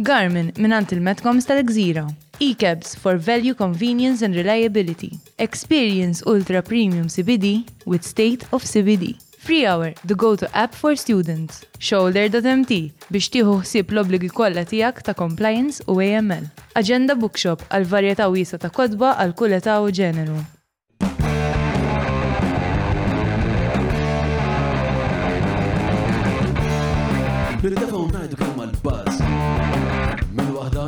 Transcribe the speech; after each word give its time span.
Garmin 0.00 0.50
minant 0.56 0.92
il-Metcoms 0.92 1.44
tal-Gżira. 1.44 2.06
E-cabs 2.40 2.94
for 2.96 3.18
value, 3.18 3.52
convenience 3.54 4.22
and 4.24 4.34
reliability. 4.34 5.18
Experience 5.36 6.22
ultra 6.26 6.62
premium 6.62 7.06
CBD 7.06 7.66
with 7.84 8.02
state 8.02 8.46
of 8.50 8.64
CBD. 8.64 9.18
Free 9.38 9.66
Hour, 9.66 9.92
the 10.06 10.14
go-to 10.14 10.48
app 10.56 10.74
for 10.74 10.96
students. 10.96 11.66
Shoulder.mt 11.78 12.78
biex 13.12 13.28
tieħu 13.34 13.58
ħsieb 13.60 13.92
l-obligi 13.92 14.30
kollha 14.32 14.64
tiegħek 14.64 15.02
ta' 15.04 15.16
compliance 15.18 15.84
u 15.84 15.98
AML. 16.00 16.48
Agenda 16.80 17.12
Bookshop 17.14 17.66
għal 17.68 17.84
varjetà 17.92 18.30
wiesa 18.32 18.56
ta' 18.56 18.72
kodba 18.72 19.18
għal 19.20 19.36
kull 19.36 19.58
età 19.58 19.82
u 19.84 19.92
ġeneru. 19.92 20.40
Bil-defa 27.60 28.49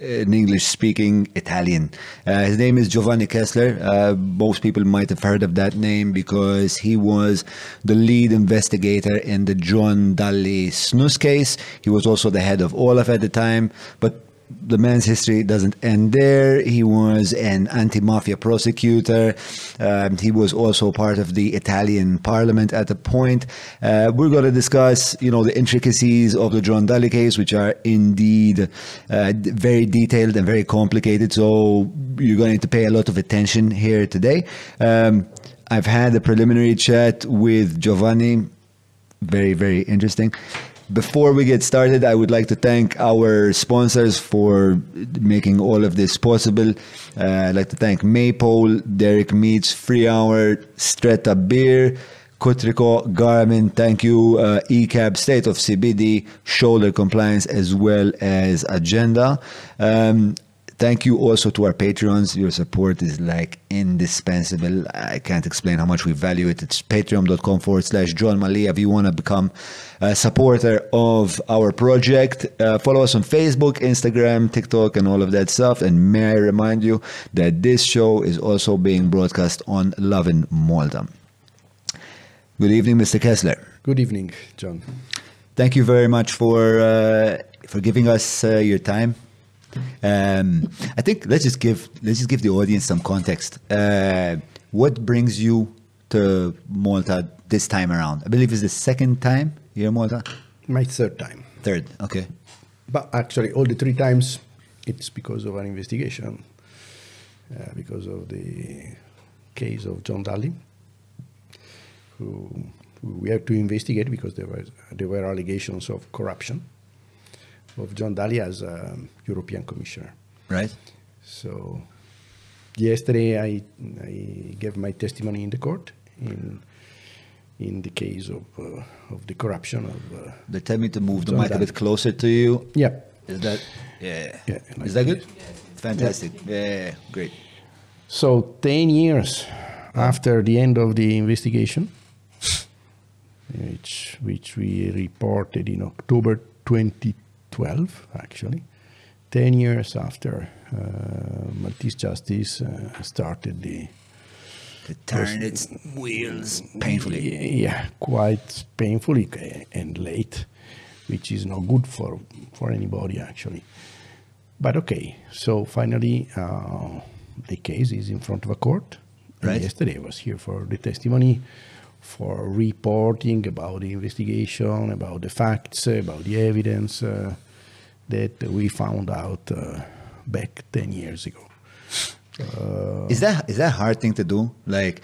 an 0.00 0.34
English 0.34 0.64
speaking 0.64 1.28
Italian. 1.34 1.90
Uh, 2.26 2.44
his 2.44 2.58
name 2.58 2.78
is 2.78 2.88
Giovanni 2.88 3.26
Kessler. 3.26 3.78
Uh, 3.80 4.14
most 4.14 4.62
people 4.62 4.84
might 4.84 5.08
have 5.10 5.22
heard 5.22 5.42
of 5.42 5.54
that 5.54 5.76
name 5.76 6.12
because 6.12 6.76
he 6.76 6.96
was 6.96 7.44
the 7.84 7.94
lead 7.94 8.32
investigator 8.32 9.16
in 9.16 9.44
the 9.44 9.54
John 9.54 10.14
Dalli 10.16 10.68
snus 10.68 11.18
case. 11.18 11.56
He 11.82 11.90
was 11.90 12.06
also 12.06 12.30
the 12.30 12.40
head 12.40 12.60
of 12.60 12.74
Olaf 12.74 13.08
at 13.08 13.20
the 13.20 13.28
time, 13.28 13.70
but 14.00 14.23
the 14.50 14.78
man's 14.78 15.04
history 15.04 15.42
doesn't 15.42 15.76
end 15.82 16.12
there. 16.12 16.62
He 16.62 16.82
was 16.82 17.32
an 17.32 17.66
anti-mafia 17.68 18.36
prosecutor. 18.36 19.34
Um, 19.80 20.16
he 20.18 20.30
was 20.30 20.52
also 20.52 20.92
part 20.92 21.18
of 21.18 21.34
the 21.34 21.54
Italian 21.54 22.18
parliament 22.18 22.72
at 22.72 22.90
a 22.90 22.94
point. 22.94 23.46
Uh, 23.82 24.12
we're 24.14 24.28
going 24.28 24.44
to 24.44 24.50
discuss, 24.50 25.16
you 25.20 25.30
know, 25.30 25.42
the 25.44 25.56
intricacies 25.56 26.36
of 26.36 26.52
the 26.52 26.60
John 26.60 26.86
Dalli 26.86 27.10
case, 27.10 27.38
which 27.38 27.52
are 27.52 27.76
indeed 27.84 28.68
uh, 29.10 29.32
very 29.36 29.86
detailed 29.86 30.36
and 30.36 30.46
very 30.46 30.64
complicated. 30.64 31.32
So 31.32 31.92
you're 32.18 32.38
going 32.38 32.60
to 32.60 32.68
pay 32.68 32.84
a 32.84 32.90
lot 32.90 33.08
of 33.08 33.18
attention 33.18 33.70
here 33.70 34.06
today. 34.06 34.46
Um, 34.80 35.28
I've 35.70 35.86
had 35.86 36.14
a 36.14 36.20
preliminary 36.20 36.74
chat 36.74 37.24
with 37.24 37.80
Giovanni 37.80 38.48
very 39.24 39.54
very 39.54 39.80
interesting 39.82 40.32
before 40.92 41.32
we 41.32 41.44
get 41.44 41.62
started 41.62 42.04
i 42.04 42.14
would 42.14 42.30
like 42.30 42.46
to 42.46 42.54
thank 42.54 42.98
our 43.00 43.52
sponsors 43.52 44.18
for 44.18 44.78
making 45.20 45.60
all 45.60 45.84
of 45.84 45.96
this 45.96 46.16
possible 46.16 46.70
uh, 47.16 47.46
i'd 47.48 47.54
like 47.54 47.70
to 47.70 47.76
thank 47.76 48.04
maypole 48.04 48.78
derek 48.96 49.32
meats 49.32 49.72
free 49.72 50.06
hour 50.06 50.56
stretta 50.76 51.34
beer 51.48 51.96
Kutriko, 52.40 53.06
Garmin, 53.14 53.72
thank 53.72 54.04
you, 54.04 54.36
uh, 54.38 54.60
ECAB, 54.68 55.16
State 55.16 55.46
of 55.46 55.56
CBD, 55.56 56.26
Shoulder 56.42 56.92
Compliance, 56.92 57.46
as 57.46 57.74
well 57.74 58.12
as 58.20 58.66
Agenda. 58.68 59.38
Um, 59.78 60.34
Thank 60.76 61.06
you 61.06 61.18
also 61.18 61.50
to 61.50 61.64
our 61.66 61.72
patrons. 61.72 62.36
Your 62.36 62.50
support 62.50 63.00
is 63.00 63.20
like 63.20 63.60
indispensable. 63.70 64.84
I 64.92 65.20
can't 65.20 65.46
explain 65.46 65.78
how 65.78 65.86
much 65.86 66.04
we 66.04 66.12
value 66.12 66.48
it. 66.48 66.64
It's 66.64 66.82
patreon.com 66.82 67.60
forward 67.60 67.84
slash 67.84 68.12
Jon 68.12 68.40
Mallia. 68.40 68.70
If 68.70 68.78
you 68.78 68.88
want 68.88 69.06
to 69.06 69.12
become 69.12 69.52
a 70.00 70.16
supporter 70.16 70.86
of 70.92 71.40
our 71.48 71.70
project, 71.70 72.46
uh, 72.60 72.78
follow 72.78 73.02
us 73.02 73.14
on 73.14 73.22
Facebook, 73.22 73.74
Instagram, 73.74 74.50
TikTok, 74.50 74.96
and 74.96 75.06
all 75.06 75.22
of 75.22 75.30
that 75.30 75.48
stuff. 75.48 75.80
And 75.80 76.12
may 76.12 76.30
I 76.30 76.34
remind 76.34 76.82
you 76.82 77.00
that 77.34 77.62
this 77.62 77.84
show 77.84 78.22
is 78.22 78.36
also 78.36 78.76
being 78.76 79.10
broadcast 79.10 79.62
on 79.68 79.94
Lovin 79.96 80.44
Malta. 80.50 81.06
Good 82.60 82.72
evening, 82.72 82.98
Mr. 82.98 83.20
Kessler. 83.20 83.64
Good 83.84 84.00
evening, 84.00 84.32
John. 84.56 84.82
Thank 85.54 85.76
you 85.76 85.84
very 85.84 86.08
much 86.08 86.32
for 86.32 86.80
uh, 86.80 87.38
for 87.68 87.80
giving 87.80 88.08
us 88.08 88.42
uh, 88.42 88.56
your 88.58 88.80
time. 88.80 89.14
Um, 90.02 90.68
I 90.96 91.02
think 91.02 91.26
let's 91.26 91.44
just 91.44 91.60
give 91.60 91.88
let's 92.02 92.18
just 92.18 92.28
give 92.28 92.42
the 92.42 92.50
audience 92.50 92.84
some 92.84 93.00
context. 93.00 93.58
Uh, 93.70 94.36
what 94.70 95.04
brings 95.04 95.42
you 95.42 95.74
to 96.10 96.54
Malta 96.68 97.28
this 97.48 97.68
time 97.68 97.90
around? 97.92 98.22
I 98.26 98.28
believe 98.28 98.52
it's 98.52 98.62
the 98.62 98.68
second 98.68 99.20
time 99.20 99.54
here 99.74 99.88
in 99.88 99.94
Malta. 99.94 100.22
My 100.66 100.84
third 100.84 101.18
time. 101.18 101.44
Third, 101.62 101.86
okay. 102.00 102.26
But 102.88 103.14
actually, 103.14 103.52
all 103.52 103.64
the 103.64 103.74
three 103.74 103.94
times, 103.94 104.38
it's 104.86 105.08
because 105.10 105.44
of 105.44 105.56
an 105.56 105.66
investigation, 105.66 106.44
uh, 107.54 107.72
because 107.74 108.06
of 108.06 108.28
the 108.28 108.96
case 109.54 109.86
of 109.86 110.02
John 110.04 110.24
Dalli, 110.24 110.52
who, 112.18 112.50
who 113.00 113.14
we 113.18 113.30
have 113.30 113.44
to 113.46 113.54
investigate 113.54 114.10
because 114.10 114.34
there, 114.34 114.46
was, 114.46 114.70
there 114.92 115.08
were 115.08 115.24
allegations 115.24 115.88
of 115.88 116.10
corruption 116.12 116.64
of 117.78 117.94
John 117.94 118.14
Dalli 118.14 118.40
as 118.40 118.62
a 118.62 118.96
European 119.26 119.64
Commissioner. 119.64 120.12
Right. 120.48 120.74
So 121.22 121.80
yesterday 122.76 123.38
I, 123.40 123.62
I 124.02 124.54
gave 124.58 124.76
my 124.76 124.92
testimony 124.92 125.42
in 125.42 125.50
the 125.50 125.58
court 125.58 125.92
in 126.20 126.60
in 127.60 127.82
the 127.82 127.90
case 127.90 128.28
of 128.28 128.44
uh, 128.58 129.14
of 129.14 129.26
the 129.26 129.34
corruption 129.34 129.84
of 129.84 130.12
uh, 130.12 130.32
They 130.48 130.60
tell 130.60 130.78
me 130.78 130.88
to 130.88 131.00
move 131.00 131.24
the 131.24 131.32
mic 131.32 131.50
a 131.50 131.58
bit 131.58 131.74
closer 131.74 132.12
to 132.12 132.26
you. 132.26 132.66
yeah 132.74 132.90
Is 133.28 133.40
that 133.40 133.60
yeah? 134.00 134.36
Yeah, 134.46 134.58
like 134.76 134.86
Is 134.86 134.94
that 134.94 135.06
good? 135.06 135.22
Fantastic. 135.76 136.32
Yeah, 136.46 136.94
great. 137.12 137.32
So 138.08 138.56
10 138.62 138.90
years 138.90 139.46
after 139.94 140.42
the 140.42 140.58
end 140.58 140.78
of 140.78 140.94
the 140.94 141.16
investigation, 141.18 141.88
which, 143.58 144.18
which 144.22 144.56
we 144.56 144.90
reported 144.90 145.68
in 145.68 145.82
October 145.82 146.40
2012, 147.54 148.08
actually, 148.16 148.62
10 149.30 149.54
years 149.54 149.96
after 149.96 150.48
uh, 150.72 151.50
Maltese 151.60 151.94
Justice 151.94 152.60
uh, 152.60 153.02
started 153.02 153.62
the. 153.62 153.88
To 154.86 154.94
turn 155.06 155.42
its 155.42 155.68
wheels 155.96 156.62
painfully. 156.78 157.62
Yeah, 157.62 157.86
quite 158.00 158.64
painfully 158.76 159.28
and 159.72 159.96
late, 159.96 160.44
which 161.06 161.32
is 161.32 161.46
not 161.46 161.60
good 161.60 161.86
for, 161.86 162.20
for 162.52 162.70
anybody, 162.70 163.18
actually. 163.18 163.62
But 164.60 164.76
okay, 164.76 165.16
so 165.32 165.64
finally, 165.64 166.28
uh, 166.36 167.00
the 167.48 167.56
case 167.56 167.92
is 167.92 168.10
in 168.10 168.20
front 168.20 168.44
of 168.44 168.50
a 168.50 168.56
court. 168.56 168.98
Right. 169.42 169.60
yesterday 169.60 169.96
I 169.96 170.00
was 170.00 170.18
here 170.18 170.38
for 170.38 170.64
the 170.64 170.78
testimony, 170.78 171.40
for 172.00 172.48
reporting 172.48 173.46
about 173.46 173.80
the 173.80 173.92
investigation, 173.92 174.90
about 174.90 175.22
the 175.22 175.28
facts, 175.30 175.86
about 175.86 176.24
the 176.24 176.40
evidence 176.40 177.02
uh, 177.02 177.34
that 178.08 178.42
we 178.42 178.68
found 178.68 179.10
out 179.10 179.50
uh, 179.50 179.80
back 180.26 180.64
10 180.72 180.92
years 180.92 181.26
ago. 181.26 181.40
Is 183.08 183.20
that 183.20 183.48
is 183.48 183.58
that 183.58 183.68
a 183.68 183.76
hard 183.76 184.00
thing 184.00 184.12
to 184.14 184.24
do? 184.24 184.50
Like, 184.66 185.02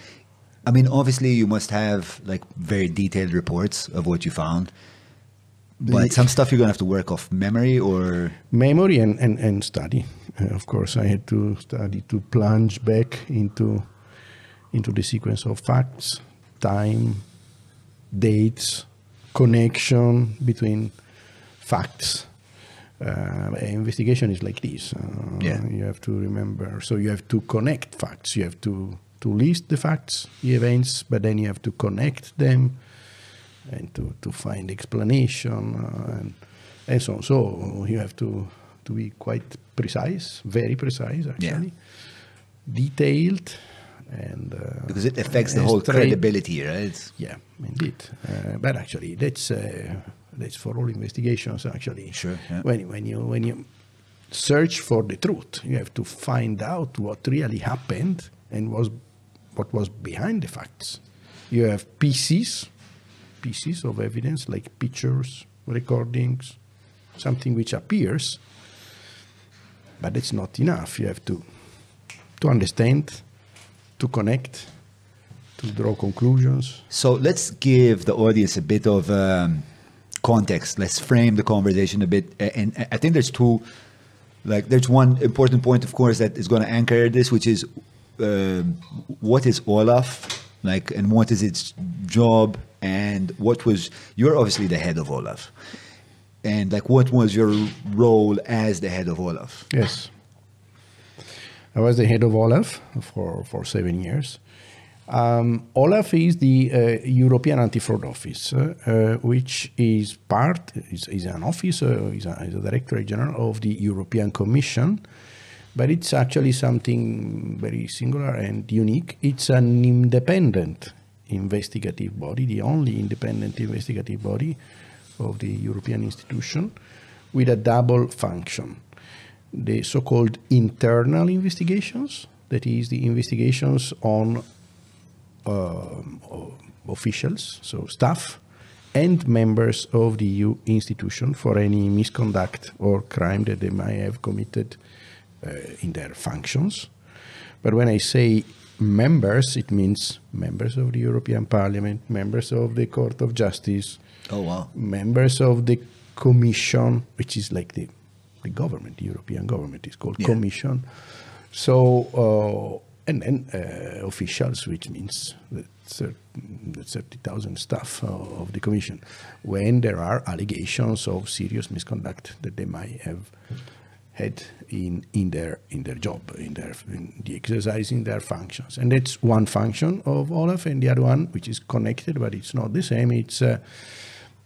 I 0.67 0.71
mean, 0.71 0.87
obviously 0.87 1.31
you 1.31 1.47
must 1.47 1.71
have 1.71 2.19
like 2.25 2.43
very 2.57 2.89
detailed 2.89 3.31
reports 3.31 3.87
of 3.89 4.05
what 4.05 4.25
you 4.25 4.31
found, 4.31 4.71
but 5.79 6.11
some 6.11 6.27
stuff 6.27 6.51
you're 6.51 6.59
gonna 6.59 6.69
have 6.69 6.77
to 6.79 6.85
work 6.85 7.11
off 7.11 7.31
memory 7.31 7.79
or 7.79 8.33
memory 8.51 8.99
and, 8.99 9.17
and, 9.19 9.39
and 9.39 9.63
study. 9.63 10.05
Uh, 10.39 10.53
of 10.53 10.65
course, 10.65 10.97
I 10.97 11.05
had 11.05 11.25
to 11.27 11.55
study 11.55 12.01
to 12.09 12.19
plunge 12.19 12.83
back 12.83 13.19
into 13.29 13.81
into 14.73 14.91
the 14.91 15.03
sequence 15.03 15.45
of 15.45 15.59
facts, 15.59 16.19
time, 16.59 17.15
dates, 18.17 18.85
connection 19.33 20.35
between 20.43 20.91
facts. 21.59 22.25
Uh, 23.01 23.55
investigation 23.61 24.31
is 24.31 24.41
like 24.43 24.61
this. 24.61 24.93
Uh, 24.93 24.99
Yeah. 25.41 25.61
You 25.69 25.85
have 25.85 25.99
to 26.01 26.11
remember. 26.19 26.81
So 26.81 26.95
you 26.97 27.09
have 27.09 27.27
to 27.27 27.41
connect 27.41 27.95
facts. 27.95 28.35
You 28.35 28.43
have 28.43 28.59
to 28.61 28.97
to 29.21 29.29
list 29.33 29.67
the 29.69 29.77
facts, 29.77 30.27
the 30.41 30.55
events, 30.55 31.03
but 31.03 31.21
then 31.21 31.37
you 31.37 31.45
have 31.47 31.61
to 31.61 31.71
connect 31.71 32.35
them 32.37 32.71
and 33.71 33.93
to, 33.93 34.13
to 34.21 34.31
find 34.31 34.71
explanation 34.71 35.75
uh, 35.75 36.17
and, 36.19 36.33
and 36.87 37.01
so 37.01 37.13
on. 37.13 37.21
So 37.21 37.85
you 37.87 37.99
have 37.99 38.15
to, 38.15 38.47
to 38.85 38.93
be 38.93 39.11
quite 39.19 39.43
precise, 39.75 40.41
very 40.43 40.75
precise 40.75 41.27
actually, 41.27 41.71
detailed, 42.73 43.55
and 44.11 44.53
uh, 44.53 44.85
Because 44.87 45.05
it 45.05 45.17
affects 45.19 45.53
the 45.53 45.61
whole 45.61 45.81
credibility, 45.81 46.63
right? 46.63 47.11
Yeah, 47.17 47.35
indeed. 47.59 47.95
Uh, 48.27 48.57
but 48.57 48.75
actually, 48.75 49.15
that's 49.15 49.51
uh, 49.51 49.95
that's 50.37 50.55
for 50.55 50.77
all 50.77 50.87
investigations. 50.87 51.65
Actually, 51.65 52.11
Sure, 52.11 52.37
yeah. 52.49 52.61
When 52.61 52.87
when 52.87 53.05
you 53.05 53.19
when 53.19 53.43
you 53.43 53.65
search 54.31 54.79
for 54.79 55.03
the 55.03 55.17
truth, 55.17 55.59
you 55.63 55.77
have 55.77 55.93
to 55.93 56.03
find 56.03 56.61
out 56.61 56.97
what 56.99 57.27
really 57.27 57.57
happened 57.59 58.29
and 58.49 58.71
was 58.71 58.89
what 59.55 59.73
was 59.73 59.89
behind 59.89 60.41
the 60.43 60.47
facts. 60.47 60.99
You 61.49 61.65
have 61.65 61.99
pieces, 61.99 62.67
pieces 63.41 63.83
of 63.83 63.99
evidence 63.99 64.47
like 64.47 64.79
pictures, 64.79 65.45
recordings, 65.65 66.55
something 67.17 67.55
which 67.55 67.73
appears, 67.73 68.39
but 70.01 70.15
it's 70.15 70.31
not 70.31 70.59
enough. 70.59 70.99
You 70.99 71.07
have 71.07 71.23
to 71.25 71.43
to 72.39 72.49
understand, 72.49 73.21
to 73.99 74.07
connect, 74.07 74.65
to 75.57 75.67
draw 75.71 75.93
conclusions. 75.95 76.81
So 76.89 77.13
let's 77.13 77.51
give 77.51 78.05
the 78.05 78.15
audience 78.15 78.57
a 78.57 78.61
bit 78.61 78.87
of 78.87 79.09
um, 79.11 79.63
context. 80.21 80.79
Let's 80.79 80.99
frame 80.99 81.35
the 81.35 81.43
conversation 81.43 82.01
a 82.01 82.07
bit. 82.07 82.25
And 82.39 82.73
I 82.91 82.97
think 82.97 83.13
there's 83.13 83.31
two, 83.31 83.61
like, 84.45 84.69
there's 84.69 84.89
one 84.89 85.17
important 85.21 85.63
point, 85.63 85.83
of 85.83 85.93
course, 85.93 86.19
that 86.19 86.37
is 86.37 86.47
going 86.47 86.61
to 86.61 86.69
anchor 86.69 87.09
this, 87.09 87.31
which 87.31 87.47
is 87.47 87.65
um, 88.19 88.77
what 89.19 89.45
is 89.45 89.61
Olaf, 89.65 90.47
like, 90.63 90.91
and 90.91 91.11
what 91.11 91.31
is 91.31 91.41
its 91.41 91.73
job, 92.05 92.57
and 92.81 93.31
what 93.37 93.65
was, 93.65 93.89
you're 94.15 94.37
obviously 94.37 94.67
the 94.67 94.77
head 94.77 94.97
of 94.97 95.09
Olaf. 95.09 95.51
And, 96.43 96.71
like, 96.71 96.89
what 96.89 97.11
was 97.11 97.35
your 97.35 97.53
role 97.93 98.39
as 98.45 98.81
the 98.81 98.89
head 98.89 99.07
of 99.07 99.19
Olaf? 99.19 99.65
Yes. 99.73 100.09
I 101.75 101.79
was 101.79 101.97
the 101.97 102.05
head 102.05 102.23
of 102.23 102.35
Olaf 102.35 102.81
for, 103.01 103.43
for 103.45 103.63
seven 103.63 104.03
years. 104.03 104.39
Um, 105.11 105.67
Olaf 105.75 106.13
is 106.13 106.37
the 106.37 106.71
uh, 106.71 106.77
European 107.03 107.59
Anti-Fraud 107.59 108.05
Office, 108.05 108.53
uh, 108.53 109.17
which 109.21 109.73
is 109.77 110.15
part, 110.15 110.71
is, 110.89 111.09
is 111.09 111.25
an 111.25 111.43
office, 111.43 111.81
is, 111.81 112.25
a, 112.25 112.43
is 112.43 112.55
a 112.55 112.61
Directorate 112.61 113.07
General 113.07 113.49
of 113.49 113.59
the 113.59 113.73
European 113.73 114.31
Commission, 114.31 115.05
but 115.75 115.89
it's 115.89 116.13
actually 116.13 116.53
something 116.53 117.57
very 117.59 117.87
singular 117.87 118.35
and 118.35 118.71
unique. 118.71 119.17
It's 119.21 119.49
an 119.49 119.83
independent 119.83 120.93
investigative 121.27 122.17
body, 122.17 122.45
the 122.45 122.61
only 122.61 122.97
independent 122.97 123.59
investigative 123.59 124.23
body 124.23 124.55
of 125.19 125.39
the 125.39 125.47
European 125.47 126.03
institution, 126.03 126.71
with 127.33 127.49
a 127.49 127.57
double 127.57 128.07
function 128.07 128.77
the 129.53 129.83
so-called 129.83 130.37
internal 130.49 131.27
investigations, 131.27 132.27
that 132.49 132.65
is 132.65 132.89
the 132.89 133.05
investigations 133.05 133.93
on 134.01 134.43
officials, 136.87 137.59
so 137.61 137.85
staff, 137.87 138.39
and 138.93 139.25
members 139.27 139.87
of 139.93 140.17
the 140.17 140.25
EU 140.25 140.55
institution 140.65 141.33
for 141.33 141.57
any 141.57 141.87
misconduct 141.89 142.71
or 142.79 143.01
crime 143.03 143.43
that 143.45 143.59
they 143.59 143.69
might 143.69 143.93
have 143.99 144.21
committed 144.21 144.75
uh, 145.45 145.51
in 145.81 145.93
their 145.93 146.13
functions. 146.13 146.87
But 147.63 147.73
when 147.73 147.87
I 147.87 147.97
say 147.99 148.43
members, 148.79 149.55
it 149.55 149.71
means 149.71 150.19
members 150.33 150.75
of 150.77 150.91
the 150.91 150.99
European 150.99 151.45
Parliament, 151.45 152.01
members 152.09 152.51
of 152.51 152.75
the 152.75 152.85
Court 152.87 153.21
of 153.21 153.33
Justice, 153.33 153.99
Oh, 154.29 154.41
wow. 154.41 154.69
members 154.75 155.41
of 155.41 155.65
the 155.65 155.79
commission, 156.15 157.05
which 157.17 157.37
is 157.37 157.51
like 157.51 157.73
the, 157.73 157.87
the 158.43 158.49
government, 158.49 158.97
the 158.97 159.05
European 159.05 159.45
government 159.45 159.87
is 159.87 159.95
called 159.95 160.17
Yeah. 160.19 160.27
commission. 160.27 160.83
So, 161.51 162.07
uh, 162.13 162.90
and 163.07 163.21
then 163.21 163.47
uh, 163.53 164.05
officials, 164.05 164.67
which 164.67 164.89
means 164.89 165.35
the 165.51 165.63
30,000 165.83 167.57
staff 167.57 168.03
uh, 168.03 168.07
of 168.07 168.53
the 168.53 168.59
commission, 168.59 169.01
when 169.43 169.81
there 169.81 169.99
are 169.99 170.23
allegations 170.27 171.07
of 171.07 171.29
serious 171.29 171.71
misconduct 171.71 172.35
that 172.41 172.57
they 172.57 172.65
might 172.65 173.01
have 173.01 173.31
had 174.13 174.43
in, 174.69 175.05
in 175.13 175.31
their 175.31 175.59
in 175.69 175.83
their 175.83 175.95
job, 175.95 176.21
in 176.37 176.53
their 176.53 176.73
in 176.87 177.21
the 177.25 177.35
exercising 177.35 178.03
their 178.03 178.19
functions, 178.19 178.77
and 178.77 178.91
that's 178.91 179.21
one 179.23 179.45
function 179.45 180.01
of 180.05 180.31
Olaf, 180.31 180.65
and 180.65 180.83
the 180.83 180.89
other 180.89 181.01
one, 181.01 181.27
which 181.31 181.47
is 181.47 181.59
connected 181.59 182.19
but 182.19 182.35
it's 182.35 182.53
not 182.53 182.73
the 182.73 182.83
same. 182.83 183.11
It's 183.11 183.41
uh, 183.41 183.57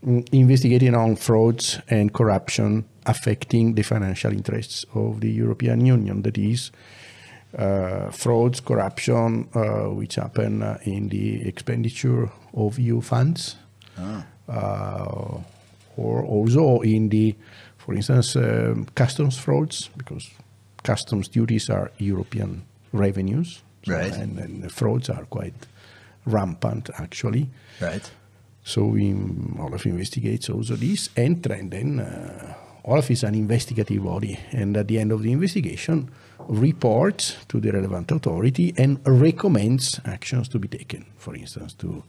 mm, 0.06 0.28
investigating 0.32 0.96
on 0.96 1.16
frauds 1.16 1.80
and 1.90 2.14
corruption 2.14 2.86
affecting 3.06 3.76
the 3.76 3.84
financial 3.84 4.32
interests 4.32 4.86
of 4.94 5.22
the 5.22 5.30
European 5.30 5.86
Union. 5.86 6.22
That 6.22 6.38
is, 6.38 6.72
uh, 7.58 8.12
frauds, 8.12 8.60
corruption, 8.60 9.48
uh, 9.56 9.90
which 9.96 10.16
happen 10.16 10.62
uh, 10.62 10.78
in 10.84 11.10
the 11.10 11.48
expenditure 11.48 12.30
of 12.54 12.78
EU 12.80 13.02
funds, 13.02 13.56
uh, 14.48 15.38
or 15.98 16.24
also 16.24 16.80
in 16.82 17.10
the, 17.10 17.36
for 17.78 17.94
instance, 17.96 18.36
um, 18.36 18.86
customs 18.96 19.38
frauds, 19.38 19.90
because 19.98 20.30
customs 20.84 21.28
duties 21.30 21.70
are 21.70 21.92
European 21.98 22.64
revenues, 22.94 23.62
so- 23.86 23.94
Right. 23.94 24.14
and, 24.18 24.40
and 24.40 24.64
the 24.64 24.70
frauds 24.70 25.10
are 25.10 25.26
quite 25.26 25.54
rampant 26.26 26.90
actually. 27.00 27.50
Right. 27.82 28.12
So 28.64 28.86
we, 28.86 29.14
Olaf 29.60 29.86
investigates 29.86 30.50
also 30.50 30.76
this, 30.76 31.10
and, 31.16 31.46
and 31.48 31.70
then 31.72 32.00
uh, 32.00 32.54
Olaf 32.84 33.12
is 33.12 33.24
an 33.24 33.36
investigative 33.36 34.04
body, 34.04 34.40
and 34.52 34.76
at 34.76 34.88
the 34.88 34.98
end 35.00 35.12
of 35.12 35.22
the 35.22 35.32
investigation, 35.32 36.10
reports 36.48 37.36
to 37.48 37.60
the 37.60 37.72
relevant 37.72 38.12
authority 38.12 38.74
and 38.78 39.00
recommends 39.06 40.00
actions 40.06 40.48
to 40.50 40.60
be 40.60 40.68
taken. 40.68 41.06
For 41.18 41.36
instance, 41.36 41.74
to 41.76 42.04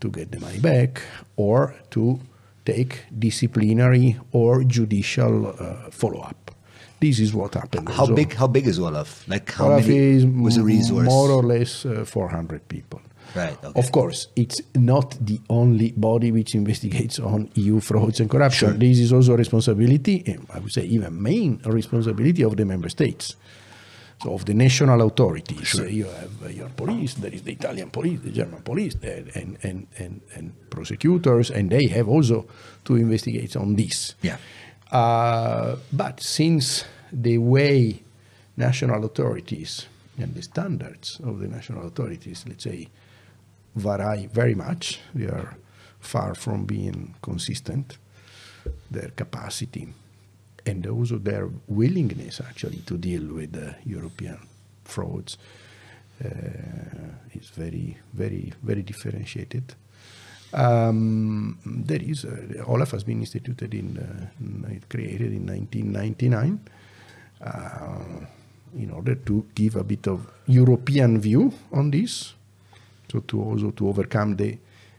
to 0.00 0.10
get 0.10 0.30
the 0.30 0.40
money 0.40 0.58
back, 0.58 1.02
or 1.36 1.74
to 1.90 2.20
take 2.66 3.04
disciplinary 3.18 4.18
or 4.32 4.64
judicial 4.64 5.48
uh, 5.48 5.90
follow 5.90 6.20
up. 6.20 6.50
This 7.00 7.18
is 7.20 7.34
what 7.34 7.54
happened. 7.54 7.88
How 7.88 8.06
big? 8.06 8.34
How 8.34 8.46
big 8.46 8.66
is 8.66 8.78
Olaf? 8.78 9.24
Like 9.28 9.52
how 9.52 9.66
Olaf 9.66 9.86
many 9.86 9.96
is 9.96 10.26
was 10.26 10.56
a 10.56 10.62
resource? 10.62 11.06
more 11.06 11.30
or 11.30 11.42
less 11.42 11.86
uh, 11.86 12.04
400 12.04 12.68
people. 12.68 13.00
Right, 13.34 13.56
okay. 13.62 13.78
Of 13.78 13.92
course, 13.92 14.28
it's 14.34 14.62
not 14.74 15.16
the 15.20 15.40
only 15.50 15.92
body 15.92 16.32
which 16.32 16.54
investigates 16.54 17.18
on 17.18 17.50
EU 17.54 17.80
frauds 17.80 18.20
and 18.20 18.30
corruption. 18.30 18.70
Sure. 18.70 18.78
This 18.78 18.98
is 18.98 19.12
also 19.12 19.34
a 19.34 19.36
responsibility, 19.36 20.38
I 20.54 20.58
would 20.58 20.72
say 20.72 20.84
even 20.84 21.20
main 21.20 21.60
responsibility 21.64 22.42
of 22.42 22.56
the 22.56 22.64
member 22.64 22.88
states. 22.88 23.36
So 24.22 24.32
of 24.32 24.46
the 24.46 24.54
national 24.54 25.02
authorities. 25.02 25.78
Uh, 25.78 25.84
you 25.84 26.04
have 26.04 26.42
uh, 26.42 26.48
your 26.48 26.70
police, 26.70 27.14
there 27.14 27.34
is 27.34 27.42
the 27.42 27.52
Italian 27.52 27.90
police, 27.90 28.20
the 28.20 28.30
German 28.30 28.62
police, 28.62 28.94
and, 29.02 29.58
and, 29.62 29.86
and, 29.98 30.20
and 30.34 30.70
prosecutors, 30.70 31.50
and 31.50 31.68
they 31.68 31.86
have 31.88 32.08
also 32.08 32.46
to 32.84 32.96
investigate 32.96 33.56
on 33.56 33.76
this. 33.76 34.14
Yeah. 34.22 34.38
Uh, 34.90 35.76
but 35.92 36.22
since 36.22 36.84
the 37.12 37.36
way 37.38 38.02
national 38.56 39.04
authorities 39.04 39.86
and 40.18 40.34
the 40.34 40.42
standards 40.42 41.20
of 41.22 41.40
the 41.40 41.48
national 41.48 41.86
authorities, 41.86 42.44
let's 42.48 42.64
say, 42.64 42.88
vary 43.74 44.26
very 44.32 44.54
much, 44.54 45.00
they 45.14 45.26
are 45.26 45.58
far 46.00 46.34
from 46.34 46.64
being 46.64 47.14
consistent, 47.20 47.98
their 48.90 49.10
capacity 49.10 49.88
and 50.66 50.86
also 50.86 51.18
their 51.18 51.48
willingness 51.68 52.40
actually 52.40 52.78
to 52.78 52.98
deal 52.98 53.22
with 53.32 53.52
the 53.52 53.74
European 53.84 54.38
frauds 54.84 55.38
uh, 56.24 56.28
is 57.34 57.50
very, 57.50 57.96
very, 58.12 58.52
very 58.62 58.82
differentiated. 58.82 59.74
Um, 60.52 61.58
there 61.64 62.02
is 62.02 62.24
uh, 62.24 62.64
Olaf 62.66 62.92
has 62.92 63.04
been 63.04 63.20
instituted 63.20 63.74
in, 63.74 63.98
uh, 63.98 64.86
created 64.88 65.32
in 65.32 65.46
1999 65.46 66.60
uh, 67.44 68.26
in 68.78 68.90
order 68.90 69.14
to 69.14 69.46
give 69.54 69.76
a 69.76 69.84
bit 69.84 70.06
of 70.08 70.26
European 70.46 71.20
view 71.20 71.52
on 71.72 71.90
this, 71.90 72.34
so 73.10 73.20
to 73.20 73.42
also 73.42 73.70
to 73.72 73.88
overcome 73.88 74.36
the 74.36 74.58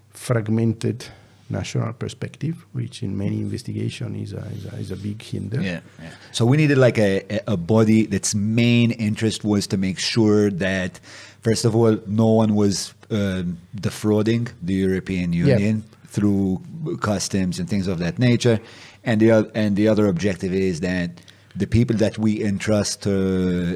fragmented 0.10 1.06
national 1.50 1.94
perspective, 1.94 2.66
which 2.74 3.04
in 3.04 3.18
many 3.18 3.40
investigation 3.40 4.16
is 4.16 4.34
a, 4.34 4.46
is 4.58 4.66
a, 4.66 4.76
is 4.78 4.92
a 4.92 4.96
big 4.96 5.22
hinder. 5.22 5.62
Yeah, 5.62 5.80
yeah. 6.02 6.12
So 6.32 6.46
we 6.46 6.58
needed 6.58 6.78
like 6.78 6.98
a, 6.98 7.42
a- 7.48 7.58
body 7.58 8.06
that's 8.06 8.36
main 8.36 8.92
interest 8.92 9.44
was 9.44 9.68
to 9.68 9.78
make 9.78 10.00
sure 10.00 10.50
that, 10.52 11.00
first 11.42 11.66
of 11.66 11.76
all, 11.76 11.98
no 12.08 12.28
one 12.28 12.56
was 12.56 12.94
um, 13.10 13.58
defrauding 13.76 14.48
the 14.62 14.74
European 14.74 15.34
Union 15.34 15.84
through 16.08 16.62
customs 17.02 17.60
and 17.60 17.70
things 17.70 17.88
of 17.88 18.00
that 18.00 18.18
nature, 18.20 18.60
and 19.04 19.22
the 19.22 19.50
and 19.56 19.76
the 19.76 19.88
other 19.88 20.08
objective 20.08 20.54
is 20.54 20.80
that 20.82 21.10
the 21.58 21.68
people 21.68 21.96
that 21.98 22.18
we 22.18 22.44
entrust 22.44 23.04
to, 23.04 23.12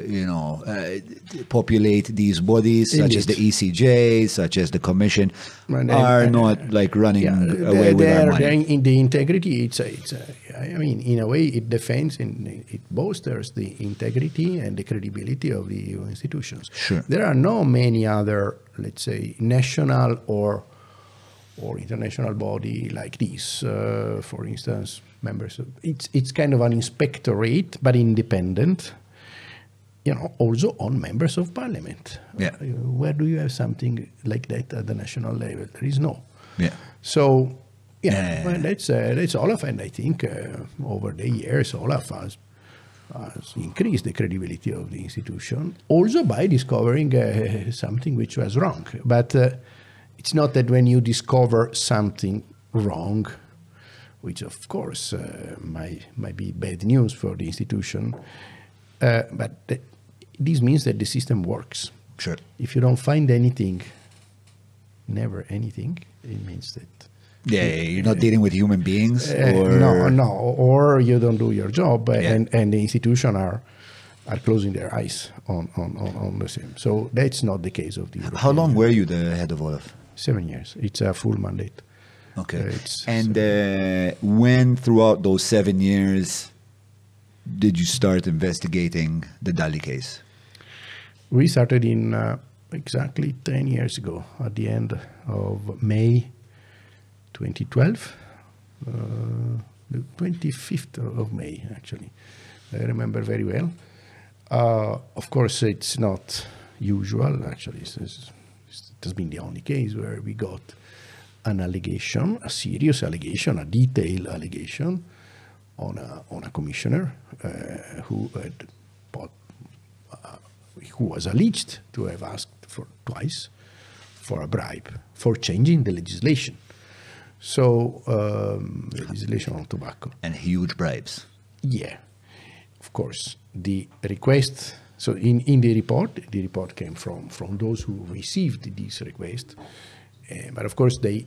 you 0.06 0.24
know, 0.26 0.62
uh, 0.66 1.00
populate 1.48 2.06
these 2.14 2.40
bodies, 2.40 2.96
such 2.96 3.14
as 3.16 3.26
the 3.26 3.34
ECJ, 3.34 4.28
such 4.28 4.56
as 4.56 4.70
the 4.70 4.78
Commission, 4.78 5.32
And, 5.68 5.90
uh, 5.90 5.96
are 5.98 6.22
uh, 6.24 6.30
not 6.30 6.70
like 6.70 6.94
running 6.94 7.24
Yeah, 7.24 7.42
away 7.42 7.92
they're- 7.92 7.94
with 7.96 8.08
our 8.08 8.38
they're- 8.38 8.50
money. 8.56 8.74
in 8.74 8.82
the 8.82 8.98
integrity, 9.06 9.64
it's 9.64 9.80
a, 9.80 9.88
it's 9.98 10.12
a, 10.12 10.22
I 10.58 10.76
mean, 10.78 11.00
in 11.00 11.18
a 11.18 11.26
way, 11.26 11.44
it 11.58 11.68
defends 11.68 12.18
and 12.20 12.46
it 12.70 12.80
bolsters 12.90 13.52
the 13.52 13.68
integrity 13.80 14.58
and 14.58 14.76
the 14.76 14.84
credibility 14.84 15.50
of 15.50 15.68
the 15.68 15.76
EU 15.90 16.04
institutions. 16.14 16.70
Sure. 16.74 17.02
There 17.08 17.24
are 17.26 17.34
no 17.34 17.64
many 17.64 18.06
other, 18.06 18.56
let's 18.78 19.02
say, 19.02 19.34
national 19.40 20.18
or 20.26 20.64
or 21.60 21.78
international 21.78 22.32
body 22.34 22.88
like 22.88 23.18
this. 23.18 23.62
Uh, 23.62 24.20
for 24.22 24.46
instance, 24.46 25.02
members. 25.22 25.60
It's 25.82 26.08
it's 26.12 26.32
kind 26.32 26.54
of 26.54 26.60
an 26.60 26.72
inspectorate, 26.72 27.78
but 27.82 27.96
independent. 27.96 28.94
You 30.04 30.14
know, 30.14 30.32
also 30.38 30.74
on 30.80 31.00
members 31.00 31.38
of 31.38 31.54
parliament. 31.54 32.18
Yeah. 32.36 32.56
Uh, 32.60 32.64
Where 32.98 33.12
do 33.12 33.24
you 33.26 33.38
have 33.38 33.52
something 33.52 34.10
like 34.24 34.48
that 34.48 34.72
at 34.72 34.86
the 34.88 34.94
national 34.94 35.34
level? 35.36 35.66
There 35.72 35.84
is 35.84 36.00
no. 36.00 36.22
Yeah. 36.58 36.74
So, 37.02 37.56
yeah, 38.02 38.12
Yeah. 38.12 38.44
well, 38.46 38.60
that's 38.60 38.90
uh, 38.90 39.12
that's 39.14 39.36
Olaf, 39.36 39.62
and 39.62 39.80
I 39.80 39.88
think 39.90 40.24
uh, 40.24 40.56
over 40.84 41.12
the 41.12 41.28
years, 41.30 41.72
Olaf 41.74 42.08
has, 42.10 42.36
has 43.14 43.52
increased 43.56 44.02
the 44.04 44.12
credibility 44.12 44.72
of 44.72 44.90
the 44.90 45.04
institution, 45.04 45.76
also 45.88 46.24
by 46.24 46.48
discovering 46.48 47.14
uh, 47.14 47.70
something 47.84 48.16
which 48.16 48.36
was 48.36 48.56
wrong. 48.56 48.84
But 49.04 49.36
uh, 49.36 49.50
it's 50.18 50.34
not 50.34 50.52
that 50.54 50.68
when 50.68 50.88
you 50.88 51.00
discover 51.00 51.70
something 51.74 52.42
wrong, 52.72 53.26
which 54.22 54.42
of 54.42 54.66
course 54.68 55.12
uh, 55.12 55.54
might 55.60 56.02
might 56.16 56.36
be 56.36 56.52
bad 56.52 56.82
news 56.84 57.12
for 57.12 57.36
the 57.36 57.46
institution, 57.46 58.14
uh, 59.00 59.22
but 59.32 59.50
that, 59.68 59.80
this 60.40 60.60
means 60.60 60.82
that 60.84 60.98
the 60.98 61.04
system 61.04 61.42
works. 61.42 61.90
Sure. 62.18 62.36
If 62.58 62.74
you 62.74 62.80
don't 62.80 62.98
find 62.98 63.30
anything, 63.30 63.82
never 65.08 65.44
anything, 65.48 65.98
it 66.24 66.40
means 66.46 66.74
that 66.74 66.88
Yeah, 67.44 67.64
you're 67.82 68.04
not 68.04 68.18
dealing 68.20 68.40
with 68.40 68.52
human 68.52 68.82
beings, 68.82 69.30
uh, 69.30 69.52
or 69.56 69.70
no, 69.78 70.08
no, 70.08 70.28
or 70.56 71.00
you 71.00 71.18
don't 71.18 71.38
do 71.38 71.50
your 71.50 71.70
job, 71.70 72.08
uh, 72.08 72.12
Yeah. 72.12 72.34
and 72.34 72.48
and 72.54 72.72
the 72.72 72.78
institution 72.80 73.36
are 73.36 73.60
are 74.30 74.38
closing 74.44 74.72
their 74.72 74.94
eyes 74.94 75.32
on 75.48 75.68
on, 75.76 75.96
on, 75.98 76.16
on 76.16 76.38
the 76.38 76.48
same. 76.48 76.74
So 76.76 77.10
that's 77.12 77.42
not 77.42 77.62
the 77.62 77.70
case 77.70 78.00
of 78.00 78.10
the. 78.12 78.20
How 78.38 78.52
long 78.52 78.70
Union. 78.70 78.78
were 78.78 78.92
you 78.98 79.04
the 79.04 79.34
head 79.36 79.50
of 79.52 79.60
Olaf? 79.60 79.94
Seven 80.14 80.48
years. 80.48 80.76
It's 80.80 81.00
a 81.00 81.12
full 81.12 81.36
mandate. 81.40 81.82
Okay. 82.38 82.58
It's 82.58 83.06
and 83.06 83.36
uh, 83.36 84.14
when 84.22 84.76
throughout 84.76 85.22
those 85.22 85.42
seven 85.42 85.80
years 85.80 86.50
did 87.58 87.78
you 87.78 87.84
start 87.84 88.26
investigating 88.26 89.24
the 89.42 89.52
Dalli 89.52 89.80
case? 89.80 90.22
We 91.30 91.48
started 91.48 91.84
in 91.84 92.14
uh, 92.14 92.38
exactly 92.72 93.34
10 93.44 93.66
years 93.66 93.98
ago, 93.98 94.24
at 94.40 94.54
the 94.54 94.68
end 94.68 94.98
of 95.26 95.82
May 95.82 96.30
2012, 97.32 98.16
uh, 98.86 98.90
the 99.90 99.98
25th 100.16 100.98
of 101.18 101.32
May, 101.32 101.64
actually. 101.74 102.10
I 102.72 102.84
remember 102.84 103.22
very 103.22 103.44
well. 103.44 103.70
Uh, 104.50 104.98
of 105.16 105.30
course, 105.30 105.62
it's 105.62 105.98
not 105.98 106.46
usual, 106.78 107.44
actually. 107.46 107.80
It's, 107.80 107.96
it's, 107.96 108.30
it 108.68 109.04
has 109.04 109.12
been 109.12 109.30
the 109.30 109.38
only 109.38 109.60
case 109.60 109.94
where 109.94 110.20
we 110.20 110.34
got 110.34 110.60
an 111.44 111.60
allegation, 111.60 112.38
a 112.42 112.50
serious 112.50 113.02
allegation, 113.02 113.58
a 113.58 113.64
detailed 113.64 114.26
allegation 114.28 115.04
on 115.78 115.98
a, 115.98 116.22
on 116.30 116.44
a 116.44 116.50
commissioner 116.50 117.14
uh, 117.42 118.02
who 118.02 118.30
had 118.34 118.66
bought 119.10 119.30
who 120.98 121.04
was 121.04 121.26
alleged 121.26 121.78
to 121.92 122.04
have 122.04 122.22
asked 122.22 122.66
for 122.66 122.86
twice 123.04 123.48
for 124.14 124.42
a 124.42 124.46
bribe 124.46 125.00
for 125.14 125.34
changing 125.36 125.84
the 125.84 125.92
legislation. 125.92 126.56
So, 127.40 128.02
um, 128.06 128.90
legislation 128.92 129.54
on 129.54 129.64
tobacco. 129.64 130.12
And 130.22 130.34
huge 130.34 130.76
bribes. 130.76 131.26
Yeah, 131.62 131.96
of 132.80 132.92
course. 132.92 133.36
The 133.54 133.88
request. 134.08 134.76
So, 134.96 135.14
in, 135.14 135.40
in 135.40 135.60
the 135.60 135.74
report, 135.74 136.30
the 136.30 136.40
report 136.42 136.76
came 136.76 136.94
from 136.94 137.28
from 137.28 137.58
those 137.58 137.82
who 137.82 138.06
received 138.08 138.76
this 138.76 139.00
request, 139.00 139.56
uh, 139.58 139.62
but 140.54 140.64
of 140.64 140.76
course 140.76 140.98
they 140.98 141.26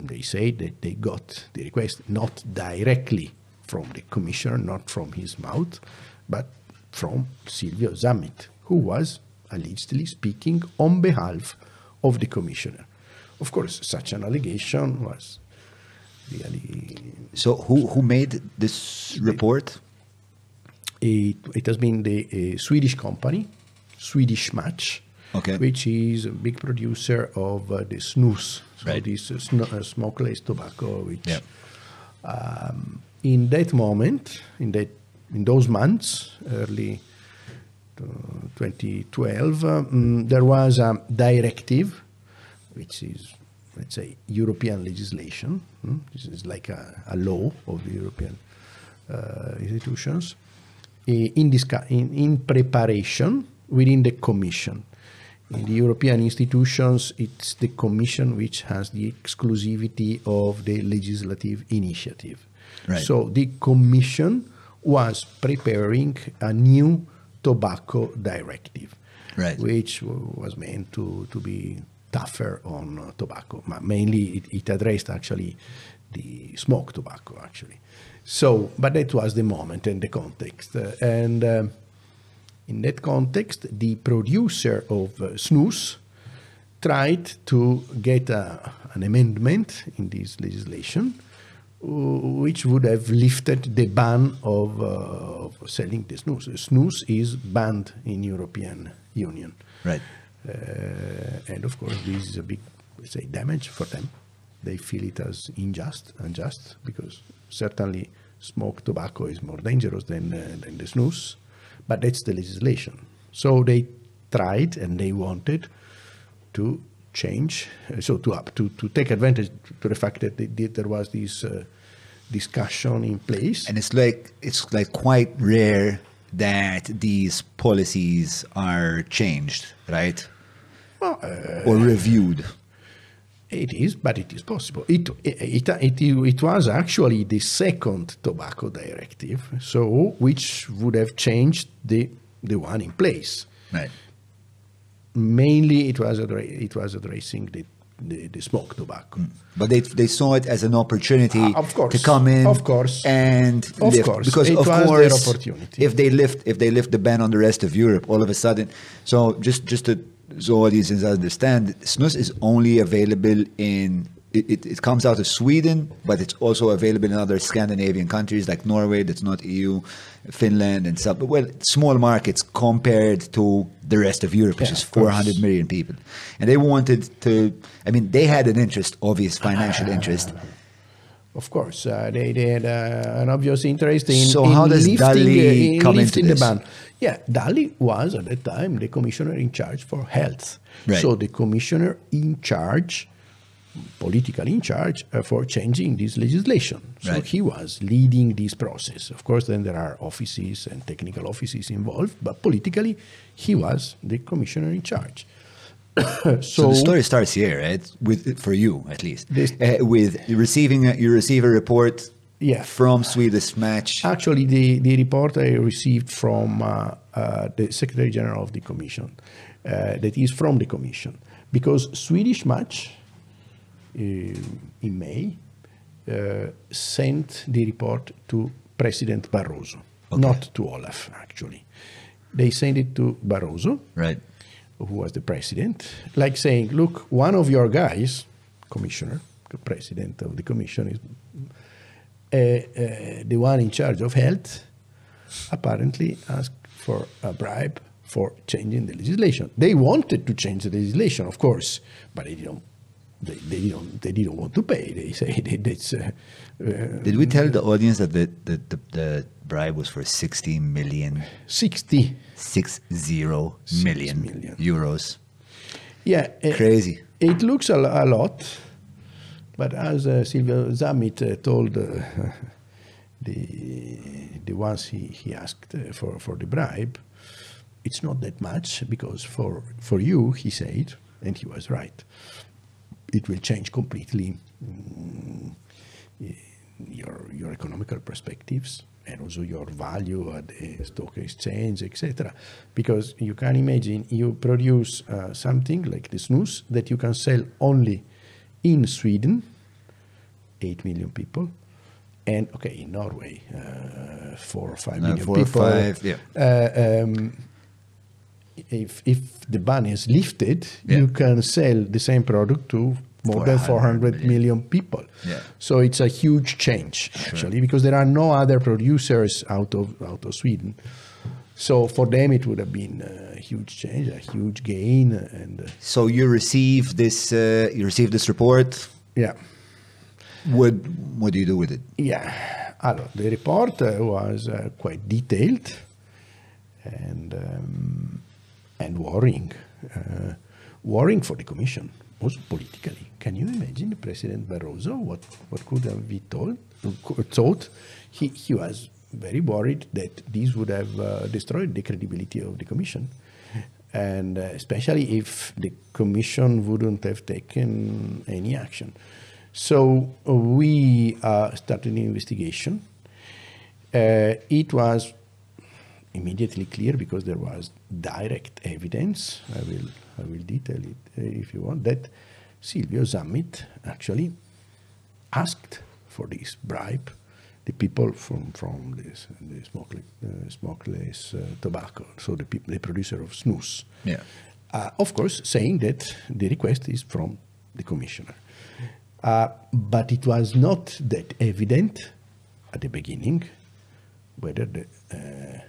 they 0.00 0.22
say 0.22 0.50
that 0.50 0.82
they 0.82 0.94
got 0.94 1.46
the 1.52 1.64
request 1.64 2.02
not 2.08 2.42
directly 2.52 3.32
from 3.62 3.84
the 3.94 4.02
commissioner, 4.10 4.58
not 4.58 4.90
from 4.90 5.12
his 5.12 5.38
mouth, 5.38 5.80
but 6.28 6.46
from 6.92 7.26
Silvio 7.46 7.90
Zammit, 7.92 8.48
who 8.64 8.76
was 8.76 9.20
allegedly 9.50 10.06
speaking 10.06 10.62
on 10.78 11.00
behalf 11.00 11.56
of 12.02 12.18
the 12.18 12.26
commissioner. 12.26 12.86
Of 13.40 13.52
course, 13.52 13.80
such 13.82 14.12
an 14.12 14.24
allegation 14.24 15.02
was 15.02 15.38
really 16.30 16.96
So 17.34 17.56
who 17.56 17.86
who 17.86 18.02
made 18.02 18.40
this 18.58 19.18
report? 19.22 19.78
it, 21.00 21.36
it 21.54 21.66
has 21.66 21.76
been 21.76 22.02
the 22.02 22.54
uh, 22.54 22.58
Swedish 22.58 22.94
company, 22.94 23.48
Swedish 23.98 24.52
Match, 24.52 25.02
Okay. 25.34 25.56
which 25.58 25.86
is 25.86 26.26
a 26.26 26.30
big 26.30 26.58
producer 26.60 27.30
of 27.34 27.70
uh, 27.72 27.78
the 27.88 27.96
snus, 27.96 28.60
so 28.78 28.86
Right. 28.86 29.02
this 29.04 29.30
uh, 29.30 29.38
sno- 29.38 29.64
uh, 29.72 29.82
smokeless 29.82 30.40
tobacco. 30.40 31.02
Which, 31.02 31.26
Yeah. 31.26 31.40
um, 32.24 33.02
in 33.22 33.48
that 33.50 33.72
moment, 33.72 34.40
in 34.60 34.72
that 34.72 34.88
in 35.34 35.44
those 35.44 35.68
months, 35.68 36.30
early 36.50 37.00
uh, 38.00 38.04
2012, 38.56 39.64
uh, 39.64 39.82
mm, 39.90 40.28
there 40.28 40.44
was 40.44 40.78
a 40.78 41.00
directive, 41.14 42.02
which 42.74 43.02
is 43.02 43.34
let's 43.76 43.94
say 43.96 44.16
European 44.28 44.84
legislation. 44.84 45.60
mm, 45.84 45.98
This 46.12 46.26
is 46.26 46.46
like 46.46 46.68
a, 46.68 47.02
a 47.10 47.16
law 47.16 47.50
of 47.66 47.82
the 47.84 47.94
European 47.94 48.38
uh, 49.10 49.56
institutions 49.58 50.36
in, 51.06 51.32
in, 51.88 52.14
in 52.14 52.36
preparation 52.38 53.44
within 53.68 54.02
the 54.04 54.12
Commission. 54.12 54.84
In 55.56 55.64
the 55.66 55.72
European 55.72 56.20
institutions, 56.20 57.12
it's 57.18 57.54
the 57.54 57.68
Commission 57.68 58.36
which 58.36 58.62
has 58.62 58.90
the 58.90 59.10
exclusivity 59.12 60.20
of 60.26 60.64
the 60.64 60.82
legislative 60.82 61.64
initiative. 61.70 62.46
Right. 62.88 63.02
So 63.02 63.28
the 63.28 63.50
Commission 63.60 64.50
was 64.82 65.24
preparing 65.24 66.16
a 66.40 66.52
new 66.52 67.06
tobacco 67.42 68.08
directive, 68.20 68.94
Right. 69.36 69.58
which 69.58 70.02
was 70.02 70.56
meant 70.56 70.92
to, 70.92 71.26
to 71.30 71.40
be 71.40 71.78
tougher 72.12 72.60
on 72.64 72.98
uh, 72.98 73.12
tobacco. 73.16 73.62
Mainly, 73.80 74.38
it, 74.38 74.44
it 74.52 74.68
addressed 74.68 75.10
actually 75.10 75.56
the 76.12 76.54
smoke 76.56 76.92
tobacco, 76.92 77.40
actually. 77.42 77.78
So, 78.24 78.70
but 78.78 78.94
that 78.94 79.12
was 79.14 79.34
the 79.34 79.42
moment 79.42 79.86
and 79.86 80.00
the 80.00 80.08
context. 80.08 80.76
Uh, 80.76 80.92
and 81.00 81.44
um 81.44 81.70
in 82.68 82.82
that 82.82 83.02
context, 83.02 83.66
the 83.70 83.96
producer 83.96 84.84
of 84.88 85.20
uh, 85.20 85.30
snus 85.36 85.96
tried 86.80 87.32
to 87.46 87.82
get 88.00 88.30
a, 88.30 88.72
an 88.94 89.02
amendment 89.02 89.84
in 89.98 90.08
this 90.08 90.40
legislation 90.40 91.14
uh, 91.82 91.86
which 91.86 92.64
would 92.64 92.84
have 92.84 93.10
lifted 93.10 93.76
the 93.76 93.86
ban 93.86 94.36
of, 94.42 94.80
uh, 94.80 94.84
of 94.84 95.58
selling 95.66 96.04
the 96.08 96.14
snus. 96.14 96.48
Snus 96.48 97.04
is 97.08 97.36
banned 97.36 97.92
in 98.06 98.22
European 98.22 98.90
Union. 99.12 99.52
Right. 99.84 100.00
Uh, 100.48 100.52
and 101.48 101.64
of 101.64 101.78
course, 101.78 101.96
this 102.06 102.30
is 102.30 102.36
a 102.38 102.42
big, 102.42 102.60
say, 103.04 103.26
damage 103.30 103.68
for 103.68 103.84
them. 103.84 104.08
They 104.62 104.78
feel 104.78 105.04
it 105.04 105.20
as 105.20 105.50
unjust, 105.56 106.14
unjust, 106.18 106.76
because 106.84 107.20
certainly 107.50 108.10
smoked 108.40 108.86
tobacco 108.86 109.26
is 109.26 109.42
more 109.42 109.58
dangerous 109.58 110.04
than, 110.04 110.32
uh, 110.32 110.56
than 110.60 110.78
the 110.78 110.84
snus, 110.84 111.36
but 111.88 112.00
that's 112.00 112.22
the 112.22 112.32
legislation. 112.32 113.06
So 113.32 113.62
they 113.64 113.86
tried 114.30 114.76
and 114.76 114.98
they 114.98 115.12
wanted 115.12 115.68
to 116.54 116.80
change, 117.12 117.68
uh, 117.96 118.00
so 118.00 118.16
to 118.18 118.32
up 118.32 118.54
to, 118.56 118.68
to 118.70 118.88
take 118.88 119.10
advantage 119.10 119.50
to 119.80 119.88
the 119.88 119.94
fact 119.94 120.20
that 120.20 120.36
they, 120.36 120.46
did- 120.46 120.74
there 120.74 120.88
was 120.88 121.08
this 121.10 121.44
uh, 121.44 121.64
discussion 122.30 123.04
in 123.04 123.18
place. 123.20 123.68
And 123.68 123.78
it's 123.78 123.92
like 123.94 124.32
it's 124.42 124.72
like 124.72 124.92
quite 124.92 125.30
rare 125.38 126.00
that 126.32 126.84
these 127.00 127.42
policies 127.56 128.44
are 128.56 129.02
changed, 129.10 129.66
right? 129.88 130.26
Well, 131.00 131.18
uh, 131.22 131.62
Or 131.68 131.76
reviewed. 131.76 132.44
It 133.54 133.72
is, 133.72 133.94
but 133.94 134.18
it 134.18 134.32
is 134.32 134.42
possible. 134.42 134.84
It, 134.88 135.08
it, 135.24 135.68
it, 135.68 136.00
it, 136.02 136.42
was 136.42 136.68
actually 136.68 137.24
the 137.24 137.38
second 137.38 138.16
tobacco 138.22 138.68
directive, 138.68 139.40
so 139.60 140.14
which 140.18 140.68
would 140.70 140.94
have 140.94 141.16
changed 141.16 141.68
the, 141.84 142.10
the 142.42 142.56
one 142.56 142.80
in 142.80 142.92
place. 142.92 143.46
Right. 143.72 143.90
Mainly, 145.14 145.88
it 145.88 145.98
was, 146.00 146.18
it 146.18 146.74
was 146.76 146.94
addressing 146.94 147.46
the 147.46 147.64
the, 148.00 148.26
the 148.28 148.40
smoked 148.40 148.76
tobacco. 148.76 149.20
But 149.56 149.70
they 149.70 149.80
they 149.80 150.06
saw 150.08 150.34
it 150.34 150.46
as 150.46 150.62
an 150.64 150.74
opportunity 150.74 151.38
Uh, 151.40 151.52
of 151.58 151.74
course, 151.74 151.94
to 151.94 152.02
come 152.02 152.26
in, 152.26 152.46
of 152.46 152.64
course. 152.64 153.04
and 153.06 153.64
Of 153.80 153.94
lift. 153.94 154.04
course, 154.04 154.26
because 154.26 154.48
it 154.50 154.58
of 154.58 154.66
course, 154.66 155.28
opportunity. 155.28 155.84
if 155.84 155.94
they 155.94 156.10
lift 156.10 156.42
if 156.46 156.58
they 156.58 156.70
lift 156.70 156.90
the 156.90 156.98
ban 156.98 157.20
on 157.20 157.30
the 157.30 157.38
rest 157.38 157.62
of 157.62 157.76
Europe, 157.76 158.10
all 158.10 158.22
of 158.22 158.28
a 158.30 158.34
sudden, 158.34 158.68
so 159.04 159.34
just 159.40 159.64
just 159.64 159.84
to 159.84 159.98
so 160.38 160.64
audiences 160.64 161.04
understand, 161.04 161.78
snus 161.80 162.16
is 162.16 162.32
only 162.40 162.78
available 162.78 163.44
in. 163.58 164.08
It, 164.32 164.50
it, 164.50 164.66
it 164.66 164.82
comes 164.82 165.06
out 165.06 165.20
of 165.20 165.28
Sweden, 165.28 165.92
but 166.04 166.20
it's 166.20 166.34
also 166.40 166.70
available 166.70 167.04
in 167.04 167.12
other 167.12 167.38
Scandinavian 167.38 168.08
countries 168.08 168.48
like 168.48 168.66
Norway, 168.66 169.04
that's 169.04 169.22
not 169.22 169.44
EU, 169.44 169.80
Finland, 170.28 170.88
and 170.88 170.98
some 170.98 171.20
well, 171.20 171.46
small 171.60 171.98
markets 171.98 172.42
compared 172.42 173.20
to 173.34 173.64
the 173.86 173.96
rest 173.96 174.24
of 174.24 174.34
Europe, 174.34 174.58
which 174.58 174.72
is 174.72 174.82
400 174.82 175.40
million 175.40 175.68
people. 175.68 175.94
And 176.40 176.50
they 176.50 176.56
wanted 176.56 177.08
to, 177.20 177.56
I 177.86 177.92
mean, 177.92 178.10
they 178.10 178.26
had 178.26 178.48
an 178.48 178.58
interest, 178.58 178.96
obvious 179.02 179.38
financial 179.38 179.88
interest. 179.88 180.32
Of 181.36 181.50
course, 181.50 181.84
uh, 181.86 182.10
they, 182.12 182.30
they 182.30 182.46
had 182.46 182.64
uh, 182.64 183.20
an 183.22 183.28
obvious 183.28 183.64
interest 183.64 184.08
in, 184.08 184.26
So 184.26 184.44
in 184.44 184.52
how 184.52 184.68
does 184.68 184.86
lifting, 184.86 185.26
uh, 185.26 185.74
in 185.74 185.80
come 185.80 185.98
into 185.98 186.20
lifting 186.20 186.26
this? 186.28 186.38
the 186.38 186.54
ban. 186.54 186.64
Yeah, 187.00 187.18
Dalli 187.30 187.72
was 187.78 188.14
at 188.14 188.24
that 188.26 188.44
time 188.44 188.78
the 188.78 188.88
commissioner 188.88 189.34
in 189.34 189.50
charge 189.52 189.84
for 189.84 190.04
health. 190.04 190.58
Right. 190.86 190.98
So 191.02 191.14
the 191.16 191.28
commissioner 191.28 191.98
in 192.12 192.40
charge, 192.40 193.08
politically 193.98 194.52
in 194.52 194.60
charge 194.60 195.04
uh, 195.12 195.22
for 195.22 195.44
changing 195.44 195.96
this 195.96 196.16
legislation. 196.16 196.80
So 197.00 197.12
Right. 197.12 197.24
he 197.26 197.40
was 197.42 197.80
leading 197.82 198.34
this 198.34 198.54
process. 198.54 199.10
Of 199.10 199.24
course, 199.24 199.46
then 199.46 199.64
there 199.64 199.76
are 199.76 199.96
offices 200.00 200.66
and 200.70 200.86
technical 200.86 201.26
offices 201.26 201.70
involved, 201.70 202.14
but 202.22 202.40
politically, 202.42 202.96
he 203.34 203.54
was 203.54 203.96
the 204.02 204.18
commissioner 204.18 204.70
in 204.70 204.82
charge. 204.82 205.26
so, 205.96 206.40
So, 206.40 206.68
the 206.68 206.74
story 206.76 207.02
starts 207.02 207.32
here, 207.34 207.58
right? 207.60 207.84
With 208.00 208.38
for 208.40 208.52
you 208.52 208.84
at 208.88 209.02
least, 209.02 209.28
This- 209.34 209.52
uh, 209.60 209.84
with 209.84 210.16
receiving 210.28 210.86
a, 210.86 210.94
you 210.94 211.10
receive 211.12 211.44
a 211.44 211.50
report, 211.50 212.08
Yeah. 212.40 212.62
from 212.62 213.04
Swedish 213.04 213.56
Match. 213.56 214.04
Actually, 214.04 214.44
the, 214.44 214.78
the 214.80 214.96
report 214.96 215.36
I 215.38 215.50
received 215.54 216.10
from 216.10 216.62
uh, 216.62 216.94
uh, 217.14 217.48
the 217.56 217.72
Secretary 217.72 218.10
General 218.10 218.42
of 218.42 218.52
the 218.52 218.60
Commission, 218.60 219.16
uh, 219.64 219.96
that 219.98 220.18
is 220.18 220.30
from 220.32 220.58
the 220.58 220.66
Commission, 220.66 221.16
because 221.52 221.88
Swedish 221.98 222.44
Match 222.44 222.90
uh, 223.96 224.00
in 224.00 224.98
May 224.98 225.36
uh, 226.10 226.46
sent 226.70 227.44
the 227.48 227.64
report 227.64 228.10
to 228.28 228.50
President 228.76 229.30
Barroso, 229.30 229.78
Okay. 230.12 230.20
not 230.20 230.50
to 230.54 230.68
Olaf, 230.68 231.10
actually. 231.14 231.64
They 232.34 232.50
sent 232.50 232.76
it 232.76 232.94
to 232.96 233.16
Barroso, 233.26 233.78
Right. 233.94 234.20
who 234.78 234.94
was 234.96 235.12
the 235.12 235.20
president, 235.20 235.88
like 236.16 236.36
saying, 236.36 236.72
look, 236.72 237.06
one 237.10 237.34
of 237.36 237.48
your 237.48 237.68
guys, 237.68 238.26
commissioner, 238.70 239.20
the 239.50 239.58
president 239.58 240.20
of 240.22 240.36
the 240.36 240.42
commission, 240.42 240.88
is 240.88 240.98
the 242.34 243.36
one 243.36 243.60
in 243.60 243.70
charge 243.70 244.00
of 244.00 244.14
health, 244.14 244.64
apparently 245.52 246.16
asked 246.28 246.52
for 246.66 247.06
a 247.22 247.32
bribe 247.32 247.80
for 248.02 248.32
changing 248.46 248.86
the 248.86 248.94
legislation. 248.94 249.50
They 249.58 249.74
wanted 249.74 250.26
to 250.26 250.34
change 250.34 250.64
the 250.64 250.70
legislation, 250.70 251.26
of 251.26 251.38
course, 251.38 251.80
but 252.14 252.24
they 252.26 252.34
didn't. 252.34 252.62
They, 253.22 253.34
they 253.34 253.60
didn't. 253.60 254.02
They 254.02 254.12
didn't 254.12 254.36
want 254.36 254.54
to 254.54 254.62
pay. 254.62 254.92
They 254.92 255.12
say 255.12 255.40
that 255.40 255.66
it's. 255.66 255.94
Uh, 255.94 256.10
uh, 256.60 257.02
Did 257.02 257.16
we 257.16 257.26
tell 257.26 257.48
the 257.48 257.62
audience 257.62 257.98
that 257.98 258.12
the, 258.12 258.28
the, 258.44 258.60
the, 258.68 258.78
the 258.92 259.26
bribe 259.46 259.76
was 259.76 259.88
for 259.88 260.04
60 260.04 260.58
million, 260.60 261.22
Sixty. 261.46 262.16
six 262.36 262.80
zero 262.92 263.56
million, 263.82 264.20
million. 264.22 264.56
euros? 264.56 265.16
Yeah. 266.04 266.26
Crazy. 266.56 267.00
It 267.20 267.42
looks 267.42 267.70
a, 267.70 267.76
a 267.76 268.04
lot, 268.04 268.44
but 269.56 269.72
as 269.74 270.06
uh, 270.06 270.24
Silvio 270.24 270.70
Zammit 270.70 271.22
uh, 271.22 271.36
told 271.36 271.76
uh, 271.76 271.82
the 273.22 273.98
the 274.44 274.52
ones 274.52 274.86
he, 274.86 275.06
he 275.06 275.34
asked 275.34 275.74
for, 275.92 276.18
for 276.18 276.36
the 276.36 276.46
bribe, 276.46 276.98
it's 277.84 278.02
not 278.02 278.20
that 278.20 278.40
much 278.40 278.88
because 278.88 279.24
for 279.24 279.62
for 279.80 280.00
you, 280.00 280.32
he 280.32 280.50
said, 280.50 280.94
and 281.22 281.38
he 281.38 281.46
was 281.46 281.70
right, 281.70 282.04
it 283.12 283.28
will 283.28 283.38
change 283.38 283.72
completely 283.72 284.36
mm, 284.64 285.54
your 286.88 287.30
your 287.32 287.52
economical 287.52 288.00
perspectives 288.00 288.82
and 289.06 289.20
also 289.20 289.42
your 289.42 289.66
value 289.66 290.34
at 290.34 290.48
the 290.48 290.84
stock 290.84 291.16
exchange, 291.18 291.82
etc. 291.82 292.32
Because 292.74 293.14
you 293.18 293.34
can 293.34 293.56
imagine 293.56 294.06
you 294.08 294.32
produce 294.32 295.02
uh, 295.08 295.34
something 295.34 295.82
like 295.82 296.08
the 296.08 296.16
snus 296.16 296.62
that 296.70 296.90
you 296.90 296.96
can 296.96 297.14
sell 297.14 297.44
only 297.60 298.02
in 298.64 298.86
Sweden, 298.86 299.42
eight 300.60 300.84
million 300.84 301.10
people, 301.10 301.48
and 302.26 302.48
okay 302.54 302.74
in 302.82 302.92
Norway, 302.92 303.40
uh, 303.54 304.36
four 304.36 304.70
or 304.70 304.76
five 304.76 304.98
Uh, 304.98 305.08
million 305.08 305.26
four 305.26 305.38
or 305.38 305.44
people. 305.44 305.62
five, 305.62 306.02
yeah. 306.02 306.16
Uh, 306.36 307.02
um, 307.04 307.32
if 308.70 309.02
if 309.04 309.18
the 309.50 309.58
ban 309.58 309.86
is 309.86 310.06
lifted, 310.08 310.66
Yeah. 310.86 310.98
you 310.98 311.08
can 311.08 311.42
sell 311.42 311.84
the 311.90 311.98
same 311.98 312.22
product 312.22 312.68
to 312.70 312.96
more 313.26 313.44
than 313.44 313.58
400 313.58 313.66
400 313.66 314.12
million. 314.14 314.28
million 314.28 314.62
people. 314.62 315.04
Yeah. 315.26 315.40
So 315.58 315.78
it's 315.80 316.00
a 316.00 316.08
huge 316.08 316.58
change 316.58 317.10
actually 317.26 317.60
because 317.60 317.82
there 317.82 317.94
are 317.94 318.04
no 318.04 318.30
other 318.32 318.60
producers 318.60 319.44
out 319.48 319.74
of 319.74 319.86
out 320.02 320.24
of 320.24 320.34
Sweden. 320.34 320.74
So 321.56 321.86
for 321.88 322.06
them 322.06 322.32
it 322.32 322.46
would 322.46 322.58
have 322.58 322.72
been 322.72 323.02
a 323.02 323.38
huge 323.38 323.76
change, 323.76 324.08
a 324.08 324.18
huge 324.18 324.62
gain, 324.62 325.12
and 325.12 325.60
uh, 325.60 325.66
So 325.80 326.08
you 326.08 326.26
receive 326.28 326.96
this, 326.96 327.32
uh, 327.32 327.70
you 327.74 327.84
receive 327.84 328.10
this 328.10 328.28
report. 328.28 328.88
yeah, 329.16 329.34
What, 330.50 330.74
what 331.18 331.32
do 331.32 331.38
you 331.38 331.46
do 331.46 331.56
with 331.56 331.70
it? 331.70 331.80
yeah. 331.96 332.32
Alors, 332.82 333.08
the 333.14 333.30
report 333.30 333.80
uh, 333.80 333.96
was 334.00 334.46
uh, 334.48 334.68
quite 334.76 335.08
detailed 335.08 335.72
and 336.84 337.32
um, 337.32 338.20
and 338.78 338.98
worrying, 338.98 339.52
uh, 339.96 340.34
worrying 340.82 341.22
for 341.22 341.34
the 341.36 341.44
Commission, 341.44 341.88
also 342.20 342.38
politically. 342.50 343.06
Can 343.20 343.36
you 343.36 343.46
imagine 343.46 343.96
President 343.96 344.46
Barroso? 344.46 344.98
What 344.98 345.20
what 345.48 345.64
could 345.64 345.84
have 345.84 346.06
been 346.06 346.20
told? 346.28 346.58
Thought 347.30 347.70
he 348.10 348.28
he 348.28 348.52
was 348.54 348.90
very 349.14 349.40
worried 349.40 349.86
that 349.92 350.22
this 350.32 350.54
would 350.54 350.68
have 350.68 351.00
uh, 351.00 351.26
destroyed 351.26 351.74
the 351.74 351.82
credibility 351.82 352.40
of 352.40 352.58
the 352.58 352.64
Commission, 352.64 353.08
and 353.92 354.38
uh, 354.38 354.42
especially 354.42 355.18
if 355.18 355.52
the 355.56 355.72
Commission 355.92 356.66
wouldn't 356.66 357.04
have 357.04 357.24
taken 357.26 358.24
any 358.26 358.56
action. 358.56 358.92
So 359.52 360.10
we 360.24 361.16
uh, 361.22 361.54
started 361.54 361.92
an 361.92 361.98
investigation. 361.98 362.82
Uh, 363.92 364.34
it 364.50 364.72
was 364.72 365.12
immediately 366.12 366.64
clear 366.64 366.94
because 366.96 367.24
there 367.24 367.36
was 367.36 367.70
direct 368.00 368.60
evidence. 368.64 369.40
I 369.54 369.60
will 369.62 369.88
I 370.18 370.22
will 370.22 370.42
detail 370.42 370.78
it 370.78 370.96
uh, 371.18 371.22
if 371.22 371.54
you 371.54 371.60
want 371.60 371.84
that 371.84 372.08
Silvio 372.60 373.02
Zammit 373.02 373.64
actually 373.84 374.32
asked 375.32 375.80
for 376.08 376.26
this 376.26 376.56
bribe 376.62 377.10
the 377.64 377.72
people 377.72 378.12
from 378.12 378.52
from 378.52 378.94
this 378.96 379.26
the 379.40 379.64
smokeless, 379.64 380.04
uh, 380.24 380.48
smokeless 380.50 381.34
uh, 381.34 381.38
tobacco, 381.60 382.04
so 382.18 382.36
the 382.36 382.44
people, 382.44 382.72
the 382.74 382.80
producer 382.80 383.22
of 383.22 383.30
snus. 383.32 383.84
Yeah. 384.04 384.20
Uh, 384.72 384.90
of 384.98 385.14
course, 385.14 385.40
saying 385.44 385.78
that 385.78 386.14
the 386.28 386.48
request 386.48 386.88
is 386.88 387.02
from 387.02 387.38
the 387.74 387.82
commissioner. 387.82 388.34
Uh, 389.22 389.48
but 389.72 390.12
it 390.12 390.26
was 390.26 390.54
not 390.54 390.96
that 391.00 391.34
evident 391.40 392.10
at 392.72 392.80
the 392.80 392.88
beginning 392.88 393.44
whether 394.40 394.66
the 394.66 394.84
uh, 395.12 395.60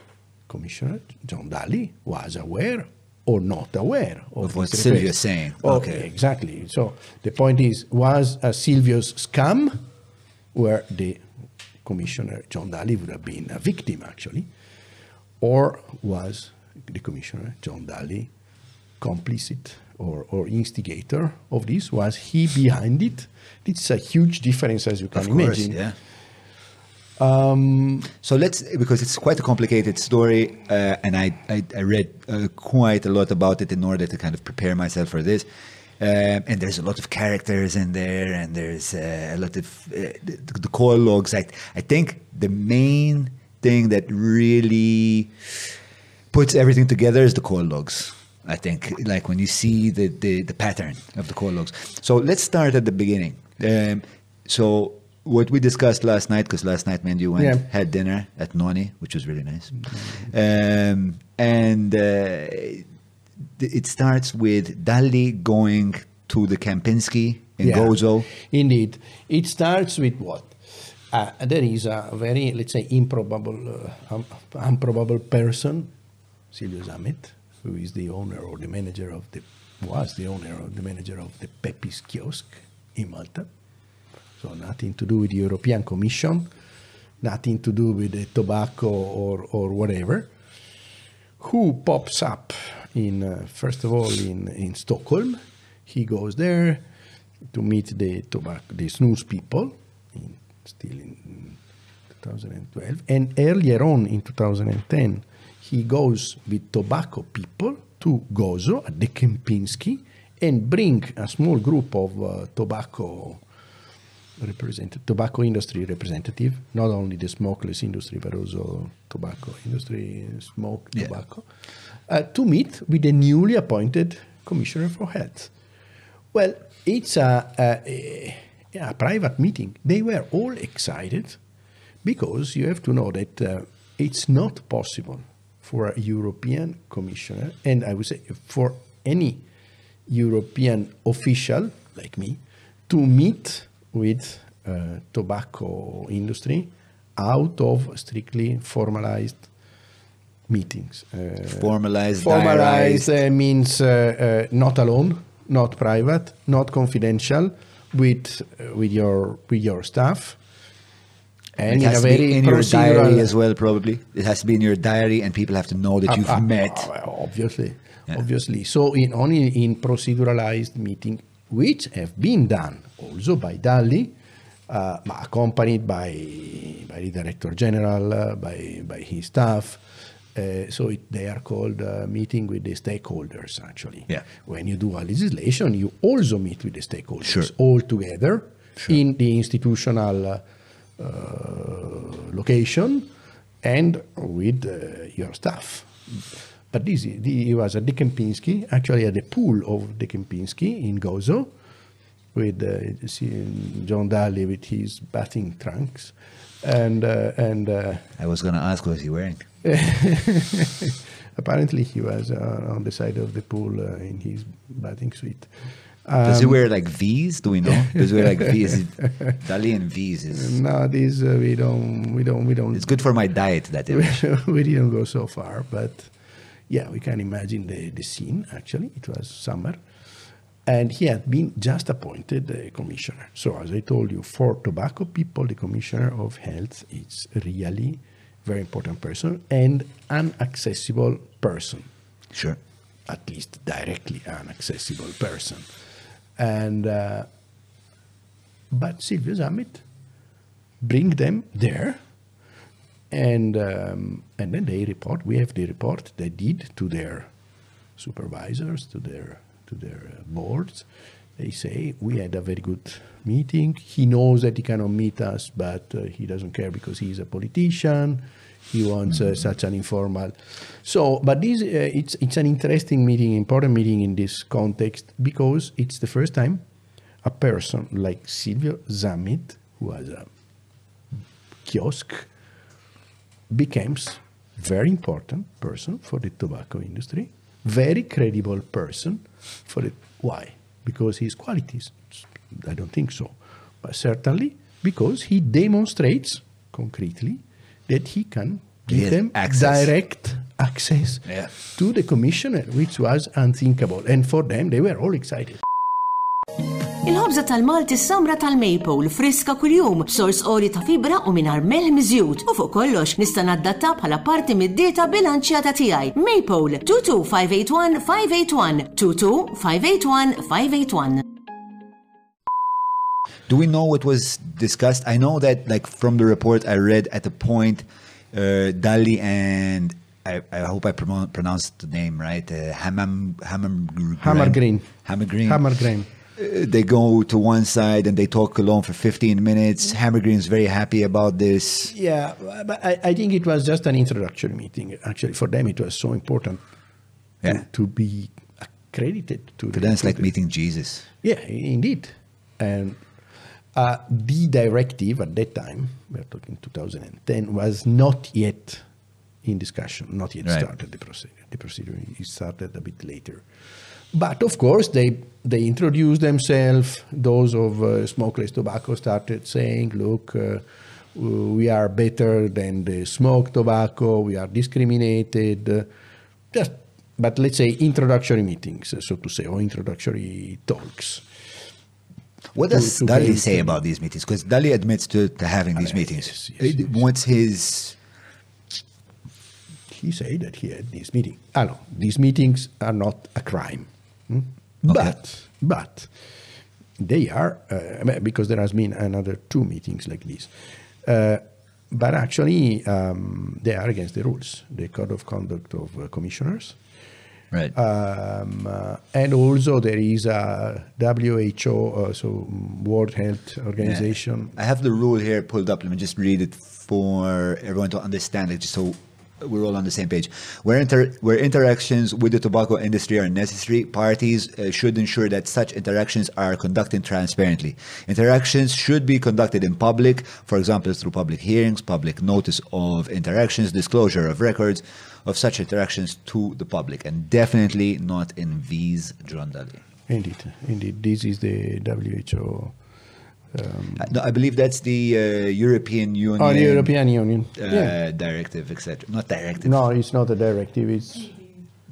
commissioner, 0.48 1.00
John 1.26 1.50
Dalli, 1.50 1.92
was 2.04 2.36
aware 2.36 2.86
or 3.28 3.40
not 3.40 3.76
aware 3.76 4.22
of, 4.36 4.46
Of 4.46 4.56
what 4.56 4.70
Silvio 4.70 5.10
is 5.10 5.18
saying. 5.20 5.54
Okay, 5.64 5.92
Okay. 5.98 6.08
exactly. 6.08 6.68
So 6.68 6.94
the 7.22 7.32
point 7.32 7.60
is, 7.60 7.86
was 7.92 8.38
a 8.42 8.52
Silvio's 8.54 9.14
scam 9.14 9.78
where 10.54 10.84
the 10.90 11.18
commissioner, 11.86 12.42
John 12.50 12.72
Dalli, 12.72 12.96
would 13.00 13.10
have 13.10 13.24
been 13.24 13.48
a 13.50 13.60
victim 13.60 14.04
actually, 14.04 14.46
or 15.42 15.80
was 16.02 16.52
the 16.88 17.00
commissioner, 17.00 17.56
John 17.62 17.86
Dalli, 17.86 18.28
complicit 19.00 19.76
or, 19.98 20.26
or 20.30 20.48
instigator 20.48 21.34
of 21.52 21.66
this? 21.68 21.92
Was 21.92 22.16
he 22.18 22.48
behind 22.48 23.02
it? 23.02 23.28
It's 23.66 23.90
a 23.92 23.98
huge 23.98 24.42
difference, 24.42 24.88
as 24.88 25.02
you 25.02 25.08
can 25.08 25.22
Of 25.22 25.28
course, 25.28 25.60
imagine. 25.60 25.72
yeah. 25.74 25.92
so 28.22 28.36
let's 28.36 28.62
because 28.78 29.02
it's 29.02 29.18
quite 29.18 29.40
a 29.40 29.44
complicated 29.44 29.98
story, 29.98 30.58
uh, 30.70 30.98
and 31.04 31.16
I 31.16 31.32
I, 31.50 31.64
I 31.78 31.82
read 31.82 32.08
uh, 32.28 32.48
quite 32.56 33.06
a 33.06 33.10
lot 33.10 33.32
about 33.32 33.62
it 33.62 33.72
in 33.72 33.84
order 33.84 34.06
to 34.08 34.18
kind 34.18 34.34
of 34.36 34.44
prepare 34.44 34.76
myself 34.76 35.10
for 35.10 35.24
this. 35.24 35.46
Um, 36.02 36.44
and 36.48 36.60
there's 36.60 36.78
a 36.78 36.82
lot 36.82 37.00
of 37.00 37.10
characters 37.10 37.76
in 37.76 37.94
there, 37.94 38.34
and 38.34 38.54
there's 38.54 38.94
uh, 38.94 39.34
a 39.36 39.38
lot 39.38 39.56
of 39.56 39.66
uh, 39.94 40.12
the, 40.24 40.60
the 40.62 40.68
call 40.68 40.98
logs. 40.98 41.34
I 41.34 41.46
I 41.76 41.82
think 41.82 42.20
the 42.38 42.50
main 42.50 43.30
thing 43.62 43.90
that 43.90 44.06
really 44.10 45.30
puts 46.32 46.54
everything 46.56 46.88
together 46.88 47.24
is 47.24 47.34
the 47.34 47.42
call 47.42 47.64
logs. 47.64 48.12
I 48.48 48.58
think, 48.58 48.94
like 49.08 49.28
when 49.28 49.40
you 49.40 49.48
see 49.48 49.90
the, 49.90 50.08
the, 50.08 50.44
the 50.44 50.54
pattern 50.54 50.96
of 51.16 51.28
the 51.28 51.34
coal 51.34 51.52
logs. 51.52 51.72
So 52.04 52.18
let's 52.18 52.44
start 52.44 52.76
at 52.76 52.86
the 52.86 52.92
beginning. 52.92 53.38
Um, 53.64 54.04
so 54.48 54.94
what 55.24 55.50
we 55.50 55.60
discussed 55.60 56.04
last 56.04 56.30
night, 56.30 56.44
because 56.44 56.64
last 56.64 56.86
night, 56.86 57.04
man, 57.04 57.18
you 57.18 57.32
went 57.32 57.46
Yeah. 57.46 57.58
had 57.72 57.90
dinner 57.90 58.28
at 58.38 58.54
Noni, 58.54 58.92
which 59.00 59.16
was 59.16 59.26
really 59.28 59.42
nice. 59.44 59.72
Um, 60.34 61.16
and 61.40 61.96
uh, 61.96 62.46
it 63.60 63.86
starts 63.86 64.34
with 64.34 64.84
Dalli 64.84 65.32
going 65.44 65.96
to 66.30 66.48
the 66.48 66.58
Kempinski 66.58 67.40
in 67.58 67.68
Yeah, 67.70 67.78
Gozo. 67.78 68.24
Indeed. 68.52 68.98
It 69.30 69.48
starts 69.48 69.98
with 69.98 70.16
what? 70.18 70.44
Uh, 71.14 71.32
there 71.46 71.64
is 71.64 71.86
a 71.86 72.10
very, 72.14 72.52
let's 72.52 72.74
say, 72.74 72.88
improbable, 72.90 73.94
uh, 74.10 74.16
um, 74.16 74.26
improbable 74.66 75.20
person, 75.20 75.88
Silvio 76.52 76.82
Zammit, 76.84 77.32
who 77.64 77.76
is 77.76 77.94
the 77.94 78.10
owner 78.10 78.40
or 78.40 78.58
the 78.58 78.68
manager 78.68 79.10
of 79.12 79.30
the, 79.32 79.42
was 79.84 80.16
the 80.16 80.28
owner 80.28 80.56
or 80.62 80.68
the 80.68 80.82
manager 80.82 81.20
of 81.20 81.38
the 81.40 81.48
Peppi's 81.48 82.02
kiosk 82.02 82.46
in 82.96 83.12
Malta. 83.12 83.46
So 84.42 84.54
nothing 84.54 84.94
to 84.96 85.06
do 85.06 85.20
with 85.20 85.32
the 85.32 85.38
European 85.38 85.84
Commission, 85.84 86.50
nothing 87.22 87.60
to 87.60 87.72
do 87.72 87.94
with 87.94 88.12
the 88.12 88.26
tobacco 88.26 88.90
or, 88.90 89.48
or 89.52 89.70
whatever 89.70 90.28
who 91.52 91.74
pops 91.86 92.24
up 92.24 92.54
in 92.96 93.24
uh, 93.24 93.46
first 93.48 93.84
of 93.84 93.94
all 93.94 94.10
in, 94.12 94.48
in 94.50 94.74
Stockholm. 94.76 95.38
He 95.84 96.04
goes 96.06 96.36
there 96.36 96.80
to 97.54 97.62
meet 97.62 97.96
the 97.98 98.22
tobacco, 98.24 98.64
the 98.74 98.88
snus 98.88 99.28
people, 99.28 99.72
in, 100.16 100.36
still 100.64 100.92
in 100.92 101.58
2012, 102.24 103.04
and 103.08 103.34
earlier 103.40 103.84
on 103.84 104.08
in 104.08 104.22
2010, 104.22 105.24
he 105.62 105.84
goes 105.84 106.38
with 106.50 106.72
tobacco 106.72 107.22
people 107.22 107.78
to 108.00 108.22
Gozo 108.34 108.84
at 108.88 109.00
the 109.00 109.08
Kempinski 109.08 110.00
and 110.42 110.68
bring 110.70 111.04
a 111.18 111.28
small 111.28 111.60
group 111.60 111.96
of 111.96 112.24
uh, 112.24 112.46
tobacco 112.56 113.38
represent 114.42 114.98
tobacco 115.06 115.44
industry 115.44 115.86
representative, 115.86 116.54
not 116.74 116.90
only 116.90 117.16
the 117.16 117.28
smokeless 117.28 117.84
industry 117.84 118.20
but 118.20 118.34
also 118.34 118.90
tobacco 119.10 119.54
industry, 119.66 120.28
smoke 120.42 120.90
Yeah. 120.94 121.08
tobacco, 121.08 121.44
uh, 122.10 122.22
to 122.22 122.46
meet 122.46 122.82
with 122.88 123.02
the 123.02 123.12
newly 123.12 123.56
appointed 123.56 124.18
commissioner 124.46 124.90
for 124.90 125.08
health. 125.08 125.50
Well, 126.34 126.54
it's 126.86 127.18
a, 127.18 127.52
a, 127.58 128.36
a, 128.76 128.90
a 128.90 128.94
private 128.94 129.40
meeting. 129.40 129.76
They 129.84 130.02
were 130.02 130.26
all 130.32 130.52
excited 130.52 131.36
because 132.04 132.56
you 132.56 132.68
have 132.68 132.82
to 132.84 132.94
know 132.94 133.12
that 133.12 133.42
uh, 133.42 133.62
it's 133.98 134.30
not 134.30 134.68
possible 134.70 135.22
for 135.62 135.88
a 135.88 136.00
European 136.00 136.78
commissioner, 136.90 137.52
and 137.64 137.84
I 137.84 137.94
would 137.94 138.06
say 138.06 138.22
for 138.48 138.74
any 139.06 139.40
European 140.08 140.94
official 141.06 141.72
like 141.96 142.18
me, 142.18 142.38
to 142.90 142.98
meet 142.98 143.68
with 143.94 144.40
uh, 144.68 145.00
tobacco 145.14 146.06
industry 146.10 146.68
out 147.18 147.60
of 147.62 147.98
strictly 147.98 148.60
formalized 148.60 149.48
meetings. 150.50 151.06
Uh, 151.14 151.44
Formalized, 151.62 152.24
formalized 152.24 153.10
uh, 153.10 153.30
means 153.32 153.82
uh, 153.82 153.88
uh, 153.88 154.48
not 154.52 154.78
alone, 154.78 155.18
not 155.48 155.78
private, 155.78 156.34
not 156.48 156.72
confidential, 156.72 157.52
with 157.94 158.42
uh, 158.60 158.76
with 158.76 158.92
your 158.92 159.40
with 159.50 159.62
your 159.64 159.84
staff, 159.84 160.38
and 161.58 161.82
it 161.82 161.86
in 161.86 161.90
has 161.90 162.04
a 162.04 162.10
to 162.10 162.18
be 162.18 162.38
in 162.38 162.44
your 162.46 162.62
diary 162.62 163.20
as 163.20 163.34
well, 163.34 163.54
probably. 163.54 164.00
It 164.14 164.26
has 164.26 164.40
to 164.42 164.46
be 164.46 164.54
in 164.56 164.62
your 164.62 164.76
diary, 164.76 165.22
and 165.22 165.34
people 165.34 165.56
have 165.56 165.68
to 165.68 165.76
know 165.76 166.00
that 166.00 166.16
you've 166.18 166.30
Ah, 166.30 166.36
ah, 166.38 166.40
met. 166.40 166.78
ah, 166.90 167.24
obviously, 167.24 167.74
Yeah. 168.08 168.18
obviously. 168.20 168.64
So 168.66 168.94
in 168.94 169.14
only 169.14 169.48
in 169.64 169.76
proceduralized 169.78 170.76
meeting, 170.76 171.22
which 171.50 171.86
have 171.96 172.12
been 172.20 172.48
done 172.48 172.84
also 172.98 173.36
by 173.36 173.58
Dalli, 173.58 174.10
uh, 174.70 174.98
accompanied 175.10 175.88
by 175.88 176.10
by 176.90 177.00
the 177.02 177.12
director 177.12 177.52
general, 177.56 178.14
uh, 178.14 178.36
by 178.36 178.82
by 178.88 179.00
his 179.00 179.26
staff. 179.28 179.78
Uh, 180.38 180.70
so 180.70 180.90
it, 180.90 181.10
they 181.12 181.28
are 181.30 181.40
called 181.40 181.82
uh, 181.82 182.06
meeting 182.08 182.46
with 182.48 182.64
the 182.64 182.74
stakeholders. 182.76 183.64
Actually, 183.64 184.06
Yeah. 184.10 184.24
When 184.46 184.68
you 184.68 184.76
do 184.78 184.92
a 184.98 185.02
legislation, 185.04 185.74
you 185.74 185.92
also 186.02 186.38
meet 186.38 186.64
with 186.64 186.74
the 186.74 186.82
stakeholders 186.82 187.26
Sure. 187.32 187.44
all 187.58 187.80
together 187.82 188.44
in 188.90 189.16
the 189.18 189.38
institutional. 189.38 190.42
Uh, 190.98 191.06
location 192.34 193.10
and 193.64 194.02
with 194.16 194.66
uh, 194.66 195.08
your 195.16 195.34
staff. 195.34 195.84
But 196.72 196.86
this 196.86 197.04
is- 197.06 197.22
the- 197.22 197.44
he 197.46 197.54
was 197.54 197.76
at 197.76 197.86
the 197.86 197.92
Kempinski, 197.94 198.66
actually 198.72 199.06
at 199.06 199.14
the 199.14 199.22
pool 199.22 199.62
of 199.68 200.00
the 200.00 200.08
Kempinski 200.08 200.84
in 200.88 201.00
Gozo, 201.00 201.48
with 202.34 202.62
uh, 202.64 203.06
John 203.86 204.10
Dalli 204.10 204.46
with 204.48 204.64
his 204.66 205.00
bathing 205.02 205.56
trunks, 205.60 206.14
and 206.64 207.04
uh, 207.04 207.32
and 207.38 207.68
uh, 207.70 207.96
I 208.20 208.26
was 208.28 208.42
going 208.42 208.56
to 208.56 208.62
ask, 208.62 208.86
what 208.86 208.94
was 208.94 209.02
he 209.02 209.10
wearing? 209.10 209.36
apparently 211.38 211.84
he 211.84 212.02
was 212.02 212.32
uh, 212.32 212.68
on 212.70 212.84
the 212.84 212.92
side 212.92 213.18
of 213.18 213.34
the 213.34 213.42
pool 213.42 213.80
uh, 213.80 213.96
in 213.98 214.20
his 214.20 214.44
bathing 214.44 215.12
suit. 215.12 215.48
Does 216.08 216.40
he 216.40 216.46
Um, 216.46 216.52
wear 216.52 216.70
like 216.70 216.88
V's? 216.88 217.42
Do 217.42 217.50
we 217.50 217.62
know? 217.62 217.84
Does 217.94 218.12
he 218.12 218.16
wear 218.18 218.26
like 218.26 218.38
V's? 218.40 218.84
Dalli 219.48 219.74
and 219.80 219.90
V's 219.92 220.24
is. 220.24 220.62
No, 220.62 220.88
this 220.88 221.22
uh, 221.24 221.38
we 221.40 221.56
don't, 221.56 222.14
we 222.14 222.24
don't, 222.24 222.46
we 222.46 222.54
don't. 222.54 222.76
It's 222.76 222.86
good 222.86 223.02
for 223.02 223.12
my 223.14 223.26
diet, 223.28 223.66
that 223.66 223.90
image. 223.94 224.22
we 224.46 224.62
didn't 224.64 224.92
go 224.92 225.04
so 225.04 225.26
far, 225.26 225.66
but 225.72 225.92
yeah, 226.70 226.90
we 226.90 227.00
can 227.00 227.20
imagine 227.20 227.66
the, 227.68 227.90
the 227.90 228.04
scene. 228.04 228.46
Actually, 228.52 228.92
it 228.96 229.08
was 229.08 229.28
summer, 229.28 229.76
and 230.68 230.92
he 230.92 231.06
had 231.08 231.30
been 231.30 231.54
just 231.58 231.90
appointed 231.90 232.52
a 232.52 232.70
commissioner. 232.70 233.30
So, 233.34 233.58
as 233.58 233.72
I 233.72 233.80
told 233.80 234.12
you, 234.12 234.22
for 234.22 234.56
tobacco 234.64 235.06
people, 235.06 235.48
the 235.48 235.56
commissioner 235.56 236.14
of 236.22 236.38
health 236.38 236.86
is 236.92 237.28
really 237.44 238.00
very 238.46 238.62
important 238.62 239.02
person 239.02 239.42
and 239.50 239.84
an 240.10 240.34
accessible 240.40 241.18
person, 241.42 241.84
Sure. 242.32 242.58
at 243.10 243.30
least 243.30 243.60
directly 243.66 244.22
an 244.26 244.50
accessible 244.50 245.12
person, 245.20 245.58
and. 246.38 246.88
Uh, 246.88 247.26
but 248.72 249.02
Silvio 249.02 249.34
Zammit 249.36 249.82
bring 250.82 251.12
them 251.12 251.44
there 251.54 252.00
and 253.12 253.56
um, 253.56 254.24
and 254.38 254.54
then 254.54 254.66
they 254.66 254.84
report 254.86 255.26
we 255.26 255.38
have 255.38 255.54
the 255.54 255.66
report 255.66 256.12
they 256.18 256.30
did 256.30 256.70
to 256.76 256.90
their 256.90 257.28
supervisors 257.96 258.86
to 258.88 259.00
their 259.00 259.40
to 259.68 259.76
their 259.76 260.12
uh, 260.12 260.24
boards 260.28 260.84
they 261.38 261.52
say 261.52 261.94
we 262.02 262.18
had 262.18 262.36
a 262.36 262.42
very 262.42 262.62
good 262.62 262.94
meeting 263.26 263.76
he 263.76 264.06
knows 264.06 264.42
that 264.42 264.56
he 264.58 264.64
cannot 264.64 264.90
meet 264.90 265.22
us 265.22 265.50
but 265.50 265.84
uh, 265.96 266.04
he 266.04 266.26
doesn't 266.26 266.52
care 266.52 266.72
because 266.72 267.00
he's 267.00 267.20
a 267.20 267.26
politician 267.26 268.22
he 268.72 268.84
wants 268.84 269.22
uh, 269.22 269.36
such 269.36 269.64
an 269.64 269.74
informal 269.74 270.32
so 270.84 271.20
but 271.24 271.42
this 271.42 271.62
uh, 271.62 271.66
it's 272.00 272.16
it's 272.16 272.38
an 272.38 272.46
interesting 272.46 273.06
meeting 273.06 273.34
important 273.34 273.74
meeting 273.74 274.02
in 274.02 274.16
this 274.16 274.44
context 274.44 275.14
because 275.22 275.72
it's 275.78 276.00
the 276.00 276.08
first 276.08 276.34
time 276.34 276.62
a 277.24 277.32
person 277.32 277.88
like 277.92 278.28
Silvio 278.28 278.74
Zammit 278.90 279.58
who 279.80 279.92
has 279.92 280.10
a 280.10 280.26
kiosk 281.66 282.14
becomes 283.54 284.20
very 284.58 284.90
important 284.90 285.46
person 285.60 286.00
for 286.00 286.20
the 286.20 286.30
tobacco 286.30 286.80
industry, 286.82 287.30
very 287.66 288.04
credible 288.04 288.62
person 288.62 289.20
for 289.40 289.86
it. 289.86 289.94
Why? 290.22 290.54
Because 290.84 291.18
his 291.18 291.36
qualities. 291.36 291.92
I 292.68 292.74
don't 292.74 292.92
think 292.92 293.12
so, 293.12 293.32
but 293.82 293.96
certainly 293.96 294.56
because 294.84 295.24
he 295.24 295.40
demonstrates 295.40 296.42
concretely 296.72 297.38
that 297.88 298.08
he 298.10 298.24
can 298.24 298.60
give 298.88 299.02
has 299.04 299.12
them 299.12 299.32
access. 299.34 299.86
direct 299.86 300.36
access 300.60 301.20
Yeah. 301.30 301.48
to 301.78 301.92
the 301.94 302.04
commissioner, 302.04 302.64
which 302.74 303.00
was 303.00 303.28
unthinkable. 303.36 304.04
And 304.08 304.26
for 304.26 304.44
them, 304.44 304.70
they 304.70 304.82
were 304.82 304.98
all 304.98 305.14
excited. 305.14 305.60
Il-ħobza 307.06 307.44
tal-Malti 307.46 307.96
samra 307.98 308.36
tal-Maple 308.42 309.10
friska 309.10 309.54
kuljum, 309.62 310.08
sors 310.08 310.42
oli 310.50 310.70
ta' 310.74 310.82
fibra 310.88 311.20
u 311.28 311.34
minar 311.34 311.62
melħ 311.62 311.92
miżjud. 311.94 312.46
U 312.50 312.56
fuq 312.58 312.72
kollox 312.74 313.18
nista' 313.22 313.44
naddatta 313.46 313.94
bħala 314.00 314.24
parti 314.26 314.56
mid-dieta 314.58 315.06
bilanċjata 315.14 315.74
tiegħi. 315.78 316.16
Maple 316.16 316.80
22581 316.82 318.00
581 318.02 318.90
22581 318.96 320.42
581. 320.50 321.35
Do 323.48 323.56
we 323.56 323.68
know 323.68 323.84
what 323.86 324.04
was 324.06 324.38
discussed? 324.58 325.04
I 325.08 325.18
know 325.18 325.40
that, 325.40 325.68
like, 325.68 325.86
from 325.88 326.18
the 326.18 326.26
report 326.26 326.68
I 326.68 326.76
read 326.78 327.08
at 327.12 327.24
the 327.24 327.32
point, 327.32 327.84
uh, 328.34 328.72
Dalli 328.74 329.20
and 329.20 329.94
I, 330.26 330.42
I 330.52 330.60
hope 330.60 330.86
I 330.86 330.92
pronoun- 330.92 331.30
pronounced 331.30 331.78
the 331.80 331.88
name 331.88 332.20
right. 332.20 332.50
Uh, 332.52 332.74
Hamam 332.74 333.36
Hamam 333.36 334.18
Hammer 334.20 334.50
Green. 334.50 334.82
Hammer 335.04 335.26
Green. 335.26 335.48
Hammer 335.50 335.76
Green. 335.76 336.06
Uh, 336.38 336.66
they 336.68 336.82
go 336.84 337.22
to 337.24 337.38
one 337.38 337.64
side 337.64 338.08
and 338.08 338.18
they 338.18 338.26
talk 338.26 338.58
alone 338.58 338.82
for 338.82 338.94
15 338.94 339.42
minutes. 339.44 339.92
Hammer 339.92 340.20
Green 340.20 340.38
is 340.40 340.48
very 340.48 340.66
happy 340.66 341.04
about 341.04 341.38
this. 341.38 341.94
Yeah, 341.94 342.34
but 342.66 342.84
I, 342.84 343.00
I 343.04 343.14
think 343.14 343.34
it 343.34 343.46
was 343.46 343.66
just 343.66 343.86
an 343.86 343.96
introductory 343.96 344.54
meeting. 344.54 344.98
Actually, 345.06 345.34
for 345.34 345.48
them, 345.48 345.68
it 345.68 345.80
was 345.80 345.94
so 345.96 346.12
important 346.14 346.60
Yeah. 347.44 347.64
to 347.74 347.86
be 347.88 348.30
accredited 348.60 349.52
to. 349.60 349.68
For 349.68 349.72
the- 349.74 349.80
them, 349.82 349.94
it's 349.94 350.04
like 350.04 350.18
meeting 350.20 350.50
Jesus. 350.50 351.06
Yeah, 351.22 351.40
indeed. 351.42 352.10
And 352.60 352.96
uh, 353.76 353.98
the 354.10 354.48
directive 354.48 355.22
at 355.22 355.36
that 355.36 355.54
time, 355.56 355.90
we're 356.10 356.24
talking 356.24 356.58
2010, 356.62 357.54
was 357.54 357.86
not 357.86 358.30
yet 358.34 358.82
in 359.44 359.58
discussion, 359.58 360.08
not 360.12 360.34
yet 360.36 360.46
Right. 360.48 360.60
started 360.64 360.92
the 360.92 360.98
procedure. 360.98 361.46
The 361.52 361.58
procedure 361.58 361.98
is 362.20 362.34
started 362.34 362.76
a 362.76 362.82
bit 362.82 363.04
later. 363.04 363.42
But 364.14 364.44
of 364.44 364.58
course, 364.58 364.88
they 364.90 365.18
they 365.44 365.66
introduced 365.66 366.22
themselves. 366.22 367.04
Those 367.12 367.54
of 367.54 367.84
uh, 367.84 368.08
smokeless 368.08 368.52
tobacco 368.52 368.96
started 368.96 369.46
saying, 369.46 369.92
"Look, 369.94 370.36
uh, 370.36 370.60
we 371.16 371.70
are 371.70 371.90
better 371.90 372.48
than 372.50 372.86
the 372.86 373.06
smoked 373.06 373.54
tobacco. 373.54 374.20
We 374.22 374.38
are 374.38 374.48
discriminated." 374.48 375.86
Just, 376.54 376.72
but 377.20 377.38
let's 377.40 377.58
say 377.58 377.70
introductory 377.80 378.42
meetings, 378.42 378.94
so 379.00 379.16
to 379.18 379.30
say, 379.30 379.46
or 379.46 379.60
introductory 379.62 380.60
talks. 380.66 381.22
What 382.54 382.70
does 382.70 383.00
to 383.00 383.06
Dalli 383.06 383.38
say 383.38 383.60
about 383.60 383.84
these 383.84 384.00
meetings? 384.02 384.24
Because 384.26 384.44
Dalli 384.44 384.74
admits 384.74 385.08
to, 385.08 385.30
to 385.30 385.48
having 385.48 385.76
these 385.76 385.92
Uh, 385.92 385.96
meetings. 385.98 386.28
yes, 386.28 386.52
yes, 386.62 386.76
yes. 386.80 386.88
What's 386.92 387.24
his. 387.24 387.96
he 389.92 390.12
said 390.12 390.42
that 390.42 390.58
he 390.58 390.70
had 390.70 390.92
this 390.92 391.14
meeting. 391.14 391.38
Ah, 391.56 391.64
no, 391.66 391.78
these 391.98 392.20
meetings 392.20 392.70
are 392.82 392.94
not 392.94 393.28
a 393.36 393.42
crime, 393.42 393.88
hmm? 394.28 394.40
Okay. 394.88 394.94
but 395.04 395.42
but 395.62 396.08
they 397.00 397.30
are 397.30 397.58
uh, 397.72 398.20
because 398.22 398.48
there 398.48 398.60
has 398.62 398.72
been 398.74 398.94
another 398.94 399.40
two 399.50 399.64
meetings 399.64 400.08
like 400.08 400.24
this. 400.26 400.48
Uh, 401.08 401.38
but 401.92 402.14
actually, 402.14 402.86
um, 402.86 403.60
they 403.64 403.76
are 403.76 403.90
against 403.90 404.14
the 404.16 404.24
rules, 404.24 404.64
the 404.70 404.88
code 404.88 405.12
of 405.12 405.26
conduct 405.26 405.74
of 405.74 405.98
uh, 405.98 406.08
commissioners. 406.08 406.76
Right. 407.52 407.78
Um, 407.78 408.68
uh, 408.68 408.98
and 409.14 409.34
also 409.34 409.80
there 409.80 409.98
is 409.98 410.26
a 410.26 410.84
WHO, 411.00 411.94
uh, 411.94 412.14
so 412.14 412.48
World 412.84 413.14
Health 413.14 413.58
Organization. 413.60 414.52
I 414.58 414.64
have 414.64 414.84
the 414.84 414.92
rule 414.92 415.16
here 415.18 415.42
pulled 415.42 415.70
up. 415.70 415.84
Let 415.84 415.92
me 415.92 415.98
just 415.98 416.18
read 416.18 416.42
it 416.42 416.56
for 416.56 417.58
everyone 417.62 417.90
to 417.92 418.02
understand 418.02 418.52
it, 418.52 418.60
just 418.60 418.74
so 418.74 418.94
we're 419.42 419.64
all 419.64 419.76
on 419.76 419.84
the 419.84 419.92
same 419.92 420.10
page. 420.10 420.30
Where, 420.64 420.80
inter- 420.80 421.12
where 421.22 421.38
interactions 421.38 422.14
with 422.14 422.32
the 422.32 422.40
tobacco 422.40 422.78
industry 422.80 423.20
are 423.20 423.30
necessary, 423.30 423.86
parties 423.86 424.54
uh, 424.58 424.72
should 424.72 424.98
ensure 424.98 425.30
that 425.30 425.48
such 425.48 425.74
interactions 425.74 426.30
are 426.38 426.56
conducted 426.56 427.04
transparently. 427.04 427.76
Interactions 428.08 428.74
should 428.74 429.06
be 429.06 429.20
conducted 429.20 429.64
in 429.64 429.76
public, 429.76 430.26
for 430.26 430.58
example, 430.58 430.94
through 430.94 431.12
public 431.12 431.42
hearings, 431.42 431.82
public 431.82 432.22
notice 432.22 432.62
of 432.72 433.10
interactions, 433.10 433.72
disclosure 433.72 434.28
of 434.28 434.42
records 434.42 434.82
of 435.26 435.38
such 435.38 435.60
interactions 435.60 436.16
to 436.26 436.56
the 436.56 436.66
public, 436.66 437.06
and 437.06 437.30
definitely 437.30 437.98
not 437.98 438.32
in 438.38 438.62
these 438.70 439.14
John 439.26 439.52
Dalli. 439.52 439.80
Indeed, 440.08 440.54
indeed, 440.68 441.02
this 441.02 441.26
is 441.26 441.40
the 441.40 441.80
WHO. 441.80 442.72
Um, 443.64 443.96
Uh, 444.00 444.06
No, 444.12 444.22
I 444.22 444.32
believe 444.32 444.56
that's 444.56 444.82
the 444.82 445.00
uh, 445.18 445.22
European 445.68 446.16
Union. 446.16 446.42
oh, 446.42 446.54
the 446.54 446.62
European 446.62 447.08
Union. 447.08 447.46
uh, 447.62 447.66
yeah. 447.66 448.12
directive, 448.12 448.72
etc. 448.72 449.10
Not 449.10 449.28
directive. 449.28 449.70
No, 449.72 449.90
it's 449.90 450.14
not 450.14 450.30
a 450.30 450.36
directive. 450.36 450.90
It's 450.90 451.30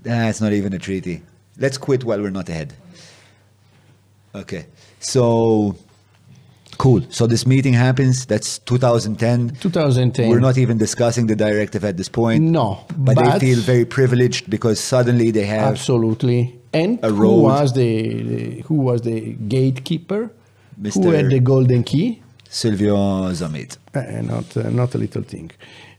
Ah, 0.06 0.28
it's 0.30 0.41
not 0.41 0.52
even 0.52 0.73
a 0.73 0.80
treaty. 0.80 1.21
Let's 1.58 1.78
quit 1.78 2.04
while 2.04 2.19
we're 2.21 2.30
not 2.41 2.49
ahead. 2.49 2.73
Okay, 4.36 4.65
so 4.99 5.76
cool. 6.78 7.02
So 7.10 7.28
this 7.28 7.45
meeting 7.45 7.73
happens. 7.73 8.26
That's 8.26 8.60
2010. 8.60 9.56
2010. 9.62 10.30
We're 10.30 10.39
not 10.39 10.58
even 10.58 10.78
discussing 10.78 11.28
the 11.28 11.36
directive 11.36 11.86
at 11.86 11.95
this 11.97 12.10
point. 12.10 12.43
No, 12.43 12.84
but, 12.97 13.15
but- 13.15 13.39
they 13.39 13.39
feel 13.39 13.60
very 13.60 13.86
privileged 13.86 14.49
because 14.49 14.80
suddenly 14.80 15.32
they 15.32 15.45
have 15.45 15.71
absolutely. 15.71 16.60
And 16.73 16.97
a 17.04 17.10
who 17.12 17.41
was 17.43 17.73
the, 17.73 18.23
the 18.23 18.62
who 18.62 18.76
was 18.76 19.02
the 19.04 19.34
gatekeeper? 19.47 20.32
Who 20.84 20.89
Mr. 20.89 21.15
had 21.15 21.30
the 21.30 21.39
golden 21.39 21.84
key? 21.84 22.22
Silvio 22.50 23.32
Zammit. 23.32 23.78
Uh, 23.96 24.22
not 24.22 24.58
uh, 24.58 24.69
not 24.69 24.96
a 24.96 24.98
little 24.98 25.24
thing. 25.24 25.52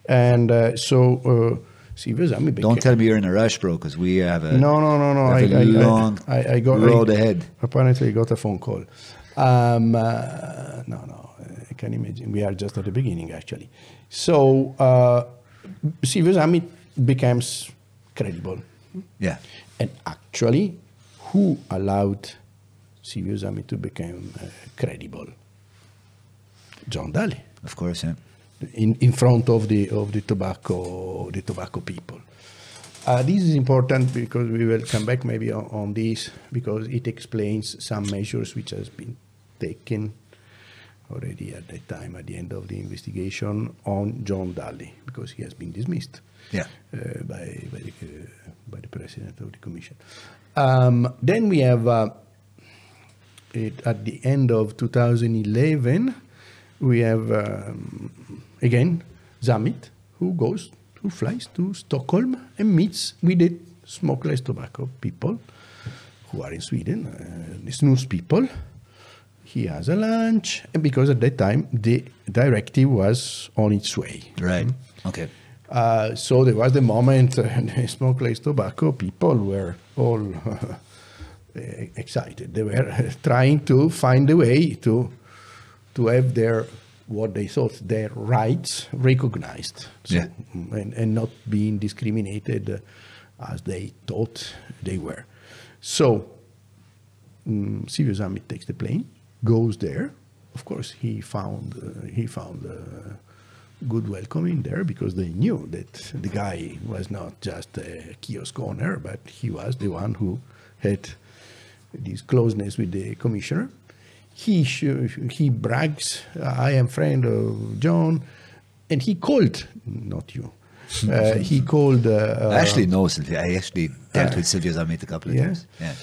And 0.06 0.50
uh, 0.50 0.76
so 0.76 0.98
uh, 1.24 1.56
Silvio 1.94 2.26
became. 2.28 2.54
Don't 2.54 2.80
tell 2.80 2.96
me 2.96 3.06
you're 3.06 3.16
in 3.16 3.24
a 3.24 3.32
rush, 3.32 3.58
bro, 3.58 3.76
because 3.76 3.96
we 3.96 4.16
have 4.18 4.44
a 4.44 4.58
No, 4.58 4.80
no, 4.80 4.98
no, 4.98 5.14
no. 5.14 5.30
have 5.34 5.50
a 5.50 5.56
I, 5.56 5.60
I, 5.60 5.64
long 5.64 6.18
I, 6.28 6.36
I, 6.36 6.52
I 6.54 6.60
got 6.60 6.80
road 6.80 7.10
I, 7.10 7.14
ahead. 7.14 7.44
Apparently, 7.62 8.08
I 8.08 8.10
got 8.10 8.30
a 8.30 8.36
phone 8.36 8.58
call. 8.58 8.84
Um, 9.36 9.94
uh, 9.94 10.82
no, 10.86 11.04
no. 11.06 11.30
I 11.70 11.74
can 11.74 11.94
imagine. 11.94 12.30
We 12.30 12.42
are 12.44 12.54
just 12.54 12.78
at 12.78 12.84
the 12.84 12.92
beginning, 12.92 13.32
actually. 13.32 13.68
So 14.08 14.74
uh, 14.78 15.24
Silvio 16.04 16.34
Zammi 16.34 16.62
becomes 17.04 17.70
credible. 18.14 18.58
Yeah. 19.18 19.38
And 19.80 19.90
actually, 20.06 20.78
who 21.32 21.58
allowed 21.70 22.30
Silvio 23.04 23.34
Zammi 23.36 23.66
to 23.66 23.76
become 23.76 24.32
uh, 24.40 24.46
credible? 24.76 25.26
John 26.88 27.12
Dalli 27.12 27.36
Of 27.62 27.76
course, 27.76 28.04
yeah. 28.04 28.14
in, 28.74 28.94
in 29.00 29.12
front 29.12 29.48
of 29.48 29.68
the 29.68 29.90
of 29.90 30.12
the 30.12 30.20
tobacco 30.22 31.30
the 31.30 31.42
tobacco 31.42 31.80
people. 31.80 32.20
Uh, 33.06 33.22
this 33.22 33.42
is 33.42 33.54
important 33.54 34.12
because 34.14 34.48
we 34.50 34.64
will 34.64 34.80
come 34.86 35.04
back 35.04 35.24
maybe 35.24 35.52
on, 35.52 35.66
on 35.66 35.92
this 35.94 36.30
because 36.50 36.88
it 36.88 37.06
explains 37.06 37.76
some 37.84 38.10
measures 38.10 38.54
which 38.54 38.70
has 38.70 38.88
been 38.88 39.16
taken 39.60 40.12
already 41.10 41.52
at 41.54 41.68
that 41.68 41.86
time 41.86 42.16
at 42.16 42.26
the 42.26 42.36
end 42.36 42.52
of 42.52 42.66
the 42.68 42.78
investigation 42.80 43.74
on 43.84 44.24
John 44.24 44.54
Dalli 44.54 44.90
because 45.04 45.30
he 45.32 45.42
has 45.42 45.52
been 45.54 45.72
dismissed 45.72 46.20
Yeah. 46.52 46.64
uh, 46.94 47.22
by 47.24 47.68
by 47.72 47.78
the, 47.80 47.92
by 48.70 48.80
the 48.80 48.88
president 48.88 49.38
of 49.40 49.52
the 49.52 49.58
commission. 49.58 49.96
Um, 50.56 51.06
then 51.22 51.48
we 51.50 51.60
have 51.60 51.86
uh, 51.86 52.08
it, 53.54 53.86
at 53.86 54.04
the 54.04 54.20
end 54.24 54.50
of 54.50 54.76
2011, 54.76 56.14
we 56.80 57.00
have 57.00 57.30
um, 57.30 58.42
again 58.60 59.02
Zammit 59.42 59.90
who 60.18 60.32
goes, 60.32 60.70
who 61.02 61.10
flies 61.10 61.48
to 61.54 61.74
Stockholm 61.74 62.36
and 62.58 62.74
meets 62.74 63.14
with 63.22 63.38
the 63.38 63.56
smokeless 63.84 64.40
tobacco 64.40 64.88
people 65.00 65.38
who 66.28 66.42
are 66.42 66.52
in 66.52 66.60
Sweden, 66.60 67.06
uh, 67.06 67.64
the 67.64 67.70
snus 67.70 68.08
people. 68.08 68.48
He 69.44 69.66
has 69.66 69.88
a 69.88 69.94
lunch, 69.94 70.64
and 70.72 70.82
because 70.82 71.10
at 71.10 71.20
that 71.20 71.38
time 71.38 71.68
the 71.72 72.04
directive 72.30 72.90
was 72.90 73.50
on 73.56 73.72
its 73.72 73.96
way. 73.96 74.22
Right. 74.40 74.66
Okay. 75.06 75.28
Uh, 75.68 76.14
so 76.14 76.44
there 76.44 76.54
was 76.54 76.72
the 76.72 76.80
moment 76.80 77.38
uh, 77.38 77.42
the 77.76 77.86
smokeless 77.86 78.38
tobacco 78.40 78.92
people 78.92 79.36
were 79.36 79.76
all 79.96 80.20
excited. 81.54 82.54
They 82.54 82.62
were 82.62 83.10
trying 83.22 83.64
to 83.66 83.90
find 83.90 84.28
a 84.30 84.36
way 84.36 84.74
to 84.82 85.10
to 85.94 86.06
have 86.08 86.34
their 86.34 86.66
what 87.06 87.34
they 87.34 87.46
thought 87.46 87.80
their 87.88 88.08
rights 88.14 88.88
recognized, 88.92 89.86
so, 90.04 90.14
Yeah. 90.14 90.26
and, 90.72 90.94
and 90.94 91.14
not 91.14 91.28
being 91.48 91.78
discriminated 91.78 92.70
uh, 92.70 93.52
as 93.52 93.60
they 93.62 93.92
thought 94.06 94.54
they 94.82 94.98
were. 94.98 95.24
So 95.80 96.24
um, 97.46 97.86
Silvio 97.88 98.14
Zammit 98.14 98.48
takes 98.48 98.64
the 98.64 98.72
plane, 98.74 99.04
goes 99.44 99.76
there. 99.76 100.12
Of 100.54 100.64
course, 100.64 100.92
he 100.92 101.20
found 101.20 101.74
uh, 101.76 102.06
he 102.06 102.26
found 102.26 102.64
uh, 102.66 103.14
good 103.88 104.08
welcoming 104.08 104.62
there 104.62 104.84
because 104.84 105.14
they 105.14 105.28
knew 105.28 105.68
that 105.70 105.92
the 106.14 106.28
guy 106.28 106.78
was 106.86 107.10
not 107.10 107.40
just 107.40 107.76
a 107.78 108.14
kiosk 108.22 108.58
owner, 108.58 108.96
but 108.98 109.20
he 109.28 109.50
was 109.50 109.76
the 109.76 109.88
one 109.88 110.14
who 110.14 110.38
had 110.78 111.10
this 111.98 112.22
closeness 112.22 112.78
with 112.78 112.92
the 112.92 113.14
commissioner. 113.16 113.70
He 114.34 114.64
sh- 114.64 115.18
he 115.30 115.50
brags, 115.50 116.22
"I 116.42 116.72
am 116.72 116.88
friend 116.88 117.24
of 117.24 117.78
John," 117.78 118.22
and 118.90 119.00
he 119.02 119.14
called 119.14 119.66
not 119.86 120.34
you. 120.34 120.50
Uh, 121.08 121.34
he 121.50 121.60
called. 121.60 122.06
Uh, 122.06 122.50
I 122.50 122.60
actually 122.60 122.86
know 122.86 123.06
Sylvia. 123.08 123.42
I 123.42 123.54
actually 123.54 123.90
dealt 124.12 124.32
uh, 124.32 124.36
with 124.36 124.46
Sylvia 124.46 124.72
Zammit 124.72 125.02
a 125.02 125.06
couple 125.06 125.30
of 125.30 125.36
yeah. 125.36 125.44
times. 125.44 125.66
Yeah. 125.80 125.94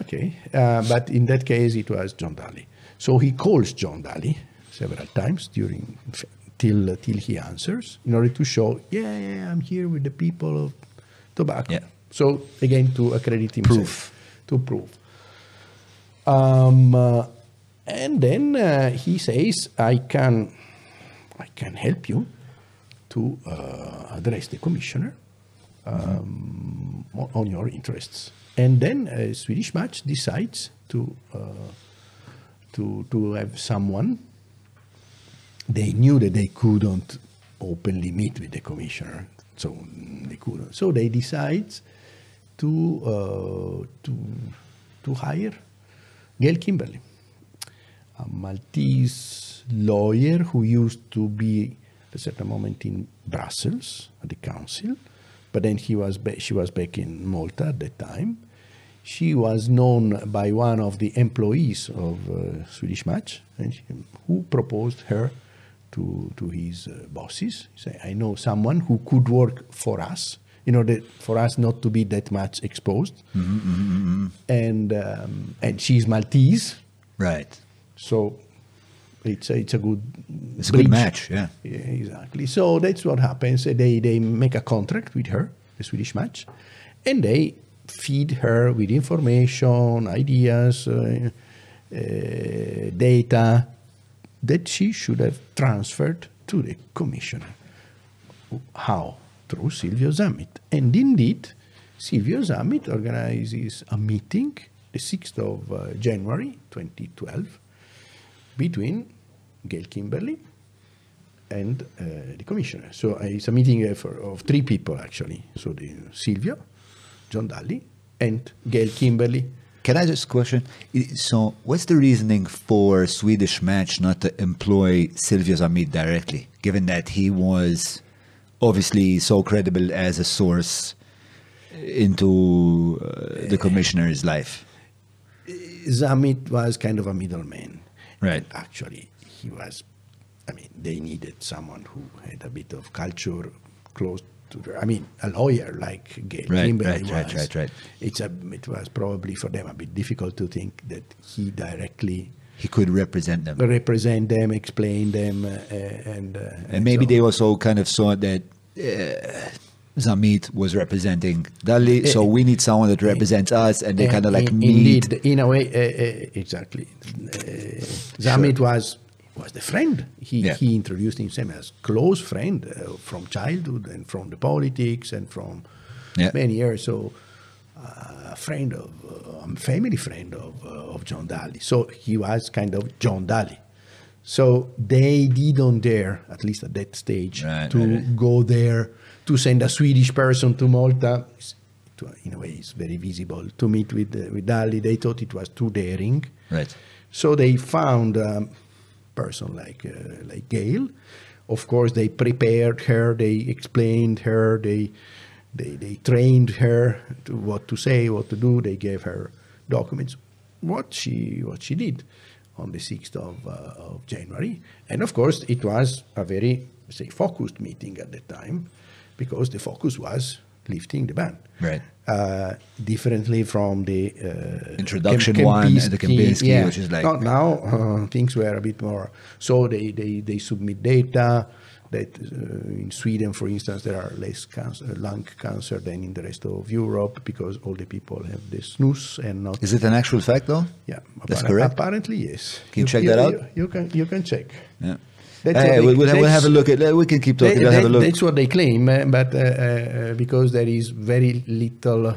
Okay, 0.00 0.36
uh, 0.54 0.82
but 0.88 1.10
in 1.10 1.26
that 1.26 1.44
case, 1.44 1.74
it 1.74 1.90
was 1.90 2.12
John 2.12 2.34
Dalli. 2.36 2.66
So 2.98 3.18
he 3.18 3.32
calls 3.32 3.72
John 3.72 4.02
Dalli 4.02 4.36
several 4.70 5.06
times 5.08 5.48
during 5.48 5.98
till 6.62 6.96
till 6.96 7.18
he 7.18 7.38
answers 7.38 7.98
in 8.06 8.14
order 8.14 8.28
to 8.28 8.44
show, 8.44 8.80
yeah, 8.90 9.18
yeah, 9.18 9.50
I'm 9.50 9.60
here 9.60 9.88
with 9.88 10.04
the 10.04 10.10
people 10.10 10.64
of 10.64 10.74
tobacco. 11.34 11.72
Yeah. 11.72 11.84
So 12.10 12.42
again, 12.60 12.92
to 12.94 13.14
accredit 13.14 13.54
himself, 13.54 13.76
Proof. 13.76 14.12
to 14.46 14.58
prove. 14.58 14.90
Um, 16.26 16.94
uh, 16.94 17.26
and 17.86 18.20
then 18.20 18.56
uh, 18.56 18.90
he 18.90 19.18
says, 19.18 19.68
I 19.78 19.98
can, 19.98 20.52
I 21.38 21.46
can 21.54 21.74
help 21.74 22.08
you 22.08 22.26
to 23.10 23.38
uh, 23.46 24.16
address 24.16 24.48
the 24.48 24.58
commissioner 24.58 25.14
um, 25.84 27.04
on, 27.14 27.28
on 27.34 27.46
your 27.50 27.68
interests. 27.68 28.30
And 28.56 28.80
then 28.80 29.08
uh, 29.08 29.34
Swedish 29.34 29.74
Match 29.74 30.02
decides 30.02 30.70
to 30.88 31.16
uh, 31.34 31.72
to 32.74 33.04
to 33.10 33.32
have 33.32 33.58
someone. 33.58 34.18
They 35.68 35.92
knew 35.92 36.18
that 36.18 36.34
they 36.34 36.48
couldn't 36.48 37.18
openly 37.60 38.10
meet 38.12 38.40
with 38.40 38.50
the 38.50 38.60
commissioner, 38.60 39.26
so 39.56 39.76
they 40.28 40.36
couldn't. 40.36 40.74
So 40.74 40.92
they 40.92 41.08
decide 41.08 41.72
to 42.58 43.02
uh, 43.04 43.86
to 44.02 44.12
to 45.04 45.14
hire 45.14 45.54
Gayle 46.40 46.56
Kimberley, 46.56 47.00
a 48.18 48.28
Maltese 48.28 49.64
lawyer 49.70 50.38
who 50.38 50.62
used 50.62 51.10
to 51.12 51.28
be 51.28 51.76
at 52.08 52.14
a 52.14 52.18
certain 52.18 52.48
moment 52.48 52.84
in 52.84 53.06
Brussels 53.26 54.08
at 54.22 54.28
the 54.28 54.36
council, 54.36 54.96
but 55.52 55.62
then 55.62 55.76
he 55.76 55.94
was 55.94 56.18
she 56.38 56.54
was 56.54 56.70
back 56.70 56.98
in 56.98 57.26
Malta 57.26 57.66
at 57.66 57.80
that 57.80 57.98
time. 57.98 58.38
She 59.04 59.34
was 59.34 59.68
known 59.68 60.30
by 60.30 60.52
one 60.52 60.78
of 60.78 60.98
the 60.98 61.12
employees 61.18 61.88
of 61.88 62.30
uh, 62.30 62.64
Swedish 62.66 63.04
Match, 63.04 63.42
and 63.58 63.74
she, 63.74 63.82
who 64.26 64.44
proposed 64.48 65.02
her 65.02 65.32
to 65.92 66.32
to 66.36 66.48
his 66.48 66.86
uh, 66.86 67.06
bosses. 67.10 67.68
He 67.74 67.80
said, 67.80 68.00
"I 68.04 68.12
know 68.14 68.34
someone 68.36 68.80
who 68.80 68.98
could 69.04 69.28
work 69.28 69.72
for 69.72 70.00
us." 70.00 70.38
In 70.64 70.74
order 70.76 71.00
for 71.18 71.38
us 71.38 71.58
not 71.58 71.82
to 71.82 71.90
be 71.90 72.04
that 72.04 72.30
much 72.30 72.62
exposed, 72.62 73.14
and 74.48 74.92
um, 74.92 75.54
and 75.62 75.80
she's 75.80 76.06
Maltese, 76.06 76.76
Right. 77.18 77.60
so 77.96 78.34
it's 79.24 79.50
a, 79.50 79.54
it's 79.56 79.74
a 79.74 79.78
good 79.78 80.02
It's 80.58 80.68
a 80.70 80.72
good 80.72 80.88
match, 80.88 81.30
yeah. 81.30 81.48
Yeah, 81.64 81.78
exactly. 81.78 82.46
So 82.46 82.78
that's 82.78 83.04
what 83.04 83.18
happens. 83.20 83.64
They 83.64 84.00
they 84.00 84.18
make 84.20 84.54
a 84.54 84.60
contract 84.60 85.14
with 85.14 85.26
her, 85.28 85.50
the 85.78 85.84
Swedish 85.84 86.14
match, 86.14 86.46
and 87.06 87.22
they 87.22 87.54
feed 87.88 88.30
her 88.42 88.72
with 88.72 88.90
information, 88.90 90.06
ideas, 90.08 90.86
uh, 90.88 91.30
uh, 91.92 92.90
data 92.96 93.66
that 94.46 94.68
she 94.68 94.92
should 94.92 95.20
have 95.20 95.38
transferred 95.54 96.26
to 96.46 96.62
the 96.62 96.76
commissioner. 96.94 97.54
How? 98.74 99.16
Through 99.52 99.68
Silvio 99.68 100.10
Zammit. 100.10 100.48
And 100.70 100.96
indeed, 100.96 101.46
Silvio 101.98 102.40
Zammit 102.40 102.88
organizes 102.88 103.84
a 103.88 103.98
meeting 103.98 104.56
the 104.92 104.98
6th 104.98 105.38
of 105.38 105.70
uh, 105.70 105.92
January 106.00 106.58
2012 106.70 107.60
between 108.56 109.12
Gayle 109.68 109.84
Kimberley 109.84 110.38
and 111.50 111.82
uh, 111.82 112.04
the 112.38 112.44
commissioner. 112.44 112.88
So 112.92 113.16
uh, 113.16 113.24
it's 113.24 113.48
a 113.48 113.52
meeting 113.52 113.84
uh, 113.86 114.08
of 114.22 114.40
three 114.40 114.62
people 114.62 114.98
actually. 114.98 115.44
So 115.56 115.74
the 115.74 115.92
Silvio, 116.12 116.56
John 117.28 117.46
Dalli, 117.48 117.82
and 118.18 118.50
Gayle 118.70 118.88
Kimberley. 118.88 119.44
Can 119.82 119.98
I 119.98 120.06
just 120.06 120.28
question? 120.30 120.64
So, 121.14 121.54
what's 121.64 121.86
the 121.86 121.96
reasoning 121.96 122.46
for 122.46 123.06
Swedish 123.08 123.60
Match 123.60 124.00
not 124.00 124.20
to 124.20 124.40
employ 124.40 125.08
Silvio 125.16 125.56
Zammit 125.56 125.90
directly, 125.90 126.46
given 126.62 126.86
that 126.86 127.08
he 127.08 127.30
was 127.30 128.01
obviously 128.62 129.18
so 129.18 129.42
credible 129.42 129.92
as 129.92 130.18
a 130.18 130.24
source 130.24 130.94
into 131.72 133.00
uh, 133.04 133.48
the 133.48 133.58
commissioner's 133.58 134.24
life? 134.24 134.64
Zammit 135.48 136.50
was 136.50 136.76
kind 136.76 136.98
of 136.98 137.06
a 137.06 137.14
middleman. 137.14 137.80
Right. 138.20 138.44
Actually, 138.52 139.10
he 139.26 139.50
was, 139.50 139.82
I 140.48 140.52
mean, 140.52 140.68
they 140.80 141.00
needed 141.00 141.42
someone 141.42 141.84
who 141.86 142.02
had 142.28 142.44
a 142.44 142.50
bit 142.50 142.72
of 142.72 142.92
culture 142.92 143.50
close 143.94 144.22
to 144.50 144.58
the, 144.58 144.78
I 144.78 144.84
mean, 144.84 145.08
a 145.22 145.30
lawyer 145.30 145.76
like 145.80 146.28
Gayle 146.28 146.46
Right, 146.48 146.66
Kimberley 146.66 146.90
right, 146.90 147.02
was. 147.02 147.10
right, 147.10 147.34
right, 147.34 147.54
right. 147.56 147.70
It's 148.00 148.20
a, 148.20 148.30
it 148.52 148.68
was 148.68 148.88
probably 148.88 149.34
for 149.34 149.48
them 149.48 149.66
a 149.66 149.74
bit 149.74 149.92
difficult 149.92 150.36
to 150.36 150.46
think 150.46 150.82
that 150.88 151.02
he 151.26 151.50
directly 151.50 152.30
He 152.62 152.68
could 152.68 152.90
represent 152.90 153.44
them. 153.44 153.56
represent 153.58 154.28
them, 154.28 154.52
explain 154.52 155.10
them, 155.10 155.44
uh, 155.44 155.48
and, 156.16 156.36
uh, 156.36 156.74
And 156.74 156.84
maybe 156.84 157.04
so- 157.04 157.08
they 157.12 157.20
also 157.20 157.56
kind 157.56 157.78
of 157.82 157.88
saw 157.88 158.14
that 158.26 158.42
uh, 158.78 159.50
Zammit 159.98 160.54
was 160.54 160.74
representing 160.82 161.38
Dalli, 161.66 162.06
so 162.06 162.24
we 162.24 162.44
need 162.44 162.60
someone 162.60 162.88
that 162.88 163.02
represents 163.02 163.50
us, 163.52 163.82
and 163.82 163.98
they 163.98 164.06
kind 164.06 164.24
of 164.26 164.32
like 164.32 164.48
in, 164.50 164.58
meet. 164.60 165.04
Indeed, 165.10 165.20
in 165.32 165.38
a 165.40 165.46
way, 165.52 165.62
uh, 165.66 165.80
uh, 165.80 166.40
exactly. 166.42 166.86
Uh, 167.04 167.84
Zammit 168.26 168.58
was 168.60 168.98
was 169.34 169.52
the 169.52 169.60
friend. 169.60 169.96
He 170.20 170.38
Yeah. 170.40 170.54
he 170.54 170.68
introduced 170.76 171.18
himself 171.18 171.50
as 171.58 171.72
close 171.82 172.20
friend 172.20 172.58
uh, 172.66 172.92
from 173.08 173.26
childhood 173.26 173.86
and 173.94 174.06
from 174.06 174.30
the 174.30 174.36
politics 174.36 175.12
and 175.12 175.28
from 175.28 175.62
Yeah. 176.16 176.30
many 176.34 176.54
years. 176.62 176.82
So 176.84 176.94
uh, 176.96 177.10
a 177.76 178.36
friend 178.36 178.72
of 178.72 178.90
uh, 179.04 179.52
a 179.52 179.56
family 179.56 179.96
friend 179.96 180.34
of 180.34 180.64
uh, 180.64 180.94
of 180.94 181.04
John 181.04 181.26
Dalli. 181.26 181.60
So 181.62 181.84
he 181.88 182.16
was 182.16 182.50
kind 182.50 182.74
of 182.74 182.98
John 182.98 183.26
Dalli. 183.26 183.58
So 184.24 184.70
they 184.78 185.26
didn't 185.26 185.80
dare, 185.80 186.22
at 186.30 186.44
least 186.44 186.62
at 186.62 186.74
that 186.74 186.94
stage, 186.94 187.42
Right, 187.44 187.68
to 187.72 187.78
right, 187.78 188.16
go 188.16 188.44
there 188.44 188.90
to 189.26 189.36
send 189.36 189.62
a 189.62 189.68
Swedish 189.68 190.14
person 190.14 190.54
to 190.56 190.68
Malta. 190.68 191.24
To- 191.96 192.14
In 192.24 192.34
a 192.34 192.38
way, 192.38 192.50
it's 192.50 192.72
very 192.72 192.96
visible 192.98 193.44
to 193.58 193.68
meet 193.68 193.92
with 193.92 194.14
uh, 194.14 194.32
with 194.32 194.46
Dalli. 194.46 194.80
They 194.80 194.96
thought 194.96 195.22
it 195.22 195.34
was 195.34 195.48
too 195.48 195.70
daring, 195.70 196.24
Right. 196.50 196.72
so 197.10 197.34
they 197.34 197.56
found 197.56 198.16
a 198.16 198.48
person 199.14 199.56
like 199.56 199.84
uh, 199.86 200.24
like 200.32 200.48
Gayle. 200.48 200.88
Of 201.48 201.66
course, 201.66 201.92
they 201.92 202.08
prepared 202.08 202.82
her. 202.82 203.14
They 203.14 203.34
explained 203.48 204.20
her. 204.20 204.58
They 204.62 204.90
they 205.54 205.76
they 205.76 205.94
trained 206.04 206.50
her 206.56 206.96
to 207.24 207.36
what 207.36 207.68
to 207.68 207.76
say, 207.76 208.08
what 208.08 208.28
to 208.30 208.36
do. 208.36 208.60
They 208.60 208.76
gave 208.76 209.02
her 209.02 209.30
documents. 209.68 210.16
What 210.60 210.94
she 210.94 211.42
what 211.44 211.62
she 211.62 211.74
did 211.74 212.04
on 212.56 212.72
the 212.72 212.78
sixth 212.80 213.16
of 213.16 213.36
uh, 213.46 213.74
of 213.90 214.06
January, 214.06 214.60
and 214.88 215.02
of 215.02 215.12
course, 215.14 215.44
it 215.48 215.64
was 215.64 216.04
a 216.16 216.24
very 216.24 216.66
say 216.88 217.08
focused 217.08 217.60
meeting 217.60 217.98
at 217.98 218.12
the 218.12 218.20
time, 218.20 218.68
because 219.16 219.50
the 219.50 219.58
focus 219.58 219.98
was 219.98 220.38
lifting 220.68 221.06
the 221.08 221.14
ban. 221.14 221.36
Right. 221.60 221.82
Uh, 222.06 222.54
differently 222.82 223.42
from 223.44 223.84
the 223.84 224.12
uh, 224.24 224.74
Introduction 224.78 225.34
Kem- 225.34 225.44
one 225.44 225.66
and 225.66 225.90
the 225.92 225.98
Kempinski, 225.98 226.64
which 226.64 226.78
is 226.78 226.90
like- 226.90 227.04
Not 227.04 227.22
now 227.22 227.54
uh, 227.58 228.06
things 228.08 228.34
were 228.36 228.56
a 228.56 228.60
bit 228.60 228.80
more. 228.82 229.10
So 229.38 229.68
they, 229.68 229.92
they, 229.92 230.20
they 230.20 230.38
submit 230.38 230.82
data 230.82 231.46
that 231.92 232.10
uh, 232.18 232.82
in 232.82 232.90
Sweden, 232.90 233.32
for 233.32 233.48
instance, 233.48 233.82
there 233.84 233.96
are 234.02 234.10
less 234.18 234.44
cancer, 234.46 234.84
lung 234.96 235.24
cancer 235.40 235.78
than 235.78 236.02
in 236.02 236.12
the 236.14 236.22
rest 236.22 236.44
of 236.46 236.70
Europe 236.70 237.20
because 237.24 237.58
all 237.64 237.74
the 237.74 237.86
people 237.86 238.22
have 238.24 238.42
the 238.50 238.58
snus 238.58 239.18
and 239.18 239.44
not. 239.44 239.62
Is 239.62 239.72
it 239.72 239.84
an 239.84 239.94
actual 239.94 240.20
fact, 240.20 240.46
though? 240.46 240.64
yeah, 240.86 241.00
That's 241.28 241.42
correct. 241.42 241.72
Apparently, 241.74 242.16
yes. 242.16 242.60
Can 242.72 242.80
you 242.82 242.86
check 242.86 243.04
that 243.04 243.18
out? 243.18 243.32
You, 243.32 243.46
you 243.62 243.68
can 243.68 243.90
you 243.94 244.06
can 244.06 244.22
check. 244.22 244.46
Yeah. 244.80 244.96
That's 245.44 245.58
Hey, 245.58 245.68
what 245.68 245.74
they- 245.74 245.86
we'll, 245.86 245.96
we'll, 245.96 246.20
we'll 246.22 246.30
have 246.38 246.44
a 246.44 246.48
look 246.56 246.68
at. 246.68 246.78
We 246.94 247.06
can 247.06 247.20
keep 247.20 247.36
talking. 247.38 247.54
That- 247.56 247.62
we'll 247.64 247.72
have 247.80 247.84
a 247.84 247.88
look. 247.94 248.02
That's 248.04 248.22
what 248.22 248.34
they 248.36 248.46
claim, 248.46 248.88
uh, 248.88 249.04
but 249.16 249.34
uh, 249.34 249.38
uh, 249.38 250.14
because 250.14 250.52
there 250.52 250.68
is 250.68 250.88
very 250.90 251.44
little 251.48 252.14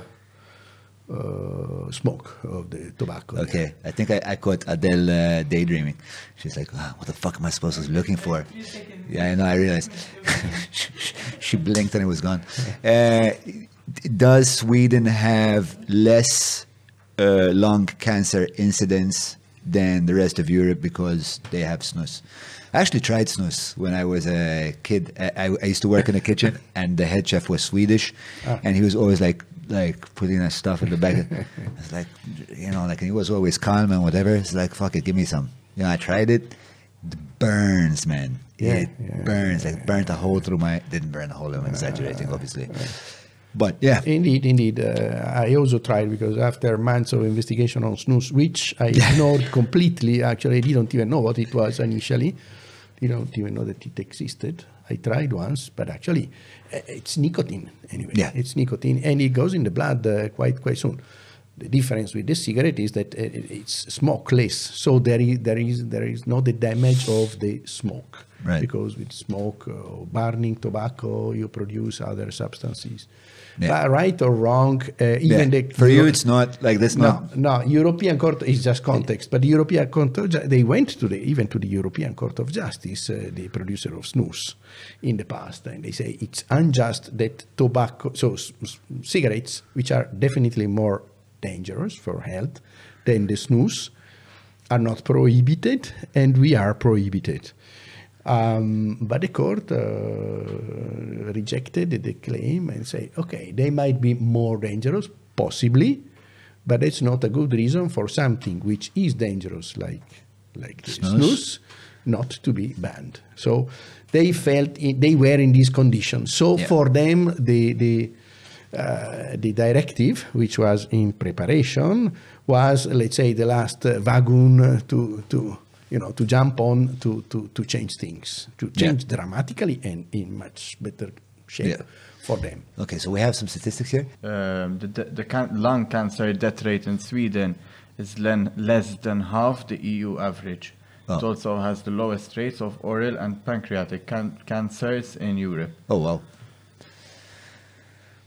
uh, 1.12 1.92
smoke 1.92 2.38
of 2.44 2.70
the 2.70 2.92
tobacco. 2.98 3.36
there. 3.36 3.46
Okay, 3.46 3.74
I 3.84 3.92
think 3.92 4.12
I, 4.12 4.22
I 4.26 4.36
caught 4.36 4.64
Adele 4.68 5.10
uh, 5.10 5.44
daydreaming. 5.44 5.98
She's 6.36 6.58
like, 6.58 6.70
"Ah, 6.76 6.96
"What 6.98 7.08
the 7.08 7.14
fuck 7.14 7.38
am 7.38 7.46
I 7.46 7.50
supposed 7.52 7.82
to 7.82 7.88
be 7.88 7.94
looking 7.94 8.16
for?" 8.18 8.46
Yeah, 9.10 9.26
I 9.32 9.36
know. 9.36 9.46
I 9.46 9.56
realized. 9.56 9.92
she 11.40 11.58
blinked 11.58 11.94
and 11.96 12.04
it 12.04 12.08
was 12.08 12.22
gone. 12.22 12.42
Uh, 12.84 13.32
does 14.18 14.50
Sweden 14.50 15.06
have 15.06 15.78
less 15.90 16.66
uh, 17.20 17.50
lung 17.54 17.86
cancer 17.86 18.48
incidence 18.58 19.38
than 19.66 20.06
the 20.06 20.14
rest 20.16 20.40
of 20.40 20.50
Europe 20.50 20.82
because 20.82 21.40
they 21.52 21.62
have 21.62 21.80
snus? 21.80 22.22
I 22.74 22.80
actually 22.80 23.00
tried 23.00 23.28
snus 23.28 23.78
when 23.78 23.94
I 23.94 24.04
was 24.06 24.28
a 24.28 24.76
kid. 24.84 25.14
I, 25.20 25.32
I- 25.46 25.58
I 25.62 25.66
used 25.68 25.82
to 25.84 25.88
work 25.90 26.10
in 26.10 26.16
a 26.16 26.20
kitchen, 26.20 26.58
and 26.76 26.98
the 26.98 27.06
head 27.06 27.28
chef 27.28 27.48
was 27.48 27.64
Swedish, 27.64 28.14
and 28.64 28.76
he 28.76 28.82
was 28.82 28.96
always 28.96 29.22
like 29.22 29.46
like 29.68 30.14
putting 30.16 30.40
that 30.40 30.52
stuff 30.52 30.82
in 30.82 30.90
the 30.90 30.98
bag. 30.98 31.28
It's 31.80 31.92
like 31.92 32.08
you 32.56 32.72
know, 32.72 32.86
like 32.86 33.02
and 33.02 33.08
he 33.08 33.12
was 33.12 33.30
always 33.30 33.58
calm 33.58 33.92
and 33.92 34.04
whatever. 34.04 34.36
It's 34.36 34.54
like 34.54 34.74
fuck 34.74 34.96
it, 34.96 35.04
give 35.04 35.16
me 35.16 35.26
some. 35.26 35.50
You 35.76 35.84
know, 35.84 35.92
I 35.92 35.98
tried 35.98 36.30
it. 36.30 36.56
It 37.08 37.40
burns, 37.40 38.08
man. 38.08 38.40
Yeah, 38.58 38.76
it 38.76 38.90
yeah, 39.00 39.24
burns. 39.24 39.66
Like 39.66 39.86
burnt 39.86 40.10
a 40.10 40.14
hole 40.14 40.40
through 40.40 40.58
my. 40.58 40.82
Didn't 40.90 41.12
burn 41.12 41.32
a 41.32 41.34
hole. 41.34 41.54
I'm 41.54 41.66
exaggerating, 41.66 42.32
obviously. 42.32 42.70
But 43.54 43.78
yeah, 43.80 44.02
Indeed, 44.06 44.46
indeed. 44.46 44.80
Uh, 44.80 45.32
I 45.34 45.56
also 45.56 45.80
tried 45.80 46.10
because 46.10 46.38
after 46.38 46.78
months 46.78 47.14
of 47.14 47.24
investigation 47.24 47.84
on 47.84 47.96
snus, 47.96 48.32
which 48.32 48.76
I 48.80 48.88
ignored 49.12 49.50
completely, 49.52 50.24
actually, 50.24 50.58
I 50.58 50.62
didn't 50.62 50.94
even 50.94 51.10
know 51.10 51.20
what 51.20 51.40
it 51.40 51.54
was 51.54 51.80
initially. 51.80 52.36
Didn't 53.00 53.38
even 53.38 53.54
know 53.54 53.64
that 53.64 53.86
it 53.86 53.98
existed. 54.00 54.66
I 54.90 54.96
tried 54.96 55.34
once, 55.34 55.70
but 55.70 55.90
actually, 55.90 56.30
uh, 56.74 56.80
it's 56.88 57.18
nicotine 57.18 57.72
anyway. 57.92 58.14
Yeah. 58.16 58.32
It's 58.36 58.56
nicotine, 58.56 59.02
and 59.04 59.22
it 59.22 59.30
goes 59.30 59.54
in 59.54 59.64
the 59.64 59.72
blood 59.72 60.06
uh, 60.06 60.30
quite 60.30 60.62
quite 60.62 60.78
soon. 60.78 61.02
The 61.58 61.70
difference 61.70 62.14
with 62.14 62.28
this 62.28 62.44
cigarette 62.44 62.80
is 62.80 62.92
that 62.92 63.16
uh, 63.16 63.22
it's 63.22 63.94
smokeless, 63.94 64.58
so 64.58 65.00
there 65.00 65.22
is 65.22 65.40
there 65.40 65.58
is 65.58 65.88
there 65.88 66.04
is 66.04 66.28
not 66.28 66.46
the 66.46 66.54
damage 66.54 67.08
of 67.08 67.40
the 67.40 67.62
smoke. 67.66 68.26
Right. 68.44 68.62
Because 68.62 68.96
with 68.98 69.12
smoke 69.12 69.68
or 69.68 70.06
burning 70.06 70.58
tobacco, 70.58 71.32
you 71.32 71.48
produce 71.48 72.00
other 72.02 72.30
substances. 72.30 73.08
Yeah. 73.58 73.70
But 73.70 73.90
right 73.90 74.22
or 74.22 74.32
wrong, 74.36 74.82
uh, 75.00 75.18
even 75.22 75.52
Yeah. 75.52 75.62
the 75.62 75.74
For 75.74 75.88
you, 75.88 76.06
it's 76.06 76.26
not 76.26 76.62
like 76.62 76.80
this. 76.80 76.96
no, 76.98 77.04
Not 77.36 77.38
no. 77.38 77.62
European 77.64 78.18
Court 78.18 78.44
is 78.44 78.64
just 78.64 78.84
context, 78.84 79.32
but 79.32 79.42
the 79.42 79.48
European 79.48 79.88
Court 79.88 80.18
of 80.18 80.50
they 80.50 80.64
went 80.64 80.90
to 81.00 81.08
the 81.08 81.18
even 81.32 81.48
to 81.48 81.60
the 81.60 81.68
European 81.68 82.14
Court 82.16 82.40
of 82.40 82.52
Justice, 82.52 83.10
uh, 83.10 83.30
the 83.34 83.48
producer 83.48 83.96
of 83.96 84.06
snus, 84.06 84.56
in 85.02 85.18
the 85.18 85.26
past, 85.26 85.68
and 85.68 85.84
they 85.84 85.92
say 85.92 86.18
it's 86.20 86.44
unjust 86.50 87.18
that 87.18 87.46
tobacco, 87.56 88.12
so 88.14 88.36
cigarettes, 89.04 89.64
which 89.74 89.92
are 89.92 90.10
definitely 90.20 90.68
more 90.68 91.02
dangerous 91.42 91.96
for 91.96 92.22
health 92.22 92.60
than 93.06 93.28
the 93.28 93.36
snus, 93.36 93.90
are 94.70 94.80
not 94.80 95.04
prohibited, 95.04 95.92
and 96.14 96.38
we 96.38 96.56
are 96.56 96.74
prohibited. 96.74 97.52
Um, 98.26 98.98
but 99.02 99.22
the 99.22 99.28
court 99.28 99.72
uh, 99.72 99.78
rejected 101.32 101.92
the 102.04 102.14
claim 102.14 102.70
and 102.70 102.88
say, 102.88 103.12
okay, 103.18 103.52
they 103.52 103.70
might 103.70 104.02
be 104.02 104.14
more 104.16 104.58
dangerous, 104.58 105.08
possibly, 105.36 106.02
but 106.66 106.84
it's 106.84 107.02
not 107.02 107.24
a 107.24 107.30
good 107.30 107.54
reason 107.54 107.90
for 107.90 108.08
something 108.08 108.60
which 108.62 108.92
is 108.96 109.14
dangerous, 109.14 109.78
like 109.78 110.02
like 110.58 110.82
the 110.84 110.92
Snus. 110.92 111.14
snus, 111.20 111.60
not 112.06 112.30
to 112.44 112.54
be 112.54 112.68
banned. 112.78 113.20
So 113.36 113.68
they 114.12 114.32
felt 114.32 114.72
i 114.82 114.96
they 114.98 115.16
were 115.16 115.40
in 115.40 115.52
these 115.52 115.70
conditions. 115.70 116.34
So 116.34 116.58
Yeah. 116.58 116.68
for 116.68 116.90
them, 116.90 117.34
the 117.38 117.74
the 117.74 118.12
uh, 118.74 119.36
the 119.38 119.54
directive, 119.54 120.26
which 120.34 120.58
was 120.58 120.88
in 120.92 121.14
preparation, 121.14 122.12
was 122.48 122.88
let's 122.88 123.16
say 123.16 123.34
the 123.34 123.46
last 123.46 123.86
uh, 123.86 124.02
wagon 124.04 124.82
to 124.88 125.24
to 125.30 125.58
you 125.96 126.02
know 126.02 126.12
to 126.12 126.26
jump 126.26 126.60
on 126.60 126.98
to 127.00 127.22
to 127.30 127.48
to 127.56 127.64
change 127.74 127.92
things, 128.04 128.50
to 128.58 128.66
Yeah. 128.66 128.82
change 128.82 129.02
dramatically 129.08 129.80
and 129.84 130.06
in 130.12 130.38
much 130.38 130.76
better 130.82 131.10
shape 131.48 131.68
Yeah. 131.78 131.86
for 132.28 132.38
them. 132.38 132.60
okay. 132.78 132.98
So 133.00 133.12
we 133.12 133.22
have 133.22 133.34
some 133.34 133.48
statistics 133.48 133.92
here. 133.92 134.06
Um, 134.24 134.80
the, 134.80 134.88
the, 134.88 135.04
the 135.20 135.24
can- 135.24 135.62
lung 135.62 135.86
cancer 135.88 136.34
death 136.34 136.66
rate 136.66 136.86
in 136.92 137.00
Sweden 137.00 137.56
is 137.98 138.20
len- 138.20 138.52
less 138.58 138.98
than 139.02 139.22
half 139.22 139.68
the 139.68 139.78
EU 139.78 140.20
average. 140.20 140.74
It 141.08 141.24
Oh. 141.24 141.28
also 141.30 141.60
has 141.62 141.84
the 141.84 141.92
lowest 141.92 142.36
rates 142.36 142.62
of 142.62 142.72
oral 142.82 143.16
and 143.18 143.32
pancreatic 143.46 144.06
can- 144.08 144.38
cancers 144.46 145.16
in 145.16 145.38
Europe. 145.38 145.72
Oh 145.90 146.00
wow. 146.00 146.20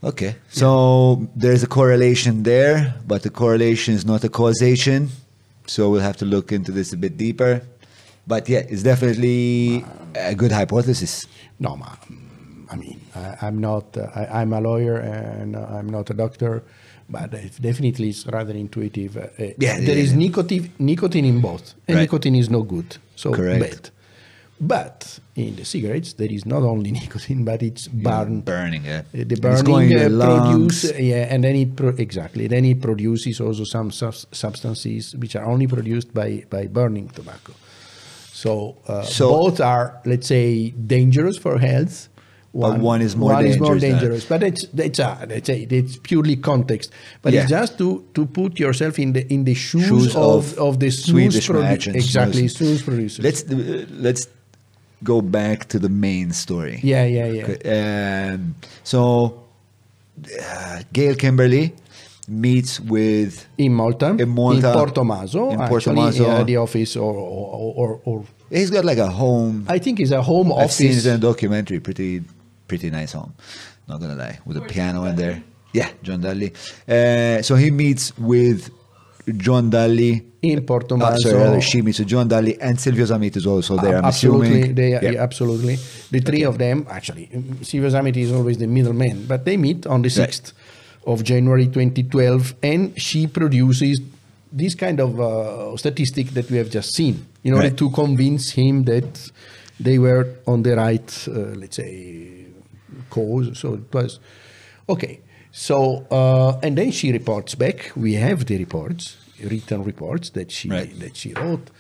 Okay, 0.05 0.37
so 0.49 1.29
there's 1.35 1.65
a 1.65 1.67
correlation 1.67 2.45
there, 2.45 2.95
but 3.07 3.23
the 3.23 3.31
correlation 3.31 3.95
is 3.95 4.05
not 4.05 4.23
a 4.25 4.29
causation. 4.29 5.09
So 5.69 5.91
we'll 5.91 6.01
have 6.01 6.17
to 6.19 6.25
look 6.25 6.51
into 6.51 6.73
this 6.73 6.93
a 6.93 6.97
bit 6.97 7.17
deeper. 7.17 7.61
But 8.27 8.49
yeah, 8.49 8.61
it's 8.69 8.83
definitely 8.83 9.85
a 10.15 10.35
good 10.35 10.53
hypothesis. 10.53 11.27
No, 11.61 11.77
ma, 11.77 11.93
I 12.71 12.77
mean, 12.77 13.01
I, 13.15 13.37
I'm 13.43 13.59
not. 13.59 13.97
Uh, 13.97 14.09
I, 14.15 14.41
I'm 14.43 14.53
a 14.53 14.61
lawyer 14.61 14.97
and 14.97 15.57
I'm 15.57 15.89
not 15.89 16.11
a 16.11 16.15
doctor, 16.15 16.63
but 17.09 17.33
it 17.35 17.53
definitely 17.61 18.09
it's 18.11 18.27
rather 18.27 18.53
intuitive. 18.55 19.17
Uh, 19.17 19.21
uh, 19.21 19.53
Yeah, 19.59 19.79
there 19.81 19.97
yeah, 19.97 20.05
is 20.05 20.13
yeah. 20.13 20.19
nicotine, 20.19 20.73
nicotine 20.79 21.25
in 21.25 21.41
both, 21.41 21.75
and 21.87 21.97
Right. 21.97 22.03
nicotine 22.03 22.35
is 22.35 22.49
no 22.51 22.63
good, 22.63 22.99
so 23.17 23.33
Correct. 23.33 23.61
bad. 23.61 23.91
But 24.61 25.21
in 25.37 25.55
the 25.57 25.65
cigarettes, 25.65 26.15
there 26.15 26.33
is 26.33 26.45
not 26.45 26.63
only 26.63 26.91
nicotine, 27.01 27.45
but 27.45 27.63
it's 27.63 27.87
burn. 27.89 28.41
burning, 28.41 28.85
yeah. 28.85 29.03
Uh, 29.15 29.25
The 29.25 29.37
It's 29.37 29.41
burning 29.41 29.97
uh, 29.97 30.09
produce, 30.09 30.91
uh, 30.91 30.97
yeah, 30.99 31.33
and 31.33 31.45
then 31.45 31.55
it 31.57 31.77
pro- 31.77 31.95
exactly. 31.97 32.49
Then 32.49 32.65
it 32.65 32.81
produces 32.81 33.41
also 33.41 33.65
some 33.65 33.91
substances 33.93 35.15
which 35.17 35.37
are 35.37 35.47
only 35.47 35.67
produced 35.67 36.13
by 36.13 36.45
by 36.51 36.67
burning 36.67 37.09
tobacco. 37.09 37.53
So, 38.33 38.77
uh, 38.87 39.03
So- 39.03 39.31
both 39.31 39.61
are, 39.61 40.01
let's 40.05 40.27
say, 40.27 40.71
dangerous 40.71 41.37
for 41.39 41.59
health. 41.59 42.09
But 42.55 42.81
one 42.81 43.03
is 43.03 43.15
more 43.15 43.33
one 43.35 43.47
is 43.47 43.59
more 43.61 43.79
dangerous. 43.79 44.25
But 44.25 44.43
it's 44.43 44.65
it's 44.77 44.99
a, 44.99 45.27
let's 45.29 45.47
say 45.47 45.67
it's 45.71 45.99
purely 45.99 46.37
context. 46.37 46.91
But 47.23 47.35
it's 47.35 47.51
just 47.51 47.79
to 47.79 48.05
to 48.15 48.27
put 48.27 48.59
yourself 48.59 48.99
in 48.99 49.13
the 49.13 49.23
in 49.33 49.45
the 49.45 49.55
shoes, 49.55 49.87
Shoes 49.87 50.17
of, 50.17 50.59
of 50.59 50.59
of 50.59 50.79
the 50.81 50.91
Swedish 50.91 51.47
produ- 51.49 51.95
exactly 51.95 52.45
snus. 52.49 52.57
snus 52.59 52.83
producers. 52.83 53.23
Let's 53.25 53.43
uh, 53.45 53.87
let's 54.07 54.27
go 55.03 55.21
back 55.21 55.69
to 55.69 55.79
the 55.79 55.89
main 55.89 56.33
story. 56.33 56.81
yeah, 56.83 57.05
yeah, 57.05 57.27
yeah. 57.65 58.33
Um, 58.35 58.55
so 58.85 59.45
uh, 60.43 60.83
Gayle 60.93 61.15
Kimberley 61.15 61.75
meets 62.29 62.79
with 62.81 63.47
In 63.57 63.73
Malta, 63.75 64.17
In 64.19 64.29
Malta, 64.29 64.73
Porto 64.73 65.05
Maso, 65.05 65.51
in 65.51 65.61
actually, 65.61 65.69
Porto 65.69 65.93
Maso. 65.95 66.27
uh, 66.29 66.45
the 66.45 66.57
office, 66.57 66.97
or, 66.97 67.15
or, 67.15 67.75
or, 67.77 68.01
or 68.05 68.25
he's 68.51 68.71
got 68.71 68.85
like 68.85 68.99
a 68.99 69.09
home. 69.09 69.65
I 69.69 69.79
think 69.79 70.01
it's 70.01 70.11
a 70.11 70.23
home 70.23 70.53
I've 70.53 70.71
seen 70.73 70.91
office. 70.91 71.07
it 71.07 71.11
in 71.11 71.15
a 71.17 71.19
documentary. 71.19 71.81
Pretty, 71.81 72.23
pretty 72.67 72.91
nice 72.91 73.13
home. 73.13 73.35
Not 73.89 74.01
gonna 74.01 74.17
lie, 74.17 74.39
with 74.45 74.57
a 74.59 74.61
piano 74.63 75.05
in 75.05 75.17
there. 75.17 75.43
Yeah, 75.73 75.91
John 76.03 76.21
Dalli. 76.23 76.53
Uh, 76.89 77.43
so 77.43 77.55
he 77.55 77.71
meets 77.71 78.17
with 78.19 78.71
John 79.37 79.71
Dalli. 79.71 80.25
In 80.41 80.65
Porto 80.65 80.95
Oh, 80.95 80.99
Maso. 80.99 81.31
sorry, 81.31 81.43
rather 81.43 81.61
she 81.61 81.83
meets 81.83 81.99
John 81.99 82.29
Dalli 82.29 82.57
and 82.61 82.79
Silvio 82.79 83.05
Zammit 83.07 83.37
is 83.37 83.45
also 83.47 83.77
there. 83.77 83.99
I'm 83.99 84.05
absolutely, 84.05 84.49
assuming. 84.61 84.75
they 84.77 84.91
Yeah. 84.91 85.01
yeah, 85.03 85.23
absolutely. 85.23 85.77
The 86.13 86.21
three 86.21 86.45
of 86.45 86.59
them, 86.59 86.87
actually, 86.89 87.29
Silvio 87.63 87.91
Zamiti 87.91 88.19
is 88.19 88.31
always 88.33 88.57
the 88.59 88.69
middleman, 88.69 89.25
but 89.27 89.45
they 89.45 89.57
meet 89.57 89.87
on 89.87 90.03
the 90.03 90.09
Right. 90.09 90.29
6th 90.29 90.53
of 91.07 91.25
January 91.25 91.67
2012, 91.67 92.55
and 92.63 92.93
she 93.01 93.27
produces 93.27 94.01
this 94.53 94.75
kind 94.77 95.01
of 95.01 95.21
uh, 95.21 95.77
statistic 95.77 96.29
that 96.29 96.49
we 96.51 96.57
have 96.57 96.71
just 96.71 96.95
seen 96.95 97.27
in 97.43 97.55
order 97.55 97.69
Right. 97.69 97.77
to 97.77 97.91
convince 97.91 98.51
him 98.51 98.85
that 98.85 99.31
they 99.81 99.99
were 99.99 100.27
on 100.47 100.63
the 100.63 100.77
right, 100.77 101.29
uh, 101.29 101.33
let's 101.57 101.77
say, 101.77 102.45
cause. 103.11 103.59
So 103.59 103.75
it 103.75 103.93
was 103.93 104.21
okay. 104.89 105.21
So 105.53 106.07
uh, 106.11 106.59
and 106.63 106.77
then 106.77 106.91
she 106.91 107.13
reports 107.13 107.55
back. 107.55 107.93
We 107.97 108.15
have 108.15 108.47
the 108.47 108.59
reports, 108.59 109.17
written 109.43 109.83
reports 109.85 110.31
that 110.31 110.51
she 110.51 110.69
Right. 110.69 110.99
that 111.01 111.17
she 111.17 111.33
wrote, 111.35 111.71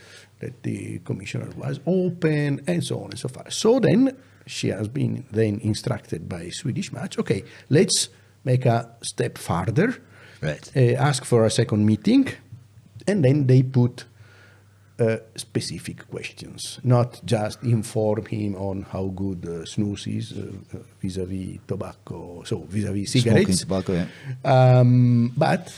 that 0.40 0.62
the 0.62 1.00
commissioner 1.04 1.48
was 1.56 1.80
open, 1.86 2.60
and 2.66 2.82
so 2.84 3.00
on 3.00 3.10
and 3.10 3.18
so 3.18 3.28
forth. 3.28 3.52
So 3.52 3.78
then 3.80 4.16
she 4.46 4.68
has 4.68 4.88
been 4.88 5.24
then 5.30 5.60
instructed 5.62 6.28
by 6.28 6.50
Swedish 6.50 6.92
Match. 6.92 7.18
Okay, 7.18 7.44
let's 7.68 8.08
make 8.44 8.64
a 8.66 8.88
step 9.02 9.38
further. 9.38 9.96
Right. 10.40 10.70
Uh, 10.76 10.94
ask 10.94 11.24
for 11.24 11.44
a 11.44 11.50
second 11.50 11.84
meeting, 11.84 12.28
and 13.06 13.24
then 13.24 13.46
they 13.46 13.62
put 13.62 14.04
uh, 14.98 15.16
specific 15.36 16.08
questions, 16.10 16.80
not 16.82 17.20
just 17.24 17.62
inform 17.62 18.26
him 18.26 18.54
on 18.56 18.82
how 18.82 19.06
good 19.14 19.44
uh, 19.44 19.64
snus 19.64 20.06
is 20.06 20.32
uh, 20.32 20.50
uh, 20.76 20.82
vis-a-vis 21.00 21.58
tobacco, 21.66 22.42
so 22.44 22.58
vis-a-vis 22.68 23.12
Smoking 23.12 23.22
cigarettes. 23.22 23.60
tobacco, 23.60 23.92
yeah. 23.92 24.06
Um, 24.44 25.32
but 25.36 25.72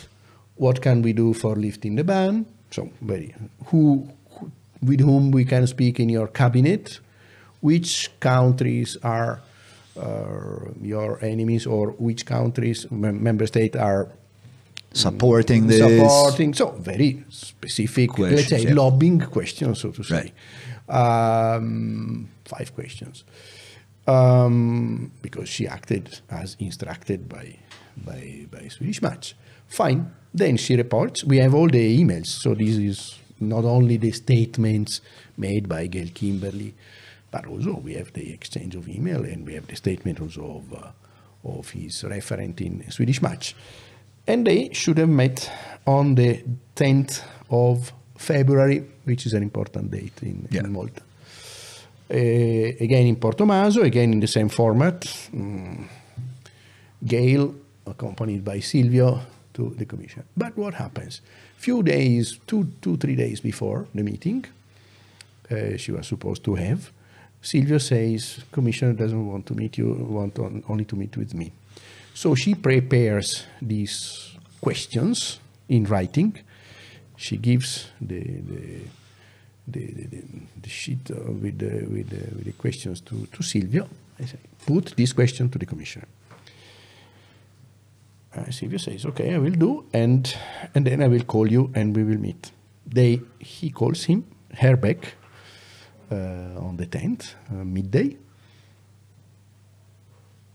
what 0.56 0.80
can 0.80 1.02
we 1.02 1.12
do 1.12 1.34
for 1.34 1.54
lifting 1.56 1.96
the 1.96 2.04
ban? 2.04 2.46
So, 2.70 2.88
very 3.02 3.34
who, 3.66 4.08
who 4.30 4.52
with 4.82 5.00
whom 5.00 5.30
we 5.32 5.44
can 5.44 5.66
speak 5.66 6.00
in 6.00 6.08
your 6.08 6.28
cabinet? 6.28 7.00
Which 7.60 8.10
countries 8.20 8.96
are 9.02 9.40
uh, 9.98 10.70
your 10.80 11.22
enemies, 11.22 11.66
or 11.66 11.90
which 11.98 12.24
countries 12.24 12.90
mem- 12.90 13.22
member 13.22 13.46
state 13.46 13.76
are 13.76 14.08
Supporting 14.92 15.66
this. 15.66 15.78
supporting? 15.78 16.54
So 16.54 16.72
very 16.72 17.24
specific, 17.28 18.18
let's 18.18 18.48
say 18.48 18.62
yeah. 18.62 18.74
lobbying 18.74 19.20
questions, 19.20 19.80
so 19.80 19.90
to 19.92 20.02
say. 20.02 20.32
Um, 20.88 22.28
five 22.44 22.74
questions. 22.74 23.24
Um, 24.06 25.12
because 25.22 25.48
she 25.48 25.68
acted 25.68 26.20
as 26.28 26.56
instructed 26.58 27.28
by, 27.28 27.56
by, 27.96 28.46
by 28.50 28.66
Swedish 28.68 29.00
Match. 29.00 29.36
Fine. 29.68 30.12
Then 30.34 30.56
she 30.56 30.74
reports. 30.74 31.22
We 31.22 31.38
have 31.38 31.54
all 31.54 31.68
the 31.68 31.98
emails. 31.98 32.26
So 32.26 32.54
this 32.54 32.76
is 32.76 33.18
not 33.38 33.64
only 33.64 33.96
the 33.96 34.10
statements 34.10 35.00
made 35.36 35.68
by 35.68 35.86
Gayle 35.86 36.10
Kimberley, 36.12 36.74
but 37.30 37.46
also 37.46 37.74
we 37.74 37.94
have 37.94 38.12
the 38.12 38.32
exchange 38.32 38.74
of 38.74 38.88
email 38.88 39.24
and 39.24 39.46
we 39.46 39.54
have 39.54 39.68
the 39.68 39.76
statement 39.76 40.20
also 40.20 40.56
of, 40.56 40.74
uh, 40.74 40.90
of 41.44 41.70
his 41.70 42.02
referent 42.02 42.60
in 42.60 42.90
Swedish 42.90 43.22
Match. 43.22 43.54
And 44.30 44.46
they 44.46 44.70
should 44.72 44.98
have 44.98 45.08
met 45.08 45.50
on 45.86 46.14
the 46.14 46.40
10th 46.76 47.22
of 47.50 47.92
February, 48.16 48.84
which 49.04 49.26
is 49.26 49.34
an 49.34 49.42
important 49.42 49.90
date 49.90 50.22
in, 50.22 50.46
Yeah. 50.50 50.60
in 50.64 50.72
Malta. 50.72 51.02
Uh, 52.10 52.84
again 52.84 53.06
in 53.06 53.16
Porto 53.16 53.44
Maso, 53.44 53.82
again 53.82 54.12
in 54.12 54.20
the 54.20 54.26
same 54.28 54.48
format. 54.48 55.00
Mm, 55.34 55.84
Gayle, 57.04 57.54
accompanied 57.86 58.44
by 58.44 58.60
Silvio, 58.60 59.20
to 59.54 59.74
the 59.78 59.84
commission. 59.84 60.22
But 60.36 60.56
what 60.56 60.74
happens? 60.74 61.22
Few 61.56 61.82
days, 61.82 62.38
two, 62.46 62.64
two, 62.80 62.96
three 62.96 63.16
days 63.16 63.40
before 63.40 63.86
the 63.94 64.02
meeting, 64.02 64.44
uh, 65.50 65.76
she 65.76 65.90
was 65.92 66.06
supposed 66.06 66.44
to 66.44 66.54
have, 66.54 66.90
Silvio 67.42 67.78
says, 67.78 68.44
Commissioner 68.52 68.92
doesn't 68.92 69.26
want 69.26 69.46
to 69.46 69.54
meet 69.54 69.76
you, 69.78 69.92
want 70.08 70.38
on, 70.38 70.62
only 70.68 70.84
to 70.84 70.94
meet 70.96 71.16
with 71.16 71.34
me. 71.34 71.50
So 72.20 72.34
she 72.34 72.54
prepares 72.54 73.46
these 73.62 74.36
questions 74.60 75.40
in 75.70 75.84
writing. 75.84 76.38
She 77.16 77.38
gives 77.38 77.86
the, 77.98 78.20
the, 78.20 78.80
the, 79.66 79.86
the, 79.86 80.22
the, 80.60 80.68
sheet 80.68 81.10
uh, 81.10 81.32
with, 81.32 81.58
the, 81.58 81.86
with, 81.88 82.10
the, 82.10 82.36
with 82.36 82.44
the 82.44 82.52
questions 82.52 83.00
to, 83.00 83.26
to 83.32 83.42
Silvio. 83.42 83.88
I 84.18 84.26
say, 84.26 84.36
put 84.66 84.94
this 84.98 85.14
question 85.14 85.48
to 85.48 85.58
the 85.58 85.64
commissioner. 85.64 86.04
Uh, 88.36 88.50
Silvio 88.50 88.76
says, 88.76 89.06
okay, 89.06 89.34
I 89.34 89.38
will 89.38 89.56
do, 89.56 89.86
and, 89.94 90.36
and 90.74 90.86
then 90.86 91.02
I 91.02 91.08
will 91.08 91.24
call 91.24 91.50
you 91.50 91.70
and 91.74 91.96
we 91.96 92.04
will 92.04 92.20
meet. 92.20 92.52
They, 92.86 93.22
he 93.38 93.70
calls 93.70 94.04
him, 94.04 94.26
her 94.58 94.76
back, 94.76 95.14
uh, 96.12 96.14
on 96.66 96.76
the 96.76 96.84
10th, 96.84 97.32
uh, 97.50 97.64
midday. 97.64 98.14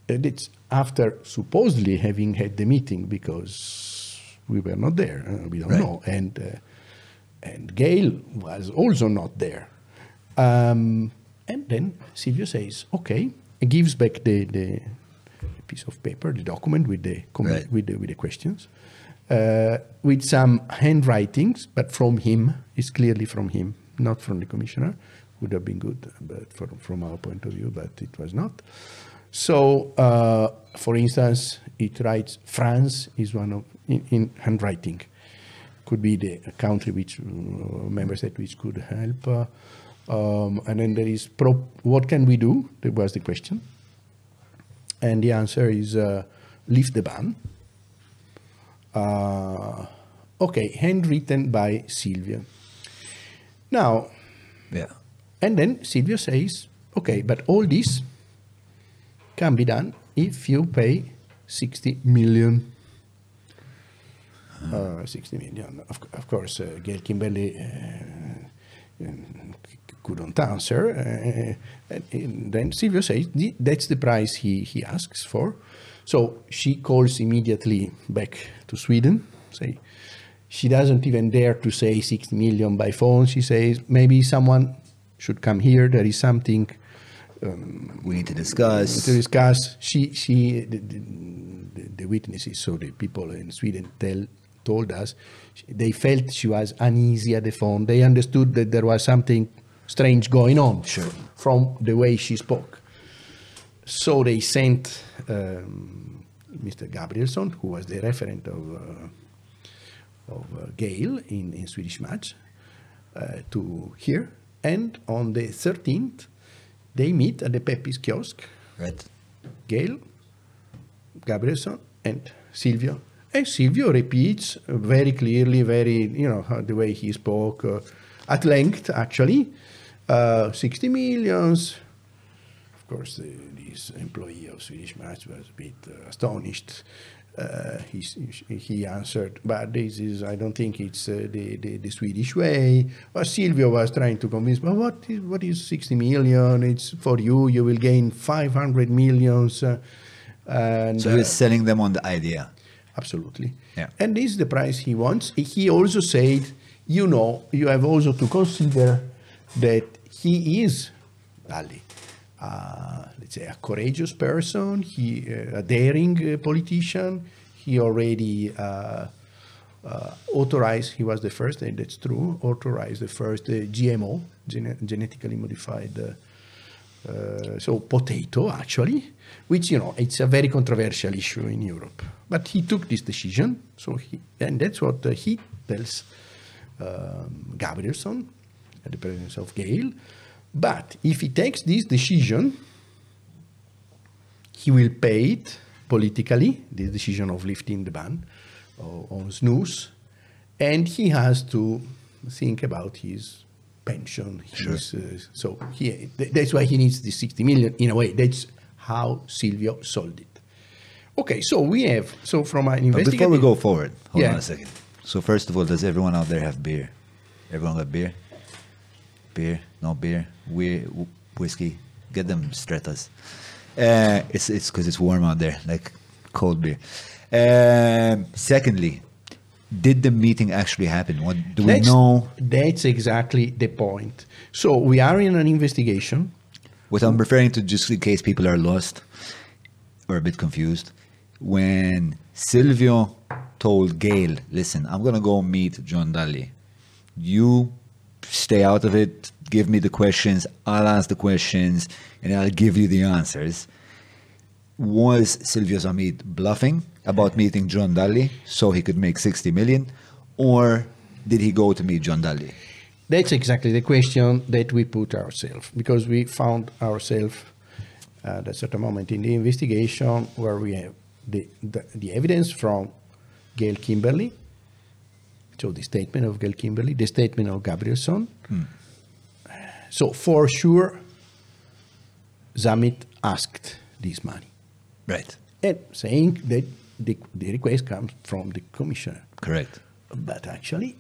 And 0.08 0.28
it's 0.28 0.52
after 0.72 1.18
supposedly 1.24 1.98
having 1.98 2.34
had 2.36 2.58
the 2.58 2.66
meeting 2.66 3.06
because 3.06 4.20
we 4.48 4.60
were 4.60 4.76
not 4.76 4.96
there, 4.96 5.24
uh, 5.28 5.48
we 5.50 5.60
don't 5.60 5.70
Right. 5.70 5.80
know. 5.80 6.02
And, 6.06 6.40
uh, 6.40 6.60
and 7.44 7.74
Gayle 7.76 8.20
was 8.36 8.70
also 8.70 9.08
not 9.08 9.38
there. 9.40 9.68
Um, 10.38 11.12
and 11.48 11.70
then 11.70 11.94
Silvio 12.14 12.46
says, 12.46 12.86
okay, 12.94 13.30
and 13.62 13.70
gives 13.70 13.96
back 13.96 14.24
the, 14.24 14.46
the 14.46 14.82
piece 15.68 15.84
of 15.84 16.02
paper, 16.04 16.32
the 16.34 16.44
document 16.44 16.88
with 16.88 17.04
the, 17.04 17.24
Right. 17.40 17.72
with 17.72 17.86
the, 17.88 17.96
with 17.96 18.10
the 18.10 18.16
questions, 18.16 18.68
uh, 19.30 19.78
with 20.04 20.24
some 20.24 20.62
handwritings, 20.70 21.68
but 21.68 21.92
from 21.92 22.18
him, 22.18 22.54
it's 22.76 22.90
clearly 22.90 23.26
from 23.26 23.50
him, 23.50 23.76
not 23.98 24.22
from 24.22 24.40
the 24.40 24.46
commissioner. 24.46 24.96
Would 25.42 25.52
have 25.52 25.66
been 25.66 25.80
good, 25.80 26.12
but 26.22 26.52
from, 26.54 26.78
from 26.78 27.04
our 27.04 27.18
point 27.18 27.46
of 27.46 27.54
view, 27.54 27.70
but 27.74 27.90
it 28.02 28.18
was 28.18 28.34
not. 28.34 28.62
So, 29.36 29.92
uh, 29.98 30.48
for 30.78 30.96
instance, 30.96 31.60
it 31.78 32.00
writes 32.00 32.38
France 32.46 33.10
is 33.18 33.34
one 33.34 33.52
of 33.52 33.66
in, 33.90 34.06
in 34.10 34.30
handwriting. 34.40 35.02
Could 35.86 36.02
be 36.02 36.16
the 36.16 36.40
country 36.58 36.94
which 36.94 37.20
uh, 37.20 37.24
member 37.90 38.16
state 38.16 38.38
which 38.38 38.58
could 38.58 38.78
help. 38.78 39.28
Uh, 39.28 39.46
um, 40.08 40.62
and 40.66 40.80
then 40.80 40.94
there 40.94 41.06
is 41.06 41.28
pro- 41.28 41.68
what 41.84 42.08
can 42.08 42.26
we 42.26 42.38
do? 42.38 42.70
That 42.80 42.94
was 42.94 43.12
the 43.12 43.20
question. 43.20 43.60
And 45.02 45.22
the 45.22 45.34
answer 45.34 45.70
is 45.70 45.98
uh, 45.98 46.24
lift 46.70 46.94
the 46.94 47.04
ban. 47.04 47.36
Uh, 48.94 49.86
okay, 50.40 50.72
handwritten 50.80 51.52
by 51.52 51.84
Silvio. 51.88 52.46
Now, 53.70 54.08
Yeah. 54.72 54.94
and 55.42 55.60
then 55.60 55.84
Silvio 55.84 56.16
says, 56.16 56.68
okay, 56.96 57.22
but 57.22 57.42
all 57.48 57.68
this 57.68 58.02
can 59.36 59.56
be 59.56 59.66
done 59.66 59.94
if 60.16 60.50
you 60.50 60.66
pay 60.66 61.04
60 61.48 62.00
million. 62.04 62.72
Uh, 64.74 65.06
60 65.06 65.38
million. 65.38 65.84
Of, 65.90 66.00
of 66.14 66.28
course, 66.28 66.60
uh, 66.60 66.80
Gayle 66.82 67.02
Kimberley 67.02 67.58
uh, 67.58 69.06
um, 69.06 69.56
couldn't 70.04 70.40
answer. 70.40 70.90
Uh, 70.90 71.94
and, 71.94 72.04
and 72.12 72.52
then 72.54 72.72
Silvio 72.72 73.02
says 73.02 73.28
that's 73.60 73.88
the 73.88 73.96
price 73.96 74.36
he, 74.36 74.62
he 74.62 74.84
asks 74.84 75.24
for. 75.24 75.56
So 76.06 76.44
she 76.50 76.76
calls 76.76 77.20
immediately 77.20 77.92
back 78.08 78.38
to 78.68 78.78
Sweden, 78.78 79.28
say, 79.52 79.80
she 80.48 80.68
doesn't 80.70 81.06
even 81.06 81.32
dare 81.32 81.56
to 81.56 81.72
say 81.72 82.00
60 82.00 82.36
million 82.36 82.78
by 82.78 82.92
phone. 82.92 83.26
She 83.26 83.42
says 83.42 83.82
maybe 83.90 84.22
someone 84.22 84.76
should 85.18 85.42
come 85.42 85.60
here. 85.60 85.88
There 85.88 86.06
is 86.06 86.18
something 86.18 86.70
We 87.42 88.16
need 88.16 88.28
to 88.28 88.34
discuss. 88.34 89.06
to 89.06 89.12
discuss. 89.14 89.78
She, 89.80 90.14
she, 90.14 90.62
the, 90.62 90.78
the, 90.80 91.02
the- 91.98 92.06
witnesses, 92.06 92.60
so 92.60 92.78
the 92.78 92.92
people 92.92 93.32
in 93.32 93.52
Sweden 93.52 93.88
tell, 94.00 94.26
told 94.64 94.92
us, 94.92 95.16
they 95.68 95.92
felt 95.92 96.32
she 96.32 96.48
was 96.48 96.74
uneasy 96.80 97.36
at 97.36 97.44
the 97.44 97.52
phone. 97.52 97.86
They 97.88 98.04
understood 98.04 98.54
that 98.54 98.72
there 98.72 98.86
was 98.86 99.04
something 99.04 99.50
strange 99.88 100.30
going 100.30 100.60
on 100.60 100.84
Sure. 100.84 101.10
from 101.36 101.78
the 101.82 101.94
way 101.94 102.16
she 102.18 102.36
spoke. 102.38 102.80
So 103.86 104.24
they 104.24 104.40
sent 104.40 105.04
um, 105.28 106.26
Mr. 106.64 106.88
Gabrielsson, 106.90 107.54
who 107.60 107.70
was 107.70 107.86
the 107.88 108.00
referent 108.02 108.48
of, 108.48 108.76
uh, 108.76 110.34
of 110.36 110.46
uh, 110.56 110.66
Gayle 110.78 111.18
in, 111.28 111.54
in 111.54 111.68
Swedish 111.68 112.00
Match, 112.00 112.36
uh, 113.16 113.40
to 113.52 113.94
here. 113.98 114.32
And 114.64 115.00
on 115.08 115.34
the 115.34 115.48
13th, 115.50 116.28
they 116.96 117.12
meet 117.14 117.42
at 117.42 117.52
the 117.52 117.60
Peppi's 117.60 117.98
kiosk, 117.98 118.44
Right. 118.80 119.04
Gail, 119.68 120.00
Gabrielson, 121.26 121.80
and 122.04 122.32
Silvio. 122.54 123.00
And 123.34 123.48
Silvio 123.48 123.92
repeats 123.92 124.58
very 124.68 125.12
clearly, 125.12 125.62
very, 125.62 126.04
you 126.08 126.28
know, 126.30 126.44
the 126.62 126.74
way 126.76 126.94
he 126.94 127.12
spoke 127.12 127.66
uh, 127.66 127.80
at 128.30 128.46
length, 128.46 128.90
actually. 128.90 129.48
Uh, 130.08 130.52
60 130.52 130.90
millions. 130.90 131.76
Of 132.76 132.88
course, 132.88 133.18
the, 133.18 133.34
this 133.58 133.90
employee 133.92 134.48
of 134.48 134.62
Swedish 134.62 134.96
Match 134.96 135.28
was 135.28 135.50
a 135.50 135.54
bit 135.58 135.74
uh, 135.88 136.08
astonished. 136.08 136.84
Uh, 137.38 137.80
he, 137.92 138.00
he 138.56 138.86
answered, 138.86 139.42
but 139.44 139.74
this 139.74 140.00
is, 140.00 140.24
I 140.24 140.36
don't 140.36 140.54
think 140.54 140.80
it's 140.80 141.10
uh, 141.10 141.28
the, 141.30 141.58
the, 141.58 141.78
the 141.78 141.90
Swedish 141.90 142.34
way. 142.34 142.90
But 143.12 143.28
Silvio 143.28 143.70
was 143.72 143.92
trying 143.92 144.18
to 144.20 144.30
convince, 144.30 144.60
but 144.60 144.74
what 144.74 145.04
is, 145.10 145.20
what 145.20 145.44
is 145.44 145.66
60 145.66 145.96
million? 145.96 146.64
It's 146.64 146.92
for 146.92 147.20
you, 147.20 147.50
you 147.50 147.66
will 147.66 147.76
gain 147.76 148.12
500 148.12 148.90
millions. 148.90 149.64
Uh, 149.64 149.80
and, 150.48 151.02
So 151.02 151.10
he 151.10 151.22
uh, 151.22 151.24
selling 151.26 151.66
them 151.66 151.82
on 151.82 151.94
the 151.94 152.06
idea. 152.06 152.52
Absolutely. 152.98 153.54
Yeah. 153.76 153.90
And 154.00 154.16
this 154.16 154.32
is 154.32 154.38
the 154.38 154.46
price 154.46 154.78
he 154.78 154.96
wants. 154.96 155.34
He 155.36 155.70
also 155.70 156.00
said, 156.00 156.46
you 156.88 157.08
know, 157.08 157.44
you 157.52 157.68
have 157.68 157.84
also 157.84 158.14
to 158.14 158.28
consider 158.28 159.02
that 159.58 159.84
he 160.10 160.64
is 160.64 160.92
Ali, 161.52 161.82
uh, 162.42 163.06
let's 163.26 163.36
say 163.36 163.46
a 163.48 163.56
courageous 163.56 164.14
person, 164.14 164.84
he 164.84 165.26
uh, 165.28 165.58
a 165.60 165.64
daring 165.64 166.16
uh, 166.34 166.38
politician. 166.38 167.26
He 167.56 167.80
already 167.80 168.54
uh, 168.56 169.08
authorized. 170.32 170.94
He 170.94 171.04
was 171.04 171.22
the 171.22 171.32
first, 171.32 171.64
and 171.64 171.78
that's 171.78 171.98
true. 171.98 172.38
Authorized 172.42 173.02
the 173.02 173.08
first 173.08 173.46
GMO, 173.46 174.22
gene- 174.48 174.78
genetically 174.86 175.36
modified. 175.36 175.98
Uh, 177.08 177.60
so 177.60 177.80
potato 177.80 178.50
actually, 178.50 179.14
which 179.48 179.72
you 179.72 179.80
know 179.80 179.94
it's 179.98 180.20
a 180.20 180.28
very 180.28 180.48
controversial 180.48 181.14
issue 181.14 181.48
in 181.48 181.62
Europe. 181.62 182.04
But 182.30 182.48
he 182.48 182.62
took 182.62 182.88
this 182.88 183.02
decision, 183.02 183.62
so 183.78 183.96
he 183.96 184.20
and 184.40 184.60
that's 184.60 184.82
what 184.82 185.06
uh, 185.06 185.10
he 185.10 185.40
tells 185.68 186.04
um, 186.80 187.56
Gabrielsson 187.58 188.26
at 188.86 188.92
the 188.92 188.98
presence 188.98 189.38
of 189.38 189.54
Gayle. 189.56 189.92
But 190.54 190.96
if 191.04 191.22
he 191.22 191.30
takes 191.30 191.64
this 191.64 191.86
decision, 191.86 192.58
he 194.66 194.72
will 194.72 194.90
pay 194.90 195.24
it 195.34 195.60
politically, 195.88 196.60
the 196.72 196.88
decision 196.88 197.30
of 197.30 197.46
lifting 197.46 197.84
the 197.84 197.92
ban 197.92 198.26
on 198.80 199.30
snus, 199.30 199.90
and 200.60 200.88
he 200.88 201.10
has 201.10 201.44
to 201.44 201.80
think 202.30 202.64
about 202.64 202.98
his 202.98 203.44
pension. 203.86 204.42
His, 204.52 204.94
uh, 204.96 205.20
so 205.34 205.58
he, 205.74 206.10
th- 206.18 206.32
that's 206.32 206.52
why 206.52 206.64
he 206.64 206.78
needs 206.78 207.00
the 207.02 207.12
60 207.12 207.44
million 207.44 207.76
in 207.78 207.92
a 207.92 207.96
way. 207.96 208.12
That's 208.14 208.48
how 208.78 209.22
Silvio 209.28 209.82
sold 209.82 210.20
it. 210.20 210.40
Okay, 211.16 211.42
so 211.42 211.62
we 211.62 211.84
have, 211.84 212.14
so 212.24 212.44
from 212.44 212.68
an 212.68 212.92
But 212.92 213.06
before 213.06 213.30
we 213.30 213.38
go 213.38 213.54
forward, 213.54 213.92
hold 214.10 214.24
Yeah. 214.24 214.32
on 214.34 214.40
a 214.40 214.42
second. 214.42 214.68
So 215.04 215.22
first 215.22 215.50
of 215.52 215.58
all, 215.58 215.66
does 215.66 215.84
everyone 215.84 216.16
out 216.16 216.28
there 216.28 216.42
have 216.42 216.62
beer? 216.64 216.90
Everyone 217.54 217.78
got 217.78 217.92
beer? 217.92 218.14
Beer? 219.36 219.62
No 219.82 219.94
beer? 219.94 220.28
We 220.50 220.80
whiskey? 221.38 221.78
Get 222.12 222.28
them 222.28 222.52
stratas. 222.52 223.10
Uh, 223.78 224.22
it's 224.30 224.50
it's 224.50 224.72
because 224.72 224.88
it's 224.88 225.00
warm 225.00 225.24
out 225.24 225.40
there, 225.40 225.60
like 225.68 225.92
cold 226.34 226.62
beer. 226.62 226.78
Um, 227.32 228.26
secondly, 228.34 229.02
did 229.82 230.04
the 230.04 230.12
meeting 230.12 230.52
actually 230.52 230.86
happen? 230.86 231.24
What 231.24 231.38
do 231.56 231.64
we 231.64 231.68
That's- 231.68 231.86
know? 231.88 232.30
That's 232.38 232.86
exactly 232.86 233.48
the 233.48 233.68
point. 233.68 234.26
So 234.52 234.78
we 234.78 235.00
are 235.00 235.20
in 235.20 235.36
an 235.36 235.48
investigation. 235.48 236.32
What 236.90 237.04
I'm 237.04 237.18
referring 237.18 237.52
to, 237.52 237.62
just 237.62 237.90
in 237.90 238.00
case 238.00 238.22
people 238.22 238.48
are 238.48 238.58
lost 238.58 239.02
or 240.08 240.18
a 240.18 240.22
bit 240.22 240.38
confused, 240.38 240.92
when 241.40 242.18
Silvio 242.34 243.16
told 243.60 244.00
Gayle, 244.00 244.38
listen, 244.52 244.86
I'm 244.86 245.02
going 245.02 245.16
to 245.16 245.22
go 245.22 245.42
meet 245.42 245.84
John 245.84 246.14
Dalli. 246.14 246.50
You 247.18 247.74
stay 248.22 248.64
out 248.64 248.86
of 248.86 248.96
it, 248.96 249.32
give 249.50 249.70
me 249.70 249.80
the 249.80 249.90
questions, 249.90 250.48
I'll 250.66 250.88
ask 250.88 251.10
the 251.10 251.16
questions, 251.16 251.88
and 252.24 252.34
I'll 252.34 252.50
give 252.50 252.78
you 252.78 252.88
the 252.88 253.04
answers. 253.04 253.68
Was 254.78 255.38
Silvio 255.44 255.80
Zammit 255.80 256.24
bluffing 256.24 256.84
about 257.06 257.38
meeting 257.38 257.68
John 257.68 257.94
Dalli 257.94 258.30
so 258.46 258.72
he 258.72 258.82
could 258.82 258.98
make 258.98 259.18
60 259.18 259.52
million? 259.52 259.92
Or 260.38 260.86
did 261.28 261.42
he 261.42 261.52
go 261.52 261.74
to 261.74 261.84
meet 261.84 262.02
John 262.02 262.22
Dalli? 262.22 262.54
That's 263.08 263.32
exactly 263.32 263.72
the 263.72 263.82
question 263.82 264.44
that 264.50 264.74
we 264.74 264.84
put 264.84 265.14
ourselves 265.14 265.72
because 265.76 266.08
we 266.08 266.26
found 266.26 266.72
ourselves 266.82 267.38
at 268.24 268.48
a 268.48 268.54
certain 268.54 268.82
moment 268.82 269.12
in 269.12 269.22
the 269.22 269.36
investigation 269.36 270.28
where 270.36 270.58
we 270.58 270.74
have 270.74 270.94
the, 271.28 271.48
the, 271.62 271.86
the 271.94 272.12
evidence 272.14 272.52
from 272.52 272.90
Gayle 273.56 273.76
Kimberley, 273.76 274.34
so 275.60 275.72
the 275.72 275.84
statement 275.84 276.26
of 276.26 276.40
Gayle 276.40 276.54
Kimberley, 276.54 276.94
the 276.94 277.06
statement 277.06 277.50
of 277.50 277.62
Gabrielsson, 277.62 278.28
hmm. 278.48 278.64
So 279.90 280.12
for 280.12 280.48
sure, 280.48 281.00
Zammit 282.58 282.98
asked 283.24 283.78
this 284.00 284.24
money, 284.24 284.48
Right. 285.08 285.36
and 285.64 285.78
saying 285.92 286.42
that 286.46 286.64
the, 287.00 287.18
the 287.34 287.52
request 287.52 287.86
comes 287.86 288.12
from 288.24 288.52
the 288.52 288.62
commissioner. 288.72 289.22
Correct. 289.42 289.80
But 290.16 290.48
actually, 290.48 290.96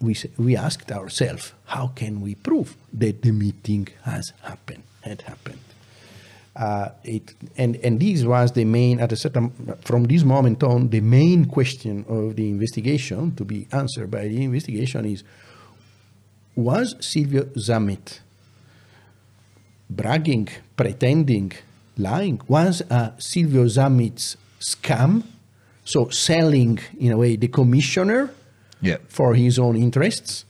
we, 0.00 0.16
we 0.38 0.56
asked 0.56 0.90
ourselves, 0.90 1.52
how 1.66 1.88
can 1.88 2.20
we 2.20 2.34
prove 2.34 2.76
that 2.94 3.22
the 3.22 3.30
meeting 3.30 3.88
has 4.02 4.32
happened, 4.42 4.82
had 5.02 5.22
happened? 5.22 5.60
Uh, 6.54 6.88
it, 7.04 7.34
and, 7.56 7.76
and 7.76 7.98
this 8.00 8.24
was 8.24 8.52
the 8.52 8.64
main, 8.64 9.00
at 9.00 9.12
a 9.12 9.16
certain, 9.16 9.50
from 9.82 10.04
this 10.04 10.22
moment 10.24 10.62
on, 10.62 10.88
the 10.88 11.00
main 11.00 11.46
question 11.46 12.04
of 12.08 12.36
the 12.36 12.48
investigation 12.48 13.34
to 13.36 13.44
be 13.44 13.66
answered 13.72 14.10
by 14.10 14.28
the 14.28 14.42
investigation 14.42 15.06
is, 15.06 15.22
was 16.56 16.94
Silvio 17.00 17.44
Zammit 17.56 18.20
bragging, 19.90 20.48
pretending, 20.76 21.52
lying? 21.96 22.40
Was 22.48 22.82
uh, 22.90 23.12
Silvio 23.18 23.64
Zammit's 23.66 24.36
scam? 24.60 25.22
So 25.84 26.08
selling, 26.10 26.78
in 26.98 27.12
a 27.12 27.16
way, 27.16 27.36
the 27.36 27.48
commissioner 27.48 28.30
Yeah. 28.80 28.98
for 29.08 29.34
his 29.34 29.58
own 29.58 29.76
interests? 29.76 30.44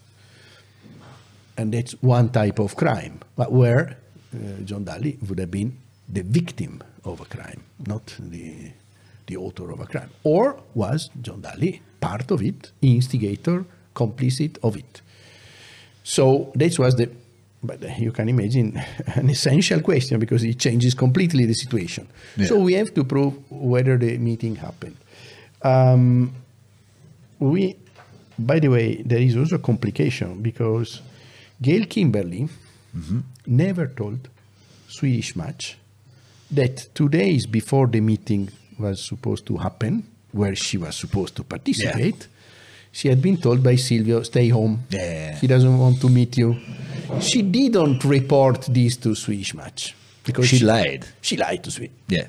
And 1.57 1.73
that's 1.73 1.93
one 2.01 2.29
type 2.29 2.59
of 2.59 2.75
crime, 2.75 3.19
but 3.35 3.51
where 3.51 3.97
uh, 4.33 4.61
John 4.63 4.85
Dalli 4.85 5.17
would 5.27 5.39
have 5.39 5.51
been 5.51 5.77
the 6.09 6.23
victim 6.23 6.81
of 7.03 7.19
a 7.21 7.25
crime, 7.25 7.63
not 7.87 8.15
the, 8.19 8.71
the 9.27 9.37
author 9.37 9.71
of 9.71 9.79
a 9.79 9.85
crime. 9.85 10.09
Or 10.23 10.59
was 10.73 11.09
John 11.21 11.41
Dalli 11.41 11.81
part 11.99 12.31
of 12.31 12.41
it, 12.41 12.71
instigator, 12.81 13.65
complicit 13.95 14.57
of 14.63 14.75
it? 14.77 15.01
So 16.03 16.51
that 16.55 16.77
was 16.77 16.95
the, 16.95 17.09
but 17.63 17.99
you 17.99 18.11
can 18.11 18.29
imagine 18.29 18.81
an 19.15 19.29
essential 19.29 19.81
question 19.81 20.19
because 20.19 20.43
it 20.43 20.59
changes 20.59 20.93
completely 20.93 21.45
the 21.45 21.53
situation. 21.53 22.07
Yeah. 22.37 22.47
So 22.47 22.59
we 22.59 22.73
have 22.73 22.93
to 22.93 23.03
prove 23.03 23.33
whether 23.49 23.97
the 23.97 24.17
meeting 24.17 24.55
happened. 24.57 24.97
Um, 25.61 26.35
we, 27.39 27.77
by 28.37 28.59
the 28.59 28.67
way, 28.67 29.01
there 29.03 29.19
is 29.19 29.37
also 29.37 29.55
a 29.55 29.59
complication 29.59 30.41
because 30.41 31.01
Gayle 31.61 31.85
Kimberley 31.85 32.49
never 33.47 33.87
told 33.87 34.29
Swedish 34.87 35.35
Match 35.35 35.77
that 36.51 36.93
two 36.93 37.09
days 37.09 37.45
before 37.47 37.87
the 37.87 38.01
meeting 38.01 38.49
was 38.77 39.03
supposed 39.05 39.45
to 39.47 39.57
happen, 39.57 40.03
where 40.31 40.55
she 40.55 40.77
was 40.77 40.95
supposed 40.95 41.35
to 41.35 41.43
participate, 41.43 42.27
she 42.93 43.09
had 43.09 43.19
been 43.21 43.37
told 43.37 43.61
by 43.63 43.75
Silvio, 43.75 44.23
stay 44.23 44.47
home. 44.49 44.79
Yeah. 44.89 45.37
He 45.41 45.47
doesn't 45.47 45.77
want 45.77 45.99
to 46.01 46.09
meet 46.09 46.37
you. 46.37 46.55
She 47.19 47.41
didn't 47.41 48.03
report 48.05 48.61
this 48.69 48.97
to 48.97 49.15
Swedish 49.15 49.53
Match 49.53 49.95
because 50.23 50.47
She 50.47 50.59
lied. 50.59 51.05
She 51.21 51.35
lied 51.37 51.61
to 51.65 51.71
Sweden 51.71 51.95
Yeah. 52.07 52.27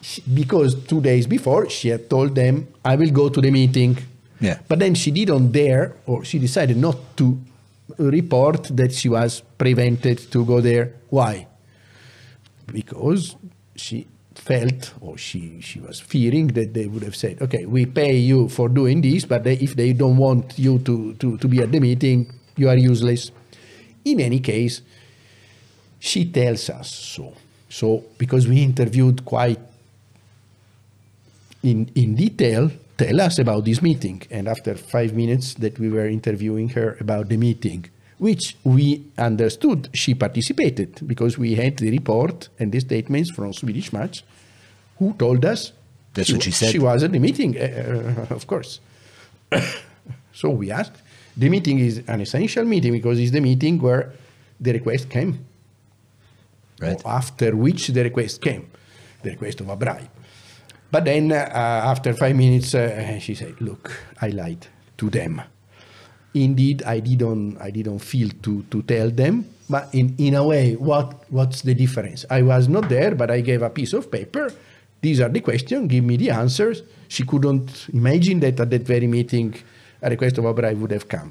she- 0.00 0.22
because 0.40 0.74
two 0.86 1.00
days 1.00 1.26
before 1.26 1.68
she 1.68 1.88
had 1.90 2.08
told 2.08 2.34
them, 2.34 2.66
I 2.84 2.94
will 2.96 3.10
go 3.10 3.28
to 3.28 3.40
the 3.40 3.50
meeting. 3.50 3.96
Yeah. 4.40 4.58
But 4.68 4.78
then 4.78 4.94
she 4.94 5.10
didn't 5.10 5.52
dare, 5.52 5.92
or 6.06 6.24
she 6.24 6.38
decided 6.38 6.76
not 6.76 6.96
to 7.16 7.38
report 7.98 8.62
that 8.76 8.92
she 8.92 9.08
was 9.08 9.42
prevented 9.58 10.18
to 10.32 10.44
go 10.44 10.60
there. 10.60 10.86
Why? 11.10 11.46
Because 12.66 13.36
she 13.76 14.06
felt, 14.38 14.92
or 15.00 15.16
she, 15.16 15.60
she 15.60 15.80
was 15.80 16.00
fearing 16.00 16.48
that 16.48 16.74
they 16.74 16.86
would 16.86 17.02
have 17.02 17.16
said, 17.16 17.40
okay, 17.40 17.66
we 17.66 17.86
pay 17.86 18.16
you 18.16 18.48
for 18.48 18.68
doing 18.68 19.00
this, 19.00 19.24
but 19.24 19.44
they, 19.44 19.54
if 19.54 19.76
they 19.76 19.92
don't 19.92 20.16
want 20.16 20.58
you 20.58 20.78
to, 20.80 21.14
to, 21.14 21.38
to 21.38 21.48
be 21.48 21.60
at 21.60 21.72
the 21.72 21.80
meeting, 21.80 22.32
you 22.56 22.68
are 22.68 22.76
useless. 22.76 23.30
In 24.04 24.20
any 24.20 24.40
case, 24.40 24.82
she 25.98 26.30
tells 26.30 26.68
us 26.70 26.90
so. 26.92 27.34
So, 27.68 28.04
because 28.18 28.46
we 28.46 28.62
interviewed 28.62 29.24
quite 29.24 29.58
in, 31.62 31.90
in 31.94 32.14
detail, 32.14 32.70
tell 32.96 33.20
us 33.20 33.38
about 33.38 33.64
this 33.64 33.82
meeting. 33.82 34.22
And 34.30 34.46
after 34.46 34.74
five 34.74 35.14
minutes 35.14 35.54
that 35.54 35.78
we 35.78 35.88
were 35.88 36.06
interviewing 36.06 36.68
her 36.70 36.96
about 37.00 37.28
the 37.28 37.36
meeting, 37.36 37.86
which 38.18 38.56
we 38.64 39.04
understood 39.18 39.88
she 39.92 40.14
participated 40.14 41.00
because 41.06 41.36
we 41.38 41.54
had 41.54 41.76
the 41.78 41.90
report 41.90 42.48
and 42.58 42.72
the 42.72 42.80
statements 42.80 43.30
from 43.30 43.52
Swedish 43.52 43.92
Match 43.92 44.24
who 44.98 45.12
told 45.14 45.44
us 45.44 45.72
That's 46.14 46.32
what 46.32 46.42
she 46.42 46.52
said. 46.52 46.70
She 46.70 46.78
was 46.78 47.02
at 47.02 47.12
the 47.12 47.18
meeting, 47.18 47.58
uh, 47.58 48.26
of 48.30 48.46
course. 48.46 48.80
so 50.32 50.50
we 50.50 50.70
asked. 50.70 51.02
The 51.36 51.48
meeting 51.48 51.80
is 51.80 52.02
an 52.06 52.20
essential 52.20 52.64
meeting 52.64 52.92
because 52.92 53.18
it's 53.18 53.32
the 53.32 53.40
meeting 53.40 53.80
where 53.80 54.12
the 54.60 54.72
request 54.72 55.10
came 55.10 55.44
Right. 56.80 57.00
after 57.04 57.54
which 57.56 57.88
the 57.88 58.02
request 58.04 58.40
came, 58.40 58.70
the 59.22 59.30
request 59.30 59.60
of 59.60 59.68
a 59.68 59.76
bribe. 59.76 60.08
But 60.90 61.04
then, 61.04 61.32
uh, 61.32 61.34
after 61.92 62.12
five 62.14 62.36
minutes, 62.36 62.74
uh, 62.74 63.18
she 63.18 63.34
said, 63.34 63.60
"Look, 63.60 63.90
I 64.20 64.28
lied 64.28 64.66
to 64.98 65.10
them. 65.10 65.42
Indeed, 66.34 66.82
I 66.82 67.00
didn't. 67.00 67.58
I 67.60 67.70
didn't 67.70 68.00
feel 68.00 68.28
to 68.42 68.62
to 68.70 68.82
tell 68.82 69.10
them. 69.10 69.46
But 69.70 69.94
in 69.94 70.14
in 70.18 70.34
a 70.34 70.44
way, 70.44 70.74
what 70.74 71.30
what's 71.30 71.62
the 71.62 71.74
difference? 71.74 72.26
I 72.28 72.42
was 72.42 72.68
not 72.68 72.88
there, 72.88 73.14
but 73.14 73.30
I 73.30 73.40
gave 73.40 73.62
a 73.62 73.70
piece 73.70 73.92
of 73.92 74.10
paper. 74.10 74.52
These 75.00 75.20
are 75.20 75.28
the 75.28 75.40
questions. 75.40 75.88
Give 75.88 76.02
me 76.02 76.16
the 76.16 76.30
answers. 76.30 76.82
She 77.08 77.24
couldn't 77.24 77.88
imagine 77.92 78.40
that 78.40 78.58
at 78.58 78.70
that 78.70 78.82
very 78.82 79.06
meeting, 79.06 79.54
a 80.02 80.10
request 80.10 80.38
of 80.38 80.44
a 80.44 80.52
bribe 80.52 80.80
would 80.80 80.90
have 80.90 81.08
come. 81.08 81.30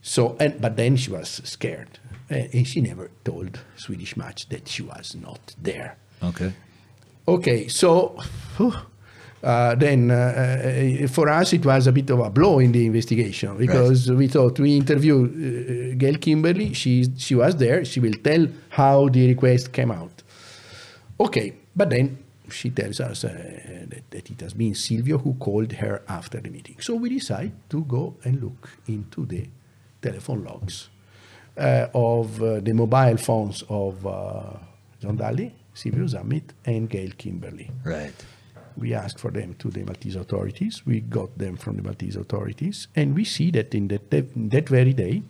So, 0.00 0.36
and, 0.40 0.60
but 0.60 0.76
then 0.76 0.96
she 0.96 1.10
was 1.10 1.42
scared, 1.44 1.98
uh, 2.30 2.34
and 2.52 2.66
she 2.66 2.80
never 2.80 3.10
told 3.24 3.60
Swedish 3.76 4.16
Match 4.16 4.48
that 4.48 4.68
she 4.68 4.82
was 4.82 5.16
not 5.20 5.54
there. 5.60 5.96
Okay. 6.22 6.52
Okay, 7.26 7.68
so 7.68 8.18
whew, 8.56 8.72
uh, 9.42 9.74
then 9.76 10.10
uh, 10.10 11.04
uh, 11.04 11.08
for 11.08 11.28
us 11.28 11.52
it 11.52 11.64
was 11.64 11.86
a 11.86 11.92
bit 11.92 12.10
of 12.10 12.18
a 12.18 12.30
blow 12.30 12.58
in 12.58 12.72
the 12.72 12.84
investigation 12.84 13.56
because 13.56 14.10
we 14.10 14.26
thought 14.26 14.58
we 14.58 14.76
interview 14.76 15.24
uh, 15.24 15.94
Gayle 15.96 16.18
Kimberley. 16.18 16.72
She 16.74 17.06
she 17.16 17.34
was 17.34 17.56
there. 17.56 17.84
She 17.84 18.00
will 18.00 18.14
tell 18.24 18.48
how 18.70 19.08
the 19.08 19.28
request 19.28 19.72
came 19.72 19.92
out. 19.92 20.22
Okay, 21.20 21.54
but 21.74 21.90
then 21.90 22.18
she 22.50 22.70
tells 22.70 22.98
us 23.00 23.24
uh, 23.24 23.28
that, 23.88 24.10
that 24.10 24.30
it 24.30 24.40
has 24.40 24.54
been 24.54 24.74
Silvio 24.74 25.18
who 25.18 25.34
called 25.34 25.72
her 25.72 26.02
after 26.08 26.40
the 26.40 26.50
meeting. 26.50 26.76
So 26.80 26.94
we 26.96 27.08
decide 27.10 27.52
to 27.70 27.84
go 27.84 28.16
and 28.24 28.42
look 28.42 28.70
into 28.88 29.24
the 29.26 29.46
telephone 30.02 30.44
logs 30.44 30.88
uh, 31.56 31.88
of 31.94 32.38
the 32.38 32.72
mobile 32.72 33.18
phones 33.18 33.62
of 33.68 34.02
John 35.00 35.16
Dalli, 35.16 35.52
Silvio 35.74 36.06
Zammit, 36.06 36.50
and 36.64 36.88
Gayle 36.88 37.12
Kimberley. 37.16 37.70
Right. 37.84 38.14
We 38.78 38.94
asked 38.94 39.18
for 39.18 39.30
them 39.30 39.54
to 39.58 39.70
the 39.70 39.82
Maltese 39.84 40.16
authorities. 40.16 40.82
We 40.86 41.00
got 41.00 41.36
them 41.38 41.56
from 41.56 41.76
the 41.76 41.82
Maltese 41.82 42.16
authorities, 42.16 42.88
and 42.94 43.14
we 43.14 43.24
see 43.24 43.50
that 43.52 43.74
in 43.74 43.88
that, 43.88 44.10
that 44.10 44.68
very 44.68 44.92
day, 44.92 45.22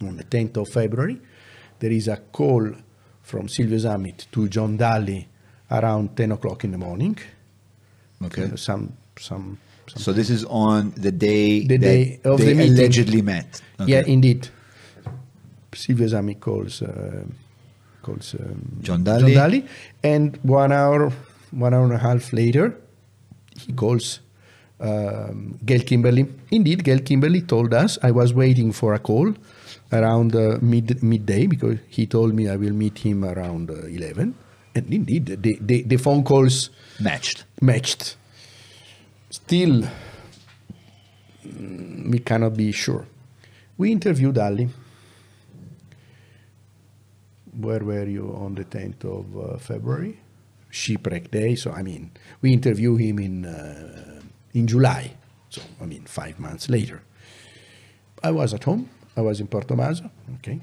on 0.00 0.16
the 0.16 0.24
10th 0.24 0.56
of 0.58 0.68
February, 0.68 1.18
there 1.78 1.90
is 1.90 2.06
a 2.08 2.16
call 2.16 2.70
from 3.22 3.48
Silvio 3.48 3.78
Zammit 3.78 4.26
to 4.32 4.48
John 4.48 4.76
Dalli 4.78 5.26
around 5.70 6.16
10 6.16 6.32
o'clock 6.32 6.64
in 6.64 6.70
the 6.72 6.78
morning. 6.78 7.18
Okay. 8.24 8.44
Uh, 8.44 8.56
Some, 8.56 8.92
some, 9.18 9.58
some 9.86 10.02
So 10.02 10.12
this 10.12 10.30
is 10.30 10.44
on 10.44 10.92
the 10.96 11.12
day 11.12 11.66
The 11.66 11.78
day 11.78 12.20
of 12.24 12.38
they 12.38 12.46
the 12.52 12.54
meeting. 12.54 12.72
allegedly 12.78 13.22
met. 13.22 13.60
Okay. 13.80 13.92
Yeah, 13.92 14.02
indeed. 14.06 14.48
Silvio 15.74 16.08
Zammit 16.08 16.40
calls 16.40 16.82
uh, 16.82 17.24
calls 18.02 18.34
um, 18.34 18.78
John 18.82 19.04
Dalli. 19.04 19.66
and 20.02 20.36
one 20.42 20.72
hour, 20.72 21.12
one 21.50 21.74
hour 21.74 21.84
and 21.84 21.92
a 21.92 21.98
half 21.98 22.32
later, 22.32 22.76
he 23.56 23.72
calls 23.72 24.20
um, 24.80 25.58
Gayle 25.64 25.80
Kimberley. 25.82 26.26
Indeed, 26.50 26.84
Gayle 26.84 27.00
Kimberley 27.00 27.42
told 27.42 27.74
us 27.74 27.98
I 28.02 28.10
was 28.10 28.32
waiting 28.32 28.72
for 28.72 28.94
a 28.94 28.98
call 28.98 29.34
around 29.92 30.36
uh, 30.36 30.58
mid 30.60 31.02
midday 31.02 31.46
because 31.46 31.78
he 31.88 32.06
told 32.06 32.34
me 32.34 32.48
I 32.48 32.56
will 32.56 32.72
meet 32.72 32.98
him 32.98 33.24
around 33.24 33.70
uh, 33.70 33.86
eleven, 33.86 34.34
and 34.74 34.92
indeed 34.92 35.26
the, 35.26 35.58
the 35.60 35.82
the 35.82 35.96
phone 35.96 36.22
calls 36.24 36.70
Matched. 37.00 37.44
matched. 37.60 38.16
Still, 39.30 39.82
mm, 41.46 42.10
we 42.10 42.18
cannot 42.20 42.56
be 42.56 42.72
sure. 42.72 43.06
We 43.76 43.92
interviewed 43.92 44.38
Ali. 44.38 44.68
Where 47.60 47.80
were 47.84 48.06
you 48.06 48.34
on 48.36 48.54
the 48.54 48.64
10th 48.64 49.04
of 49.04 49.36
uh, 49.36 49.58
February? 49.58 50.18
Shipwreck 50.70 51.30
Day. 51.30 51.54
So, 51.54 51.70
I 51.72 51.82
mean, 51.82 52.10
we 52.40 52.52
interview 52.52 52.96
him 52.96 53.18
in, 53.18 53.44
uh, 53.44 54.20
in 54.54 54.66
July. 54.66 55.12
So, 55.50 55.62
I 55.80 55.86
mean, 55.86 56.04
five 56.04 56.38
months 56.38 56.68
later. 56.68 57.02
I 58.22 58.30
was 58.30 58.52
at 58.54 58.64
home. 58.64 58.88
I 59.16 59.20
was 59.20 59.40
in 59.40 59.46
Porto 59.46 59.74
Maso. 59.74 60.10
Okay. 60.36 60.60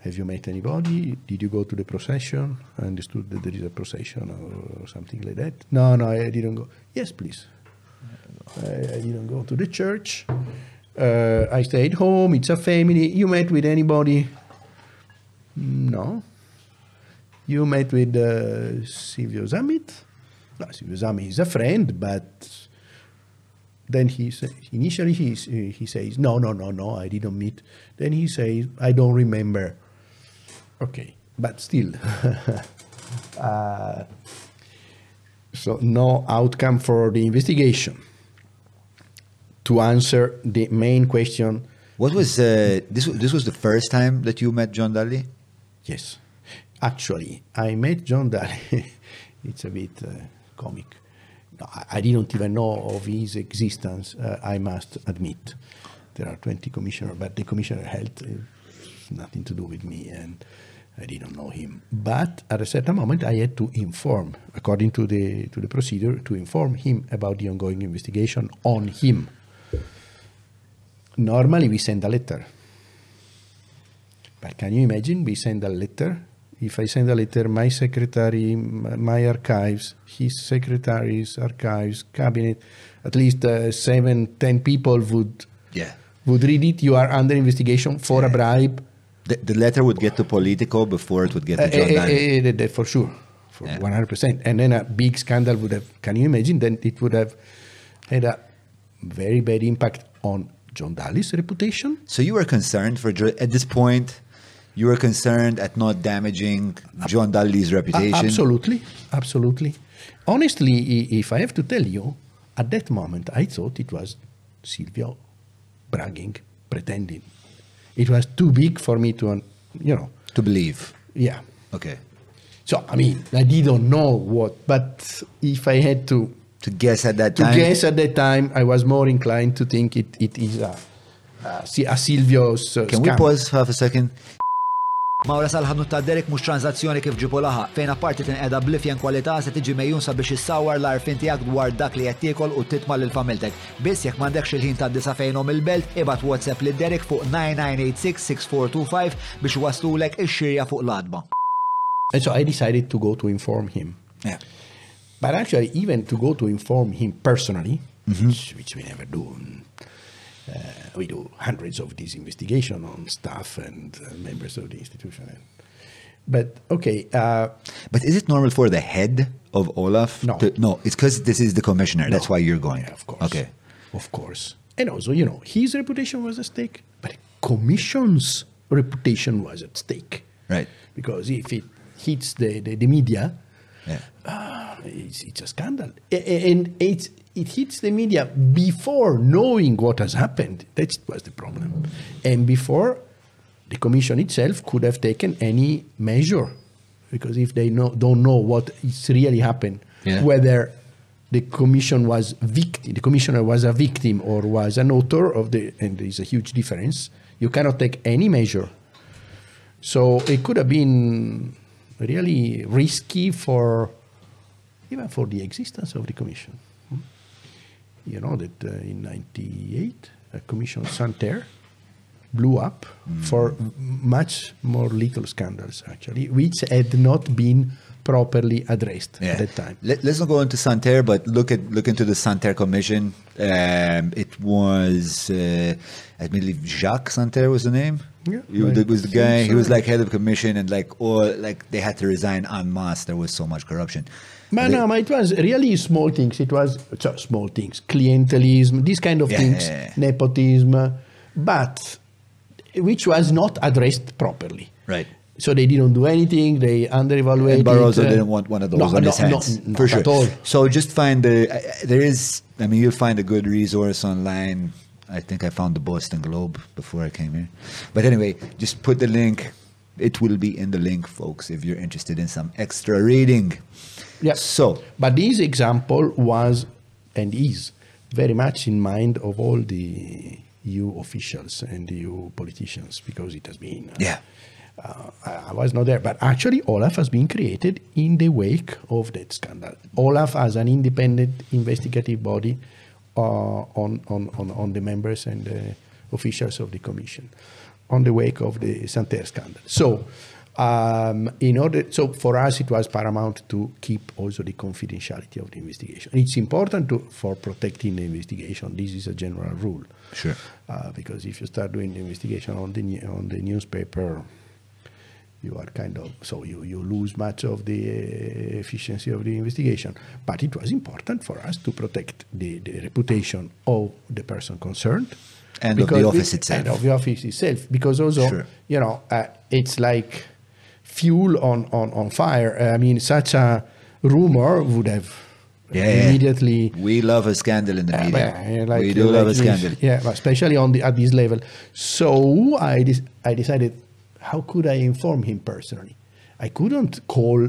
Have 0.00 0.18
you 0.18 0.24
met 0.24 0.48
anybody? 0.48 1.16
Did 1.26 1.42
you 1.42 1.48
go 1.48 1.64
to 1.64 1.74
the 1.74 1.84
procession? 1.84 2.58
I 2.78 2.86
understood 2.86 3.30
that 3.30 3.42
there 3.42 3.54
is 3.54 3.62
a 3.62 3.70
procession 3.70 4.30
or 4.82 4.86
something 4.86 5.22
like 5.22 5.36
that. 5.36 5.54
No, 5.70 5.96
no, 5.96 6.08
I 6.08 6.30
didn't 6.30 6.56
go. 6.56 6.68
Yes, 6.92 7.10
please. 7.12 7.46
I, 8.62 8.70
I 8.70 9.00
didn't 9.00 9.28
go 9.28 9.44
to 9.44 9.56
the 9.56 9.66
church. 9.66 10.26
Uh, 10.98 11.46
I 11.50 11.62
stayed 11.62 11.94
home. 11.94 12.34
It's 12.34 12.50
a 12.50 12.56
family. 12.56 13.08
You 13.08 13.28
met 13.28 13.50
with 13.50 13.64
anybody? 13.64 14.28
No. 15.56 16.22
You 17.46 17.66
met 17.66 17.92
with 17.92 18.16
uh, 18.16 18.84
Silvio 18.86 19.42
Zammit? 19.44 19.92
No, 20.58 20.66
Silvio 20.70 20.96
Zammit 20.96 21.28
is 21.28 21.38
a 21.38 21.44
friend, 21.44 21.98
but 22.00 22.68
then 23.88 24.08
he 24.08 24.30
sa- 24.30 24.46
initially 24.72 25.12
he, 25.12 25.34
he 25.70 25.86
says, 25.86 26.18
no, 26.18 26.38
no, 26.38 26.52
no, 26.52 26.70
no, 26.70 26.96
I 26.96 27.08
didn't 27.08 27.38
meet. 27.38 27.60
Then 27.96 28.12
he 28.12 28.26
says, 28.28 28.66
I 28.80 28.92
don't 28.92 29.12
remember. 29.12 29.76
Okay, 30.80 31.14
but 31.38 31.60
still. 31.60 31.92
uh, 33.38 34.04
so 35.52 35.78
no 35.82 36.24
outcome 36.28 36.78
for 36.78 37.10
the 37.10 37.26
investigation. 37.26 38.00
To 39.64 39.80
answer 39.80 40.38
the 40.44 40.68
main 40.68 41.06
question, 41.06 41.66
What 41.96 42.12
was 42.12 42.38
uh, 42.38 42.80
this? 42.90 43.06
This 43.06 43.32
was 43.32 43.44
the 43.44 43.52
first 43.52 43.90
time 43.90 44.22
that 44.22 44.40
you 44.42 44.52
met 44.52 44.72
John 44.72 44.92
Dalli. 44.92 45.24
yes, 45.84 46.18
actually, 46.84 47.42
I 47.56 47.74
met 47.74 48.04
John 48.04 48.30
Dalli. 48.30 48.84
it's 49.44 49.64
a 49.64 49.70
bit 49.70 50.02
uh, 50.02 50.10
comic. 50.56 50.86
I, 51.90 52.00
didn't 52.00 52.34
even 52.34 52.54
know 52.54 52.90
of 52.90 53.06
his 53.06 53.36
existence. 53.36 54.16
Uh, 54.16 54.40
I 54.42 54.58
must 54.58 54.98
admit, 55.06 55.54
there 56.14 56.28
are 56.28 56.36
twenty 56.36 56.68
commissioners, 56.70 57.16
but 57.16 57.36
the 57.36 57.44
commissioner 57.44 57.84
health 57.84 58.22
is 58.22 59.10
nothing 59.10 59.44
to 59.44 59.54
do 59.54 59.64
with 59.64 59.84
me, 59.84 60.08
and 60.08 60.44
I 60.98 61.06
didn't 61.06 61.36
know 61.36 61.50
him. 61.50 61.82
But 61.92 62.42
at 62.50 62.60
a 62.60 62.66
certain 62.66 62.96
moment, 62.96 63.22
I 63.22 63.34
had 63.34 63.56
to 63.58 63.70
inform, 63.74 64.34
according 64.54 64.90
to 64.92 65.06
the 65.06 65.46
to 65.48 65.60
the 65.60 65.68
procedure, 65.68 66.18
to 66.18 66.34
inform 66.34 66.74
him 66.74 67.06
about 67.10 67.38
the 67.38 67.48
ongoing 67.48 67.82
investigation 67.82 68.50
on 68.64 68.88
him. 68.88 69.28
Normally, 71.16 71.68
we 71.68 71.78
send 71.78 72.04
a 72.04 72.08
letter. 72.08 72.44
But 74.40 74.58
can 74.58 74.72
you 74.74 74.82
imagine? 74.82 75.24
We 75.24 75.36
send 75.36 75.62
a 75.62 75.68
letter. 75.68 76.20
If 76.68 76.78
I 76.78 76.86
send 76.86 77.10
a 77.10 77.14
letter, 77.22 77.44
my 77.48 77.68
secretary, 77.82 78.56
my 78.56 79.20
archives, 79.32 79.94
his 80.16 80.32
secretary's 80.50 81.30
archives, 81.46 81.98
cabinet, 82.20 82.58
at 83.08 83.14
least 83.22 83.44
uh, 83.44 83.70
seven, 83.88 84.16
ten 84.44 84.56
people 84.70 84.98
would 85.12 85.34
Yeah. 85.80 85.92
would 86.30 86.42
read 86.50 86.64
it. 86.70 86.78
You 86.88 86.94
are 87.00 87.10
under 87.20 87.34
investigation 87.44 87.98
for 88.08 88.24
a 88.24 88.30
bribe. 88.36 88.76
The, 89.30 89.36
the 89.50 89.56
letter 89.64 89.82
would 89.88 89.98
get 90.06 90.14
to 90.20 90.24
Politico 90.24 90.78
before 90.96 91.20
it 91.26 91.32
would 91.34 91.46
get 91.50 91.56
to 91.58 91.68
John 91.76 91.88
uh, 91.90 92.06
Dalli. 92.06 92.64
uh, 92.64 92.68
for 92.76 92.84
sure, 92.92 93.10
for 93.56 93.64
Yeah. 93.66 93.78
one 93.86 93.92
hundred 93.96 94.08
percent. 94.14 94.36
And 94.46 94.54
then 94.60 94.72
a 94.72 94.82
big 95.02 95.12
scandal 95.24 95.56
would 95.62 95.72
have. 95.72 95.86
Can 96.02 96.14
you 96.16 96.26
imagine? 96.32 96.56
Then 96.64 96.74
it 96.90 96.96
would 97.02 97.14
have 97.20 97.32
had 98.12 98.24
a 98.24 98.34
very 99.02 99.40
bad 99.50 99.62
impact 99.62 100.00
on 100.22 100.38
John 100.76 100.92
Dalli's 101.00 101.30
reputation. 101.42 101.90
So 102.14 102.18
you 102.22 102.34
were 102.38 102.44
concerned 102.56 102.96
for 103.02 103.10
at 103.44 103.50
this 103.54 103.64
point. 103.80 104.08
You 104.76 104.86
were 104.86 104.96
concerned 104.96 105.60
at 105.60 105.76
not 105.76 106.02
damaging 106.02 106.76
John 107.06 107.30
Dalli's 107.30 107.72
reputation. 107.72 108.14
absolutely, 108.14 108.82
absolutely. 109.12 109.74
Honestly, 110.26 110.74
if 111.20 111.32
I 111.32 111.38
have 111.38 111.54
to 111.54 111.62
tell 111.62 111.82
you, 111.86 112.16
at 112.56 112.70
that 112.70 112.90
moment 112.90 113.30
I 113.34 113.44
thought 113.44 113.78
it 113.78 113.92
was 113.92 114.16
Silvio 114.62 115.16
bragging, 115.90 116.36
pretending. 116.70 117.22
It 117.96 118.10
was 118.10 118.26
too 118.26 118.50
big 118.50 118.80
for 118.80 118.98
me 118.98 119.12
to, 119.14 119.42
you 119.80 119.94
know, 119.94 120.10
To 120.34 120.42
believe. 120.42 120.92
yeah. 121.14 121.40
Okay. 121.72 121.98
So 122.64 122.84
I 122.88 122.96
mean, 122.96 123.22
I 123.32 123.42
didn't 123.44 123.88
know 123.88 124.10
what, 124.16 124.66
but 124.66 125.22
if 125.42 125.68
I 125.68 125.76
had 125.80 126.08
to 126.08 126.32
To 126.62 126.70
guess 126.70 127.04
at 127.04 127.16
that 127.18 127.36
to 127.36 127.42
time. 127.44 127.54
guess 127.56 127.84
at 127.84 127.96
that 127.96 128.16
time, 128.16 128.50
I 128.54 128.64
was 128.64 128.84
more 128.84 129.06
inclined 129.06 129.56
to 129.58 129.64
think 129.66 129.96
it, 129.96 130.16
it 130.18 130.38
is 130.38 130.60
a, 130.60 130.74
a, 131.44 131.62
a 131.92 131.96
Silvio's 131.96 132.74
uh, 132.76 132.86
Can 132.86 133.02
we 133.02 133.10
scam. 133.10 133.18
pause 133.18 133.48
half 133.50 133.68
a 133.68 133.72
second? 133.74 134.10
Mawra 135.24 135.48
sal-ħadnu 135.48 135.86
ta' 135.88 136.02
Derek 136.04 136.26
mux 136.28 136.42
tranzazzjoni 136.44 137.00
kif 137.00 137.14
ġipu 137.16 137.40
laħa, 137.40 137.62
fejn 137.72 137.90
apparti 137.94 138.26
tinqeda 138.26 138.58
blifjen 138.60 138.98
kwalità 139.00 139.38
se 139.40 139.48
tiġi 139.56 139.72
mejjun 139.78 140.02
sabiex 140.04 140.34
issawar 140.36 140.76
l-arfin 140.76 141.16
tiegħek 141.22 141.46
dwar 141.48 141.72
dak 141.72 141.96
li 141.96 142.04
qed 142.10 142.18
tiekol 142.20 142.52
u 142.52 142.64
titma' 142.68 142.98
lil 143.00 143.08
familtek. 143.14 143.56
Biss 143.80 144.04
jekk 144.04 144.20
m'għandekx 144.20 144.52
il-ħin 144.58 144.76
ta' 144.82 144.90
disa 144.92 145.14
fejnhom 145.16 145.48
il-belt, 145.54 145.96
ibad 145.96 146.20
WhatsApp 146.28 146.60
lil 146.66 146.76
Derek 146.76 147.06
fuq 147.08 147.24
9986-6425 147.32 149.16
biex 149.40 149.56
waslulek 149.64 150.18
ix-xirja 150.20 150.68
fuq 150.68 150.84
l-adba. 150.84 151.24
And 152.12 152.22
so 152.22 152.36
I 152.36 152.44
decided 152.44 152.90
to 152.92 152.98
go 153.00 153.14
to 153.16 153.28
inform 153.32 153.68
him. 153.68 153.96
Yeah. 154.26 154.38
But 155.22 155.34
actually, 155.34 155.70
even 155.72 156.04
to 156.04 156.18
go 156.18 156.34
to 156.34 156.46
inform 156.48 156.92
him 156.92 157.12
personally, 157.22 157.80
Mm-hmm. 158.04 158.26
which, 158.28 158.52
which 158.58 158.76
we 158.76 158.82
never 158.82 159.06
do, 159.06 159.34
we 160.96 161.06
do 161.06 161.30
hundreds 161.38 161.80
of 161.80 161.96
these 161.96 162.14
investigations 162.14 162.84
on 162.84 163.08
staff 163.08 163.58
and 163.58 163.98
uh, 164.06 164.14
members 164.14 164.56
of 164.58 164.70
the 164.70 164.78
institution. 164.78 165.24
And, 165.28 165.38
but 166.26 166.56
okay, 166.70 167.06
uh, 167.12 167.48
But 167.90 168.04
is 168.04 168.16
it 168.16 168.28
normal 168.28 168.50
for 168.50 168.68
the 168.70 168.80
head 168.80 169.28
of 169.52 169.76
Olaf? 169.76 170.24
No. 170.24 170.38
To, 170.38 170.52
no, 170.60 170.80
it's 170.84 170.94
because 170.94 171.22
this 171.22 171.40
is 171.40 171.54
the 171.54 171.62
commissioner. 171.62 172.08
That's 172.10 172.28
why 172.28 172.38
you're 172.38 172.58
going. 172.58 172.82
Yeah, 172.82 172.92
of 172.92 173.06
course. 173.06 173.22
Okay. 173.22 173.48
Of 173.92 174.10
course. 174.12 174.54
And 174.76 174.90
also, 174.90 175.12
you 175.12 175.24
know, 175.24 175.40
his 175.44 175.74
reputation 175.74 176.24
was 176.24 176.38
at 176.38 176.46
stake, 176.46 176.82
but 177.00 177.12
the 177.12 177.16
commission's 177.46 178.44
reputation 178.70 179.44
was 179.44 179.62
at 179.62 179.76
stake. 179.76 180.24
Right. 180.48 180.68
Because 180.94 181.30
if 181.30 181.52
it 181.52 181.64
hits 181.98 182.34
the, 182.34 182.60
the, 182.60 182.74
the 182.74 182.86
media, 182.86 183.36
Yeah. 183.86 184.00
ah, 184.26 184.78
it's, 184.84 185.22
it's 185.22 185.42
a 185.42 185.46
scandal. 185.46 185.92
And 186.10 186.74
it's, 186.80 187.08
it 187.34 187.48
hits 187.48 187.80
the 187.80 187.90
media 187.90 188.26
before 188.26 189.18
knowing 189.18 189.76
what 189.76 189.98
has 189.98 190.12
happened. 190.12 190.66
That 190.76 190.90
was 191.08 191.22
the 191.22 191.30
problem. 191.32 191.84
And 192.24 192.46
before 192.46 192.98
the 193.68 193.76
commission 193.76 194.18
itself 194.20 194.64
could 194.64 194.82
have 194.84 195.00
taken 195.00 195.36
any 195.40 195.84
measure. 195.98 196.48
Because 197.10 197.36
if 197.36 197.54
they 197.54 197.70
know, 197.70 197.90
don't 197.90 198.22
know 198.22 198.36
what 198.36 198.70
is 198.84 199.08
really 199.08 199.40
happened, 199.40 199.80
Yeah. 200.04 200.22
whether 200.22 200.70
the 201.32 201.40
commission 201.40 202.06
was 202.06 202.34
victim, 202.42 202.92
the 202.94 203.00
commissioner 203.00 203.42
was 203.42 203.64
a 203.64 203.72
victim 203.72 204.20
or 204.24 204.42
was 204.42 204.78
an 204.78 204.90
author 204.90 205.32
of 205.32 205.50
the, 205.50 205.72
and 205.80 205.98
there 205.98 206.06
is 206.06 206.20
a 206.20 206.24
huge 206.24 206.52
difference. 206.52 207.10
You 207.40 207.48
cannot 207.50 207.78
take 207.78 208.00
any 208.04 208.28
measure. 208.28 208.68
So 209.80 210.20
it 210.28 210.42
could 210.44 210.56
have 210.56 210.68
been 210.68 211.54
really 211.98 212.64
risky 212.66 213.30
for 213.32 213.90
even 214.90 215.08
for 215.08 215.26
the 215.26 215.42
existence 215.42 215.94
of 215.94 216.06
the 216.06 216.12
commission. 216.12 216.58
You 218.06 218.20
know 218.20 218.36
that 218.36 218.64
uh, 218.64 218.68
in 218.90 219.02
'98, 219.02 220.10
a 220.34 220.40
commission 220.40 220.82
Santer 220.84 221.44
blew 222.34 222.58
up 222.58 222.84
for 223.22 223.54
much 223.78 224.52
more 224.62 224.88
little 224.88 225.24
scandals 225.26 225.82
actually, 225.86 226.28
which 226.28 226.64
had 226.68 226.98
not 226.98 227.34
been 227.36 227.70
properly 228.02 228.64
addressed 228.68 229.18
Yeah. 229.20 229.32
at 229.32 229.38
that 229.38 229.56
time. 229.56 229.76
Let, 229.82 230.04
us 230.04 230.18
not 230.20 230.28
go 230.28 230.40
into 230.40 230.56
Santer, 230.56 231.02
but 231.04 231.26
look 231.26 231.50
at 231.50 231.70
look 231.70 231.88
into 231.88 232.04
the 232.04 232.12
Santer 232.14 232.54
Commission. 232.54 233.14
Um, 233.38 234.12
it 234.16 234.38
was, 234.40 235.30
uh, 235.30 235.74
I 236.20 236.26
believe, 236.28 236.60
Jacques 236.66 237.10
Santerre 237.10 237.48
was 237.50 237.62
the 237.64 237.70
name. 237.70 238.00
Yeah, 238.26 238.40
he 238.50 238.60
I 238.60 238.82
was 238.82 239.02
the 239.02 239.08
guy. 239.08 239.44
He 239.44 239.54
was 239.54 239.68
like 239.70 239.84
head 239.84 240.00
of 240.00 240.10
commission, 240.10 240.56
and 240.56 240.68
like 240.70 241.00
all 241.00 241.24
like 241.36 241.70
they 241.70 241.80
had 241.80 241.96
to 241.98 242.06
resign 242.06 242.46
en 242.46 242.72
masse. 242.72 243.04
There 243.04 243.16
was 243.16 243.32
so 243.32 243.46
much 243.46 243.66
corruption. 243.66 244.06
They- 244.54 244.68
no, 244.68 244.86
but 244.88 244.98
it 245.00 245.10
was 245.10 245.32
really 245.36 245.76
small 245.76 246.10
things. 246.10 246.40
It 246.40 246.52
was 246.52 246.78
so 246.98 247.16
small 247.16 247.48
things, 247.48 247.82
clientelism, 247.88 248.84
these 248.84 249.00
kind 249.00 249.20
of 249.22 249.30
Yeah, 249.30 249.38
things, 249.38 249.96
nepotism, 249.96 250.92
but 251.36 251.98
which 252.76 253.06
was 253.06 253.32
not 253.32 253.58
addressed 253.62 254.16
properly. 254.18 254.70
Right. 254.86 255.06
So 255.38 255.52
they 255.52 255.66
didn't 255.66 255.94
do 255.94 256.06
anything. 256.06 256.60
They 256.60 256.86
underevaluated. 256.86 257.54
And 257.56 257.64
Barroso 257.66 258.04
uh, 258.04 258.08
didn't 258.08 258.28
want 258.28 258.48
one 258.48 258.62
of 258.62 258.70
those 258.70 258.78
no, 258.78 258.86
on 258.86 259.02
no, 259.02 259.10
his 259.10 259.20
no, 259.20 259.28
hands, 259.28 259.66
not 259.66 259.76
for 259.76 259.88
sure. 259.88 259.98
At 260.00 260.06
all. 260.06 260.26
So 260.44 260.68
just 260.68 260.92
find 260.92 261.22
the. 261.24 261.52
I- 261.52 261.86
There 261.86 262.00
is. 262.00 262.42
I 262.60 262.68
mean, 262.68 262.80
you'll 262.80 262.92
find 262.92 263.18
a 263.18 263.24
good 263.24 263.46
resource 263.46 264.04
online. 264.04 264.72
I 265.08 265.20
think 265.20 265.42
I 265.42 265.50
found 265.50 265.74
the 265.74 265.80
Boston 265.80 266.20
Globe 266.20 266.60
before 266.76 267.02
I 267.02 267.10
came 267.10 267.34
here. 267.34 267.48
But 267.92 268.04
anyway, 268.04 268.36
just 268.58 268.82
put 268.82 269.00
the 269.00 269.08
link. 269.08 269.50
It 269.98 270.20
will 270.20 270.36
be 270.36 270.56
in 270.56 270.70
the 270.70 270.78
link, 270.78 271.06
folks, 271.06 271.50
if 271.50 271.64
you're 271.64 271.76
interested 271.78 272.18
in 272.18 272.26
some 272.28 272.52
extra 272.56 273.02
reading. 273.02 273.58
Yeah. 274.24 274.34
So 274.34 274.82
But 274.98 275.16
this 275.16 275.38
example 275.38 276.12
was 276.16 276.66
and 277.14 277.34
is 277.34 277.72
very 278.10 278.34
much 278.34 278.66
in 278.66 278.80
mind 278.80 279.18
of 279.18 279.38
all 279.38 279.60
the 279.60 280.38
EU 280.64 280.98
officials 280.98 281.62
and 281.62 281.90
EU 281.90 282.30
politicians 282.30 283.00
because 283.04 283.34
it 283.34 283.46
has 283.46 283.58
been. 283.58 283.90
uh, 283.90 283.96
yeah, 283.98 284.18
uh, 284.82 285.10
I 285.26 285.52
was 285.52 285.74
not 285.74 285.84
there, 285.86 285.98
but 285.98 286.16
actually 286.22 286.62
Olaf 286.62 286.96
has 286.96 287.08
been 287.10 287.28
created 287.28 287.80
in 287.94 288.16
the 288.16 288.30
wake 288.30 288.76
of 288.88 289.12
that 289.12 289.32
scandal. 289.32 289.74
Olaf 289.96 290.34
as 290.34 290.56
an 290.56 290.68
independent 290.68 291.42
investigative 291.52 292.22
body 292.22 292.56
uh, 293.16 293.20
on, 293.20 294.00
on, 294.08 294.30
on, 294.38 294.50
on 294.52 294.72
the 294.72 294.80
members 294.80 295.26
and 295.26 295.44
the 295.44 295.74
officials 296.12 296.60
of 296.60 296.70
the 296.70 296.78
commission 296.78 297.28
on 297.90 298.04
the 298.04 298.12
wake 298.12 298.40
of 298.40 298.60
the 298.60 298.84
Santer 298.84 299.26
scandal. 299.26 299.60
So 299.66 300.06
Um, 300.56 301.30
in 301.40 301.58
order, 301.58 301.90
so 301.90 302.12
for 302.12 302.36
us, 302.36 302.60
it 302.60 302.70
was 302.70 302.86
paramount 302.86 303.42
to 303.48 303.72
keep 303.80 304.12
also 304.16 304.42
the 304.44 304.52
confidentiality 304.52 305.42
of 305.42 305.50
the 305.50 305.58
investigation. 305.58 306.12
It's 306.14 306.36
important 306.36 306.88
to, 306.90 307.00
for 307.10 307.34
protecting 307.34 307.96
the 307.96 308.04
investigation. 308.04 308.76
This 308.76 308.92
is 308.94 309.08
a 309.08 309.14
general 309.14 309.50
rule. 309.56 309.82
Sure. 310.12 310.36
Uh, 310.68 310.92
because 310.92 311.24
if 311.26 311.40
you 311.40 311.48
start 311.48 311.72
doing 311.72 311.92
the 311.92 312.00
investigation 312.00 312.56
on 312.56 312.72
the 312.72 312.82
on 313.06 313.28
the 313.28 313.38
newspaper, 313.38 314.22
you 315.42 315.56
are 315.58 315.66
kind 315.74 315.98
of 315.98 316.10
so 316.22 316.44
you, 316.44 316.62
you 316.62 316.80
lose 316.82 317.16
much 317.16 317.44
of 317.44 317.64
the 317.64 317.80
uh, 317.90 318.58
efficiency 318.60 319.10
of 319.10 319.24
the 319.24 319.36
investigation. 319.36 319.96
But 320.24 320.42
it 320.44 320.54
was 320.54 320.70
important 320.70 321.24
for 321.24 321.38
us 321.40 321.56
to 321.58 321.72
protect 321.72 322.26
the, 322.32 322.60
the 322.60 322.80
reputation 322.80 323.50
of 323.66 323.90
the 324.08 324.22
person 324.22 324.58
concerned 324.58 325.08
And 325.60 325.80
of 325.80 325.88
the 325.88 326.04
office 326.04 326.32
itself. 326.34 326.60
and 326.60 326.68
of 326.68 326.80
the 326.82 326.92
office 326.92 327.24
itself, 327.24 327.66
because 327.70 328.00
also 328.00 328.28
Sure. 328.28 328.46
you 328.68 328.78
know 328.80 329.02
uh, 329.10 329.26
it's 329.50 329.78
like 329.80 330.26
fuel 330.84 331.36
on 331.42 331.66
on 331.72 331.92
on 331.92 332.10
fire. 332.10 332.56
I 332.74 332.78
mean, 332.78 333.00
such 333.00 333.34
a 333.34 333.64
rumor 334.02 334.62
would 334.62 334.86
have 334.88 335.08
Yeah, 335.72 335.84
yeah. 335.84 336.08
immediately. 336.08 336.72
We 336.78 337.00
love 337.02 337.26
a 337.26 337.34
scandal 337.34 337.78
in 337.78 337.86
the 337.86 337.96
Uh, 338.00 338.04
media. 338.04 338.32
well, 338.36 338.54
yeah, 338.56 338.64
like- 338.64 338.82
we 338.82 338.94
do 338.94 339.04
like 339.04 339.12
love 339.14 339.26
a 339.28 339.34
scandal. 339.34 339.72
Yeah, 339.80 340.00
but 340.04 340.12
especially 340.12 340.56
on 340.56 340.72
the 340.72 340.82
at 340.82 340.94
this 340.96 341.12
level. 341.12 341.38
So 341.72 342.56
I 342.58 342.82
de- 342.84 343.02
I 343.24 343.34
decided, 343.34 343.72
how 344.20 344.40
could 344.42 344.66
I 344.66 344.74
inform 344.90 345.22
him 345.24 345.38
personally? 345.40 345.96
I 346.38 346.48
couldn't 346.48 347.00
call, 347.06 347.40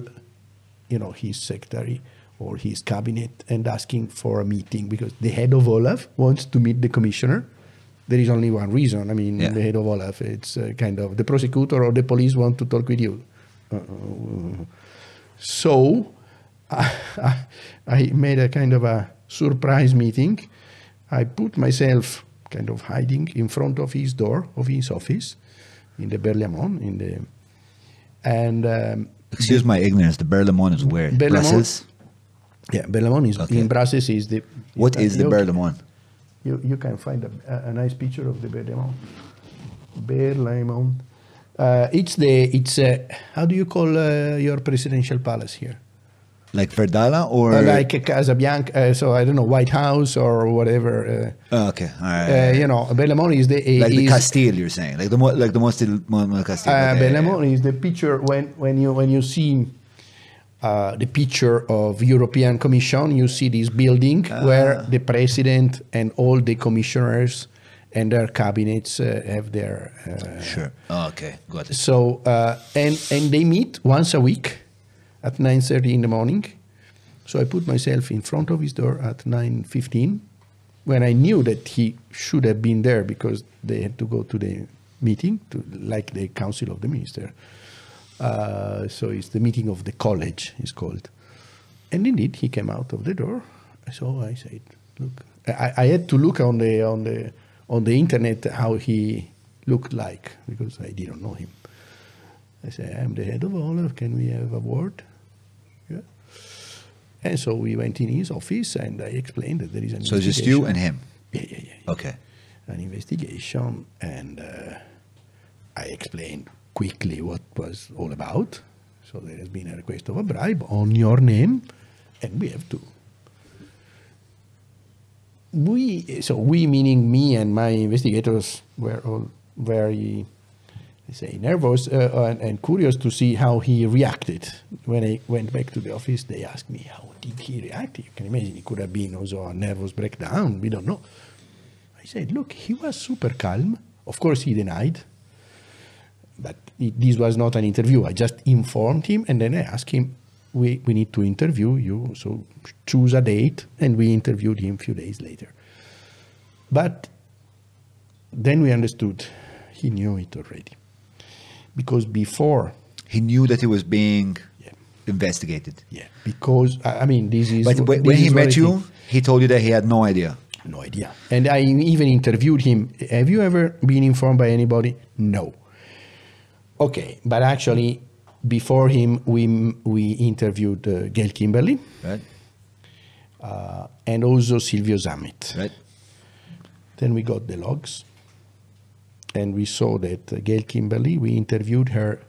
you 0.90 0.98
know, 1.00 1.12
his 1.12 1.38
secretary 1.38 2.02
or 2.40 2.58
his 2.58 2.82
cabinet 2.82 3.44
and 3.50 3.68
asking 3.68 4.08
for 4.08 4.40
a 4.42 4.46
meeting 4.46 4.88
because 4.88 5.12
the 5.22 5.30
head 5.30 5.54
of 5.54 5.68
Olaf 5.68 6.08
wants 6.18 6.46
to 6.46 6.60
meet 6.60 6.82
the 6.82 6.90
commissioner. 6.90 7.46
There 8.08 8.20
is 8.20 8.30
only 8.30 8.52
one 8.52 8.72
reason. 8.72 9.10
I 9.10 9.14
mean, 9.14 9.40
Yeah. 9.40 9.50
the 9.50 9.62
head 9.62 9.76
of 9.76 9.86
Olaf, 9.88 10.22
it's 10.22 10.58
uh, 10.58 10.74
kind 10.78 11.00
of 11.00 11.18
the 11.18 11.24
prosecutor 11.24 11.84
or 11.84 11.92
the 11.92 12.04
police 12.04 12.36
want 12.36 12.58
to 12.60 12.66
talk 12.66 12.88
with 12.88 13.02
you. 13.02 13.24
Uh, 13.72 14.66
so 15.40 16.12
I, 16.72 17.46
I 17.88 18.12
made 18.14 18.40
a 18.40 18.50
kind 18.50 18.74
of 18.74 18.84
a 18.84 19.10
surprise 19.28 19.94
meeting. 19.96 20.40
I 21.12 21.24
put 21.24 21.58
myself 21.58 22.24
kind 22.52 22.70
of 22.70 22.82
hiding 22.82 23.30
in 23.36 23.48
front 23.48 23.80
of 23.80 23.94
his 23.94 24.14
door 24.14 24.48
of 24.56 24.68
his 24.68 24.92
office 24.92 25.36
in 26.00 26.10
the 26.10 26.18
Berlaymont 26.18 26.82
in 26.82 26.98
the 26.98 27.20
and 28.24 28.66
um, 28.66 29.10
Excuse 29.32 29.64
my 29.66 29.80
ignorance. 29.80 30.18
The 30.18 30.24
Berlaymont 30.26 30.76
is 30.76 30.86
where? 30.86 31.12
Berlaymont- 31.12 31.30
Brussels? 31.30 31.86
yeah 32.72 32.84
Berlaymont 32.88 33.28
is 33.30 33.38
Okay. 33.40 33.60
in 33.60 33.68
Brussels 33.68 34.10
is 34.10 34.28
the 34.28 34.42
What 34.76 34.96
is 35.00 35.18
the 35.18 35.26
Berlaymont? 35.26 35.78
You, 36.46 36.62
you 36.64 36.78
can 36.78 36.96
find 36.98 37.24
a, 37.26 37.32
a, 37.54 37.70
a 37.70 37.74
nice 37.74 37.94
picture 37.96 38.30
of 38.30 38.42
the 38.42 38.48
Berlaymont. 38.48 38.94
Berlaymont. 40.00 40.94
Uh, 41.58 41.88
it's 41.92 42.16
the 42.16 42.44
it's 42.58 42.78
uh, 42.78 42.98
how 43.34 43.46
do 43.46 43.56
you 43.56 43.66
call 43.66 43.98
uh, 43.98 44.36
your 44.38 44.60
presidential 44.60 45.18
palace 45.20 45.54
here? 45.54 45.80
Like 46.54 46.70
Verdala 46.70 47.30
or? 47.30 47.54
Uh, 47.54 47.62
like 47.64 47.94
a 47.94 48.00
Casabianca, 48.00 48.76
uh, 48.76 48.94
so 48.94 49.14
I 49.14 49.26
don't 49.26 49.36
know 49.36 49.44
White 49.44 49.70
House 49.70 50.16
or 50.16 50.48
whatever. 50.50 51.34
Oh, 51.52 51.70
okay, 51.70 51.90
all 52.02 52.08
uh, 52.08 52.52
you 52.54 52.68
know, 52.68 52.88
Berlaymont 52.92 53.36
is 53.36 53.48
the 53.48 53.80
like 53.80 53.92
the 53.92 54.08
Castile, 54.08 54.54
you're 54.54 54.70
saying, 54.70 54.98
like 54.98 55.10
the 55.10 55.18
mo- 55.18 55.34
like 55.34 55.52
the 55.52 55.60
most 55.60 55.82
Mo- 56.08 56.28
Mo- 56.28 56.44
Castile. 56.44 56.96
Uh, 56.96 57.42
is 57.42 57.62
the 57.62 57.74
picture 57.74 58.22
when, 58.22 58.54
when 58.58 58.78
you 58.78 58.94
when 58.94 59.10
you 59.10 59.22
see 59.22 59.68
uh, 60.64 60.96
the 60.98 61.06
picture 61.06 61.66
of 61.70 62.02
European 62.02 62.58
Commission, 62.58 63.12
you 63.16 63.28
see 63.28 63.50
this 63.50 63.70
building 63.70 64.24
where 64.44 64.80
Ah. 64.80 64.90
the 64.90 65.00
president 65.00 65.82
and 65.94 66.12
all 66.18 66.42
the 66.42 66.56
commissioners 66.56 67.48
and 67.94 68.12
their 68.12 68.28
cabinets 68.28 69.00
uh, 69.00 69.22
have 69.28 69.52
their. 69.52 69.92
Uh. 70.06 70.42
Sure. 70.42 70.72
Oh, 70.90 71.08
okay, 71.08 71.36
got 71.50 71.70
it. 71.70 71.76
So 71.76 72.22
uh, 72.26 72.56
and 72.76 72.98
and 73.12 73.32
they 73.32 73.44
meet 73.46 73.80
once 73.84 74.14
a 74.18 74.20
week 74.20 74.58
at 75.24 75.40
nine 75.40 75.62
thirty 75.62 75.94
in 75.94 76.02
the 76.02 76.08
morning. 76.08 76.46
So 77.26 77.40
I 77.42 77.46
put 77.46 77.66
myself 77.68 78.12
in 78.12 78.22
front 78.22 78.50
of 78.52 78.60
his 78.60 78.74
door 78.74 79.00
at 79.02 79.26
nine 79.26 79.64
fifteen, 79.64 80.20
when 80.86 81.04
I 81.04 81.14
knew 81.14 81.44
that 81.44 81.68
he 81.70 81.96
should 82.12 82.46
have 82.46 82.62
been 82.62 82.82
there 82.84 83.04
because 83.04 83.44
they 83.64 83.82
had 83.82 83.98
to 83.98 84.06
go 84.06 84.24
to 84.24 84.38
the 84.38 84.68
meeting, 85.02 85.40
to 85.50 85.64
like 85.80 86.14
the 86.14 86.28
council 86.28 86.72
of 86.72 86.80
the 86.82 86.88
minister. 86.88 87.34
Uh, 88.20 88.88
so 88.88 89.10
it's 89.10 89.30
the 89.30 89.40
meeting 89.40 89.70
of 89.70 89.84
the 89.84 89.92
college 89.92 90.54
is 90.60 90.72
called, 90.72 91.10
and 91.92 92.08
indeed 92.08 92.38
he 92.38 92.50
came 92.50 92.70
out 92.70 92.94
of 92.94 93.04
the 93.04 93.14
door. 93.14 93.42
So 93.92 94.22
I 94.22 94.36
said, 94.36 94.62
"Look, 95.00 95.26
I, 95.48 95.74
I 95.78 95.86
had 95.88 96.08
to 96.10 96.18
look 96.18 96.40
on 96.40 96.58
the 96.60 96.82
on 96.84 97.04
the 97.04 97.34
on 97.68 97.84
the 97.84 98.00
internet 98.00 98.46
how 98.46 98.76
he 98.76 99.30
looked 99.68 99.94
like 99.94 100.32
because 100.48 100.80
I 100.80 100.92
didn't 100.92 101.22
know 101.22 101.34
him." 101.34 101.50
I 102.66 102.70
said, 102.70 102.98
I'm 103.00 103.14
the 103.14 103.24
head 103.24 103.44
of 103.44 103.54
Olaf. 103.54 103.96
Can 103.96 104.18
we 104.18 104.28
have 104.30 104.52
a 104.54 104.60
word? 104.60 105.04
Yeah. 105.90 106.00
And 107.24 107.40
so 107.40 107.54
we 107.54 107.76
went 107.76 108.02
in 108.02 108.10
his 108.10 108.32
office 108.32 108.76
and 108.76 109.02
I 109.02 109.08
explained 109.08 109.62
that 109.62 109.72
there 109.72 109.84
is 109.84 109.94
an 109.94 110.04
So 110.04 110.20
just 110.20 110.46
you 110.46 110.66
and 110.66 110.76
him. 110.78 111.00
Yeah, 111.32 111.42
yeah, 111.48 111.58
yeah. 111.58 111.74
yeah. 111.86 111.92
Okay. 111.92 112.16
An 112.68 112.80
investigation, 112.80 113.86
and 114.02 114.40
uh, 114.40 114.80
I 115.78 115.84
explained 115.84 116.50
quickly 116.76 117.22
what 117.22 117.42
was 117.58 117.90
all 117.98 118.12
about. 118.12 118.60
So 119.12 119.20
there 119.20 119.38
has 119.38 119.50
been 119.50 119.68
a 119.68 119.76
request 119.76 120.10
of 120.10 120.18
a 120.18 120.24
bribe 120.24 120.64
on 120.70 120.94
your 120.94 121.18
name, 121.18 121.64
and 122.22 122.40
we 122.40 122.50
have 122.50 122.68
to. 122.70 122.80
We 125.54 126.22
so 126.22 126.36
we 126.36 126.68
meaning 126.68 127.10
me 127.10 127.36
and 127.38 127.56
my 127.56 127.70
investigators 127.70 128.62
were 128.78 129.02
all 129.06 129.32
very, 129.56 130.26
say, 131.12 131.38
nervous 131.42 131.88
uh, 131.88 132.28
and, 132.30 132.42
and 132.42 132.62
curious 132.62 132.98
to 132.98 133.10
see 133.10 133.36
how 133.36 133.60
he 133.60 133.86
reacted. 133.86 134.50
When 134.84 135.04
I 135.04 135.22
went 135.28 135.54
back 135.54 135.72
to 135.72 135.80
the 135.80 135.94
office, 135.94 136.24
they 136.24 136.44
asked 136.44 136.70
me 136.70 136.80
how 136.80 137.12
did 137.22 137.40
he 137.40 137.62
react. 137.62 138.00
You 138.00 138.12
can 138.16 138.26
imagine 138.26 138.58
it 138.58 138.66
could 138.66 138.80
have 138.80 138.92
been 138.92 139.16
also 139.16 139.46
a 139.46 139.54
nervous 139.54 139.94
breakdown. 139.94 140.60
We 140.60 140.70
don't 140.70 140.86
know. 140.86 141.00
I 142.02 142.06
said, 142.06 142.34
look, 142.34 142.52
he 142.52 142.74
was 142.74 142.98
super 143.00 143.30
calm. 143.30 143.80
Of 144.06 144.20
course, 144.20 144.42
he 144.42 144.54
denied. 144.54 145.04
But 146.40 146.56
it, 146.80 147.00
this 147.00 147.18
was 147.18 147.38
not 147.38 147.56
an 147.56 147.64
interview. 147.64 148.06
I 148.06 148.14
just 148.14 148.36
informed 148.46 149.06
him 149.08 149.26
and 149.28 149.40
then 149.42 149.54
I 149.56 149.62
asked 149.62 149.90
him, 149.92 150.16
we, 150.54 150.82
we 150.86 150.94
need 150.94 151.12
to 151.14 151.24
interview 151.24 151.76
you, 151.76 152.14
so 152.16 152.46
choose 152.86 153.14
a 153.14 153.22
date. 153.22 153.66
And 153.80 153.98
we 153.98 154.14
interviewed 154.14 154.60
him 154.60 154.76
a 154.76 154.78
few 154.78 154.94
days 154.94 155.22
later. 155.22 155.50
But 156.72 157.08
then 158.32 158.62
we 158.62 158.72
understood 158.72 159.26
he 159.72 159.90
knew 159.90 160.18
it 160.18 160.36
already. 160.36 160.74
Because 161.76 162.06
before, 162.06 162.72
He 163.08 163.22
knew 163.22 163.46
that 163.48 163.60
he 163.62 163.68
was 163.68 163.84
being 163.84 164.38
Yeah. 164.64 164.72
investigated. 165.08 165.76
yeah, 165.92 166.08
because, 166.24 166.80
I 166.84 167.04
I 167.04 167.06
mean, 167.06 167.30
this 167.30 167.52
is. 167.52 167.66
But 167.66 167.80
when, 167.88 168.04
when 168.04 168.18
he 168.18 168.28
is 168.28 168.34
what 168.34 168.42
I 168.42 168.46
met 168.46 168.56
you, 168.58 168.82
he 169.08 169.22
told 169.22 169.42
you 169.42 169.48
that 169.50 169.62
he 169.62 169.70
had 169.70 169.86
no 169.86 170.04
idea. 170.04 170.38
No 170.66 170.82
idea. 170.82 171.12
And 171.30 171.48
I 171.48 171.60
even 171.62 172.08
interviewed 172.08 172.62
him. 172.62 172.90
Have 173.12 173.30
you 173.30 173.42
ever 173.42 173.76
been 173.86 174.04
informed 174.04 174.40
by 174.40 174.50
anybody? 174.50 174.96
No. 175.18 175.54
Okay, 176.80 177.20
but 177.26 177.42
actually, 177.42 178.02
before 178.48 178.90
him, 178.90 179.22
we 179.26 179.48
we 179.84 180.12
interviewed 180.12 180.88
uh, 180.88 181.08
Gayle 181.10 181.30
Kimberley 181.30 181.80
Right? 182.04 182.22
uh, 183.42 183.88
and 184.06 184.24
also 184.24 184.60
Silvio 184.60 184.98
Zammit. 184.98 185.58
Right? 185.58 185.72
Then 186.98 187.14
we 187.14 187.24
got 187.24 187.48
the 187.48 187.58
logs, 187.58 188.04
and 189.34 189.54
we 189.56 189.66
saw 189.66 189.98
that 190.00 190.34
uh, 190.34 190.38
Gayle 190.44 190.64
Kimberley. 190.64 191.18
We 191.18 191.32
interviewed 191.38 191.90
her 191.90 192.20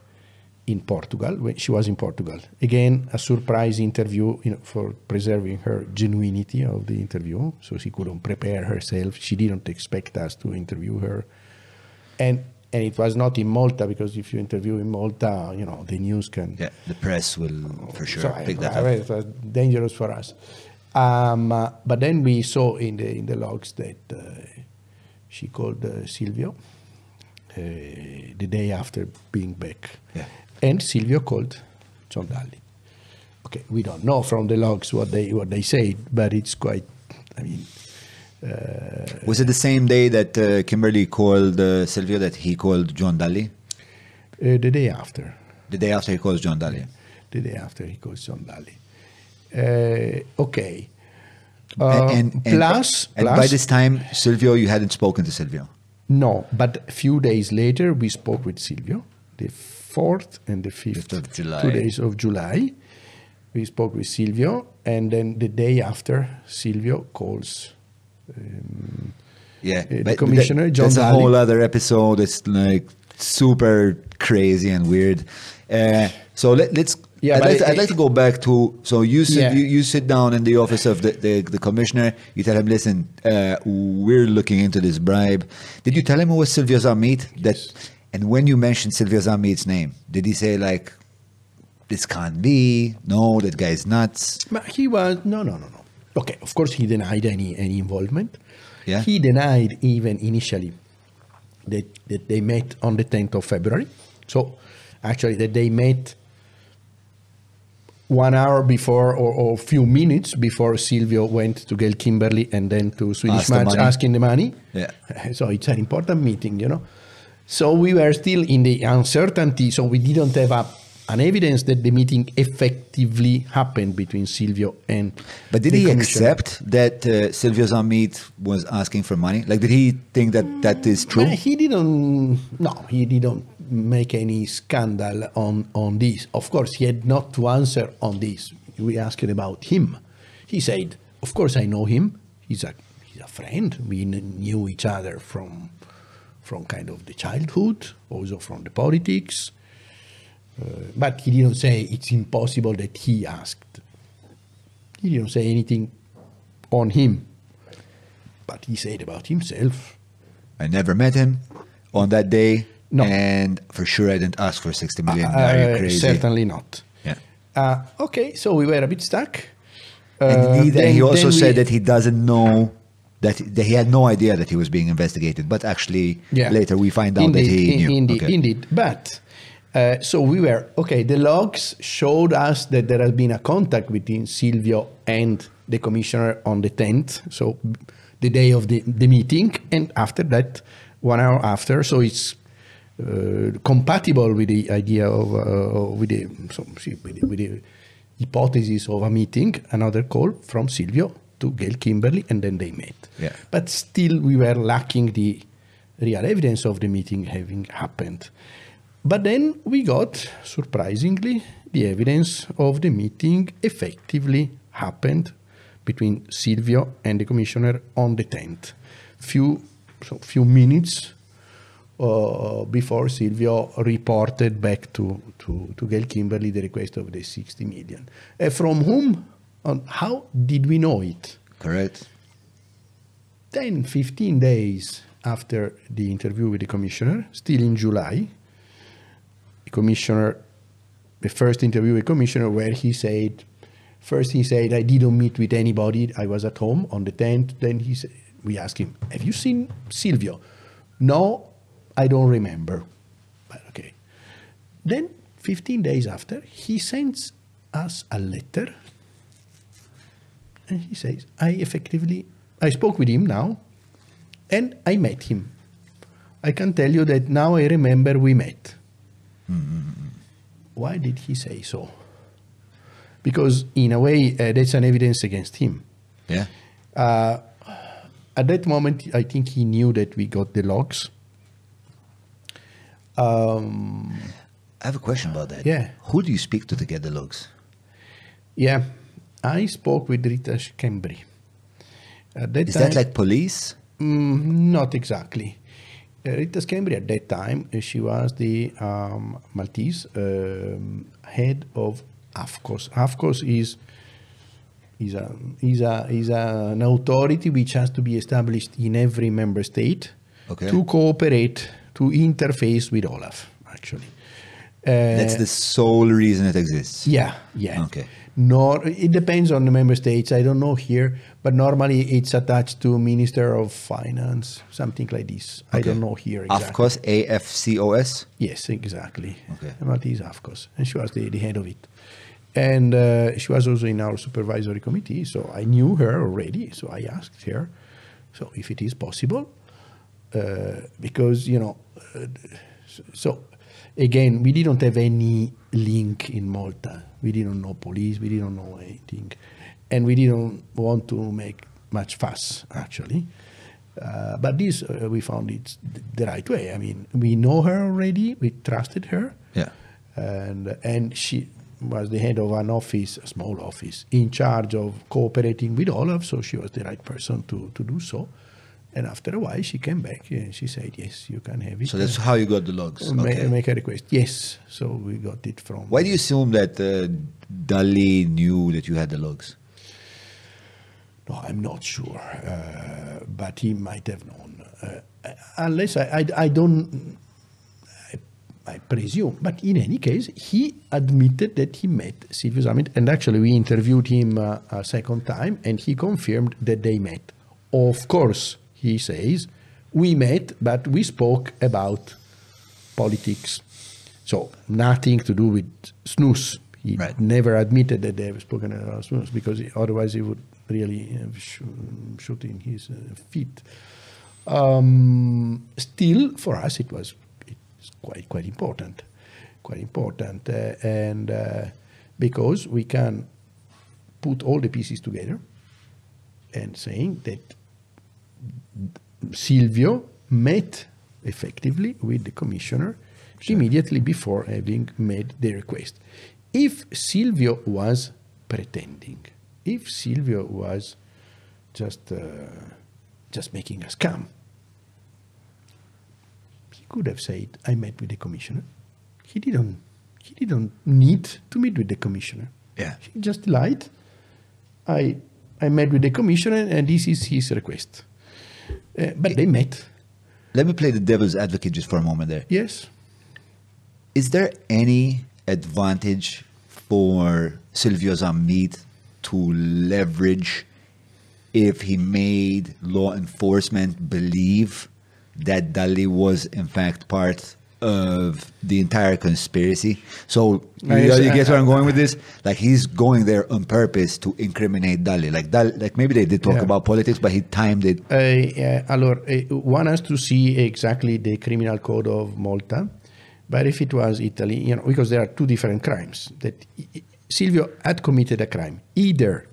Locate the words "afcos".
302.35-302.89, 302.89-303.43, 326.85-326.93, 330.19-330.67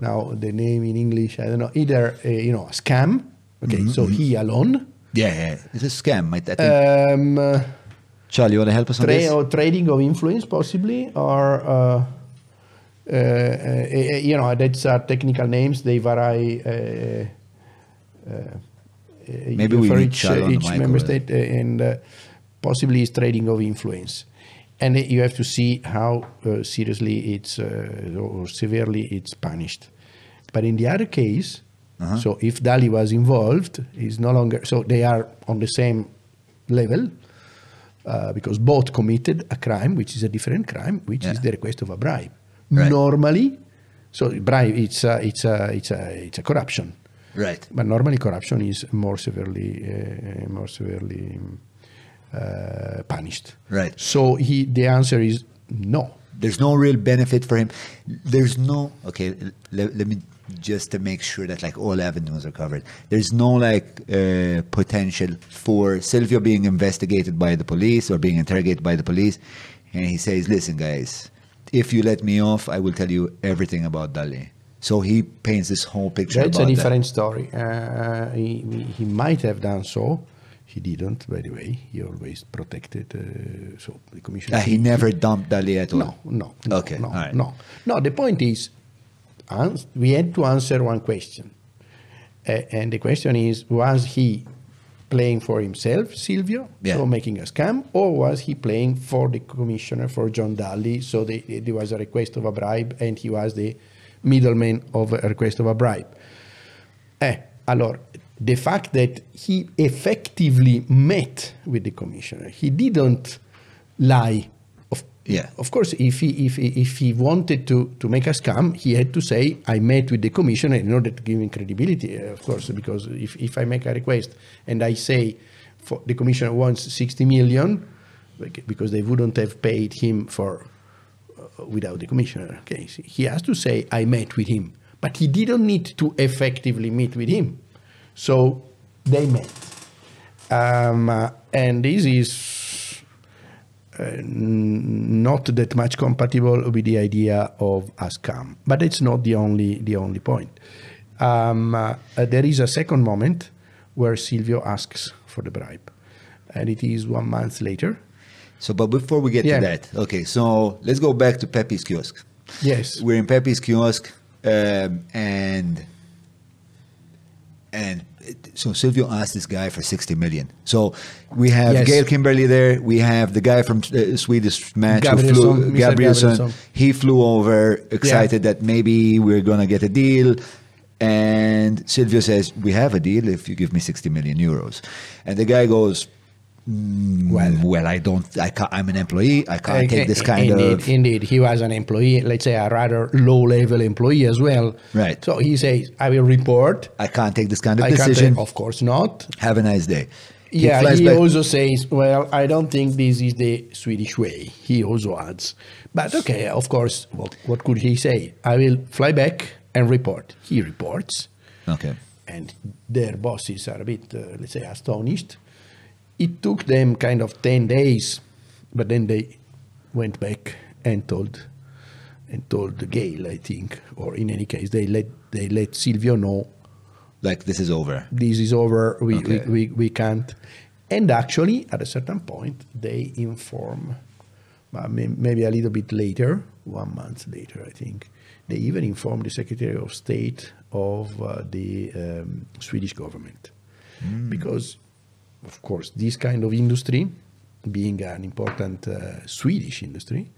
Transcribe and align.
now 0.00 0.32
the 0.34 0.52
name 0.52 0.84
in 0.84 0.96
English, 0.96 1.38
I 1.38 1.46
don't 1.46 1.58
know, 1.58 1.70
either 1.74 2.16
uh, 2.24 2.28
you 2.28 2.52
know 2.52 2.66
a 2.66 2.72
scam. 2.72 3.24
Okay, 3.64 3.86
so 3.86 4.06
he 4.06 4.34
alone. 4.34 4.86
Yeah, 5.14 5.34
yeah. 5.34 5.58
It's 5.72 5.84
a 5.84 5.92
scam. 6.02 6.34
I, 6.34 6.38
I 6.38 6.40
think. 6.40 6.60
Um, 6.60 7.38
uh, 7.38 7.60
Charlie, 8.28 8.54
you 8.54 8.58
want 8.58 8.70
to 8.70 8.74
help 8.74 8.90
us 8.90 8.98
on 8.98 9.06
this? 9.06 9.30
or 9.30 9.44
trading 9.44 9.88
of 9.90 10.00
influence, 10.00 10.44
possibly, 10.46 11.12
or 11.14 11.62
uh, 11.62 12.04
uh, 13.10 13.14
uh, 13.14 14.16
you 14.16 14.36
know, 14.36 14.54
that's 14.54 14.86
uh, 14.86 14.98
technical 15.00 15.46
names. 15.46 15.82
They 15.82 15.98
vary. 15.98 16.62
Maybe 19.28 19.76
we 19.76 19.88
for 19.88 19.98
each, 19.98 20.20
Charlie 20.20 20.42
on 20.42 20.48
the 20.48 20.54
each 20.56 20.78
member 20.78 20.98
state, 20.98 21.30
and 21.30 21.80
uh, 21.80 21.96
possibly 22.60 23.02
is 23.02 23.10
trading 23.10 23.48
of 23.48 23.60
influence. 23.60 24.24
And 24.82 24.96
you 24.96 25.20
have 25.22 25.34
to 25.34 25.44
see 25.44 25.80
how 25.84 26.26
uh, 26.44 26.62
seriously 26.62 27.34
it's 27.34 27.58
uh, 27.58 28.18
or 28.18 28.48
severely 28.48 29.02
it's 29.16 29.34
punished. 29.34 29.82
But 30.52 30.64
in 30.64 30.76
the 30.76 30.88
other 30.94 31.06
case, 31.06 31.62
Uh-huh. 32.02 32.16
so 32.18 32.36
if 32.40 32.60
Dalli 32.62 32.88
was 32.88 33.12
involved, 33.12 33.74
is 33.96 34.18
no 34.18 34.32
longer. 34.32 34.60
So 34.64 34.82
they 34.82 35.04
are 35.04 35.22
on 35.46 35.58
the 35.60 35.66
same 35.66 36.04
level 36.68 37.02
uh, 38.04 38.32
because 38.34 38.58
both 38.58 38.90
committed 38.92 39.46
a 39.50 39.56
crime, 39.56 39.94
which 39.94 40.16
is 40.16 40.22
a 40.24 40.28
different 40.28 40.66
crime, 40.66 41.00
which 41.06 41.24
is 41.32 41.38
the 41.40 41.50
request 41.50 41.82
of 41.82 41.90
a 41.90 41.96
bribe. 41.96 42.32
Right. 42.70 42.90
Normally, 42.90 43.58
so 44.10 44.24
bribe 44.40 44.74
it's 44.76 45.04
a, 45.04 45.14
it's 45.28 45.44
a, 45.44 45.70
it's 45.78 45.90
a, 45.92 46.26
it's 46.26 46.38
a 46.38 46.42
corruption, 46.42 46.92
Right. 47.36 47.62
but 47.70 47.86
normally 47.86 48.18
corruption 48.18 48.60
is 48.62 48.84
more 48.92 49.16
severely 49.18 49.70
uh, 49.86 50.48
more 50.52 50.68
severely 50.68 51.38
uh, 52.34 53.02
punished. 53.08 53.54
Right. 53.68 53.98
So 53.98 54.34
he 54.36 54.64
the 54.64 54.86
answer 54.86 55.20
is 55.20 55.44
no. 55.70 56.14
There's 56.34 56.58
no 56.58 56.74
real 56.74 56.96
benefit 56.96 57.44
for 57.44 57.56
him. 57.56 57.70
There's 58.06 58.58
no 58.58 58.92
okay. 59.06 59.34
Let, 59.70 59.96
let 59.96 60.06
me 60.06 60.18
just 60.60 60.90
to 60.90 60.98
make 60.98 61.22
sure 61.22 61.46
that 61.46 61.62
like 61.62 61.78
all 61.78 62.00
avenues 62.00 62.44
are 62.44 62.50
covered. 62.50 62.84
There's 63.10 63.32
no 63.32 63.50
like 63.50 64.00
uh, 64.10 64.62
potential 64.70 65.36
for 65.48 66.00
Silvio 66.00 66.40
being 66.40 66.64
investigated 66.64 67.38
by 67.38 67.54
the 67.56 67.64
police 67.64 68.10
or 68.10 68.18
being 68.18 68.38
interrogated 68.38 68.82
by 68.82 68.96
the 68.96 69.02
police, 69.02 69.38
and 69.92 70.04
he 70.04 70.16
says, 70.16 70.48
"Listen, 70.48 70.76
guys, 70.76 71.30
if 71.72 71.92
you 71.92 72.02
let 72.02 72.22
me 72.22 72.42
off, 72.42 72.68
I 72.68 72.80
will 72.80 72.92
tell 72.92 73.10
you 73.10 73.36
everything 73.42 73.84
about 73.84 74.12
Dalli." 74.12 74.50
So 74.80 75.00
he 75.00 75.22
paints 75.22 75.68
this 75.68 75.84
whole 75.84 76.10
picture. 76.10 76.40
That's 76.40 76.58
a 76.58 76.62
about 76.62 76.68
that. 76.68 76.74
different 76.74 77.06
story. 77.06 77.48
Uh, 77.52 78.30
he, 78.30 78.84
he 78.98 79.04
might 79.04 79.40
have 79.42 79.60
done 79.60 79.84
so. 79.84 80.24
He 80.72 80.80
didn't, 80.80 81.28
by 81.28 81.42
the 81.42 81.50
way. 81.50 81.78
He 81.92 82.02
always 82.02 82.44
protected. 82.44 83.12
Uh, 83.14 83.78
so 83.78 84.00
the 84.10 84.20
commission. 84.22 84.54
Ah, 84.54 84.60
he 84.60 84.78
never 84.78 85.10
dumped 85.12 85.50
Dalli 85.50 85.76
at 85.78 85.92
all. 85.92 85.98
No, 85.98 86.14
no, 86.24 86.54
no, 86.66 86.76
Okay, 86.78 86.96
no, 86.98 87.08
right. 87.10 87.34
no. 87.34 87.52
No, 87.84 88.00
the 88.00 88.10
point 88.10 88.40
is, 88.40 88.70
we 89.94 90.12
had 90.12 90.34
to 90.34 90.44
answer 90.46 90.82
one 90.82 91.00
question, 91.00 91.50
uh, 92.48 92.52
and 92.72 92.90
the 92.92 92.98
question 92.98 93.36
is: 93.36 93.64
Was 93.68 94.06
he 94.16 94.44
playing 95.10 95.40
for 95.40 95.60
himself, 95.60 96.14
Silvio, 96.14 96.68
Yeah. 96.82 96.96
so 96.96 97.04
making 97.04 97.38
a 97.38 97.42
scam, 97.44 97.84
or 97.92 98.16
was 98.16 98.40
he 98.40 98.54
playing 98.54 98.94
for 98.96 99.28
the 99.28 99.40
commissioner, 99.40 100.08
for 100.08 100.30
John 100.30 100.56
Dalli? 100.56 101.02
So 101.02 101.24
the, 101.24 101.40
there 101.60 101.74
was 101.74 101.92
a 101.92 101.98
request 101.98 102.36
of 102.38 102.46
a 102.46 102.52
bribe, 102.52 102.96
and 102.98 103.18
he 103.18 103.28
was 103.28 103.52
the 103.52 103.76
middleman 104.22 104.82
of 104.94 105.12
a 105.12 105.18
request 105.28 105.60
of 105.60 105.66
a 105.66 105.74
bribe. 105.74 106.06
Eh, 107.20 107.36
allora, 107.68 107.98
the 108.44 108.56
fact 108.56 108.92
that 108.92 109.20
he 109.32 109.68
effectively 109.78 110.84
met 110.88 111.54
with 111.66 111.84
the 111.84 111.90
commissioner, 111.90 112.48
he 112.48 112.70
didn't 112.70 113.38
lie. 113.98 114.48
Of, 114.90 115.04
Yeah. 115.26 115.50
of 115.58 115.70
course, 115.70 115.92
if 115.98 116.20
he, 116.20 116.46
if, 116.46 116.58
if 116.58 116.98
he 116.98 117.12
wanted 117.12 117.66
to, 117.68 117.94
to 118.00 118.08
make 118.08 118.26
a 118.26 118.30
scam, 118.34 118.74
he 118.76 118.94
had 118.94 119.12
to 119.14 119.20
say, 119.20 119.58
I 119.66 119.78
met 119.78 120.10
with 120.10 120.22
the 120.22 120.30
commissioner 120.30 120.76
in 120.76 120.92
order 120.92 121.10
to 121.10 121.22
give 121.22 121.38
him 121.40 121.50
credibility, 121.50 122.18
uh, 122.18 122.32
of 122.32 122.42
course, 122.42 122.68
because 122.70 123.06
if, 123.06 123.36
if 123.36 123.56
I 123.58 123.64
make 123.64 123.86
a 123.86 123.94
request 123.94 124.34
and 124.66 124.82
I 124.82 124.94
say 124.94 125.36
for, 125.78 126.02
the 126.06 126.14
commissioner 126.14 126.52
wants 126.52 126.92
60 126.92 127.24
million, 127.24 127.86
because 128.66 128.90
they 128.90 129.02
wouldn't 129.02 129.36
have 129.36 129.62
paid 129.62 129.94
him 129.94 130.26
for 130.26 130.66
uh, 131.38 131.66
without 131.66 132.00
the 132.00 132.06
commissioner. 132.08 132.58
Okay, 132.62 132.88
he 133.04 133.24
has 133.24 133.42
to 133.42 133.54
say 133.54 133.86
I 133.92 134.04
met 134.04 134.36
with 134.36 134.48
him, 134.48 134.72
but 135.00 135.18
he 135.18 135.28
didn't 135.28 135.64
need 135.64 135.86
to 135.98 136.12
effectively 136.18 136.90
meet 136.90 137.14
with 137.14 137.28
him. 137.28 137.60
So 138.14 138.62
they 139.04 139.26
met, 139.26 139.50
um, 140.50 141.08
uh, 141.08 141.30
and 141.52 141.84
this 141.84 142.04
is 142.04 143.02
uh, 143.98 144.16
not 144.22 145.46
that 145.56 145.74
much 145.74 145.96
compatible 145.98 146.70
with 146.70 146.84
the 146.84 146.98
idea 146.98 147.52
of 147.58 147.90
a 147.98 148.06
scam. 148.06 148.56
But 148.66 148.82
it's 148.82 149.00
not 149.00 149.24
the 149.24 149.34
only 149.34 149.78
the 149.78 149.96
only 149.96 150.20
point. 150.20 150.60
Um, 151.20 151.74
uh, 151.74 151.94
uh, 152.16 152.24
there 152.26 152.44
is 152.44 152.60
a 152.60 152.66
second 152.66 153.02
moment 153.04 153.50
where 153.94 154.16
Silvio 154.16 154.62
asks 154.64 155.12
for 155.26 155.42
the 155.42 155.50
bribe. 155.50 155.90
And 156.54 156.68
it 156.68 156.82
is 156.84 157.06
one 157.06 157.28
month 157.30 157.60
later. 157.60 157.98
So, 158.58 158.74
but 158.74 158.88
before 158.88 159.20
we 159.20 159.30
get 159.30 159.44
Yeah. 159.44 159.60
to 159.60 159.66
that, 159.66 159.88
okay, 159.94 160.24
so 160.24 160.78
let's 160.82 161.00
go 161.00 161.12
back 161.14 161.38
to 161.38 161.46
Pepe's 161.46 161.82
kiosk. 161.84 162.24
Yes. 162.62 163.00
We're 163.00 163.16
in 163.18 163.26
Pepe's 163.26 163.58
kiosk, 163.60 164.12
um, 164.44 165.04
and 165.14 165.84
and 167.72 168.04
so 168.54 168.72
Silvio 168.72 169.10
asked 169.10 169.34
this 169.34 169.46
guy 169.46 169.68
for 169.70 169.82
60 169.82 170.14
million. 170.14 170.50
So 170.64 170.94
we 171.34 171.50
have 171.50 171.72
Yes. 171.74 171.86
Gayle 171.86 172.04
Kimberley 172.04 172.46
there. 172.46 172.80
We 172.80 172.98
have 172.98 173.32
the 173.34 173.40
guy 173.40 173.62
from 173.62 173.78
uh, 173.92 174.16
Swedish 174.16 174.76
Match 174.76 175.06
who 175.06 175.16
flew, 175.16 175.54
Mr. 175.72 175.76
Gabrielsson. 175.76 176.36
Gabrielsson. 176.36 176.52
He 176.72 176.92
flew 176.92 177.22
over, 177.22 177.74
excited 177.90 178.42
that 178.44 178.62
maybe 178.62 179.18
we're 179.18 179.40
gonna 179.40 179.66
get 179.66 179.82
a 179.82 179.88
deal. 179.88 180.36
And 181.00 181.82
Silvio 181.90 182.20
says, 182.20 182.52
"We 182.56 182.72
have 182.72 182.94
a 182.94 183.00
deal 183.00 183.28
if 183.28 183.48
you 183.48 183.54
give 183.56 183.72
me 183.72 183.80
60 183.80 184.08
million 184.08 184.38
euros." 184.38 184.80
And 185.26 185.36
the 185.36 185.44
guy 185.44 185.66
goes, 185.66 186.06
"Mm, 186.06 186.10
Well- 186.66 187.58
well, 187.64 187.86
I 187.86 187.98
don't. 187.98 188.24
I 188.38 188.50
can't, 188.50 188.68
I'm 188.72 188.88
an 188.88 188.96
employee. 188.96 189.48
I 189.48 189.58
can't 189.58 189.90
take 189.90 190.06
this 190.06 190.22
kind 190.22 190.50
indeed, 190.50 190.72
of." 190.72 190.88
Indeed, 190.88 191.22
he 191.24 191.40
was 191.40 191.60
an 191.60 191.72
employee, 191.72 192.20
let's 192.20 192.44
say 192.44 192.54
a 192.54 192.68
rather 192.68 193.10
low-level 193.12 193.80
employee 193.80 194.26
as 194.26 194.40
well. 194.40 194.76
Right. 194.94 195.22
So 195.24 195.38
he 195.38 195.56
says, 195.56 195.90
"I 195.98 196.10
will 196.10 196.22
report." 196.22 196.88
I 196.98 197.08
can't 197.08 197.34
take 197.34 197.48
this 197.48 197.60
kind 197.60 197.80
of 197.80 197.86
I 197.86 197.90
decision. 197.90 198.34
take- 198.34 198.42
of 198.42 198.54
course 198.54 198.80
not. 198.82 199.26
Have 199.38 199.58
a 199.58 199.62
nice 199.62 199.86
day. 199.86 200.06
Yeah, 200.52 200.94
he 200.94 201.04
back- 201.06 201.18
also 201.18 201.42
says, 201.42 201.86
"Well, 201.90 202.28
I 202.32 202.46
don't 202.46 202.70
think 202.70 202.94
this 202.96 203.20
is 203.20 203.34
the 203.34 203.64
Swedish 203.72 204.16
way." 204.18 204.44
He 204.68 204.84
also 204.84 205.18
adds, 205.18 205.54
"But 205.94 206.14
okay, 206.14 206.46
of 206.46 206.68
course, 206.68 207.06
what, 207.10 207.34
what 207.46 207.64
could 207.64 207.78
he 207.78 207.96
say? 207.96 208.34
I 208.44 208.56
will 208.56 208.76
fly 208.90 209.12
back 209.12 209.36
and 209.74 209.88
report." 209.90 210.34
He 210.42 210.60
reports, 210.62 211.28
Okay. 211.66 211.94
and 212.28 212.52
their 212.88 213.16
bosses 213.16 213.66
are 213.66 213.80
a 213.80 213.84
bit, 213.84 214.14
uh, 214.14 214.18
let's 214.38 214.52
say, 214.52 214.60
astonished. 214.60 215.38
It 216.24 216.32
took 216.42 216.64
them 216.64 216.96
kind 216.96 217.20
of 217.22 217.30
ten 217.42 217.66
days, 217.68 218.20
but 218.74 218.88
then 218.88 219.06
they 219.06 219.22
went 219.94 220.18
back 220.20 220.54
and 220.84 221.06
told 221.08 221.32
and 222.32 222.42
told 222.48 222.78
the 222.78 222.86
Gayle, 222.86 223.26
I 223.34 223.36
think, 223.38 223.80
or 223.96 224.14
in 224.16 224.30
any 224.30 224.46
case, 224.46 224.70
they 224.70 224.86
let 224.86 225.06
they 225.30 225.48
let 225.48 225.74
Silvio 225.74 226.16
know 226.16 226.46
Like 227.22 227.44
this 227.44 227.60
is 227.60 227.70
over. 227.70 228.06
this 228.12 228.38
is 228.38 228.52
over, 228.52 228.96
we, 229.00 229.16
Okay. 229.16 229.38
we, 229.46 229.66
we, 229.68 229.72
we 229.76 229.88
can't. 229.90 230.34
And 230.90 231.10
actually, 231.10 231.66
at 231.72 231.80
a 231.82 231.86
certain 231.86 232.20
point, 232.20 232.56
they 232.74 233.12
inform, 233.16 233.94
uh, 234.74 234.88
maybe 234.88 235.44
a 235.44 235.50
little 235.50 235.70
bit 235.70 235.92
later, 235.92 236.42
one 236.64 236.94
month 236.94 237.26
later, 237.28 237.62
I 237.66 237.70
think, 237.70 238.08
they 238.48 238.56
even 238.68 238.84
inform 238.84 239.22
the 239.22 239.30
Secretary 239.30 239.76
of 239.76 239.94
State 239.94 240.52
of 240.72 241.06
uh, 241.22 241.42
the 241.50 241.92
um, 241.94 242.46
Swedish 242.60 242.92
government. 242.94 243.50
Because, 244.28 244.76
of 245.46 245.60
course, 245.62 245.90
this 245.90 246.16
kind 246.16 246.44
of 246.44 246.52
industry, 246.52 247.08
being 247.70 248.02
an 248.02 248.24
important 248.24 248.88
uh, 248.88 249.26
Swedish 249.26 249.82
industry, 249.82 250.30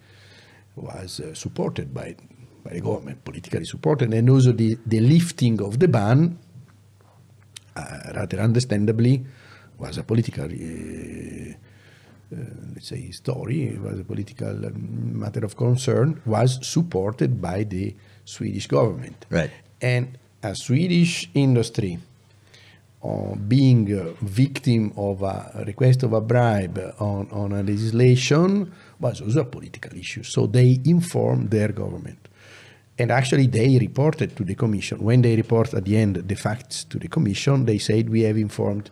was 0.76 1.20
uh, 1.20 1.34
supported 1.34 1.92
by, 1.92 2.16
by 2.64 2.72
the 2.72 2.80
government, 2.80 3.24
politically 3.24 3.64
supported, 3.64 4.12
and 4.12 4.30
also 4.30 4.52
the, 4.52 4.78
the 4.86 5.00
lifting 5.00 5.60
of 5.62 5.78
the 5.78 5.88
ban 5.88 6.38
uh, 7.76 8.12
rather 8.14 8.40
understandably, 8.40 9.24
was 9.78 9.98
a 9.98 10.04
political, 10.04 10.44
uh, 10.44 11.52
uh, 12.32 12.36
let's 12.74 12.88
say, 12.88 13.10
story, 13.10 13.64
it 13.64 13.80
was 13.80 13.98
a 13.98 14.04
political 14.04 14.66
um, 14.66 15.18
matter 15.18 15.44
of 15.44 15.56
concern, 15.56 16.20
was 16.24 16.64
supported 16.66 17.40
by 17.40 17.64
the 17.64 17.94
Swedish 18.24 18.66
government. 18.66 19.26
Right. 19.30 19.50
And 19.80 20.18
a 20.42 20.54
Swedish 20.54 21.28
industry 21.34 21.98
uh, 23.04 23.34
being 23.48 23.92
a 23.92 24.12
victim 24.24 24.92
of 24.96 25.22
a 25.22 25.62
request 25.66 26.02
of 26.04 26.12
a 26.14 26.20
bribe 26.20 26.78
on, 26.98 27.28
on 27.30 27.52
a 27.52 27.62
legislation 27.62 28.72
was 28.98 29.20
also 29.20 29.40
a 29.40 29.44
political 29.44 29.92
issue. 29.98 30.22
So 30.22 30.46
they 30.46 30.80
informed 30.84 31.50
their 31.50 31.68
government. 31.68 32.18
And 32.98 33.10
actually, 33.10 33.48
they 33.48 33.76
reported 33.78 34.36
to 34.36 34.44
the 34.44 34.54
commission. 34.54 34.98
When 35.02 35.20
they 35.22 35.34
report 35.36 35.74
at 35.74 35.84
the 35.84 35.96
end 35.96 36.14
the 36.16 36.34
facts 36.36 36.84
to 36.84 36.98
the 36.98 37.08
commission, 37.08 37.66
they 37.66 37.78
said, 37.78 38.08
We 38.08 38.22
have 38.22 38.36
informed 38.38 38.90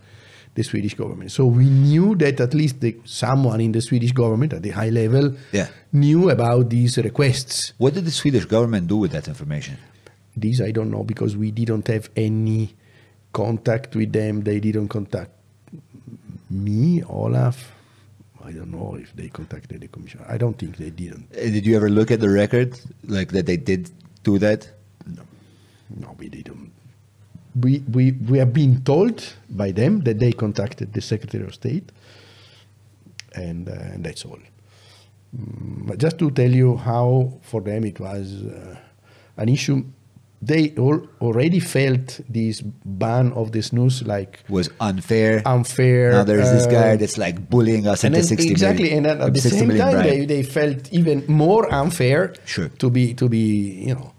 the 0.55 0.62
Swedish 0.64 0.94
government. 0.94 1.30
So 1.30 1.47
we 1.47 1.64
knew 1.64 2.14
that 2.16 2.40
at 2.40 2.52
least 2.52 2.80
the, 2.80 2.97
someone 3.05 3.60
in 3.60 3.72
the 3.72 3.80
Swedish 3.80 4.12
government 4.12 4.52
at 4.52 4.62
the 4.62 4.70
high 4.70 4.90
level 4.90 5.34
Yeah. 5.52 5.68
knew 5.93 6.28
about 6.30 6.68
these 6.68 6.98
requests. 6.98 7.72
What 7.78 7.94
did 7.94 8.05
the 8.05 8.10
Swedish 8.10 8.44
government 8.44 8.89
do 8.89 8.97
with 8.98 9.12
that 9.12 9.28
information? 9.28 9.78
This 10.36 10.60
I 10.60 10.72
don't 10.72 10.90
know 10.90 11.05
because 11.05 11.36
we 11.36 11.51
didn't 11.52 11.86
have 11.89 12.10
any 12.16 12.74
contact 13.32 13.94
with 13.96 14.12
them. 14.12 14.42
They 14.42 14.60
didn't 14.60 14.88
contact 14.88 15.30
me, 16.50 17.02
Olaf. 17.04 17.72
I 18.44 18.50
don't 18.52 18.70
know 18.72 18.96
if 19.00 19.14
they 19.14 19.28
contacted 19.28 19.80
the 19.80 19.88
commission. 19.88 20.20
I 20.28 20.36
don't 20.36 20.59
think 20.59 20.76
they 20.76 20.90
didn't. 20.90 21.28
Uh, 21.32 21.42
Did 21.42 21.64
you 21.64 21.76
ever 21.76 21.88
look 21.88 22.10
at 22.10 22.20
the 22.20 22.28
record, 22.28 22.78
like 23.06 23.30
that 23.32 23.46
they 23.46 23.56
did 23.56 23.90
do 24.24 24.38
that? 24.38 24.68
No, 25.06 25.22
no, 25.96 26.16
we 26.18 26.28
didn't. 26.28 26.72
We, 27.60 27.80
we, 27.92 28.12
we 28.12 28.38
have 28.38 28.52
been 28.52 28.82
told 28.82 29.24
by 29.50 29.72
them 29.72 30.00
that 30.00 30.18
they 30.18 30.32
contacted 30.32 30.92
the 30.92 31.00
Secretary 31.00 31.44
of 31.44 31.54
State, 31.54 31.92
and, 33.34 33.68
uh, 33.68 33.72
and 33.72 34.04
that's 34.04 34.24
all. 34.24 34.38
Mm, 35.36 35.86
but 35.86 35.98
just 35.98 36.18
to 36.18 36.30
tell 36.30 36.50
you 36.50 36.76
how 36.78 37.32
for 37.42 37.60
them 37.60 37.84
it 37.84 38.00
was 38.00 38.42
uh, 38.42 38.76
an 39.36 39.48
issue, 39.48 39.84
they 40.44 40.74
al- 40.77 41.06
already 41.20 41.60
felt 41.60 42.20
this 42.28 42.60
ban 42.85 43.32
of 43.35 43.52
this 43.52 43.73
news 43.73 44.02
like 44.02 44.40
Was 44.48 44.69
unfair. 44.81 45.40
unfair. 45.47 46.10
now 46.12 46.24
there's 46.24 46.51
this 46.51 46.66
guy 46.66 46.90
uh, 46.94 46.97
that's 46.97 47.16
like 47.16 47.48
bullying 47.48 47.86
us 47.86 48.02
and 48.05 48.14
into 48.14 48.27
60 48.27 48.51
exactly, 48.51 48.85
million- 48.90 49.06
and 49.06 49.23
at 49.23 49.32
the 49.35 49.40
same 49.40 49.69
time, 49.70 49.93
bribe. 49.93 50.05
they, 50.05 50.24
they 50.27 50.43
felt 50.43 50.93
even 50.93 51.24
more 51.28 51.73
unfair 51.73 52.35
Sure. 52.44 52.69
to 52.82 52.90
be 52.90 53.14
to 53.14 53.28
be 53.28 53.85
you 53.89 53.94
know 53.94 54.12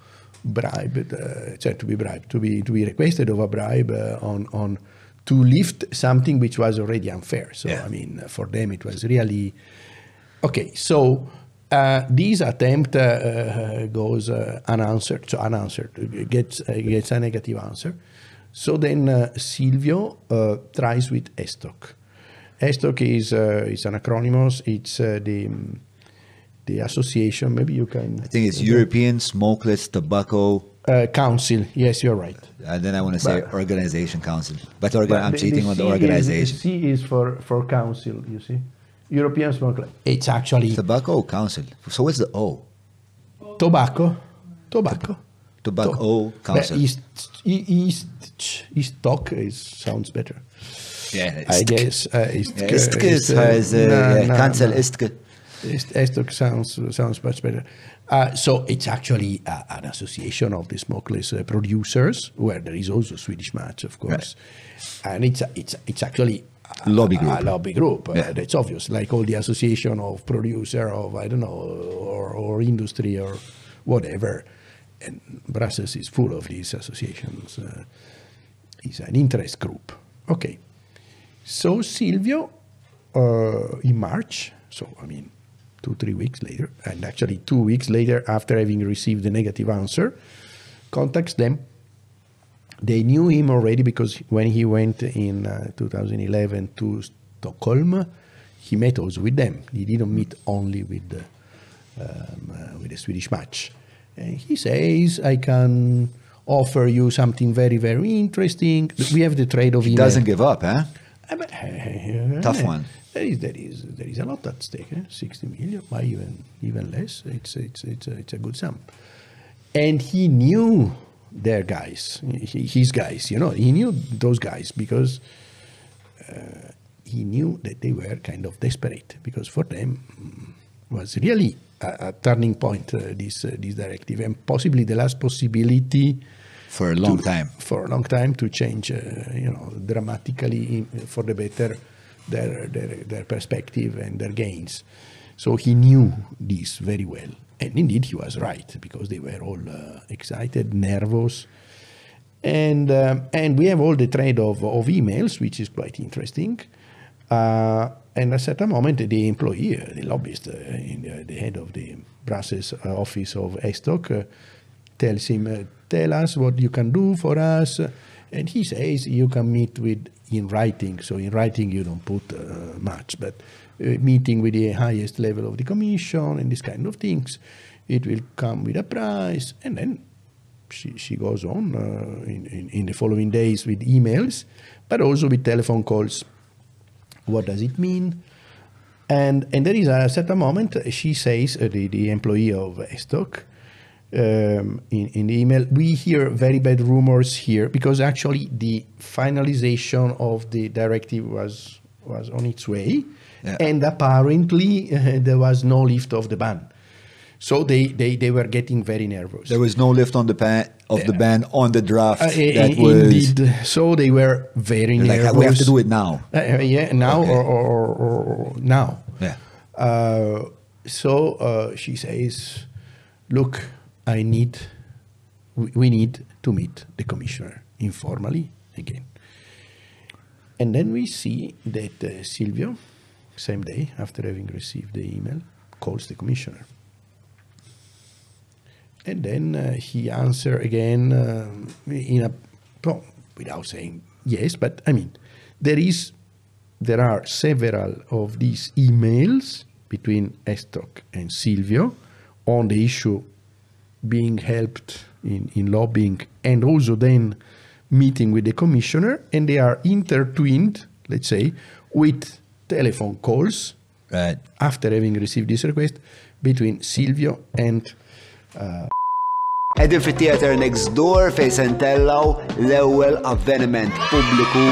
bribed, 0.46 1.14
uh, 1.14 1.58
sorry, 1.60 1.76
to 1.76 1.86
be 1.86 1.96
bribed, 1.96 2.30
to 2.32 2.40
be 2.40 2.62
to 2.62 2.72
be 2.72 2.86
requested 2.86 3.30
of 3.30 3.40
a 3.40 3.48
bribe 3.48 3.92
uh, 3.92 4.18
on 4.22 4.48
on 4.54 4.78
to 5.26 5.36
lift 5.36 5.86
something 5.96 6.40
which 6.40 6.58
was 6.60 6.80
already 6.80 7.10
unfair. 7.12 7.48
So 7.54 7.70
Yeah. 7.70 7.84
I 7.86 7.90
mean, 7.90 8.22
for 8.28 8.46
them 8.48 8.72
it 8.72 8.84
was 8.86 9.04
really 9.04 9.54
okay. 10.44 10.72
So. 10.76 11.28
Uh, 11.74 12.06
this 12.10 12.42
attempt 12.42 12.96
uh, 12.96 13.00
uh, 13.00 13.86
goes 13.88 14.30
uh, 14.30 14.60
unanswered, 14.68 15.28
so 15.30 15.38
unanswered, 15.40 15.92
gets, 16.30 16.62
gets 16.62 17.12
a 17.12 17.20
negative 17.20 17.58
answer. 17.58 17.96
So 18.52 18.78
then 18.78 19.10
uh, 19.10 19.34
Silvio 19.38 20.18
uh, 20.30 20.58
tries 20.76 21.10
with 21.10 21.36
ESTOC. 21.36 21.94
ESTOC 22.62 23.02
is, 23.02 23.34
uh, 23.34 23.66
is 23.74 23.86
an 23.86 23.96
acronym, 24.00 24.62
it's 24.68 25.00
uh, 25.00 25.20
the, 25.24 25.50
the 26.68 26.80
association, 26.80 27.56
maybe 27.56 27.74
you 27.74 27.88
can. 27.88 28.20
I 28.24 28.28
think 28.28 28.48
it's 28.50 28.62
European 28.62 29.20
Smokeless 29.20 29.88
Tobacco, 29.88 30.64
Uh, 30.86 31.08
council, 31.08 31.62
yes, 31.76 32.04
you're 32.04 32.20
right. 32.28 32.38
and 32.66 32.84
then 32.84 32.94
I 32.94 33.02
want 33.02 33.14
to 33.16 33.20
say 33.20 33.42
But- 33.42 33.54
Organization 33.54 34.20
Council. 34.22 34.58
But, 34.80 34.92
orga- 34.94 35.08
But 35.10 35.22
I'm 35.26 35.34
cheating 35.42 35.66
on 35.66 35.76
the 35.78 35.84
C 35.84 35.88
is- 35.88 35.94
organization. 35.94 36.56
the 36.58 36.62
C 36.62 36.92
is 36.92 37.02
for, 37.04 37.26
for 37.48 37.66
council, 37.66 38.16
you 38.34 38.40
see. 38.48 38.60
European 39.14 39.54
Smoke 39.54 39.88
It's 40.06 40.28
actually 40.28 40.76
Tobacco 40.76 41.24
Council. 41.24 41.64
So 41.90 42.04
what's 42.04 42.18
the 42.18 42.30
O? 42.34 42.66
tobacco. 43.60 44.16
Tobacco. 44.72 45.16
Tobacco 45.64 46.32
To- 46.32 46.40
Council. 46.44 46.78
East, 46.78 47.00
east, 47.46 48.08
east 48.76 48.96
talk 49.04 49.32
is, 49.32 49.56
sounds 49.58 50.10
better. 50.10 50.36
Yeah, 51.14 51.44
I 51.48 51.62
Istke. 51.62 51.66
guess. 51.68 52.08
Uh, 52.14 52.30
ist, 52.34 52.58
Yeah, 52.58 52.72
Istke 52.72 53.04
is, 53.04 53.30
ist, 53.30 53.38
has, 53.38 53.74
uh, 53.74 53.78
no, 53.78 54.16
yeah, 54.16 54.28
no, 54.28 54.36
Council 54.36 54.70
no. 54.70 54.76
Istke. 54.76 55.12
Est- 55.64 56.32
sounds 56.32 56.80
sounds 56.96 57.24
much 57.24 57.42
better. 57.42 57.64
Uh, 58.10 58.34
so 58.36 58.66
it's 58.68 58.88
actually 58.88 59.42
uh, 59.46 59.62
an 59.70 59.86
association 59.86 60.54
of 60.54 60.68
the 60.68 60.78
smokeless 60.78 61.32
uh, 61.32 61.44
producers, 61.44 62.32
where 62.36 62.60
there 62.60 62.76
is 62.76 62.90
also 62.90 63.16
Swedish 63.16 63.54
Match, 63.54 63.86
of 63.86 63.98
course, 64.00 64.36
and 65.06 65.24
it's 65.24 65.42
it's 65.56 65.76
it's 65.88 66.04
actually 66.04 66.40
a, 66.40 66.44
Lobby 66.86 67.18
group. 67.18 67.40
A 67.40 67.44
lobby 67.44 67.74
group. 67.74 68.10
Uh, 68.10 68.14
Yeah. 68.16 68.34
that's 68.34 68.56
obvious, 68.56 68.90
like 68.90 69.14
all 69.14 69.24
the 69.26 69.36
association 69.36 70.00
of 70.00 70.26
producer 70.26 70.90
of 70.90 71.16
I 71.16 71.28
don't 71.28 71.40
know 71.40 71.48
or, 71.48 72.34
or 72.34 72.62
industry 72.62 73.18
or 73.20 73.38
whatever. 73.86 74.44
And 75.02 75.20
Brussels 75.48 75.96
is 75.96 76.08
full 76.10 76.34
of 76.38 76.48
these 76.48 76.74
associations. 76.74 77.60
Uh, 77.60 77.84
it's 78.84 79.00
an 79.00 79.16
interest 79.16 79.60
group. 79.60 79.92
Okay. 80.30 80.60
So 81.46 81.82
Silvio, 81.82 82.50
uh, 83.16 83.78
in 83.84 83.98
March, 83.98 84.52
so 84.70 84.88
I 85.02 85.06
mean, 85.06 85.30
two, 85.82 85.96
three 85.96 86.14
weeks 86.14 86.42
later, 86.42 86.70
and 86.86 87.04
actually 87.06 87.38
two 87.46 87.60
weeks 87.60 87.90
later 87.90 88.24
after 88.28 88.58
having 88.58 88.80
received 88.80 89.24
the 89.24 89.30
negative 89.32 89.70
answer, 89.70 90.14
contacts 90.92 91.34
them. 91.36 91.60
They 92.86 93.02
knew 93.04 93.30
him 93.30 93.50
already 93.50 93.82
because 93.82 94.18
when 94.30 94.48
he 94.48 94.66
went 94.66 95.02
in 95.04 95.48
uh, 95.48 95.72
2011 95.78 96.70
to 96.76 97.02
Stockholm, 97.02 98.06
he 98.60 98.76
met 98.76 99.00
also 99.00 99.22
with 99.22 99.38
them. 99.38 99.64
He 99.72 99.86
didn't 99.86 100.14
meet 100.14 100.34
only 100.46 100.84
with 100.84 101.08
the, 101.10 101.24
um, 102.02 102.52
uh, 102.52 102.78
with 102.80 102.90
the 102.92 102.98
Swedish 102.98 103.32
Match. 103.32 103.72
And 104.18 104.36
he 104.38 104.58
says, 104.58 105.22
I 105.22 105.38
can 105.38 106.10
offer 106.46 106.86
you 106.88 107.10
something 107.10 107.54
very, 107.54 107.78
very 107.78 108.20
interesting. 108.20 108.92
We 109.14 109.22
have 109.22 109.38
the 109.38 109.46
trade 109.46 109.76
of 109.76 109.86
He 109.86 109.92
email. 109.94 110.06
doesn't 110.06 110.26
give 110.26 110.42
up, 110.42 110.62
huh? 110.62 110.84
Uh, 111.30 111.36
but, 111.38 111.52
uh, 111.54 112.42
Tough 112.42 112.64
uh, 112.64 112.68
one. 112.68 112.86
There 113.14 113.24
is, 113.24 113.40
there 113.40 113.56
is, 113.56 113.84
there 113.84 114.08
is 114.08 114.20
a 114.20 114.26
lot 114.26 114.46
at 114.46 114.62
stake. 114.62 114.88
Eh? 114.92 115.02
Sixty 115.08 115.48
million, 115.48 115.82
why 115.90 116.02
even, 116.02 116.44
even 116.62 116.92
less? 116.92 117.24
It's, 117.26 117.56
it's, 117.56 117.84
it's, 117.86 118.08
a, 118.08 118.18
it's 118.18 118.34
a 118.34 118.38
good 118.38 118.58
sum. 118.58 118.80
And 119.74 120.02
he 120.02 120.28
knew 120.28 120.92
their 121.34 121.64
guys, 121.64 122.22
his 122.24 122.92
guys. 122.92 123.32
You 123.32 123.40
know, 123.40 123.50
he 123.50 123.72
knew 123.72 123.92
those 123.92 124.40
guys 124.40 124.72
because 124.72 125.20
uh, 126.30 126.72
he 127.04 127.24
knew 127.24 127.60
that 127.64 127.82
they 127.82 127.92
were 127.92 128.16
kind 128.18 128.46
of 128.46 128.60
desperate 128.60 129.18
because 129.24 129.48
for 129.48 129.64
them 129.64 130.04
mm, 130.20 130.54
was 130.96 131.18
really 131.18 131.58
a, 131.82 132.08
a 132.10 132.14
turning 132.14 132.56
point. 132.56 132.94
Uh, 132.94 133.00
this, 133.16 133.46
uh, 133.46 133.56
this 133.60 133.76
directive 133.76 134.20
and 134.20 134.46
possibly 134.46 134.84
the 134.84 134.96
last 134.96 135.20
possibility 135.20 136.20
For 136.70 136.92
a 136.92 136.96
long 136.96 137.18
to- 137.18 137.24
time. 137.24 137.50
For 137.60 137.86
a 137.86 137.88
long 137.88 138.04
time 138.04 138.36
to 138.36 138.50
change, 138.50 138.92
uh, 138.92 138.96
you 139.34 139.52
know, 139.52 139.74
dramatically 139.86 140.78
in, 140.78 140.86
for 141.08 141.24
the 141.24 141.34
better 141.36 141.78
their, 142.30 142.68
their 142.68 143.04
their 143.04 143.26
perspective 143.26 143.98
and 143.98 144.18
their 144.18 144.32
gains. 144.32 144.84
So 145.36 145.58
he 145.58 145.74
knew 145.76 146.14
this 146.40 146.78
very 146.78 147.06
well, 147.06 147.30
and 147.60 147.78
indeed 147.78 148.06
he 148.06 148.16
was 148.16 148.38
right 148.38 148.76
because 148.82 149.10
they 149.10 149.20
were 149.20 149.40
all 149.42 149.60
uh, 149.70 150.00
excited, 150.10 150.74
nervous, 150.74 151.48
and 152.44 152.92
um, 152.92 153.24
and 153.34 153.58
we 153.58 153.68
have 153.68 153.80
all 153.80 153.96
the 153.96 154.08
thread 154.08 154.40
of, 154.40 154.64
of 154.64 154.86
emails, 154.88 155.40
which 155.40 155.60
is 155.60 155.70
quite 155.70 156.00
interesting. 156.00 156.60
Uh, 157.30 157.90
and 158.16 158.34
at 158.34 158.40
a 158.40 158.44
certain 158.44 158.70
moment, 158.70 158.98
the 158.98 159.28
employee, 159.28 159.82
uh, 159.82 159.94
the 159.96 160.04
lobbyist, 160.04 160.48
uh, 160.48 160.52
in 160.52 161.02
the, 161.02 161.24
the 161.24 161.36
head 161.36 161.58
of 161.58 161.74
the 161.74 161.96
Brussels 162.26 162.74
uh, 162.86 162.96
office 162.96 163.36
of 163.36 163.54
ESTOC, 163.64 164.12
uh, 164.12 164.24
tells 164.98 165.28
him, 165.28 165.48
uh, 165.48 165.64
"Tell 165.90 166.14
us 166.14 166.38
what 166.38 166.60
you 166.60 166.70
can 166.70 166.92
do 166.92 167.16
for 167.16 167.40
us." 167.40 167.80
And 168.32 168.50
he 168.50 168.64
says, 168.64 169.08
"You 169.08 169.30
can 169.30 169.52
meet 169.52 169.80
with 169.80 170.10
in 170.34 170.48
writing. 170.48 171.00
So 171.00 171.18
in 171.18 171.30
writing, 171.32 171.72
you 171.72 171.84
don't 171.84 172.04
put 172.04 172.34
uh, 172.34 172.78
much, 172.80 173.20
but 173.20 173.36
uh, 173.36 173.42
meeting 174.00 174.42
with 174.42 174.54
the 174.54 174.72
highest 174.72 175.20
level 175.20 175.48
of 175.48 175.58
the 175.58 175.64
commission 175.64 176.40
and 176.40 176.52
these 176.52 176.62
kind 176.62 176.86
of 176.86 176.96
things. 176.96 177.40
It 177.88 178.08
will 178.08 178.22
come 178.36 178.64
with 178.64 178.78
a 178.78 178.84
price, 178.84 179.54
and 179.64 179.78
then 179.78 180.00
she, 180.70 180.98
she 180.98 181.16
goes 181.16 181.46
on 181.46 181.76
uh, 181.76 182.24
in, 182.26 182.46
in, 182.48 182.70
in 182.70 182.86
the 182.86 182.94
following 182.94 183.30
days 183.30 183.66
with 183.66 183.82
emails, 183.82 184.46
but 184.90 185.02
also 185.02 185.28
with 185.28 185.44
telephone 185.44 185.84
calls. 185.84 186.24
What 187.26 187.46
does 187.46 187.62
it 187.62 187.78
mean? 187.78 188.24
And, 189.10 189.48
and 189.54 189.66
there 189.66 189.76
is 189.76 189.88
a 189.88 190.10
certain 190.10 190.40
moment 190.40 190.76
uh, 190.76 190.90
she 190.90 191.14
says, 191.14 191.58
uh, 191.58 191.68
the, 191.72 191.88
the 191.88 192.10
employee 192.10 192.54
of 192.54 192.78
Estoc, 192.78 193.44
um, 194.14 194.82
in, 194.92 195.08
in 195.14 195.28
the 195.28 195.40
email, 195.40 195.66
we 195.72 195.94
hear 195.94 196.30
very 196.30 196.60
bad 196.60 196.82
rumors 196.82 197.36
here 197.36 197.68
because 197.68 198.00
actually 198.00 198.50
the 198.52 198.86
finalization 199.00 200.20
of 200.20 200.50
the 200.52 200.70
directive 200.70 201.28
was, 201.28 201.82
was 202.06 202.30
on 202.30 202.46
its 202.46 202.68
way. 202.68 203.04
Yeah. 203.44 203.58
And 203.60 203.84
apparently 203.84 204.94
uh, 204.96 205.20
there 205.22 205.38
was 205.38 205.64
no 205.64 205.82
lift 205.82 206.14
of 206.14 206.30
the 206.30 206.38
ban. 206.38 206.70
So 207.40 207.64
they, 207.66 207.88
they, 207.88 208.16
they 208.16 208.32
were 208.32 208.48
getting 208.48 208.84
very 208.86 209.06
nervous. 209.06 209.50
There 209.50 209.60
was 209.60 209.76
no 209.76 209.90
lift 209.90 210.16
on 210.16 210.28
the 210.28 210.34
ban 210.34 210.70
of 210.90 211.04
the 211.06 211.12
ban 211.12 211.44
on 211.52 211.74
the 211.74 211.82
draft. 211.82 212.22
Uh, 212.22 212.28
that 212.28 212.76
was 212.78 213.04
indeed. 213.04 213.54
So 213.66 213.96
they 213.96 214.12
were 214.12 214.48
very 214.56 214.98
like 215.00 215.20
nervous. 215.20 215.34
we 215.34 215.46
have 215.46 215.58
to 215.58 215.66
do 215.66 215.78
it 215.78 215.88
now. 215.88 216.24
Uh, 216.34 216.38
uh, 216.38 216.58
yeah, 216.62 216.94
now 216.94 217.22
Okay. 217.22 217.32
or, 217.32 217.44
or, 217.44 217.86
or, 217.86 218.24
or 218.24 218.56
now. 218.60 219.04
Yeah. 219.20 219.36
Uh, 219.76 220.46
so 220.86 221.34
uh, 221.34 221.76
she 221.76 221.96
says, 221.98 222.66
"Look, 223.30 223.66
I 224.08 224.24
need, 224.24 224.60
we, 225.56 225.72
we 225.76 225.90
need 225.90 226.26
to 226.44 226.54
meet 226.54 226.86
the 226.96 227.04
commissioner 227.04 227.64
informally 227.80 228.52
again." 228.78 229.04
And 230.60 230.74
then 230.74 230.94
we 230.94 231.08
see 231.08 231.56
that 231.66 232.04
uh, 232.04 232.24
Silvio, 232.24 232.78
same 233.36 233.62
day 233.62 233.92
after 233.98 234.22
having 234.22 234.48
received 234.48 234.94
the 234.94 235.16
email, 235.16 235.42
calls 235.80 236.08
the 236.08 236.16
commissioner. 236.16 236.66
And 239.06 239.24
then 239.24 239.56
uh, 239.56 239.74
he 239.74 240.10
answer 240.10 240.58
again 240.58 241.12
um, 241.12 241.68
in 241.88 242.24
a 242.24 242.32
well, 242.86 243.04
without 243.38 243.66
saying 243.66 244.02
yes, 244.26 244.56
but 244.56 244.82
I 244.88 244.94
mean 244.94 245.12
there 245.60 245.80
is 245.80 246.14
there 246.80 247.02
are 247.02 247.26
several 247.26 247.96
of 248.12 248.40
these 248.40 248.72
emails 248.76 249.66
between 249.90 250.38
Estoc 250.46 251.02
and 251.14 251.32
Silvio 251.32 251.96
on 252.46 252.68
the 252.68 252.84
issue 252.84 253.24
being 254.08 254.38
helped 254.38 255.06
in, 255.24 255.50
in 255.56 255.72
lobbying 255.72 256.22
and 256.44 256.64
also 256.64 256.96
then 256.96 257.36
meeting 257.90 258.32
with 258.32 258.44
the 258.44 258.52
commissioner 258.52 259.22
and 259.32 259.48
they 259.48 259.58
are 259.58 259.80
intertwined, 259.84 260.86
let's 261.08 261.28
say, 261.28 261.54
with 261.94 262.40
telephone 262.74 263.16
calls 263.30 263.74
Right. 264.14 264.38
after 264.60 264.92
having 264.94 265.16
received 265.18 265.48
this 265.50 265.64
request 265.66 265.96
between 266.44 266.82
Silvio 266.86 267.40
and 267.58 267.82
Edin 269.80 270.02
fit 270.06 270.18
theater 270.22 270.52
next 270.56 270.94
door 270.94 271.32
fej 271.34 271.50
sentellaw 271.56 272.36
l-ewwel 272.62 273.16
avveniment 273.26 273.90
pubbliku 274.12 274.66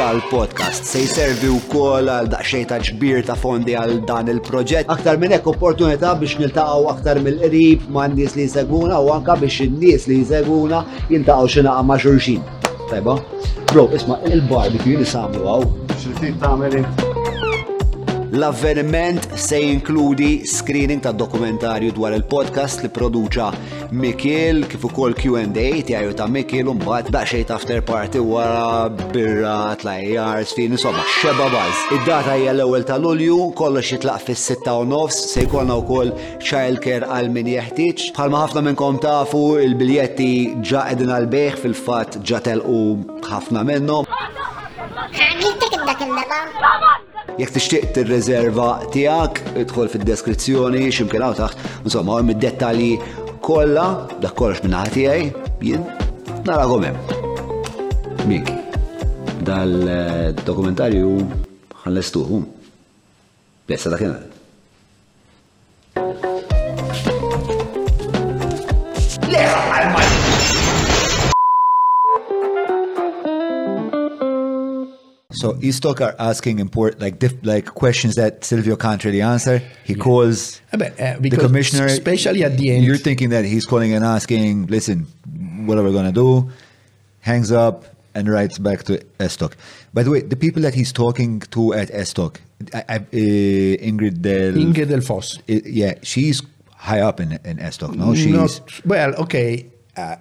tal-podcast. 0.00 0.82
Se 0.88 1.04
jservi 1.06 1.50
wkoll 1.60 2.10
għal 2.10 2.30
daqsxejn 2.32 2.66
ta' 2.72 2.80
ġbir 2.88 3.22
ta' 3.28 3.36
fondi 3.38 3.76
għal 3.78 4.00
dan 4.08 4.30
il-proġett. 4.34 4.90
Aktar 4.90 5.18
minn 5.22 5.34
hekk 5.36 5.46
opportunità 5.54 6.16
biex 6.18 6.40
niltaqgħu 6.42 6.90
aktar 6.94 7.22
mill-qrib 7.22 7.86
ma' 7.94 8.08
nies 8.10 8.34
li 8.38 8.48
jseguna 8.50 8.98
u 8.98 9.12
anka 9.14 9.38
biex 9.38 9.60
in-nies 9.68 10.08
li 10.10 10.24
jseguna 10.24 10.82
jintaqgħu 11.12 11.52
xi 11.54 11.66
naqa' 11.68 11.86
ma' 11.86 12.00
xulxin. 12.02 12.42
Tajba? 12.90 13.14
Bro, 13.70 13.90
isma' 13.94 14.18
il-barbecue 14.32 14.98
li 14.98 15.06
samlu 15.06 15.46
għaw. 15.46 15.70
Xil-tip 16.00 16.42
tagħmel 16.42 16.82
L-avveniment 18.28 19.38
se 19.40 19.56
jinkludi 19.56 20.46
screening 20.46 21.00
ta' 21.00 21.14
dokumentarju 21.16 21.94
dwar 21.96 22.12
il-podcast 22.12 22.82
li 22.84 22.90
produċa 22.92 23.46
Mikil 23.96 24.66
kif 24.68 24.84
ukoll 24.84 25.16
Q&A 25.16 25.46
tiegħu 25.88 26.12
ta' 26.18 26.26
Mikil 26.28 26.68
u 26.68 26.74
mbagħad 26.76 27.08
daqsxejn 27.14 27.54
after 27.56 27.80
party 27.88 28.20
wara 28.20 28.92
birra 29.14 29.72
tlajjar 29.80 30.44
sfin 30.44 30.76
insomma 30.76 31.06
xeba 31.14 31.48
baż. 31.54 31.86
Id-data 31.96 32.36
hija 32.36 32.52
l-ewwel 32.52 32.84
ta' 32.84 33.00
Lulju, 33.00 33.38
kollox 33.56 33.94
jitlaq 33.94 34.28
fis-6 34.28 34.76
u 34.76 34.84
nofs, 34.92 35.22
se 35.32 35.48
jkollna 35.48 35.80
wkoll 35.80 36.12
childcare 36.44 37.08
għal 37.08 37.32
min 37.32 37.48
jeħtieġ. 37.54 38.10
Bħalma 38.12 38.44
ħafna 38.44 38.66
minnkom 38.68 39.00
tafu 39.08 39.44
il-biljetti 39.64 40.32
ġa 40.60 40.84
qegħdin 40.90 41.16
għal 41.16 41.32
beħ 41.32 41.60
fil-fatt 41.64 42.20
ġa 42.20 42.44
telqu 42.44 42.84
ħafna 43.32 43.64
minnhom. 43.72 44.16
Għamiltek 45.16 45.80
dak 45.80 46.04
il-leba? 46.04 47.07
Jek 47.38 47.52
tixtieq 47.54 47.92
tir-reserva 47.94 48.68
tiegħek, 48.90 49.52
idħol 49.62 49.90
fid-deskrizzjoni 49.92 50.88
x'imkien 50.90 51.22
hawn 51.22 51.36
taħt, 51.38 51.60
insomma 51.86 52.16
hemm 52.18 52.32
id-dettalji 52.34 52.96
kollha, 53.46 53.84
dak 54.18 54.34
kollox 54.34 54.64
minn 54.64 54.74
ħati 54.74 54.94
tiegħi, 54.96 55.28
jien 55.62 55.84
naragom 56.48 56.88
hemm. 56.88 56.98
Mik, 58.26 58.50
dal-dokumentarju 59.46 61.12
ħallestuħu. 61.84 62.42
Lessa 63.70 63.94
dak 63.94 64.02
kien. 64.02 64.18
So 75.40 75.46
Estoc 75.68 76.00
are 76.06 76.14
asking 76.18 76.58
important 76.58 77.00
like 77.00 77.14
diff, 77.22 77.34
like 77.52 77.66
questions 77.84 78.14
that 78.16 78.44
Silvio 78.44 78.74
can't 78.84 79.02
really 79.06 79.22
answer. 79.34 79.56
He 79.84 79.94
calls 79.94 80.60
Uh, 80.72 80.78
but, 80.82 80.90
uh, 81.00 81.16
the 81.20 81.30
commissioner, 81.46 81.86
especially 81.86 82.42
at 82.48 82.54
the 82.58 82.66
end- 82.72 82.84
You're 82.86 83.02
thinking 83.08 83.28
that 83.30 83.44
he's 83.52 83.64
calling 83.72 83.90
and 83.96 84.04
asking, 84.04 84.66
"Listen, 84.76 85.06
what 85.66 85.78
are 85.78 85.84
we 85.88 85.92
gonna 85.98 86.12
do?" 86.24 86.50
Hangs 87.20 87.52
up 87.52 87.76
and 88.16 88.28
writes 88.28 88.58
back 88.58 88.82
to 88.88 88.92
Estoc. 89.20 89.52
By 89.94 90.02
the 90.02 90.10
way, 90.10 90.20
the 90.22 90.36
people 90.44 90.60
that 90.66 90.74
he's 90.74 90.92
talking 90.92 91.40
to 91.54 91.62
at 91.80 91.88
Estoc, 92.02 92.32
I, 92.74 92.82
I, 92.94 92.96
uh, 92.96 93.88
Ingrid 93.90 94.16
Del, 94.26 94.56
Inge 94.64 94.82
Delfosse. 94.90 95.38
uh, 95.38 95.60
yeah, 95.82 95.94
she's 96.02 96.42
high 96.88 97.00
up 97.08 97.20
in 97.20 97.28
in 97.50 97.56
Estoc. 97.68 97.94
No, 97.94 98.14
she's 98.14 98.32
Not, 98.40 98.52
well, 98.92 99.10
okay, 99.24 99.50
uh, 99.96 100.16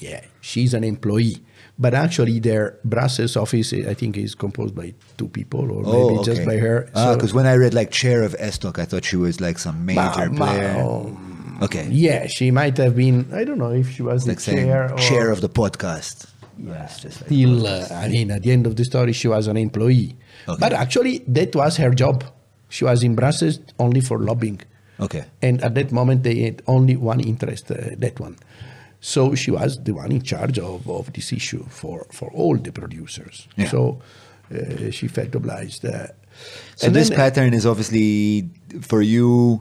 yeah, 0.00 0.20
she's 0.40 0.72
an 0.78 0.84
employee. 0.84 1.38
But 1.78 1.92
actually, 1.92 2.38
their 2.38 2.78
Brussels 2.84 3.36
office, 3.36 3.72
I 3.72 3.94
think, 3.94 4.16
is 4.16 4.34
composed 4.36 4.74
by 4.76 4.94
two 5.18 5.26
people, 5.28 5.72
or 5.72 5.82
maybe 5.82 6.24
just 6.24 6.40
Oh, 6.40 6.44
okay. 6.44 6.44
by 6.46 6.56
her. 6.58 6.88
Ah, 6.94 7.04
So- 7.10 7.14
because 7.16 7.34
when 7.34 7.46
I 7.46 7.54
read 7.54 7.74
like 7.74 7.90
chair 7.90 8.22
of 8.22 8.36
Estoc, 8.38 8.78
I 8.78 8.84
thought 8.84 9.04
she 9.04 9.16
was 9.16 9.40
like 9.40 9.58
some 9.58 9.84
major 9.84 10.00
Ma- 10.00 10.26
ma- 10.26 10.36
player. 10.46 10.74
oh, 10.78 11.18
okay, 11.62 11.88
yeah, 11.90 12.26
she 12.28 12.50
might 12.52 12.76
have 12.78 12.94
been. 12.94 13.26
I 13.32 13.42
don't 13.42 13.58
know 13.58 13.72
if 13.72 13.90
she 13.90 14.02
was 14.02 14.26
like 14.28 14.38
the 14.38 14.52
chair 14.52 14.92
or 14.92 14.96
chair 14.98 15.30
of 15.32 15.40
the 15.40 15.48
podcast. 15.48 16.26
Yeah, 16.56 16.86
just 16.86 17.04
like- 17.22 17.26
still, 17.26 17.66
uh, 17.66 17.88
I 17.90 18.06
mean, 18.08 18.30
at 18.30 18.42
the 18.44 18.52
end 18.52 18.66
of 18.68 18.76
the 18.76 18.84
story, 18.84 19.12
she 19.12 19.26
was 19.26 19.48
an 19.48 19.56
employee. 19.56 20.14
Okay. 20.48 20.60
But 20.60 20.72
actually, 20.72 21.24
that 21.26 21.56
was 21.56 21.76
her 21.78 21.90
job. 21.90 22.22
She 22.68 22.84
was 22.84 23.02
in 23.02 23.16
Brussels 23.16 23.58
only 23.80 24.00
for 24.00 24.18
lobbying. 24.20 24.60
Okay. 25.00 25.24
And 25.42 25.60
at 25.64 25.74
that 25.74 25.90
moment, 25.90 26.22
they 26.22 26.36
had 26.46 26.62
only 26.68 26.94
one 26.94 27.18
interest, 27.18 27.68
uh, 27.72 27.74
that 27.98 28.20
one. 28.20 28.36
So 29.12 29.34
she 29.34 29.50
was 29.50 29.70
the 29.84 29.92
one 29.92 30.10
in 30.12 30.22
charge 30.22 30.58
of, 30.58 30.88
of 30.88 31.12
this 31.12 31.30
issue 31.32 31.62
for, 31.68 32.06
for 32.10 32.30
all 32.32 32.56
the 32.56 32.72
producers. 32.72 33.46
Yeah. 33.56 33.68
So 33.68 34.00
uh, 34.50 34.90
she 34.96 35.08
felt 35.08 35.34
obliged. 35.34 35.84
Uh, 35.84 36.06
So 36.76 36.86
and 36.86 36.96
this 36.96 37.08
then- 37.10 37.18
pattern 37.18 37.52
is 37.54 37.64
obviously 37.66 38.48
for 38.80 39.02
you. 39.02 39.60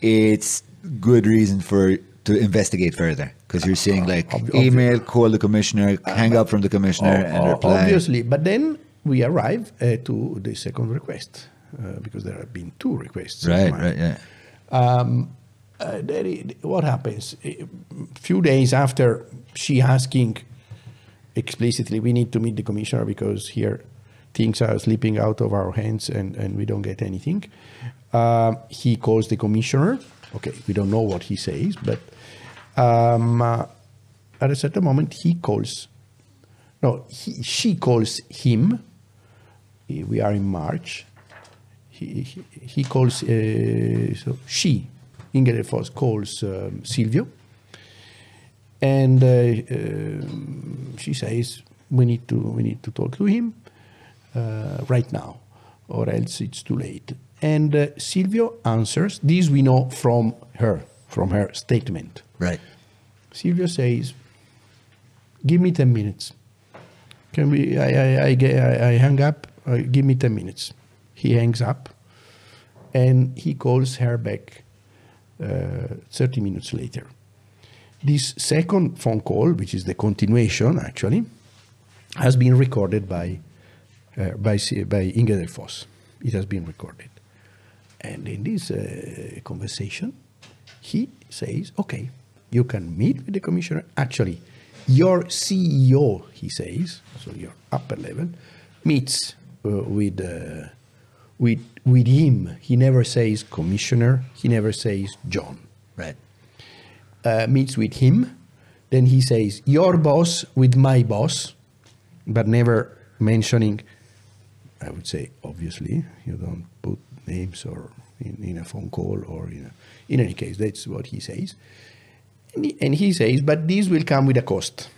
It's 0.00 0.62
good 1.00 1.24
reason 1.26 1.60
for 1.60 1.82
to 2.26 2.32
investigate 2.48 2.94
further 2.96 3.28
because 3.46 3.62
you're 3.66 3.82
seeing 3.86 4.04
like 4.14 4.26
ob- 4.34 4.54
email, 4.54 4.98
call 4.98 5.30
the 5.30 5.38
commissioner, 5.38 5.96
hang 6.20 6.36
up 6.36 6.48
from 6.48 6.60
the 6.60 6.68
commissioner, 6.68 7.16
and 7.34 7.48
reply. 7.48 7.82
Obviously, 7.82 8.22
but 8.22 8.42
then 8.44 8.76
we 9.04 9.22
arrive 9.30 9.72
uh, 9.80 9.96
to 10.08 10.14
the 10.42 10.54
second 10.54 10.88
request 10.90 11.48
uh, 11.78 12.00
because 12.02 12.22
there 12.24 12.38
have 12.42 12.52
been 12.52 12.72
two 12.82 12.96
requests. 12.96 13.46
Right, 13.46 13.72
right, 13.72 13.96
yeah. 13.96 14.16
Um, 14.80 15.30
uh, 15.80 16.02
what 16.62 16.84
happens? 16.84 17.36
A 17.44 17.66
few 18.14 18.40
days 18.42 18.72
after 18.72 19.26
she 19.54 19.80
asking 19.80 20.38
explicitly, 21.34 22.00
we 22.00 22.12
need 22.12 22.32
to 22.32 22.40
meet 22.40 22.56
the 22.56 22.62
commissioner 22.62 23.04
because 23.04 23.48
here 23.48 23.82
things 24.34 24.62
are 24.62 24.78
slipping 24.78 25.18
out 25.18 25.40
of 25.40 25.52
our 25.52 25.72
hands 25.72 26.08
and, 26.08 26.36
and 26.36 26.56
we 26.56 26.64
don't 26.64 26.82
get 26.82 27.02
anything. 27.02 27.44
Um, 28.12 28.58
he 28.68 28.96
calls 28.96 29.28
the 29.28 29.36
commissioner. 29.36 29.98
Okay, 30.36 30.52
we 30.68 30.74
don't 30.74 30.90
know 30.90 31.00
what 31.00 31.24
he 31.24 31.36
says, 31.36 31.76
but 31.76 31.98
um, 32.76 33.42
uh, 33.42 33.66
at 34.40 34.50
a 34.50 34.56
certain 34.56 34.84
moment 34.84 35.14
he 35.14 35.34
calls. 35.34 35.88
No, 36.82 37.04
he, 37.08 37.42
she 37.42 37.74
calls 37.76 38.20
him. 38.28 38.84
We 39.88 40.20
are 40.20 40.32
in 40.32 40.44
March 40.44 41.04
he, 42.00 42.22
he, 42.22 42.44
he 42.62 42.84
calls, 42.84 43.22
uh, 43.22 44.14
so 44.14 44.38
she, 44.46 44.86
Ingrid 45.34 45.66
Foss, 45.66 45.90
calls 45.90 46.42
um, 46.42 46.84
Silvio. 46.84 47.26
And 48.82 49.22
uh, 49.22 49.74
um, 49.74 50.96
she 50.96 51.12
says, 51.12 51.62
we 51.90 52.04
need, 52.04 52.26
to, 52.28 52.36
we 52.36 52.62
need 52.62 52.82
to 52.82 52.90
talk 52.90 53.16
to 53.16 53.24
him 53.24 53.54
uh, 54.34 54.78
right 54.88 55.10
now, 55.12 55.40
or 55.88 56.08
else 56.08 56.40
it's 56.40 56.62
too 56.62 56.76
late. 56.76 57.12
And 57.42 57.74
uh, 57.74 57.98
Silvio 57.98 58.54
answers, 58.64 59.20
this 59.22 59.48
we 59.48 59.62
know 59.62 59.90
from 59.90 60.34
her, 60.54 60.84
from 61.08 61.30
her 61.30 61.52
statement. 61.52 62.22
Right. 62.38 62.60
Silvio 63.32 63.66
says, 63.66 64.14
give 65.46 65.60
me 65.60 65.72
10 65.72 65.92
minutes. 65.92 66.32
Can 67.32 67.50
we, 67.50 67.78
I, 67.78 67.86
I, 67.86 68.20
I, 68.22 68.36
I, 68.42 68.88
I 68.88 68.92
hang 68.98 69.20
up, 69.20 69.46
uh, 69.66 69.78
give 69.90 70.04
me 70.04 70.14
10 70.14 70.34
minutes. 70.34 70.72
He 71.14 71.34
hangs 71.34 71.60
up 71.62 71.90
and 72.92 73.38
he 73.38 73.54
calls 73.54 73.96
her 73.96 74.18
back 74.18 74.64
uh, 74.64 74.69
30 75.40 76.40
minutes 76.40 76.72
later. 76.72 77.06
This 78.02 78.34
second 78.38 78.98
phone 78.98 79.20
call, 79.20 79.52
which 79.52 79.74
is 79.74 79.84
the 79.84 79.94
continuation 79.94 80.78
actually, 80.78 81.24
has 82.16 82.36
been 82.36 82.56
recorded 82.56 83.08
by, 83.08 83.38
uh, 84.16 84.30
by, 84.30 84.58
by 84.86 85.02
Inge 85.02 85.50
Foss. 85.50 85.86
It 86.22 86.32
has 86.32 86.46
been 86.46 86.64
recorded. 86.64 87.10
And 88.00 88.26
in 88.26 88.42
this 88.42 88.70
uh, 88.70 89.40
conversation, 89.44 90.14
he 90.80 91.10
says, 91.28 91.72
okay, 91.78 92.10
you 92.50 92.64
can 92.64 92.96
meet 92.96 93.16
with 93.16 93.34
the 93.34 93.40
commissioner. 93.40 93.84
Actually, 93.96 94.40
your 94.86 95.24
CEO, 95.24 96.28
he 96.32 96.48
says, 96.48 97.00
so 97.18 97.32
your 97.32 97.52
upper 97.70 97.96
level, 97.96 98.28
meets 98.84 99.34
uh, 99.64 99.68
with, 99.68 100.20
uh, 100.20 100.68
with, 101.40 101.58
with 101.84 102.06
him. 102.06 102.56
He 102.60 102.76
never 102.76 103.02
says 103.02 103.42
commissioner, 103.42 104.22
he 104.34 104.46
never 104.46 104.72
says 104.72 105.16
John. 105.28 105.58
Right. 105.96 106.14
Uh, 107.24 107.46
meets 107.48 107.76
with 107.76 107.94
him. 107.94 108.36
Then 108.90 109.06
he 109.06 109.20
says, 109.20 109.62
your 109.64 109.96
boss 109.96 110.44
with 110.54 110.76
my 110.76 111.02
boss, 111.02 111.54
but 112.26 112.46
never 112.46 112.96
mentioning, 113.18 113.80
I 114.80 114.90
would 114.90 115.06
say, 115.06 115.30
obviously, 115.44 116.04
you 116.26 116.34
don't 116.34 116.66
put 116.82 116.98
names 117.26 117.64
or 117.64 117.90
in, 118.20 118.42
in 118.42 118.58
a 118.58 118.64
phone 118.64 118.90
call 118.90 119.22
or 119.26 119.48
in, 119.48 119.66
a, 119.66 120.12
in 120.12 120.20
any 120.20 120.34
case, 120.34 120.56
that's 120.56 120.86
what 120.86 121.06
he 121.06 121.20
says. 121.20 121.54
And 122.54 122.64
he, 122.64 122.76
and 122.80 122.94
he 122.94 123.12
says, 123.12 123.40
but 123.42 123.66
this 123.68 123.88
will 123.88 124.04
come 124.04 124.26
with 124.26 124.36
a 124.36 124.42
cost. 124.42 124.88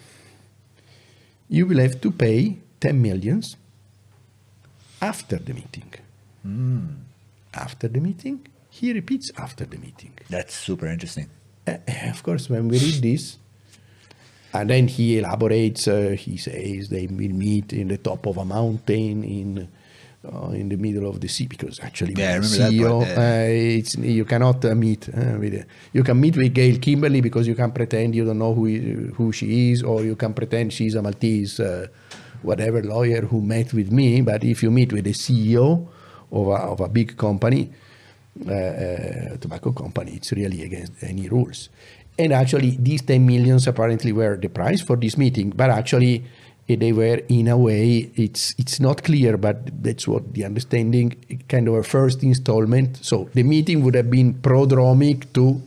You 1.48 1.66
will 1.66 1.78
have 1.78 2.00
to 2.00 2.10
pay 2.10 2.58
10 2.80 3.00
millions 3.00 3.56
after 5.02 5.36
the 5.36 5.52
meeting. 5.52 5.92
After 7.54 7.88
the 7.88 8.00
meeting, 8.00 8.46
he 8.70 8.92
repeats 8.92 9.30
after 9.36 9.64
the 9.64 9.78
meeting. 9.78 10.12
That's 10.30 10.54
super 10.54 10.86
interesting. 10.86 11.28
Uh, 11.66 11.76
of 12.08 12.22
course, 12.22 12.48
when 12.48 12.68
we 12.68 12.78
read 12.78 13.02
this, 13.02 13.38
and 14.54 14.68
then 14.68 14.88
he 14.88 15.18
elaborates, 15.18 15.86
uh, 15.88 16.16
he 16.18 16.36
says 16.36 16.88
they 16.88 17.06
will 17.06 17.32
meet 17.32 17.72
in 17.72 17.88
the 17.88 17.98
top 17.98 18.26
of 18.26 18.38
a 18.38 18.44
mountain 18.44 19.24
in 19.24 19.68
uh, 20.24 20.50
in 20.50 20.68
the 20.68 20.76
middle 20.76 21.08
of 21.08 21.20
the 21.20 21.28
sea 21.28 21.46
because 21.46 21.80
actually 21.80 22.14
Yeah, 22.16 22.38
CEO, 22.38 23.02
uh, 23.02 23.78
it's, 23.78 23.96
you 23.96 24.24
cannot 24.24 24.64
uh, 24.64 24.74
meet 24.74 25.08
uh, 25.08 25.36
with 25.38 25.64
you 25.92 26.02
can 26.04 26.20
meet 26.20 26.36
with 26.36 26.54
Gayle 26.54 26.78
Kimberley 26.78 27.20
because 27.20 27.46
you 27.46 27.54
can 27.54 27.72
pretend 27.72 28.14
you 28.14 28.24
don't 28.24 28.38
know 28.38 28.54
who 28.54 28.66
who 29.16 29.32
she 29.32 29.72
is 29.72 29.82
or 29.82 30.04
you 30.04 30.16
can 30.16 30.32
pretend 30.32 30.72
she's 30.72 30.94
a 30.94 31.02
Maltese 31.02 31.58
uh, 31.60 31.86
whatever 32.42 32.82
lawyer 32.82 33.22
who 33.22 33.40
met 33.40 33.72
with 33.72 33.90
me 33.90 34.20
but 34.20 34.44
if 34.44 34.62
you 34.62 34.70
meet 34.70 34.92
with 34.92 35.04
the 35.04 35.12
CEO 35.12 35.88
of 36.32 36.48
a, 36.48 36.56
of 36.72 36.80
a 36.80 36.88
big 36.88 37.16
company 37.16 37.70
uh, 38.40 39.36
tobacco 39.38 39.72
company. 39.72 40.12
It's 40.16 40.32
really 40.32 40.62
against 40.62 40.92
any 41.02 41.28
rules. 41.28 41.68
And 42.18 42.32
actually, 42.32 42.76
these 42.78 43.02
10 43.02 43.24
millions 43.26 43.66
apparently 43.66 44.12
were 44.12 44.36
the 44.36 44.48
price 44.48 44.80
for 44.80 44.96
this 44.96 45.16
meeting, 45.16 45.50
but 45.50 45.70
actually, 45.70 46.24
eh, 46.68 46.76
they 46.76 46.92
were 46.92 47.20
in 47.28 47.48
a 47.48 47.56
way, 47.56 48.10
it's, 48.16 48.54
it's 48.58 48.80
not 48.80 49.02
clear, 49.02 49.36
but 49.36 49.82
that's 49.82 50.06
what 50.06 50.34
the 50.34 50.44
understanding, 50.44 51.44
kind 51.48 51.68
of 51.68 51.74
a 51.74 51.82
first 51.82 52.22
installment. 52.22 52.98
So 53.04 53.30
the 53.32 53.42
meeting 53.42 53.82
would 53.82 53.94
have 53.94 54.10
been 54.10 54.34
prodromic 54.34 55.32
to 55.34 55.60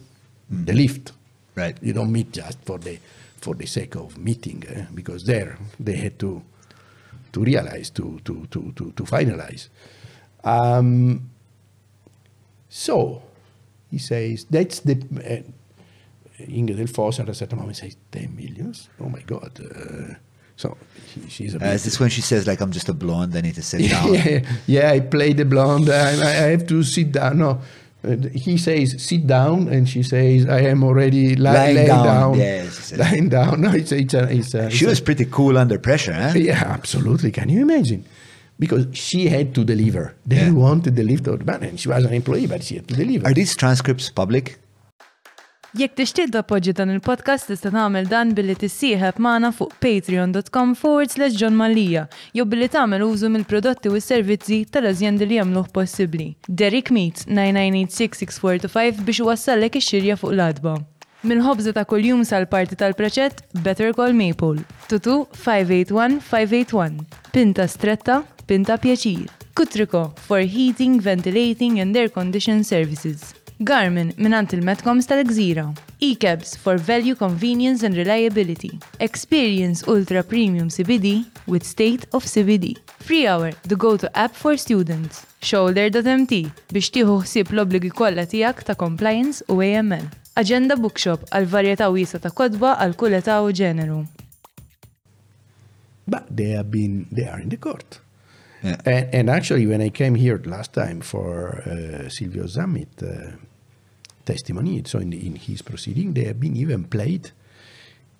the 0.49 0.73
lift. 0.73 1.13
Right. 1.55 1.77
You 1.81 1.93
don't 1.93 2.11
meet 2.11 2.31
just 2.31 2.59
for 2.63 2.77
the, 2.77 2.99
for 3.37 3.55
the 3.55 3.65
sake 3.65 3.95
of 3.95 4.17
meeting, 4.17 4.63
eh, 4.67 4.85
because 4.93 5.25
there 5.25 5.57
they 5.79 5.95
had 5.95 6.19
to, 6.19 6.43
to 7.33 7.43
realize, 7.43 7.89
to, 7.91 8.19
to, 8.23 8.47
to, 8.51 8.71
to, 8.75 8.91
to 8.91 9.03
finalize. 9.03 9.69
Um, 10.45 11.30
so 12.69 13.22
he 13.91 13.97
says, 13.97 14.45
that's 14.49 14.80
the. 14.81 14.95
Uh, 15.45 15.51
Inge 16.49 16.72
Delfosse 16.76 17.22
at 17.22 17.30
a 17.30 17.34
certain 17.34 17.57
moment 17.57 17.77
says, 17.77 17.95
10 18.11 18.35
millions? 18.35 18.89
Oh 18.99 19.07
my 19.07 19.22
God. 19.22 19.57
Uh, 19.57 20.15
so 20.57 20.76
she, 21.13 21.30
she's 21.30 21.55
a 21.55 21.65
Uh, 21.65 21.72
is 21.72 21.85
this 21.85 21.97
when 21.99 22.09
she 22.09 22.19
says 22.22 22.45
like 22.45 22.59
I'm 22.59 22.72
just 22.72 22.89
a 22.89 22.93
blonde? 22.93 23.35
I 23.38 23.41
need 23.41 23.55
to 23.55 23.61
sit 23.61 23.89
down. 23.89 24.13
yeah, 24.13 24.39
yeah, 24.67 24.91
I 24.91 24.99
play 24.99 25.31
the 25.31 25.45
blonde. 25.45 25.89
I, 25.89 26.09
I 26.11 26.49
have 26.51 26.67
to 26.67 26.84
sit 26.84 27.13
down. 27.13 27.38
No, 27.38 27.61
uh, 28.03 28.17
he 28.34 28.57
says 28.57 29.01
sit 29.01 29.26
down, 29.26 29.69
and 29.69 29.88
she 29.88 30.03
says 30.03 30.45
I 30.45 30.59
am 30.63 30.84
already 30.84 31.35
li- 31.35 31.41
Lying 31.41 31.76
laying 31.76 31.88
down. 31.88 32.38
down. 32.38 32.69
Said- 32.69 32.99
lying 32.99 33.30
down. 33.30 33.61
No, 33.65 33.72
it's 33.72 33.93
a, 33.93 33.97
it's 33.97 34.13
a, 34.13 34.23
it's 34.30 34.53
a, 34.53 34.69
She 34.69 34.84
it's 34.84 34.89
was 34.89 34.99
a- 34.99 35.03
pretty 35.03 35.26
cool 35.26 35.57
under 35.57 35.80
pressure, 35.80 36.13
huh? 36.13 36.34
yeah, 36.35 36.63
absolutely. 36.65 37.31
Can 37.31 37.47
you 37.47 37.61
imagine? 37.61 38.03
Because 38.57 38.88
she 38.94 39.27
had 39.30 39.53
to 39.56 39.64
deliver. 39.65 40.14
They 40.27 40.45
Yeah. 40.48 40.53
wanted 40.56 40.95
the 40.95 41.03
lift 41.03 41.27
of 41.27 41.40
the 41.40 41.45
ban, 41.45 41.64
and 41.64 41.77
she 41.80 41.90
was 41.90 42.06
an 42.06 42.14
employee, 42.14 42.48
but 42.48 42.64
she 42.64 42.76
had 42.77 42.88
to 42.88 42.95
deliver. 42.95 43.26
Are 43.27 43.34
these 43.34 43.56
transcripts 43.56 44.10
public? 44.10 44.57
Jekk 45.76 45.91
tixtieq 45.99 46.30
tappoġġi 46.32 46.72
dan 46.73 46.90
il-podcast 46.94 47.49
tista' 47.52 47.68
tagħmel 47.73 48.07
dan 48.07 48.30
billi 48.34 48.53
tissieħeb 48.56 49.18
magħna 49.19 49.49
fuq 49.57 49.73
patreon.com 49.84 50.72
forward 50.80 51.11
slash 51.11 51.36
John 51.36 51.52
Malija 51.60 52.06
jew 52.32 52.45
billi 52.48 52.69
tagħmel 52.72 53.03
użu 53.03 53.27
mill-prodotti 53.34 53.91
u 53.91 53.99
s-servizzi 53.99 54.61
tal-ażjendi 54.72 55.27
li 55.27 55.36
jagħmluh 55.41 55.68
possibbli. 55.76 56.30
Derek 56.48 56.91
Meets 56.95 57.26
9986645 57.27 59.03
biex 59.03 59.19
iwassallek 59.26 59.76
ix-xirja 59.82 60.15
fuq 60.15 60.32
l-adba. 60.32 60.77
Mill-ħobża 61.26 61.73
ta' 61.76 61.84
kuljum 61.90 62.23
sal-parti 62.23 62.76
tal-preċett 62.80 63.44
Better 63.65 63.91
Call 63.98 64.14
Maple. 64.14 64.64
Tutu 64.88 65.26
581-581. 65.44 67.03
Pinta 67.34 67.65
stretta, 67.68 68.22
pinta 68.47 68.77
pjaċir. 68.77 69.30
Kutriko 69.55 70.11
for 70.27 70.39
heating, 70.39 70.99
ventilating 70.99 71.80
and 71.80 71.95
air 71.95 72.09
condition 72.09 72.63
services. 72.63 73.34
Garmin 73.59 74.11
minant 74.17 74.51
il-Metcoms 74.51 75.07
tal-Gżira. 75.07 75.69
E-cabs 76.03 76.57
for 76.57 76.77
value, 76.77 77.15
convenience 77.15 77.85
and 77.85 77.95
reliability. 77.95 78.80
Experience 78.99 79.85
ultra 79.88 80.23
premium 80.23 80.67
CBD 80.69 81.26
with 81.47 81.63
state 81.63 82.05
of 82.13 82.26
CBD. 82.26 82.76
Free 82.99 83.27
Hour, 83.27 83.53
the 83.63 83.76
go-to 83.76 84.09
app 84.17 84.35
for 84.35 84.57
students. 84.57 85.23
Shoulder.mt 85.41 86.41
biex 86.73 86.91
tieħu 86.91 87.22
ħsieb 87.23 87.53
l-obligi 87.55 87.93
kollha 87.95 88.27
tiegħek 88.27 88.65
ta' 88.67 88.76
compliance 88.76 89.45
u 89.47 89.61
AML. 89.63 90.11
Agenda 90.35 90.76
Bookshop 90.76 91.23
għal 91.31 91.47
varjetà 91.47 91.88
wiesa 91.93 92.19
ta' 92.19 92.35
kodba 92.35 92.76
għal 92.76 92.99
kull 92.99 93.15
età 93.22 93.39
u 93.45 93.55
ġeneru. 93.55 94.03
but 96.07 96.26
they 96.30 96.49
have 96.49 96.69
been 96.69 97.07
they 97.11 97.26
are 97.27 97.39
in 97.39 97.49
the 97.49 97.57
court. 97.57 97.99
Yeah. 98.65 98.77
And, 98.85 99.13
and 99.13 99.29
actually, 99.29 99.67
when 99.67 99.81
I 99.81 99.89
came 99.89 100.15
here 100.15 100.41
last 100.45 100.73
time 100.73 101.01
for 101.01 101.61
uh, 101.65 102.09
Silvio 102.09 102.45
Zammit 102.45 103.03
uh, 103.03 103.35
testimony, 104.25 104.81
so 104.85 104.99
in, 104.99 105.13
in 105.13 105.35
his 105.35 105.61
proceeding, 105.61 106.13
they 106.13 106.23
have 106.23 106.39
been 106.39 106.55
even 106.55 106.85
played 106.85 107.31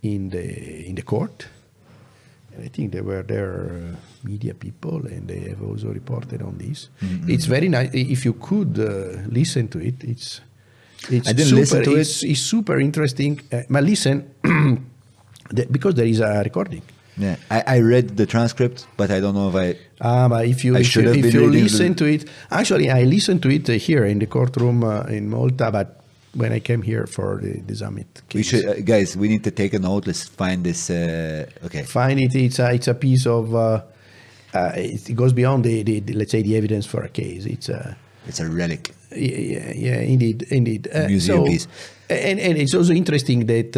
in 0.04 0.30
the 0.30 0.88
in 0.88 0.96
the 0.96 1.02
court. 1.02 1.48
And 2.54 2.64
I 2.64 2.68
think 2.70 2.92
there 2.92 3.04
were 3.04 3.24
there 3.24 3.72
uh, 3.72 3.96
media 4.24 4.54
people, 4.54 5.06
and 5.08 5.28
they 5.28 5.50
have 5.50 5.64
also 5.64 5.88
reported 5.92 6.42
on 6.42 6.58
this. 6.58 6.90
Mm-hmm. 7.02 7.30
It's 7.30 7.46
very 7.46 7.68
nice 7.70 7.90
if 7.94 8.24
you 8.26 8.34
could 8.34 8.78
uh, 8.80 9.28
listen 9.30 9.68
to 9.70 9.80
it. 9.80 10.04
It's 10.04 10.42
it's 11.10 11.28
I 11.28 11.34
didn't 11.34 11.50
super, 11.50 11.60
listen 11.62 11.84
to 11.84 11.96
it's, 11.96 12.24
it's 12.24 12.42
super 12.42 12.80
interesting. 12.80 13.42
Uh, 13.52 13.64
but 13.70 13.84
listen, 13.84 14.30
the- 15.52 15.68
because 15.72 15.96
there 15.96 16.08
is 16.08 16.20
a 16.20 16.42
recording. 16.44 16.84
Yeah, 17.18 17.38
I, 17.50 17.64
I 17.68 17.80
read 17.80 18.18
the 18.18 18.26
transcript, 18.26 18.88
but 18.98 19.10
I 19.10 19.20
don't 19.22 19.36
know 19.36 19.50
if 19.50 19.56
I. 19.56 19.80
Ah, 20.02 20.28
but 20.28 20.46
if 20.48 20.66
you 20.66 20.76
I 20.76 20.80
if 20.82 20.88
should 20.88 21.04
you, 21.04 21.08
have 21.10 21.18
if 21.18 21.24
been 21.32 21.42
you 21.44 21.50
listen 21.50 21.90
the- 21.94 21.96
to 22.00 22.06
it, 22.06 22.30
actually, 22.52 22.90
I 22.92 23.04
listened 23.04 23.42
to 23.44 23.50
it 23.50 23.70
uh, 23.70 23.74
here 23.74 24.04
in 24.06 24.20
the 24.20 24.26
courtroom 24.28 24.84
uh, 24.84 25.04
in 25.04 25.30
Malta, 25.30 25.72
but 25.72 26.02
when 26.34 26.52
I 26.52 26.60
came 26.60 26.82
here 26.82 27.08
for 27.08 27.40
the, 27.42 27.62
the 27.62 27.76
summit 27.76 28.22
We 28.34 28.44
should, 28.44 28.66
uh, 28.66 28.74
guys. 28.82 29.16
We 29.16 29.30
need 29.30 29.44
to 29.46 29.52
take 29.52 29.74
a 29.74 29.80
note. 29.80 30.06
Let's 30.08 30.28
find 30.28 30.66
this. 30.66 30.90
Uh, 30.90 31.46
okay. 31.66 31.84
find 31.84 32.20
it. 32.20 32.36
It's 32.36 32.60
a 32.60 32.74
it's 32.74 32.90
a 32.90 32.94
piece 32.94 33.26
of. 33.26 33.56
Uh, 33.56 33.82
uh, 34.54 34.72
it, 34.76 35.10
it 35.10 35.16
goes 35.16 35.32
beyond 35.34 35.64
the, 35.64 35.84
the, 35.84 36.00
the- 36.02 36.14
let's 36.14 36.32
say 36.32 36.42
the 36.42 36.56
evidence 36.58 36.86
for 36.86 37.02
a 37.04 37.10
case. 37.10 37.46
It's 37.46 37.70
a 37.70 37.96
It's 38.28 38.40
a 38.42 38.48
relic. 38.50 38.94
yeah, 39.12 39.38
yeah, 39.38 39.72
yeah 39.76 40.00
indeed, 40.02 40.44
indeed. 40.52 40.90
Uh, 40.94 41.08
Museum 41.08 41.40
so- 41.40 41.46
piece. 41.46 41.68
And, 42.10 42.40
and 42.40 42.58
it's 42.58 42.76
also 42.76 42.94
interesting 42.94 43.46
that 43.48 43.76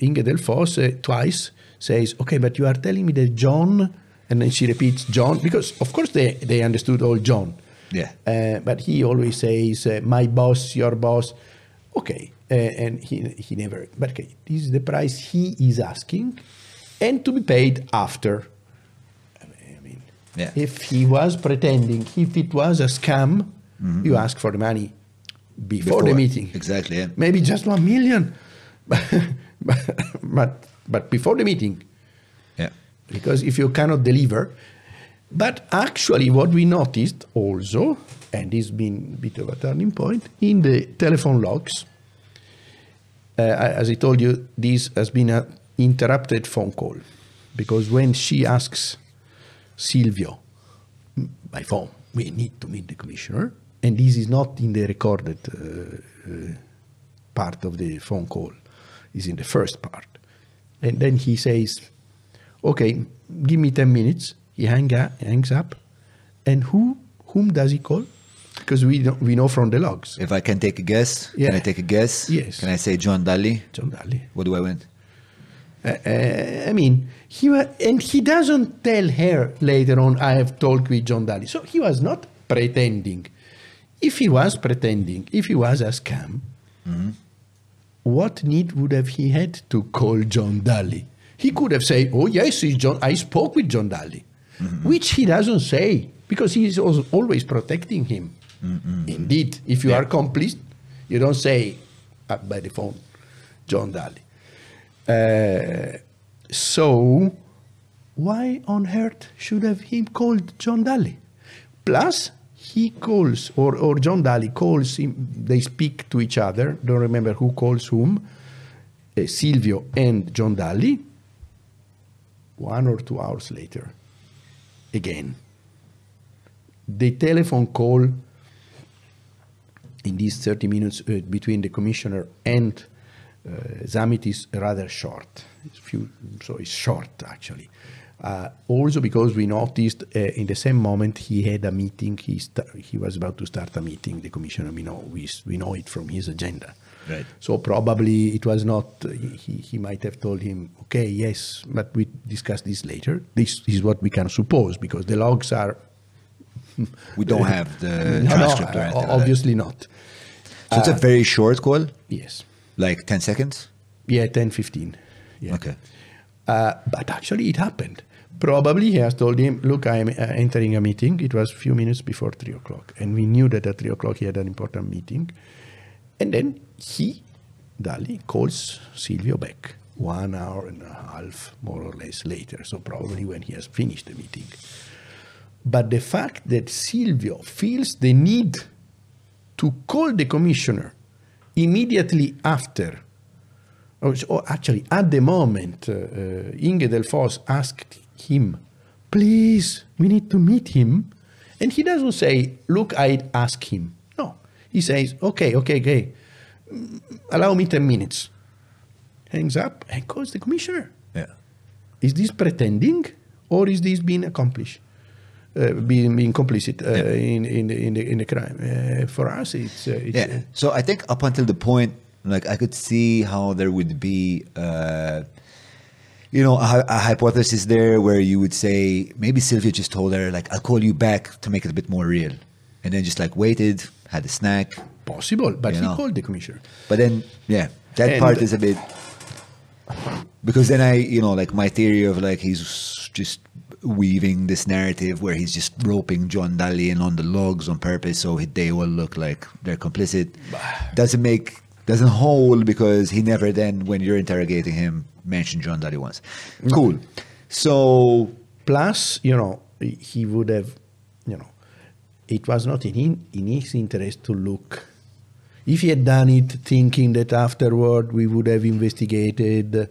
Inge 0.00 0.24
Delfosse 0.24 0.78
uh, 0.78 0.96
twice 1.02 1.50
says, 1.88 2.14
"Okay, 2.22 2.38
but 2.38 2.52
you 2.58 2.66
are 2.70 2.78
telling 2.86 3.04
me 3.06 3.12
that 3.20 3.34
John," 3.44 3.72
and 4.30 4.36
then 4.40 4.50
she 4.50 4.64
repeats 4.66 5.02
John 5.16 5.38
because, 5.46 5.68
of 5.80 5.88
course, 5.92 6.10
they 6.18 6.28
they 6.50 6.60
understood 6.68 7.00
all 7.02 7.18
John. 7.30 7.48
Yeah. 8.00 8.10
Uh, 8.32 8.60
but 8.68 8.78
he 8.86 9.04
always 9.04 9.36
says, 9.44 9.86
uh, 9.86 10.00
"My 10.16 10.24
boss, 10.40 10.60
your 10.76 10.94
boss." 10.96 11.34
Okay, 12.00 12.22
uh, 12.50 12.54
and 12.84 12.94
he 13.08 13.16
he 13.46 13.52
never. 13.56 13.80
But 13.98 14.10
okay, 14.12 14.28
this 14.46 14.60
is 14.64 14.70
the 14.70 14.80
price 14.92 15.16
he 15.32 15.44
is 15.68 15.78
asking, 15.92 16.38
and 17.00 17.24
to 17.24 17.30
be 17.32 17.42
paid 17.56 17.74
after. 17.92 18.34
I 19.42 19.46
mean, 19.84 20.00
Yeah. 20.40 20.50
if 20.54 20.72
he 20.90 21.00
was 21.16 21.36
pretending, 21.36 22.06
if 22.16 22.36
it 22.42 22.50
was 22.54 22.80
a 22.80 22.88
scam, 22.98 23.30
you 24.06 24.16
ask 24.16 24.38
for 24.38 24.50
the 24.52 24.58
money 24.58 24.88
before, 25.68 26.02
the 26.04 26.14
meeting. 26.14 26.46
exactly, 26.54 26.96
yeah. 26.96 27.08
Maybe 27.16 27.40
just 27.52 27.66
one 27.66 27.82
million, 27.84 28.22
but 30.22 30.64
but 30.92 31.02
before 31.10 31.36
the 31.38 31.44
meeting 31.44 31.74
Yeah. 32.58 32.70
because 33.16 33.46
if 33.50 33.58
you 33.58 33.68
cannot 33.70 34.00
deliver. 34.04 34.42
But 35.34 35.56
actually, 35.72 36.28
what 36.30 36.50
we 36.50 36.64
noticed 36.66 37.24
also, 37.34 37.96
and 38.36 38.50
this 38.50 38.66
has 38.66 38.70
been 38.70 38.96
a 39.16 39.20
bit 39.26 39.38
of 39.38 39.48
a 39.48 39.56
turning 39.56 39.90
point, 39.92 40.22
in 40.40 40.60
the 40.62 40.76
telephone 40.98 41.40
logs, 41.40 41.86
uh, 43.38 43.42
as 43.80 43.88
I 43.90 43.94
told 43.94 44.20
you, 44.20 44.46
this 44.58 44.90
has 44.94 45.10
been 45.10 45.30
an 45.30 45.44
interrupted 45.78 46.46
phone 46.46 46.72
call. 46.72 46.96
Because 47.56 47.90
when 47.90 48.12
she 48.12 48.44
asks 48.46 48.98
Silvio 49.76 50.38
"Mm, 51.18 51.28
by 51.50 51.62
phone, 51.62 51.88
we 52.14 52.30
need 52.30 52.52
to 52.60 52.68
meet 52.68 52.86
the 52.88 52.94
commissioner, 52.94 53.52
and 53.82 53.96
this 53.96 54.16
is 54.16 54.28
not 54.28 54.60
in 54.60 54.72
the 54.74 54.86
recorded 54.86 55.38
uh, 55.48 55.58
uh, 56.30 56.54
part 57.34 57.64
of 57.64 57.76
the 57.78 57.98
phone 58.00 58.26
call, 58.26 58.52
is 59.14 59.26
in 59.26 59.36
the 59.36 59.44
first 59.44 59.80
part. 59.80 60.11
And 60.82 60.98
then 61.00 61.16
he 61.16 61.36
says, 61.36 61.80
okay, 62.64 63.04
give 63.44 63.58
me 63.60 63.70
10 63.70 63.92
minutes. 63.92 64.34
He 64.54 64.66
hang 64.66 64.92
up, 64.94 65.18
hangs 65.20 65.50
up. 65.52 65.74
And 66.44 66.64
who, 66.64 66.98
whom 67.28 67.52
does 67.52 67.70
he 67.70 67.78
call? 67.78 68.04
Because 68.58 68.84
we, 68.84 68.98
know, 68.98 69.16
we 69.20 69.34
know 69.34 69.48
from 69.48 69.70
the 69.70 69.78
logs. 69.78 70.18
If 70.20 70.30
I 70.32 70.40
can 70.40 70.58
take 70.60 70.78
a 70.78 70.82
guess, 70.82 71.30
can 71.32 71.54
I 71.54 71.60
take 71.60 71.78
a 71.78 71.82
guess? 71.82 72.28
Yes. 72.28 72.60
Can 72.60 72.68
I 72.68 72.76
say 72.76 72.96
John 72.96 73.24
Dalli? 73.24 73.62
John 73.72 73.90
Dalli. 73.90 74.20
What 74.34 74.44
do 74.44 74.54
I 74.54 74.60
win? 74.60 74.80
Uh, 75.84 75.88
uh, 76.06 76.64
I 76.68 76.72
mean, 76.72 77.08
he 77.28 77.48
wa- 77.50 77.66
and 77.80 78.00
he 78.02 78.20
doesn't 78.20 78.84
tell 78.84 79.08
her 79.08 79.52
later 79.60 79.98
on, 79.98 80.18
I 80.20 80.32
have 80.34 80.58
talked 80.58 80.88
with 80.90 81.06
John 81.06 81.26
Dalli. 81.26 81.48
So 81.48 81.62
he 81.62 81.80
was 81.80 82.00
not 82.02 82.26
pretending. 82.46 83.26
If 84.00 84.18
he 84.18 84.28
was 84.28 84.56
pretending, 84.56 85.28
if 85.32 85.46
he 85.46 85.54
was 85.54 85.80
a 85.80 85.86
scam, 85.88 86.40
what 88.02 88.42
need 88.44 88.72
would 88.72 88.92
have 88.92 89.08
he 89.08 89.28
had 89.30 89.60
to 89.70 89.84
call 89.84 90.20
John 90.22 90.60
Dalli? 90.60 91.06
He 91.36 91.50
could 91.50 91.72
have 91.72 91.84
said, 91.84 92.10
"Oh 92.12 92.26
yes, 92.26 92.60
John. 92.60 92.98
I 93.02 93.14
spoke 93.14 93.56
with 93.56 93.68
John 93.68 93.88
Dalli," 93.88 94.22
which 94.82 95.10
he 95.12 95.24
doesn't 95.24 95.60
say 95.60 96.08
because 96.28 96.54
he 96.54 96.64
is 96.66 96.78
always 96.78 97.44
protecting 97.44 98.04
him. 98.04 98.34
Indeed, 99.08 99.58
if 99.66 99.82
you 99.84 99.92
are 99.92 100.04
complicit, 100.04 100.60
you 101.08 101.18
don't 101.18 101.34
say 101.34 101.76
uh, 102.30 102.36
by 102.36 102.60
the 102.60 102.70
phone, 102.70 102.94
John 103.66 103.92
Dalli. 103.92 104.22
Uh, 105.08 105.98
so, 106.48 107.34
why 108.14 108.62
on 108.68 108.86
earth 108.86 109.28
should 109.36 109.64
have 109.64 109.80
him 109.80 110.06
called 110.06 110.56
John 110.58 110.84
Dalli? 110.84 111.16
Plus, 111.84 112.30
he 112.74 112.90
calls, 112.90 113.50
or, 113.56 113.76
or 113.76 113.96
John 113.98 114.22
Daly 114.22 114.48
calls 114.48 114.96
him, 114.96 115.14
they 115.36 115.60
speak 115.60 116.08
to 116.08 116.20
each 116.20 116.38
other, 116.38 116.78
don't 116.84 117.00
remember 117.00 117.34
who 117.34 117.52
calls 117.52 117.86
whom, 117.86 118.26
uh, 119.16 119.26
Silvio 119.26 119.84
and 119.94 120.32
John 120.32 120.54
Daly, 120.54 120.98
one 122.56 122.86
or 122.86 122.98
two 122.98 123.20
hours 123.20 123.50
later, 123.50 123.90
again. 124.94 125.34
The 126.88 127.10
telephone 127.12 127.66
call 127.68 128.04
in 130.04 130.16
these 130.16 130.44
30 130.44 130.66
minutes 130.66 131.02
uh, 131.02 131.20
between 131.28 131.60
the 131.60 131.68
commissioner 131.68 132.26
and 132.44 132.84
uh, 133.46 133.50
Zamit 133.84 134.26
is 134.26 134.46
rather 134.54 134.88
short. 134.88 135.44
It's 135.66 135.78
few, 135.78 136.08
so 136.42 136.56
it's 136.56 136.70
short 136.70 137.22
actually. 137.26 137.68
Uh, 138.22 138.48
also 138.68 139.00
because 139.00 139.34
we 139.34 139.46
noticed 139.46 140.04
uh, 140.14 140.18
in 140.40 140.46
the 140.46 140.54
same 140.54 140.76
moment 140.76 141.18
he 141.18 141.42
had 141.42 141.64
a 141.64 141.72
meeting. 141.72 142.16
He 142.16 142.40
he 142.90 142.96
was 142.98 143.16
about 143.16 143.36
to 143.38 143.46
start 143.46 143.76
a 143.76 143.80
meeting. 143.80 144.20
The 144.20 144.30
commissioner, 144.30 144.70
we 144.70 144.82
know 144.82 145.02
we, 145.12 145.28
we 145.44 145.56
know 145.56 145.74
it 145.74 145.88
from 145.88 146.08
his 146.08 146.28
agenda. 146.28 146.72
Right. 147.10 147.26
So 147.40 147.58
probably 147.58 148.28
it 148.36 148.46
was 148.46 148.64
not. 148.64 148.86
uh, 149.04 149.08
He 149.44 149.54
he 149.70 149.76
might 149.78 150.02
have 150.04 150.16
told 150.20 150.40
him, 150.40 150.70
okay, 150.82 151.06
yes, 151.08 151.64
but 151.66 151.86
we 151.96 152.06
discuss 152.28 152.60
this 152.62 152.84
later. 152.84 153.22
This 153.34 153.62
is 153.66 153.82
what 153.82 154.00
we 154.02 154.10
can 154.10 154.28
suppose 154.28 154.78
because 154.78 155.04
the 155.06 155.16
logs 155.16 155.50
are 155.52 155.76
We 157.16 157.24
don't 157.24 157.46
have 157.46 157.68
the 157.80 157.88
no, 158.24 158.30
no, 158.30 158.36
transcript 158.36 158.76
uh, 158.76 158.78
like 158.94 159.08
obviously 159.08 159.54
not. 159.54 159.86
So 160.70 160.78
it's 160.78 160.88
a 160.88 160.92
very 161.08 161.24
short 161.24 161.60
call, 161.60 161.86
Yes. 162.08 162.44
like 162.76 163.04
10 163.06 163.20
seconds? 163.20 163.68
Yeah, 164.06 164.26
10, 164.26 164.50
15. 164.50 164.96
Yeah. 165.40 165.54
Okay. 165.54 165.74
Uh, 166.48 166.72
but 166.90 167.10
actually, 167.10 167.48
it 167.48 167.56
happened. 167.56 168.02
Probably 168.42 168.90
he 168.90 168.96
has 168.96 169.14
told 169.14 169.38
him, 169.38 169.60
"Look, 169.62 169.86
I 169.86 169.98
am 169.98 170.08
uh, 170.08 170.12
entering 170.34 170.74
a 170.74 170.80
meeting." 170.80 171.20
It 171.20 171.32
was 171.32 171.52
a 171.52 171.54
few 171.54 171.76
minutes 171.76 172.02
before 172.02 172.32
three 172.32 172.52
o'clock, 172.52 172.92
and 172.98 173.14
we 173.14 173.24
knew 173.24 173.48
that 173.50 173.64
at 173.68 173.78
three 173.78 173.90
o'clock 173.90 174.16
he 174.16 174.24
had 174.24 174.36
an 174.36 174.48
important 174.48 174.90
meeting. 174.90 175.30
And 176.18 176.34
then 176.34 176.58
he, 176.76 177.22
Dalli, 177.80 178.18
calls 178.26 178.80
Silvio 178.96 179.36
back 179.36 179.76
one 179.94 180.34
hour 180.34 180.66
and 180.66 180.82
a 180.82 180.92
half, 180.92 181.54
more 181.62 181.84
or 181.84 181.92
less, 181.92 182.24
later. 182.24 182.64
So 182.64 182.80
probably 182.80 183.24
when 183.24 183.42
he 183.42 183.52
has 183.52 183.68
finished 183.68 184.06
the 184.06 184.14
meeting. 184.16 184.48
But 185.64 185.90
the 185.90 186.00
fact 186.00 186.48
that 186.48 186.68
Silvio 186.68 187.38
feels 187.42 187.94
the 187.94 188.12
need 188.12 188.56
to 189.58 189.72
call 189.86 190.12
the 190.12 190.24
commissioner 190.24 190.94
immediately 191.54 192.34
after 192.44 193.04
or, 194.02 194.42
actually, 194.48 194.84
at 194.90 195.12
the 195.12 195.20
moment, 195.20 195.88
uh, 195.88 195.92
uh, 195.92 195.96
Inge 196.58 196.90
Delfosse 196.90 197.38
asked 197.46 198.01
him, 198.30 198.58
please, 199.10 199.84
we 199.98 200.08
need 200.08 200.30
to 200.30 200.38
meet 200.38 200.68
him. 200.68 201.10
And 201.60 201.72
he 201.72 201.82
doesn't 201.82 202.12
say, 202.12 202.58
look, 202.68 202.98
I'd 202.98 203.30
ask 203.34 203.62
him. 203.72 203.94
No. 204.18 204.34
He 204.70 204.80
says, 204.80 205.14
okay, 205.22 205.54
okay, 205.56 205.80
okay, 205.80 206.12
Mm, 206.72 207.00
allow 207.30 207.52
me 207.52 207.66
10 207.66 207.86
minutes. 207.86 208.30
Hangs 209.28 209.56
up 209.58 209.84
and 209.90 210.06
calls 210.08 210.32
the 210.32 210.38
commissioner. 210.38 210.90
Yeah. 211.14 211.26
Is 212.00 212.14
this 212.14 212.30
pretending 212.30 213.04
or 213.50 213.68
is 213.68 213.82
this 213.82 214.00
being 214.00 214.24
accomplished? 214.24 214.80
Uh, 215.54 215.72
being, 215.74 216.16
being 216.16 216.32
complicit 216.32 216.80
uh, 216.80 216.90
Yeah. 216.90 217.12
in, 217.12 217.44
in, 217.44 217.66
the, 217.66 217.76
in, 217.86 217.92
the, 217.94 218.10
in 218.10 218.18
the 218.18 218.24
crime. 218.24 218.56
Uh, 218.58 219.06
for 219.06 219.28
us, 219.28 219.54
it's, 219.54 219.86
uh, 219.86 220.00
it's 220.02 220.16
Yeah. 220.16 220.40
So 220.54 220.70
I 220.72 220.80
think 220.80 221.04
up 221.10 221.22
until 221.22 221.44
the 221.44 221.52
point, 221.52 221.92
like 222.24 222.46
I 222.48 222.56
could 222.56 222.72
see 222.74 223.20
how 223.20 223.52
there 223.52 223.70
would 223.70 224.00
be, 224.00 224.44
uh, 224.56 225.24
you 226.32 226.42
know, 226.42 226.56
a, 226.56 226.84
a 226.88 226.98
hypothesis 226.98 227.66
there 227.66 228.00
where 228.00 228.18
you 228.18 228.40
would 228.40 228.54
say 228.54 229.12
maybe 229.16 229.40
Silvio 229.40 229.70
just 229.70 229.92
told 229.92 230.12
her 230.14 230.30
like 230.32 230.50
I'll 230.52 230.60
call 230.70 230.82
you 230.82 230.94
back 230.94 231.22
to 231.42 231.50
make 231.50 231.64
it 231.66 231.70
a 231.70 231.74
bit 231.80 231.88
more 231.88 232.06
real, 232.06 232.32
and 232.82 232.92
then 232.92 233.04
just 233.04 233.18
like 233.20 233.36
waited, 233.36 233.84
had 234.08 234.24
a 234.24 234.28
snack, 234.28 234.72
possible, 235.04 235.52
but 235.52 235.74
he 235.74 235.80
know. 235.80 235.94
called 235.94 236.14
the 236.14 236.22
commissioner. 236.22 236.60
but 236.88 236.96
then 236.98 237.22
yeah, 237.48 237.68
that 237.96 238.08
And- 238.10 238.20
part 238.20 238.38
is 238.42 238.52
a 238.52 238.58
bit 238.58 238.76
because 240.44 240.68
then 240.68 240.80
I, 240.80 240.94
you 240.94 241.20
know, 241.20 241.32
like 241.34 241.52
my 241.54 241.68
theory 241.68 242.04
of 242.04 242.18
like 242.22 242.38
he's 242.40 243.10
just 243.12 243.40
weaving 243.82 244.46
this 244.46 244.66
narrative 244.66 245.22
where 245.22 245.34
he's 245.34 245.52
just 245.52 245.74
roping 245.84 246.28
John 246.28 246.56
Dalli 246.56 246.88
in 246.90 247.00
on 247.02 247.16
the 247.16 247.24
logs 247.24 247.68
on 247.68 247.78
purpose 247.78 248.20
so 248.20 248.38
they 248.38 248.70
will 248.70 248.86
look 248.88 249.16
like 249.16 249.44
they're 249.64 249.76
complicit 249.76 250.28
doesn't 250.94 251.20
make 251.20 251.58
doesn't 251.86 252.08
hold 252.08 252.64
because 252.64 253.10
he 253.10 253.22
never 253.22 253.52
then, 253.52 253.86
when 253.86 254.00
you're 254.00 254.16
interrogating 254.16 254.74
him, 254.74 255.04
mentioned 255.24 255.62
John 255.62 255.80
Dalli 255.80 255.96
once. 255.96 256.22
Cool. 256.70 256.98
So 257.48 258.30
Plus, 258.64 259.18
you 259.22 259.36
know, 259.36 259.60
he 259.80 260.24
would 260.24 260.48
have, 260.48 260.74
you 261.26 261.36
know, 261.36 261.48
it 262.28 262.46
was 262.46 262.66
not 262.66 262.84
in, 262.84 263.26
in, 263.32 263.46
his 263.46 263.74
interest 263.74 264.22
to 264.24 264.32
look. 264.32 264.86
If 265.66 265.80
he 265.80 265.88
had 265.88 266.04
done 266.04 266.28
it 266.28 266.52
thinking 266.52 267.12
that 267.14 267.32
afterward 267.32 268.12
we 268.12 268.26
would 268.26 268.46
have 268.46 268.64
investigated, 268.64 269.90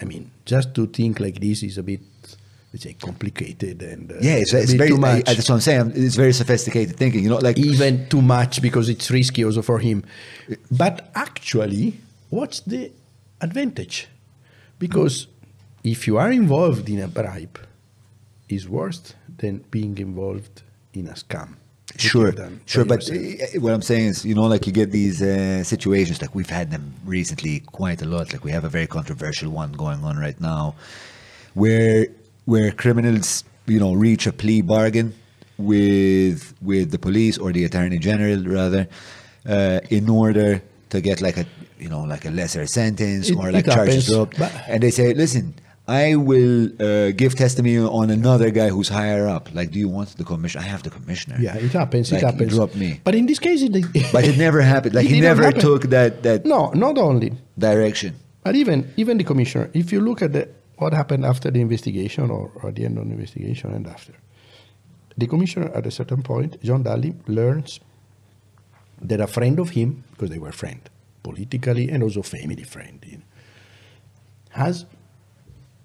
I 0.00 0.04
mean, 0.04 0.30
just 0.44 0.74
to 0.74 0.86
think 0.86 1.20
like 1.20 1.40
this 1.40 1.62
is 1.62 1.78
a 1.78 1.82
bit, 1.82 2.00
let's 2.72 2.84
say, 2.84 2.94
complicated 2.94 3.82
and 3.82 4.12
uh, 4.12 4.14
yeah, 4.20 4.36
it's, 4.36 4.52
it's 4.52 4.72
very. 4.72 4.90
too 4.90 4.96
much. 4.96 5.28
I, 5.28 5.34
that's 5.34 5.48
what 5.48 5.56
I'm 5.56 5.60
saying. 5.60 5.92
It's 5.94 6.16
very 6.16 6.32
sophisticated 6.32 6.96
thinking. 6.96 7.22
You 7.22 7.30
know, 7.30 7.36
like 7.36 7.58
even 7.58 8.08
too 8.08 8.22
much 8.22 8.62
because 8.62 8.88
it's 8.88 9.10
risky 9.10 9.44
also 9.44 9.62
for 9.62 9.78
him. 9.78 10.04
But 10.70 11.10
actually, 11.14 12.00
what's 12.30 12.60
the 12.60 12.90
advantage? 13.40 14.08
Because 14.78 15.26
if 15.84 16.06
you 16.06 16.16
are 16.16 16.30
involved 16.32 16.88
in 16.88 17.00
a 17.00 17.08
bribe, 17.08 17.58
is 18.48 18.68
worse 18.68 19.14
than 19.38 19.64
being 19.70 19.98
involved 19.98 20.62
in 20.94 21.08
a 21.08 21.12
scam. 21.12 21.54
Sure, 21.96 22.26
you've 22.26 22.36
done 22.36 22.56
by 22.56 22.62
sure. 22.66 22.84
But 22.84 23.10
uh, 23.10 23.60
what 23.60 23.72
I'm 23.74 23.82
saying 23.82 24.06
is, 24.06 24.24
you 24.24 24.34
know, 24.34 24.46
like 24.46 24.66
you 24.66 24.72
get 24.72 24.92
these 24.92 25.20
uh, 25.20 25.62
situations, 25.62 26.22
like 26.22 26.34
we've 26.34 26.48
had 26.48 26.70
them 26.70 26.94
recently 27.04 27.60
quite 27.60 28.00
a 28.00 28.06
lot. 28.06 28.32
Like 28.32 28.44
we 28.44 28.50
have 28.50 28.64
a 28.64 28.68
very 28.68 28.86
controversial 28.86 29.50
one 29.50 29.72
going 29.72 30.02
on 30.02 30.16
right 30.16 30.40
now, 30.40 30.74
where 31.54 32.06
where 32.44 32.70
criminals, 32.72 33.44
you 33.66 33.78
know, 33.80 33.92
reach 33.94 34.26
a 34.26 34.32
plea 34.32 34.62
bargain 34.62 35.14
with 35.58 36.54
with 36.62 36.90
the 36.90 36.98
police 36.98 37.38
or 37.38 37.52
the 37.52 37.64
attorney 37.64 37.98
general 37.98 38.42
rather, 38.44 38.88
uh, 39.48 39.80
in 39.90 40.08
order 40.08 40.62
to 40.90 41.00
get 41.00 41.20
like 41.20 41.36
a 41.36 41.46
you 41.78 41.88
know 41.88 42.02
like 42.02 42.24
a 42.24 42.30
lesser 42.30 42.66
sentence 42.66 43.30
It- 43.30 43.36
or 43.36 43.50
like 43.52 43.66
charges 43.66 44.08
happens, 44.08 44.40
up, 44.40 44.68
and 44.68 44.82
they 44.82 44.90
say, 44.90 45.14
listen. 45.14 45.54
I 45.88 46.14
will 46.14 46.68
uh, 46.80 47.10
give 47.10 47.34
testimony 47.34 47.76
on 47.76 48.08
another 48.10 48.50
guy 48.52 48.68
who's 48.68 48.88
higher 48.88 49.26
up. 49.26 49.52
Like, 49.52 49.72
do 49.72 49.80
you 49.80 49.88
want 49.88 50.16
the 50.16 50.22
commissioner? 50.22 50.62
I 50.64 50.68
have 50.68 50.84
the 50.84 50.90
commissioner. 50.90 51.36
yeah, 51.40 51.56
it 51.56 51.72
happens. 51.72 52.12
Like, 52.12 52.22
it 52.22 52.26
happens. 52.30 52.54
Drop 52.54 52.72
me. 52.76 53.00
But 53.02 53.16
in 53.16 53.26
this 53.26 53.40
case, 53.40 53.62
it, 53.62 53.72
But 54.12 54.22
it 54.24 54.38
never 54.38 54.60
happened. 54.62 54.94
Like 54.98 55.06
It 55.06 55.14
he 55.16 55.20
never 55.20 55.42
happen. 55.42 55.60
took 55.60 55.82
that 55.90 56.22
that 56.22 56.46
no, 56.46 56.70
not 56.86 56.98
only, 56.98 57.32
direction. 57.58 58.14
but 58.44 58.54
even 58.54 58.76
even 58.96 59.18
the 59.18 59.24
commissioner. 59.24 59.70
If 59.74 59.90
you 59.92 60.00
look 60.00 60.22
at 60.22 60.32
the, 60.32 60.48
what 60.82 60.92
happened 60.92 61.24
after 61.24 61.50
the 61.50 61.60
investigation 61.60 62.30
or, 62.30 62.50
or 62.56 62.68
at 62.68 62.74
the 62.76 62.84
end 62.84 62.98
of 62.98 63.06
the 63.06 63.12
investigation 63.12 63.72
and 63.72 63.86
after, 63.86 64.12
the 65.16 65.26
commissioner 65.26 65.70
at 65.74 65.86
a 65.86 65.90
certain 65.90 66.22
point, 66.22 66.62
John 66.62 66.82
Dalli 66.84 67.14
learns 67.26 67.80
that 69.00 69.20
a 69.20 69.26
friend 69.26 69.58
of 69.58 69.70
him, 69.70 70.04
because 70.12 70.30
they 70.30 70.38
were 70.38 70.52
friends 70.52 70.88
politically 71.22 71.88
and 71.88 72.02
also 72.02 72.22
family 72.22 72.64
friend, 72.64 73.04
you 73.06 73.18
know, 73.18 73.22
has 74.50 74.86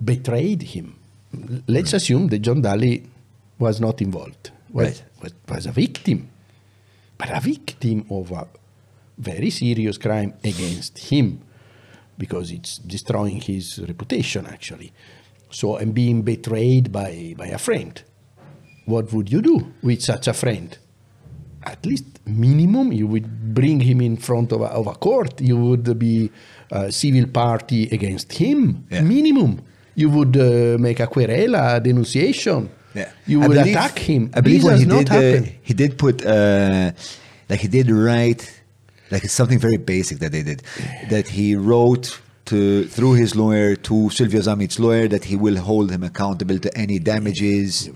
betrayed 0.03 0.61
him. 0.61 0.95
Let's 1.67 1.91
hmm. 1.91 1.97
assume 1.97 2.27
that 2.29 2.39
John 2.39 2.61
Dalli 2.61 3.05
was 3.59 3.79
not 3.79 4.01
involved, 4.01 4.51
was, 4.71 4.87
Right. 4.87 5.03
was, 5.21 5.33
was 5.47 5.65
a 5.65 5.71
victim, 5.71 6.29
but 7.17 7.29
a 7.35 7.39
victim 7.39 8.05
of 8.09 8.31
a 8.31 8.47
very 9.17 9.49
serious 9.49 9.97
crime 9.97 10.33
against 10.43 10.97
him 10.99 11.41
because 12.17 12.51
it's 12.51 12.77
destroying 12.79 13.41
his 13.41 13.79
reputation 13.87 14.45
actually. 14.47 14.91
So, 15.49 15.77
and 15.77 15.93
being 15.93 16.23
betrayed 16.23 16.91
by, 16.91 17.33
by 17.37 17.47
a 17.47 17.57
friend. 17.57 18.01
What 18.85 19.11
would 19.13 19.31
you 19.31 19.41
do 19.41 19.73
with 19.81 20.01
such 20.01 20.27
a 20.27 20.33
friend? 20.33 20.77
At 21.63 21.85
least 21.85 22.05
minimum, 22.25 22.91
you 22.91 23.07
would 23.07 23.53
bring 23.53 23.79
him 23.79 24.01
in 24.01 24.17
front 24.17 24.51
of 24.51 24.61
a, 24.61 24.65
of 24.65 24.87
a 24.87 24.93
court. 24.93 25.41
You 25.41 25.57
would 25.57 25.97
be 25.99 26.31
a 26.71 26.91
civil 26.91 27.27
party 27.27 27.83
against 27.89 28.33
him. 28.33 28.85
Yeah. 28.89 29.01
Minimum. 29.01 29.61
You 29.95 30.09
would 30.09 30.37
uh, 30.37 30.77
make 30.79 30.99
a 30.99 31.07
querela, 31.07 31.77
a 31.77 31.79
denunciation. 31.79 32.69
Yeah. 32.93 33.11
You 33.25 33.39
would 33.41 33.51
believe- 33.51 33.75
attack 33.75 33.99
him. 33.99 34.31
I 34.33 34.41
believe 34.41 34.61
this 34.61 34.71
what 34.71 34.79
he 34.79 34.85
not 34.85 35.05
did, 35.05 35.43
uh, 35.43 35.47
he 35.61 35.73
did 35.73 35.97
put, 35.97 36.25
uh, 36.25 36.91
like 37.49 37.59
he 37.59 37.67
did 37.67 37.89
write, 37.89 38.56
like 39.11 39.23
it's 39.23 39.33
something 39.33 39.59
very 39.59 39.77
basic 39.77 40.19
that 40.19 40.31
they 40.31 40.43
did, 40.43 40.63
that 41.09 41.27
he 41.27 41.55
wrote 41.55 42.19
to 42.45 42.85
through 42.85 43.13
his 43.13 43.35
lawyer 43.35 43.75
to 43.75 44.09
Silvio 44.09 44.39
Zammit's 44.41 44.79
lawyer 44.79 45.07
that 45.09 45.25
he 45.25 45.35
will 45.35 45.57
hold 45.57 45.91
him 45.91 46.03
accountable 46.03 46.59
to 46.59 46.77
any 46.77 46.99
damages, 46.99 47.89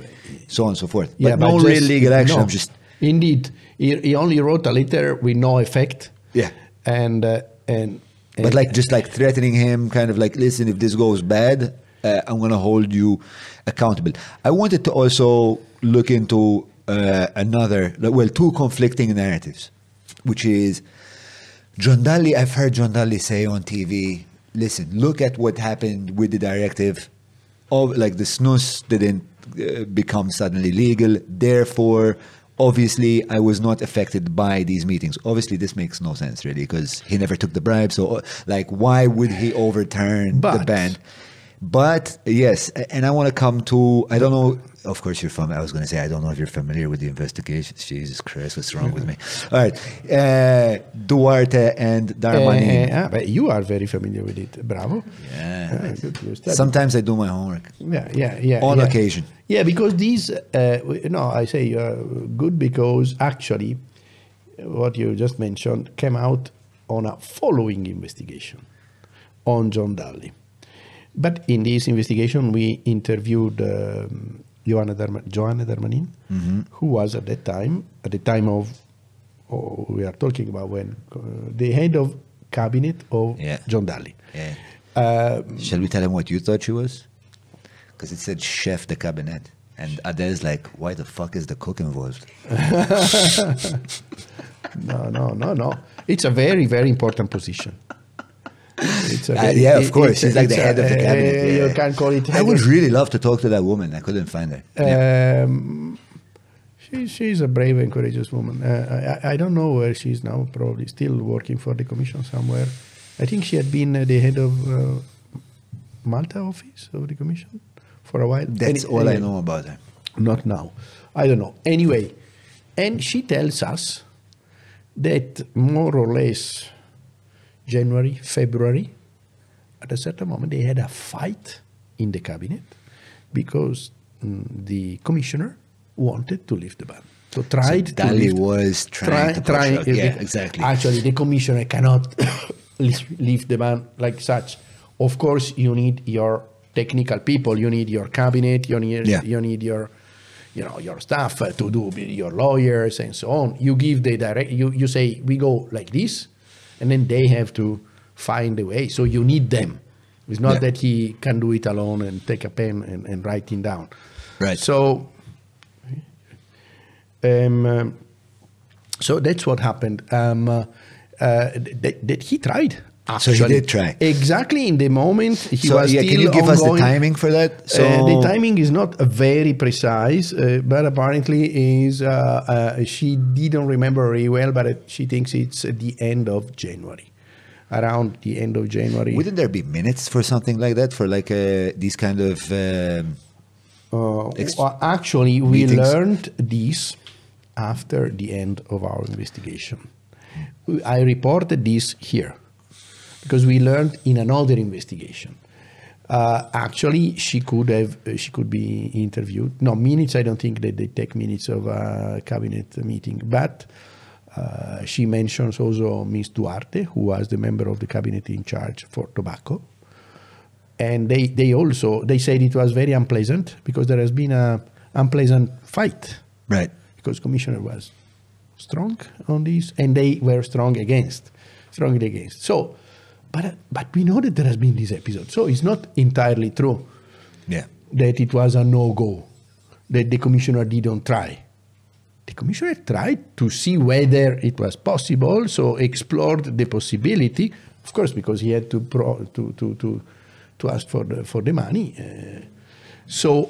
so 0.47 0.63
on 0.63 0.69
and 0.69 0.77
so 0.77 0.87
forth. 0.87 1.15
But 1.19 1.39
no 1.39 1.59
just- 1.59 1.65
real 1.65 1.83
legal 1.83 2.13
action. 2.13 2.37
no. 2.37 2.43
I'm 2.43 2.49
just 2.49 2.71
Indeed, 3.01 3.49
he, 3.79 3.97
he 3.97 4.15
only 4.15 4.39
wrote 4.39 4.65
a 4.67 4.71
letter 4.71 5.15
with 5.15 5.35
no 5.35 5.57
effect. 5.57 6.11
Yeah. 6.33 6.51
and 6.85 7.25
uh, 7.25 7.41
and, 7.67 7.99
but 8.37 8.53
like 8.53 8.71
just 8.73 8.91
like 8.91 9.09
threatening 9.09 9.53
him, 9.53 9.89
kind 9.89 10.09
of 10.09 10.17
like, 10.17 10.35
listen, 10.35 10.67
if 10.67 10.77
this 10.77 10.95
goes 10.95 11.21
bad, 11.21 11.73
uh, 12.03 12.21
I'm 12.27 12.39
gonna 12.39 12.57
hold 12.57 12.93
you 12.93 13.19
accountable. 13.67 14.13
I 14.45 14.51
wanted 14.51 14.85
to 14.85 14.91
also 14.91 15.59
look 15.81 16.11
into 16.11 16.67
uh, 16.87 17.27
another, 17.35 17.95
well, 17.99 18.29
two 18.29 18.51
conflicting 18.53 19.13
narratives, 19.15 19.71
which 20.23 20.45
is 20.45 20.81
John 21.77 22.03
Dalli. 22.03 22.35
I've 22.35 22.53
heard 22.53 22.73
John 22.73 22.93
Dalli 22.93 23.19
say 23.19 23.45
on 23.45 23.63
TV, 23.63 24.25
listen, 24.53 24.89
look 24.93 25.21
at 25.21 25.37
what 25.37 25.57
happened 25.57 26.17
with 26.17 26.31
the 26.31 26.39
directive. 26.39 27.09
Of 27.71 27.97
like 27.97 28.17
the 28.17 28.25
snus 28.25 28.85
didn't 28.89 29.23
uh, 29.59 29.85
become 29.85 30.29
suddenly 30.31 30.71
legal, 30.71 31.17
therefore. 31.27 32.17
Obviously, 32.59 33.27
I 33.29 33.39
was 33.39 33.59
not 33.59 33.81
affected 33.81 34.35
by 34.35 34.63
these 34.63 34.85
meetings. 34.85 35.17
Obviously, 35.25 35.57
this 35.57 35.75
makes 35.75 36.01
no 36.01 36.13
sense, 36.13 36.45
really, 36.45 36.61
because 36.61 36.99
he 37.01 37.17
never 37.17 37.35
took 37.35 37.53
the 37.53 37.61
bribe. 37.61 37.91
So, 37.91 38.17
uh, 38.17 38.21
like, 38.45 38.69
why 38.69 39.07
would 39.07 39.31
he 39.31 39.53
overturn 39.53 40.41
the 40.41 40.63
ban? 40.67 40.97
But 41.61 42.17
yes, 42.25 42.69
and 42.69 43.05
I 43.05 43.11
want 43.11 43.27
to 43.27 43.33
come 43.33 43.61
to. 43.65 44.07
I 44.09 44.17
don't 44.17 44.31
know. 44.31 44.59
Of 44.83 45.03
course, 45.03 45.21
you're 45.21 45.29
from. 45.29 45.51
I 45.51 45.61
was 45.61 45.71
going 45.71 45.83
to 45.83 45.87
say 45.87 45.99
I 45.99 46.07
don't 46.07 46.23
know 46.23 46.31
if 46.31 46.39
you're 46.39 46.47
familiar 46.47 46.89
with 46.89 47.01
the 47.01 47.07
investigations. 47.07 47.85
Jesus 47.85 48.19
Christ, 48.19 48.57
what's 48.57 48.73
wrong 48.73 48.91
with 48.91 49.05
me? 49.05 49.15
All 49.51 49.59
right, 49.59 50.11
uh, 50.11 50.79
Duarte 51.05 51.75
and 51.77 52.15
Darmanin. 52.15 52.91
Uh, 52.91 53.05
ah, 53.05 53.09
but 53.09 53.27
you 53.27 53.51
are 53.51 53.61
very 53.61 53.85
familiar 53.85 54.23
with 54.23 54.39
it. 54.39 54.67
Bravo. 54.67 55.03
Yeah. 55.31 55.93
Ah. 56.47 56.51
Sometimes 56.51 56.95
I 56.95 57.01
do 57.01 57.15
my 57.15 57.27
homework. 57.27 57.69
Yeah, 57.77 58.09
yeah, 58.11 58.39
yeah. 58.39 58.61
On 58.63 58.79
yeah. 58.79 58.85
occasion. 58.85 59.25
Yeah, 59.47 59.61
because 59.61 59.95
these, 59.97 60.31
uh, 60.31 60.79
no, 61.11 61.25
I 61.25 61.45
say 61.45 61.75
uh, 61.75 61.93
good 62.37 62.57
because 62.57 63.15
actually 63.19 63.77
uh, 64.57 64.67
what 64.67 64.97
you 64.97 65.13
just 65.13 65.37
mentioned 65.37 65.95
came 65.95 66.15
out 66.15 66.49
on 66.87 67.05
a 67.05 67.17
following 67.17 67.85
investigation 67.85 68.65
on 69.45 69.69
John 69.69 69.95
Dalli. 69.95 70.31
But 71.15 71.43
in 71.47 71.63
this 71.63 71.87
investigation, 71.87 72.51
we 72.51 72.81
interviewed 72.85 73.59
um, 73.61 74.43
Joanna, 74.65 74.95
Darma- 74.95 75.27
Joanna 75.27 75.65
Darmanin, 75.65 76.07
who 76.71 76.85
was 76.87 77.15
at 77.15 77.25
that 77.25 77.43
time, 77.45 77.85
at 78.05 78.11
the 78.11 78.19
time 78.19 78.47
of, 78.47 78.69
oh, 79.51 79.85
we 79.89 80.05
are 80.05 80.13
talking 80.13 80.47
about 80.49 80.69
when, 80.69 80.95
uh, 81.13 81.19
the 81.55 81.71
head 81.71 81.95
of 81.95 82.15
cabinet 82.51 83.03
of 83.11 83.39
Yeah. 83.39 83.59
John 83.67 83.85
Dalli. 83.85 84.13
Yeah. 84.33 84.55
Um, 84.95 85.57
Shall 85.57 85.79
we 85.79 85.87
tell 85.87 86.01
him 86.03 86.11
what 86.13 86.29
you 86.29 86.39
thought 86.39 86.63
she 86.63 86.71
was? 86.71 87.07
Because 87.93 88.11
it 88.11 88.17
said 88.19 88.41
chef 88.41 88.87
de 88.87 88.95
cabinet. 88.95 89.51
And 89.77 89.99
Adele's 90.05 90.43
like, 90.43 90.67
why 90.77 90.93
the 90.93 91.05
fuck 91.05 91.35
is 91.35 91.47
the 91.47 91.55
cook 91.55 91.79
involved? 91.79 92.25
No, 94.81 95.09
no, 95.09 95.29
no, 95.29 95.53
no. 95.53 95.73
It's 96.07 96.23
a 96.23 96.29
very, 96.29 96.65
very 96.65 96.89
important 96.89 97.29
position. 97.29 97.77
It's 98.81 99.29
a 99.29 99.39
Uh, 99.39 99.51
yeah, 99.51 99.77
of 99.77 99.91
course. 99.91 100.19
She's 100.19 100.35
like 100.35 100.49
the 100.49 100.55
head 100.55 100.79
of 100.79 100.89
the 100.89 100.97
uh, 100.99 101.05
cabinet. 101.07 101.35
You 101.53 101.65
yeah. 101.67 101.73
can 101.73 101.93
call 101.93 102.09
it. 102.09 102.29
I 102.29 102.41
would 102.41 102.61
really 102.61 102.89
love 102.89 103.09
to 103.11 103.19
talk 103.19 103.41
to 103.41 103.49
that 103.49 103.63
woman. 103.63 103.93
I 103.93 103.99
couldn't 103.99 104.25
find 104.27 104.51
her. 104.51 104.63
Yeah. 104.77 105.43
Um, 105.45 105.97
she, 106.79 107.07
she's 107.07 107.41
a 107.41 107.47
brave 107.47 107.77
and 107.77 107.91
courageous 107.91 108.31
woman. 108.31 108.63
Uh, 108.63 109.19
I, 109.23 109.33
I 109.33 109.37
don't 109.37 109.53
know 109.53 109.73
where 109.73 109.93
she 109.93 110.11
is 110.11 110.23
now. 110.23 110.47
Probably 110.51 110.87
still 110.87 111.15
working 111.17 111.57
for 111.57 111.73
the 111.75 111.83
commission 111.83 112.23
somewhere. 112.23 112.67
I 113.19 113.25
think 113.25 113.43
she 113.45 113.55
had 113.55 113.71
been 113.71 113.95
uh, 113.95 114.03
the 114.05 114.19
head 114.19 114.37
of 114.37 114.51
uh, 114.67 114.99
Malta 116.03 116.39
office 116.39 116.89
of 116.93 117.07
the 117.07 117.15
commission 117.15 117.59
for 118.03 118.21
a 118.21 118.27
while. 118.27 118.45
That's 118.49 118.83
Any- 118.85 118.93
all 118.93 119.07
I 119.07 119.17
know 119.17 119.37
about 119.37 119.65
her. 119.65 119.77
Not 120.17 120.45
now. 120.45 120.71
I 121.15 121.27
don't 121.27 121.39
know. 121.39 121.53
Anyway, 121.65 122.13
and 122.77 123.03
she 123.03 123.21
tells 123.21 123.61
us 123.63 124.03
that 124.97 125.41
more 125.55 125.95
or 125.95 126.07
less 126.13 126.69
January, 127.75 128.13
February, 128.37 128.85
at 129.83 129.89
a 129.91 129.97
certain 130.05 130.27
moment, 130.33 130.49
they 130.51 130.61
had 130.71 130.79
a 130.79 130.87
fight 130.87 131.61
in 131.97 132.11
the 132.11 132.19
cabinet 132.19 132.61
because 133.33 133.91
mm, 134.23 134.43
the 134.71 134.97
commissioner 135.07 135.49
wanted 135.95 136.39
to 136.49 136.55
lift 136.63 136.77
the 136.79 136.85
ban. 136.85 137.01
So 137.33 137.41
tried 137.43 137.85
to 137.87 137.93
Daly 137.93 138.27
lift- 138.29 138.39
was 138.39 138.75
trying 138.91 139.37
out. 139.37 139.49
uh, 139.49 139.83
Yeah, 139.87 140.19
exactly. 140.25 140.63
Actually, 140.63 140.99
the 141.01 141.13
commissioner 141.21 141.65
cannot 141.65 142.03
lift 142.79 143.47
the 143.47 143.57
ban 143.57 143.87
like 143.97 144.19
such. 144.21 144.57
Of 144.99 145.17
course, 145.17 145.53
you 145.57 145.73
need 145.75 145.95
your 146.07 146.43
technical 146.75 147.19
people. 147.19 147.57
You 147.63 147.69
need 147.69 147.89
your 147.89 148.07
cabinet. 148.09 148.61
You 148.69 148.79
need 148.79 149.07
Yeah. 149.07 149.23
you 149.23 149.39
need 149.41 149.61
your 149.63 149.89
you 150.57 150.63
know 150.67 150.79
your 150.79 150.99
staff 150.99 151.39
to 151.59 151.65
do 151.77 151.83
your 151.95 152.31
lawyers 152.43 152.99
and 152.99 153.15
so 153.15 153.27
on. 153.31 153.55
You 153.65 153.75
give 153.75 153.97
the 154.03 154.17
direct. 154.17 154.51
You 154.51 154.67
you 154.81 154.87
say 154.87 155.21
we 155.25 155.35
go 155.37 155.67
like 155.71 155.89
this, 155.99 156.27
and 156.81 156.91
then 156.91 157.07
they 157.07 157.27
have 157.27 157.53
to 157.53 157.79
find 158.15 158.59
a 158.59 158.65
way. 158.65 158.87
So 158.89 159.05
you 159.05 159.23
need 159.23 159.49
them. 159.49 159.79
It's 160.27 160.39
not 160.39 160.53
Yeah. 160.55 160.59
that 160.59 160.77
he 160.77 161.13
can 161.21 161.39
do 161.39 161.51
it 161.53 161.65
alone 161.65 162.01
and 162.01 162.25
take 162.27 162.43
a 162.45 162.49
pen 162.49 162.83
and, 162.83 163.05
and 163.05 163.25
write 163.25 163.51
it 163.51 163.61
down. 163.61 163.87
Right. 164.39 164.57
So, 164.59 165.09
um, 167.23 167.65
um, 167.65 167.97
so 168.99 169.19
that's 169.19 169.45
what 169.45 169.59
happened. 169.59 170.01
Um, 170.11 170.49
uh, 170.49 170.65
uh, 171.19 171.51
that, 171.55 171.99
that 172.07 172.23
he 172.23 172.37
tried. 172.37 172.77
So 173.19 173.31
he 173.33 173.43
did 173.45 173.67
try. 173.67 173.97
Exactly 173.99 174.67
in 174.67 174.77
the 174.77 174.87
moment 174.89 175.37
he 175.39 175.57
so 175.57 175.75
was 175.75 175.91
yeah, 175.93 176.01
still 176.01 176.11
can 176.13 176.21
you 176.21 176.31
give 176.31 176.47
us 176.47 176.61
the 176.63 176.77
timing 176.77 177.15
for 177.15 177.31
that? 177.31 177.69
So 177.69 177.83
Uh, 177.83 178.05
the 178.05 178.21
timing 178.27 178.57
is 178.57 178.71
not 178.71 178.95
very 178.99 179.53
precise, 179.53 180.31
uh, 180.33 180.61
but 180.63 180.85
apparently 180.85 181.83
is 181.85 182.01
uh, 182.01 182.07
uh, 182.07 182.83
she 182.85 183.15
didn't 183.17 183.67
remember 183.67 184.03
very 184.07 184.29
well, 184.29 184.51
but 184.51 184.65
it, 184.65 184.83
she 184.87 185.05
thinks 185.07 185.33
it's 185.33 185.65
at 185.65 185.79
the 185.79 185.95
end 185.99 186.29
of 186.29 186.55
January, 186.55 187.11
around 187.71 188.17
the 188.21 188.39
end 188.39 188.55
of 188.55 188.69
January. 188.69 189.13
wouldn't 189.15 189.35
there 189.35 189.49
be 189.49 189.63
minutes 189.63 190.07
for 190.07 190.21
something 190.23 190.57
like 190.57 190.75
that 190.75 190.93
for 190.93 191.07
like 191.07 191.29
uh, 191.31 191.71
these 191.75 191.95
kind 191.97 192.19
of 192.21 192.37
um, 192.51 193.17
Uh, 193.91 194.31
well, 194.57 194.77
actually, 194.81 195.41
we 195.41 195.65
meetings? 195.65 195.77
learned 195.77 196.23
this 196.37 196.95
after 197.57 198.09
the 198.09 198.31
end 198.31 198.61
of 198.69 198.83
our 198.83 199.03
investigation. 199.09 199.79
I 200.85 201.01
reported 201.01 201.65
this 201.65 201.95
here 201.99 202.35
because 203.21 203.45
we 203.45 203.59
learned 203.59 203.97
in 204.05 204.17
another 204.17 204.55
investigation. 204.55 205.37
Uh, 206.09 206.49
actually, 206.53 207.15
she 207.15 207.39
could 207.39 207.69
have 207.69 207.97
uh, 208.07 208.17
she 208.17 208.31
could 208.31 208.49
be 208.49 208.87
interviewed. 208.93 209.61
No 209.61 209.75
minutes. 209.75 210.15
I 210.15 210.23
don't 210.23 210.39
think 210.39 210.61
that 210.61 210.75
they 210.75 210.87
take 210.87 211.15
minutes 211.15 211.47
of 211.49 211.67
a 211.67 212.21
cabinet 212.25 212.77
meeting, 212.77 213.21
but. 213.23 213.65
Uh, 214.33 214.85
she 214.85 215.05
mentions 215.05 215.59
also 215.59 216.05
Ms. 216.05 216.29
Duarte, 216.29 216.83
who 216.83 217.01
was 217.01 217.27
the 217.27 217.35
member 217.35 217.67
of 217.67 217.79
the 217.79 217.85
cabinet 217.85 218.29
in 218.29 218.45
charge 218.45 218.85
for 218.85 219.07
tobacco 219.13 219.61
and 220.81 221.09
they, 221.09 221.27
they 221.27 221.53
also 221.53 222.03
they 222.03 222.17
said 222.17 222.41
it 222.41 222.55
was 222.55 222.71
very 222.71 222.91
unpleasant 222.91 223.55
because 223.63 223.85
there 223.85 223.99
has 223.99 224.11
been 224.11 224.31
a 224.31 224.59
unpleasant 224.95 225.49
fight 225.63 226.19
right? 226.49 226.71
because 226.97 227.19
commissioner 227.19 227.61
was 227.61 227.91
strong 228.57 228.97
on 229.27 229.43
this 229.43 229.73
and 229.77 229.95
they 229.95 230.19
were 230.21 230.41
strong 230.41 230.77
against 230.77 231.31
strongly 231.69 232.05
against 232.07 232.41
so 232.41 232.75
but 233.31 233.55
but 233.71 233.87
we 233.95 234.03
know 234.03 234.19
that 234.21 234.35
there 234.35 234.45
has 234.45 234.57
been 234.57 234.75
this 234.75 234.91
episode. 234.91 235.31
So 235.31 235.47
it's 235.47 235.63
not 235.63 235.87
entirely 235.95 236.49
true 236.51 236.85
Yeah. 237.47 237.65
that 237.93 238.19
it 238.19 238.33
was 238.33 238.55
a 238.55 238.63
no-go 238.63 239.23
that 239.89 240.09
the 240.09 240.17
commissioner 240.17 240.65
didn't 240.65 241.05
try. 241.05 241.43
The 242.25 242.33
commissioner 242.33 242.75
tried 242.75 243.35
to 243.37 243.49
see 243.49 243.77
whether 243.77 244.33
it 244.41 244.59
was 244.59 244.75
possible 244.77 245.47
so 245.47 245.75
explored 245.77 246.57
the 246.57 246.65
possibility 246.65 247.51
of 247.83 247.91
course 247.93 248.13
because 248.13 248.39
he 248.41 248.51
had 248.51 248.69
to 248.69 248.79
pro, 248.79 249.25
to, 249.33 249.51
to, 249.57 249.75
to, 249.75 250.01
to 250.59 250.69
ask 250.69 250.87
for 250.87 251.03
the, 251.03 251.23
for 251.25 251.41
the 251.41 251.51
money 251.51 251.95
uh, 251.99 252.45
so 253.07 253.49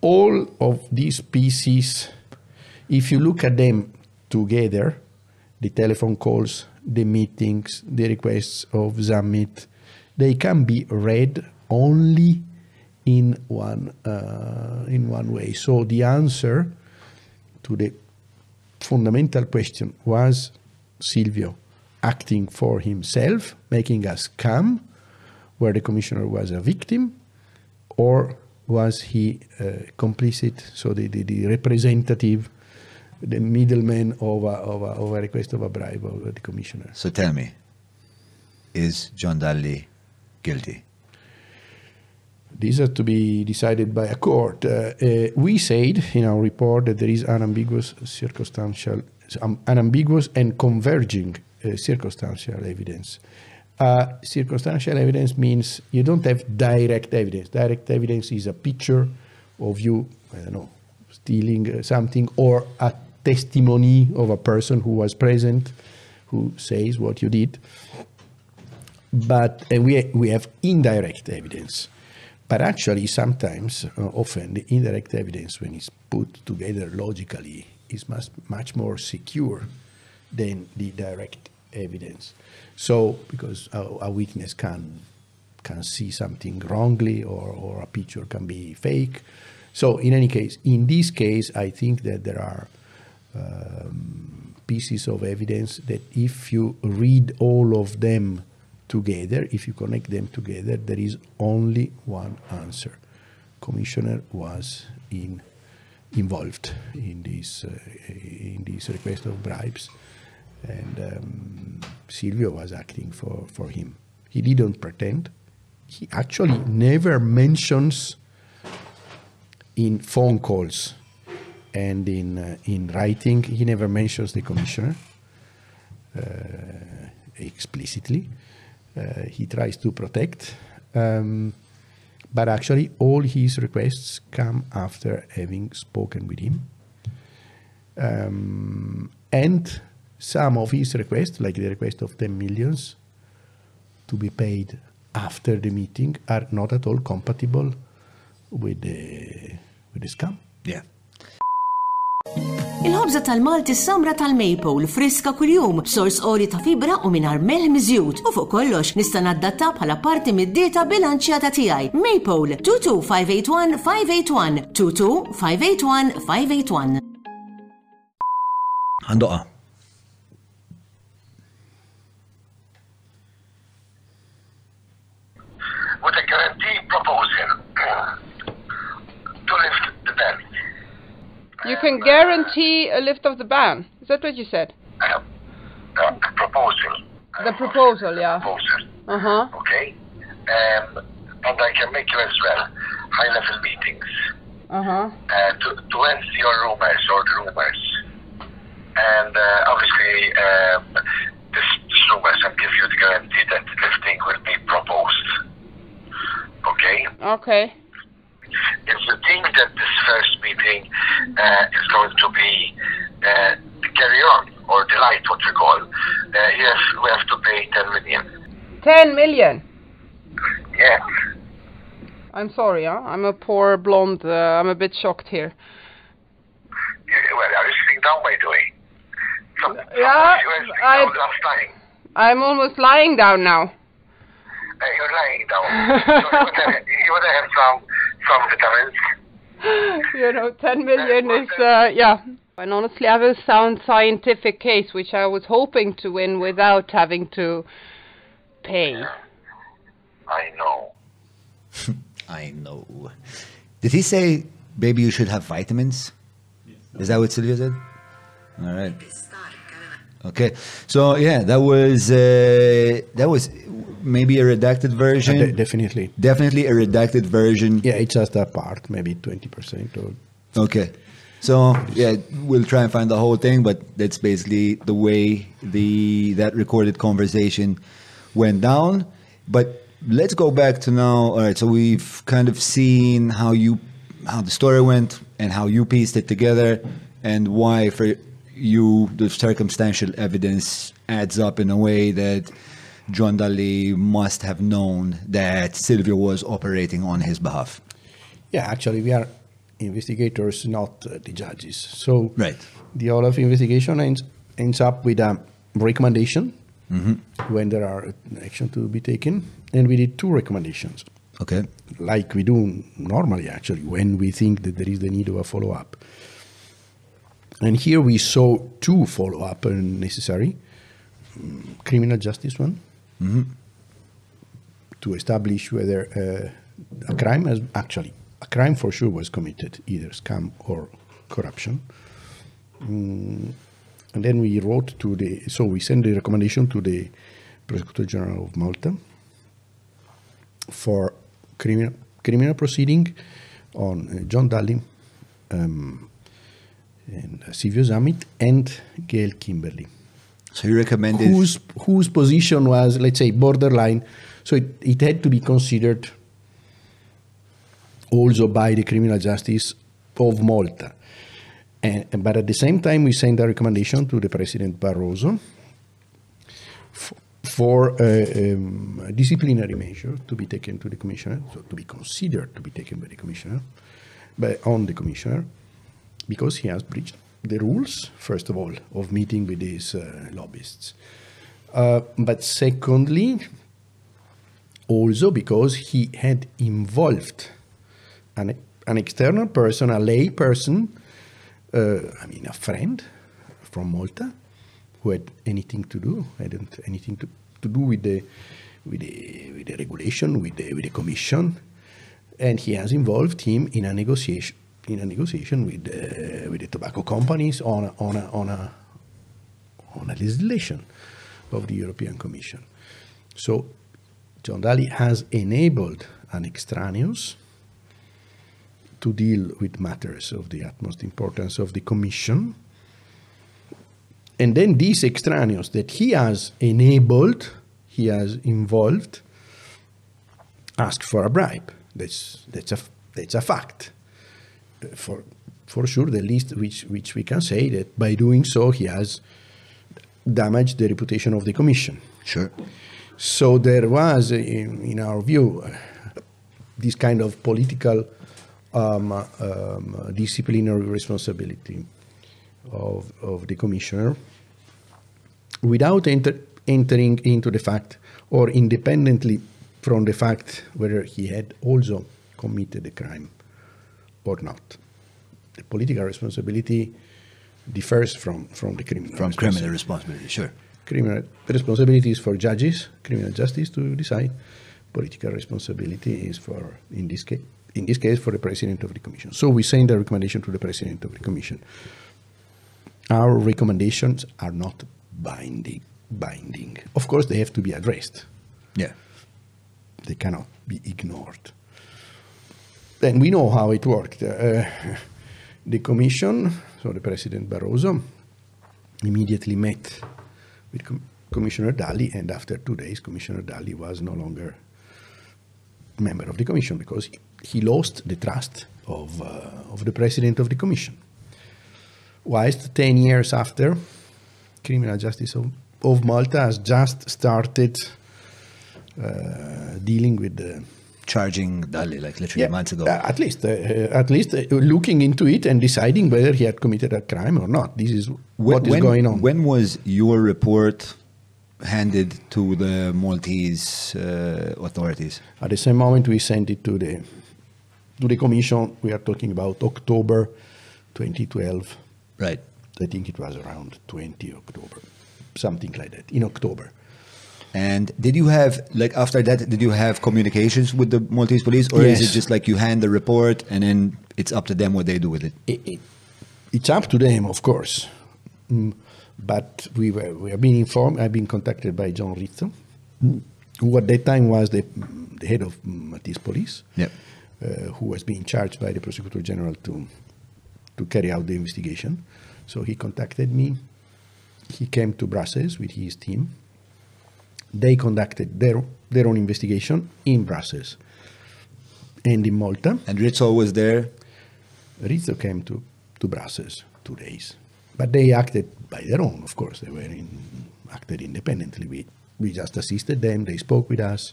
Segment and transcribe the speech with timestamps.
[0.00, 2.08] all of these pieces
[2.88, 3.92] if you look at them
[4.30, 4.96] together
[5.60, 9.66] the telephone calls the meetings the requests of Zammit
[10.16, 12.42] they can be read only
[13.04, 15.52] in one uh, in one way.
[15.52, 16.70] So the answer
[17.62, 17.92] to the
[18.80, 20.52] fundamental question was
[21.00, 21.56] Silvio
[22.02, 24.86] acting for himself, making us come,
[25.58, 27.20] where the commissioner was a victim,
[27.96, 28.36] or
[28.66, 29.64] was he uh,
[29.96, 32.50] complicit, so the, the, the representative,
[33.22, 36.90] the middleman of a, of, a, of a request of a bribe of the commissioner?
[36.92, 37.52] So tell me,
[38.74, 39.84] is John Dalli
[40.42, 40.84] guilty?
[42.58, 44.64] These are to be decided by a court.
[44.64, 49.02] Uh, uh, we said in our report that there is unambiguous circumstantial,
[49.40, 53.20] um, unambiguous and converging uh, circumstantial evidence.
[53.80, 57.48] Uh, circumstantial evidence means you don't have direct evidence.
[57.48, 59.08] Direct evidence is a picture
[59.58, 60.68] of you, I don't know,
[61.10, 62.92] stealing uh, something, or a
[63.24, 65.72] testimony of a person who was present,
[66.26, 67.58] who says what you did
[69.12, 71.88] but uh, we, we have indirect evidence.
[72.48, 78.28] But actually, sometimes, uh, often, the indirect evidence, when it's put together logically, is much,
[78.48, 79.62] much more secure
[80.32, 82.34] than the direct evidence.
[82.76, 85.00] So, because a, a witness can,
[85.62, 89.22] can see something wrongly or, or a picture can be fake.
[89.74, 92.68] So, in any case, in this case, I think that there are
[93.34, 98.42] um, pieces of evidence that if you read all of them
[98.88, 102.98] together, if you connect them together, there is only one answer.
[103.60, 105.40] Commissioner was in,
[106.12, 107.70] involved in this, uh,
[108.08, 109.88] in this request of bribes,
[110.64, 113.96] and um, Silvio was acting for, for him.
[114.28, 115.30] He didn't pretend.
[115.86, 118.16] He actually never mentions
[119.76, 120.94] in phone calls
[121.74, 124.94] and in, uh, in writing, he never mentions the commissioner
[126.16, 126.22] uh,
[127.36, 128.28] explicitly.
[128.96, 130.54] Uh, he tries to protect,
[130.94, 131.52] um,
[132.34, 136.68] but actually, all his requests come after having spoken with him.
[137.96, 139.80] Um, and
[140.18, 142.96] some of his requests, like the request of 10 millions
[144.06, 144.78] to be paid
[145.14, 147.74] after the meeting, are not at all compatible
[148.50, 149.52] with the,
[149.92, 150.36] with the scam.
[150.64, 150.82] Yeah.
[152.82, 158.24] Il-ħobza tal-Malti samra tal-Maple friska kuljum, sors ori ta' fibra u minar melħ miżjud.
[158.26, 161.92] U fuq kollox nista' naddatta bħala parti mid-dieta bilanċjata tiegħi.
[161.94, 167.00] Maple 22581 581 22581 581.
[169.06, 169.46] Għandoqa.
[176.02, 177.48] with a guarantee proposal
[179.46, 179.91] to lift.
[181.64, 183.86] You can guarantee a lift of the ban.
[184.00, 184.74] Is that what you said?
[185.00, 185.20] Uh,
[186.00, 187.02] uh, proposal.
[187.44, 188.38] The proposal, yeah.
[188.40, 188.88] Proposal.
[189.08, 189.48] Uh huh.
[189.60, 189.94] Okay?
[190.42, 191.04] Um,
[191.44, 192.68] and I can make you as well
[193.10, 194.04] high level meetings
[194.70, 195.10] Uh huh.
[195.28, 198.02] uh, to, to end your rumors or the rumors.
[198.96, 201.04] And uh, obviously, um,
[201.54, 205.28] this consumers and give you the guarantee that lifting will be proposed.
[206.66, 207.06] Okay?
[207.22, 207.74] Okay.
[208.86, 210.88] If you think that this first meeting
[211.38, 212.74] uh, is going to be
[213.22, 213.54] uh,
[213.96, 217.92] carry on or the light, what we call, uh, yes, we have to pay 10
[217.92, 218.80] million.
[218.82, 219.62] 10 million.
[220.76, 221.00] Yes.
[222.34, 223.00] I'm sorry, huh?
[223.04, 224.24] I'm a poor blonde.
[224.24, 225.52] Uh, I'm a bit shocked here.
[227.06, 228.72] You- Well, are you sitting down, by the way?
[229.62, 230.38] Some, Yeah,
[230.82, 231.68] I- down last time.
[232.16, 233.72] I'm almost lying down now.
[234.82, 235.66] Uh, you're lying down.
[236.06, 237.78] so you would have, you would have some,
[238.28, 238.94] some vitamins.
[240.14, 242.20] you know, 10 million is, uh, yeah.
[242.58, 246.90] And honestly, I have a sound scientific case, which I was hoping to win without
[246.90, 247.64] having to
[248.62, 249.02] pay.
[250.28, 250.92] I know.
[252.28, 253.10] I know.
[253.80, 254.46] Did he say,
[254.78, 256.12] baby, you should have vitamins?
[256.98, 257.72] Is that what Silvio said?
[258.62, 258.94] All right.
[260.24, 260.52] Okay.
[260.86, 263.50] So yeah, that was uh, that was
[264.02, 265.36] maybe a redacted version.
[265.36, 266.10] Uh, de- definitely.
[266.18, 267.80] Definitely a redacted version.
[267.82, 270.14] Yeah, it's just a part, maybe 20% or
[270.56, 270.90] Okay.
[271.40, 276.34] So yeah, we'll try and find the whole thing, but that's basically the way the
[276.34, 277.78] that recorded conversation
[278.34, 279.06] went down.
[279.48, 281.32] But let's go back to now.
[281.32, 283.80] All right, so we've kind of seen how you
[284.24, 286.80] how the story went and how you pieced it together
[287.24, 288.14] and why for
[288.54, 292.50] you the circumstantial evidence adds up in a way that
[293.10, 297.80] John Dalli must have known that Silvio was operating on his behalf.
[298.52, 299.26] Yeah, actually, we are
[299.80, 301.76] investigators, not uh, the judges.
[301.76, 302.56] So Right.
[302.94, 304.22] the Olaf investigation ends,
[304.58, 305.38] ends up with a
[305.74, 306.52] recommendation
[306.90, 307.18] Mhm.
[307.48, 308.14] when there are
[308.44, 309.42] action to be taken,
[309.72, 311.04] and we did two recommendations,
[311.40, 311.62] Okay.
[311.98, 315.44] like we do normally, actually, when we think that there is the need of a
[315.44, 315.96] follow up.
[317.62, 320.56] And here we saw two follow up and necessary
[321.38, 322.80] mm, criminal justice one
[323.20, 323.46] Mhm.
[325.00, 326.50] to establish whether uh,
[327.08, 330.88] a crime has actually a crime for sure was committed, either scam or
[331.28, 331.80] corruption.
[332.80, 333.52] Mm,
[334.14, 337.08] and then we wrote to the so we sent the recommendation to the
[337.68, 338.94] prosecutor general of Malta
[340.70, 341.12] for
[341.58, 341.92] criminal
[342.24, 343.14] criminal proceeding
[343.74, 344.80] on uh, John Dalli
[345.52, 346.08] um,
[347.06, 349.86] and Silvio Zammit and Gayle Kimberley
[350.52, 354.04] So you recommended whose whose position was, let's say, borderline.
[354.44, 356.08] So it, it had to be considered
[358.10, 359.74] also by the criminal justice
[360.18, 360.92] of Malta.
[361.82, 365.38] And, but at the same time, we sent a recommendation to the President Barroso
[366.94, 371.74] f- for a, um, a disciplinary measure to be taken to the commissioner, so to
[371.74, 373.60] be considered to be taken by the commissioner,
[374.38, 375.44] by, on the commissioner,
[376.28, 380.94] because he has breached the rules, first of all, of meeting with these uh, lobbyists.
[381.74, 383.40] Uh, but secondly,
[384.88, 387.48] also because he had involved
[388.36, 390.88] an, an external person, a lay person,
[391.74, 393.02] uh, I mean, a friend
[393.62, 394.32] from Malta,
[395.02, 397.28] who had anything to do, hadn't anything to,
[397.62, 398.22] to do with the,
[398.84, 401.56] with, the, with the regulation, with the, with the commission,
[402.38, 404.56] and he has involved him in a negotiation
[404.88, 408.72] in a negotiation with uh, with the tobacco companies on a, on a, on a
[409.94, 410.84] on a legislation
[411.52, 412.64] of the European Commission.
[413.34, 413.66] So
[414.42, 417.36] John Dalli has enabled an extraneous
[419.00, 422.54] to deal with matters of the utmost importance of the Commission.
[424.38, 427.52] And then these extraneous that he has enabled,
[427.86, 429.20] he has involved,
[430.78, 431.72] ask for a bribe.
[431.94, 432.78] That's, that's, a,
[433.14, 433.92] that's a fact.
[434.94, 435.24] For,
[435.66, 439.20] for sure, the least which, which we can say that by doing so, he has
[440.30, 442.00] damaged the reputation of the Commission.
[442.24, 442.50] Sure.
[443.16, 445.64] So there was, in, in our view,
[446.78, 448.04] this kind of political
[448.74, 451.84] um, um, disciplinary responsibility
[452.70, 454.16] of, of the commissioner
[455.62, 457.98] without enter, entering into the fact
[458.30, 459.40] or independently
[459.82, 462.04] from the fact whether he had also
[462.36, 463.30] committed a crime
[464.24, 464.76] or not.
[465.54, 466.94] The political responsibility
[467.70, 470.24] differs from, from the criminal from criminal responsibility.
[470.24, 470.52] responsibility, sure.
[470.86, 474.32] Criminal responsibility is for judges, criminal justice to decide.
[474.92, 477.40] Political responsibility is for, in this case,
[477.74, 479.32] in this case, for the president of the commission.
[479.32, 481.62] So we send a recommendation to the president of the commission.
[483.10, 484.84] Our recommendations are not
[485.20, 485.80] binding.
[486.10, 486.76] Binding.
[486.94, 488.26] Of course, they have to be addressed.
[488.76, 488.92] Yeah.
[490.06, 491.52] They cannot be ignored.
[493.02, 494.22] Then we know how it worked.
[494.22, 494.64] Uh,
[495.66, 498.00] the commission, so the President Barroso,
[499.02, 500.00] immediately met
[500.72, 501.02] with, com-
[501.32, 504.54] Commissioner Dalli, and after two days, Commissioner Dalli was no longer
[505.98, 507.10] member of the commission because
[507.42, 510.96] he, lost the trust of, uh, of the president of the commission.
[512.22, 513.76] Whilst 10 years after,
[514.62, 515.50] criminal justice of,
[515.82, 517.76] of Malta has just started
[519.02, 520.62] uh, dealing with the
[521.12, 522.84] Charging Dalli, like literally months ago.
[522.86, 524.40] uh, at least, uh, uh, at least uh,
[524.74, 527.76] looking into it and deciding whether he had committed a crime or not.
[527.76, 528.08] This is
[528.38, 529.20] what is going on.
[529.20, 530.94] When was your report
[531.62, 535.20] handed to the Maltese uh, authorities?
[535.42, 537.02] At the same moment, we sent it to the
[538.00, 538.74] to the commission.
[538.80, 540.30] We are talking about October
[540.94, 541.76] 2012.
[542.16, 542.40] Right.
[542.80, 544.78] I think it was around 20 October,
[545.34, 546.10] something like that.
[546.10, 546.72] In October.
[547.54, 551.70] And did you have, like, after that, did you have communications with the Maltese police?
[551.72, 554.72] Or is it just like you hand the report and then it's up to them
[554.72, 555.32] what they do with it?
[555.46, 555.80] It, it,
[556.52, 557.88] it's up to them, of course.
[558.50, 558.72] Mm,
[559.18, 560.98] but we were we have been informed.
[560.98, 562.50] I've been contacted by John Rizzo,
[563.60, 564.64] who at that time was the,
[565.20, 566.90] the head of Maltese police, Yep.
[567.44, 569.86] uh, who was being charged by the prosecutor general to
[570.78, 572.02] to carry out the investigation.
[572.46, 573.56] So he contacted me.
[574.48, 576.30] He came to Brussels with his team.
[577.54, 580.76] They conducted their their own investigation in Brussels
[582.04, 582.78] and in Malta.
[582.86, 583.88] And Rizzo was there.
[584.80, 585.62] Rizzo came to,
[586.00, 587.36] to Brussels two days.
[587.76, 589.60] But they acted by their own, of course.
[589.60, 590.08] They were in,
[590.70, 591.66] acted independently.
[591.66, 591.86] We,
[592.18, 593.24] we just assisted them.
[593.24, 594.12] They spoke with us.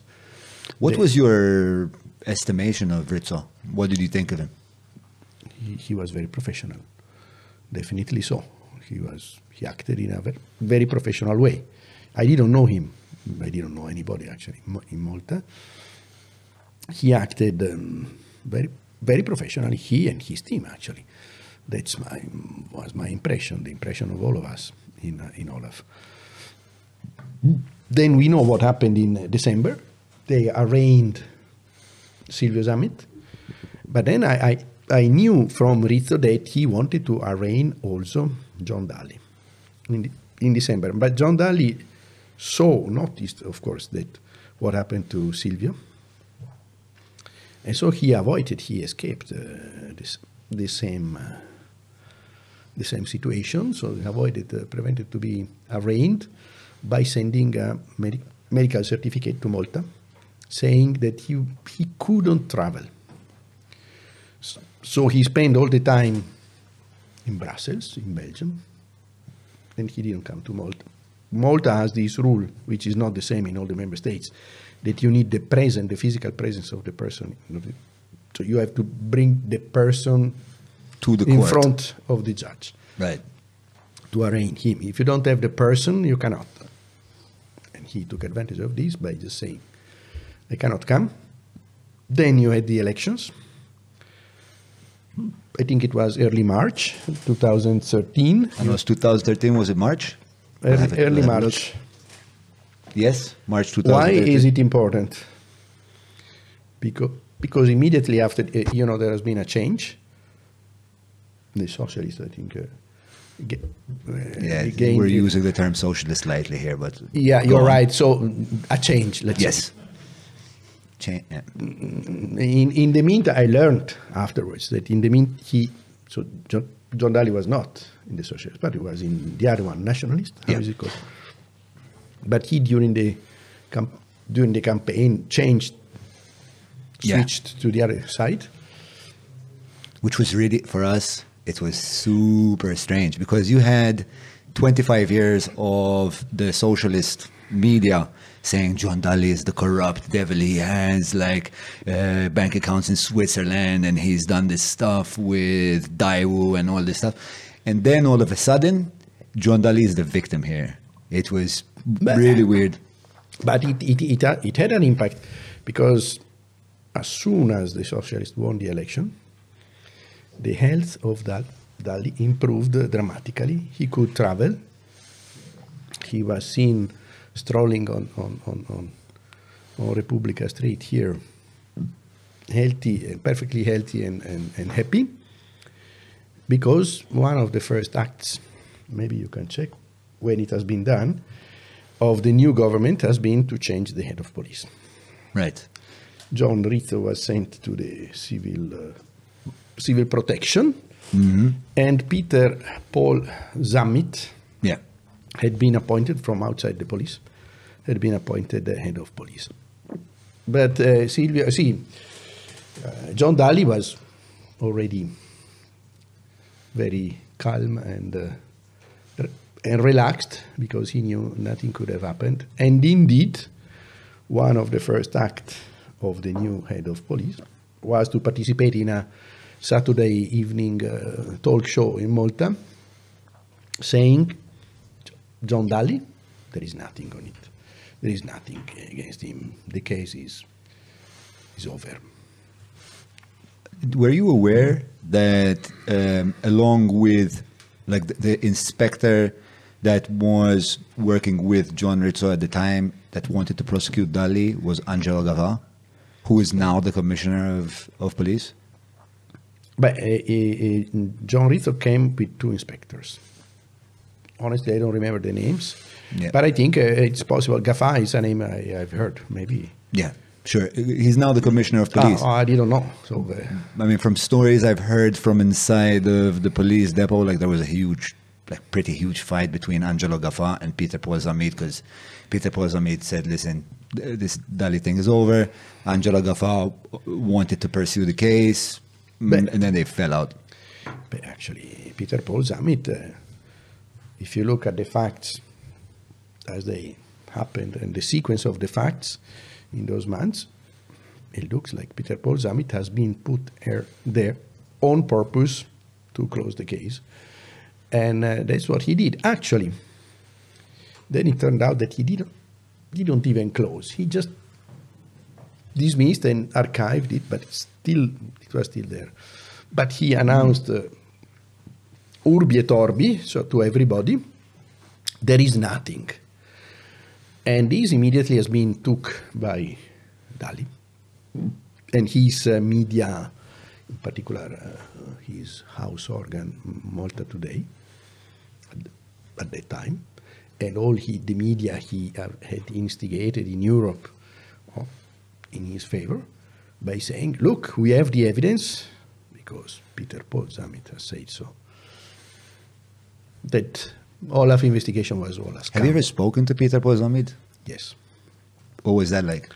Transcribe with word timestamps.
What 0.78 0.92
They- 0.94 0.98
was 1.00 1.16
your 1.16 1.90
estimation 2.26 2.92
of 2.92 3.12
Rizzo? 3.12 3.48
What 3.74 3.90
did 3.90 4.00
you 4.00 4.08
think 4.08 4.32
of 4.32 4.40
him? 4.40 4.50
He, 5.62 5.76
he 5.76 5.94
was 5.94 6.12
very 6.12 6.28
professional. 6.28 6.78
Definitely 7.74 8.22
so. 8.22 8.44
He 8.88 9.00
was 9.00 9.40
he 9.52 9.66
acted 9.66 10.00
in 10.00 10.12
a 10.14 10.22
very, 10.22 10.38
very 10.62 10.86
professional 10.86 11.38
way. 11.38 11.64
I 12.16 12.26
didn't 12.26 12.52
know 12.52 12.66
him. 12.66 12.94
I 13.42 13.50
didn't 13.50 13.76
know 13.76 13.88
anybody 13.88 14.28
actually 14.30 14.62
in 14.90 15.00
Malta. 15.00 15.44
He 16.92 17.14
acted 17.14 17.62
um, 17.64 18.18
very 18.46 18.70
very 19.02 19.24
professionally. 19.24 19.78
He 19.78 20.08
and 20.10 20.22
his 20.22 20.42
team 20.42 20.66
actually. 20.70 21.06
That's 21.68 22.00
my 22.00 22.22
was 22.72 22.96
my 22.96 23.08
impression. 23.08 23.64
The 23.64 23.72
impression 23.72 24.12
of 24.12 24.24
all 24.24 24.38
of 24.38 24.46
us 24.46 24.72
in 25.02 25.22
uh, 25.22 25.32
in 25.36 25.50
Olaf. 25.50 25.84
Then 27.90 28.18
we 28.18 28.28
know 28.28 28.42
what 28.42 28.62
happened 28.62 28.98
in 28.98 29.30
December. 29.30 29.78
They 30.28 30.50
arraigned 30.50 31.24
Silvio 32.30 32.62
Zamit. 32.62 33.06
But 33.88 34.06
then 34.06 34.24
I, 34.24 34.36
I, 34.52 34.58
I 34.92 35.08
knew 35.08 35.50
from 35.50 35.82
Rizzo 35.82 36.18
that 36.18 36.48
he 36.50 36.66
wanted 36.66 37.06
to 37.08 37.20
arraign 37.24 37.76
also 37.82 38.30
John 38.64 38.88
Daly 38.88 39.20
in, 39.90 40.12
in 40.42 40.54
December. 40.54 40.94
But 40.94 41.16
John 41.16 41.38
Daly 41.38 41.78
saw, 42.40 42.88
noticed, 42.88 43.42
of 43.42 43.62
course, 43.62 43.88
that 43.88 44.18
what 44.60 44.74
happened 44.74 45.10
to 45.10 45.34
Silvio. 45.34 45.76
And 47.66 47.76
so 47.76 47.92
he 47.92 48.14
avoided, 48.14 48.62
he 48.62 48.82
escaped 48.82 49.32
uh, 49.32 49.94
this, 49.96 50.18
the 50.50 50.68
same 50.68 51.18
uh, 51.18 51.36
the 52.78 52.86
same 52.86 53.06
situation. 53.06 53.74
So 53.74 53.94
he 53.94 54.06
avoided, 54.06 54.54
uh, 54.54 54.64
prevented 54.66 55.12
to 55.12 55.20
be 55.20 55.46
arraigned 55.70 56.28
by 56.82 57.04
sending 57.04 57.58
a 57.58 57.78
medi- 57.98 58.22
medical 58.50 58.84
certificate 58.86 59.42
to 59.42 59.50
Malta, 59.50 59.84
saying 60.48 60.94
that 60.94 61.20
he 61.20 61.46
he 61.78 61.88
couldn't 62.00 62.50
travel. 62.50 62.84
So, 64.40 64.62
so 64.82 65.08
he 65.10 65.24
spent 65.24 65.58
all 65.58 65.68
the 65.68 65.82
time 65.82 66.24
in 67.26 67.38
Brussels, 67.38 67.98
in 67.98 68.14
Belgium, 68.16 68.64
and 69.78 69.92
he 69.92 70.02
didn't 70.02 70.24
come 70.24 70.42
to 70.44 70.54
Malta. 70.54 70.86
Malta 71.32 71.72
has 71.74 71.94
this 71.94 72.18
rule, 72.18 72.48
which 72.66 72.88
is 72.88 72.96
not 72.96 73.14
the 73.14 73.22
same 73.22 73.46
in 73.48 73.58
all 73.58 73.66
the 73.66 73.76
member 73.76 73.96
states, 73.96 74.32
that 74.84 75.04
you 75.04 75.12
need 75.12 75.30
the 75.30 75.40
presence, 75.40 75.90
the 75.90 75.96
physical 75.98 76.32
presence 76.32 76.72
of 76.72 76.84
the 76.84 76.92
person. 76.92 77.36
So 78.36 78.44
you 78.44 78.58
have 78.58 78.74
to 78.76 78.84
bring 78.84 79.42
the 79.48 79.58
person 79.60 80.34
To 81.02 81.16
the 81.16 81.26
in 81.26 81.38
court. 81.38 81.50
front 81.50 81.94
of 82.08 82.24
the 82.26 82.34
judge 82.34 82.74
Right. 82.98 83.22
to 84.12 84.24
arraign 84.24 84.56
him. 84.56 84.80
If 84.82 85.00
you 85.00 85.06
don't 85.06 85.26
have 85.26 85.42
the 85.42 85.50
person, 85.50 86.04
you 86.04 86.18
cannot. 86.18 86.48
And 87.76 87.86
he 87.88 88.06
took 88.06 88.24
advantage 88.24 88.60
of 88.60 88.76
this 88.76 88.96
by 88.96 89.14
just 89.14 89.38
saying, 89.38 89.60
I 90.50 90.56
cannot 90.56 90.86
come. 90.88 91.12
Then 92.10 92.40
you 92.40 92.50
had 92.50 92.66
the 92.68 92.80
elections. 92.80 93.32
I 95.60 95.64
think 95.64 95.84
it 95.84 95.94
was 95.94 96.18
early 96.18 96.44
March 96.44 96.96
2013. 97.26 98.52
And 98.58 98.68
it 98.68 98.72
was 98.72 98.84
2013, 98.84 99.58
was 99.58 99.70
it 99.70 99.78
March? 99.78 100.16
Early, 100.64 100.98
early 101.04 101.22
we'll 101.22 101.30
have 101.32 101.44
a 101.44 101.46
look. 101.46 101.54
March. 101.54 101.74
Yes, 102.96 103.36
March 103.48 103.78
Why 103.78 104.10
is 104.10 104.46
it 104.46 104.58
important? 104.58 105.24
Because, 106.80 107.12
because 107.40 107.70
immediately 107.70 108.20
after, 108.22 108.44
uh, 108.44 108.64
you 108.74 108.86
know, 108.86 108.98
there 108.98 109.12
has 109.12 109.22
been 109.22 109.38
a 109.38 109.46
change. 109.46 109.98
The 111.56 111.68
socialists, 111.68 112.20
I 112.22 112.28
think, 112.28 112.56
uh, 112.58 112.62
ga- 113.48 113.58
uh, 114.08 114.12
Yeah, 114.42 114.64
we're 114.98 115.06
using 115.08 115.44
the 115.44 115.52
term 115.52 115.76
socialist 115.76 116.26
lightly 116.26 116.58
here, 116.58 116.78
but 116.78 117.00
Yeah, 117.14 117.42
you're 117.44 117.60
on. 117.62 117.66
right. 117.66 117.92
So 117.92 118.32
a 118.70 118.78
change, 118.78 119.24
let's 119.24 119.42
Yes. 119.42 119.56
say. 119.66 119.74
Cha- 121.00 121.26
yeah. 121.32 121.42
In, 121.60 122.72
in 122.72 122.92
the 122.92 123.02
meantime, 123.02 123.36
I 123.38 123.46
learned 123.46 123.94
afterwards 124.16 124.70
that 124.70 124.90
in 124.90 125.02
the 125.02 125.10
mean 125.10 125.38
he, 125.44 125.70
so 126.10 126.26
John, 126.50 126.68
John 126.98 127.14
Dalli 127.14 127.32
was 127.32 127.48
not 127.48 127.86
in 128.10 128.16
the 128.16 128.24
Socialist 128.24 128.60
Party, 128.62 128.78
he 128.80 128.84
was 128.84 129.02
in 129.02 129.38
the 129.38 129.48
other 129.48 129.64
one, 129.64 129.84
Nationalist. 129.84 130.34
How 130.48 130.54
Yeah. 130.54 130.60
is 130.60 130.68
it 130.68 130.78
called? 130.78 130.94
But 132.26 132.46
he 132.48 132.60
during 132.60 132.94
the 132.94 133.16
camp, 133.72 133.90
during 134.32 134.54
the 134.54 134.62
campaign 134.62 135.26
changed, 135.30 135.74
Yeah. 137.02 137.16
switched 137.18 137.60
to 137.62 137.72
the 137.72 137.82
other 137.82 138.08
side. 138.08 138.48
which 140.02 140.18
was 140.18 140.34
really 140.34 140.60
for 140.60 140.86
us 140.86 141.26
it 141.46 141.60
was 141.60 141.76
super 141.78 142.74
strange 142.74 143.20
because 143.20 143.52
you 143.52 143.60
had 143.60 144.06
25 144.54 145.12
years 145.12 145.50
of 145.58 146.24
the 146.32 146.54
socialist 146.54 147.28
media 147.52 148.08
saying 148.42 148.78
John 148.78 149.02
Dalli 149.02 149.32
is 149.32 149.44
the 149.44 149.52
corrupt 149.52 150.10
devil. 150.10 150.38
He 150.38 150.56
has 150.58 151.14
like 151.14 151.52
uh, 151.86 152.30
bank 152.30 152.56
accounts 152.56 152.88
in 152.90 152.96
Switzerland 152.96 153.86
and 153.86 154.00
he's 154.00 154.26
done 154.26 154.48
this 154.48 154.62
stuff 154.62 155.18
with 155.18 155.98
Daewoo 155.98 156.58
and 156.58 156.70
all 156.70 156.82
this 156.84 157.00
stuff. 157.00 157.16
And 157.66 157.84
then 157.84 158.06
all 158.06 158.22
of 158.22 158.32
a 158.32 158.36
sudden, 158.36 158.92
John 159.36 159.62
Dalli 159.62 159.84
is 159.84 159.96
the 159.96 160.04
victim 160.04 160.44
here. 160.44 160.78
It 161.12 161.32
was 161.32 161.64
really 162.02 162.44
weird. 162.44 162.78
But 163.44 163.64
it, 163.64 163.82
it, 163.84 164.02
it, 164.02 164.24
uh, 164.24 164.38
it 164.44 164.58
had 164.58 164.72
an 164.72 164.84
impact 164.84 165.18
because 165.66 166.20
as 166.96 167.08
soon 167.08 167.52
as 167.52 167.74
the 167.74 167.84
socialists 167.84 168.36
won 168.36 168.58
the 168.58 168.68
election, 168.68 169.16
the 170.40 170.54
health 170.54 171.04
of 171.04 171.24
Dal- 171.24 171.44
Dalli 171.82 172.20
improved 172.20 172.92
dramatically. 172.92 173.68
He 173.72 173.88
could 173.88 174.16
travel. 174.16 174.58
He 176.06 176.24
was 176.24 176.46
seen 176.46 176.92
strolling 177.34 177.90
on, 177.90 178.10
on, 178.18 178.42
on, 178.46 178.66
on, 178.70 178.92
on 179.80 179.94
Republica 179.94 180.50
Street 180.50 180.84
here, 180.84 181.18
healthy, 182.50 183.16
perfectly 183.24 183.64
healthy 183.64 184.04
and, 184.06 184.22
and, 184.24 184.52
and 184.58 184.72
happy. 184.72 185.08
Because 186.50 187.04
one 187.10 187.38
of 187.38 187.52
the 187.52 187.60
first 187.60 187.96
acts, 187.96 188.40
maybe 188.90 189.16
you 189.16 189.28
can 189.30 189.48
check 189.48 189.70
when 190.20 190.40
it 190.40 190.50
has 190.50 190.64
been 190.64 190.84
done, 190.84 191.22
of 192.02 192.24
the 192.24 192.32
new 192.32 192.54
government 192.54 193.02
has 193.04 193.20
been 193.20 193.46
to 193.48 193.58
change 193.58 193.94
the 193.94 194.04
head 194.04 194.20
of 194.20 194.34
police. 194.34 194.66
Right. 195.34 195.68
John 196.34 196.64
Rizzo 196.64 197.00
was 197.00 197.24
sent 197.24 197.62
to 197.64 197.76
the 197.76 198.10
civil 198.14 198.74
uh, 198.74 199.52
civil 199.78 200.06
protection, 200.06 200.74
and 201.78 202.08
Peter 202.10 202.58
Paul 202.92 203.22
Zammit 203.58 204.28
Yeah. 204.62 204.78
had 205.36 205.58
been 205.58 205.76
appointed 205.76 206.20
from 206.22 206.44
outside 206.44 206.78
the 206.80 206.86
police, 206.86 207.20
had 207.84 208.00
been 208.00 208.14
appointed 208.14 208.66
the 208.66 208.76
head 208.76 208.98
of 208.98 209.16
police. 209.16 209.50
But 210.48 210.80
uh, 210.80 211.08
Silvio, 211.08 211.50
see, 211.50 211.80
uh, 212.86 213.14
John 213.14 213.36
Dalli 213.36 213.66
was 213.66 213.96
already 214.62 215.10
very 216.74 217.18
calm 217.38 217.78
and 217.78 218.16
uh, 218.16 219.24
and 219.66 219.84
relaxed 219.84 220.44
because 220.58 220.92
he 220.92 221.02
knew 221.02 221.34
nothing 221.38 221.74
could 221.74 221.90
have 221.90 222.02
happened. 222.02 222.46
And 222.58 222.84
indeed, 222.84 223.46
one 224.28 224.58
of 224.58 224.72
the 224.72 224.80
first 224.80 225.16
acts 225.16 225.60
of 226.02 226.22
the 226.22 226.34
new 226.34 226.62
head 226.62 226.88
of 226.88 227.06
police 227.08 227.38
was 227.82 228.08
to 228.10 228.20
participate 228.20 228.76
in 228.76 228.90
a 228.90 229.08
Saturday 229.60 230.30
evening 230.38 230.86
uh, 230.86 231.38
talk 231.44 231.68
show 231.68 231.98
in 231.98 232.10
Malta, 232.10 232.56
saying, 233.82 234.36
"John 235.46 235.68
Dalli, 235.68 236.02
there 236.54 236.64
is 236.64 236.76
nothing 236.76 237.12
on 237.14 237.26
it. 237.26 237.50
There 238.02 238.12
is 238.12 238.24
nothing 238.24 238.62
against 238.90 239.22
him. 239.22 239.54
The 239.68 239.82
case 239.82 240.16
is 240.16 240.46
is 241.58 241.68
over." 241.68 242.00
Were 243.96 244.10
you 244.10 244.30
aware 244.30 244.84
that 245.10 245.72
um, 245.88 246.34
along 246.44 247.00
with 247.00 247.44
like 247.88 248.08
the, 248.08 248.14
the 248.14 248.46
inspector 248.46 249.34
that 249.82 250.10
was 250.10 250.78
working 250.98 251.44
with 251.44 251.76
John 251.76 252.02
Rizzo 252.02 252.32
at 252.32 252.40
the 252.40 252.48
time 252.48 252.94
that 253.12 253.30
wanted 253.30 253.58
to 253.58 253.64
prosecute 253.64 254.12
Dalli 254.12 254.62
was 254.62 254.80
Angelo 254.88 255.24
Gafà, 255.24 255.60
who 256.26 256.40
is 256.40 256.54
now 256.54 256.80
the 256.80 256.92
commissioner 256.92 257.58
of, 257.58 257.90
of 258.00 258.16
police? 258.16 258.54
But 259.78 259.98
uh, 259.98 260.06
uh, 260.06 260.08
uh, 260.08 261.08
John 261.26 261.48
Rizzo 261.48 261.74
came 261.74 262.16
with 262.16 262.38
two 262.38 262.52
inspectors. 262.52 263.20
Honestly, 264.40 264.76
I 264.76 264.80
don't 264.80 264.92
remember 264.92 265.20
the 265.20 265.34
names. 265.34 265.76
Yeah. 266.16 266.32
But 266.32 266.44
I 266.44 266.52
think 266.52 266.78
uh, 266.78 266.82
it's 266.82 267.24
possible. 267.24 267.60
Gafà 267.60 268.02
is 268.02 268.14
a 268.14 268.22
name 268.22 268.42
I, 268.42 268.82
I've 268.82 268.92
heard, 268.92 269.22
maybe. 269.30 269.72
Yeah, 269.92 270.12
sure. 270.46 270.70
He's 270.76 271.18
now 271.18 271.34
the 271.34 271.42
commissioner 271.42 271.82
of 271.82 271.92
police. 271.92 272.22
Ah, 272.24 272.36
I 272.38 272.46
didn't 272.46 272.70
know. 272.70 272.86
So 273.06 273.26
uh, 273.30 273.82
I 273.84 273.86
mean, 273.86 273.98
from 273.98 274.16
stories 274.16 274.64
I've 274.64 274.80
heard 274.80 275.18
from 275.18 275.42
inside 275.42 276.08
of 276.08 276.44
the 276.44 276.52
police 276.52 276.94
depot, 276.94 277.22
like 277.24 277.40
there 277.40 277.50
was 277.50 277.62
a 277.62 277.66
huge, 277.66 278.16
like 278.50 278.72
pretty 278.72 278.94
huge 278.94 279.22
fight 279.22 279.52
between 279.52 279.84
Angelo 279.84 280.18
Gafà 280.20 280.62
and 280.62 280.76
Peter 280.76 280.98
Paul 280.98 281.18
Zammit 281.18 281.52
because 281.52 281.84
Peter 282.30 282.50
Paul 282.52 282.66
Zammit 282.66 283.04
said, 283.04 283.28
listen, 283.28 283.66
this 283.94 284.38
Dalli 284.38 284.80
thing 284.82 284.98
is 284.98 285.08
over. 285.08 285.50
Angelo 285.86 286.22
Gafà 286.22 286.72
wanted 287.06 287.62
to 287.62 287.70
pursue 287.70 288.06
the 288.06 288.14
case, 288.14 288.80
mm, 289.22 289.30
But- 289.30 289.54
and 289.54 289.62
then 289.64 289.74
they 289.74 289.84
fell 289.84 290.14
out. 290.14 290.34
But 291.10 291.24
actually, 291.24 291.94
Peter 291.98 292.20
Paul 292.20 292.44
Zammit, 292.44 292.88
uh, 292.90 293.14
if 294.20 294.36
you 294.36 294.44
look 294.44 294.66
at 294.68 294.78
the 294.78 294.86
facts 294.86 295.40
as 296.48 296.66
they 296.66 296.96
happened 297.32 297.76
and 297.76 297.94
the 297.94 298.02
sequence 298.02 298.46
of 298.46 298.60
the 298.60 298.68
facts 298.68 299.18
in 299.74 299.86
those 299.86 300.08
months, 300.08 300.48
it 301.34 301.52
looks 301.52 301.74
like 301.74 301.96
Peter 301.96 302.16
Paul 302.16 302.38
Zammit 302.38 302.72
has 302.72 302.90
been 302.90 303.16
put 303.16 303.52
there 304.06 304.38
on 304.82 305.04
purpose 305.04 305.66
to 306.16 306.28
close 306.28 306.56
the 306.56 306.66
case. 306.66 307.02
And 307.92 308.24
uh, 308.24 308.44
that's 308.44 308.68
what 308.70 308.84
he 308.84 308.96
did. 308.96 309.22
Actually, 309.24 309.72
then 311.10 311.28
it 311.28 311.40
turned 311.40 311.62
out 311.62 311.80
that 311.80 311.94
he 311.94 312.04
didn't, 312.04 312.32
didn't 312.94 313.26
even 313.28 313.52
close. 313.52 313.92
He 313.92 314.06
just 314.06 314.30
dismissed 315.76 316.26
and 316.26 316.52
archived 316.54 317.12
it, 317.12 317.24
but 317.30 317.46
still 317.52 318.10
it 318.42 318.54
was 318.54 318.68
still 318.68 318.86
there. 318.88 319.12
But 319.72 319.94
he 319.94 320.14
announced 320.14 320.70
uh, 320.70 320.82
urbi 322.26 322.58
et 322.58 322.72
orbi, 322.72 323.20
so 323.20 323.44
to 323.44 323.64
everybody, 323.64 324.20
there 325.22 325.42
is 325.42 325.58
nothing. 325.58 326.10
And 327.50 327.68
this 327.68 327.94
immediately 327.94 328.36
has 328.36 328.48
been 328.48 328.76
took 328.76 329.24
by 329.34 329.76
Dali. 330.38 330.68
And 331.92 332.08
his 332.08 332.46
uh, 332.46 332.60
media, 332.62 333.32
in 333.90 333.96
particular 333.98 334.54
uh, 334.54 335.16
his 335.22 335.64
house 335.74 336.12
organ 336.12 336.62
Malta 336.84 337.26
Today, 337.26 337.66
at, 338.72 338.78
at 339.42 339.52
that 339.52 339.68
time, 339.68 340.06
and 340.62 340.78
all 340.78 340.94
he, 340.94 341.18
the 341.18 341.34
media 341.34 341.78
he 341.78 342.14
uh, 342.20 342.28
had 342.44 342.70
instigated 342.72 343.48
in 343.48 343.64
Europe 343.64 344.08
oh, 344.78 344.86
in 345.52 345.66
his 345.66 345.84
favor 345.84 346.22
by 346.80 347.00
saying, 347.00 347.38
look, 347.42 347.76
we 347.78 347.90
have 347.90 348.12
the 348.12 348.28
evidence, 348.28 348.86
because 349.34 349.82
Peter 349.96 350.22
Paul 350.30 350.46
Zamit 350.46 350.90
has 350.90 351.02
said 351.02 351.32
so, 351.32 351.50
that 353.44 353.92
Olaf 354.32 354.64
investigation 354.64 355.20
was 355.20 355.40
all 355.40 355.56
a 355.56 355.62
scam. 355.62 355.74
Have 355.76 355.86
you 355.86 355.92
ever 355.92 356.02
spoken 356.02 356.46
to 356.46 356.56
Peter 356.56 356.80
Paul 356.80 356.98
Yes. 357.66 357.96
What 358.84 358.94
was 358.94 359.10
that 359.12 359.24
like? 359.24 359.50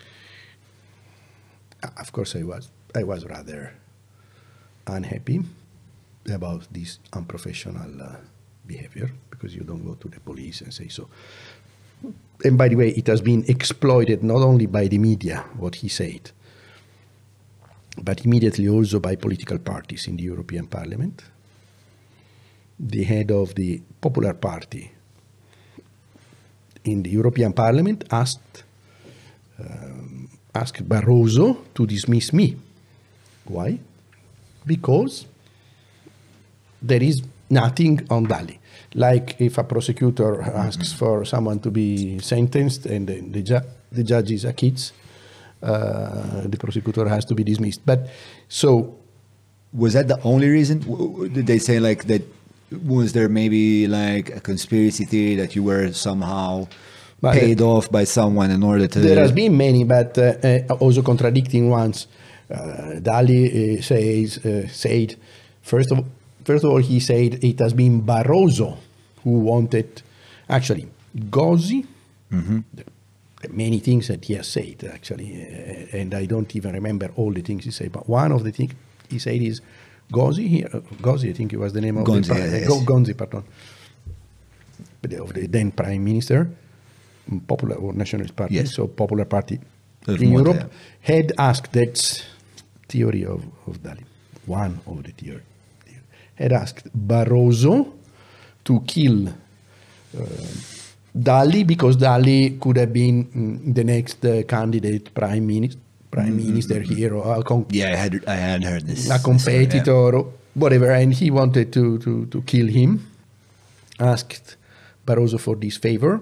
Of 1.98 2.12
course, 2.12 2.36
I 2.36 2.44
was. 2.44 2.70
I 2.96 3.04
was 3.04 3.26
rather 3.26 3.74
unhappy 4.88 5.42
about 6.32 6.68
this 6.72 7.00
unprofessional 7.12 8.02
uh, 8.02 8.16
behavior 8.66 9.12
because 9.30 9.56
you 9.56 9.64
don't 9.64 9.84
go 9.84 9.96
to 9.96 10.08
the 10.08 10.20
police 10.20 10.62
and 10.62 10.74
say 10.74 10.88
so. 10.88 11.10
And 12.44 12.58
by 12.58 12.68
the 12.68 12.76
way, 12.76 12.90
it 12.90 13.08
has 13.08 13.22
been 13.22 13.44
exploited 13.48 14.24
not 14.24 14.42
only 14.42 14.66
by 14.68 14.88
the 14.88 14.98
media, 14.98 15.46
what 15.58 15.76
he 15.76 15.88
said, 15.88 16.32
but 18.02 18.26
immediately 18.26 18.68
also 18.68 19.00
by 19.00 19.16
political 19.16 19.58
parties 19.58 20.08
in 20.08 20.18
the 20.18 20.24
European 20.24 20.68
Parliament. 20.68 21.24
The 22.80 23.04
head 23.04 23.32
of 23.32 23.56
the 23.56 23.82
Popular 24.02 24.34
Party 24.34 24.92
in 26.84 27.04
the 27.04 27.10
European 27.10 27.54
Parliament 27.54 28.04
asked 28.12 28.64
um, 29.60 30.30
asked 30.54 30.84
Barroso 30.88 31.58
to 31.74 31.86
dismiss 31.86 32.34
me. 32.34 32.58
Why? 33.46 33.80
Because 34.66 35.26
there 36.82 37.02
is 37.04 37.22
nothing 37.50 38.06
on 38.10 38.26
Dalli. 38.28 38.60
Like 38.96 39.36
if 39.40 39.58
a 39.58 39.64
prosecutor 39.64 40.42
asks 40.42 40.94
for 40.94 41.26
someone 41.26 41.60
to 41.60 41.72
be 41.72 42.20
sentenced 42.20 42.86
and 42.86 43.08
the, 43.08 43.22
the, 43.22 43.42
ju- 43.42 43.68
the 43.92 44.04
judge 44.04 44.32
is 44.32 44.46
a 44.46 44.54
kid, 44.54 44.82
uh, 45.62 46.42
the 46.46 46.58
prosecutor 46.58 47.08
has 47.08 47.26
to 47.26 47.36
be 47.36 47.44
dismissed. 47.44 47.82
But 47.86 48.10
so 48.48 48.96
Was 49.74 49.94
that 49.94 50.08
the 50.08 50.22
only 50.22 50.50
reason? 50.50 50.80
Did 51.34 51.48
they 51.48 51.58
say 51.58 51.80
like 51.80 52.06
that? 52.06 52.22
Was 52.86 53.14
there 53.14 53.30
maybe 53.30 53.88
like 53.88 54.36
a 54.36 54.40
conspiracy 54.40 55.06
theory 55.06 55.36
that 55.36 55.56
you 55.56 55.64
were 55.64 55.92
somehow 55.94 56.68
But, 57.22 57.38
uh, 57.38 57.40
paid 57.40 57.62
off 57.62 57.92
by 57.92 58.04
someone 58.06 58.52
in 58.52 58.64
order 58.64 58.88
to? 58.88 59.00
There 59.00 59.20
has 59.20 59.32
been 59.32 59.56
many, 59.58 59.84
but 59.84 60.18
uh, 60.18 60.36
uh, 60.44 60.74
also 60.80 61.02
contradicting 61.02 61.70
ones. 61.70 62.08
Uh, 62.52 63.00
Dalli 63.00 63.80
uh, 63.80 63.82
says 63.82 64.38
uh, 64.46 64.68
said 64.68 65.16
first 65.62 65.92
of 65.92 66.06
first 66.44 66.64
of 66.66 66.72
all 66.72 66.80
he 66.80 67.00
said 67.00 67.44
it 67.44 67.60
has 67.60 67.74
been 67.74 68.02
Barroso 68.04 68.78
who 69.24 69.40
wanted 69.40 70.02
actually 70.50 70.88
Gozzi. 71.30 71.86
the 72.30 72.84
Many 73.50 73.80
things 73.80 74.08
that 74.08 74.24
he 74.24 74.36
has 74.36 74.48
said 74.48 74.84
actually, 74.94 75.30
uh, 75.36 75.98
and 75.98 76.14
I 76.14 76.26
don't 76.26 76.56
even 76.56 76.74
remember 76.74 77.12
all 77.18 77.32
the 77.34 77.42
things 77.42 77.66
he 77.66 77.72
said. 77.72 77.92
But 77.92 78.08
one 78.08 78.32
of 78.32 78.44
the 78.44 78.52
things 78.52 78.74
he 79.10 79.20
said 79.20 79.42
is 79.42 79.62
Gozzi. 80.18 80.48
Here, 80.48 80.70
uh, 80.74 80.80
Gozzi, 81.02 81.30
I 81.30 81.34
think 81.34 81.54
it 81.54 81.60
was 81.60 81.72
the 81.74 81.82
name 81.82 81.98
of 81.98 82.06
Gonzi, 82.08 82.28
the 82.34 82.60
yes. 82.60 82.68
Go- 82.68 82.82
Gonzi, 82.92 83.14
pardon, 83.18 83.44
of 85.24 85.34
the 85.34 85.48
then 85.48 85.72
prime 85.72 86.04
minister, 86.04 86.40
popular 87.48 87.76
or 87.76 87.94
nationalist 87.94 88.36
party, 88.36 88.56
Yes. 88.56 88.74
so 88.76 88.88
popular 88.88 89.26
party 89.26 89.60
Of 90.08 90.22
in 90.22 90.32
Europe, 90.32 90.72
had 91.02 91.28
asked 91.38 91.72
that 91.74 91.96
theory 92.90 93.24
of, 93.26 93.42
of 93.68 93.82
Dalli, 93.84 94.06
one 94.46 94.80
of 94.86 95.04
the 95.04 95.12
theory, 95.12 95.44
had 96.36 96.52
asked 96.54 96.88
Barroso 97.08 97.76
to 98.66 98.80
kill 98.94 99.28
uh, 99.28 100.22
Dalli 101.30 101.64
because 101.66 101.96
Dalli 101.98 102.60
could 102.60 102.78
have 102.78 102.92
been 102.94 103.26
mm, 103.26 103.74
the 103.76 103.84
next 103.84 104.26
uh, 104.26 104.44
candidate 104.44 105.14
prime 105.14 105.46
minister, 105.48 105.80
prime 106.14 106.36
minister 106.38 106.80
here, 106.82 107.12
or 107.18 107.40
a, 107.40 107.44
con- 107.44 107.66
Yeah, 107.80 107.90
I 107.94 107.98
had 108.04 108.14
I 108.28 108.36
had 108.50 108.62
heard 108.64 108.84
this. 108.88 109.00
a 109.00 109.04
story, 109.04 109.18
yeah. 109.18 109.24
competitor, 109.30 110.16
or 110.18 110.26
whatever, 110.54 110.90
and 110.92 111.14
he 111.14 111.28
wanted 111.32 111.68
to, 111.74 111.98
to, 112.06 112.26
to 112.34 112.42
kill 112.44 112.68
him. 112.68 112.90
Asked 114.00 114.56
Barroso 115.08 115.38
for 115.40 115.56
this 115.56 115.78
favor, 115.78 116.22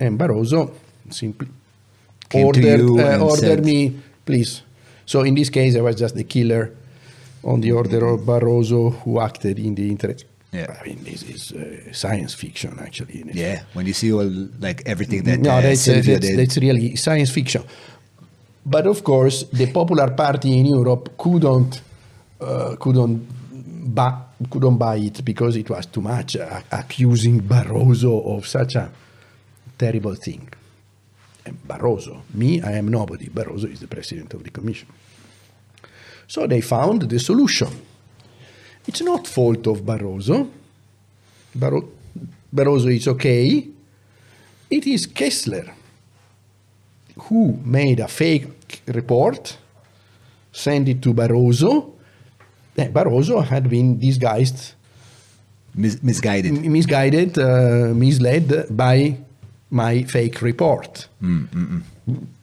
and 0.00 0.18
Barroso 0.18 0.70
simply 1.10 1.48
Came 2.30 2.46
ordered, 2.46 2.80
uh, 2.80 3.18
ordered 3.24 3.38
said- 3.40 3.64
me, 3.64 3.78
please. 4.24 4.62
So 5.06 5.22
in 5.22 5.34
this 5.34 5.50
case, 5.50 5.76
I 5.76 5.82
was 5.82 5.96
just 5.96 6.14
the 6.14 6.24
killer 6.24 6.70
on 7.42 7.60
the 7.60 7.72
order 7.72 8.06
of 8.06 8.20
Barroso 8.20 8.90
who 9.02 9.20
acted 9.20 9.58
in 9.58 9.74
the 9.74 9.86
interest. 9.90 10.24
Yeah. 10.52 10.74
I 10.80 10.86
mean, 10.86 11.00
this 11.04 11.22
is 11.24 11.52
uh, 11.52 11.92
science 11.92 12.32
fiction, 12.32 12.78
actually. 12.80 13.22
Yeah, 13.34 13.64
when 13.74 13.86
you 13.86 13.92
see 13.92 14.12
all 14.12 14.30
like 14.60 14.82
everything 14.86 15.24
that 15.24 15.40
no, 15.40 15.50
uh, 15.50 15.60
that's, 15.60 15.88
uh, 15.88 16.00
that's, 16.06 16.36
that's 16.36 16.56
really 16.58 16.94
science 16.96 17.30
fiction. 17.30 17.62
But 18.66 18.86
of 18.86 19.04
course, 19.04 19.44
the 19.52 19.70
Popular 19.70 20.10
Party 20.12 20.58
in 20.58 20.66
Europe 20.66 21.18
couldn't 21.18 21.82
uh, 22.40 22.76
couldn't 22.76 23.94
back 23.94 24.14
couldn't 24.50 24.78
buy 24.78 24.96
it 24.96 25.24
because 25.24 25.56
it 25.56 25.68
was 25.70 25.86
too 25.86 26.00
much, 26.00 26.36
uh, 26.36 26.60
accusing 26.72 27.40
Barroso 27.40 28.36
of 28.36 28.46
such 28.46 28.74
a 28.74 28.90
terrible 29.78 30.14
thing. 30.14 30.48
And 31.46 31.58
Barroso, 31.68 32.22
me, 32.32 32.62
I 32.62 32.72
am 32.72 32.88
nobody. 32.88 33.28
Barroso 33.28 33.70
is 33.70 33.80
the 33.80 33.86
president 33.86 34.32
of 34.34 34.42
the 34.42 34.50
commission. 34.50 34.88
So 36.26 36.46
they 36.46 36.62
found 36.62 37.02
the 37.02 37.20
solution. 37.20 37.68
It's 38.86 39.02
not 39.02 39.26
fault 39.26 39.66
of 39.66 39.82
Barroso. 39.82 40.48
Barroso 41.56 42.94
is 42.94 43.08
okay. 43.08 43.68
It 44.70 44.86
is 44.86 45.06
Kessler 45.06 45.74
who 47.18 47.58
made 47.64 48.00
a 48.00 48.08
fake 48.08 48.82
report, 48.86 49.56
sent 50.52 50.88
it 50.88 51.02
to 51.02 51.14
Barroso. 51.14 51.92
Then 52.74 52.92
Barroso 52.92 53.44
had 53.44 53.68
been 53.70 53.98
disguised, 53.98 54.74
Mis- 55.74 56.02
misguided. 56.02 56.52
misguided, 56.64 57.38
uh, 57.38 57.92
misled 57.94 58.66
by 58.76 59.16
my 59.70 60.02
fake 60.04 60.40
report. 60.42 61.08
Mm, 61.22 61.82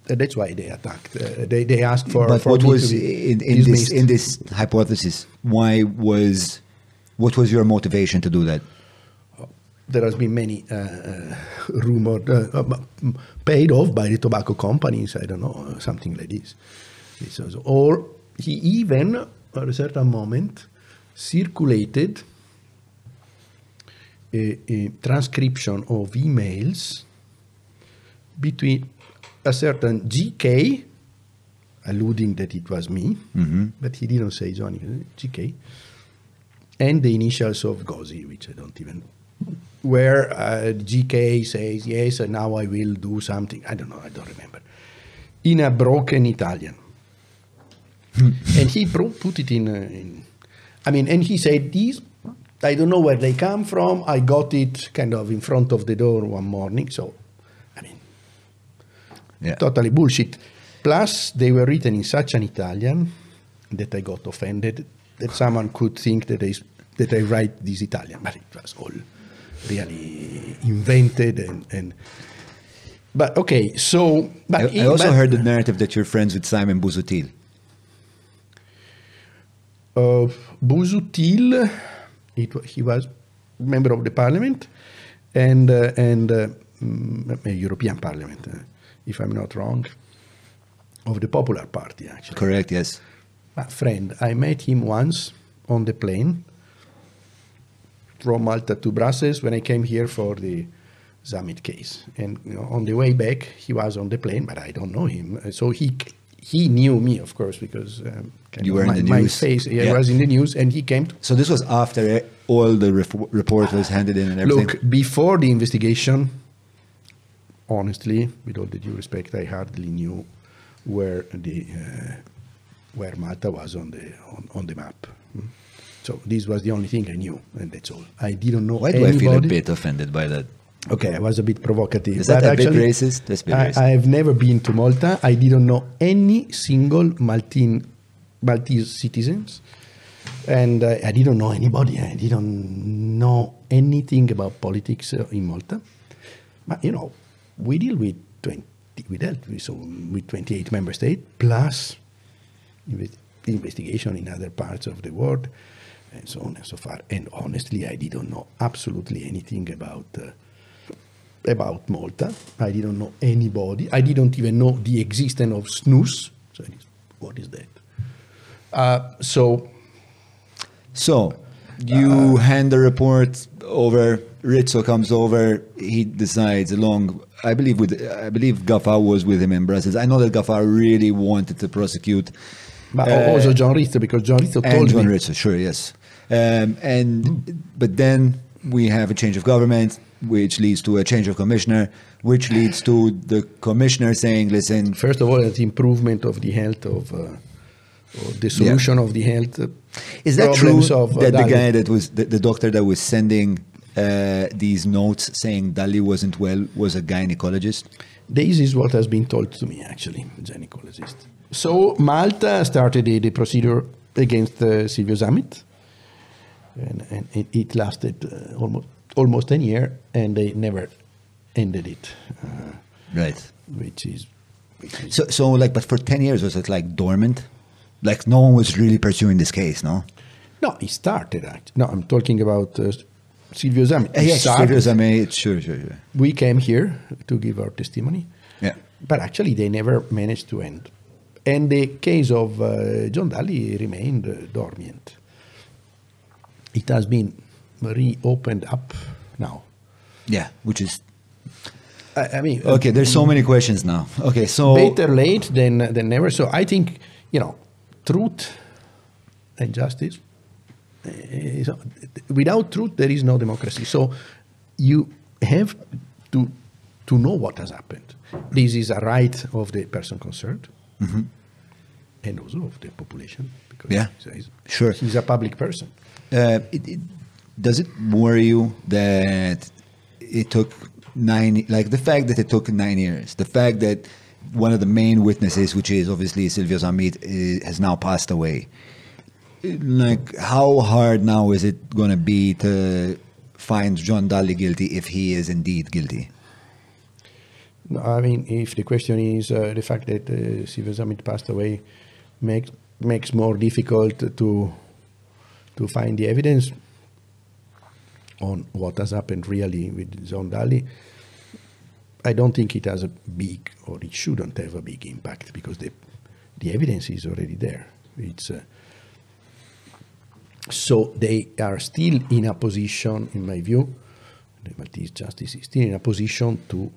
Uh, 0.10 0.16
That's 0.16 0.36
why 0.36 0.54
they 0.54 0.66
attacked. 0.68 1.16
Uh, 1.16 1.46
they, 1.48 1.64
they 1.64 1.84
asked 1.84 2.10
for. 2.12 2.28
but 2.28 2.42
for 2.42 2.50
what 2.54 2.64
was 2.64 2.92
in, 2.92 3.40
in 3.42 3.64
this 3.64 3.92
in 3.92 4.08
this 4.08 4.40
hypothesis? 4.52 5.26
Why 5.44 5.84
was 5.84 6.60
what 7.18 7.38
was 7.38 7.52
your 7.52 7.64
motivation 7.64 8.20
to 8.22 8.30
do 8.30 8.44
that? 8.46 8.62
There 9.92 10.04
has 10.06 10.16
been 10.16 10.34
many 10.34 10.64
uh, 10.72 10.76
uh, 10.76 11.36
rumored, 11.68 12.30
uh, 12.30 12.48
uh, 12.54 12.80
paid 13.46 13.72
off 13.72 13.94
by 13.94 14.08
the 14.08 14.18
tobacco 14.18 14.54
companies, 14.54 15.16
I 15.16 15.26
don't 15.26 15.42
know, 15.42 15.76
something 15.80 16.16
like 16.16 16.30
this. 16.30 16.56
This 17.20 17.40
was- 17.40 17.56
or 17.66 18.06
he 18.38 18.54
even, 18.54 19.16
at 19.16 19.68
a 19.68 19.74
certain 19.74 20.10
moment, 20.10 20.66
circulated 21.14 22.24
a, 24.34 24.58
a 24.68 24.90
transcription 25.04 25.84
of 25.90 26.12
emails 26.14 27.04
between 28.40 28.90
a 29.46 29.52
certain 29.54 30.02
GK, 30.10 30.84
alluding 31.86 32.36
that 32.36 32.56
it 32.56 32.70
was 32.70 32.90
me, 32.90 33.18
but 33.82 33.96
he 33.98 34.08
didn't 34.08 34.32
say 34.32 34.54
Johnny, 34.54 34.80
uh, 34.80 35.04
GK, 35.18 35.54
and 36.80 37.04
the 37.04 37.14
initials 37.14 37.66
of 37.66 37.84
Gozi, 37.86 38.26
which 38.28 38.50
I 38.50 38.54
don't 38.54 38.80
even 38.80 39.00
know. 39.00 39.54
Where 39.82 40.32
uh, 40.32 40.74
GK 40.74 41.46
says, 41.46 41.88
yes, 41.88 42.20
and 42.20 42.34
now 42.34 42.54
I 42.56 42.66
will 42.68 42.94
do 42.94 43.20
something. 43.20 43.64
I 43.68 43.74
don't 43.74 43.90
know, 43.90 44.02
I 44.04 44.10
don't 44.10 44.28
remember. 44.28 44.60
In 45.44 45.60
a 45.62 45.72
broken 45.72 46.26
Italian. 46.28 46.76
and 48.18 48.70
he 48.70 48.86
put 48.86 49.40
it 49.40 49.52
in, 49.52 49.68
uh, 49.68 49.72
in, 49.74 50.24
I 50.86 50.92
mean, 50.92 51.08
and 51.08 51.24
he 51.24 51.38
said, 51.38 51.72
these, 51.72 52.02
I 52.62 52.76
don't 52.76 52.90
know 52.90 53.00
where 53.00 53.16
they 53.16 53.34
come 53.34 53.64
from. 53.64 54.04
I 54.06 54.20
got 54.20 54.54
it 54.54 54.92
kind 54.94 55.14
of 55.16 55.32
in 55.32 55.42
front 55.42 55.72
of 55.72 55.86
the 55.88 55.96
door 55.96 56.24
one 56.26 56.44
morning. 56.46 56.90
So, 56.92 57.14
I 57.76 57.82
mean, 57.82 57.98
Yeah. 59.42 59.56
totally 59.56 59.90
bullshit. 59.90 60.38
Plus, 60.84 61.32
they 61.32 61.52
were 61.52 61.66
written 61.66 61.96
in 61.96 62.04
such 62.04 62.36
an 62.36 62.44
Italian 62.44 63.12
that 63.72 63.96
I 63.96 64.02
got 64.02 64.28
offended 64.28 64.86
that 65.18 65.32
someone 65.32 65.70
could 65.70 65.98
think 65.98 66.26
that 66.28 66.44
I, 66.44 66.54
that 66.98 67.14
I 67.14 67.22
write 67.22 67.66
this 67.66 67.82
Italian, 67.82 68.20
but 68.22 68.36
it 68.36 68.44
was 68.62 68.76
all 68.78 68.92
really 69.70 70.58
invented 70.64 71.40
and. 71.40 71.66
and 71.72 71.94
but 73.14 73.36
okay, 73.38 73.76
so 73.76 74.30
but 74.50 74.62
I, 74.62 74.84
I 74.84 74.86
also 74.86 75.08
but- 75.08 75.16
heard 75.16 75.32
the 75.32 75.44
narrative 75.44 75.78
that 75.80 75.96
you're 75.96 76.06
friends 76.06 76.34
with 76.34 76.46
Simon 76.46 76.80
Busuttil. 76.80 77.30
uh, 79.98 80.28
Busuttil, 80.66 81.70
it, 82.36 82.66
he 82.66 82.82
was 82.82 83.08
member 83.60 83.92
of 83.94 84.04
the 84.04 84.12
parliament 84.12 84.68
and 85.36 85.70
uh, 85.70 85.92
and 85.98 86.32
uh, 86.32 86.48
mm, 86.82 87.46
uh, 87.46 87.50
European 87.50 87.98
Parliament, 87.98 88.48
uh, 88.48 88.60
if 89.06 89.20
I'm 89.20 89.32
not 89.32 89.56
wrong, 89.56 89.86
of 91.06 91.20
the 91.20 91.28
Popular 91.28 91.66
Party 91.66 92.08
actually. 92.08 92.36
Correct. 92.36 92.72
Yes. 92.72 93.02
A 93.58 93.70
friend, 93.70 94.16
I 94.22 94.34
met 94.34 94.62
him 94.62 94.82
once 94.84 95.34
on 95.68 95.86
the 95.86 95.94
plane 95.94 96.46
from 98.24 98.44
Malta 98.44 98.76
to 98.76 98.92
Brussels 98.92 99.42
when 99.44 99.54
I 99.54 99.60
came 99.60 99.84
here 99.84 100.08
for 100.08 100.36
the 100.36 100.66
Zammit 101.26 101.62
case. 101.64 102.04
And 102.18 102.40
you 102.46 102.54
know, 102.54 102.68
on 102.70 102.86
the 102.86 102.94
way 102.94 103.14
back, 103.14 103.44
he 103.44 103.74
was 103.74 103.98
on 103.98 104.10
the 104.10 104.18
plane, 104.18 104.46
but 104.46 104.58
I 104.58 104.72
don't 104.72 104.92
know 104.92 105.06
him. 105.06 105.40
So 105.52 105.70
he 105.72 105.98
he 106.42 106.68
knew 106.68 107.00
me, 107.00 107.20
of 107.20 107.36
course, 107.36 107.58
because 107.58 108.02
um, 108.02 108.32
You 108.64 108.74
were 108.74 108.82
in 108.82 108.88
my, 108.88 108.96
the 108.96 109.04
my 109.04 109.28
face. 109.28 109.68
Yeah, 109.68 109.84
Yeah. 109.84 109.94
I 109.94 109.98
was 109.98 110.10
in 110.10 110.18
the 110.18 110.26
news, 110.26 110.56
and 110.56 110.74
he 110.74 110.82
came. 110.82 111.06
To, 111.06 111.16
So 111.22 111.36
this 111.36 111.50
was 111.50 111.62
after 111.64 112.22
all 112.48 112.74
the 112.76 112.92
report 113.32 113.72
was 113.72 113.88
handed 113.90 114.18
in 114.18 114.32
and 114.32 114.40
everything. 114.42 114.68
look 114.68 114.90
before 114.90 115.38
the 115.38 115.50
investigation. 115.52 116.30
Honestly, 117.70 118.30
with 118.46 118.58
all 118.58 118.66
the 118.66 118.80
due 118.80 118.96
respect, 119.02 119.34
I 119.34 119.46
hardly 119.46 119.88
knew 119.88 120.26
where 120.84 121.22
the 121.34 121.66
uh, 121.82 122.16
where 123.00 123.16
Malta 123.16 123.50
was 123.50 123.76
on 123.76 123.92
the 123.92 124.06
on, 124.36 124.50
on 124.54 124.66
the 124.66 124.76
map. 124.76 125.08
Mm. 125.38 125.48
So 126.04 126.20
this 126.26 126.48
was 126.48 126.64
the 126.64 126.72
only 126.72 126.88
thing 126.88 127.10
I 127.10 127.16
knew, 127.16 127.40
and 127.60 127.72
that's 127.72 127.92
all. 127.92 128.04
I 128.20 128.32
didn't 128.34 128.66
know 128.66 128.78
Why 128.78 128.92
do 128.92 129.06
anybody. 129.06 129.18
I 129.18 129.20
feel 129.20 129.38
a 129.38 129.42
bit 129.42 129.70
offended 129.70 130.12
by 130.12 130.28
that? 130.28 130.46
Okay, 130.90 131.14
I 131.14 131.20
was 131.20 131.38
a 131.38 131.44
bit 131.44 131.62
provocative. 131.62 132.18
Is 132.18 132.28
that 132.28 132.42
but 132.42 132.54
a 132.54 132.58
bit 132.58 132.74
racist? 132.74 133.26
That's 133.26 133.44
a 133.44 133.46
bit 133.46 133.54
I, 133.54 133.68
racist. 133.68 133.78
I 133.78 133.90
have 133.90 134.08
never 134.08 134.34
been 134.34 134.60
to 134.62 134.74
Malta. 134.74 135.20
I 135.22 135.36
didn't 135.36 135.68
know 135.68 135.86
any 136.00 136.52
single 136.52 137.04
Maltine, 137.04 137.86
Maltese 138.42 139.00
citizens. 139.00 139.62
And 140.48 140.84
uh, 140.84 140.98
I 141.06 141.12
didn't 141.12 141.38
know 141.38 141.52
anybody. 141.52 142.00
I 142.00 142.16
didn't 142.16 143.20
know 143.20 143.54
anything 143.70 144.32
about 144.32 144.60
politics 144.60 145.14
uh, 145.14 145.28
in 145.32 145.46
Malta. 145.46 145.82
But, 146.68 146.84
you 146.84 146.92
know, 146.92 147.12
we 147.60 147.78
deal 147.78 147.96
with 147.96 148.16
20, 148.42 148.64
we 149.08 149.18
dealt 149.18 149.48
with, 149.48 149.62
so, 149.62 149.74
with 149.74 150.28
28 150.28 150.72
member 150.72 150.94
states, 150.94 151.22
plus 151.38 151.96
investigation 153.46 154.18
in 154.18 154.28
other 154.30 154.50
parts 154.50 154.88
of 154.88 155.04
the 155.04 155.12
world, 155.12 155.48
and 156.12 156.28
so 156.28 156.42
on 156.42 156.56
and 156.56 156.66
so 156.66 156.78
forth. 156.78 157.02
And 157.10 157.30
honestly, 157.34 157.88
I 157.88 157.96
didn't 157.96 158.30
know 158.30 158.48
absolutely 158.60 159.26
anything 159.26 159.72
about 159.72 160.06
uh, 160.18 160.32
about 161.48 161.90
Malta. 161.90 162.34
I 162.60 162.72
didn't 162.72 163.00
know 163.00 163.14
anybody. 163.22 163.90
I 163.92 164.02
didn't 164.02 164.38
even 164.38 164.60
know 164.60 164.72
the 164.72 165.00
existence 165.02 165.54
of 165.54 165.66
snus. 165.66 166.30
So, 166.54 166.64
what 167.20 167.40
is 167.40 167.50
that? 167.50 167.68
Uh, 168.74 169.12
so 169.20 169.70
So 170.94 171.34
you 171.86 172.38
hand 172.38 172.72
the 172.72 172.80
report 172.80 173.48
over. 173.64 174.22
Rizzo 174.42 174.82
comes 174.82 175.12
over. 175.12 175.64
He 175.78 176.04
decides 176.04 176.72
along. 176.72 177.22
I 177.44 177.54
believe 177.54 177.80
with. 177.80 177.94
I 178.12 178.30
believe 178.30 178.60
Gafà 178.60 179.04
was 179.04 179.24
with 179.26 179.42
him 179.42 179.52
in 179.52 179.66
Brussels. 179.66 179.96
I 179.96 180.06
know 180.06 180.20
that 180.20 180.34
Gafà 180.34 180.66
really 180.66 181.12
wanted 181.12 181.60
to 181.60 181.68
prosecute. 181.70 182.32
But 182.94 183.10
uh, 183.10 183.32
also 183.32 183.54
John 183.54 183.74
Rizzo, 183.74 184.00
because 184.00 184.24
John 184.24 184.40
Rizzo 184.40 184.62
told 184.62 184.90
John 184.90 185.06
me. 185.06 185.14
Rizzo, 185.14 185.34
sure, 185.34 185.56
yes. 185.56 185.94
Um, 186.32 186.78
and 186.82 187.64
but 187.78 187.98
then 187.98 188.40
we 188.70 188.88
have 188.88 189.12
a 189.12 189.14
change 189.14 189.36
of 189.36 189.44
government, 189.44 190.00
which 190.28 190.60
leads 190.60 190.82
to 190.84 190.98
a 190.98 191.04
change 191.04 191.28
of 191.28 191.36
commissioner, 191.36 191.92
which 192.22 192.50
leads 192.52 192.82
to 192.84 193.12
the 193.12 193.42
commissioner 193.60 194.14
saying, 194.14 194.50
"Listen, 194.50 194.94
First 194.94 195.20
of 195.22 195.30
all, 195.30 195.42
the 195.42 195.64
improvement 195.64 196.24
of 196.24 196.40
the 196.40 196.52
health 196.52 196.86
of, 196.86 197.14
uh, 197.14 197.18
or 198.20 198.32
the 198.40 198.50
solution 198.50 198.98
of 198.98 199.14
the 199.14 199.24
health 199.24 199.60
uh, 199.60 199.68
Is 200.24 200.38
that 200.38 200.56
true 200.56 200.70
problems 200.70 200.92
of 200.92 201.18
uh, 201.18 201.22
that 201.22 201.34
the 201.34 201.44
guy 201.44 201.72
that 201.72 201.90
was 201.90 202.12
the, 202.12 202.26
the 202.26 202.40
doctor 202.40 202.72
that 202.72 202.86
was 202.86 203.00
sending 203.00 203.60
uh, 203.98 204.48
these 204.54 204.86
notes 204.86 205.30
saying 205.34 205.74
Dalli 205.74 206.02
wasn't 206.02 206.40
well 206.40 206.66
was 206.76 206.96
a 206.96 207.02
gynecologist? 207.02 207.86
This 208.30 208.60
is 208.60 208.74
what 208.74 208.92
has 208.94 209.08
been 209.08 209.26
told 209.26 209.52
to 209.52 209.66
me, 209.66 209.84
actually, 209.84 210.26
a 210.38 210.42
gynecologist. 210.42 211.16
So 211.52 211.96
Malta 212.00 212.64
started 212.64 213.04
the, 213.04 213.20
the 213.20 213.32
procedure 213.32 213.84
against 214.16 214.62
uh, 214.62 214.88
Silvio 214.88 215.16
Zammit, 215.16 215.64
and, 216.76 217.06
and 217.10 217.28
it, 217.34 217.48
it 217.54 217.76
lasted 217.76 218.16
uh, 218.26 218.56
almost 218.58 218.88
almost 219.18 219.48
10 219.50 219.62
years, 219.62 219.92
and 220.14 220.36
they 220.38 220.54
never 220.54 220.88
ended 221.56 221.86
it, 221.88 222.10
uh, 222.44 222.48
Right. 223.14 223.52
which 223.78 224.06
is... 224.06 224.26
Which 224.80 224.94
is 225.04 225.16
So, 225.16 225.26
so 225.30 225.52
like, 225.52 225.74
but 225.74 225.84
for 225.84 225.98
ten 225.98 226.22
years 226.22 226.42
was 226.42 226.56
it 226.56 226.70
like 226.70 226.96
dormant? 226.96 227.44
Like 228.04 228.26
no 228.26 228.40
one 228.40 228.54
was 228.56 228.78
really 228.78 228.98
pursuing 228.98 229.38
this 229.38 229.52
case, 229.52 229.84
no? 229.84 230.04
no, 230.62 230.78
it 230.80 230.90
started, 230.90 231.44
actually. 231.44 231.74
No, 231.76 231.86
I'm 231.88 232.04
talking 232.04 232.40
about 232.42 232.80
uh, 232.80 232.92
Silvio 233.52 233.84
Zammit. 233.86 234.18
Uh, 234.18 234.22
yes, 234.22 234.42
started- 234.42 234.82
serious, 234.82 234.88
I 234.88 235.30
sure, 235.32 235.60
sure, 235.62 235.80
sure. 235.80 235.98
we 236.16 236.32
came 236.32 236.58
here 236.60 237.00
to 237.28 237.38
give 237.38 237.60
our 237.60 237.70
testimony. 237.72 238.26
Yeah. 238.62 238.76
But 239.06 239.20
actually, 239.20 239.56
they 239.56 239.68
never 239.70 240.06
managed 240.10 240.48
to 240.50 240.62
end. 240.62 240.90
And 241.46 241.70
the 241.70 241.88
case 242.00 242.32
of 242.32 242.62
uh, 242.62 243.10
John 243.10 243.30
Dalli 243.30 243.78
remained 243.80 244.28
uh, 244.28 244.46
dormant. 244.54 245.18
It 246.74 246.90
has 246.90 247.06
been 247.06 247.34
reopened 247.82 248.66
up 248.66 248.94
now. 249.38 249.64
Yeah, 250.28 250.48
which 250.64 250.82
is 250.82 251.02
I, 252.16 252.38
I 252.38 252.42
mean, 252.42 252.62
okay. 252.66 252.92
There's 252.92 253.12
so 253.12 253.26
many 253.26 253.42
questions 253.44 253.84
now. 253.86 254.06
Okay, 254.20 254.46
so 254.46 254.76
better 254.76 255.08
late 255.16 255.50
than, 255.54 255.78
than 255.94 256.10
never. 256.10 256.30
So 256.30 256.50
I 256.52 256.66
think, 256.66 257.00
you 257.32 257.40
know, 257.40 257.56
truth 258.06 258.52
and 259.58 259.74
justice 259.74 260.20
Uh, 261.04 261.64
so, 261.64 261.80
without 262.30 262.72
truth, 262.72 262.92
there 262.96 263.12
is 263.12 263.24
no 263.24 263.38
democracy. 263.38 263.86
So 263.86 264.12
you 264.78 265.08
have 265.42 265.76
to 266.32 266.48
to 267.06 267.18
know 267.18 267.34
what 267.40 267.58
has 267.58 267.72
happened. 267.72 268.14
This 268.52 268.76
is 268.76 268.92
a 268.92 269.00
right 269.00 269.46
of 269.54 269.72
the 269.72 269.86
person 269.86 270.20
concerned, 270.20 270.68
Mhm. 271.00 271.26
and 272.24 272.40
also 272.40 272.58
of 272.66 272.80
the 272.80 272.90
population. 272.92 273.50
Because 273.70 273.96
Yeah, 273.96 274.08
he's, 274.24 274.34
he's- 274.34 274.50
sure. 274.78 274.92
he's 274.94 275.16
a 275.16 275.22
public 275.22 275.56
person. 275.58 275.88
Uh, 276.32 276.60
it, 276.72 276.88
it, 276.88 277.00
does 277.60 277.80
it 277.80 277.88
worry 278.12 278.46
you 278.46 278.74
that 278.88 279.70
it 280.20 280.50
took 280.50 280.74
nine, 281.16 281.66
like 281.70 281.90
the 281.90 281.98
fact 281.98 282.28
that 282.28 282.40
it 282.40 282.50
took 282.50 282.70
nine 282.70 282.98
years, 282.98 283.36
the 283.36 283.46
fact 283.46 283.80
that 283.82 284.08
one 284.54 284.72
of 284.74 284.80
the 284.80 284.86
main 284.86 285.24
witnesses, 285.24 285.76
which 285.76 285.92
is 285.92 286.10
obviously 286.10 286.50
Silvio 286.50 286.78
Zammit, 286.78 287.64
has 287.64 287.80
now 287.80 287.96
passed 287.96 288.32
away. 288.32 288.68
Like, 289.64 290.36
how 290.38 290.80
hard 290.80 291.24
now 291.24 291.52
is 291.52 291.64
it 291.64 291.90
going 291.92 292.10
to 292.10 292.18
be 292.18 292.56
to 292.56 293.20
find 293.54 293.96
John 293.96 294.28
Dalli 294.28 294.58
guilty 294.58 294.98
if 294.98 295.08
he 295.08 295.34
is 295.34 295.50
indeed 295.50 295.92
guilty? 295.92 296.30
I 298.04 298.22
mean, 298.22 298.46
if 298.48 298.76
the 298.76 298.84
question 298.84 299.20
is 299.20 299.52
uh, 299.52 299.74
the 299.76 299.82
fact 299.82 300.08
that 300.08 300.30
uh, 300.30 300.66
Silvio 300.66 300.94
Zammit 300.94 301.24
passed 301.24 301.50
away 301.50 301.82
makes 302.40 302.72
makes 303.00 303.34
more 303.34 303.58
difficult 303.58 304.38
to 304.38 304.74
to 305.82 305.88
find 305.88 306.18
the 306.18 306.28
evidence 306.28 306.72
on 308.40 308.66
what 308.74 308.98
has 309.00 309.12
happened 309.12 309.48
really 309.48 309.90
with 309.90 310.28
John 310.28 310.50
Dalli, 310.50 310.86
I 312.24 312.34
don't 312.34 312.54
think 312.56 312.76
it 312.76 312.86
has 312.86 313.04
a 313.04 313.08
big 313.08 313.72
or 313.88 313.98
it 314.02 314.14
shouldn't 314.14 314.58
have 314.58 314.76
a 314.76 314.82
big 314.82 315.06
impact 315.06 315.54
because 315.54 315.78
the 315.78 315.92
the 316.60 316.74
evidence 316.74 317.10
is 317.10 317.26
already 317.26 317.56
there. 317.56 317.88
It's 318.18 318.52
uh, 318.52 318.62
so 320.70 321.14
they 321.18 321.48
are 321.60 321.80
still 321.80 322.20
in 322.30 322.46
a 322.46 322.54
position, 322.54 323.30
in 323.34 323.48
my 323.48 323.62
view, 323.62 323.96
the 324.64 324.72
Maltese 324.78 325.10
justice 325.12 325.56
is 325.56 325.64
still 325.64 325.82
in 325.88 325.96
a 325.96 326.00
position 326.00 326.60
to 326.70 326.92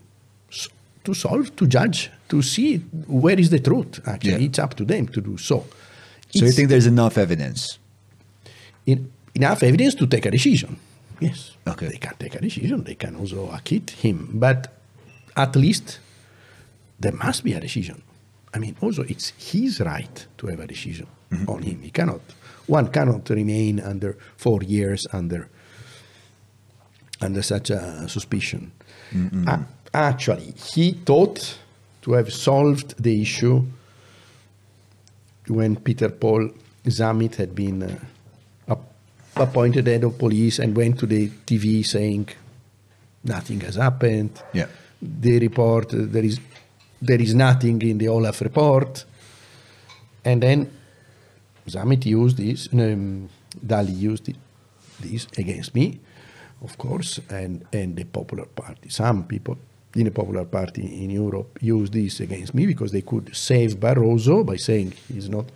to 1.04 1.14
solve, 1.14 1.54
to 1.56 1.66
judge, 1.66 2.10
to 2.28 2.42
see 2.42 2.78
where 3.22 3.38
is 3.38 3.48
the 3.48 3.60
truth. 3.60 4.00
Actually, 4.06 4.42
Yeah. 4.42 4.48
it's 4.48 4.58
up 4.58 4.74
to 4.74 4.84
them 4.84 5.08
to 5.08 5.20
do 5.20 5.36
so. 5.38 5.64
So 6.30 6.44
you 6.44 6.52
think 6.52 6.68
there's 6.68 6.86
enough 6.86 7.16
evidence? 7.16 7.78
In, 8.86 9.10
enough 9.34 9.62
evidence 9.62 9.94
to 9.96 10.06
take 10.06 10.26
a 10.26 10.30
decision? 10.30 10.76
Yes. 11.20 11.56
Okay. 11.66 11.88
They 11.88 11.98
can 11.98 12.14
take 12.18 12.34
a 12.34 12.40
decision. 12.40 12.84
They 12.84 12.94
can 12.96 13.16
also 13.16 13.50
acquit 13.50 13.90
him, 13.90 14.28
but 14.34 14.72
at 15.36 15.56
least 15.56 15.98
there 17.00 17.12
must 17.12 17.44
be 17.44 17.52
a 17.54 17.60
decision. 17.60 18.02
I 18.52 18.58
mean, 18.58 18.76
also 18.80 19.02
it's 19.02 19.32
his 19.38 19.80
right 19.80 20.26
to 20.38 20.46
have 20.48 20.60
a 20.60 20.66
decision 20.66 21.06
on 21.48 21.62
him. 21.62 21.80
He 21.82 21.90
cannot. 21.90 22.20
One 22.66 22.88
cannot 22.88 23.28
remain 23.30 23.80
under 23.80 24.16
four 24.36 24.62
years 24.62 25.06
under 25.12 25.48
under 27.20 27.42
such 27.42 27.70
a 27.70 28.08
suspicion. 28.08 28.70
A- 29.48 29.64
actually, 29.92 30.52
he 30.74 30.92
thought 30.92 31.58
to 32.02 32.12
have 32.12 32.32
solved 32.32 32.94
the 33.02 33.20
issue 33.22 33.64
when 35.48 35.76
Peter 35.76 36.08
Paul 36.08 36.50
Zammit 36.86 37.34
had 37.36 37.54
been 37.54 37.82
uh, 37.82 37.98
appointed 39.36 39.86
head 39.86 40.04
of 40.04 40.18
police 40.18 40.58
and 40.58 40.76
went 40.76 40.98
to 40.98 41.06
the 41.06 41.28
TV 41.46 41.84
saying 41.84 42.28
nothing 43.24 43.60
has 43.60 43.76
happened. 43.76 44.42
Yeah. 44.52 44.66
The 45.02 45.38
report 45.38 45.94
uh, 45.94 45.98
there 46.00 46.24
is 46.24 46.40
there 47.02 47.20
is 47.20 47.34
nothing 47.34 47.82
in 47.82 47.98
the 47.98 48.08
Olaf 48.08 48.40
report, 48.40 49.04
and 50.24 50.42
then 50.42 50.70
Zammit 51.68 52.06
used 52.06 52.38
this. 52.38 52.68
Um, 52.72 53.28
Dalli 53.66 53.92
used 53.92 54.28
it, 54.28 54.36
this 55.00 55.26
against 55.36 55.74
me, 55.74 56.00
of 56.62 56.78
course, 56.78 57.20
and 57.28 57.64
and 57.72 57.96
the 57.96 58.04
Popular 58.04 58.46
Party. 58.46 58.88
Some 58.88 59.24
people 59.24 59.58
in 59.94 60.04
the 60.04 60.10
Popular 60.10 60.44
Party 60.44 61.04
in 61.04 61.10
Europe 61.10 61.58
used 61.60 61.92
this 61.92 62.20
against 62.20 62.54
me 62.54 62.66
because 62.66 62.92
they 62.92 63.02
could 63.02 63.34
save 63.36 63.76
Barroso 63.76 64.44
by 64.44 64.56
saying 64.56 64.92
he's 65.08 65.28
not 65.28 65.46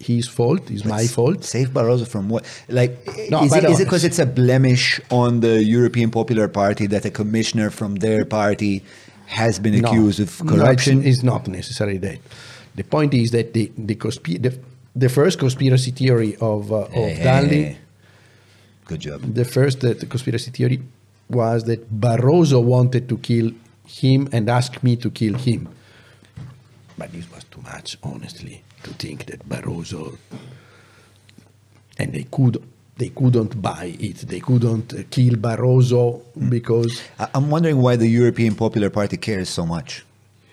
his 0.00 0.26
fault, 0.28 0.70
it's 0.70 0.84
my 0.84 1.06
fault. 1.06 1.44
Save 1.44 1.68
Barroso 1.70 2.06
from 2.06 2.28
what? 2.28 2.44
Like, 2.68 2.92
No, 3.30 3.44
is, 3.44 3.52
it, 3.54 3.64
is 3.64 3.80
it 3.80 3.84
because 3.84 4.04
it's 4.04 4.18
a 4.18 4.26
blemish 4.26 5.00
on 5.10 5.40
the 5.40 5.62
European 5.62 6.10
Popular 6.10 6.48
Party 6.48 6.86
that 6.86 7.04
a 7.04 7.10
commissioner 7.10 7.70
from 7.70 7.96
their 7.96 8.24
party 8.24 8.82
has 9.26 9.58
been 9.58 9.84
accused 9.84 10.18
of 10.20 10.38
corruption? 10.46 10.98
it's, 11.00 11.08
it's 11.18 11.22
not 11.22 11.46
necessarily 11.48 11.98
that. 11.98 12.18
The 12.76 12.84
point 12.84 13.12
is 13.14 13.30
that 13.32 13.52
the 13.52 13.70
the, 13.76 13.94
the, 14.46 14.58
the 14.96 15.08
first 15.08 15.38
conspiracy 15.38 15.90
theory 15.90 16.36
of 16.40 16.72
uh, 16.72 16.86
Hey, 16.88 17.12
of 17.12 17.18
hey, 17.18 17.24
Dalli, 17.24 17.48
hey. 17.64 17.78
Good 18.86 19.00
job. 19.00 19.20
the 19.34 19.44
first 19.44 19.84
uh, 19.84 19.92
the 19.92 20.06
conspiracy 20.06 20.50
theory 20.50 20.80
was 21.28 21.64
that 21.64 21.80
Barroso 22.00 22.62
wanted 22.62 23.08
to 23.08 23.18
kill 23.18 23.52
him 23.86 24.28
and 24.32 24.48
asked 24.48 24.82
me 24.82 24.96
to 24.96 25.10
kill 25.10 25.34
him. 25.34 25.68
But 26.98 27.12
this 27.12 27.30
was 27.30 27.44
too 27.44 27.62
much, 27.62 27.96
honestly, 28.02 28.62
to 28.82 28.90
think 28.94 29.26
that 29.26 29.48
Barroso 29.48 30.16
and 31.98 32.12
they 32.12 32.24
could 32.24 32.62
they 32.96 33.08
couldn't 33.08 33.60
buy 33.62 33.96
it. 33.98 34.18
They 34.28 34.40
couldn't 34.40 35.10
kill 35.10 35.34
Barroso 35.34 36.22
because 36.50 37.00
I'm 37.34 37.48
wondering 37.48 37.78
why 37.80 37.96
the 37.96 38.08
European 38.08 38.54
Popular 38.54 38.90
Party 38.90 39.16
cares 39.16 39.48
so 39.48 39.64
much 39.64 40.04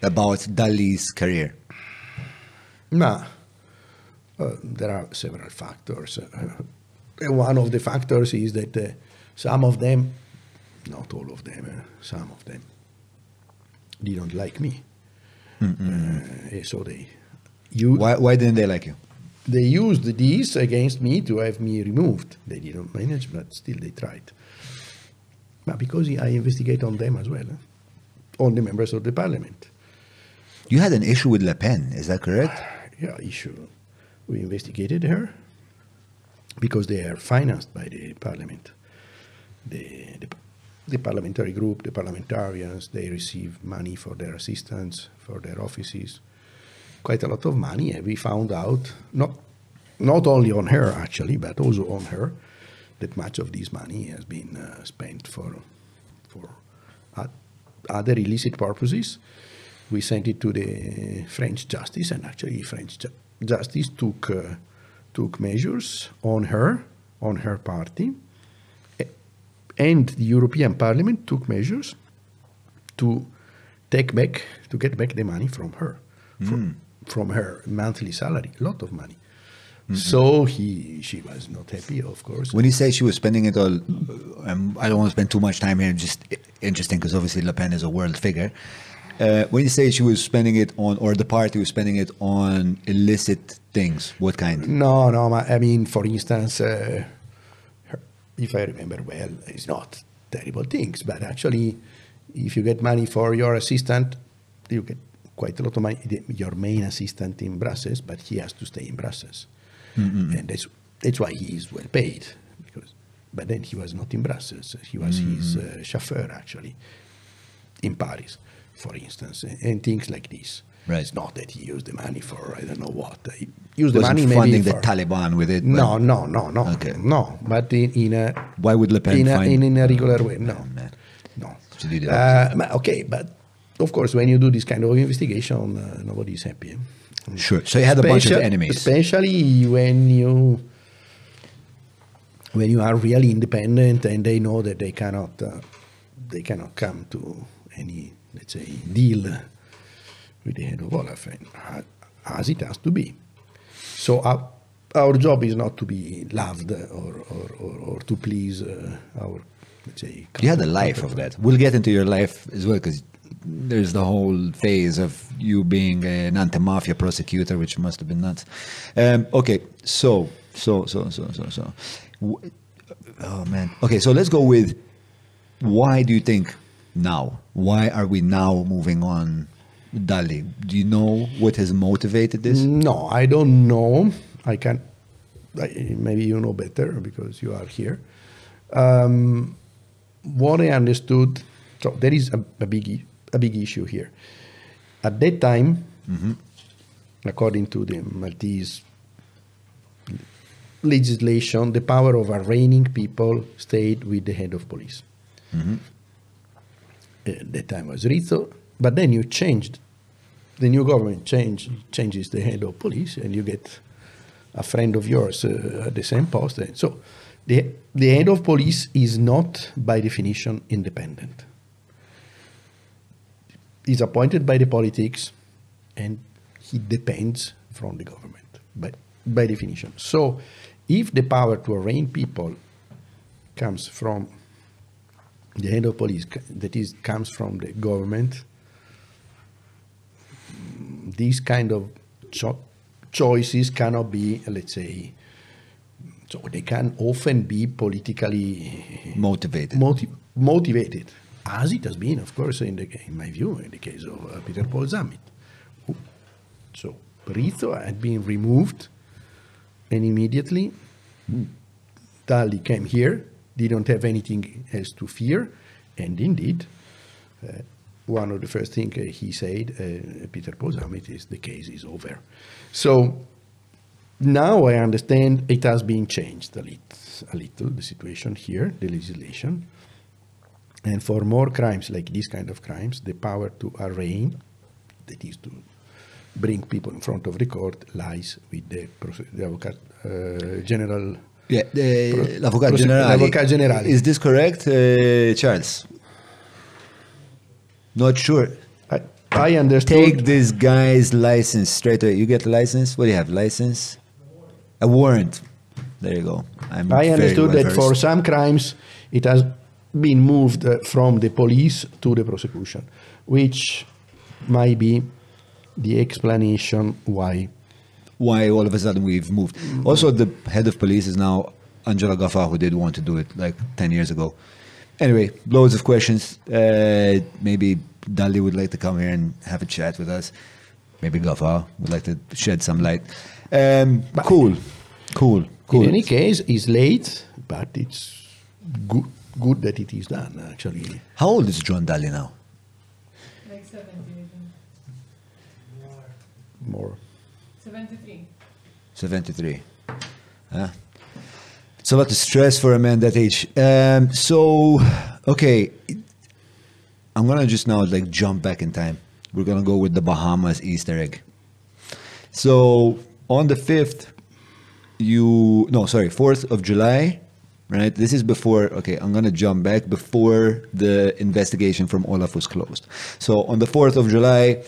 about 0.02 0.40
Dali's 0.40 1.12
career. 1.12 1.54
Ma, 2.92 3.26
uh, 4.40 4.52
there 4.64 4.92
are 4.92 5.08
several 5.14 5.50
factors. 5.50 6.20
Uh, 6.20 6.64
one 7.34 7.58
of 7.58 7.72
the 7.72 7.80
factors 7.80 8.34
is 8.34 8.54
that 8.54 8.78
uh, 8.78 8.88
some 9.36 9.66
of 9.66 9.80
them, 9.80 10.14
not 10.90 11.14
all 11.14 11.30
of 11.32 11.44
them, 11.44 11.66
uh, 11.66 11.84
some 12.02 12.32
of 12.32 12.46
them 12.46 12.62
didn't 14.02 14.34
like 14.34 14.60
me. 14.62 14.84
Uh, 15.62 16.64
so 16.64 16.84
they, 16.84 17.08
you, 17.72 17.96
Why, 17.96 18.16
why 18.18 18.36
didn't 18.36 18.56
they 18.56 18.66
like 18.66 18.86
you? 18.86 18.96
they 19.48 19.62
used 19.62 20.04
these 20.18 20.56
against 20.56 21.02
me 21.02 21.22
to 21.22 21.38
have 21.38 21.60
me 21.60 21.82
removed. 21.82 22.36
They 22.46 22.60
didn't 22.60 22.94
manage, 22.94 23.32
but 23.32 23.54
still 23.54 23.78
they 23.80 23.92
tried. 23.92 24.32
But 25.66 25.78
because 25.78 26.10
I 26.10 26.28
investigate 26.28 26.84
on 26.84 26.98
them 26.98 27.16
as 27.18 27.30
well, 27.30 27.46
uh, 27.50 28.44
on 28.44 28.56
the 28.56 28.62
members 28.62 28.94
of 28.94 29.04
the 29.04 29.12
parliament. 29.12 29.70
You 30.70 30.80
had 30.80 30.92
an 30.92 31.04
issue 31.04 31.30
with 31.30 31.42
Le 31.42 31.56
Pen, 31.56 31.92
is 31.94 32.08
that 32.08 32.22
correct? 32.22 32.62
yeah, 33.00 33.18
issue. 33.20 33.68
We 34.28 34.42
investigated 34.42 35.04
her 35.04 35.34
because 36.60 36.88
they 36.88 37.02
are 37.02 37.16
financed 37.16 37.74
by 37.74 37.86
the 37.86 38.14
parliament. 38.16 38.72
The, 39.66 40.18
the, 40.20 40.28
the 40.88 40.98
parliamentary 41.00 41.54
group, 41.54 41.84
the 41.84 41.92
parliamentarians, 41.92 42.90
they 42.90 43.10
receive 43.10 43.64
money 43.64 43.96
for 43.96 44.16
their 44.16 44.36
assistants, 44.36 45.10
for 45.18 45.40
their 45.40 45.62
offices, 45.62 46.20
quite 47.04 47.24
a 47.24 47.28
lot 47.28 47.46
of 47.46 47.56
money. 47.56 47.92
And 47.92 48.06
we 48.06 48.16
found 48.16 48.52
out, 48.52 48.94
not, 49.14 49.32
not 50.00 50.28
only 50.28 50.52
on 50.52 50.68
her 50.68 50.92
actually, 50.92 51.38
but 51.38 51.60
also 51.60 51.90
on 51.90 52.06
her, 52.06 52.34
that 53.00 53.16
much 53.16 53.40
of 53.40 53.52
this 53.52 53.72
money 53.72 54.06
has 54.06 54.26
been 54.26 54.58
uh, 54.58 54.84
spent 54.84 55.28
for, 55.28 55.56
for 56.28 56.50
other 57.90 58.14
illicit 58.14 58.58
purposes. 58.58 59.18
We 59.92 60.02
sent 60.02 60.28
it 60.28 60.40
to 60.42 60.52
the 60.52 61.26
French 61.30 61.68
justice, 61.68 62.12
and 62.12 62.26
actually, 62.26 62.62
French 62.62 62.98
ju- 63.00 63.12
justice 63.46 63.90
took 63.90 64.30
uh, 64.30 64.56
took 65.14 65.40
measures 65.40 66.10
on 66.22 66.46
her, 66.46 66.84
on 67.22 67.38
her 67.38 67.58
party, 67.58 68.14
and 69.78 70.10
the 70.10 70.24
European 70.24 70.76
Parliament 70.76 71.26
took 71.26 71.48
measures 71.48 71.96
to 72.98 73.26
take 73.90 74.14
back, 74.14 74.44
to 74.70 74.78
get 74.78 74.98
back 74.98 75.14
the 75.14 75.24
money 75.24 75.48
from 75.48 75.72
her, 75.74 75.98
from, 76.40 76.82
from 77.12 77.30
her 77.30 77.64
monthly 77.66 78.12
salary, 78.12 78.52
a 78.60 78.64
lot 78.64 78.82
of 78.82 78.92
money. 78.92 79.18
So 79.94 80.44
he, 80.44 81.02
she 81.02 81.22
was 81.22 81.48
not 81.48 81.70
happy, 81.70 82.02
of 82.02 82.22
course. 82.24 82.54
When 82.54 82.66
you 82.66 82.72
say 82.72 82.92
she 82.92 83.06
was 83.06 83.16
spending 83.16 83.46
it 83.46 83.56
all, 83.56 83.80
um, 84.46 84.78
I 84.78 84.90
don't 84.90 84.98
want 84.98 85.08
to 85.08 85.12
spend 85.12 85.32
too 85.32 85.40
much 85.40 85.62
time 85.62 85.80
here. 85.80 85.94
Just 85.94 86.26
interesting 86.62 87.00
because 87.00 87.16
obviously 87.16 87.42
Le 87.42 87.54
Pen 87.54 87.72
is 87.72 87.84
a 87.84 87.90
world 87.90 88.18
figure. 88.18 88.52
Uh, 89.20 89.46
when 89.46 89.64
you 89.64 89.70
say 89.70 89.90
she 89.90 90.04
was 90.04 90.22
spending 90.22 90.58
it 90.58 90.74
on, 90.78 90.98
or 90.98 91.16
the 91.16 91.26
party 91.26 91.58
was 91.58 91.70
spending 91.70 91.96
it 91.96 92.12
on 92.20 92.78
illicit 92.86 93.60
things, 93.72 94.14
what 94.20 94.38
kind? 94.38 94.68
No, 94.68 95.10
no, 95.10 95.34
I 95.34 95.58
mean, 95.58 95.86
for 95.86 96.06
instance, 96.06 96.60
uh, 96.60 97.04
her, 97.86 98.00
if 98.38 98.56
I 98.56 98.64
remember 98.66 99.02
well, 99.02 99.30
it's 99.48 99.68
not 99.68 100.04
terrible 100.30 100.66
things, 100.66 101.02
but 101.02 101.24
actually, 101.24 101.78
if 102.36 102.58
you 102.58 102.62
get 102.62 102.82
money 102.82 103.06
for 103.06 103.34
your 103.34 103.56
assistant, 103.56 104.18
you 104.70 104.82
get 104.82 104.98
quite 105.38 105.58
a 105.60 105.64
lot 105.64 105.78
of 105.78 105.84
money. 105.84 105.98
The- 106.12 106.24
Your 106.42 106.54
main 106.56 106.84
assistant 106.84 107.42
in 107.42 107.58
Brussels, 107.58 108.02
but 108.02 108.20
he 108.30 108.36
has 108.44 108.52
to 108.60 108.66
stay 108.66 108.86
in 108.90 108.96
Brussels, 108.96 109.48
and 109.96 110.48
that's 110.50 110.68
that's 111.04 111.20
why 111.20 111.32
he 111.42 111.56
is 111.56 111.72
well 111.72 111.88
paid. 111.92 112.24
Because, 112.66 112.92
but 113.34 113.48
then 113.48 113.64
he 113.64 113.76
was 113.76 113.94
not 113.94 114.14
in 114.14 114.22
Brussels; 114.24 114.76
he 114.92 114.98
was 114.98 115.18
his 115.20 115.56
uh, 115.58 115.82
chauffeur 115.84 116.28
actually 116.42 116.76
in 117.84 117.96
Paris, 117.96 118.38
for 118.74 118.94
instance, 118.96 119.44
and 119.68 119.82
things 119.84 120.10
like 120.10 120.28
this. 120.30 120.64
Right. 120.90 121.02
It's 121.02 121.14
not 121.14 121.36
that 121.36 121.52
he 121.52 121.66
used 121.74 121.86
the 121.88 121.94
money 121.94 122.22
for 122.22 122.56
I 122.58 122.62
don't 122.62 122.80
know 122.80 122.94
what. 123.04 123.20
He 123.38 123.48
used 123.76 123.94
the 123.94 124.00
money 124.02 124.26
funding 124.26 124.64
maybe 124.64 124.72
the 124.72 124.80
Taliban 124.90 125.36
with 125.36 125.50
it. 125.50 125.64
No, 125.66 125.98
no, 125.98 126.26
no, 126.26 126.50
no, 126.50 126.66
Okay. 126.76 126.94
no. 126.98 127.38
But 127.42 127.74
in, 127.74 127.92
in 127.92 128.14
a 128.14 128.26
Why 128.58 128.74
would 128.74 128.92
Le 128.94 129.02
Pen 129.02 129.18
in 129.18 129.28
a, 129.28 129.36
find- 129.36 129.52
in, 129.52 129.64
in 129.64 129.78
a 129.78 129.82
regular 129.88 130.24
way, 130.24 130.38
no, 130.38 130.56
man. 130.74 130.92
no. 131.36 131.50
Uh, 132.10 132.56
but 132.56 132.72
okay, 132.72 133.04
but 133.04 133.37
of 133.80 133.92
course, 133.92 134.16
when 134.16 134.28
you 134.28 134.38
do 134.38 134.50
this 134.52 134.64
kind 134.64 134.84
of 134.84 134.98
investigation, 134.98 135.78
uh, 135.78 136.02
nobody 136.04 136.34
is 136.34 136.44
happy. 136.44 136.72
eh? 136.72 137.36
Sure. 137.36 137.64
So 137.66 137.80
you 137.80 137.86
had 137.86 138.00
a 138.00 138.04
bunch 138.04 138.26
of 138.28 138.42
enemies. 138.42 138.78
especially 138.78 139.66
when 139.66 140.10
you 140.10 140.60
when 142.54 142.70
you 142.70 142.82
are 142.82 142.96
really 142.96 143.30
independent 143.32 144.06
and 144.06 144.24
they 144.24 144.40
know 144.40 144.62
that 144.62 144.80
they 144.80 144.92
cannot 144.92 145.42
uh, 145.42 145.60
they 146.30 146.42
cannot 146.42 146.76
come 146.76 147.06
to 147.12 147.46
any 147.76 148.14
let's 148.34 148.54
say 148.54 148.66
deal 148.94 149.24
with 150.46 150.56
the 150.56 150.64
head 150.64 150.82
of 150.82 150.94
Olaf, 150.94 151.28
and, 151.28 151.84
as 152.26 152.50
it 152.50 152.62
has 152.62 152.78
to 152.78 152.92
be. 152.92 153.14
So 153.96 154.22
our, 154.22 154.50
our 154.96 155.18
job 155.18 155.44
is 155.44 155.56
not 155.56 155.78
to 155.78 155.86
be 155.86 156.26
loved 156.32 156.72
or 156.72 157.14
or, 157.30 157.52
or, 157.60 157.78
or 157.80 158.00
to 158.02 158.16
please 158.16 158.62
uh, 158.62 158.98
our 159.22 159.42
let's 159.86 160.02
say. 160.02 160.28
You 160.42 160.50
had 160.50 160.62
a 160.62 160.66
life 160.66 161.04
of 161.04 161.16
that. 161.18 161.38
We'll 161.40 161.58
get 161.58 161.76
into 161.76 161.92
your 161.92 162.06
life 162.06 162.48
as 162.54 162.66
well 162.66 162.76
because 162.78 163.04
there's 163.48 163.94
the 163.94 164.04
whole 164.04 164.52
phase 164.52 164.98
of 164.98 165.32
you 165.40 165.64
being 165.64 166.04
an 166.04 166.38
anti-mafia 166.38 166.96
prosecutor, 166.96 167.58
which 167.58 167.80
must 167.80 168.00
have 168.00 168.08
been 168.08 168.22
nuts. 168.22 168.46
Um, 168.96 169.28
okay, 169.34 169.62
so 169.84 170.30
so 170.54 170.86
so 170.86 171.10
so 171.10 171.30
so 171.32 171.50
so. 171.50 171.74
Oh 173.22 173.46
man. 173.46 173.72
Okay, 173.82 174.00
so 174.00 174.12
let's 174.12 174.30
go 174.30 174.42
with 174.42 174.78
why 175.62 176.04
do 176.04 176.14
you 176.14 176.20
think 176.20 176.54
now? 176.94 177.40
Why 177.54 177.90
are 177.90 178.06
we 178.06 178.22
now 178.22 178.64
moving 178.68 179.04
on? 179.04 179.48
Dalli, 179.96 180.46
do 180.66 180.78
you 180.78 180.84
know 180.84 181.28
what 181.40 181.56
has 181.56 181.74
motivated 181.74 182.44
this? 182.44 182.60
No, 182.60 183.08
I 183.08 183.26
don't 183.26 183.68
know. 183.68 184.12
I 184.46 184.58
can. 184.58 184.82
Maybe 185.56 186.26
you 186.26 186.40
know 186.40 186.54
better 186.54 186.92
because 186.92 187.42
you 187.42 187.54
are 187.54 187.66
here. 187.66 188.00
Um, 188.74 189.56
what 190.22 190.62
I 190.62 190.70
understood, 190.70 191.42
so 191.82 191.92
there 191.92 192.14
is 192.14 192.32
a, 192.34 192.44
a 192.60 192.66
big 192.68 193.07
a 193.34 193.40
big 193.40 193.56
issue 193.56 193.86
here. 193.86 194.12
At 195.04 195.20
that 195.20 195.42
time, 195.42 195.86
according 197.26 197.68
to 197.68 197.86
the 197.86 198.02
Maltese 198.02 198.82
legislation, 200.84 201.72
the 201.74 201.82
power 201.82 202.16
of 202.16 202.30
arraigning 202.30 202.86
people 202.94 203.44
stayed 203.58 204.04
with 204.04 204.26
the 204.26 204.34
head 204.34 204.54
of 204.54 204.68
police. 204.70 205.04
Uh, 207.28 207.32
that 207.52 207.68
time 207.68 207.88
was 207.88 208.06
Rizzo, 208.06 208.50
but 208.80 208.96
then 208.96 209.12
you 209.12 209.24
changed. 209.24 209.80
The 210.60 210.70
new 210.70 210.86
government 210.86 211.26
change, 211.26 211.70
changes 211.92 212.30
the 212.30 212.42
head 212.42 212.64
of 212.64 212.80
police, 212.80 213.18
and 213.18 213.36
you 213.36 213.44
get 213.44 213.80
a 214.56 214.64
friend 214.64 214.96
of 214.96 215.08
yours 215.08 215.46
uh, 215.46 215.84
at 215.88 215.96
the 215.96 216.04
same 216.04 216.28
post. 216.28 216.58
And 216.58 216.76
so, 216.78 217.00
the 217.46 217.66
the 217.94 218.10
head 218.10 218.30
of 218.30 218.44
police 218.44 218.90
is 218.94 219.18
not, 219.18 219.72
by 219.76 220.02
definition, 220.02 220.62
independent. 220.70 221.47
He's 223.88 224.02
appointed 224.02 224.46
by 224.46 224.58
the 224.58 224.66
politics, 224.68 225.32
and 225.96 226.20
he 226.60 226.78
depends 226.78 227.54
from 227.72 227.98
the 227.98 228.04
government, 228.04 228.46
by 228.76 228.92
by 229.26 229.48
definition. 229.48 229.94
So, 229.96 230.40
if 230.90 231.14
the 231.14 231.22
power 231.24 231.56
to 231.58 231.74
arraign 231.74 232.08
people 232.10 232.56
comes 233.56 233.88
from 233.88 234.28
the 235.56 235.70
head 235.70 235.86
of 235.86 235.98
police, 235.98 236.26
that 236.50 236.76
is, 236.76 236.94
comes 237.02 237.30
from 237.30 237.60
the 237.60 237.72
government, 237.74 238.44
these 241.18 241.40
kind 241.40 241.72
of 241.72 241.90
cho- 242.32 242.60
choices 243.12 243.70
cannot 243.70 244.12
be, 244.12 244.42
let's 244.48 244.74
say, 244.74 245.14
so 246.30 246.40
they 246.52 246.62
can 246.62 246.94
often 247.00 247.44
be 247.44 247.68
politically 247.68 249.14
Motivated. 249.16 249.80
moti- 249.80 250.10
motivated, 250.36 251.10
as 251.50 251.72
it 251.72 251.84
has 251.86 251.96
been, 251.96 252.20
of 252.20 252.34
course, 252.36 252.62
in, 252.62 252.76
the, 252.76 252.88
in 253.08 253.18
my 253.18 253.30
view, 253.32 253.58
in 253.60 253.72
the 253.72 253.78
case 253.78 254.04
of 254.04 254.20
uh, 254.36 254.40
Peter 254.46 254.64
Paul 254.64 254.86
Zammit. 254.86 255.20
who- 255.86 255.96
So 256.74 256.96
Rizzo 257.26 257.74
had 257.74 258.00
been 258.02 258.24
removed, 258.26 258.88
and 259.92 260.04
immediately 260.04 260.72
Dalli 262.28 262.60
came 262.64 262.86
here, 262.86 263.26
didn't 263.56 263.88
have 263.88 264.06
anything 264.06 264.66
else 264.74 264.92
to 264.94 265.08
fear, 265.08 265.50
and 265.98 266.20
indeed, 266.20 266.66
uh, 267.48 267.62
one 268.06 268.32
of 268.32 268.42
the 268.42 268.48
first 268.48 268.74
things 268.74 268.96
uh, 268.98 269.02
he 269.02 269.32
said, 269.32 269.72
uh, 269.80 270.28
Peter 270.32 270.52
Paul 270.52 270.72
Zammit, 270.74 271.10
is 271.10 271.26
the 271.26 271.38
case 271.38 271.70
is 271.70 271.84
over. 271.86 272.20
So 272.72 273.18
now 274.20 274.66
I 274.66 274.76
understand 274.76 275.44
it 275.50 275.64
has 275.64 275.84
been 275.84 276.08
changed 276.08 276.56
a 276.58 276.62
little, 276.62 276.80
a 277.34 277.38
little, 277.38 277.70
the 277.70 277.82
situation 277.82 278.36
here, 278.36 278.74
the 278.80 278.88
legislation. 278.88 279.68
And 280.88 281.00
for 281.10 281.22
more 281.36 281.50
crimes 281.60 281.86
like 281.96 282.08
these 282.18 282.30
kind 282.36 282.50
of 282.50 282.58
crimes, 282.68 282.96
the 283.10 283.14
power 283.14 283.50
to 283.62 283.68
arraign, 283.88 284.30
that 285.08 285.22
is 285.30 285.38
to 285.46 285.52
bring 286.46 286.62
people 286.74 286.92
in 286.98 287.02
front 287.08 287.24
of 287.28 287.38
the 287.42 287.46
court, 287.46 287.78
lies 288.04 288.30
with 288.52 288.66
the, 288.74 288.84
the 289.38 289.44
avocat, 289.50 289.76
uh, 290.06 290.62
general. 290.72 291.06
Yeah, 291.50 291.64
the, 291.74 291.90
Pro- 292.14 292.24
l'Avocat 292.46 292.70
prose- 292.70 292.82
Generale. 292.82 293.48
Generale. 293.56 293.86
Is 293.96 294.02
this 294.08 294.18
correct, 294.18 294.62
uh, 294.68 295.34
Charles? 295.42 295.72
Not 297.96 298.18
sure. 298.18 298.48
I, 298.92 299.02
I 299.32 299.58
understood. 299.58 299.98
Take 300.06 300.26
this 300.26 300.52
guy's 300.52 301.14
license 301.14 301.70
straight 301.70 302.04
away. 302.04 302.16
You 302.22 302.26
get 302.26 302.46
a 302.46 302.50
license? 302.50 302.98
What 302.98 303.06
do 303.06 303.12
you 303.12 303.18
have? 303.18 303.30
License? 303.30 303.98
A 304.80 304.88
warrant. 304.88 305.42
There 306.02 306.16
you 306.16 306.24
go. 306.32 306.46
I'm 306.70 306.92
I 306.94 307.10
understood 307.10 307.54
well 307.54 307.64
that 307.64 307.72
for 307.74 307.96
some 307.96 308.22
crimes 308.22 308.76
it 309.12 309.24
has 309.26 309.44
been 310.02 310.20
moved 310.20 310.66
from 310.86 311.20
the 311.20 311.30
police 311.30 311.86
to 312.02 312.16
the 312.16 312.24
prosecution, 312.24 312.88
which 313.26 313.86
might 314.48 314.78
be 314.78 315.04
the 315.76 316.00
explanation 316.00 317.00
why. 317.06 317.50
why 318.18 318.50
all 318.50 318.66
of 318.66 318.74
a 318.74 318.80
sudden 318.80 319.04
we've 319.04 319.32
moved. 319.32 319.58
Also, 319.86 320.12
the 320.12 320.30
head 320.50 320.68
of 320.68 320.80
police 320.80 321.08
is 321.08 321.18
now 321.18 321.54
Angelo 321.86 322.16
Gafà, 322.16 322.50
who 322.50 322.58
did 322.58 322.74
want 322.74 322.96
to 322.96 323.02
do 323.02 323.18
it 323.18 323.28
like 323.38 323.56
10 323.76 323.92
years 323.92 324.12
ago. 324.12 324.34
Anyway, 325.00 325.30
loads 325.48 325.76
of 325.76 325.84
questions. 325.84 326.40
Uh, 326.48 327.20
maybe 327.42 327.78
Dalli 328.02 328.42
would 328.42 328.56
like 328.56 328.72
to 328.72 328.78
come 328.78 329.00
here 329.00 329.10
and 329.10 329.34
have 329.46 329.62
a 329.62 329.66
chat 329.66 330.00
with 330.00 330.10
us. 330.10 330.32
Maybe 331.02 331.20
Gaffa 331.20 331.66
would 331.80 331.90
like 331.92 332.04
to 332.04 332.18
shed 332.34 332.64
some 332.64 332.82
light. 332.82 333.04
Um, 333.52 334.04
cool, 334.24 334.56
cool, 335.14 335.46
cool. 335.68 335.84
In 335.84 335.90
any 335.90 336.02
case, 336.02 336.40
it's 336.48 336.68
late, 336.68 337.26
but 337.48 337.70
it's 337.76 338.28
good, 338.88 339.06
good 339.40 339.62
that 339.62 339.80
it 339.80 339.94
is 339.94 340.08
done, 340.08 340.42
actually. 340.52 341.02
How 341.16 341.28
old 341.28 341.48
is 341.50 341.60
John 341.60 341.86
Dalli 341.86 342.12
now? 342.12 342.32
Like 343.50 343.66
70, 343.66 343.92
More. 346.68 346.96
73. 347.60 348.26
73. 348.94 349.62
Huh? 350.52 350.68
It's 351.80 351.92
a 351.92 351.98
lot 351.98 352.08
of 352.08 352.18
stress 352.18 352.60
for 352.60 352.74
a 352.74 352.80
man 352.80 353.00
that 353.00 353.16
age. 353.16 353.48
Um, 353.56 354.12
so, 354.12 354.80
okay, 355.28 355.72
I'm 357.16 357.26
gonna 357.28 357.48
just 357.48 357.68
now 357.68 357.84
like 357.84 358.10
jump 358.10 358.44
back 358.44 358.62
in 358.62 358.72
time. 358.72 358.98
We're 359.34 359.46
gonna 359.46 359.64
go 359.64 359.78
with 359.78 359.94
the 359.94 360.02
Bahamas 360.02 360.62
Easter 360.62 360.98
egg. 361.00 361.22
So 362.32 363.00
on 363.30 363.48
the 363.48 363.56
fifth, 363.56 364.14
you 365.00 365.68
no 365.72 365.86
sorry 365.86 366.10
fourth 366.10 366.52
of 366.52 366.62
July, 366.62 367.20
right? 367.70 367.94
This 367.94 368.14
is 368.14 368.24
before. 368.24 368.66
Okay, 368.74 368.98
I'm 368.98 369.14
gonna 369.14 369.32
jump 369.32 369.64
back 369.64 369.88
before 369.90 370.64
the 370.74 371.20
investigation 371.22 371.88
from 371.88 372.06
Olaf 372.06 372.36
was 372.36 372.48
closed. 372.48 372.88
So 373.20 373.44
on 373.44 373.60
the 373.60 373.68
fourth 373.68 373.98
of 373.98 374.10
July, 374.10 374.64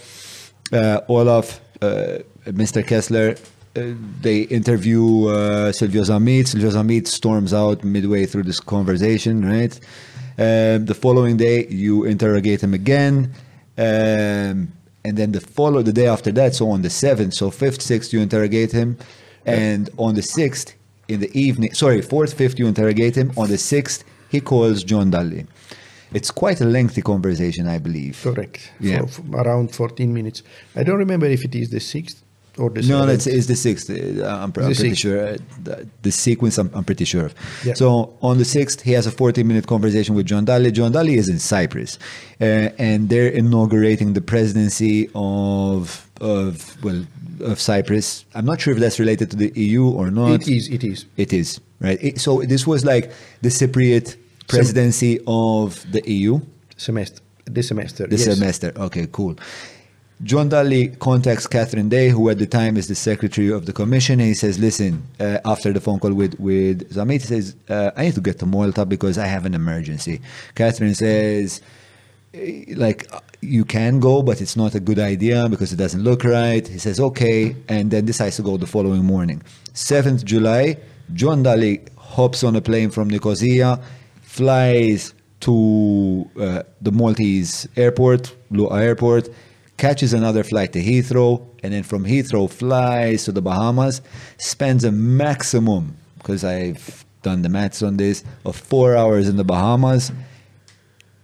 uh, 0.71 1.01
Olaf, 1.07 1.61
uh, 1.81 2.19
Mr. 2.45 2.85
Kessler, 2.85 3.35
uh, 3.75 3.81
they 4.21 4.41
interview 4.41 5.27
uh, 5.27 5.71
Silvio 5.71 6.03
Zammit. 6.03 6.47
Silvio 6.47 6.71
Zammit 6.71 7.07
storms 7.07 7.53
out 7.53 7.83
midway 7.83 8.25
through 8.25 8.43
this 8.43 8.59
conversation, 8.59 9.45
right? 9.45 9.79
Um, 10.37 10.85
the 10.85 10.95
following 10.95 11.37
day, 11.37 11.67
you 11.67 12.05
interrogate 12.05 12.61
him 12.63 12.73
again. 12.73 13.33
Um, 13.77 14.73
and 15.05 15.17
then 15.17 15.31
the 15.31 15.39
follow 15.39 15.81
the 15.81 15.93
day 15.93 16.07
after 16.07 16.31
that, 16.33 16.55
so 16.55 16.69
on 16.69 16.81
the 16.81 16.89
seventh, 16.89 17.33
so 17.33 17.49
fifth, 17.51 17.81
sixth, 17.81 18.11
you 18.11 18.19
interrogate 18.19 18.71
him, 18.71 18.97
and 19.45 19.89
on 19.97 20.15
the 20.15 20.21
sixth 20.21 20.75
in 21.09 21.19
the 21.19 21.31
evening, 21.39 21.73
sorry, 21.73 22.01
fourth, 22.01 22.33
fifth, 22.33 22.59
you 22.59 22.67
interrogate 22.67 23.15
him. 23.17 23.31
On 23.37 23.47
the 23.49 23.57
sixth, 23.57 24.03
he 24.29 24.39
calls 24.39 24.83
John 24.83 25.11
Dalli. 25.11 25.47
It's 26.13 26.31
quite 26.31 26.61
a 26.61 26.65
lengthy 26.65 27.01
conversation, 27.01 27.67
I 27.67 27.77
believe. 27.79 28.19
Correct. 28.23 28.71
Yeah. 28.79 29.05
For, 29.05 29.21
for 29.21 29.41
around 29.41 29.75
14 29.75 30.13
minutes. 30.13 30.41
I 30.75 30.83
don't 30.83 30.97
remember 30.97 31.27
if 31.27 31.45
it 31.45 31.53
is 31.55 31.69
the 31.69 31.77
6th 31.79 32.21
or 32.57 32.69
the 32.69 32.81
No, 32.81 33.05
no, 33.05 33.11
it's, 33.11 33.27
it's 33.27 33.47
the 33.47 33.55
sixth. 33.55 33.89
Uh, 33.89 33.93
I'm, 34.25 34.51
pr- 34.51 34.61
I'm 34.61 34.65
pretty 34.67 34.89
sixth. 34.89 35.01
sure. 35.01 35.27
Uh, 35.29 35.37
the, 35.63 35.87
the 36.01 36.11
sequence, 36.11 36.57
I'm, 36.57 36.69
I'm 36.73 36.83
pretty 36.83 37.05
sure 37.05 37.25
of. 37.25 37.35
Yeah. 37.63 37.73
So 37.73 38.17
on 38.21 38.37
the 38.37 38.45
sixth, 38.45 38.81
he 38.81 38.91
has 38.93 39.07
a 39.07 39.11
14 39.11 39.47
minute 39.47 39.67
conversation 39.67 40.15
with 40.15 40.25
John 40.25 40.45
Dalli. 40.45 40.71
John 40.73 40.91
Dalli 40.91 41.15
is 41.15 41.29
in 41.29 41.39
Cyprus, 41.39 41.97
uh, 42.41 42.43
and 42.77 43.09
they're 43.09 43.29
inaugurating 43.29 44.13
the 44.13 44.21
presidency 44.21 45.09
of 45.15 46.05
of 46.21 46.83
well 46.83 47.05
of 47.41 47.59
Cyprus. 47.59 48.25
I'm 48.35 48.45
not 48.45 48.61
sure 48.61 48.73
if 48.73 48.79
that's 48.79 48.99
related 48.99 49.31
to 49.31 49.37
the 49.37 49.51
EU 49.55 49.89
or 49.89 50.11
not. 50.11 50.41
It 50.41 50.47
is. 50.47 50.69
It 50.69 50.83
is. 50.83 51.05
It 51.17 51.33
is 51.33 51.59
right. 51.79 51.97
It- 52.01 52.19
so 52.19 52.41
this 52.41 52.65
was 52.67 52.85
like 52.85 53.11
the 53.41 53.49
Cypriot 53.49 54.15
presidency 54.47 55.19
of 55.27 55.85
the 55.91 56.01
EU. 56.09 56.39
Semester. 56.77 57.21
This 57.45 57.67
semester. 57.67 58.07
This 58.07 58.25
yes. 58.25 58.37
semester. 58.37 58.71
Okay, 58.75 59.07
cool. 59.11 59.35
John 60.21 60.49
Dalli 60.49 60.99
contacts 60.99 61.47
Catherine 61.47 61.87
Day, 61.87 62.09
who 62.09 62.29
at 62.29 62.39
the 62.39 62.45
time 62.45 62.75
is 62.75 62.87
the 62.89 62.95
secretary 62.95 63.49
of 63.49 63.65
the 63.65 63.71
commission. 63.73 64.19
And 64.19 64.27
he 64.27 64.33
says, 64.33 64.59
"Listen, 64.59 65.03
uh, 65.19 65.39
after 65.45 65.71
the 65.71 65.79
phone 65.79 65.99
call 65.99 66.13
with 66.13 66.37
with 66.39 66.93
Zammit, 66.93 67.21
he 67.21 67.27
says 67.27 67.55
uh, 67.69 67.91
I 67.95 68.03
need 68.03 68.15
to 68.15 68.21
get 68.21 68.37
to 68.39 68.45
Malta 68.45 68.85
because 68.85 69.17
I 69.17 69.27
have 69.27 69.45
an 69.45 69.53
emergency." 69.53 70.19
Catherine 70.55 70.93
says, 70.95 71.61
eh, 72.33 72.65
"Like 72.75 73.07
you 73.41 73.65
can 73.65 73.99
go, 73.99 74.21
but 74.21 74.41
it's 74.41 74.55
not 74.55 74.75
a 74.75 74.79
good 74.79 74.99
idea 74.99 75.47
because 75.49 75.71
it 75.73 75.77
doesn't 75.77 76.03
look 76.03 76.23
right." 76.23 76.67
He 76.67 76.79
says, 76.79 76.99
"Okay," 76.99 77.55
and 77.67 77.91
then 77.91 78.05
decides 78.05 78.35
to 78.37 78.41
go 78.41 78.57
the 78.57 78.67
following 78.67 79.05
morning. 79.05 79.41
Seventh 79.73 80.25
July, 80.25 80.77
John 81.13 81.43
Dalli 81.43 81.87
hops 81.97 82.43
on 82.43 82.55
a 82.55 82.61
plane 82.61 82.89
from 82.89 83.09
Nicosia, 83.09 83.79
flies 84.21 85.13
to 85.41 86.29
uh, 86.39 86.63
the 86.81 86.91
Maltese 86.91 87.67
airport, 87.77 88.35
Luqa 88.51 88.81
Airport, 88.81 89.29
catches 89.77 90.13
another 90.13 90.43
flight 90.43 90.73
to 90.73 90.81
Heathrow, 90.81 91.41
and 91.63 91.73
then 91.73 91.83
from 91.83 92.03
Heathrow 92.03 92.49
flies 92.49 93.23
to 93.25 93.31
the 93.31 93.41
Bahamas, 93.41 94.01
spends 94.37 94.83
a 94.83 94.91
maximum, 94.91 95.95
because 96.17 96.43
I've 96.43 97.05
done 97.21 97.41
the 97.41 97.49
maths 97.49 97.81
on 97.81 97.97
this, 97.97 98.23
of 98.45 98.55
four 98.55 98.95
hours 98.97 99.29
in 99.29 99.37
the 99.37 99.43
Bahamas, 99.43 100.11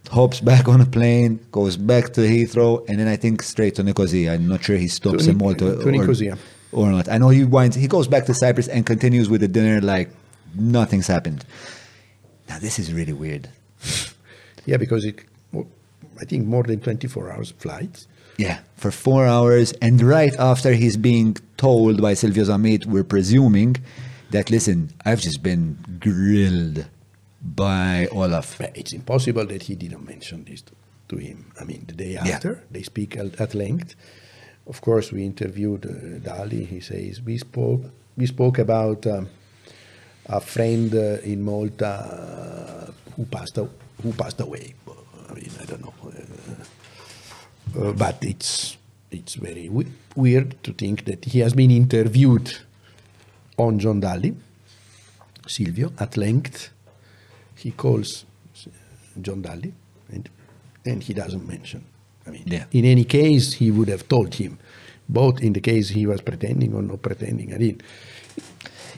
hops 0.10 0.40
back 0.42 0.68
on 0.68 0.82
a 0.82 0.86
plane, 0.86 1.40
goes 1.52 1.78
back 1.78 2.14
to 2.14 2.22
Heathrow, 2.22 2.88
and 2.88 3.00
then 3.00 3.08
I 3.08 3.16
think 3.16 3.42
straight 3.44 3.76
to 3.76 3.84
Nicosia. 3.84 4.34
I'm 4.34 4.48
not 4.48 4.64
sure 4.64 4.78
he 4.78 4.88
stops 4.88 5.26
To 5.26 5.32
in 5.32 5.38
Malta 5.38 5.76
to 5.78 5.88
or, 5.88 5.92
Nicosia. 5.92 6.38
or 6.72 6.92
not. 6.92 7.10
I 7.10 7.18
know 7.18 7.30
he 7.30 7.44
winds, 7.44 7.76
he 7.76 7.88
goes 7.88 8.08
back 8.08 8.26
to 8.26 8.34
Cyprus 8.34 8.68
and 8.68 8.86
continues 8.86 9.30
with 9.30 9.42
the 9.42 9.48
dinner 9.48 9.82
like 9.82 10.10
nothing's 10.56 11.08
happened. 11.08 11.46
Now 12.50 12.60
this 12.60 12.80
is 12.80 12.94
really 12.94 13.14
weird. 13.14 13.50
Yeah, 14.68 14.78
because 14.78 15.06
it. 15.06 15.22
I 16.20 16.26
think 16.26 16.48
more 16.48 16.64
than 16.64 16.80
24 16.80 17.32
hours 17.32 17.52
flight. 17.52 18.08
Yeah, 18.38 18.62
for 18.78 18.90
four 18.90 19.28
hours, 19.28 19.74
and 19.74 20.02
right 20.02 20.34
after 20.40 20.74
he's 20.74 20.98
being 20.98 21.38
told 21.58 22.02
by 22.02 22.16
Silvio 22.16 22.46
Zammit, 22.46 22.88
we're 22.88 23.04
presuming 23.04 23.76
that 24.32 24.50
listen, 24.50 24.92
I've 25.06 25.22
just 25.22 25.44
been 25.44 25.78
grilled 26.00 26.88
by 27.46 28.08
Olaf. 28.12 28.60
It's 28.74 28.94
impossible 28.94 29.46
that 29.48 29.64
he 29.64 29.76
didn't 29.76 30.06
mention 30.06 30.44
this 30.46 30.62
to, 30.64 30.74
to 31.10 31.18
him. 31.18 31.52
I 31.60 31.64
mean, 31.64 31.86
the 31.88 31.94
day 31.94 32.12
Yeah. 32.14 32.28
after, 32.36 32.64
they 32.72 32.82
speak 32.84 33.16
at, 33.18 33.40
at 33.40 33.54
length. 33.54 33.96
Of 34.68 34.82
course, 34.82 35.12
we 35.12 35.24
interviewed 35.24 35.86
uh, 35.86 36.20
Dalli. 36.28 36.66
He 36.66 36.80
says 36.80 37.22
we 37.22 37.38
spoke. 37.38 37.82
We 38.18 38.26
spoke 38.26 38.58
about 38.58 39.06
um, 39.06 39.30
a 40.26 40.40
friend 40.42 40.94
uh, 40.94 41.20
in 41.24 41.44
Malta 41.44 41.86
uh, 41.88 42.92
who 43.16 43.26
passed 43.26 43.58
who 44.02 44.12
passed 44.14 44.42
away. 44.42 44.74
I 45.30 45.34
mean, 45.34 45.52
I 45.62 45.66
don't 45.66 45.82
know, 45.84 45.94
uh, 46.04 47.80
uh, 47.90 47.92
but 47.94 48.18
it's 48.24 48.78
it's 49.12 49.36
very 49.36 49.70
we- 49.70 49.92
weird 50.16 50.56
to 50.64 50.74
think 50.74 51.06
that 51.06 51.26
he 51.26 51.40
has 51.42 51.54
been 51.54 51.70
interviewed 51.72 52.58
on 53.58 53.78
John 53.80 54.02
Dalli, 54.02 54.36
Silvio, 55.48 55.94
at 56.00 56.18
length. 56.18 56.70
He 57.66 57.72
calls 57.72 58.26
John 59.26 59.42
Dalli, 59.42 59.72
and, 60.14 60.30
and 60.86 61.02
he 61.08 61.14
doesn't 61.22 61.46
mention. 61.48 61.82
I 62.28 62.30
mean, 62.34 62.44
Yeah. 62.46 62.66
in 62.80 62.86
any 62.86 63.06
case, 63.06 63.46
he 63.62 63.68
would 63.76 63.90
have 63.96 64.04
told 64.08 64.36
him, 64.36 64.52
both 65.10 65.42
in 65.42 65.54
the 65.54 65.62
case 65.72 65.90
he 65.98 66.04
was 66.12 66.22
pretending 66.30 66.74
or 66.78 66.84
not 66.84 67.02
pretending. 67.02 67.54
I 67.56 67.58
mean, 67.58 67.78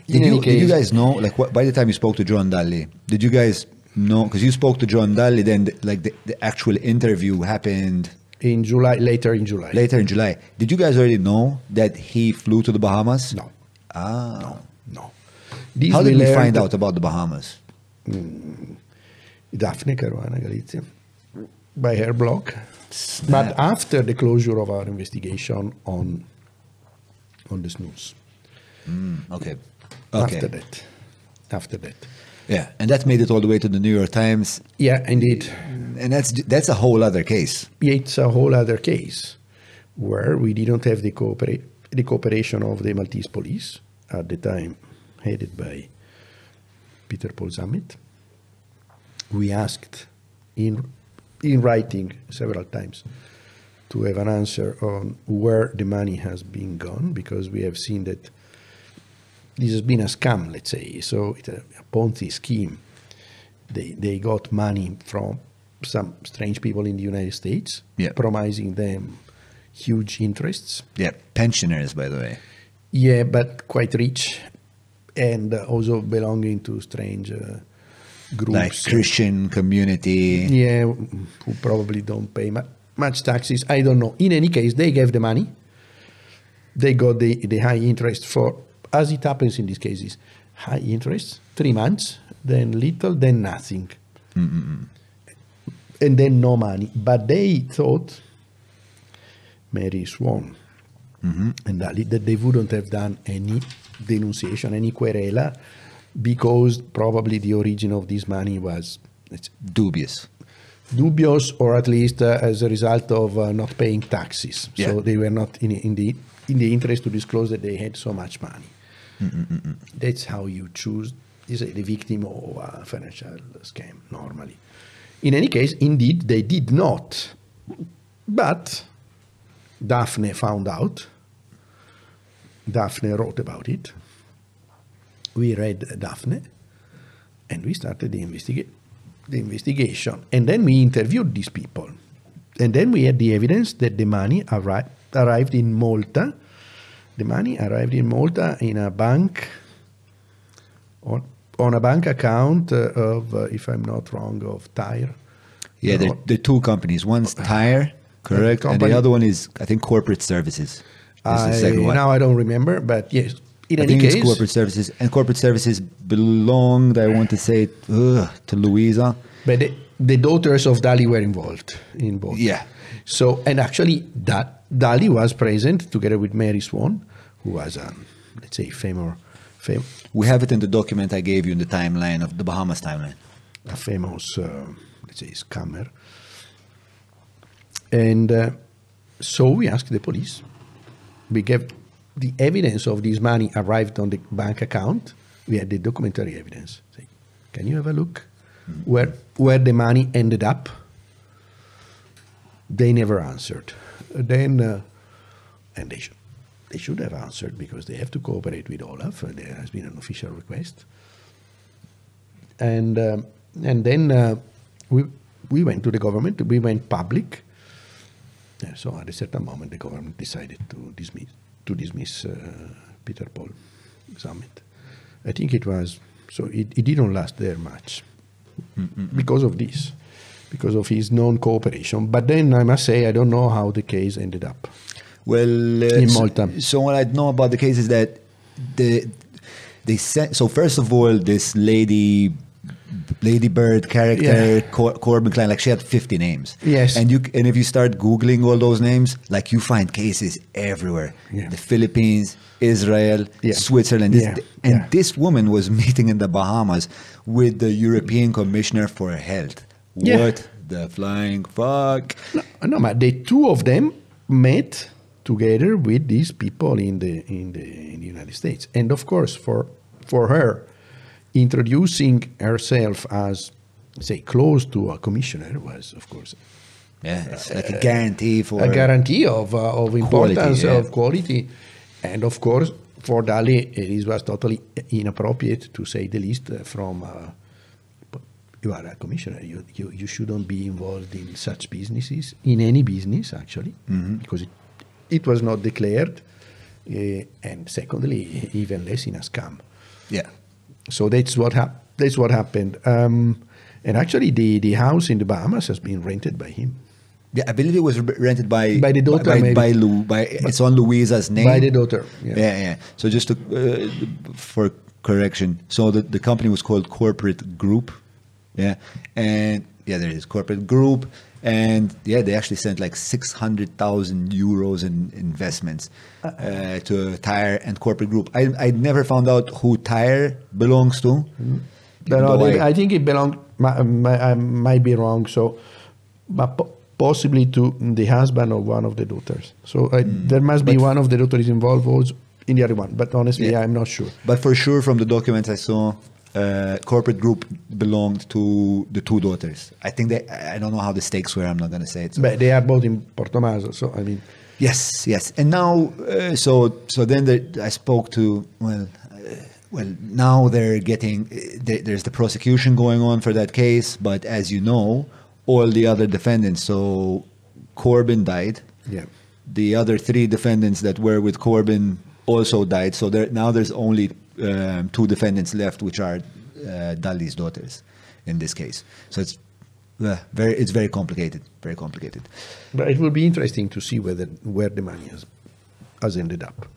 Did 0.07 0.21
you, 0.21 0.27
any 0.33 0.39
did 0.41 0.61
you 0.63 0.67
guys 0.67 0.91
know, 0.91 1.11
like, 1.25 1.35
what, 1.39 1.49
by 1.53 1.63
the 1.67 1.71
time 1.77 1.87
you 1.87 1.93
spoke 2.03 2.15
to 2.17 2.25
John 2.31 2.49
Dalli, 2.51 2.87
did 3.13 3.21
you 3.23 3.29
guys 3.29 3.65
know, 3.95 4.25
because 4.25 4.43
you 4.43 4.51
spoke 4.51 4.79
to 4.79 4.85
John 4.85 5.15
Dalli, 5.15 5.43
then, 5.45 5.61
the, 5.65 5.73
like, 5.83 6.01
the, 6.03 6.13
the 6.25 6.35
actual 6.43 6.75
interview 6.93 7.41
happened 7.53 8.09
in 8.41 8.63
July, 8.65 8.95
later 8.95 9.33
in 9.33 9.45
July. 9.45 9.71
later 9.81 9.97
in 9.99 10.07
July. 10.07 10.37
Did 10.57 10.71
you 10.71 10.77
guys 10.77 10.97
already 10.97 11.17
know 11.29 11.59
that 11.79 11.95
he 11.95 12.31
flew 12.33 12.61
to 12.63 12.71
the 12.73 12.79
Bahamas? 12.79 13.33
No, 13.33 13.49
Ah. 13.95 14.39
no, 14.45 14.51
no. 14.97 15.11
How 15.93 16.03
did 16.03 16.17
we 16.17 16.25
find 16.33 16.55
out 16.57 16.73
about 16.73 16.93
the 16.95 16.99
Bahamas? 17.09 17.47
Hmm. 18.07 18.73
Daphne 19.55 19.95
Caruana 19.95 20.39
Galizia 20.41 20.83
by 21.75 21.95
her 21.95 22.13
blog. 22.13 22.51
But 23.29 23.57
after 23.59 24.01
the 24.01 24.13
closure 24.13 24.59
of 24.59 24.69
our 24.69 24.83
investigation 24.83 25.73
on 25.85 26.25
on 27.51 27.61
the 27.61 27.69
snus. 27.69 28.13
Okay. 29.31 29.55
Okay. 30.13 30.35
After 30.35 30.47
that. 30.47 30.83
After 31.51 31.77
that. 31.77 31.95
Yeah, 32.47 32.69
and 32.79 32.89
that 32.89 33.05
made 33.05 33.21
it 33.21 33.29
all 33.29 33.41
the 33.41 33.47
way 33.47 33.59
to 33.59 33.67
the 33.67 33.79
New 33.79 33.93
York 33.93 34.09
Times, 34.09 34.61
Yeah, 34.77 35.03
indeed. 35.07 35.43
Hmm, 35.43 35.97
and 35.99 36.13
that's 36.13 36.31
that's 36.43 36.69
a 36.69 36.75
whole 36.75 37.03
other 37.03 37.23
case. 37.23 37.69
It's 37.81 38.17
a 38.17 38.29
whole 38.29 38.55
other 38.55 38.77
case 38.77 39.35
where 39.95 40.37
we 40.37 40.53
didn't 40.53 40.85
have 40.85 41.01
the, 41.01 41.11
cooperate, 41.11 41.63
the 41.91 42.03
cooperation 42.03 42.63
of 42.63 42.83
the 42.83 42.93
Maltese 42.93 43.27
police 43.27 43.79
at 44.09 44.29
the 44.29 44.37
time, 44.37 44.77
headed 45.23 45.57
by 45.57 45.89
Peter 47.07 47.29
Paul 47.29 47.49
Zammit. 47.49 47.95
We 49.31 49.51
asked 49.51 50.05
in, 50.55 50.89
in 51.43 51.61
writing 51.61 52.13
several 52.29 52.63
times 52.65 53.03
to 53.89 54.03
have 54.03 54.17
an 54.17 54.27
answer 54.27 54.77
on 54.81 55.17
where 55.27 55.71
the 55.75 55.85
money 55.85 56.15
has 56.15 56.43
been 56.43 56.77
gone 56.77 57.13
because 57.13 57.49
we 57.49 57.61
have 57.61 57.77
seen 57.77 58.03
that 58.05 58.29
this 59.55 59.71
has 59.71 59.81
been 59.81 60.01
a 60.01 60.05
scam, 60.05 60.51
let's 60.51 60.69
say, 60.69 60.99
so 61.01 61.33
it's 61.37 61.49
a, 61.49 61.63
a 61.79 61.83
Ponzi 61.91 62.31
scheme. 62.31 62.77
They, 63.69 63.91
they 63.93 64.19
got 64.19 64.51
money 64.51 64.97
from 65.05 65.39
some 65.83 66.15
strange 66.23 66.61
people 66.61 66.85
in 66.85 66.97
the 66.97 67.03
United 67.03 67.33
States, 67.33 67.81
Yeah. 67.97 68.11
promising 68.13 68.75
them 68.75 69.17
huge 69.73 70.21
interests. 70.21 70.83
Yeah, 70.95 71.11
pensioners, 71.33 71.93
by 71.93 72.07
the 72.09 72.17
way. 72.17 72.37
Yeah, 72.91 73.23
but 73.23 73.67
quite 73.67 73.93
rich, 73.95 74.39
and 75.17 75.53
also 75.53 76.01
belonging 76.01 76.59
to 76.61 76.79
strange 76.81 77.31
uh, 77.31 77.59
groups. 78.35 78.51
Like 78.51 78.83
Christian 78.83 79.49
community. 79.49 80.47
Yeah, 80.49 80.83
who 80.83 81.53
probably 81.61 82.01
don't 82.01 82.33
pay 82.33 82.51
mu- 82.51 82.61
much 82.95 83.23
taxes. 83.23 83.63
I 83.69 83.81
don't 83.81 83.99
know. 83.99 84.15
In 84.19 84.31
any 84.31 84.49
case, 84.49 84.73
they 84.73 84.91
gave 84.91 85.11
the 85.11 85.19
money. 85.19 85.47
They 86.75 86.93
got 86.93 87.19
the, 87.19 87.35
the 87.47 87.57
high 87.57 87.77
interest 87.77 88.25
for, 88.25 88.55
as 88.93 89.11
it 89.11 89.23
happens 89.23 89.57
in 89.59 89.65
these 89.65 89.79
cases, 89.79 90.17
high 90.53 90.79
interest, 90.79 91.39
three 91.55 91.73
months, 91.73 92.19
then 92.45 92.79
little, 92.79 93.15
then 93.15 93.41
nothing. 93.41 93.89
Hmm. 94.33 94.83
And 95.99 96.17
then 96.17 96.39
no 96.39 96.55
money. 96.57 96.91
But 96.95 97.27
they 97.27 97.59
thought, 97.59 98.21
Mary 99.71 100.05
Swan 100.05 100.55
and 101.65 101.83
Ali, 101.83 102.03
that 102.03 102.25
they 102.25 102.35
wouldn't 102.35 102.71
have 102.71 102.89
done 102.89 103.17
any 103.25 103.59
denunciation, 104.05 104.73
any 104.73 104.91
querela, 104.91 105.55
because 106.21 106.81
probably 106.81 107.37
the 107.37 107.53
origin 107.53 107.91
of 107.91 108.07
this 108.07 108.27
money 108.27 108.59
was 108.59 108.99
Dubious. 109.73 110.27
dubious 110.95 111.51
or 111.59 111.75
at 111.75 111.87
least 111.87 112.21
uh, 112.21 112.39
as 112.41 112.61
a 112.61 112.69
result 112.69 113.11
of 113.11 113.37
uh, 113.37 113.51
not 113.51 113.77
paying 113.77 113.99
taxes. 114.01 114.69
Yeah. 114.75 114.87
So 114.87 115.01
they 115.01 115.17
were 115.17 115.29
not 115.29 115.57
in, 115.61 115.71
in 115.71 115.95
the 115.95 116.15
in 116.47 116.59
the 116.59 116.71
interest 116.73 117.03
to 117.03 117.09
disclose 117.09 117.49
that 117.49 117.61
they 117.61 117.75
had 117.75 117.97
so 117.97 118.13
much 118.13 118.41
money. 118.41 118.65
That's 119.97 120.23
how 120.25 120.45
you 120.45 120.69
choose 120.73 121.13
is 121.49 121.59
the 121.59 121.81
victim 121.81 122.23
of 122.25 122.57
a 122.57 122.85
financial 122.85 123.37
scam 123.63 123.95
normally. 124.11 124.57
In 125.21 125.33
any 125.33 125.47
case, 125.47 125.73
indeed, 125.73 126.27
they 126.27 126.41
did 126.41 126.71
not. 126.71 127.33
But 128.27 128.85
Daphne 129.85 130.33
found 130.33 130.67
out. 130.67 131.07
Daphne 132.69 133.13
wrote 133.13 133.39
about 133.39 133.69
it. 133.69 133.93
We 135.35 135.55
read 135.55 135.99
Daphne, 135.99 136.41
and 137.49 137.65
we 137.65 137.73
started 137.73 138.11
the, 138.11 138.23
investiga- 138.23 138.67
the 139.29 139.39
investigation. 139.39 140.25
And 140.31 140.47
then 140.47 140.65
we 140.65 140.81
interviewed 140.81 141.33
these 141.35 141.49
people. 141.49 141.89
And 142.59 142.73
then 142.73 142.91
we 142.91 143.03
had 143.03 143.19
the 143.19 143.35
evidence 143.35 143.73
that 143.73 143.97
the 143.97 144.05
money 144.05 144.43
arri- 144.45 144.89
arrived 145.15 145.53
in 145.53 145.73
Malta. 145.73 146.33
The 147.17 147.23
money 147.25 147.57
arrived 147.59 147.93
in 147.93 148.07
Malta 148.07 148.57
in 148.61 148.77
a 148.77 148.89
bank, 148.89 149.47
on, 151.03 151.23
on 151.59 151.73
a 151.73 151.79
bank 151.79 152.05
account 152.05 152.71
uh, 152.71 152.91
of, 152.93 153.33
uh, 153.33 153.43
if 153.45 153.67
I'm 153.67 153.83
not 153.85 154.11
wrong, 154.11 154.43
of 154.43 154.73
Tyre. 154.73 155.13
Yeah, 155.79 155.97
they're, 155.97 156.17
they're 156.25 156.37
two 156.37 156.61
companies. 156.61 157.05
One's 157.05 157.35
Tire, 157.35 157.93
correct, 158.23 158.65
and 158.65 158.81
the 158.81 158.91
other 158.91 159.11
one 159.11 159.21
is, 159.21 159.49
I 159.59 159.65
think, 159.65 159.83
Corporate 159.83 160.23
Services. 160.23 160.83
This 161.23 161.41
the 161.43 161.47
I, 161.49 161.51
second 161.51 161.83
one. 161.83 161.95
now 161.95 162.09
I 162.11 162.17
don't 162.17 162.35
remember, 162.35 162.79
but 162.79 163.11
yes. 163.13 163.35
In 163.69 163.79
I 163.79 163.83
any 163.83 163.87
think 163.93 164.01
case, 164.03 164.15
it's 164.15 164.23
corporate 164.23 164.49
services, 164.49 164.91
and 164.99 165.11
corporate 165.11 165.37
services 165.37 165.81
belonged, 165.81 166.97
I 166.97 167.07
want 167.07 167.29
to 167.31 167.37
say, 167.37 167.67
ugh, 167.91 168.29
to 168.47 168.55
Louisa. 168.55 169.13
But 169.45 169.59
the, 169.59 169.73
the 169.99 170.15
daughters 170.15 170.65
of 170.65 170.77
Dalli 170.81 171.05
were 171.05 171.19
involved 171.19 171.77
in 171.95 172.17
both. 172.17 172.37
Yeah. 172.37 172.63
So, 173.03 173.43
and 173.45 173.59
actually, 173.59 174.05
that 174.23 174.63
Dalli 174.71 175.09
was 175.09 175.33
present 175.33 175.91
together 175.91 176.17
with 176.17 176.33
Mary 176.33 176.61
Swan, 176.61 177.05
who 177.43 177.51
was, 177.51 177.75
um, 177.77 178.05
let's 178.41 178.55
say, 178.55 178.69
famous, 178.69 179.17
fam- 179.57 179.83
We 180.13 180.27
have 180.27 180.43
it 180.43 180.51
in 180.53 180.59
the 180.61 180.67
document 180.67 181.11
I 181.11 181.19
gave 181.19 181.45
you 181.45 181.51
in 181.51 181.57
the 181.57 181.65
timeline 181.65 182.23
of 182.23 182.37
the 182.37 182.45
Bahamas 182.45 182.79
timeline. 182.79 183.15
a 183.67 183.75
famous, 183.75 184.37
uh, 184.37 184.65
let's 185.07 185.19
say, 185.19 185.31
scammer. 185.31 185.89
And 187.91 188.31
uh, 188.31 188.49
so 189.19 189.49
we 189.49 189.67
asked 189.67 189.89
the 189.91 189.99
police. 189.99 190.41
We 191.29 191.41
gave 191.41 191.69
the 192.15 192.33
evidence 192.39 192.87
of 192.87 193.03
this 193.03 193.19
money 193.19 193.51
arrived 193.55 193.99
on 193.99 194.09
the 194.09 194.19
bank 194.31 194.61
account. 194.61 195.13
We 195.47 195.57
had 195.57 195.69
the 195.69 195.77
documentary 195.77 196.37
evidence. 196.39 196.81
Say, 196.95 197.07
can 197.53 197.67
you 197.67 197.75
have 197.75 197.87
a 197.87 197.93
look 197.93 198.25
where 198.85 199.13
where 199.37 199.59
the 199.59 199.73
money 199.73 200.09
ended 200.13 200.43
up? 200.43 200.69
They 202.69 202.91
never 202.91 203.19
answered. 203.19 203.73
Then, 204.13 204.59
uh, 204.59 204.81
and 205.75 205.89
they 205.89 205.99
should 205.99 206.15
they 206.69 206.77
should 206.77 206.99
have 206.99 207.13
answered 207.13 207.57
because 207.57 207.85
they 207.85 207.95
have 207.95 208.11
to 208.11 208.19
cooperate 208.19 208.67
with 208.67 208.81
Olaf. 208.81 209.21
There 209.21 209.55
has 209.55 209.69
been 209.69 209.85
an 209.85 209.97
official 209.97 210.31
request 210.31 210.85
and 212.59 212.97
um, 212.97 213.25
and 213.63 213.83
then 213.83 214.11
uh, 214.11 214.35
we 214.89 215.05
we 215.49 215.63
went 215.63 215.83
to 215.83 215.91
the 215.91 215.99
government. 215.99 216.41
We 216.41 216.59
went 216.59 216.89
public. 216.89 217.43
Yeah, 218.63 218.73
so 218.75 218.97
at 218.97 219.07
a 219.09 219.13
certain 219.13 219.45
moment, 219.45 219.71
the 219.71 219.77
government 219.77 220.17
decided 220.17 220.59
to 220.69 220.93
dismiss 220.95 221.29
to 221.65 221.75
dismiss 221.75 222.25
uh, 222.25 222.33
Peter 223.05 223.25
Paul 223.33 223.49
Zammit. 224.15 224.61
I 225.25 225.31
think 225.31 225.53
it 225.53 225.65
was 225.65 225.99
so. 226.31 226.45
It, 226.45 226.67
it 226.77 226.83
didn't 226.85 227.13
last 227.13 227.37
there 227.37 227.57
much 227.57 228.03
because 229.15 229.43
of 229.43 229.57
this, 229.57 229.91
because 230.49 230.73
of 230.75 230.87
his 230.87 231.11
non-cooperation. 231.11 232.07
But 232.07 232.27
then 232.27 232.53
I 232.53 232.63
must 232.63 232.85
say, 232.85 233.05
I 233.05 233.11
don't 233.11 233.29
know 233.29 233.49
how 233.49 233.71
the 233.71 233.81
case 233.83 234.17
ended 234.17 234.43
up. 234.43 234.67
Well, 235.25 235.83
uh, 235.83 235.87
In 235.87 236.09
so- 236.09 236.19
Malta. 236.19 236.61
So, 236.61 236.81
what 236.81 236.95
I 236.95 237.03
know 237.03 237.29
about 237.29 237.51
the 237.51 237.57
case 237.57 237.77
is 237.77 237.89
that 237.89 238.19
the 238.75 239.07
they 239.85 239.97
sent. 239.97 240.35
So 240.35 240.47
first 240.47 240.77
of 240.77 240.91
all, 240.91 241.17
this 241.17 241.55
lady, 241.55 242.33
Lady 243.21 243.47
Bird 243.47 243.89
character, 243.89 244.23
Yeah. 244.55 244.61
Cor- 244.71 244.93
Corbin 244.93 245.31
Klein, 245.31 245.49
like 245.49 245.59
she 245.59 245.69
had 245.69 245.81
fifty 245.81 246.17
names. 246.17 246.57
Yes. 246.63 246.95
and 246.97 247.09
you 247.11 247.19
and 247.33 247.45
if 247.47 247.55
you 247.57 247.63
start 247.63 247.97
googling 247.97 248.43
all 248.45 248.57
those 248.57 248.79
names, 248.81 249.17
like 249.29 249.51
you 249.51 249.59
find 249.59 249.91
cases 249.91 250.37
everywhere. 250.55 251.13
Yeah. 251.33 251.49
The 251.49 251.57
Philippines, 251.57 252.37
Israel, 252.61 253.25
Yeah. 253.41 253.53
Switzerland, 253.53 254.15
and 254.63 254.85
this 254.91 255.17
woman 255.17 255.49
was 255.51 255.69
meeting 255.83 256.09
in 256.09 256.17
the 256.17 256.27
Bahamas 256.27 256.87
with 257.25 257.59
the 257.59 257.71
European 257.71 258.33
Commissioner 258.33 258.87
for 258.87 259.11
Health. 259.11 259.65
What 259.95 260.47
the 260.67 260.89
flying 260.89 261.43
fuck? 261.45 262.15
No, 262.35 262.41
no, 262.67 262.79
but 262.79 262.99
the 262.99 263.11
two 263.23 263.49
of 263.49 263.63
them 263.65 263.93
met 264.27 264.89
together 265.23 265.75
with 265.75 266.07
these 266.07 266.31
people 266.31 266.77
in 266.79 266.99
the 266.99 267.23
in 267.27 267.51
the 267.53 267.65
in 267.93 267.99
the 268.01 268.07
United 268.07 268.35
States, 268.35 268.67
and 268.75 268.91
of 268.91 269.05
course, 269.05 269.35
for 269.35 269.65
for 270.05 270.27
her, 270.27 270.63
introducing 271.41 272.23
herself 272.39 273.05
as 273.11 273.51
say 273.99 274.19
close 274.19 274.65
to 274.65 274.91
a 274.91 274.97
commissioner 274.97 275.59
was, 275.59 275.93
of 275.93 276.09
course, 276.09 276.35
Yeah, 277.03 277.25
it's 277.31 277.53
like 277.53 277.69
a 277.69 277.79
guarantee 277.79 278.43
for 278.43 278.63
a 278.63 278.67
guarantee 278.67 279.25
of 279.27 279.53
uh, 279.53 279.83
of 279.83 279.95
importance 279.95 280.63
yeah. 280.63 280.77
of 280.79 280.91
quality, 280.91 281.47
and 282.03 282.23
of 282.23 282.39
course, 282.39 282.71
for 282.99 283.23
Dalli, 283.23 283.71
it 283.77 284.07
was 284.07 284.23
totally 284.23 284.59
inappropriate 284.89 285.73
to 285.73 285.85
say 285.85 286.07
the 286.07 286.19
least 286.19 286.49
uh, 286.49 286.63
from. 286.63 287.03
Uh, 287.03 287.29
you 288.63 288.73
are 288.73 288.87
a 288.87 288.95
commissioner. 288.95 289.39
You, 289.43 289.63
you 289.75 289.91
you 289.91 290.07
shouldn't 290.07 290.47
be 290.47 290.65
involved 290.65 291.13
in 291.13 291.35
such 291.35 291.69
businesses 291.69 292.35
in 292.43 292.59
any 292.61 292.81
business 292.81 293.33
actually, 293.33 293.73
because 294.21 294.41
it, 294.41 294.49
it 295.09 295.27
was 295.27 295.41
not 295.41 295.61
declared, 295.61 296.21
uh, 296.89 297.21
and 297.43 297.69
secondly, 297.69 298.49
even 298.53 298.85
less 298.85 299.05
in 299.07 299.15
a 299.15 299.19
scam. 299.19 299.59
Yeah. 300.09 300.29
So 300.89 301.09
that's 301.09 301.37
what 301.37 301.53
hap- 301.53 301.83
that's 301.97 302.17
what 302.17 302.31
happened. 302.31 302.77
Um, 302.85 303.41
and 303.83 303.97
actually, 303.97 304.31
the, 304.31 304.59
the 304.59 304.73
house 304.73 305.09
in 305.09 305.17
the 305.17 305.25
Bahamas 305.25 305.67
has 305.67 305.79
been 305.79 306.01
rented 306.01 306.37
by 306.37 306.49
him. 306.49 306.75
Yeah, 307.33 307.43
I 307.47 307.51
believe 307.51 307.75
it 307.75 307.81
was 307.81 307.99
rented 307.99 308.47
by 308.49 308.79
By 308.79 308.91
the 308.93 309.01
daughter, 309.01 309.25
By, 309.25 309.39
maybe. 309.41 309.53
by, 309.53 309.71
Lou, 309.71 310.03
by 310.03 310.21
it's 310.21 310.61
on 310.61 310.75
Louisa's 310.75 311.29
name. 311.29 311.45
By 311.45 311.59
the 311.59 311.69
daughter, 311.71 312.05
yeah. 312.23 312.33
Yeah, 312.37 312.57
yeah. 312.57 312.75
So 312.95 313.09
just 313.09 313.27
to, 313.27 313.33
uh, 313.33 314.33
for 314.33 314.71
correction, 315.03 315.59
so 315.67 315.91
the 315.91 316.01
the 316.01 316.19
company 316.19 316.49
was 316.49 316.61
called 316.61 316.89
Corporate 316.89 317.57
Group. 317.57 317.91
Yeah, 318.55 318.75
and 319.15 319.65
yeah, 319.85 319.97
there 319.99 320.09
it 320.09 320.15
is 320.15 320.25
Corporate 320.25 320.65
Group, 320.65 321.05
and 321.43 321.95
yeah, 322.05 322.21
they 322.21 322.33
actually 322.33 322.57
sent 322.57 322.79
like 322.79 322.95
six 322.95 323.31
hundred 323.33 323.77
thousand 323.77 324.31
euros 324.31 324.83
in 324.83 325.11
investments 325.15 325.89
uh, 326.23 326.79
to 326.79 327.17
Tire 327.17 327.55
and 327.63 327.79
Corporate 327.79 328.09
Group. 328.09 328.29
I 328.33 328.47
I 328.59 328.71
never 328.71 329.03
found 329.03 329.27
out 329.27 329.49
who 329.61 329.77
Tire 329.77 330.37
belongs 330.57 331.01
to. 331.01 331.25
But 332.09 332.19
no, 332.21 332.37
they, 332.37 332.59
I- 332.59 332.69
I 332.69 332.73
think 332.73 332.91
it 332.93 333.03
mi- 333.05 334.09
I 334.29 334.33
might 334.35 334.83
be 334.83 334.95
wrong. 334.95 335.25
So, 335.27 335.57
but 336.29 336.57
possibly 336.97 337.45
to 337.47 337.75
the 337.79 338.05
husband 338.05 338.51
of 338.53 338.65
one 338.67 338.85
of 338.85 338.95
the 338.95 339.05
daughters. 339.05 339.53
So 339.65 339.89
I, 339.93 340.03
there 340.05 340.41
must 340.41 340.65
be. 340.65 340.75
But- 340.75 340.81
one 340.83 340.97
of 340.97 341.09
the 341.09 341.17
daughters 341.17 341.49
involved 341.49 341.85
also 341.87 342.15
in 342.47 342.55
the 342.55 342.63
other 342.63 342.75
one. 342.75 342.93
But 342.95 343.13
honestly, 343.13 343.51
Yeah. 343.51 343.61
I'm 343.61 343.73
not 343.73 343.87
sure. 343.87 344.07
But 344.25 344.39
for 344.39 344.55
sure, 344.55 344.81
from 344.81 344.97
the 344.97 345.05
documents 345.05 345.49
I 345.49 345.55
saw, 345.55 345.93
uh, 346.37 346.77
corporate 346.85 347.19
group 347.25 347.39
belonged 347.77 348.21
to 348.29 348.41
the 348.95 349.01
two 349.01 349.19
daughters. 349.27 349.59
I 349.87 349.91
think 349.95 350.09
they. 350.11 350.21
I 350.55 350.57
don't 350.61 350.71
know 350.75 350.83
how 350.87 350.93
the 350.99 351.01
stakes 351.01 351.31
were. 351.35 351.47
I'm 351.51 351.57
not 351.63 351.69
going 351.73 351.85
to 351.87 351.91
say 351.95 352.03
it. 352.05 352.11
so- 352.15 352.21
But 352.21 352.39
they 352.39 352.51
are 352.51 352.61
both 352.73 352.83
in 352.89 353.01
Portomaso. 353.17 353.71
So 353.73 353.85
I 353.99 354.03
mean, 354.03 354.21
Yes, 354.59 355.05
yes. 355.07 355.23
And 355.37 355.47
now, 355.51 355.93
uh, 356.09 356.35
so 356.35 356.53
so 356.95 357.05
then 357.05 357.25
the, 357.25 357.37
I 357.67 357.69
spoke 357.69 358.05
to 358.17 358.23
well, 358.59 358.87
uh, 359.11 359.17
well 359.71 359.89
now 360.29 360.49
they're 360.53 360.79
getting 360.93 361.17
uh, 361.31 361.35
there- 361.67 361.83
there's 361.87 362.03
the 362.03 362.11
prosecution 362.21 362.75
going 362.75 363.01
on 363.01 363.21
for 363.21 363.33
that 363.33 363.51
case, 363.53 363.97
but 364.09 364.25
as 364.25 364.51
you 364.51 364.59
know, 364.61 365.05
all 365.45 365.67
the 365.79 365.85
other 365.93 366.07
defendants. 366.07 366.61
So 366.63 367.23
Corbin 367.75 368.23
died. 368.23 368.57
yeah. 368.89 369.05
The 369.53 369.75
other 369.81 369.97
three 370.07 370.27
defendants 370.27 370.79
that 370.81 370.97
were 370.99 371.21
with 371.21 371.37
Corbin 371.39 371.97
also 372.25 372.65
died. 372.65 372.93
So 372.95 373.09
there 373.09 373.27
now 373.31 373.51
there's 373.55 373.71
only 373.71 374.09
um, 374.41 374.89
two 374.89 375.07
defendants 375.07 375.53
left, 375.53 375.81
which 375.81 375.99
are 375.99 376.19
uh, 376.67 376.95
Dalli's 376.95 377.35
daughters 377.35 377.83
in 378.25 378.39
this 378.39 378.53
case. 378.53 378.83
So 379.09 379.21
it's 379.21 379.37
uh, 380.03 380.17
very 380.33 380.53
it's 380.53 380.71
very 380.71 380.89
complicated, 380.89 381.41
very 381.61 381.75
complicated. 381.75 382.27
But 382.73 382.89
it 382.89 382.99
will 382.99 383.09
be 383.09 383.25
interesting 383.25 383.69
to 383.69 383.81
see 383.81 383.99
whether 383.99 384.25
where 384.43 384.69
the 384.69 384.81
money 384.81 385.07
has 385.07 385.25
has 386.01 386.17
ended 386.17 386.43
up, 386.43 386.67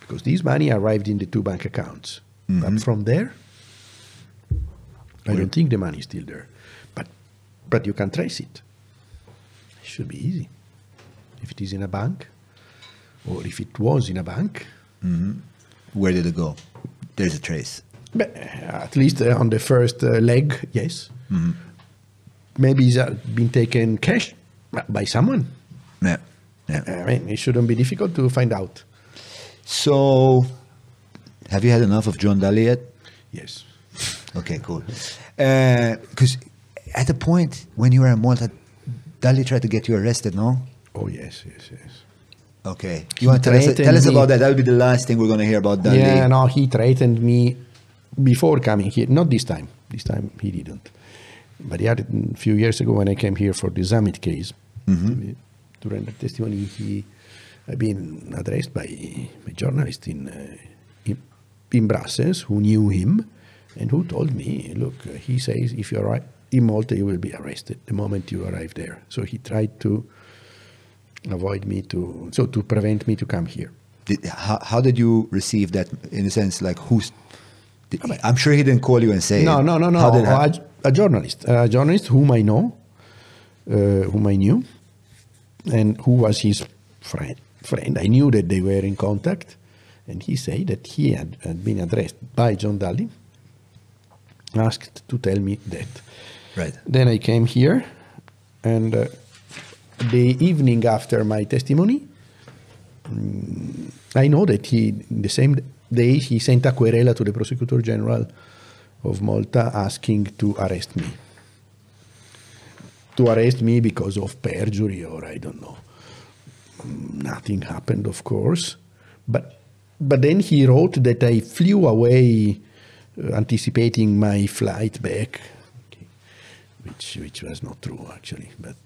because 0.00 0.22
this 0.22 0.44
money 0.44 0.70
arrived 0.70 1.08
in 1.08 1.18
the 1.18 1.26
two 1.26 1.42
bank 1.42 1.64
accounts. 1.64 2.20
But 2.48 2.82
from 2.82 3.04
there, 3.04 3.32
I 5.26 5.36
don't 5.36 5.52
think 5.52 5.70
the 5.70 5.78
money 5.78 5.98
is 5.98 6.04
still 6.04 6.24
there. 6.24 6.48
But 6.94 7.06
but 7.68 7.86
you 7.86 7.92
can 7.92 8.10
trace 8.10 8.40
it. 8.40 8.62
It 9.82 9.88
should 9.88 10.08
be 10.08 10.16
easy. 10.16 10.48
If 11.42 11.52
it 11.52 11.60
is 11.60 11.72
in 11.72 11.82
a 11.82 11.88
bank, 11.88 12.26
or 13.24 13.46
if 13.46 13.60
it 13.60 13.78
was 13.78 14.08
in 14.08 14.16
a 14.16 14.22
bank, 14.22 14.66
Where 15.92 16.12
did 16.12 16.26
it 16.26 16.36
go? 16.36 16.54
There's 17.16 17.34
a 17.34 17.40
trace. 17.40 17.82
but 18.14 18.34
uh, 18.36 18.84
at 18.86 18.96
least 18.96 19.20
uh, 19.22 19.36
on 19.38 19.50
the 19.50 19.58
first 19.58 20.02
uh, 20.02 20.18
leg, 20.20 20.68
yes. 20.72 21.10
Maybe 22.58 22.88
it's 22.88 22.96
uh, 22.96 23.14
been 23.34 23.48
taken 23.50 23.98
cash 23.98 24.34
by 24.88 25.04
someone. 25.04 25.46
Yeah. 26.02 26.16
Yeah. 26.68 26.82
I 26.86 27.04
mean, 27.06 27.28
it 27.28 27.38
shouldn't 27.38 27.68
be 27.68 27.74
difficult 27.74 28.14
to 28.16 28.28
find 28.28 28.52
out. 28.52 28.84
So, 29.64 30.44
have 31.50 31.64
you 31.64 31.70
had 31.70 31.82
enough 31.82 32.06
of 32.06 32.18
John 32.18 32.40
Dalli 32.40 32.64
yet? 32.64 32.80
Yes. 33.32 33.64
Okay, 34.36 34.58
cool. 34.58 34.82
Because 35.36 36.36
at 36.94 37.06
the 37.06 37.14
point 37.14 37.66
when 37.76 37.92
you 37.92 38.00
were 38.00 38.08
in 38.12 38.20
Malta, 38.20 38.50
Dalli 39.20 39.44
tried 39.46 39.62
to 39.62 39.68
get 39.68 39.86
you 39.88 39.96
arrested, 39.96 40.34
no? 40.34 40.58
Oh 40.94 41.06
yes, 41.08 41.44
yes, 41.46 41.70
yes. 41.70 41.99
Okay. 42.64 43.06
You 43.20 43.28
want 43.28 43.42
to 43.42 43.50
tell 43.50 43.58
us, 43.58 43.74
tell 43.74 43.96
us 43.96 44.06
about 44.06 44.28
that? 44.28 44.38
That'll 44.40 44.56
be 44.56 44.62
the 44.62 44.72
last 44.72 45.06
thing 45.06 45.18
we're 45.18 45.26
going 45.28 45.38
to 45.38 45.46
hear 45.46 45.58
about 45.58 45.82
Daly. 45.82 45.98
Yeah, 45.98 46.26
no, 46.26 46.46
he 46.46 46.66
threatened 46.66 47.20
me 47.22 47.56
before 48.22 48.60
coming 48.60 48.90
here. 48.90 49.06
Not 49.08 49.30
this 49.30 49.44
time. 49.44 49.68
This 49.88 50.04
time 50.04 50.30
he 50.40 50.50
didn't. 50.50 50.90
But 51.58 51.78
the 51.80 51.88
other 51.88 52.04
a 52.32 52.36
few 52.36 52.54
years 52.54 52.80
ago 52.80 52.92
when 52.92 53.08
I 53.08 53.14
came 53.14 53.36
here 53.36 53.52
for 53.54 53.70
the 53.70 53.82
Zammit 53.82 54.20
case, 54.20 54.52
Mm-hmm. 54.88 55.32
to 55.82 55.88
render 55.88 56.10
testimony, 56.12 56.64
he 56.64 57.04
had 57.66 57.78
been 57.78 58.34
addressed 58.36 58.74
by 58.74 58.84
a 58.84 59.52
journalist 59.52 60.08
in, 60.08 60.28
uh, 60.28 60.56
in 61.04 61.16
in 61.70 61.86
Brussels 61.86 62.40
who 62.42 62.60
knew 62.60 62.88
him 62.88 63.30
and 63.78 63.90
who 63.92 64.02
told 64.04 64.34
me, 64.34 64.72
look, 64.76 64.94
he 65.04 65.38
says 65.38 65.72
if 65.74 65.92
you 65.92 65.98
arrive 66.00 66.24
in 66.50 66.64
Malta, 66.66 66.96
you 66.96 67.06
will 67.06 67.18
be 67.18 67.32
arrested 67.34 67.78
the 67.86 67.94
moment 67.94 68.32
you 68.32 68.44
arrive 68.44 68.74
there. 68.74 69.02
So 69.08 69.22
he 69.22 69.38
tried 69.38 69.78
to 69.80 70.04
avoid 71.28 71.64
me 71.64 71.82
to, 71.82 72.30
so 72.32 72.46
to 72.46 72.62
prevent 72.62 73.06
me 73.06 73.16
to 73.16 73.26
come 73.26 73.46
here. 73.46 73.70
did, 74.10 74.24
how, 74.24 74.58
how 74.62 74.80
did 74.80 74.98
you 74.98 75.28
receive 75.30 75.72
that? 75.72 75.88
In 76.12 76.26
a 76.26 76.30
sense, 76.30 76.62
like 76.62 76.78
who's? 76.78 77.12
Did, 77.90 78.00
I'm 78.22 78.36
sure 78.36 78.52
he 78.52 78.62
didn't 78.62 78.82
call 78.82 79.02
you 79.02 79.12
and 79.12 79.22
say. 79.22 79.44
No, 79.44 79.60
no, 79.60 79.78
no, 79.78 79.90
no. 79.90 79.98
How 79.98 80.10
did 80.10 80.24
a, 80.26 80.88
a 80.88 80.92
journalist, 80.92 81.44
a 81.46 81.68
journalist 81.68 82.06
whom 82.08 82.30
I 82.32 82.42
know, 82.42 82.76
uh, 83.70 83.74
whom 84.10 84.26
I 84.26 84.36
knew, 84.36 84.64
and 85.72 86.00
who 86.00 86.12
was 86.12 86.40
his 86.40 86.64
friend. 87.00 87.36
Friend, 87.62 87.98
I 87.98 88.06
knew 88.06 88.30
that 88.30 88.48
they 88.48 88.62
were 88.62 88.80
in 88.80 88.96
contact, 88.96 89.56
and 90.08 90.22
he 90.22 90.34
said 90.36 90.68
that 90.68 90.86
he 90.86 91.12
had, 91.12 91.36
had 91.42 91.62
been 91.62 91.78
addressed 91.78 92.16
by 92.34 92.54
John 92.54 92.78
Dalli, 92.78 93.08
asked 94.54 95.06
to 95.08 95.18
tell 95.18 95.38
me 95.38 95.58
that. 95.66 95.88
Right. 96.56 96.74
Then 96.86 97.06
I 97.06 97.18
came 97.18 97.44
here, 97.44 97.84
and 98.64 98.94
uh, 98.94 99.06
the 100.08 100.36
evening 100.44 100.84
after 100.86 101.24
my 101.24 101.44
testimony, 101.44 102.08
I 104.14 104.28
know 104.28 104.46
that 104.46 104.66
he, 104.66 104.92
the 105.10 105.28
same 105.28 105.56
day, 105.92 106.18
he 106.18 106.38
sent 106.38 106.66
a 106.66 106.72
querela 106.72 107.14
to 107.14 107.24
the 107.24 107.32
Prosecutor 107.32 107.82
General 107.82 108.26
of 109.04 109.22
Malta 109.22 109.70
asking 109.74 110.26
to 110.38 110.54
arrest 110.58 110.96
me. 110.96 111.06
To 113.16 113.28
arrest 113.28 113.62
me 113.62 113.80
because 113.80 114.16
of 114.16 114.40
perjury 114.40 115.04
or 115.04 115.24
I 115.24 115.38
don't 115.38 115.60
know. 115.60 115.76
Nothing 116.84 117.62
happened, 117.62 118.06
of 118.06 118.24
course. 118.24 118.76
But, 119.28 119.60
but 120.00 120.22
then 120.22 120.40
he 120.40 120.66
wrote 120.66 121.02
that 121.02 121.22
I 121.22 121.40
flew 121.40 121.86
away 121.86 122.58
uh, 123.22 123.34
anticipating 123.34 124.18
my 124.18 124.46
flight 124.46 125.02
back, 125.02 125.40
okay, 125.88 126.06
which, 126.84 127.18
which 127.20 127.42
was 127.42 127.62
not 127.62 127.82
true 127.82 128.08
actually. 128.14 128.50
But 128.58 128.76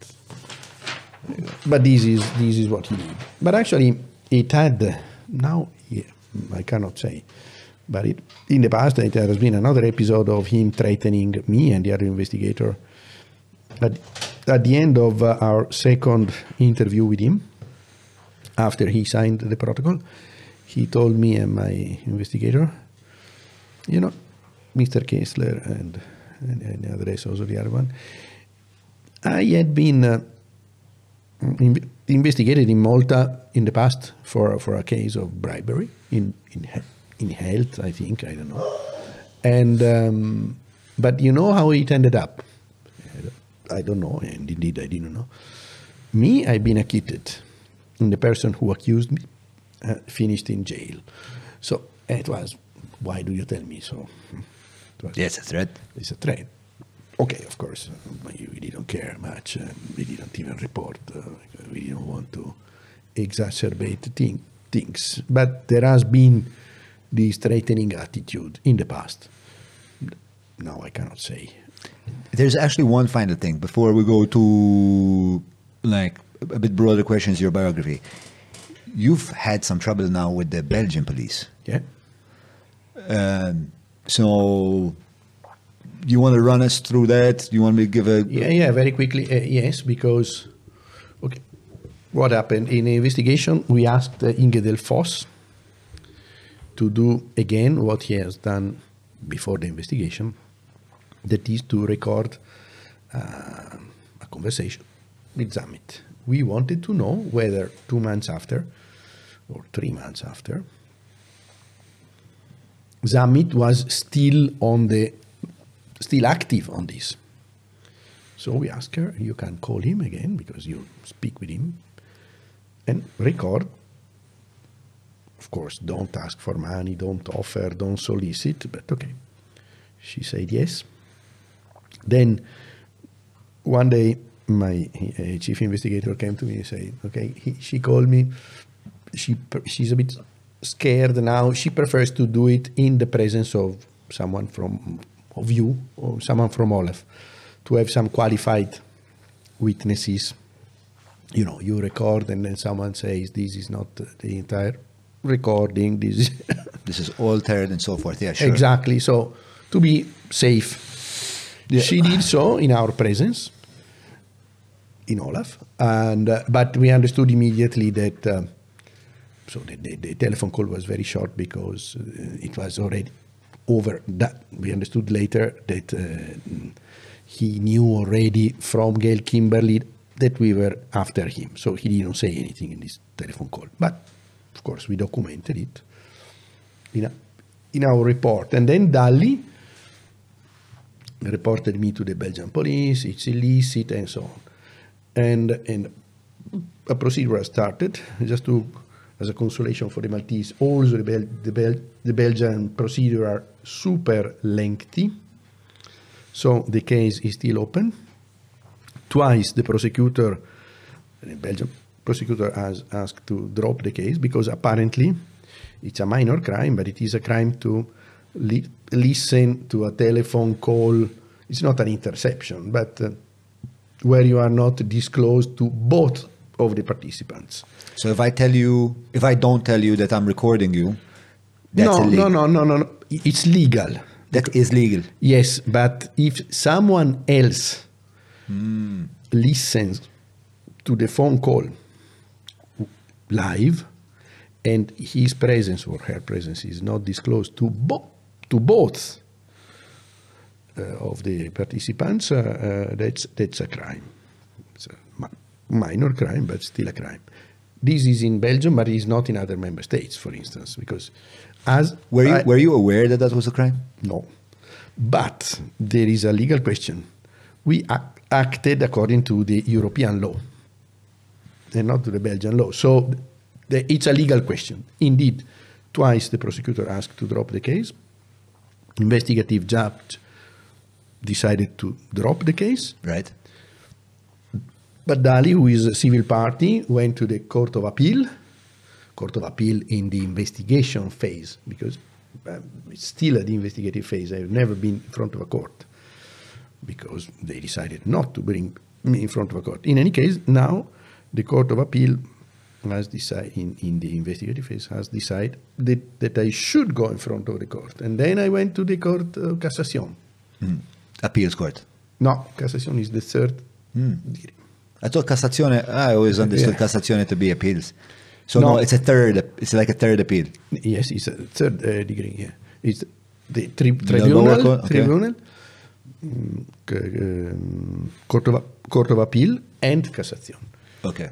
but 1.66 1.82
this 1.84 2.04
is 2.04 2.20
this 2.38 2.58
is 2.58 2.68
what 2.68 2.86
he 2.86 2.96
did. 2.96 3.16
But 3.40 3.54
actually, 3.54 3.98
it 4.30 4.52
had 4.52 5.00
now 5.28 5.68
yeah, 5.88 6.04
I 6.54 6.62
cannot 6.62 6.98
say, 6.98 7.24
but 7.88 8.06
it, 8.06 8.18
in 8.48 8.62
the 8.62 8.68
past 8.68 8.98
it 8.98 9.14
has 9.14 9.36
been 9.38 9.54
another 9.54 9.84
episode 9.84 10.28
of 10.28 10.46
him 10.46 10.72
threatening 10.72 11.42
me 11.46 11.72
and 11.72 11.84
the 11.84 11.92
other 11.92 12.06
investigator. 12.06 12.76
At, 13.80 13.98
at 14.46 14.62
the 14.62 14.76
end 14.76 14.98
of 14.98 15.22
uh, 15.22 15.38
our 15.40 15.70
second 15.72 16.32
interview 16.58 17.04
with 17.04 17.18
him, 17.18 17.42
after 18.56 18.88
he 18.88 19.04
signed 19.04 19.40
the 19.40 19.56
protocol, 19.56 19.98
he 20.66 20.86
told 20.86 21.16
me 21.16 21.36
and 21.36 21.54
my 21.54 21.98
investigator, 22.06 22.70
you 23.88 24.00
know, 24.00 24.12
Mr. 24.76 25.04
Kessler 25.06 25.60
and, 25.64 26.00
and, 26.40 26.62
and 26.62 27.00
the 27.00 27.04
rest 27.04 27.26
also 27.26 27.44
the 27.44 27.58
other 27.58 27.70
one, 27.70 27.92
I 29.24 29.44
had 29.44 29.74
been. 29.74 30.04
Uh, 30.04 30.20
in, 31.40 31.90
investigated 32.08 32.68
in 32.70 32.80
Malta 32.80 33.40
in 33.54 33.64
the 33.64 33.72
past 33.72 34.12
for 34.22 34.58
for 34.58 34.74
a 34.76 34.82
case 34.82 35.16
of 35.16 35.40
bribery 35.42 35.88
in 36.10 36.34
in 36.52 36.66
in 37.18 37.30
health, 37.30 37.78
I 37.78 37.92
think 37.92 38.24
I 38.24 38.34
don't 38.34 38.48
know, 38.48 38.78
and 39.44 39.82
um, 39.82 40.56
but 40.98 41.20
you 41.20 41.32
know 41.32 41.52
how 41.52 41.70
it 41.72 41.90
ended 41.90 42.14
up. 42.14 42.42
I 43.70 43.82
don't 43.82 44.00
know, 44.00 44.18
and 44.22 44.50
indeed 44.50 44.78
I 44.78 44.86
didn't 44.86 45.14
know. 45.14 45.26
Me, 46.12 46.46
I've 46.46 46.62
been 46.62 46.76
acquitted, 46.76 47.34
and 47.98 48.12
the 48.12 48.16
person 48.18 48.52
who 48.52 48.70
accused 48.72 49.10
me 49.10 49.22
uh, 49.82 49.94
finished 50.06 50.50
in 50.50 50.64
jail. 50.64 50.96
So 51.60 51.80
it 52.08 52.28
was, 52.28 52.56
why 53.00 53.22
do 53.22 53.32
you 53.32 53.44
tell 53.46 53.62
me 53.62 53.80
so? 53.80 54.06
It 54.98 55.02
was, 55.04 55.16
Yes, 55.16 55.38
a 55.38 55.42
threat. 55.42 55.68
it's 55.96 56.10
a 56.10 56.14
threat. 56.14 56.46
Okay, 57.18 57.44
of 57.44 57.56
course, 57.58 57.90
we 58.24 58.58
didn't 58.60 58.88
care 58.88 59.16
much. 59.20 59.56
Uh, 59.56 59.66
we 59.96 60.04
didn't 60.04 60.38
even 60.38 60.56
report. 60.56 60.98
Uh, 61.14 61.20
we 61.72 61.80
didn't 61.80 62.06
want 62.06 62.32
to 62.32 62.54
exacerbate 63.14 64.00
thing, 64.14 64.42
things. 64.72 65.22
But 65.30 65.68
there 65.68 65.82
has 65.82 66.02
been 66.02 66.46
this 67.12 67.36
threatening 67.36 67.92
attitude 67.94 68.58
in 68.64 68.76
the 68.76 68.84
past. 68.84 69.28
Now 70.58 70.80
I 70.82 70.90
cannot 70.90 71.18
say. 71.20 71.50
There's 72.32 72.56
actually 72.56 72.84
one 72.84 73.06
final 73.06 73.36
thing 73.36 73.58
before 73.58 73.92
we 73.92 74.04
go 74.04 74.24
to 74.26 75.42
like 75.84 76.18
a 76.40 76.58
bit 76.58 76.74
broader 76.74 77.04
questions. 77.04 77.40
Your 77.40 77.52
biography. 77.52 78.00
You've 78.96 79.28
had 79.30 79.64
some 79.64 79.78
trouble 79.78 80.08
now 80.08 80.30
with 80.30 80.50
the 80.50 80.62
Belgian 80.62 81.04
police. 81.04 81.46
Yeah. 81.64 81.80
Um, 83.08 83.72
so, 84.06 84.94
you 86.12 86.20
want 86.20 86.34
to 86.34 86.42
run 86.42 86.62
us 86.62 86.80
through 86.80 87.06
that? 87.08 87.48
Do 87.50 87.56
you 87.56 87.62
want 87.62 87.76
me 87.76 87.84
to 87.84 87.90
give 87.90 88.08
a 88.08 88.22
Yeah, 88.28 88.48
yeah, 88.48 88.70
very 88.70 88.92
quickly. 88.92 89.24
Uh, 89.30 89.44
yes, 89.44 89.82
because 89.82 90.48
okay, 91.22 91.40
what 92.12 92.30
happened 92.30 92.68
in 92.68 92.84
the 92.84 92.96
investigation? 92.96 93.64
We 93.68 93.86
asked 93.86 94.22
uh, 94.22 94.28
Inge 94.28 94.62
Delfosse 94.62 95.26
to 96.76 96.90
do 96.90 97.28
again 97.36 97.82
what 97.82 98.04
he 98.04 98.14
has 98.14 98.36
done 98.36 98.80
before 99.26 99.58
the 99.58 99.66
investigation. 99.66 100.34
That 101.24 101.48
is 101.48 101.62
to 101.62 101.86
record 101.86 102.36
uh, 103.14 103.76
a 104.20 104.26
conversation 104.30 104.84
with 105.36 105.52
Zammit. 105.52 106.00
We 106.26 106.42
wanted 106.42 106.82
to 106.84 106.94
know 106.94 107.14
whether 107.30 107.70
two 107.88 108.00
months 108.00 108.28
after 108.28 108.66
or 109.48 109.64
three 109.72 109.90
months 109.90 110.22
after, 110.22 110.64
Zammit 113.04 113.54
was 113.54 113.84
still 113.92 114.50
on 114.60 114.88
the 114.88 115.12
still 116.04 116.26
active 116.26 116.70
on 116.70 116.86
this. 116.86 117.16
So 118.36 118.52
we 118.52 118.68
ask 118.70 118.94
her, 118.96 119.14
you 119.18 119.34
can 119.34 119.58
call 119.58 119.80
him 119.80 120.00
again 120.00 120.36
because 120.36 120.66
you 120.66 120.86
speak 121.04 121.40
with 121.40 121.50
him 121.50 121.78
and 122.86 123.04
record. 123.18 123.66
Of 125.38 125.50
course, 125.50 125.78
don't 125.78 126.14
ask 126.16 126.38
for 126.40 126.54
money, 126.54 126.94
don't 126.94 127.28
offer, 127.28 127.70
don't 127.70 127.98
solicit, 127.98 128.70
but 128.70 128.90
okay. 128.92 129.14
She 130.00 130.22
said 130.22 130.52
yes. 130.52 130.84
Then 132.06 132.44
one 133.62 133.90
day, 133.90 134.18
my 134.46 134.90
uh, 134.94 135.38
chief 135.38 135.62
investigator 135.62 136.14
came 136.14 136.36
to 136.36 136.44
me 136.44 136.56
and 136.56 136.66
said, 136.66 136.92
okay, 137.06 137.32
he, 137.36 137.54
she 137.60 137.78
called 137.78 138.08
me. 138.08 138.26
She, 139.14 139.36
she's 139.64 139.92
a 139.92 139.96
bit 139.96 140.16
scared 140.60 141.16
now. 141.16 141.52
She 141.52 141.70
prefers 141.70 142.10
to 142.12 142.26
do 142.26 142.48
it 142.48 142.70
in 142.76 142.98
the 142.98 143.06
presence 143.06 143.54
of 143.54 143.86
someone 144.10 144.48
from 144.48 145.00
of 145.36 145.50
you 145.50 145.76
or 145.96 146.20
someone 146.20 146.48
from 146.48 146.72
Olaf 146.72 147.04
to 147.64 147.76
have 147.76 147.90
some 147.90 148.08
qualified 148.08 148.78
witnesses. 149.58 150.34
You 151.32 151.44
know, 151.44 151.60
you 151.60 151.80
record 151.80 152.30
and 152.30 152.44
then 152.44 152.56
someone 152.56 152.94
says 152.94 153.30
this 153.30 153.56
is 153.56 153.70
not 153.70 153.94
the 153.96 154.38
entire 154.38 154.76
recording. 155.22 155.98
This 155.98 156.18
is 156.18 156.30
this 156.84 157.00
is 157.00 157.10
altered 157.18 157.70
and 157.70 157.80
so 157.82 157.96
forth. 157.96 158.22
Yeah, 158.22 158.32
sure. 158.32 158.48
exactly. 158.48 158.98
So 158.98 159.34
to 159.70 159.80
be 159.80 160.06
safe, 160.30 161.66
she 161.80 162.00
did 162.00 162.22
so 162.22 162.58
in 162.58 162.70
our 162.72 162.92
presence 162.92 163.50
in 165.06 165.20
Olaf, 165.20 165.58
and 165.78 166.28
uh, 166.28 166.44
but 166.48 166.76
we 166.76 166.90
understood 166.90 167.30
immediately 167.30 167.90
that. 167.90 168.26
Uh, 168.26 168.42
so 169.46 169.60
the, 169.60 169.76
the, 169.76 169.96
the 169.96 170.14
telephone 170.14 170.50
call 170.50 170.64
was 170.64 170.86
very 170.86 171.02
short 171.02 171.36
because 171.36 171.96
uh, 171.96 172.38
it 172.40 172.56
was 172.56 172.78
already 172.78 173.10
over. 173.68 174.02
That 174.08 174.42
we 174.56 174.72
understood 174.72 175.10
later 175.10 175.54
that 175.66 175.94
uh, 175.94 176.38
he 177.26 177.58
knew 177.58 177.84
already 177.84 178.50
from 178.60 178.94
Gayle 178.94 179.22
Kimberley 179.22 179.82
that 180.16 180.38
we 180.38 180.54
were 180.54 180.78
after 180.92 181.26
him. 181.26 181.56
So 181.56 181.74
he 181.74 181.88
didn't 181.88 182.14
say 182.14 182.28
anything 182.28 182.72
in 182.72 182.80
this 182.80 182.98
telephone 183.16 183.48
call. 183.48 183.66
But 183.78 183.94
of 184.54 184.62
course, 184.62 184.88
we 184.88 184.96
documented 184.96 185.56
it 185.56 185.82
in, 186.94 187.04
a, 187.04 187.12
in 187.72 187.84
our 187.84 188.02
report. 188.02 188.54
And 188.54 188.68
then 188.68 188.92
Dalli 188.92 189.42
reported 191.22 191.80
me 191.80 191.92
to 191.92 192.04
the 192.04 192.14
Belgian 192.14 192.50
police, 192.50 193.04
it's 193.06 193.26
illicit, 193.26 193.90
and 193.92 194.08
so 194.08 194.22
on. 194.22 194.40
And, 195.16 195.50
and 195.66 195.92
a 196.88 196.94
procedure 196.94 197.42
started 197.44 197.98
just 198.24 198.44
to, 198.44 198.66
as 199.18 199.30
a 199.30 199.34
consolation 199.34 199.88
for 199.88 200.00
the 200.02 200.08
Maltese. 200.08 200.52
Also, 200.60 200.98
the, 200.98 201.02
Bel- 201.02 201.28
the, 201.42 201.52
Bel- 201.52 201.80
the 202.04 202.12
Belgian 202.12 202.68
procedure 202.70 203.42
super 203.64 204.36
lengthy. 204.42 205.10
So 206.32 206.64
the 206.68 206.82
case 206.82 207.20
is 207.20 207.34
still 207.34 207.58
open. 207.58 207.92
Twice 209.08 209.52
the 209.52 209.62
prosecutor, 209.62 210.38
the 211.22 211.36
Belgian 211.36 211.70
prosecutor 212.04 212.50
has 212.50 212.84
asked 212.92 213.26
to 213.26 213.48
drop 213.54 213.82
the 213.82 213.92
case 213.92 214.18
because 214.18 214.48
apparently 214.48 215.14
it's 215.82 216.00
a 216.00 216.06
minor 216.06 216.40
crime, 216.40 216.76
but 216.76 216.88
it 216.88 217.00
is 217.00 217.14
a 217.14 217.20
crime 217.20 217.54
to 217.58 217.86
li- 218.34 218.68
listen 218.92 219.68
to 219.68 219.86
a 219.86 219.92
telephone 219.92 220.56
call. 220.56 221.08
It's 221.48 221.62
not 221.62 221.80
an 221.80 221.88
interception, 221.88 222.70
but 222.70 223.00
uh, 223.00 223.10
where 224.02 224.22
you 224.22 224.38
are 224.38 224.50
not 224.50 224.76
disclosed 224.88 225.56
to 225.58 225.70
both 225.70 226.28
of 226.58 226.76
the 226.76 226.82
participants. 226.82 227.64
So 227.96 228.08
if 228.08 228.20
I 228.20 228.30
tell 228.30 228.50
you, 228.50 228.96
if 229.12 229.24
I 229.24 229.34
don't 229.34 229.64
tell 229.64 229.82
you 229.82 229.96
that 229.96 230.12
I'm 230.12 230.26
recording 230.26 230.74
you, 230.74 230.96
that's 231.74 231.98
no, 231.98 232.02
illegal. 232.04 232.30
no, 232.30 232.46
no, 232.46 232.64
no, 232.64 232.76
no. 232.76 232.90
It's 233.10 233.46
legal. 233.46 233.96
That 234.30 234.54
is 234.54 234.72
legal. 234.72 235.02
Yes, 235.20 235.60
but 235.60 236.12
if 236.16 236.40
someone 236.52 237.22
else 237.28 237.84
listens 239.32 240.00
to 240.84 240.96
the 240.96 241.08
phone 241.08 241.40
call 241.40 241.64
live, 243.30 243.84
and 244.64 244.90
his 244.96 245.34
presence 245.34 245.86
or 245.86 245.98
her 245.98 246.20
presence 246.20 246.64
is 246.64 246.82
not 246.82 247.04
disclosed 247.04 247.56
to, 247.56 247.68
bo- 247.70 248.10
to 248.48 248.58
both 248.60 249.18
uh, 250.78 250.82
of 250.98 251.22
the 251.22 251.50
participants, 251.50 252.32
uh, 252.32 252.36
uh, 252.90 252.94
that's, 252.96 253.26
that's 253.36 253.60
a 253.60 253.66
crime. 253.66 254.02
It's 254.74 254.86
a 254.86 254.96
mi- 255.18 255.28
minor 255.68 256.12
crime, 256.12 256.46
but 256.46 256.62
still 256.62 256.88
a 256.88 256.92
crime. 256.92 257.20
This 257.82 258.06
is 258.06 258.22
in 258.22 258.40
Belgium, 258.40 258.76
but 258.76 258.88
it's 258.88 259.04
not 259.06 259.28
in 259.28 259.36
other 259.36 259.58
member 259.58 259.82
states, 259.82 260.16
for 260.16 260.32
instance, 260.32 260.76
because 260.76 261.10
as 261.66 261.96
Were 262.10 262.24
you 262.24 262.34
I- 262.34 262.42
were 262.44 262.58
you 262.58 262.74
aware 262.74 263.08
that 263.08 263.18
that 263.18 263.32
was 263.32 263.46
a 263.46 263.50
crime? 263.50 263.76
no. 264.02 264.24
But 264.96 265.60
there 265.80 266.06
is 266.06 266.24
a 266.24 266.32
legal 266.32 266.60
question. 266.60 267.04
We 267.64 267.78
ac- 267.90 268.12
acted 268.30 268.82
according 268.82 269.24
to 269.24 269.42
the 269.44 269.62
European 269.66 270.20
law 270.20 270.36
and 271.74 271.88
not 271.88 272.04
to 272.04 272.10
the 272.12 272.20
Belgian 272.20 272.56
law. 272.56 272.70
So 272.70 273.10
the, 273.68 273.92
it's 273.92 274.06
a 274.06 274.12
legal 274.12 274.40
question. 274.42 274.84
Indeed, 275.00 275.42
twice 275.92 276.28
the 276.28 276.38
prosecutor 276.38 276.88
asked 276.88 277.16
to 277.18 277.26
drop 277.26 277.50
the 277.50 277.58
case. 277.60 277.92
Investigative 279.00 279.66
judge 279.66 280.20
decided 281.24 281.76
to 281.78 281.96
drop 282.12 282.44
the 282.44 282.52
case. 282.52 282.94
Right. 283.02 283.28
But 285.06 285.22
Dalli, 285.24 285.50
who 285.52 285.66
is 285.66 285.86
a 285.86 285.94
civil 285.94 286.22
party, 286.22 286.84
went 286.88 287.16
to 287.16 287.26
the 287.26 287.40
Court 287.40 287.74
of 287.76 287.82
Appeal, 287.84 288.26
Court 289.16 289.36
of 289.36 289.42
Appeal 289.44 289.80
in 289.88 290.10
the 290.10 290.24
investigation 290.24 291.10
phase, 291.10 291.58
because 291.68 291.98
um, 292.48 292.62
it's 292.90 293.06
still 293.06 293.38
at 293.38 293.46
the 293.46 293.54
investigative 293.54 294.06
phase. 294.06 294.32
I've 294.32 294.50
never 294.50 294.74
been 294.74 294.94
in 294.94 295.10
front 295.10 295.34
of 295.34 295.40
a 295.40 295.46
court 295.46 295.84
because 296.84 297.28
they 297.42 297.60
decided 297.60 298.06
not 298.06 298.34
to 298.34 298.40
bring 298.40 298.76
me 299.04 299.22
in 299.22 299.28
front 299.28 299.52
of 299.52 299.56
a 299.56 299.62
court. 299.62 299.84
In 299.86 299.98
any 299.98 300.10
case, 300.10 300.38
now 300.46 300.86
the 301.32 301.42
Court 301.42 301.70
of 301.70 301.78
Appeal 301.78 302.18
has 302.88 303.08
decided, 303.08 303.56
in, 303.56 303.76
in 303.80 304.00
the 304.00 304.16
investigative 304.16 304.66
phase, 304.66 304.86
has 304.86 305.08
decided 305.08 305.58
that, 305.78 306.20
that 306.20 306.36
I 306.36 306.50
should 306.50 306.94
go 306.94 307.08
in 307.08 307.18
front 307.18 307.48
of 307.48 307.58
the 307.58 307.66
court. 307.66 308.00
And 308.00 308.20
then 308.20 308.38
I 308.38 308.48
went 308.48 308.74
to 308.76 308.84
the 308.84 308.96
Court 308.96 309.36
of 309.36 309.58
Cassation. 309.58 310.14
Appeals 311.22 311.54
court. 311.54 311.84
No, 312.20 312.46
Cassation 312.56 312.98
is 312.98 313.10
the 313.10 313.20
third 313.20 313.62
degree. 313.94 314.52
I 315.02 315.08
thought 315.08 315.26
Cassazione, 315.26 315.88
I 315.88 316.14
always 316.14 316.38
understood 316.40 316.74
Yeah. 316.74 316.86
Cassazione 316.86 317.26
to 317.28 317.36
be 317.36 317.50
appeals. 317.50 317.92
So 318.46 318.60
no. 318.60 318.74
No. 318.74 318.78
it's 318.78 318.92
a 318.92 318.98
third, 318.98 319.36
it's 319.58 319.72
like 319.72 319.88
a 319.88 319.94
third 319.94 320.20
appeal. 320.20 320.46
Yes, 320.70 321.10
it's 321.10 321.28
a 321.28 321.32
third 321.32 321.84
uh, 321.84 322.04
degree. 322.04 322.34
Yeah, 322.38 322.50
it's 322.82 323.04
the 323.50 323.68
tri- 323.68 323.90
tribunal, 323.90 324.62
court, 324.62 324.80
okay. 324.80 324.88
tribunal, 324.88 325.34
mm, 326.24 326.64
um, 326.92 328.12
court 328.28 328.48
of 328.48 328.64
court 328.90 329.10
of 329.10 329.18
appeal, 329.18 329.58
and 329.82 330.12
cassation. 330.12 330.56
Okay. 331.04 331.30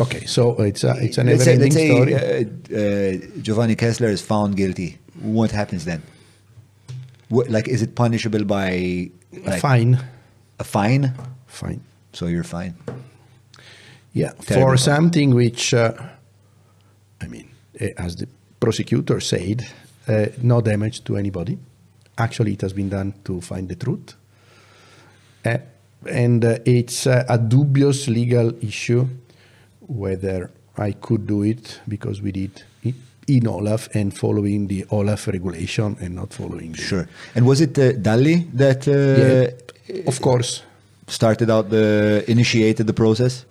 Okay, 0.00 0.26
so 0.26 0.60
it's 0.60 0.84
a 0.84 0.94
it's 1.00 1.18
an 1.18 1.26
let's 1.26 1.44
say, 1.44 1.56
let's 1.56 1.74
story. 1.74 2.12
say 2.12 2.44
uh, 2.44 2.78
uh, 2.78 3.40
Giovanni 3.42 3.74
Kessler 3.74 4.08
is 4.08 4.22
found 4.22 4.56
guilty. 4.56 4.98
What 5.20 5.50
happens 5.50 5.84
then? 5.84 6.02
What, 7.28 7.50
like, 7.50 7.68
is 7.68 7.82
it 7.82 7.94
punishable 7.94 8.44
by 8.44 9.10
like, 9.32 9.60
fine, 9.60 9.98
a 10.58 10.64
fine? 10.64 11.12
fine. 11.46 11.82
So 12.12 12.26
you're 12.26 12.44
fine. 12.44 12.76
Yeah, 14.18 14.32
Terrible. 14.32 14.70
for 14.72 14.76
something 14.76 15.34
which, 15.34 15.72
uh, 15.72 15.92
I 17.20 17.26
mean, 17.28 17.50
eh, 17.78 17.92
as 17.96 18.16
the 18.16 18.26
prosecutor 18.58 19.20
said, 19.20 19.66
uh, 20.08 20.26
no 20.42 20.60
damage 20.60 21.04
to 21.04 21.16
anybody. 21.16 21.56
Actually, 22.16 22.52
it 22.54 22.62
has 22.62 22.72
been 22.72 22.88
done 22.88 23.12
to 23.24 23.40
find 23.40 23.68
the 23.68 23.76
truth. 23.76 24.14
Uh, 25.44 25.58
and 26.06 26.44
uh, 26.44 26.58
it's 26.64 27.06
uh, 27.06 27.24
a 27.28 27.38
dubious 27.38 28.08
legal 28.08 28.52
issue 28.60 29.06
whether 29.86 30.50
I 30.76 30.92
could 30.92 31.26
do 31.26 31.42
it 31.44 31.80
because 31.86 32.20
we 32.20 32.32
did 32.32 32.62
it 32.82 32.94
in 33.26 33.46
Olaf 33.46 33.88
and 33.94 34.12
following 34.16 34.66
the 34.68 34.84
Olaf 34.90 35.28
regulation 35.28 35.96
and 36.00 36.14
not 36.14 36.32
following 36.32 36.72
the. 36.72 36.78
Sure. 36.78 37.08
And 37.34 37.46
was 37.46 37.60
it 37.60 37.78
uh, 37.78 37.92
Dalli 37.92 38.46
that 38.54 38.88
uh, 38.88 38.92
Yeah, 39.92 40.08
of 40.08 40.20
course. 40.20 40.62
started 41.06 41.50
out 41.50 41.70
the 41.70 42.24
initiated 42.26 42.86
the 42.86 42.92
process? 42.92 43.44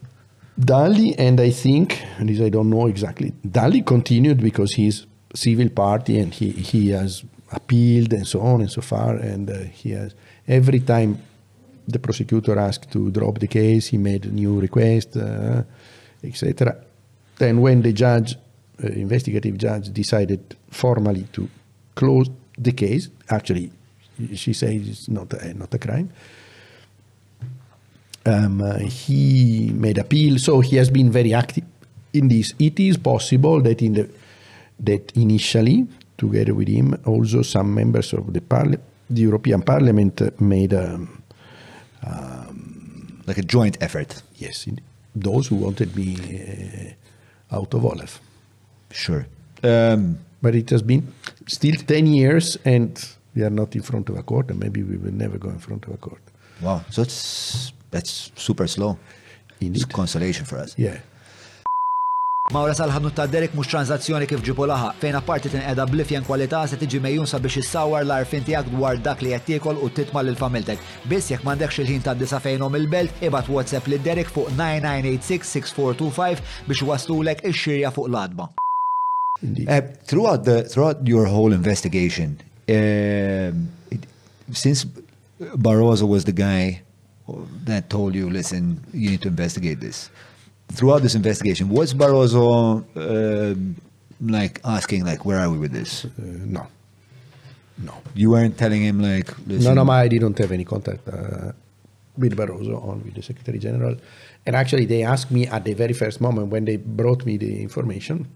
Dalli, 0.59 1.13
and 1.19 1.39
I 1.39 1.51
think, 1.51 2.01
and 2.17 2.29
this 2.29 2.41
I 2.41 2.49
don't 2.49 2.69
know 2.69 2.87
exactly, 2.87 3.31
Dalli 3.47 3.85
continued 3.85 4.41
because 4.41 4.73
he's 4.73 5.05
civil 5.35 5.69
party 5.69 6.17
and 6.19 6.33
he, 6.33 6.51
he 6.51 6.89
has 6.89 7.23
appealed 7.51 8.11
and 8.13 8.27
so 8.27 8.41
on 8.41 8.61
and 8.61 8.71
so 8.71 8.81
far. 8.81 9.15
And 9.15 9.49
uh, 9.49 9.59
he 9.71 9.91
has, 9.91 10.15
every 10.47 10.79
time 10.79 11.19
the 11.87 11.99
prosecutor 11.99 12.57
asked 12.57 12.91
to 12.91 13.11
drop 13.11 13.39
the 13.39 13.47
case, 13.47 13.87
he 13.87 13.97
made 13.97 14.25
a 14.25 14.31
new 14.31 14.59
request, 14.59 15.15
uh, 15.15 15.63
etc. 16.23 16.75
Then 17.37 17.61
when 17.61 17.81
the 17.83 17.93
judge, 17.93 18.35
uh, 18.83 18.87
investigative 18.87 19.57
judge, 19.57 19.93
decided 19.93 20.55
formally 20.71 21.27
to 21.33 21.47
close 21.95 22.29
the 22.57 22.71
case, 22.71 23.09
actually, 23.29 23.71
she 24.33 24.53
says 24.53 24.87
it's 24.87 25.09
not 25.09 25.31
not 25.55 25.71
a 25.73 25.77
crime, 25.77 26.09
um, 28.27 28.61
uh, 28.61 28.77
he 28.79 29.71
made 29.73 29.97
appeal, 29.97 30.37
so 30.39 30.59
he 30.61 30.75
has 30.77 30.89
been 30.89 31.11
very 31.11 31.33
active 31.33 31.63
in 32.13 32.27
this. 32.27 32.53
It 32.59 32.79
is 32.79 32.97
possible 32.97 33.61
that 33.61 33.81
in 33.81 33.93
the 33.93 34.09
that 34.79 35.11
initially, 35.15 35.87
together 36.17 36.53
with 36.53 36.67
him, 36.67 36.95
also 37.05 37.41
some 37.41 37.73
members 37.73 38.13
of 38.13 38.31
the 38.33 38.41
parli- 38.41 38.79
the 39.09 39.21
European 39.21 39.61
Parliament 39.61 40.21
made 40.39 40.73
um, 40.73 41.07
Like 43.27 43.39
a 43.39 43.43
joint 43.43 43.77
effort? 43.81 44.21
yes, 44.35 44.67
those 45.15 45.47
who 45.49 45.55
wanted 45.55 45.95
me 45.95 46.15
uh, 46.15 47.55
out 47.57 47.73
of 47.73 47.83
Olaf. 47.85 48.21
Sure. 48.91 49.25
Um, 49.63 50.17
But 50.41 50.53
it 50.55 50.69
has 50.69 50.83
been 50.83 51.01
still 51.47 51.75
ten 51.87 52.05
years, 52.07 52.57
and 52.63 52.91
we 53.35 53.43
are 53.43 53.49
not 53.53 53.75
in 53.75 53.81
front 53.81 54.09
of 54.09 54.17
a 54.17 54.23
court, 54.23 54.51
and 54.51 54.59
maybe 54.59 54.83
we 54.83 54.97
will 54.97 55.13
never 55.13 55.39
go 55.39 55.49
in 55.49 55.59
front 55.59 55.85
of 55.87 55.93
a 55.93 55.97
court. 55.97 56.21
Wow. 56.61 56.81
So 56.89 57.01
it's 57.01 57.73
that's 57.91 58.31
super 58.35 58.67
slow. 58.67 58.97
It's 59.59 59.61
Indeed. 59.61 59.93
consolation 59.93 60.45
for 60.45 60.57
us. 60.57 60.75
Yeah. 60.77 60.99
Mawra 62.47 62.71
sal-ħadnu 62.71 63.09
ta' 63.11 63.25
Derek 63.27 63.51
mux 63.59 63.67
tranzazzjoni 63.67 64.23
kif 64.23 64.39
ġibu 64.39 64.63
laħa, 64.71 64.93
fejn 65.01 65.17
apparti 65.19 65.49
tinqeda 65.51 65.83
blifjen 65.91 66.23
kwalità 66.23 66.61
se 66.71 66.77
tiġi 66.79 67.01
mejjun 67.03 67.27
sabiex 67.27 67.57
issawar 67.59 68.05
l-arfin 68.05 68.45
tiegħek 68.47 68.69
dwar 68.71 68.95
dak 69.03 69.19
li 69.19 69.33
qed 69.33 69.43
tiekol 69.49 69.81
u 69.83 69.89
titma' 69.91 70.23
lil 70.23 70.37
familtek. 70.39 70.79
Biss 71.11 71.27
jekk 71.33 71.43
m'għandekx 71.43 71.81
il-ħin 71.83 72.05
ta' 72.05 72.15
disa 72.15 72.39
fejnhom 72.39 72.77
il-belt, 72.79 73.11
ibad 73.27 73.51
WhatsApp 73.51 73.91
lil 73.91 73.99
Derek 74.05 74.31
fuq 74.31 74.47
9986-6425 74.55 76.39
biex 76.69 76.85
waslulek 76.87 77.43
ix-xirja 77.51 77.91
fuq 77.91 78.07
l-adba. 78.13 78.47
Uh, 79.43 79.81
throughout 80.07 80.45
the 80.45 80.63
throughout 80.63 81.05
your 81.05 81.25
whole 81.27 81.51
investigation, 81.51 82.39
um, 82.69 83.67
it, 83.91 84.07
since 84.53 84.87
Barroso 85.39 86.07
was 86.07 86.25
the 86.25 86.31
guy 86.31 86.81
that 87.65 87.89
told 87.89 88.15
you, 88.15 88.29
"Listen, 88.29 88.83
you 88.93 89.11
need 89.11 89.21
to 89.21 89.27
investigate 89.27 89.79
this." 89.79 90.09
Throughout 90.71 91.01
this 91.01 91.15
investigation, 91.15 91.69
was 91.69 91.93
Barroso 91.93 92.83
um 92.95 93.75
like 94.19 94.59
asking, 94.63 95.05
like, 95.05 95.25
"Where 95.25 95.39
are 95.39 95.49
we 95.49 95.57
with 95.57 95.71
this?" 95.71 96.05
Uh, 96.05 96.09
no. 96.57 96.67
No. 97.77 97.93
You 98.15 98.31
weren't 98.31 98.57
telling 98.57 98.81
him, 98.81 98.99
like, 98.99 99.29
"Listen." 99.47 99.75
No, 99.75 99.83
no, 99.83 99.91
I 99.91 100.07
didn't 100.07 100.37
have 100.39 100.51
any 100.51 100.65
contact 100.65 101.07
uh, 101.07 101.51
with 102.17 102.35
Barroso 102.35 102.83
or 102.83 102.95
with 102.95 103.13
the 103.13 103.21
Secretary 103.21 103.59
General. 103.59 103.95
And 104.45 104.55
actually, 104.55 104.85
they 104.85 105.03
asked 105.03 105.29
me 105.29 105.45
at 105.45 105.63
the 105.63 105.73
very 105.73 105.93
first 105.93 106.19
moment 106.19 106.47
when 106.47 106.65
they 106.65 106.77
brought 106.77 107.25
me 107.25 107.37
the 107.37 107.61
information. 107.61 108.27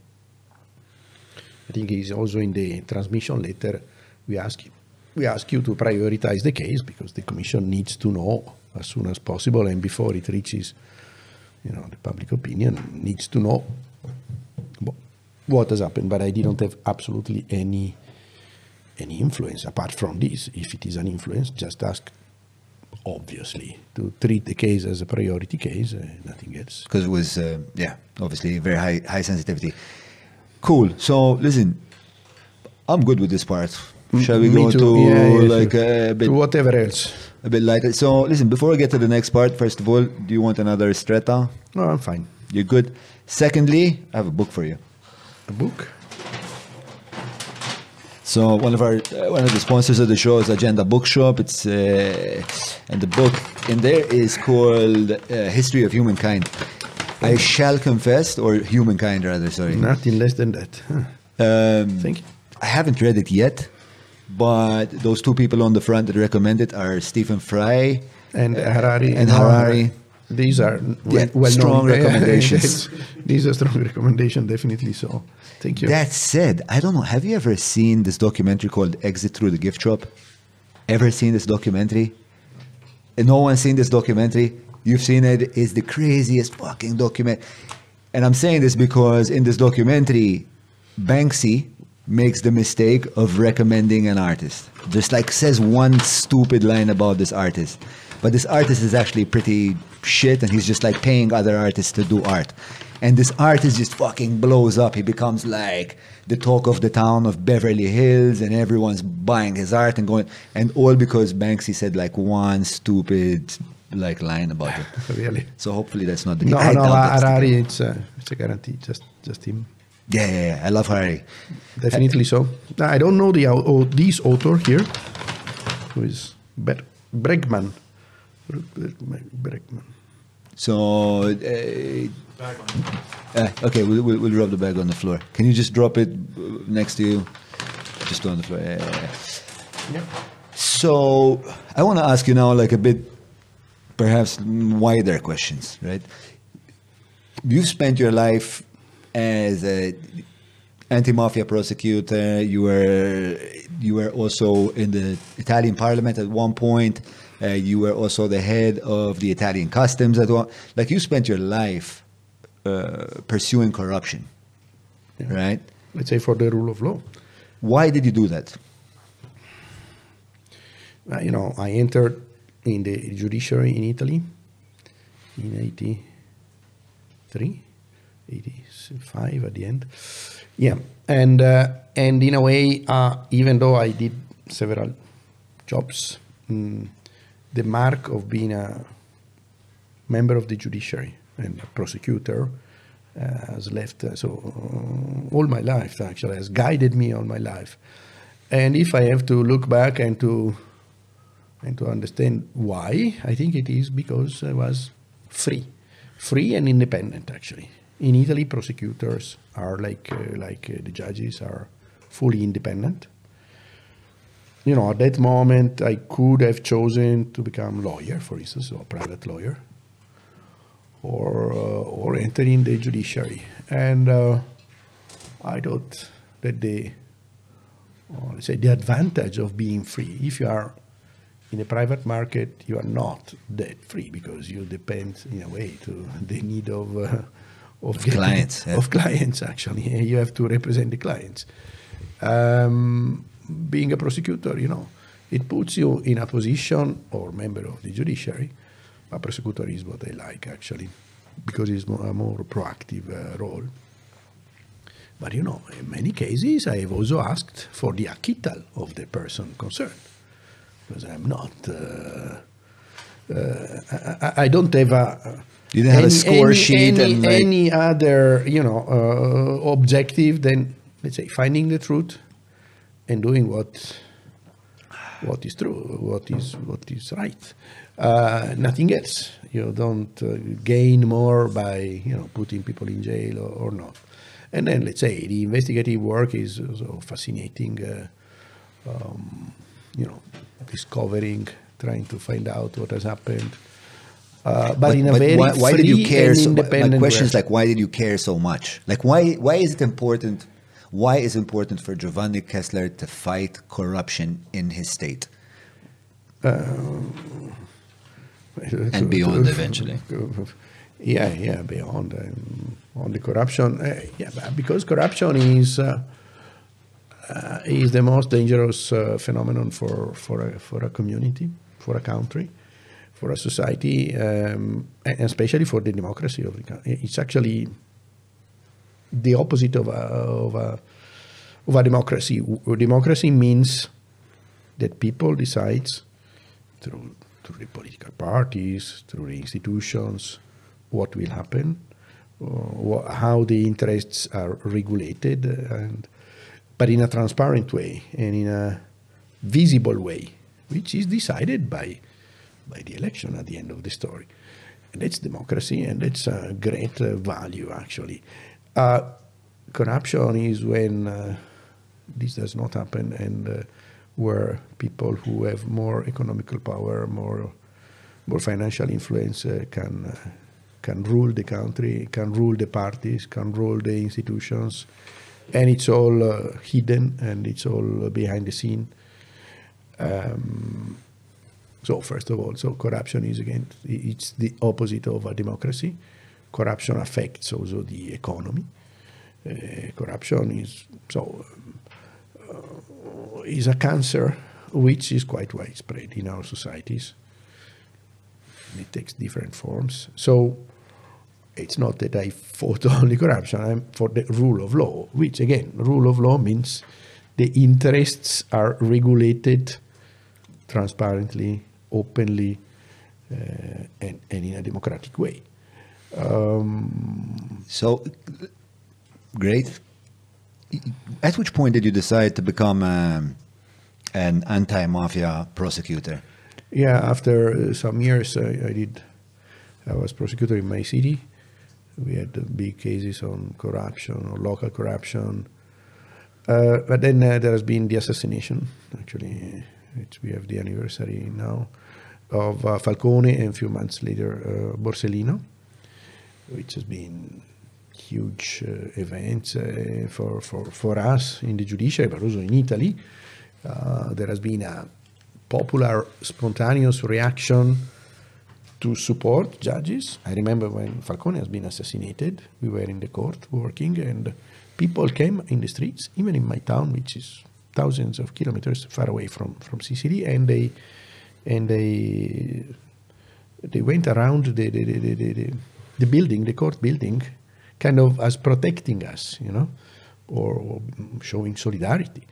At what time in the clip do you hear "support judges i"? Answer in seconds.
458.95-460.33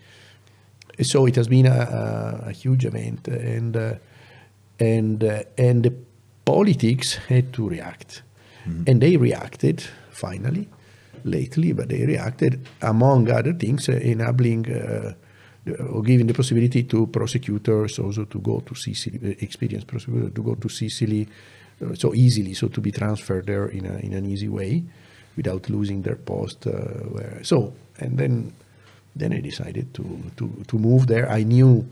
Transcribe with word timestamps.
So 1.01 1.27
it 1.27 1.35
has 1.35 1.47
been 1.47 1.65
a, 1.65 1.71
a, 1.71 2.49
a 2.49 2.51
huge 2.51 2.85
event, 2.85 3.27
and 3.27 3.77
uh, 3.77 3.93
and 4.79 5.23
uh, 5.23 5.43
and 5.57 5.83
the 5.83 5.93
politics 6.43 7.15
had 7.29 7.53
to 7.53 7.69
react, 7.69 8.23
and 8.87 9.01
they 9.01 9.17
reacted 9.17 9.83
finally, 10.11 10.67
lately, 11.23 11.73
but 11.73 11.89
they 11.89 12.05
reacted 12.05 12.67
among 12.81 13.29
other 13.29 13.53
things, 13.53 13.89
uh, 13.89 13.93
enabling. 13.93 15.15
Or 15.65 16.01
giving 16.01 16.27
the 16.27 16.33
possibility 16.33 16.83
to 16.83 17.07
prosecutors 17.07 17.99
also 17.99 18.25
to 18.25 18.39
go 18.39 18.61
to 18.61 18.75
Sicily, 18.75 19.19
uh, 19.23 19.35
experienced 19.39 19.87
prosecutors 19.87 20.33
to 20.33 20.41
go 20.41 20.55
to 20.55 20.69
Sicily 20.69 21.27
uh, 21.81 21.93
so 21.95 22.13
easily, 22.15 22.53
so 22.53 22.69
to 22.69 22.81
be 22.81 22.91
transferred 22.91 23.45
there 23.45 23.67
in, 23.67 23.85
a, 23.85 23.97
in 23.99 24.13
an 24.13 24.25
easy 24.25 24.47
way 24.47 24.83
without 25.35 25.69
losing 25.69 26.01
their 26.01 26.15
post. 26.15 26.65
Uh, 26.65 26.71
where, 27.11 27.43
so, 27.43 27.73
and 27.99 28.17
then 28.17 28.53
then 29.15 29.33
I 29.33 29.41
decided 29.41 29.93
to, 29.95 30.31
to, 30.37 30.63
to 30.67 30.77
move 30.77 31.07
there. 31.07 31.29
I 31.29 31.43
knew 31.43 31.85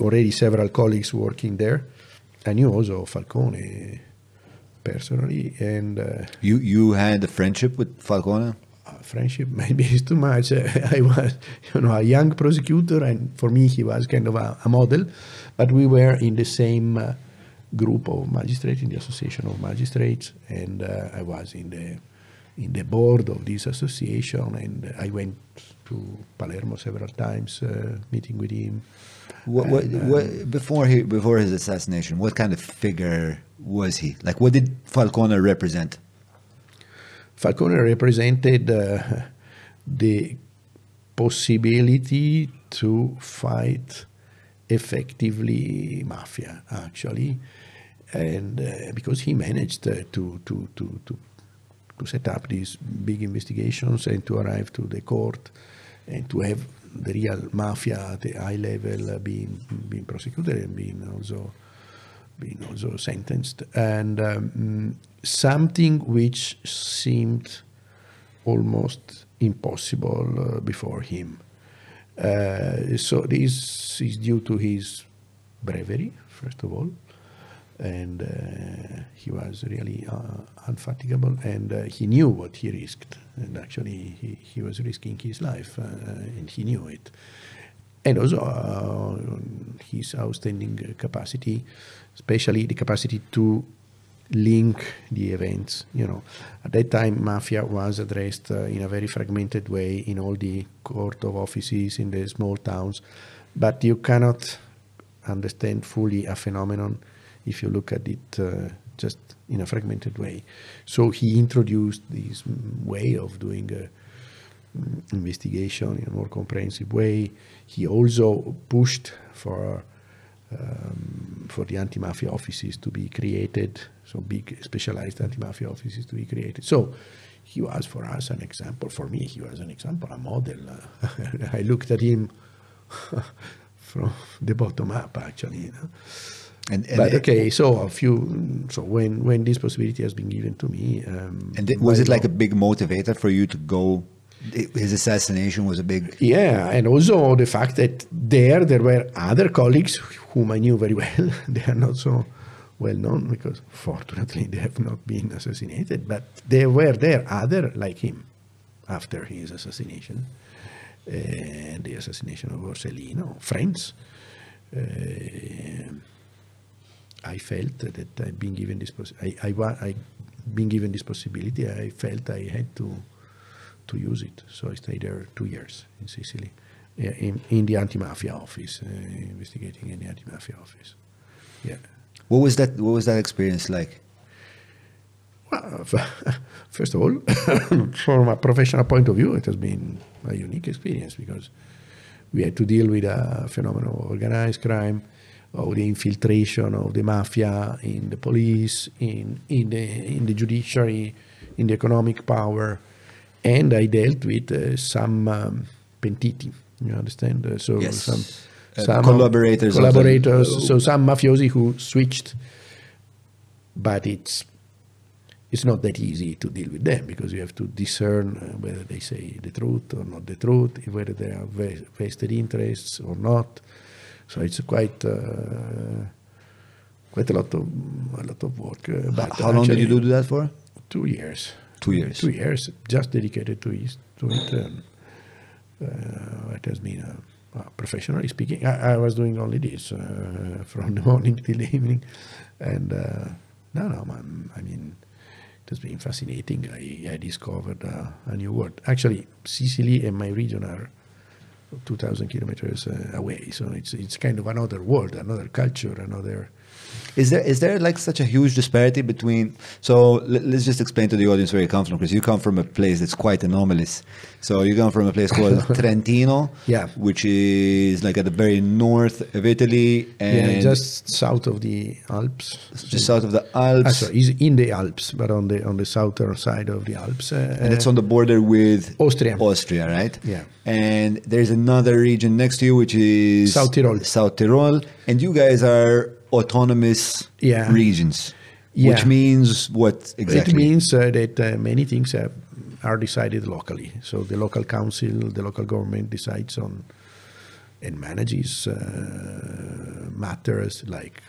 already 0.00 0.30
several 0.30 0.68
colleagues 0.68 1.14
working 1.14 1.56
there. 1.56 1.86
I 2.46 2.52
knew 2.52 2.72
also 2.72 3.04
Falcone 3.04 4.00
personally, 4.84 5.54
and 5.60 5.98
uh, 5.98 6.26
You 6.40 6.58
you 6.58 6.92
had 6.92 7.24
a 7.24 7.28
friendship 7.28 7.78
with 7.78 8.00
Falcone? 8.02 8.54
Friendship 9.02 9.48
maybe 9.48 9.84
is 9.84 10.02
too 10.02 10.16
much. 10.16 10.52
I 10.96 11.00
was, 11.00 11.36
you 11.74 11.80
know, 11.80 11.92
a 11.92 12.02
young 12.02 12.32
prosecutor, 12.32 13.02
and 13.04 13.36
for 13.38 13.48
me 13.48 13.66
he 13.66 13.82
was 13.82 14.06
kind 14.06 14.26
of 14.26 14.34
a, 14.34 14.56
a 14.64 14.68
model. 14.68 15.04
But 15.56 15.72
we 15.72 15.86
were 15.86 16.14
in 16.14 16.36
the 16.36 16.44
same 16.44 16.98
uh, 16.98 17.14
group 17.76 18.08
of 18.08 18.32
magistrates 18.32 18.82
in 18.82 18.88
the 18.88 18.96
Association 18.96 19.46
of 19.46 19.60
Magistrates, 19.60 20.32
and 20.48 20.82
uh, 20.82 21.08
I 21.14 21.22
was 21.22 21.54
in 21.54 21.70
the 21.70 21.98
in 22.56 22.72
the 22.72 22.82
board 22.82 23.28
of 23.28 23.44
this 23.44 23.66
association, 23.66 24.54
and 24.54 24.94
I 24.98 25.08
went 25.08 25.36
to 25.86 26.18
Palermo 26.36 26.76
several 26.76 27.08
times, 27.08 27.62
uh, 27.62 27.98
meeting 28.12 28.36
with 28.38 28.50
him. 28.50 28.82
What, 29.46 29.68
what, 29.68 29.84
And, 29.84 30.10
what, 30.10 30.50
before 30.50 30.86
he 30.86 31.02
before 31.02 31.38
his 31.38 31.52
assassination, 31.52 32.18
what 32.18 32.34
kind 32.34 32.52
of 32.52 32.60
figure 32.60 33.42
was 33.58 33.96
he? 33.98 34.16
Like, 34.22 34.40
what 34.40 34.52
did 34.52 34.76
Falcone 34.84 35.38
represent? 35.38 35.98
Falcone 37.40 37.76
represented 37.76 38.70
uh, 38.70 38.98
the 39.86 40.36
possibility 41.16 42.50
to 42.68 43.16
fight 43.18 44.04
effectively 44.68 46.04
mafia, 46.04 46.62
actually, 46.70 47.38
and 48.12 48.60
uh, 48.60 48.92
because 48.92 49.22
he 49.22 49.32
managed 49.32 49.88
uh, 49.88 50.02
to, 50.12 50.38
to, 50.44 50.68
to, 50.76 51.00
to, 51.06 51.18
to 51.98 52.04
set 52.04 52.28
up 52.28 52.46
these 52.48 52.76
big 52.76 53.22
investigations 53.22 54.06
and 54.06 54.26
to 54.26 54.36
arrive 54.36 54.70
to 54.74 54.82
the 54.82 55.00
court 55.00 55.50
and 56.06 56.28
to 56.28 56.40
have 56.40 56.60
the 56.94 57.14
real 57.14 57.48
mafia 57.52 58.10
at 58.12 58.20
the 58.20 58.32
high 58.32 58.56
level 58.56 59.12
uh, 59.12 59.18
being, 59.18 59.58
being 59.88 60.04
prosecuted 60.04 60.56
and 60.56 60.76
being 60.76 61.10
also 61.10 61.50
being 62.38 62.58
also 62.68 62.96
sentenced, 62.96 63.62
and 63.74 64.18
um, 64.18 64.96
something 65.22 66.00
which 66.00 66.58
seemed 66.64 67.62
almost 68.44 69.26
impossible 69.40 70.26
uh, 70.38 70.60
before 70.60 71.00
him. 71.00 71.38
Uh, 72.18 72.96
so 72.96 73.20
this 73.22 74.00
is 74.00 74.16
due 74.16 74.40
to 74.40 74.56
his 74.56 75.04
bravery, 75.62 76.12
first 76.28 76.62
of 76.62 76.72
all, 76.72 76.90
and 77.78 78.22
uh, 78.22 79.02
he 79.14 79.30
was 79.30 79.64
really 79.64 80.06
uh, 80.10 80.66
unfatigable, 80.66 81.38
and 81.44 81.72
uh, 81.72 81.82
he 81.84 82.06
knew 82.06 82.28
what 82.28 82.56
he 82.56 82.70
risked, 82.70 83.16
and 83.36 83.56
actually 83.56 84.16
he, 84.20 84.38
he 84.40 84.62
was 84.62 84.80
risking 84.80 85.18
his 85.18 85.40
life, 85.40 85.78
uh, 85.78 85.82
and 85.82 86.50
he 86.50 86.64
knew 86.64 86.86
it 86.88 87.10
and 88.04 88.18
also 88.18 89.18
his 89.90 90.14
outstanding 90.14 90.94
capacity, 90.96 91.64
especially 92.14 92.64
the 92.66 92.74
capacity 92.74 93.20
to 93.30 93.64
link 94.30 94.94
the 95.10 95.32
events. 95.32 95.84
You 95.92 96.06
know, 96.06 96.22
at 96.64 96.72
that 96.72 96.90
time, 96.90 97.22
mafia 97.24 97.64
was 97.64 97.98
addressed 97.98 98.50
uh, 98.50 98.64
in 98.64 98.82
a 98.82 98.88
very 98.88 99.06
fragmented 99.06 99.68
way 99.68 99.98
in 99.98 100.18
all 100.18 100.34
the 100.34 100.66
court 100.84 101.24
of 101.24 101.36
offices 101.36 101.98
in 101.98 102.10
the 102.10 102.26
small 102.28 102.56
towns, 102.56 103.02
but 103.56 103.82
you 103.84 103.96
cannot 103.96 104.58
understand 105.26 105.84
fully 105.84 106.26
a 106.26 106.34
phenomenon 106.34 106.98
if 107.46 107.62
you 107.62 107.68
look 107.68 107.92
at 107.92 108.06
it 108.08 108.38
uh, 108.38 108.68
just 108.96 109.18
in 109.48 109.60
a 109.60 109.66
fragmented 109.66 110.18
way. 110.18 110.44
So 110.84 111.10
he 111.10 111.38
introduced 111.38 112.02
this 112.10 112.42
way 112.84 113.16
of 113.16 113.38
doing. 113.38 113.70
Uh, 113.72 113.88
mm, 114.78 115.12
investigation 115.12 115.98
in 115.98 116.06
a 116.06 116.10
more 116.10 116.28
comprehensive 116.28 116.92
way. 116.92 117.32
He 117.66 117.88
also 117.88 118.54
pushed 118.68 119.12
for 119.32 119.82
um, 120.52 121.46
for 121.48 121.64
the 121.64 121.76
anti-mafia 121.76 122.30
offices 122.30 122.76
to 122.78 122.90
be 122.90 123.08
created, 123.08 123.80
so 124.04 124.20
big 124.20 124.58
specialized 124.62 125.20
anti-mafia 125.20 125.68
offices 125.68 126.06
to 126.06 126.14
be 126.14 126.24
created. 126.24 126.64
So 126.64 126.94
he 127.42 127.60
was 127.62 127.86
for 127.86 128.04
us 128.04 128.30
an 128.30 128.42
example. 128.42 128.88
For 128.88 129.06
me, 129.06 129.20
he 129.20 129.40
was 129.40 129.60
an 129.60 129.70
example, 129.70 130.08
a 130.12 130.18
model. 130.18 130.58
I 131.52 131.62
looked 131.62 131.90
at 131.90 132.00
him 132.00 132.30
from 133.76 134.12
the 134.40 134.54
bottom 134.54 134.90
up, 134.90 135.18
actually. 135.18 135.58
You 135.58 135.72
know? 135.72 135.88
And, 136.70 136.86
and 136.86 136.96
but 136.96 137.14
okay, 137.14 137.50
so 137.50 137.80
a 137.80 137.88
few. 137.88 138.66
So 138.70 138.82
when 138.82 139.24
when 139.24 139.44
this 139.44 139.58
possibility 139.58 140.02
has 140.04 140.14
been 140.14 140.28
given 140.28 140.54
to 140.56 140.68
me, 140.68 141.04
um, 141.06 141.52
And 141.56 141.68
was 141.80 141.98
it 141.98 142.08
like 142.08 142.24
a 142.24 142.28
big 142.28 142.54
motivator 142.54 143.16
for 143.18 143.28
you 143.28 143.46
to 143.48 143.56
go? 143.56 144.04
His 144.52 144.92
assassination 144.92 145.66
was 145.66 145.78
a 145.78 145.84
big. 145.84 146.16
Yeah, 146.18 146.70
and 146.70 146.86
also 146.86 147.36
the 147.36 147.46
fact 147.46 147.76
that 147.76 148.06
there 148.10 148.64
there 148.64 148.82
were 148.82 149.10
other 149.14 149.48
colleagues 149.48 149.96
whom 150.32 150.50
I 150.50 150.58
knew 150.58 150.78
very 150.78 150.94
well. 150.94 151.30
they 151.48 151.62
are 151.64 151.74
not 151.74 151.96
so 151.96 152.24
well 152.78 152.94
known 152.96 153.28
because 153.28 153.60
fortunately 153.68 154.44
they 154.44 154.58
have 154.58 154.78
not 154.78 155.06
been 155.06 155.30
assassinated, 155.32 156.08
but 156.08 156.24
there 156.48 156.70
were 156.70 156.92
there 156.92 157.24
other 157.28 157.70
like 157.74 157.98
him 157.98 158.24
after 158.88 159.24
his 159.24 159.50
assassination 159.50 160.26
and 161.06 161.84
the 161.84 161.94
assassination 161.94 162.50
of 162.52 162.60
Borsellino, 162.60 163.40
friends. 163.40 163.92
Uh, 164.74 165.92
I 167.24 167.38
felt 167.38 167.78
that 167.80 168.20
I've 168.20 168.38
been 168.38 168.54
given 168.54 168.78
this 168.78 168.92
I, 169.20 169.36
I, 169.42 169.48
I 169.88 169.94
been 170.54 170.68
given 170.68 170.92
this 170.92 171.02
possibility. 171.02 171.68
I 171.68 171.90
felt 171.90 172.30
I 172.30 172.48
had 172.50 172.74
to 172.76 173.02
to 173.90 173.98
use 173.98 174.22
it. 174.22 174.42
So 174.48 174.70
I 174.70 174.74
stayed 174.74 175.02
there 175.02 175.26
two 175.36 175.46
years 175.46 175.86
in 176.00 176.08
Sicily, 176.08 176.50
in, 176.96 177.40
in 177.50 177.66
the 177.66 177.76
anti-mafia 177.76 178.32
office, 178.32 178.80
uh, 178.82 178.88
investigating 178.88 179.90
in 179.90 179.98
the 180.00 180.06
anti-mafia 180.06 180.56
office. 180.60 180.94
Yeah. 181.64 181.76
What 182.28 182.38
was 182.38 182.56
that? 182.56 182.70
What 182.78 182.92
was 182.92 183.04
that 183.06 183.18
experience 183.18 183.68
like? 183.68 184.00
Well, 185.50 185.84
first 186.70 186.94
of 186.94 187.02
all, 187.02 187.14
from 188.04 188.28
a 188.28 188.36
professional 188.36 188.84
point 188.84 189.08
of 189.08 189.16
view, 189.16 189.34
it 189.34 189.46
has 189.46 189.56
been 189.56 189.98
a 190.28 190.34
unique 190.36 190.68
experience 190.68 191.16
because 191.16 191.50
we 192.32 192.44
had 192.44 192.56
to 192.56 192.64
deal 192.64 192.88
with 192.88 193.04
a 193.04 193.46
phenomenon 193.48 193.90
of 193.90 194.10
organized 194.10 194.62
crime, 194.62 195.02
of 195.52 195.74
the 195.74 195.86
infiltration 195.88 196.74
of 196.74 196.94
the 196.94 197.02
mafia 197.02 197.78
in 197.82 198.10
the 198.10 198.16
police, 198.16 198.88
in, 199.00 199.40
in, 199.48 199.70
the, 199.70 199.82
in 200.16 200.26
the 200.26 200.34
judiciary, 200.34 201.14
in 201.58 201.66
the 201.66 201.74
economic 201.74 202.24
power, 202.24 202.78
and 203.44 203.72
I 203.74 203.86
dealt 203.86 204.24
with 204.24 204.50
uh, 204.52 204.76
some 204.76 205.28
um, 205.28 205.66
pentiti. 206.02 206.52
You 206.84 206.94
understand? 206.94 207.46
Uh, 207.46 207.58
so 207.58 207.80
Yes. 207.80 207.96
some, 208.04 208.24
Uh, 208.76 208.84
some 208.84 209.02
collaborators 209.04 209.74
the- 209.74 209.80
collaborators. 209.80 210.66
so 210.68 210.78
some 210.78 211.04
mafiosi 211.06 211.48
who 211.50 211.74
switched, 211.78 212.34
but 213.76 214.06
it's 214.06 214.44
it's 215.52 215.64
not 215.64 215.82
that 215.82 215.98
easy 215.98 216.36
to 216.36 216.48
deal 216.48 216.70
with 216.70 216.84
them 216.84 217.06
because 217.06 217.32
you 217.32 217.40
have 217.40 217.52
to 217.56 217.64
discern 217.66 218.36
uh, 218.36 218.56
whether 218.58 218.84
they 218.84 219.00
say 219.00 219.36
the 219.42 219.50
truth 219.50 219.92
or 219.94 220.04
not 220.04 220.24
the 220.24 220.36
truth, 220.36 220.78
whether 220.86 221.12
they 221.12 221.30
have 221.30 221.48
vested 221.98 222.30
interests 222.30 223.00
or 223.00 223.16
not. 223.16 223.60
So 224.28 224.40
it's 224.42 224.60
quite 224.60 225.04
uh, 225.04 226.04
quite 227.10 227.28
a 227.30 227.32
lot 227.32 227.52
of 227.54 227.66
a 228.18 228.22
lot 228.22 228.42
of 228.44 228.58
work. 228.60 228.88
Uh, 228.88 229.10
but 229.10 229.32
How 229.40 229.50
long 229.50 229.66
did 229.66 229.78
you 229.78 229.88
do 229.88 230.00
that 230.08 230.26
for? 230.26 230.48
Two 230.88 231.06
years. 231.06 231.52
Two 231.80 231.92
years. 231.92 232.18
Two 232.20 232.30
years, 232.30 232.70
just 232.88 233.10
dedicated 233.10 233.60
to 233.62 233.70
it. 233.70 233.96
To 234.18 234.28
it. 234.30 234.54
Um, 234.54 234.82
uh, 235.82 236.54
it 236.54 236.64
has 236.66 236.78
been, 236.78 237.00
uh, 237.02 237.58
uh, 237.58 237.62
professionally 237.76 238.28
speaking, 238.28 238.66
I, 238.66 238.92
I 238.92 238.96
was 238.98 239.14
doing 239.14 239.38
only 239.38 239.58
this 239.58 239.92
uh, 239.92 240.62
from 240.66 240.94
the 240.94 241.02
morning 241.02 241.36
till 241.44 241.56
the 241.56 241.74
evening, 241.74 242.04
and 242.60 242.92
uh, 242.92 243.28
no, 243.72 243.88
no, 243.88 244.04
man, 244.04 244.50
I 244.56 244.60
mean, 244.60 244.94
it 245.64 245.70
has 245.70 245.78
been 245.78 245.98
fascinating. 245.98 246.68
I, 246.70 247.14
I 247.14 247.16
discovered 247.16 247.82
uh, 247.84 248.10
a 248.26 248.36
new 248.36 248.52
world. 248.52 248.80
Actually, 248.86 249.26
Sicily 249.44 250.04
and 250.06 250.18
my 250.18 250.28
region 250.28 250.64
are 250.64 250.90
2,000 251.86 252.28
kilometers 252.28 252.86
uh, 252.86 253.12
away, 253.14 253.50
so 253.50 253.68
it's 253.72 253.94
it's 253.94 254.16
kind 254.16 254.38
of 254.38 254.46
another 254.46 254.82
world, 254.82 255.14
another 255.14 255.48
culture, 255.48 255.92
another. 255.94 256.50
Is 257.16 257.30
there 257.30 257.40
is 257.40 257.60
there 257.60 257.78
like 257.78 257.98
such 257.98 258.20
a 258.20 258.24
huge 258.24 258.54
disparity 258.54 259.02
between? 259.02 259.56
So 259.80 260.14
let, 260.26 260.42
us 260.42 260.64
just 260.64 260.80
explain 260.80 261.08
to 261.10 261.16
the 261.16 261.26
audience 261.28 261.52
where 261.52 261.62
you 261.62 261.68
come 261.68 261.84
from, 261.84 261.96
because 261.98 262.12
you 262.12 262.20
come 262.20 262.40
from 262.40 262.58
a 262.58 262.64
place 262.64 263.00
that's 263.00 263.14
quite 263.14 263.42
anomalous. 263.44 264.02
So 264.40 264.62
you 264.62 264.74
come 264.76 264.90
from 264.90 265.06
a 265.06 265.12
place 265.12 265.30
called 265.32 265.64
Trentino, 265.74 266.50
Yeah. 266.66 266.86
which 266.96 267.24
is 267.24 268.02
like 268.02 268.16
at 268.18 268.24
the 268.24 268.30
very 268.30 268.60
north 268.60 269.34
of 269.34 269.44
Italy, 269.44 270.08
and 270.18 270.52
yeah, 270.52 270.60
just 270.60 271.08
south 271.10 271.46
of 271.46 271.60
the 271.60 271.96
Alps. 272.08 272.58
just 272.88 273.06
south 273.06 273.24
of 273.24 273.32
the 273.32 273.44
Alps, 273.56 274.02
Ah, 274.04 274.10
is 274.12 274.30
in 274.38 274.56
the 274.56 274.70
Alps, 274.72 275.12
but 275.12 275.30
on 275.30 275.48
the 275.48 275.64
on 275.66 275.76
the 275.76 275.84
southern 275.86 276.36
side 276.36 276.68
of 276.68 276.84
the 276.84 276.94
Alps. 276.94 277.32
Uh, 277.32 277.56
and 277.60 277.72
it's 277.74 277.86
on 277.86 277.94
the 277.96 278.02
border 278.02 278.40
with 278.40 278.94
Austria. 278.98 279.36
Austria, 279.38 279.86
right? 279.88 280.18
Yeah. 280.24 280.44
And 280.66 281.16
there's 281.26 281.50
another 281.50 281.98
region 281.98 282.36
next 282.36 282.58
to 282.58 282.64
you, 282.66 282.76
which 282.76 282.94
is 282.94 283.52
South 283.54 283.72
Tyrol. 283.72 283.98
South 284.00 284.36
Tyrol, 284.36 284.80
and 285.06 285.20
you 285.20 285.32
guys 285.34 285.62
are 285.62 286.12
autonomous 286.32 287.30
Yeah. 287.40 287.72
regions. 287.72 288.34
Yeah. 288.72 288.90
Which 288.90 289.06
means 289.06 289.68
what 289.70 290.14
exactly? 290.16 290.52
It 290.54 290.56
means 290.56 290.94
uh, 290.94 291.10
that 291.10 291.40
uh, 291.40 291.56
many 291.58 291.84
things 291.84 292.12
have, 292.12 292.32
are 292.84 292.96
decided 292.96 293.46
locally. 293.46 293.92
So 294.02 294.22
the 294.22 294.36
local 294.36 294.64
council, 294.64 295.08
the 295.08 295.42
local 295.42 295.64
government 295.64 296.10
decides 296.10 296.56
on 296.58 296.84
and 297.82 297.98
manages 297.98 298.66
uh, 298.66 300.10
matters 300.14 300.84
like 300.86 301.22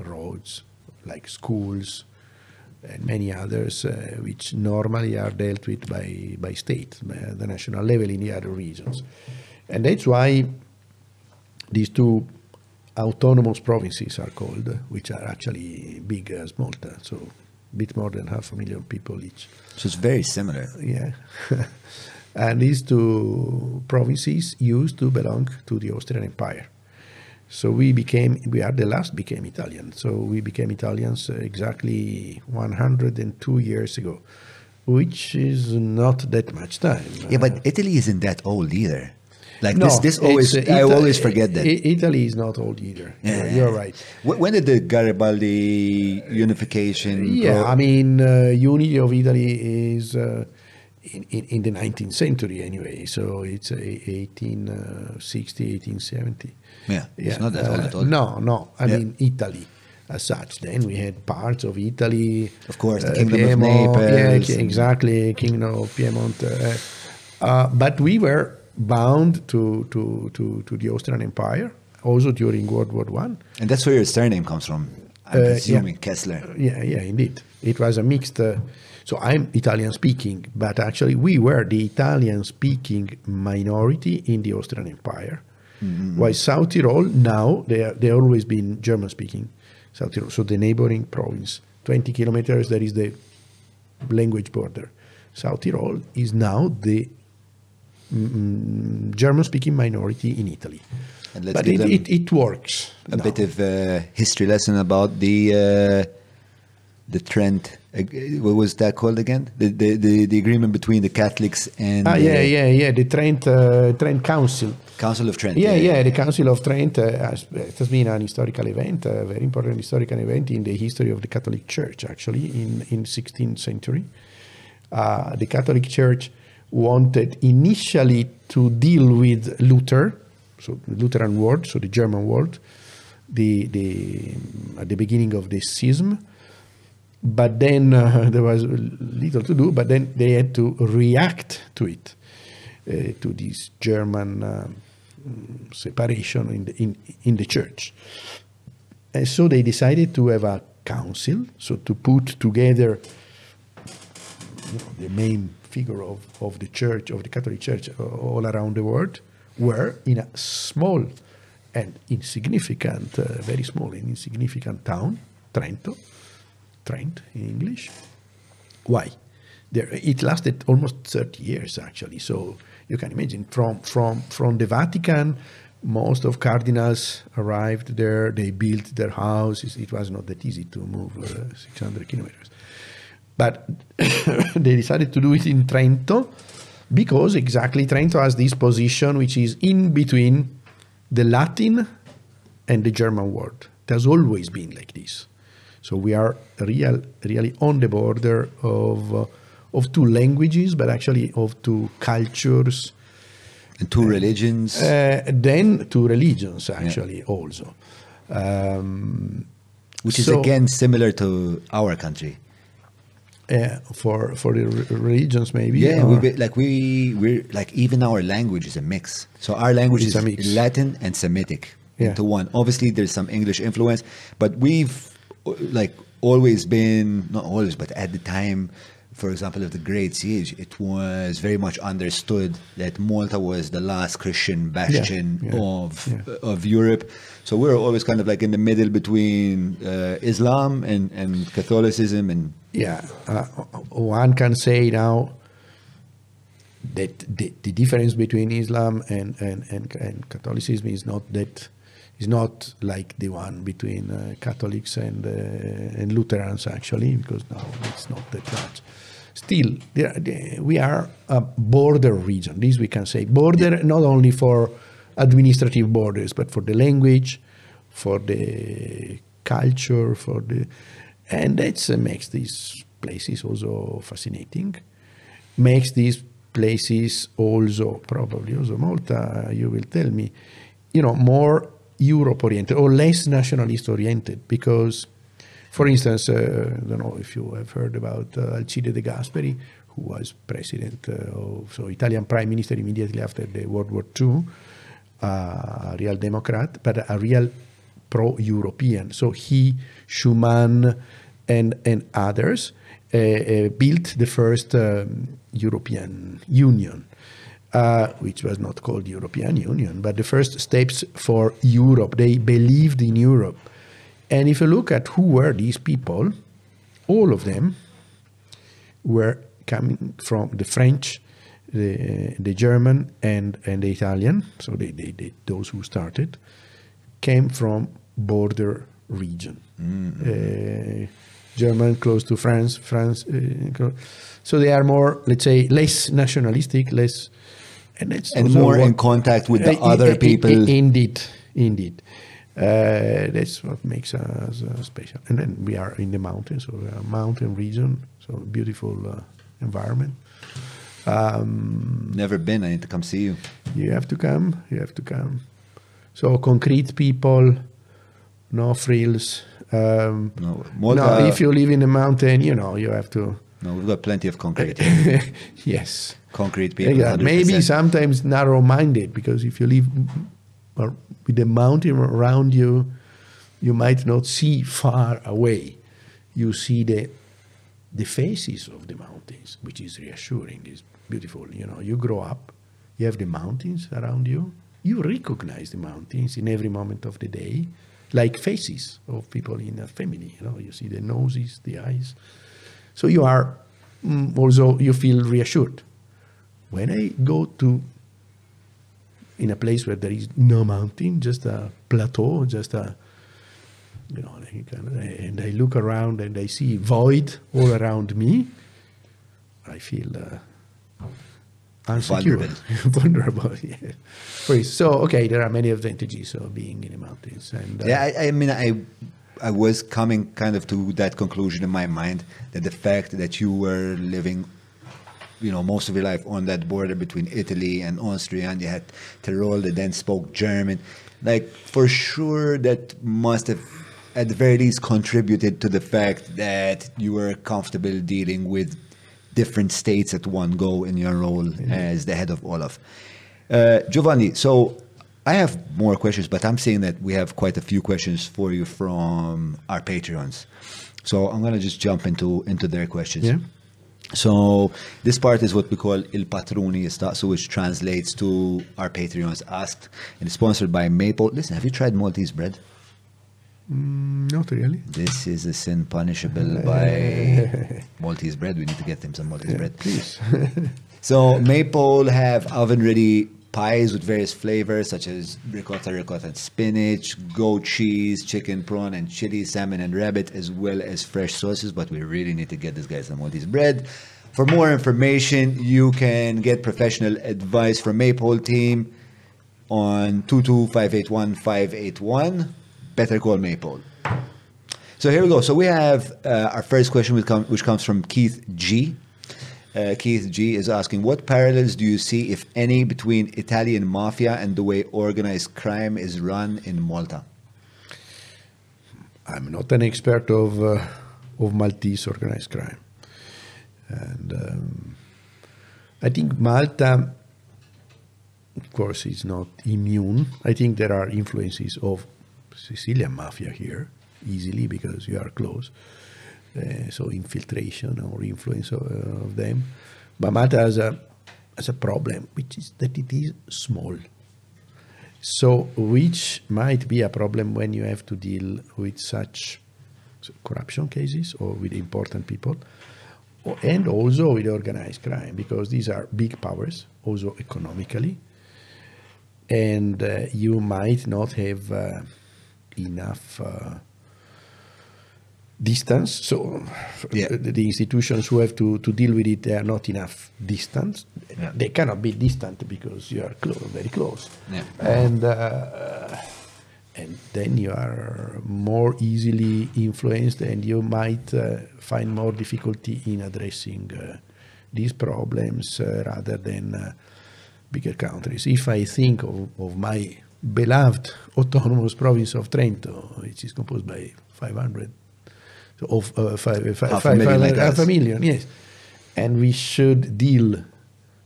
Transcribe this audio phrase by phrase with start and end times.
[0.00, 0.62] roads,
[1.06, 2.04] like schools,
[2.82, 7.84] and many others, uh, which normally are dealt with by, by state, by the national
[7.84, 9.02] level in the other regions.
[9.68, 10.44] And that's why
[11.70, 12.26] these two
[12.96, 18.26] autonomous provinces are called, which are actually big as Malta, so a bit more than
[18.26, 19.48] half a million people each.
[19.76, 20.68] So it's very similar.
[20.80, 21.12] Yeah.
[22.34, 26.68] and these two provinces used to belong to the Austrian Empire.
[27.48, 29.92] So we became, we are the last became Italian.
[29.92, 34.20] So we became Italians uh, exactly 102 years ago,
[34.86, 37.04] which is not that much time.
[37.28, 39.12] Yeah, but Italy isn't that old either.
[39.62, 41.64] Like No, this, this always, uh, I always forget that.
[41.66, 43.14] Italy is not old either.
[43.22, 43.44] Yeah.
[43.44, 43.94] You're, you're right.
[44.24, 47.32] Wh- When did the Garibaldi unification?
[47.32, 50.44] Yeah, I mean, uh, unity of Italy is uh,
[51.04, 56.54] in, in, in the 19th century anyway, so it's uh, 1860, 1870.
[56.88, 58.04] Yeah, it's not that old uh, at all.
[58.04, 58.98] No, no, I Yeah.
[58.98, 59.66] mean, Italy
[60.08, 60.60] as such.
[60.60, 62.50] Then we had parts of Italy.
[62.68, 66.42] Of course, the uh, Kingdom of Piedmont, Yeah, Naples and- exactly, Kingdom of Piedmont.
[66.42, 66.74] Uh,
[67.40, 72.92] uh, but we were bound to, to, to, to the Austrian Empire, also during World
[72.92, 73.38] War One.
[73.60, 74.88] and that's where your surname comes from.
[75.26, 76.00] I'm Uh, presuming yeah.
[76.00, 76.54] Kessler.
[76.58, 77.40] Yeah, yeah, indeed.
[77.62, 78.40] It was a mixed.
[78.40, 78.56] Uh,
[79.04, 84.88] so I'm Italian speaking, but actually we were the Italian speaking minority in the Austrian
[84.88, 85.42] Empire.
[86.16, 89.48] While South Tyrol now they are, they always been German speaking.
[89.92, 92.68] South Tyrol, so the neighboring province, 20 kilometers.
[92.68, 93.12] That is the
[94.10, 94.90] language border.
[95.34, 97.10] South Tyrol is now the mm,
[98.12, 100.80] German speaking minority in Italy.
[101.34, 102.92] But it, it, it works.
[103.10, 103.24] a now.
[103.24, 106.04] bit of uh, history lesson about the uh,
[107.08, 107.78] the Trent.
[107.96, 108.02] Uh,
[108.40, 109.50] what was that called again?
[109.56, 112.90] The, the the the agreement between the Catholics and Ah, yeah, yeah, yeah.
[112.90, 114.74] The Trent uh, Trent Council.
[114.98, 115.56] Council of Trent.
[115.56, 116.02] Yeah, yeah.
[116.02, 119.78] The Council of Trent uh, has, it has been an historical event, a very important
[119.78, 122.04] historical event in the history of the Catholic Church.
[122.04, 124.04] Actually, in in 16th century,
[124.92, 126.30] uh, the Catholic Church
[126.72, 130.18] wanted initially to deal with Luther,
[130.58, 132.58] so the Lutheran world, so the German world,
[133.28, 134.34] the the
[134.78, 136.18] at the beginning of the schism.
[137.22, 139.70] But then uh, there was little to do.
[139.70, 142.14] But then they had to react to it,
[142.88, 144.68] uh, to this German uh,
[145.72, 147.92] separation in the in, in the church.
[149.14, 152.98] And so they decided to have a council, so to put together
[154.98, 158.84] the main figure of, of the church, of the Catholic Church uh, all around the
[158.84, 159.20] world,
[159.58, 161.04] were in a small
[161.74, 165.18] and insignificant, uh, very small and insignificant town,
[165.54, 165.96] Trento,
[166.84, 167.90] Trent in English.
[168.84, 169.08] Why?
[169.70, 172.18] There, it lasted almost 30 years actually.
[172.18, 172.56] So
[172.88, 175.36] you can imagine from, from, from the Vatican,
[175.82, 178.30] most of cardinals arrived there.
[178.30, 179.76] They built their houses.
[179.76, 182.50] It was not that easy to move uh, 600 kilometers.
[183.36, 183.68] But
[184.54, 186.28] they decided to do it in Trento
[186.92, 190.60] because exactly Trento has this position which is in between
[191.10, 191.86] the Latin
[192.68, 193.68] and the German world.
[193.88, 195.26] It has always been like this.
[195.80, 199.26] So we are real, really on the border of, uh,
[199.74, 202.92] of two languages, but actually of two cultures.
[203.80, 204.80] And two religions.
[204.80, 207.74] Uh, then two religions, actually, also.
[208.30, 209.46] Um,
[210.04, 212.38] which is so- again similar to our country.
[213.50, 215.80] Uh, for for the re- religions, maybe.
[215.80, 219.26] Yeah, we be, like we we're like even our language is a mix.
[219.40, 220.54] So our language It's is.
[220.54, 222.10] Latin and Semitic Yeah.
[222.10, 222.48] into one.
[222.54, 224.02] Obviously, there's some English influence,
[224.38, 225.10] but we've
[225.44, 228.70] like always been not always, but at the time,
[229.12, 233.80] for example, of the Great Siege, it was very much understood that Malta was the
[233.80, 236.34] last Christian bastion yeah, of yeah.
[236.42, 237.10] of Europe.
[237.44, 242.30] So we're always kind of like in the middle between uh, Islam and, and Catholicism
[242.30, 243.44] and yeah, uh,
[243.90, 245.32] one can say now
[246.94, 251.68] that the, the difference between Islam and, and, and, and Catholicism is not that
[252.18, 257.66] is not like the one between uh, Catholics and uh, and Lutherans actually, because now
[257.84, 258.80] it's not that much.
[259.34, 259.78] Still,
[260.60, 262.60] we are a border region.
[262.60, 264.70] This we can say border not only for
[265.16, 267.40] administrative borders, but for the language,
[267.88, 270.66] for the culture, for the
[271.30, 274.76] and that uh, makes these places also fascinating.
[275.56, 279.48] Makes these places also probably also Malta.
[279.52, 280.30] You will tell me,
[280.92, 285.06] you know, more Europe oriented or less nationalist oriented because.
[285.72, 286.34] For instance, uh,
[286.76, 289.56] I don't know if you have heard about uh, Alcide de Gasperi,
[289.88, 294.44] who was president uh, of, so Italian prime minister immediately after the World War II,
[295.22, 297.48] a real Democrat, but a real
[298.10, 299.12] pro-European.
[299.12, 299.74] So he,
[300.06, 300.94] Schuman,
[301.48, 302.72] and and others
[303.10, 307.06] built the first um, European Union.
[307.72, 312.18] Uh, which was not called European Union, but the first steps for Europe.
[312.18, 313.56] They believed in Europe.
[314.32, 316.32] And if you look at who were these people,
[317.06, 317.76] all of them
[319.04, 321.20] were coming from the French,
[321.72, 324.44] the, the German, and, and the Italian.
[324.58, 326.38] So they, they, they, those who started
[327.20, 329.60] came from border region.
[329.78, 331.06] Uh,
[331.56, 333.26] German close to France, France.
[333.26, 333.90] Uh,
[334.42, 337.28] so they are more, let's say, less nationalistic, less,
[338.00, 340.50] and and more in contact with the uh, other people.
[340.68, 341.20] Indeed,
[341.54, 342.02] indeed.
[342.56, 345.20] Uh, that's what makes us uh, special.
[345.28, 348.94] And then we are in the mountains, so we are a mountain region, so beautiful
[349.08, 349.20] uh,
[349.62, 350.14] environment.
[351.06, 352.62] Um, Never been.
[352.62, 353.36] I need to come see you.
[353.74, 354.62] you have to come.
[354.70, 355.40] You have to come.
[356.14, 357.56] So concrete people,
[358.50, 359.42] no frills.
[359.72, 363.36] Um, No, no, if you live in a mountain, you know you have to.
[363.62, 364.78] No, we've got plenty of concrete.
[365.64, 366.16] yes.
[366.32, 367.16] concrete people.
[367.18, 367.62] Maybe 100%.
[367.62, 369.86] sometimes narrow-minded because if you live
[370.76, 372.92] or with the mountain around you,
[373.60, 375.76] you might not see far away.
[376.34, 377.10] You see the
[377.94, 380.62] the faces of the mountains, which is reassuring.
[380.64, 381.46] is beautiful.
[381.52, 382.52] You know, you grow up,
[382.96, 384.52] you have the mountains around you.
[384.82, 387.68] You recognize the mountains in every moment of the day,
[388.12, 390.34] like faces of people in a family.
[390.40, 392.14] You know, you see the noses, the eyes.
[392.94, 393.56] So you are
[394.04, 395.82] mm, also you feel reassured.
[396.70, 397.82] When I go to
[399.42, 402.94] in a place where there is no mountain, just a plateau, just a
[404.14, 404.34] you know,
[404.92, 408.46] and I look around and I see void all around me,
[409.66, 411.06] I feel uh,
[411.86, 412.46] unsecure,
[412.84, 413.50] Vulnerable.
[413.54, 413.56] vulnerable.
[413.62, 414.62] yeah.
[414.62, 418.26] So okay, there are many advantages of being in the mountains, and uh, Yeah, I,
[418.26, 418.74] I mean, I,
[419.40, 422.22] I was coming kind of to that conclusion in my mind
[422.52, 424.44] that the fact that you were living
[425.42, 428.68] you know, most of your life on that border between Italy and Austria, and you
[428.68, 428.84] had
[429.22, 430.78] Tyrol that then spoke German.
[431.22, 433.60] Like, for sure, that must have,
[434.14, 438.76] at the very least, contributed to the fact that you were comfortable dealing with
[439.34, 442.78] different states at one go in your role as the head of OLAF.
[443.50, 444.76] Uh, Giovanni, so
[445.26, 448.52] I have more questions, but I'm saying that we have quite a few questions for
[448.52, 450.46] you from our Patreons.
[451.04, 453.24] So I'm gonna just jump into into their questions.
[453.24, 453.38] Yeah.
[454.14, 454.70] So
[455.04, 459.88] this part is what we call Il Patroni Istaqsu, which translates to our Patreons asked,
[460.20, 461.30] and it's sponsored by Maypole.
[461.32, 462.58] Listen, have you tried Maltese bread?
[463.72, 464.82] Mm, not really.
[464.86, 468.58] This is a sin punishable by Maltese bread.
[468.58, 469.76] We need to get them some Maltese bread.
[469.78, 470.18] Please.
[471.02, 477.62] So Maypole have oven-ready pies with various flavors such as ricotta, ricotta and spinach, goat
[477.64, 481.70] cheese, chicken, prawn and chili, salmon and rabbit, as well as fresh sauces.
[481.70, 483.86] But we really need to get this guy some Maltese bread.
[484.32, 488.94] For more information, you can get professional advice from Maypole team
[489.68, 492.48] on 22581-581.
[492.96, 493.82] Better call Maypole.
[494.98, 495.42] So here we go.
[495.42, 498.96] So we have uh, our first question, which comes from Keith G.
[499.74, 504.34] Uh, Keith G is asking, what parallels do you see, if any, between Italian mafia
[504.34, 507.24] and the way organized crime is run in Malta?
[509.26, 510.84] I'm not an expert of uh,
[511.38, 512.76] of Maltese organized crime,
[513.88, 514.96] and um,
[516.02, 517.14] I think Malta,
[518.56, 520.26] of course, is not immune.
[520.44, 522.04] I think there are influences of
[522.54, 523.88] Sicilian mafia here
[524.28, 525.70] easily because you are close.
[526.56, 529.64] Uh, so infiltration or influence of, uh, of them.
[530.20, 530.98] But Malta has a
[531.68, 533.96] a problem, which is that it is small.
[535.20, 539.60] So, which might be a problem when you have to deal with such
[540.44, 542.56] corruption cases or with important people,
[543.44, 548.16] or- and also with organized crime, because these are big powers, also economically,
[549.48, 552.00] and uh, you might not have uh,
[552.76, 553.40] enough.
[553.40, 553.78] Uh,
[555.62, 556.10] distance.
[556.10, 556.62] So
[557.12, 557.28] Yeah.
[557.30, 561.06] the, institutions who have to, to deal with it, they are not enough distance.
[561.38, 561.52] Yeah.
[561.54, 564.28] They cannot be distant because you are close, very close.
[564.50, 564.64] Yeah.
[564.80, 566.16] And uh,
[566.94, 573.22] and then you are more easily influenced, and you might uh, find more difficulty in
[573.22, 574.18] addressing uh,
[574.72, 576.92] these problems uh, rather than uh,
[577.70, 578.46] bigger countries.
[578.46, 584.12] If I think of, of my beloved autonomous province of Trento, which is composed by
[584.34, 585.01] 500 so
[585.90, 587.86] of uh, five, five, Half a five- million five- like half a us.
[587.88, 588.46] million, yes.
[589.16, 590.64] And we should deal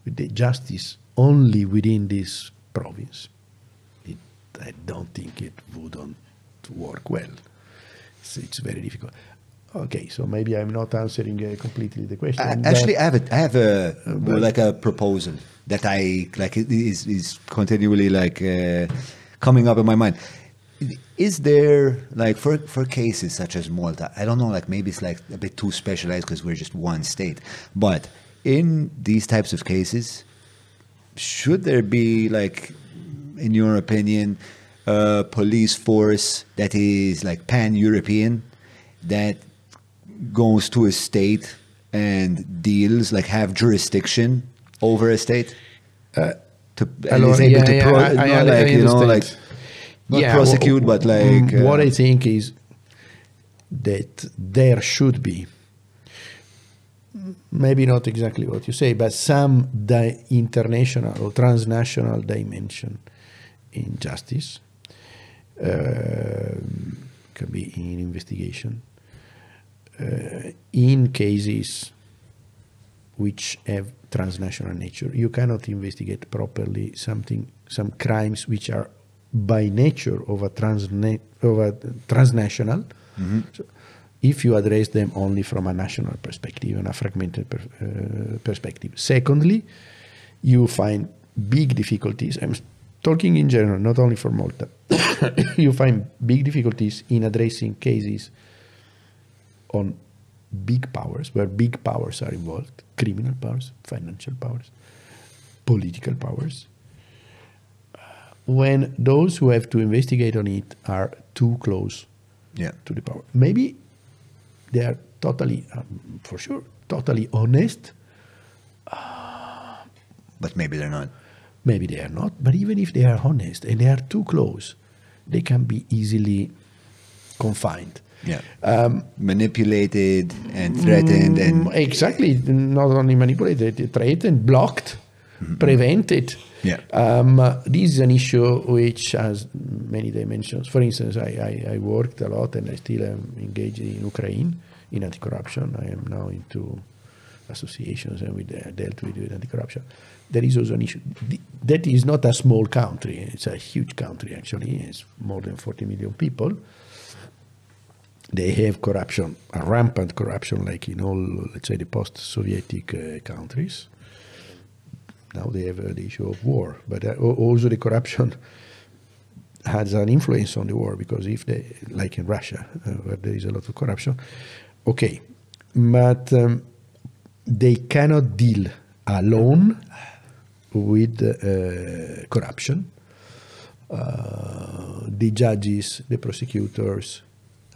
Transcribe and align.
with 0.05 0.17
the 0.17 0.29
justice 0.29 0.97
only 1.17 1.65
within 1.65 2.09
this 2.09 2.51
province. 2.75 3.29
It, 4.05 4.17
I 4.61 4.73
don't 4.87 5.09
think 5.15 5.41
it 5.43 5.53
wouldn't 5.75 6.17
work 6.75 7.09
well. 7.11 7.31
It's, 8.21 8.37
it's 8.37 8.59
very 8.59 8.81
difficult. 8.81 9.13
Okay, 9.75 10.09
so 10.09 10.27
maybe 10.27 10.57
I'm 10.57 10.71
not 10.71 10.95
answering 10.95 11.45
uh, 11.45 11.55
completely 11.61 12.07
the 12.07 12.17
question. 12.17 12.43
I, 12.47 12.55
but- 12.57 12.67
actually, 12.67 12.97
I 12.97 13.03
have 13.05 13.15
a, 13.15 13.35
I 13.35 13.39
have 13.39 13.55
a 13.57 13.97
but- 14.07 14.41
like 14.41 14.59
a 14.59 14.73
proposal 14.73 15.35
that 15.69 15.85
I 15.85 16.29
like 16.37 16.57
is 16.57 17.07
is 17.07 17.39
continually 17.51 18.09
like 18.09 18.41
uh, 18.43 18.87
coming 19.41 19.69
up 19.69 19.79
in 19.79 19.87
my 19.87 19.95
mind. 19.97 20.17
Is 21.17 21.39
there 21.39 21.99
like 22.15 22.37
for 22.37 22.59
for 22.59 22.85
cases 22.85 23.35
such 23.35 23.57
as 23.57 23.71
Malta? 23.71 24.11
I 24.17 24.25
don't 24.27 24.39
know. 24.39 24.49
Like 24.49 24.69
maybe 24.69 24.91
it's 24.91 25.01
like 25.03 25.19
a 25.33 25.39
bit 25.39 25.57
too 25.57 25.73
specialized 25.73 26.27
because 26.27 26.45
we're 26.45 26.55
just 26.55 26.75
one 26.75 27.03
state. 27.03 27.41
But 27.75 28.09
in 28.45 28.91
these 29.03 29.27
types 29.27 29.53
of 29.53 29.65
cases, 29.65 30.25
should 31.17 31.65
there 31.65 31.83
be 31.83 32.29
like, 32.29 32.73
in 33.39 33.55
your 33.55 33.77
opinion, 33.77 34.37
a 34.87 35.25
police 35.25 35.75
force 35.75 36.45
that 36.57 36.75
is 36.75 37.25
like 37.25 37.47
pan 37.47 37.75
European 37.75 38.43
that 39.05 39.39
goes 40.33 40.69
to 40.71 40.85
a 40.87 40.93
state 40.93 41.57
and 41.93 42.63
deals 42.63 43.13
like 43.13 43.27
have 43.27 43.55
jurisdiction 43.55 44.43
over 44.83 45.11
a 45.11 45.17
state 45.19 45.55
uh, 46.17 46.33
to 46.77 46.89
and 47.11 47.25
is 47.25 47.41
able 47.41 47.53
yeah, 47.59 47.65
to 47.65 47.75
yeah, 47.75 47.83
pro, 47.83 47.99
I- 47.99 48.15
I- 48.15 48.39
I 48.39 48.43
like 48.43 48.69
you 48.69 48.85
know 48.85 48.99
understand. 48.99 49.09
like 49.09 49.25
not 50.09 50.21
Yeah, 50.21 50.35
prosecute 50.35 50.85
but 50.85 51.05
like 51.05 51.23
mm, 51.23 51.65
what 51.65 51.81
uh, 51.81 51.85
I 51.85 51.91
think 51.91 52.27
is 52.27 52.53
that 53.71 54.27
there 54.39 54.81
should 54.81 55.23
be 55.23 55.47
maybe 57.51 57.87
not 57.87 58.07
exactly 58.07 58.47
what 58.47 58.67
you 58.67 58.73
say, 58.73 58.93
but 58.93 59.13
some 59.13 59.69
di- 59.87 60.19
international 60.31 61.21
or 61.23 61.33
transnational 61.33 62.21
dimension 62.21 62.99
in 63.73 63.99
justice. 63.99 64.61
Um 65.61 67.07
can 67.37 67.51
be 67.51 67.65
in 67.77 67.99
investigation. 68.01 68.83
Uh, 70.01 70.51
in 70.73 71.13
cases 71.13 71.93
which 73.17 73.59
have 73.67 73.93
transnational 74.11 74.75
nature, 74.75 75.11
you 75.15 75.29
cannot 75.29 75.69
investigate 75.69 76.31
properly 76.31 76.95
something, 76.95 77.51
some 77.69 77.91
crimes 77.93 78.49
which 78.49 78.69
are 78.71 78.91
by 79.37 79.69
nature 79.69 80.23
of 80.31 80.43
a, 80.43 80.51
transna- 80.51 81.21
of 81.43 81.59
a 81.59 81.73
transnational. 82.09 82.85
So 83.53 83.65
if 84.23 84.45
you 84.45 84.57
address 84.57 84.89
them 84.89 85.13
only 85.15 85.43
from 85.43 85.67
a 85.67 85.73
national 85.73 86.17
perspective 86.23 86.77
and 86.79 86.89
a 86.89 86.93
fragmented 86.93 87.49
per, 87.49 87.61
uh, 87.81 88.39
perspective. 88.43 88.93
Secondly, 88.97 89.65
you 90.43 90.67
find 90.67 91.09
big 91.49 91.75
difficulties. 91.75 92.39
I'm 92.41 92.55
talking 93.03 93.37
in 93.37 93.49
general, 93.49 93.79
not 93.79 93.99
only 93.99 94.17
for 94.17 94.31
Malta. 94.31 94.69
you 95.57 95.73
find 95.73 96.07
big 96.25 96.45
difficulties 96.45 97.05
in 97.09 97.25
addressing 97.25 97.75
cases 97.77 98.31
on 99.73 99.97
big 100.65 100.93
powers, 100.93 101.35
where 101.35 101.47
big 101.47 101.83
powers 101.85 102.23
are 102.23 102.33
involved 102.33 102.83
criminal 102.97 103.35
powers, 103.41 103.73
financial 103.85 104.35
powers, 104.41 104.71
political 105.67 106.15
powers. 106.15 106.67
When 108.47 108.95
those 108.99 109.39
who 109.39 109.51
have 109.51 109.69
to 109.71 109.79
investigate 109.79 110.37
on 110.37 110.47
it 110.47 110.75
are 110.87 111.11
too 111.35 111.57
close 111.61 112.07
yeah 112.55 112.73
to 112.85 112.95
the 112.95 113.03
power. 113.03 113.23
Maybe 113.35 113.75
they 114.73 114.85
are 114.85 114.97
totally, 115.21 115.65
um, 115.75 116.21
for 116.23 116.39
sure, 116.39 116.63
totally 116.89 117.29
honest. 117.33 117.93
but 120.41 120.55
maybe 120.57 120.77
they're 120.77 120.91
not 120.91 121.09
Maybe 121.67 121.87
they 121.89 121.99
are 122.01 122.09
not. 122.09 122.33
But 122.41 122.55
even 122.55 122.79
if 122.79 122.93
they 122.93 123.05
are 123.05 123.21
honest 123.25 123.65
and 123.65 123.81
they 123.81 123.89
are 123.89 124.01
too 124.09 124.23
close, 124.25 124.77
they 125.27 125.41
can 125.41 125.65
be 125.65 125.85
easily 125.91 126.51
confined. 127.41 128.01
Yeah. 128.25 128.41
Um, 128.63 129.03
Manipulated 129.19 130.33
and 130.55 130.81
threatened 130.81 131.39
and 131.39 131.67
Mm, 131.67 131.75
exactly, 131.75 132.35
not 132.47 132.91
only 132.93 133.17
manipulated, 133.17 133.93
threatened, 133.93 134.47
blocked, 134.47 134.97
prevented. 135.59 136.37
Yeah. 136.63 136.81
Um, 136.93 137.39
uh, 137.41 137.61
this 137.67 137.93
is 137.93 137.99
an 138.01 138.11
issue 138.11 138.61
which 138.63 139.13
has 139.13 139.47
many 139.55 140.11
dimensions. 140.11 140.69
For 140.69 140.81
instance, 140.81 141.17
I, 141.17 141.65
I, 141.69 141.75
I 141.75 141.79
worked 141.79 142.21
a 142.21 142.29
lot 142.29 142.57
and 142.57 142.69
I 142.71 142.77
still 142.77 143.03
am 143.05 143.35
engaged 143.39 143.79
in 143.79 144.01
Ukraine 144.05 144.61
in 144.91 145.05
anti-corruption. 145.05 145.77
I 145.79 145.87
am 145.93 146.07
now 146.09 146.29
into 146.29 146.81
associations 147.49 148.23
and 148.23 148.35
we 148.35 148.43
de- 148.45 148.73
dealt 148.73 149.03
with, 149.03 149.17
with 149.17 149.33
anti-corruption. 149.33 149.83
There 150.31 150.45
is 150.45 150.57
also 150.57 150.75
an 150.75 150.83
issue. 150.83 151.01
Th- 151.29 151.41
That 151.65 151.87
is 151.87 152.05
not 152.05 152.25
a 152.25 152.33
small 152.33 152.67
country. 152.67 153.19
It's 153.33 153.47
a 153.47 153.57
huge 153.57 153.95
country, 153.95 154.35
actually. 154.35 154.77
It's 154.77 155.05
more 155.21 155.41
than 155.41 155.57
40 155.57 155.85
million 155.87 156.13
people 156.15 156.53
they 158.33 158.51
have 158.51 158.83
corruption, 158.83 159.37
rampant 159.55 160.17
corruption, 160.17 160.65
like 160.65 160.89
in 160.89 161.01
all, 161.01 161.17
let's 161.55 161.69
say, 161.69 161.77
the 161.77 161.87
post-Sovietic 161.87 162.93
uh, 162.93 163.21
countries. 163.23 163.87
Now 165.35 165.45
they 165.45 165.67
have 165.67 165.95
the 165.95 166.07
issue 166.07 166.29
of 166.29 166.45
war, 166.45 166.81
but 166.89 167.05
uh, 167.05 167.15
also 167.15 167.69
the 167.69 167.77
corruption 167.77 168.35
has 169.65 169.93
an 169.95 170.09
influence 170.09 170.57
on 170.57 170.69
the 170.69 170.77
war 170.77 170.97
because 170.97 171.27
if 171.27 171.45
they, 171.45 171.77
like 171.91 172.19
in 172.19 172.27
Russia, 172.27 172.67
uh, 172.87 172.91
where 172.91 173.17
there 173.17 173.35
is 173.35 173.45
a 173.45 173.51
lot 173.51 173.69
of 173.69 173.75
corruption, 173.75 174.19
okay, 174.87 175.21
but 175.75 176.33
um, 176.33 176.63
they 177.47 177.77
cannot 177.77 178.37
deal 178.37 178.67
alone 179.07 179.79
with 180.73 181.23
uh, 181.23 182.27
corruption. 182.29 182.91
Uh, 183.89 185.01
the 185.07 185.31
judges, 185.31 186.03
the 186.09 186.19
prosecutors 186.19 187.23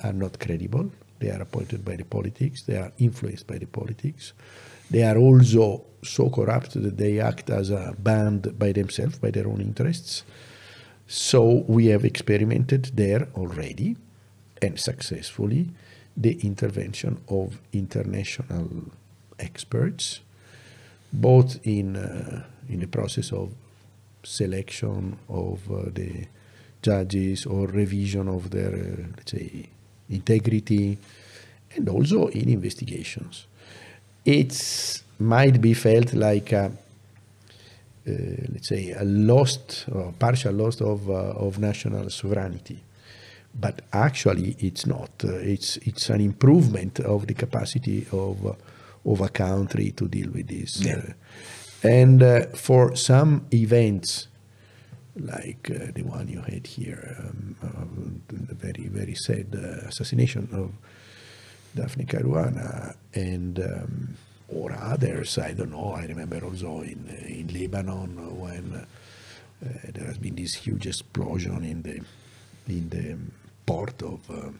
are 0.02 0.12
not 0.12 0.38
credible. 0.38 0.90
They 1.18 1.30
are 1.30 1.42
appointed 1.42 1.84
by 1.84 1.96
the 1.96 2.04
politics. 2.04 2.62
They 2.62 2.76
are 2.76 2.92
influenced 2.98 3.46
by 3.46 3.58
the 3.58 3.66
politics. 3.66 4.32
They 4.90 5.04
are 5.04 5.16
also 5.16 5.84
so 6.02 6.30
corrupt 6.30 6.74
that 6.82 6.96
they 6.96 7.20
act 7.20 7.50
as 7.50 7.70
a 7.70 7.94
band 7.98 8.58
by 8.58 8.72
themselves, 8.72 9.18
by 9.18 9.30
their 9.30 9.46
own 9.46 9.60
interests. 9.60 10.24
So 11.06 11.64
we 11.68 11.86
have 11.86 12.04
experimented 12.04 12.92
there 12.94 13.28
already 13.34 13.96
and 14.62 14.78
successfully 14.78 15.70
the 16.16 16.38
intervention 16.40 17.20
of 17.28 17.60
international 17.72 18.90
experts, 19.38 20.20
both 21.12 21.58
in, 21.64 21.96
uh, 21.96 22.44
in 22.68 22.80
the 22.80 22.86
process 22.86 23.32
of 23.32 23.52
selection 24.22 25.18
of 25.28 25.70
uh, 25.70 25.90
the 25.92 26.26
judges 26.82 27.46
or 27.46 27.66
revision 27.66 28.28
of 28.28 28.50
their, 28.50 28.74
uh, 28.74 29.06
let's 29.16 29.32
say, 29.32 29.68
integrity, 30.08 30.98
and 31.74 31.88
also 31.88 32.26
in 32.28 32.48
investigations. 32.48 33.46
It 34.30 35.02
might 35.18 35.60
be 35.60 35.74
felt 35.74 36.14
like 36.14 36.52
a, 36.52 36.66
uh, 36.66 38.12
let's 38.52 38.68
say, 38.68 38.92
a 38.92 39.04
lost 39.04 39.86
or 39.92 40.12
partial 40.18 40.54
loss 40.54 40.80
of, 40.80 41.08
uh, 41.10 41.46
of 41.46 41.58
national 41.58 42.10
sovereignty. 42.10 42.78
But 43.52 43.82
actually, 43.92 44.56
it's 44.60 44.86
not. 44.86 45.10
Uh, 45.24 45.32
it's, 45.54 45.76
it's 45.78 46.10
an 46.10 46.20
improvement 46.20 47.00
of 47.00 47.26
the 47.26 47.34
capacity 47.34 48.06
of, 48.12 48.46
uh, 48.46 48.52
of 49.04 49.20
a 49.20 49.28
country 49.28 49.90
to 49.92 50.08
deal 50.08 50.30
with 50.30 50.46
this. 50.46 50.80
Yeah. 50.80 50.96
Uh, 50.96 51.12
and 51.82 52.22
uh, 52.22 52.46
for 52.54 52.94
some 52.94 53.46
events, 53.52 54.28
like 55.16 55.70
uh, 55.70 55.90
the 55.94 56.02
one 56.02 56.28
you 56.28 56.40
had 56.42 56.66
here, 56.66 57.16
um, 57.18 57.56
uh, 57.62 58.46
the 58.48 58.54
very, 58.54 58.88
very 58.88 59.14
sad 59.14 59.46
uh, 59.54 59.88
assassination 59.88 60.48
of 60.52 60.70
Daphne 61.74 62.04
Caruana, 62.04 62.94
and 63.14 63.58
um, 63.58 64.16
or 64.48 64.72
others, 64.72 65.38
I 65.38 65.52
don't 65.52 65.70
know. 65.70 65.92
I 65.92 66.06
remember 66.06 66.44
also 66.44 66.80
in 66.80 67.06
in 67.26 67.48
Lebanon 67.48 68.40
when 68.40 68.74
uh, 68.74 69.66
there 69.92 70.06
has 70.06 70.18
been 70.18 70.34
this 70.34 70.54
huge 70.54 70.86
explosion 70.86 71.64
in 71.64 71.82
the 71.82 72.00
in 72.68 72.88
the 72.88 73.16
port 73.66 74.02
of. 74.02 74.30
Uh, 74.30 74.50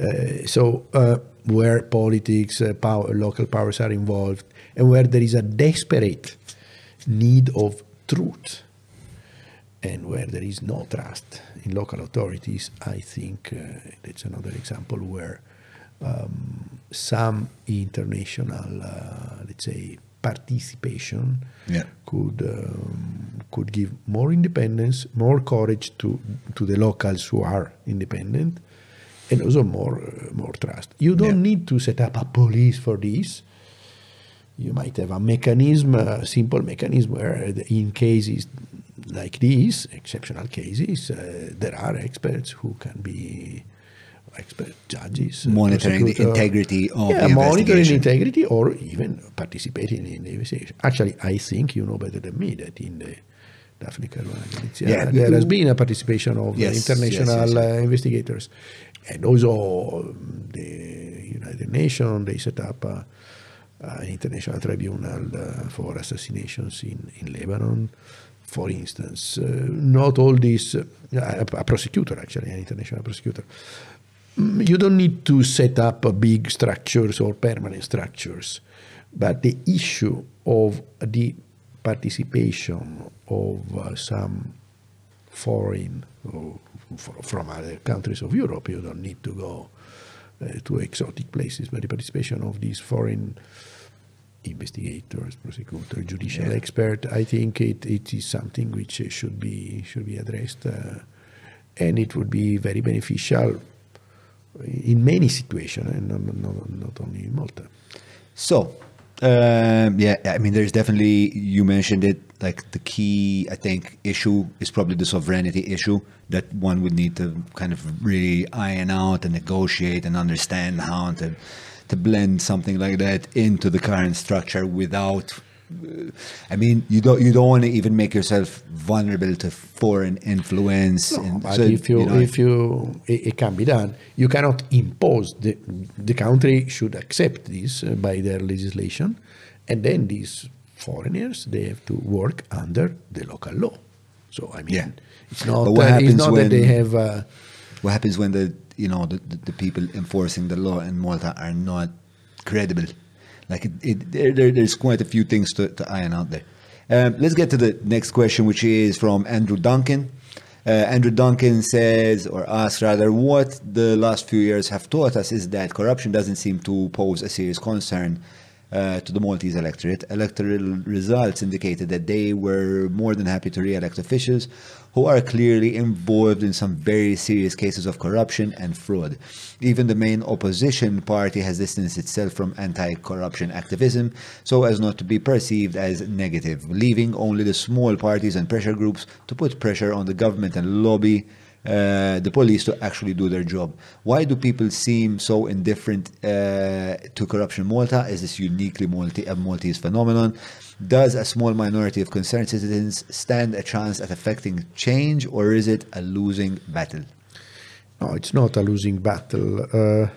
uh, 0.00 0.46
so 0.46 0.86
uh, 0.94 1.18
where 1.44 1.82
politics, 1.82 2.62
uh, 2.62 2.72
power, 2.74 3.12
local 3.12 3.46
powers 3.46 3.80
are 3.80 3.92
involved, 3.92 4.44
and 4.76 4.88
where 4.88 5.02
there 5.02 5.20
is 5.20 5.34
a 5.34 5.42
desperate 5.42 6.36
need 7.06 7.50
of 7.54 7.82
truth, 8.08 8.62
and 9.82 10.06
where 10.06 10.26
there 10.26 10.42
is 10.42 10.62
no 10.62 10.86
trust 10.90 11.42
in 11.64 11.74
local 11.74 12.00
authorities, 12.00 12.70
I 12.86 13.00
think 13.00 13.52
uh, 13.52 13.90
that's 14.02 14.24
another 14.24 14.50
example 14.50 14.98
where 14.98 15.40
um, 16.02 16.80
some 16.90 17.48
international, 17.66 18.82
uh, 18.82 19.44
let's 19.46 19.64
say, 19.64 19.98
participation 20.22 21.44
Yeah. 21.68 21.84
could 22.06 22.42
um, 22.42 23.40
could 23.50 23.72
give 23.72 23.90
more 24.06 24.32
independence, 24.32 25.06
more 25.14 25.40
courage 25.40 25.92
to 25.98 26.18
to 26.56 26.66
the 26.66 26.76
locals 26.76 27.28
who 27.32 27.42
are 27.42 27.72
independent, 27.86 28.58
and 29.30 29.42
also 29.42 29.62
more 29.62 29.96
uh, 30.02 30.32
more 30.34 30.52
trust. 30.60 30.94
You 30.98 31.14
don't 31.16 31.28
Yeah. 31.36 31.42
need 31.50 31.66
to 31.68 31.78
set 31.78 32.00
up 32.00 32.16
a 32.16 32.24
police 32.24 32.78
for 32.78 32.98
this. 32.98 33.42
You 34.58 34.72
might 34.74 34.96
have 34.98 35.10
a 35.10 35.18
mechanism, 35.20 35.94
a 35.94 36.26
simple 36.26 36.62
mechanism 36.62 37.12
where, 37.12 37.54
in 37.68 37.92
cases 37.92 38.46
like 39.06 39.38
these, 39.38 39.86
exceptional 39.92 40.46
cases, 40.48 41.10
uh, 41.10 41.50
there 41.52 41.76
are 41.76 41.96
experts 41.96 42.50
who 42.50 42.76
can 42.78 43.00
be 43.00 43.64
expert 44.36 44.74
judges, 44.88 45.46
uh, 45.46 45.50
Monitoring 45.50 46.04
the 46.04 46.22
integrity 46.22 46.90
of 46.90 47.10
yeah, 47.10 47.26
the 47.26 47.34
monitoring 47.34 47.84
the 47.84 47.94
integrity 47.94 48.44
or 48.44 48.72
even 48.74 49.20
participating 49.36 50.06
in 50.06 50.24
the 50.24 50.30
investigation. 50.30 50.76
Actually, 50.82 51.16
I 51.22 51.38
think 51.38 51.74
you 51.74 51.84
know 51.84 51.98
better 51.98 52.20
than 52.20 52.38
me 52.38 52.54
that 52.56 52.80
in 52.80 52.98
the 53.00 53.16
Daphne 53.80 54.08
Caruana 54.08 54.46
Galizia, 54.50 54.88
Yeah, 54.88 55.04
there 55.06 55.32
has 55.32 55.44
been 55.44 55.68
a 55.68 55.74
participation 55.74 56.36
of 56.38 56.58
Yes, 56.58 56.88
international 56.88 57.48
yes, 57.48 57.54
yes. 57.54 57.64
Uh, 57.64 57.82
investigators, 57.82 58.48
and 59.08 59.24
also 59.24 60.04
um, 60.04 60.48
the 60.52 61.32
United 61.34 61.70
Nations 61.70 62.26
they 62.26 62.38
set 62.38 62.60
up 62.60 62.84
an 62.84 64.06
international 64.06 64.60
tribunal 64.60 65.26
uh, 65.34 65.68
for 65.70 65.96
assassinations 65.96 66.82
in, 66.82 67.10
in 67.18 67.32
Lebanon. 67.32 67.90
For 68.50 68.68
instance, 68.68 69.38
uh, 69.38 69.68
not 69.70 70.18
all 70.18 70.34
these, 70.34 70.74
uh, 70.74 70.82
a, 71.12 71.46
a 71.56 71.64
prosecutor 71.64 72.18
actually, 72.18 72.50
an 72.50 72.58
international 72.58 73.02
prosecutor. 73.04 73.44
Mm, 74.36 74.68
you 74.68 74.76
don't 74.76 74.96
need 74.96 75.24
to 75.26 75.44
set 75.44 75.78
up 75.78 76.04
a 76.04 76.12
big 76.12 76.50
structures 76.50 77.20
or 77.20 77.34
permanent 77.34 77.84
structures, 77.84 78.60
but 79.12 79.42
the 79.42 79.56
issue 79.68 80.24
of 80.44 80.82
the 80.98 81.32
participation 81.84 83.08
of 83.28 83.78
uh, 83.78 83.94
some 83.94 84.52
foreign 85.30 86.04
or 86.32 86.58
from 87.22 87.50
other 87.50 87.76
countries 87.76 88.20
of 88.20 88.34
Europe, 88.34 88.68
you 88.68 88.80
don't 88.80 89.00
need 89.00 89.22
to 89.22 89.32
go 89.32 89.70
uh, 90.42 90.58
to 90.64 90.78
exotic 90.78 91.30
places, 91.30 91.68
but 91.68 91.82
the 91.82 91.88
participation 91.88 92.42
of 92.42 92.60
these 92.60 92.80
foreign 92.80 93.38
investigators, 94.44 95.36
prosecutor, 95.36 96.02
judicial 96.02 96.46
Yeah. 96.46 96.54
expert, 96.56 97.06
I 97.06 97.24
think 97.24 97.60
it, 97.60 97.84
it 97.86 98.14
is 98.14 98.26
something 98.26 98.72
which 98.72 99.02
should 99.10 99.38
be 99.38 99.82
should 99.84 100.06
be 100.06 100.16
addressed, 100.16 100.64
uh, 100.66 101.00
and 101.76 101.98
it 101.98 102.16
would 102.16 102.30
be 102.30 102.56
very 102.56 102.80
beneficial 102.80 103.60
in 104.64 105.04
many 105.04 105.28
situations, 105.28 105.90
and 105.90 106.08
not, 106.08 106.20
not, 106.36 106.70
not 106.70 107.00
only 107.00 107.24
in 107.24 107.34
Malta. 107.34 107.64
So, 108.34 108.74
um, 109.22 109.98
yeah, 110.00 110.16
I 110.24 110.38
mean, 110.38 110.54
there's 110.54 110.72
definitely, 110.72 111.30
you 111.38 111.64
mentioned 111.64 112.04
it, 112.04 112.20
like 112.40 112.70
the 112.72 112.78
key, 112.80 113.46
I 113.50 113.54
think, 113.54 113.98
issue 114.02 114.46
is 114.58 114.70
probably 114.70 114.96
the 114.96 115.04
sovereignty 115.06 115.72
issue 115.72 116.00
that 116.30 116.52
one 116.54 116.82
would 116.82 116.94
need 116.94 117.16
to 117.16 117.42
kind 117.54 117.72
of 117.72 118.04
really 118.04 118.50
iron 118.52 118.90
out 118.90 119.24
and 119.24 119.34
negotiate 119.34 120.04
and 120.06 120.16
understand 120.16 120.80
how 120.80 121.12
to, 121.12 121.36
to 121.90 121.96
blend 121.96 122.40
something 122.42 122.78
like 122.78 122.98
that 122.98 123.26
into 123.36 123.70
the 123.70 123.78
current 123.78 124.16
structure 124.16 124.64
without. 124.66 125.28
uh, 125.70 126.10
I 126.50 126.56
mean, 126.56 126.76
you 126.88 127.00
don't 127.00 127.20
you 127.26 127.32
don't 127.32 127.48
want 127.54 127.62
to 127.68 127.70
even 127.78 127.94
make 128.02 128.12
yourself 128.18 128.48
vulnerable 128.90 129.34
to 129.36 129.50
foreign 129.50 130.16
influence. 130.18 131.16
No, 131.16 131.22
and 131.24 131.42
but 131.42 131.54
so, 131.54 131.62
if 131.62 131.88
you, 131.88 131.98
know, 132.06 132.18
if 132.18 132.38
you 132.38 132.52
it, 133.06 133.20
it 133.28 133.36
can 133.36 133.54
be 133.54 133.64
done, 133.64 133.94
you 134.16 134.28
cannot 134.28 134.62
impose 134.70 135.28
the 135.40 135.56
the 136.08 136.14
country 136.14 136.68
should 136.68 136.94
accept 136.94 137.44
this 137.44 137.82
uh, 137.84 137.94
by 138.06 138.20
their 138.20 138.40
legislation, 138.40 139.16
and 139.68 139.82
then 139.82 140.08
these 140.08 140.48
foreigners 140.76 141.44
they 141.52 141.64
have 141.70 141.84
to 141.86 141.94
work 142.18 142.42
under 142.50 142.86
the 143.12 143.24
local 143.26 143.52
law. 143.54 143.74
So 144.30 144.42
I 144.54 144.62
mean, 144.62 144.74
Yeah. 144.74 144.88
it's 145.30 145.44
not 145.46 145.64
But 145.66 145.72
what 145.72 145.86
uh, 145.86 145.94
it's 145.94 146.02
happens 146.02 146.16
not 146.24 146.34
that 146.34 146.50
they 146.50 146.64
have. 146.76 146.94
Uh, 146.94 147.22
what 147.82 147.92
happens 147.92 148.18
when 148.18 148.32
the 148.32 148.52
you 148.82 148.88
know 148.88 149.06
the, 149.06 149.18
the, 149.30 149.36
the 149.48 149.52
people 149.52 149.84
enforcing 149.94 150.48
the 150.48 150.56
law 150.56 150.80
in 150.80 150.98
Malta 150.98 151.34
are 151.36 151.52
not 151.52 151.88
credible? 152.44 152.88
Like 153.48 153.64
it, 153.64 153.72
it 153.82 154.12
there, 154.12 154.32
there, 154.32 154.50
there's 154.50 154.76
quite 154.86 155.00
a 155.00 155.04
few 155.04 155.24
things 155.24 155.52
to, 155.54 155.68
to 155.68 155.84
iron 155.90 156.12
out 156.14 156.30
there. 156.30 156.44
Um, 156.88 157.16
let's 157.18 157.34
get 157.34 157.50
to 157.50 157.56
the 157.56 157.78
next 157.84 158.10
question, 158.12 158.46
which 158.46 158.64
is 158.64 158.98
from 158.98 159.26
Andrew 159.28 159.56
Duncan. 159.56 160.10
Uh, 160.66 160.70
Andrew 160.70 161.10
Duncan 161.10 161.62
says, 161.62 162.26
or 162.26 162.48
asks 162.48 162.82
rather, 162.82 163.10
what 163.12 163.60
the 163.64 163.96
last 163.96 164.28
few 164.28 164.40
years 164.40 164.68
have 164.68 164.90
taught 164.90 165.16
us 165.16 165.32
is 165.32 165.48
that 165.50 165.72
corruption 165.72 166.12
doesn't 166.12 166.36
seem 166.36 166.58
to 166.60 166.88
pose 166.90 167.22
a 167.22 167.28
serious 167.28 167.58
concern 167.58 168.22
uh, 168.72 169.00
to 169.00 169.12
the 169.12 169.20
Maltese 169.20 169.56
electorate. 169.56 170.04
Electoral 170.10 170.76
results 170.84 171.42
indicated 171.42 171.88
that 171.88 172.06
they 172.06 172.34
were 172.34 172.88
more 172.90 173.14
than 173.14 173.26
happy 173.26 173.50
to 173.50 173.62
re-elect 173.62 173.98
officials 173.98 174.48
who 174.94 175.06
are 175.06 175.20
clearly 175.20 175.76
involved 175.76 176.42
in 176.42 176.52
some 176.52 176.74
very 176.74 177.14
serious 177.14 177.54
cases 177.54 177.86
of 177.86 177.98
corruption 177.98 178.52
and 178.58 178.76
fraud. 178.76 179.16
Even 179.60 179.86
the 179.86 179.94
main 179.94 180.22
opposition 180.22 181.00
party 181.02 181.40
has 181.40 181.58
distanced 181.58 181.98
itself 181.98 182.32
from 182.32 182.54
anti-corruption 182.58 183.50
activism 183.50 184.12
so 184.44 184.64
as 184.64 184.80
not 184.80 184.98
to 184.98 185.04
be 185.04 185.18
perceived 185.18 185.76
as 185.76 186.06
negative, 186.08 186.68
leaving 186.68 187.14
only 187.14 187.44
the 187.44 187.54
small 187.54 187.96
parties 187.96 188.36
and 188.36 188.48
pressure 188.48 188.74
groups 188.74 189.06
to 189.26 189.34
put 189.34 189.60
pressure 189.60 189.92
on 189.92 190.06
the 190.06 190.14
government 190.14 190.56
and 190.56 190.82
lobby 190.82 191.26
uh, 191.66 192.20
the 192.20 192.30
police 192.32 192.64
to 192.64 192.82
actually 192.82 193.14
do 193.14 193.28
their 193.28 193.44
job. 193.44 193.76
Why 194.02 194.24
do 194.24 194.34
people 194.34 194.70
seem 194.70 195.18
so 195.18 195.46
indifferent 195.46 196.10
uh, 196.24 196.96
to 197.14 197.26
corruption 197.28 197.62
in 197.62 197.68
Malta? 197.68 198.06
Is 198.08 198.22
this 198.22 198.38
uniquely 198.38 198.86
Malti- 198.86 199.28
a 199.28 199.36
Maltese 199.36 199.78
phenomenon? 199.78 200.38
Does 200.86 201.14
a 201.14 201.24
small 201.24 201.52
minority 201.52 202.00
of 202.00 202.10
concerned 202.10 202.48
citizens 202.48 203.04
stand 203.14 203.54
a 203.54 203.62
chance 203.62 204.00
at 204.00 204.10
affecting 204.10 204.64
change, 204.74 205.26
or 205.26 205.52
is 205.52 205.68
it 205.68 205.84
a 205.92 206.00
losing 206.00 206.58
battle? 206.68 207.04
No, 208.00 208.14
it's 208.14 208.32
not 208.32 208.56
a 208.56 208.62
losing 208.62 208.96
battle. 208.96 209.60
Uh, 209.64 210.08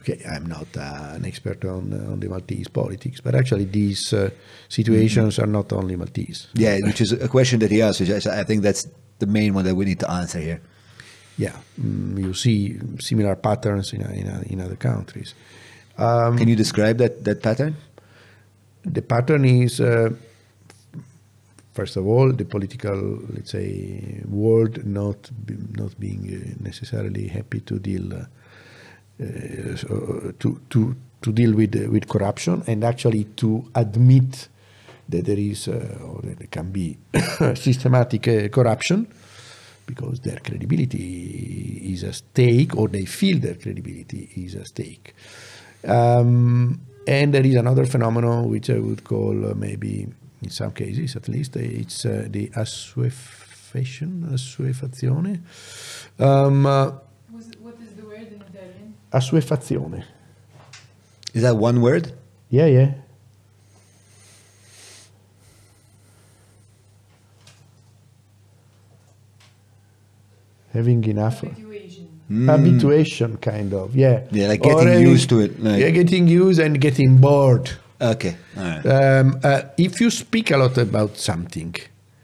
okay, 0.00 0.20
I'm 0.28 0.46
not 0.46 0.66
uh, 0.76 1.12
an 1.14 1.24
expert 1.24 1.64
on, 1.64 1.92
uh, 1.92 2.10
on 2.10 2.18
the 2.18 2.28
Maltese 2.28 2.66
politics, 2.66 3.20
but 3.20 3.36
actually 3.36 3.66
these 3.66 4.12
uh, 4.12 4.30
situations 4.68 5.38
are 5.38 5.46
not 5.46 5.72
only 5.72 5.94
Maltese. 5.94 6.48
Yeah, 6.54 6.80
which 6.80 7.00
is 7.00 7.12
a 7.12 7.28
question 7.28 7.60
that 7.60 7.70
he 7.70 7.80
asked, 7.82 8.00
I 8.00 8.42
think 8.42 8.62
that's 8.62 8.88
the 9.18 9.26
main 9.26 9.54
one 9.54 9.64
that 9.64 9.74
we 9.74 9.84
need 9.84 10.00
to 10.00 10.10
answer 10.10 10.38
here. 10.38 10.60
Yeah, 11.38 11.56
mm, 11.80 12.18
you 12.18 12.34
see 12.34 12.78
similar 12.98 13.36
patterns 13.36 13.92
in, 13.92 14.02
in, 14.02 14.26
in 14.44 14.60
other 14.60 14.76
countries. 14.76 15.34
Um, 15.98 16.38
Can 16.38 16.48
you 16.48 16.56
describe 16.56 16.98
that, 16.98 17.24
that 17.24 17.42
pattern? 17.42 17.76
The 18.84 19.02
pattern 19.02 19.44
is, 19.44 19.80
uh, 19.80 20.10
first 21.74 21.96
of 21.96 22.06
all, 22.06 22.32
the 22.32 22.44
political, 22.44 23.20
let's 23.30 23.50
say, 23.50 24.22
world 24.28 24.86
not 24.86 25.30
not 25.76 25.98
being 25.98 26.22
uh, 26.30 26.62
necessarily 26.62 27.28
happy 27.28 27.60
to 27.60 27.78
deal 27.78 28.14
uh, 28.14 28.26
uh, 29.22 29.76
so, 29.76 30.34
to 30.38 30.60
to 30.70 30.94
to 31.22 31.32
deal 31.32 31.54
with 31.54 31.74
uh, 31.74 31.90
with 31.90 32.08
corruption 32.08 32.62
and 32.66 32.84
actually 32.84 33.24
to 33.24 33.68
admit 33.74 34.48
that 35.08 35.24
there 35.24 35.38
is 35.38 35.68
uh, 35.68 35.98
or 36.04 36.20
that 36.22 36.38
there 36.38 36.48
can 36.50 36.70
be 36.72 36.96
systematic 37.54 38.26
uh, 38.28 38.48
corruption 38.48 39.06
because 39.86 40.20
their 40.20 40.38
credibility 40.40 41.80
is 41.92 42.02
at 42.04 42.14
stake 42.14 42.76
or 42.76 42.88
they 42.88 43.04
feel 43.04 43.38
their 43.38 43.54
credibility 43.54 44.28
is 44.36 44.54
at 44.56 44.66
stake. 44.66 45.14
Um, 45.86 46.80
and 47.06 47.32
there 47.32 47.46
is 47.46 47.54
another 47.54 47.86
phenomenon 47.86 48.48
which 48.50 48.68
I 48.68 48.78
would 48.80 49.04
call 49.04 49.46
uh, 49.50 49.54
maybe, 49.54 50.08
in 50.42 50.50
some 50.50 50.72
cases 50.72 51.14
at 51.14 51.28
least, 51.28 51.56
uh, 51.56 51.60
it's 51.60 52.04
uh, 52.04 52.26
the 52.28 52.48
assuefaction, 52.56 54.24
assuefazione. 54.32 55.40
Um, 56.18 56.66
uh, 56.66 56.90
What 57.30 57.74
is 57.80 57.92
the 57.94 58.04
word 58.04 58.26
in 58.32 58.42
Italian? 58.42 58.94
assuefazione. 59.12 60.02
Is 61.32 61.42
that 61.42 61.56
one 61.56 61.80
word? 61.80 62.12
Yeah, 62.50 62.66
yeah. 62.66 62.94
Having 70.76 71.04
enough. 71.04 71.42
Habituation, 72.28 73.36
kind 73.38 73.72
of, 73.72 73.94
yeah. 73.94 74.20
Yeah, 74.32 74.48
like 74.48 74.64
Or 74.66 74.74
getting 74.74 74.88
having- 74.92 75.06
used 75.14 75.28
to 75.30 75.40
it, 75.40 75.62
like- 75.62 75.80
yeah, 75.80 75.90
getting 75.90 76.26
used 76.28 76.58
and 76.60 76.80
getting 76.80 77.16
bored. 77.18 77.70
Okay, 78.00 78.34
all 78.58 78.64
right. 78.64 78.84
Um, 78.86 79.38
uh, 79.42 79.62
if 79.78 80.00
you 80.00 80.10
speak 80.10 80.50
a 80.50 80.56
lot 80.56 80.76
about 80.76 81.16
something, 81.16 81.74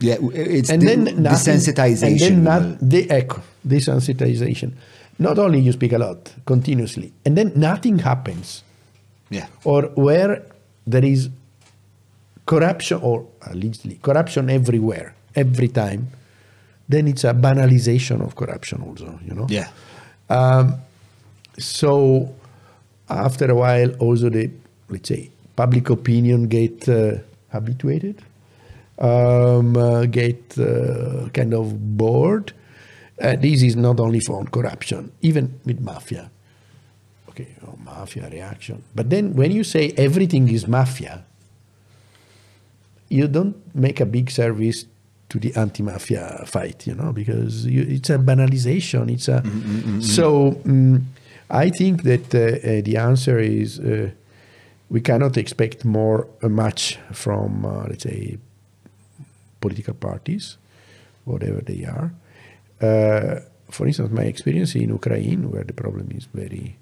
yeah, 0.01 0.17
it's 0.35 0.71
and 0.71 0.83
the- 0.83 0.87
then 0.87 1.05
nothing- 1.05 1.55
desensitization. 1.55 2.07
and 2.09 2.21
then 2.21 2.45
not, 2.45 2.63
the 2.95 3.11
echo, 3.11 3.41
desensitization. 3.67 4.73
Not 5.19 5.39
only 5.39 5.61
you 5.61 5.73
speak 5.73 5.93
a 5.93 5.99
lot 5.99 6.33
continuously, 6.45 7.13
and 7.25 7.37
then 7.39 7.53
nothing 7.55 8.01
happens, 8.01 8.65
yeah. 9.31 9.47
or 9.65 9.83
where 9.95 10.43
there 10.87 11.05
is 11.05 11.31
corruption, 12.45 12.99
or 13.03 13.25
allegedly 13.47 13.99
corruption 14.03 14.51
everywhere, 14.51 15.15
every 15.37 15.69
time, 15.69 16.09
then 16.89 17.09
it's 17.09 17.25
a 17.25 17.33
banalization 17.35 18.20
of 18.20 18.35
corruption, 18.36 18.83
also. 18.83 19.19
You 19.25 19.35
know. 19.35 19.47
Yeah. 19.49 19.69
Um, 20.28 20.75
so 21.59 22.35
after 23.09 23.51
a 23.51 23.55
while, 23.55 23.91
also 23.97 24.31
the 24.31 24.51
let's 24.89 25.09
say 25.09 25.31
public 25.57 25.91
opinion 25.91 26.49
get 26.49 26.89
uh, 26.89 27.19
habituated, 27.51 28.23
um, 28.99 29.77
uh, 29.77 30.07
get 30.07 30.59
uh, 30.59 31.28
kind 31.33 31.55
of 31.55 31.97
bored. 31.97 32.52
Uh, 33.20 33.36
this 33.36 33.62
is 33.62 33.77
not 33.77 34.01
only 34.01 34.20
for 34.20 34.44
corruption, 34.47 35.12
even 35.20 35.61
with 35.65 35.81
mafia. 35.81 36.31
Okay, 37.28 37.49
oh, 37.67 37.77
mafia 37.85 38.28
reaction. 38.28 38.83
But 38.94 39.11
then 39.11 39.35
when 39.35 39.52
you 39.52 39.65
say 39.65 39.93
everything 39.97 40.49
is 40.49 40.67
mafia, 40.67 41.25
you 43.09 43.28
don't 43.28 43.57
make 43.75 44.01
a 44.01 44.07
big 44.07 44.31
service 44.31 44.86
to 45.33 45.39
the 45.39 45.55
anti-mafia 45.57 46.44
fight, 46.47 46.86
you 46.86 46.94
know, 46.94 47.11
because 47.11 47.65
you, 47.65 47.83
it's 47.89 48.11
a 48.11 48.19
banalization. 48.19 49.11
It's 49.11 49.28
a 49.28 49.43
so. 50.01 50.52
mm 50.65 51.02
I 51.67 51.69
think 51.69 52.05
that 52.05 52.35
uh, 52.35 52.39
uh, 52.41 52.81
the 52.89 52.97
answer 52.97 53.39
is 53.39 53.78
uh, 53.78 54.11
we 54.89 55.02
cannot 55.02 55.36
expect 55.36 55.85
more 55.85 56.27
uh, 56.43 56.49
much 56.49 56.99
from, 57.12 57.67
uh, 57.67 57.85
let's 57.91 58.05
say, 58.05 58.39
political 59.61 59.93
parties, 59.93 60.57
whatever 61.27 61.61
they 61.61 61.85
are. 61.85 62.09
Uh, 62.81 63.41
for 63.70 63.86
instance, 63.86 64.11
my 64.11 64.23
experience 64.23 64.75
in 64.75 64.89
Ukraine, 64.89 65.51
where 65.51 65.65
the 65.65 65.75
problem 65.75 66.09
is 66.19 66.25
very, 66.33 66.78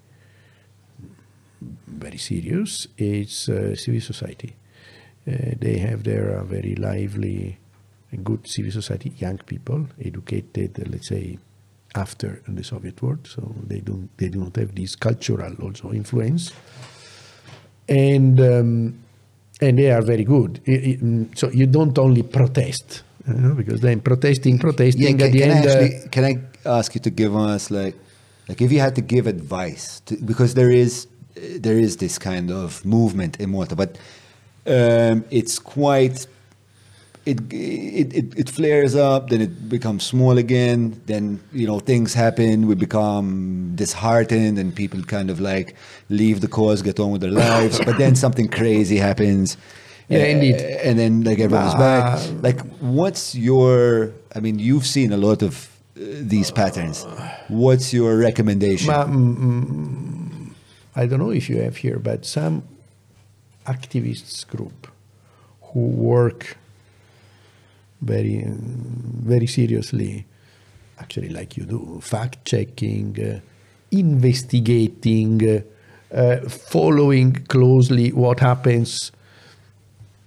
very 1.89 2.19
serious, 2.19 2.87
is 2.97 3.49
uh, 3.49 3.75
civil 3.75 4.01
society. 4.01 4.55
They 5.27 5.79
have 5.79 6.05
their 6.05 6.39
uh, 6.39 6.45
very 6.45 6.75
lively 6.77 7.60
and 8.13 8.25
good 8.25 8.47
civil 8.49 8.73
society, 8.73 9.13
young 9.19 9.39
people, 9.39 9.87
educated, 10.05 10.79
uh, 10.81 10.85
let's 10.91 11.09
say, 11.09 11.39
after 11.95 12.43
the 12.49 12.63
Soviet 12.63 13.01
world, 13.03 13.27
so 13.27 13.55
they 13.67 13.81
don't 13.81 14.09
they 14.17 14.29
do 14.29 14.39
not 14.41 14.57
have 14.57 14.75
this 14.75 14.95
cultural 14.97 15.55
also 15.63 15.93
influence, 15.93 16.53
and 17.89 18.41
um, 18.41 18.99
and 19.61 19.79
they 19.79 19.91
are 19.91 20.03
very 20.03 20.25
good. 20.25 20.61
I- 20.67 20.73
I- 20.73 20.99
mm, 21.03 21.37
so 21.39 21.51
you 21.51 21.67
don't 21.67 21.99
only 21.99 22.23
protest, 22.23 23.03
you 23.27 23.35
know, 23.35 23.55
because 23.55 23.81
then 23.81 24.01
protesting, 24.01 24.59
protesting 24.59 25.19
Yeah, 25.19 25.25
at 25.27 25.31
can, 25.31 25.33
the 25.33 25.41
can 25.41 25.51
I 25.51 25.55
end. 25.57 25.67
uh, 25.67 25.71
actually 25.71 26.09
can 26.11 26.25
I 26.25 26.35
ask 26.79 26.95
you 26.95 27.01
to 27.01 27.11
give 27.11 27.35
us 27.37 27.71
like 27.71 27.97
like 28.49 28.61
if 28.61 28.73
you 28.73 28.81
had 28.81 28.95
to 28.97 29.03
give 29.03 29.27
advice 29.27 30.01
to, 30.07 30.17
because 30.17 30.55
there 30.55 30.71
is 30.71 31.07
there 31.61 31.79
is 31.79 31.97
this 31.97 32.19
kind 32.19 32.51
of 32.51 32.85
movement 32.85 33.41
in 33.41 33.51
Malta, 33.51 33.75
but 33.77 33.99
um, 34.67 35.25
it's 35.31 35.59
quite 35.59 36.27
it, 37.27 37.41
it 37.53 38.15
it 38.15 38.39
it 38.39 38.51
flares 38.51 38.95
up, 38.95 39.29
then 39.29 39.41
it 39.41 39.69
becomes 39.69 40.05
small 40.05 40.39
again. 40.39 41.01
Then 41.07 41.41
you 41.53 41.67
know 41.67 41.79
things 41.79 42.15
happen, 42.15 42.67
we 42.67 42.75
become 42.75 43.73
disheartened, 43.75 44.59
and 44.59 44.75
people 44.75 45.03
kind 45.03 45.31
of 45.31 45.41
like 45.41 45.77
leave 46.09 46.41
the 46.41 46.49
cause, 46.49 46.83
get 46.83 46.99
on 46.99 47.11
with 47.11 47.21
their 47.21 47.31
lives. 47.31 47.79
but 47.85 47.99
then 47.99 48.15
something 48.25 48.49
crazy 48.49 48.97
happens. 48.97 49.57
Yeah, 50.09 50.21
uh, 50.21 50.27
indeed. 50.27 50.57
And 50.57 50.99
then 50.99 51.23
like 51.23 51.39
everyone's 51.39 51.75
back. 51.75 52.21
Like, 52.43 52.61
what's 52.81 53.35
your? 53.35 54.13
I 54.35 54.41
mean, 54.41 54.59
you've 54.59 54.87
seen 54.87 55.13
a 55.13 55.19
lot 55.19 55.43
of 55.43 55.69
uh, 55.97 56.01
these 56.01 56.51
patterns. 56.51 57.07
What's 57.49 57.93
your 57.93 58.17
recommendation? 58.17 58.89
Mm, 58.89 59.37
mm, 59.37 60.53
I 60.97 61.07
don't 61.07 61.19
know 61.19 61.31
if 61.31 61.51
you 61.51 61.61
have 61.61 61.77
here, 61.77 61.99
but 61.99 62.25
some 62.25 62.63
activists 63.67 64.47
group 64.47 64.89
who 65.73 65.81
work 65.81 66.57
very, 68.01 68.45
very 68.47 69.47
seriously, 69.47 70.27
actually 70.99 71.29
like 71.29 71.57
you 71.57 71.65
do, 71.65 72.01
fact 72.03 72.45
checking, 72.45 73.41
investigating, 73.91 75.65
uh, 76.13 76.37
following 76.49 77.33
closely 77.47 78.13
what 78.13 78.41
happens. 78.41 79.13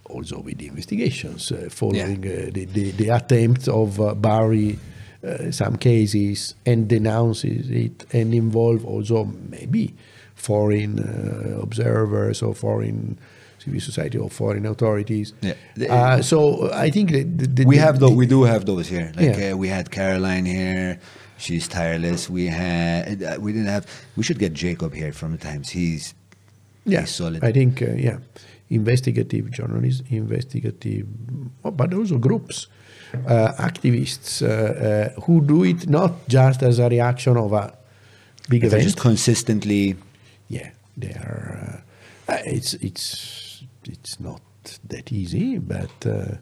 Also 0.05 0.39
with 0.39 0.57
the 0.57 0.67
investigations, 0.67 1.51
uh, 1.51 1.67
following 1.71 2.19
uh, 2.19 2.49
the, 2.51 2.65
the, 2.65 2.91
the 2.91 3.09
attempt 3.09 3.67
of 3.67 3.99
uh, 3.99 4.13
bury 4.13 4.77
uh, 5.23 5.51
some 5.51 5.77
cases 5.77 6.55
and 6.65 6.87
denounces 6.87 7.69
it 7.69 8.05
and 8.13 8.33
involve 8.33 8.85
also 8.85 9.23
maybe 9.49 9.93
foreign 10.35 10.99
uh, 10.99 11.61
observers 11.61 12.41
or 12.41 12.53
foreign 12.53 13.17
civil 13.63 13.79
society 13.79 14.17
or 14.17 14.29
foreign 14.29 14.65
authorities. 14.65 15.33
Yeah. 15.41 15.53
Uh, 15.95 16.21
so 16.21 16.37
I 16.85 16.89
think 16.91 17.11
that 17.11 17.27
the, 17.39 17.47
the, 17.47 17.63
we 17.65 17.77
have 17.77 17.99
the- 17.99 18.09
We 18.23 18.25
do 18.27 18.43
have 18.43 18.63
those 18.65 18.87
here. 18.95 19.11
Like 19.15 19.37
Yeah. 19.37 19.51
uh, 19.53 19.57
we 19.63 19.67
had 19.69 19.85
Caroline 19.91 20.45
here. 20.45 20.99
She's 21.37 21.67
tireless. 21.67 22.29
We 22.29 22.45
had. 22.47 23.21
Uh, 23.23 23.37
we 23.45 23.51
didn't 23.53 23.67
have. 23.75 23.85
We 24.17 24.23
should 24.23 24.39
get 24.39 24.53
Jacob 24.53 24.93
here 24.93 25.11
from 25.19 25.31
the 25.35 25.37
Times. 25.49 25.69
He's. 25.69 26.13
yeah, 26.85 27.01
he's 27.01 27.15
solid. 27.15 27.43
I 27.43 27.51
think 27.51 27.81
uh, 27.81 27.87
yeah, 28.07 28.17
investigative 28.69 29.45
journalists, 29.51 30.03
investigative, 30.09 31.05
oh, 31.65 31.71
but 31.71 31.93
also 31.93 32.17
groups, 32.17 32.67
uh, 33.27 33.51
activists 33.69 34.41
uh, 34.41 34.47
uh, 34.47 35.21
who 35.25 35.41
do 35.45 35.63
it 35.63 35.87
not 35.89 36.11
just 36.27 36.63
as 36.63 36.79
a 36.79 36.87
reaction 36.87 37.35
of 37.37 37.51
a 37.53 37.73
big 38.49 38.63
event. 38.63 38.83
just 38.83 38.99
consistently. 38.99 39.95
yeah, 40.49 40.69
they 40.97 41.13
are. 41.13 41.83
Uh, 42.29 42.37
it's 42.45 42.73
it's 42.75 43.05
it's 43.87 44.19
not 44.19 44.41
that 44.87 45.11
easy, 45.11 45.57
but 45.57 46.05
uh, 46.05 46.35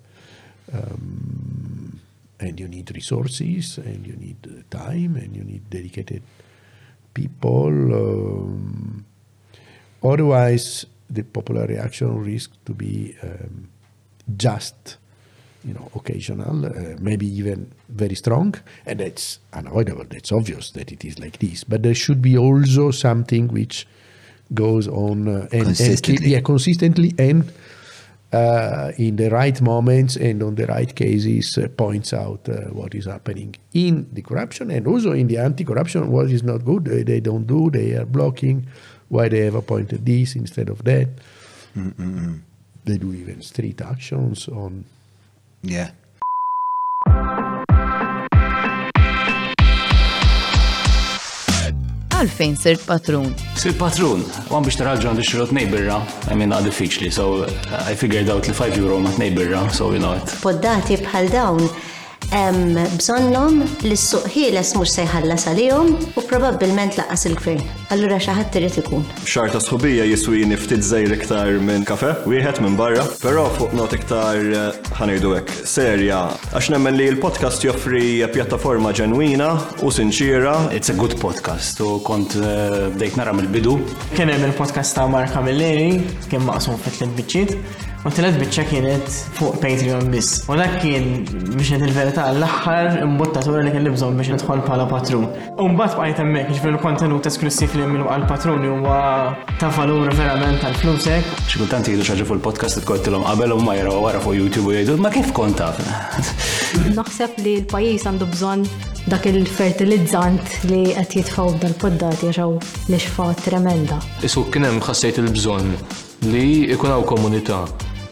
um, 0.74 2.00
and 2.40 2.60
you 2.60 2.68
need 2.68 2.92
resources, 2.94 3.78
and 3.78 4.06
you 4.06 4.14
need 4.14 4.38
uh, 4.48 4.62
time, 4.76 5.16
and 5.16 5.36
you 5.36 5.44
need 5.44 5.70
dedicated 5.70 6.24
people. 7.14 7.68
Um, 7.68 9.06
otherwise, 10.04 10.86
the 11.10 11.24
popular 11.24 11.66
reaction 11.68 12.24
risks 12.24 12.58
to 12.66 12.74
be 12.74 13.16
um, 13.24 13.70
just. 14.38 14.98
You 15.64 15.76
know, 15.76 15.92
occasional, 15.94 16.66
uh, 16.66 16.98
maybe 17.00 17.28
even 17.28 17.72
very 17.88 18.16
strong, 18.16 18.56
and 18.84 19.00
that's 19.00 19.38
unavoidable. 19.54 20.06
That's 20.10 20.32
obvious 20.32 20.72
that 20.72 20.92
it 20.92 21.06
is 21.06 21.20
like 21.20 21.38
this. 21.38 21.64
But 21.64 21.84
there 21.84 21.94
should 21.94 22.20
be 22.20 22.36
also 22.36 22.90
something 22.90 23.48
which 23.50 23.86
goes 24.54 24.88
on 24.88 25.28
uh, 25.28 25.32
and, 25.32 25.54
and 25.54 25.64
Consistently. 25.66 26.30
yeah, 26.32 26.42
consistently 26.42 27.14
and 27.18 27.52
uh, 28.34 28.92
in 28.98 29.16
the 29.18 29.30
right 29.30 29.62
moments 29.62 30.16
and 30.16 30.42
on 30.44 30.56
the 30.56 30.66
right 30.68 30.96
cases 30.96 31.58
uh, 31.58 31.68
points 31.76 32.14
out 32.14 32.48
uh, 32.50 32.70
what 32.72 32.96
is 32.96 33.06
happening 33.06 33.56
in 33.74 34.08
the 34.14 34.22
corruption 34.22 34.72
and 34.72 34.88
also 34.88 35.12
in 35.12 35.28
the 35.28 35.38
anti-corruption 35.38 36.10
what 36.12 36.30
is 36.32 36.44
not 36.44 36.64
good 36.64 36.86
they, 36.86 37.04
they 37.04 37.20
don't 37.20 37.46
do 37.46 37.70
they 37.70 37.94
are 37.94 38.06
blocking 38.06 38.66
why 39.10 39.28
they 39.28 39.40
have 39.40 39.56
appointed 39.56 40.06
this 40.06 40.36
instead 40.36 40.70
of 40.70 40.84
that 40.86 41.08
they 42.86 42.98
do 42.98 43.14
even 43.14 43.42
street 43.42 43.82
actions 43.82 44.48
on 44.48 44.86
Yeah. 45.64 45.92
Għalfejn 52.22 52.52
sirt 52.54 52.84
patrun. 52.86 53.32
Sir 53.58 53.74
patrun, 53.80 54.22
għan 54.52 54.66
biex 54.68 54.78
taraġġu 54.78 55.08
għandu 55.10 55.24
xirot 55.26 55.54
nejbirra, 55.58 55.96
I 56.30 56.36
mean, 56.38 56.52
not 56.54 56.62
diffiċli, 56.68 57.10
so 57.10 57.48
I 57.74 57.96
figured 57.98 58.30
out 58.30 58.46
li 58.46 58.54
5 58.54 58.78
euro 58.78 59.00
ma 59.02 59.10
nejbirra, 59.18 59.64
so 59.74 59.90
you 59.90 59.98
know 59.98 60.14
it. 60.14 60.36
Poddati 60.44 61.00
bħal 61.02 61.32
dawn 61.34 61.66
em, 62.36 62.76
bżonnom 62.98 63.60
li 63.84 63.96
s-suq 63.98 64.28
ħieles 64.32 64.74
mux 64.78 64.94
sejħallas 64.96 65.48
għalihom 65.52 65.92
u 66.18 66.24
probabbilment 66.30 66.98
laqas 67.00 67.26
il-gvern. 67.30 67.62
Allura 67.92 68.20
xaħat 68.24 68.52
trid 68.56 68.78
ikun. 68.82 69.04
Xar 69.28 69.52
ta' 69.52 69.62
sħubija 69.64 70.06
jiswini 70.08 70.58
ftit 70.60 70.84
zejr 70.88 71.16
iktar 71.18 71.52
minn 71.64 71.86
kafe, 71.88 72.14
wieħed 72.30 72.62
minn 72.64 72.78
barra, 72.80 73.04
però 73.22 73.48
fuq 73.58 73.76
not 73.78 73.96
iktar 73.98 74.40
eh, 74.40 74.80
ħanejdu 75.00 75.36
hekk 75.38 75.68
serja, 75.68 76.22
għax 76.56 76.72
nemmen 76.76 76.98
li 76.98 77.10
l-podcast 77.12 77.68
joffri 77.68 78.22
pjattaforma 78.32 78.96
ġenwina 78.96 79.52
u 79.84 79.92
sinċira. 79.92 80.56
It's 80.76 80.94
a 80.94 80.98
good 80.98 81.18
podcast, 81.22 81.84
u 81.84 82.00
kont 82.06 82.38
uh, 82.40 82.90
bdejt 82.96 83.20
nara 83.20 83.36
mill-bidu. 83.36 83.78
Kien 84.16 84.32
hemm 84.32 84.48
il-podcast 84.50 84.96
ta' 84.98 85.08
Marka 85.12 85.44
Milleri, 85.44 86.00
kien 86.32 86.46
maqsum 86.48 86.80
fit 86.82 87.00
tliet 87.02 87.18
biċċiet, 87.20 87.90
u 88.02 88.10
tliet 88.10 88.38
biċċa 88.42 88.64
kienet 88.66 89.10
fuq 89.38 89.60
Patreon 89.62 90.08
biss. 90.10 90.42
U 90.50 90.56
dak 90.58 90.80
kien 90.82 91.26
biex 91.54 91.76
il-verità 91.78 92.32
l-aħħar 92.34 93.02
imbottatura 93.04 93.62
li 93.62 93.74
kelli 93.74 93.92
bżonn 93.94 94.18
biex 94.18 94.34
nidħol 94.34 94.64
bħala 94.66 94.88
patrun. 94.90 95.28
U 95.62 95.68
mbagħad 95.70 95.98
bqajt 96.00 96.22
hemmhekk 96.24 96.50
jiġifieri 96.50 96.74
l-kontenut 96.78 97.30
esklusiv 97.30 97.76
li 97.78 97.86
minnu 97.92 98.08
għal 98.10 98.26
patruni 98.32 98.72
huwa 98.72 98.98
ta' 99.62 99.70
valur 99.78 100.10
verament 100.18 100.64
tal 100.64 100.74
flusek. 100.82 101.30
Xi 101.46 101.62
kultant 101.62 101.92
jgħidu 101.92 102.08
xaġa 102.08 102.26
fuq 102.26 102.40
il-podcast 102.40 102.82
tkolltilhom 102.82 103.28
qabel 103.28 103.54
u 103.54 103.60
ma 103.62 103.78
jaraw 103.78 104.02
wara 104.08 104.24
fuq 104.24 104.40
YouTube 104.40 104.72
u 104.72 104.76
jgħidu, 104.76 104.98
ma 105.02 105.14
kif 105.14 105.30
kont 105.38 105.62
taf? 105.62 105.78
Naħseb 106.98 107.38
li 107.46 107.60
l-pajis 107.62 108.08
għandu 108.10 108.32
bżon 108.34 108.66
dak 109.12 109.30
il-fertilizzant 109.30 110.58
li 110.72 110.82
qed 110.98 111.20
jitfaw 111.20 111.54
dal-poddati 111.62 112.32
għaxaw 112.32 112.58
nixfa 112.90 113.30
tremenda. 113.46 114.02
Isu 114.26 114.48
kien 114.50 114.66
hemm 114.66 114.82
ħassejt 114.90 115.22
il-bżonn 115.22 115.78
li 116.34 116.46
ikun 116.74 116.94
hawn 116.94 117.08
komunità 117.10 117.64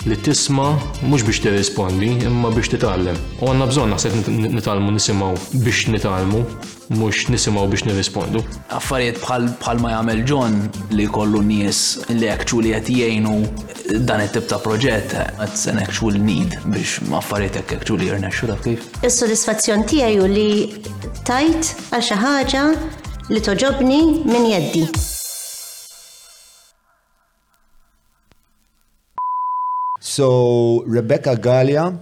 li 0.07 0.15
tisma 0.15 0.69
mhux 1.03 1.23
biex 1.27 1.41
tirrispondi 1.43 2.11
imma 2.27 2.51
biex 2.55 2.71
titgħallem. 2.73 3.17
U 3.41 3.49
għandna 3.49 3.67
bżonn 3.71 3.93
naħseb 3.93 4.15
nit- 4.15 4.53
nitalmu 4.55 4.93
nisimgħu 4.95 5.59
biex 5.65 5.89
nitalmu, 5.91 6.43
mhux 6.95 7.27
nisimgħu 7.33 7.65
biex 7.73 7.85
nirrispondu. 7.89 8.43
affarijiet 8.77 9.19
bħal 9.19 9.81
ma 9.81 9.91
jagħmel 9.95 10.23
John 10.29 10.57
li 10.91 11.05
jkollu 11.09 11.41
nies 11.43 11.81
li 12.09 12.29
actually 12.29 12.71
qed 12.77 12.89
jgħinu 12.95 13.35
dan 14.07 14.23
it-tip 14.23 14.47
ta' 14.47 14.61
proġett 14.63 15.15
it's 15.43 15.67
an 15.67 15.79
actual 15.83 16.15
need 16.15 16.55
biex 16.65 16.99
affarijiet 17.21 17.59
hekk 17.61 17.77
actually 17.79 18.09
jirnexxu 18.09 18.47
taf 18.47 18.63
kif. 18.63 18.87
Is-sodisfazzjon 19.03 19.83
tiegħi 19.89 20.27
li 20.31 20.49
tajt 21.27 21.75
għal 21.91 22.07
xi 22.09 22.19
ħaġa 22.23 22.65
li 23.29 23.41
toġobni 23.45 24.03
minn 24.25 24.53
jeddi. 24.55 24.87
So 30.09 30.81
Rebecca 30.88 31.38
Gallia, 31.38 31.99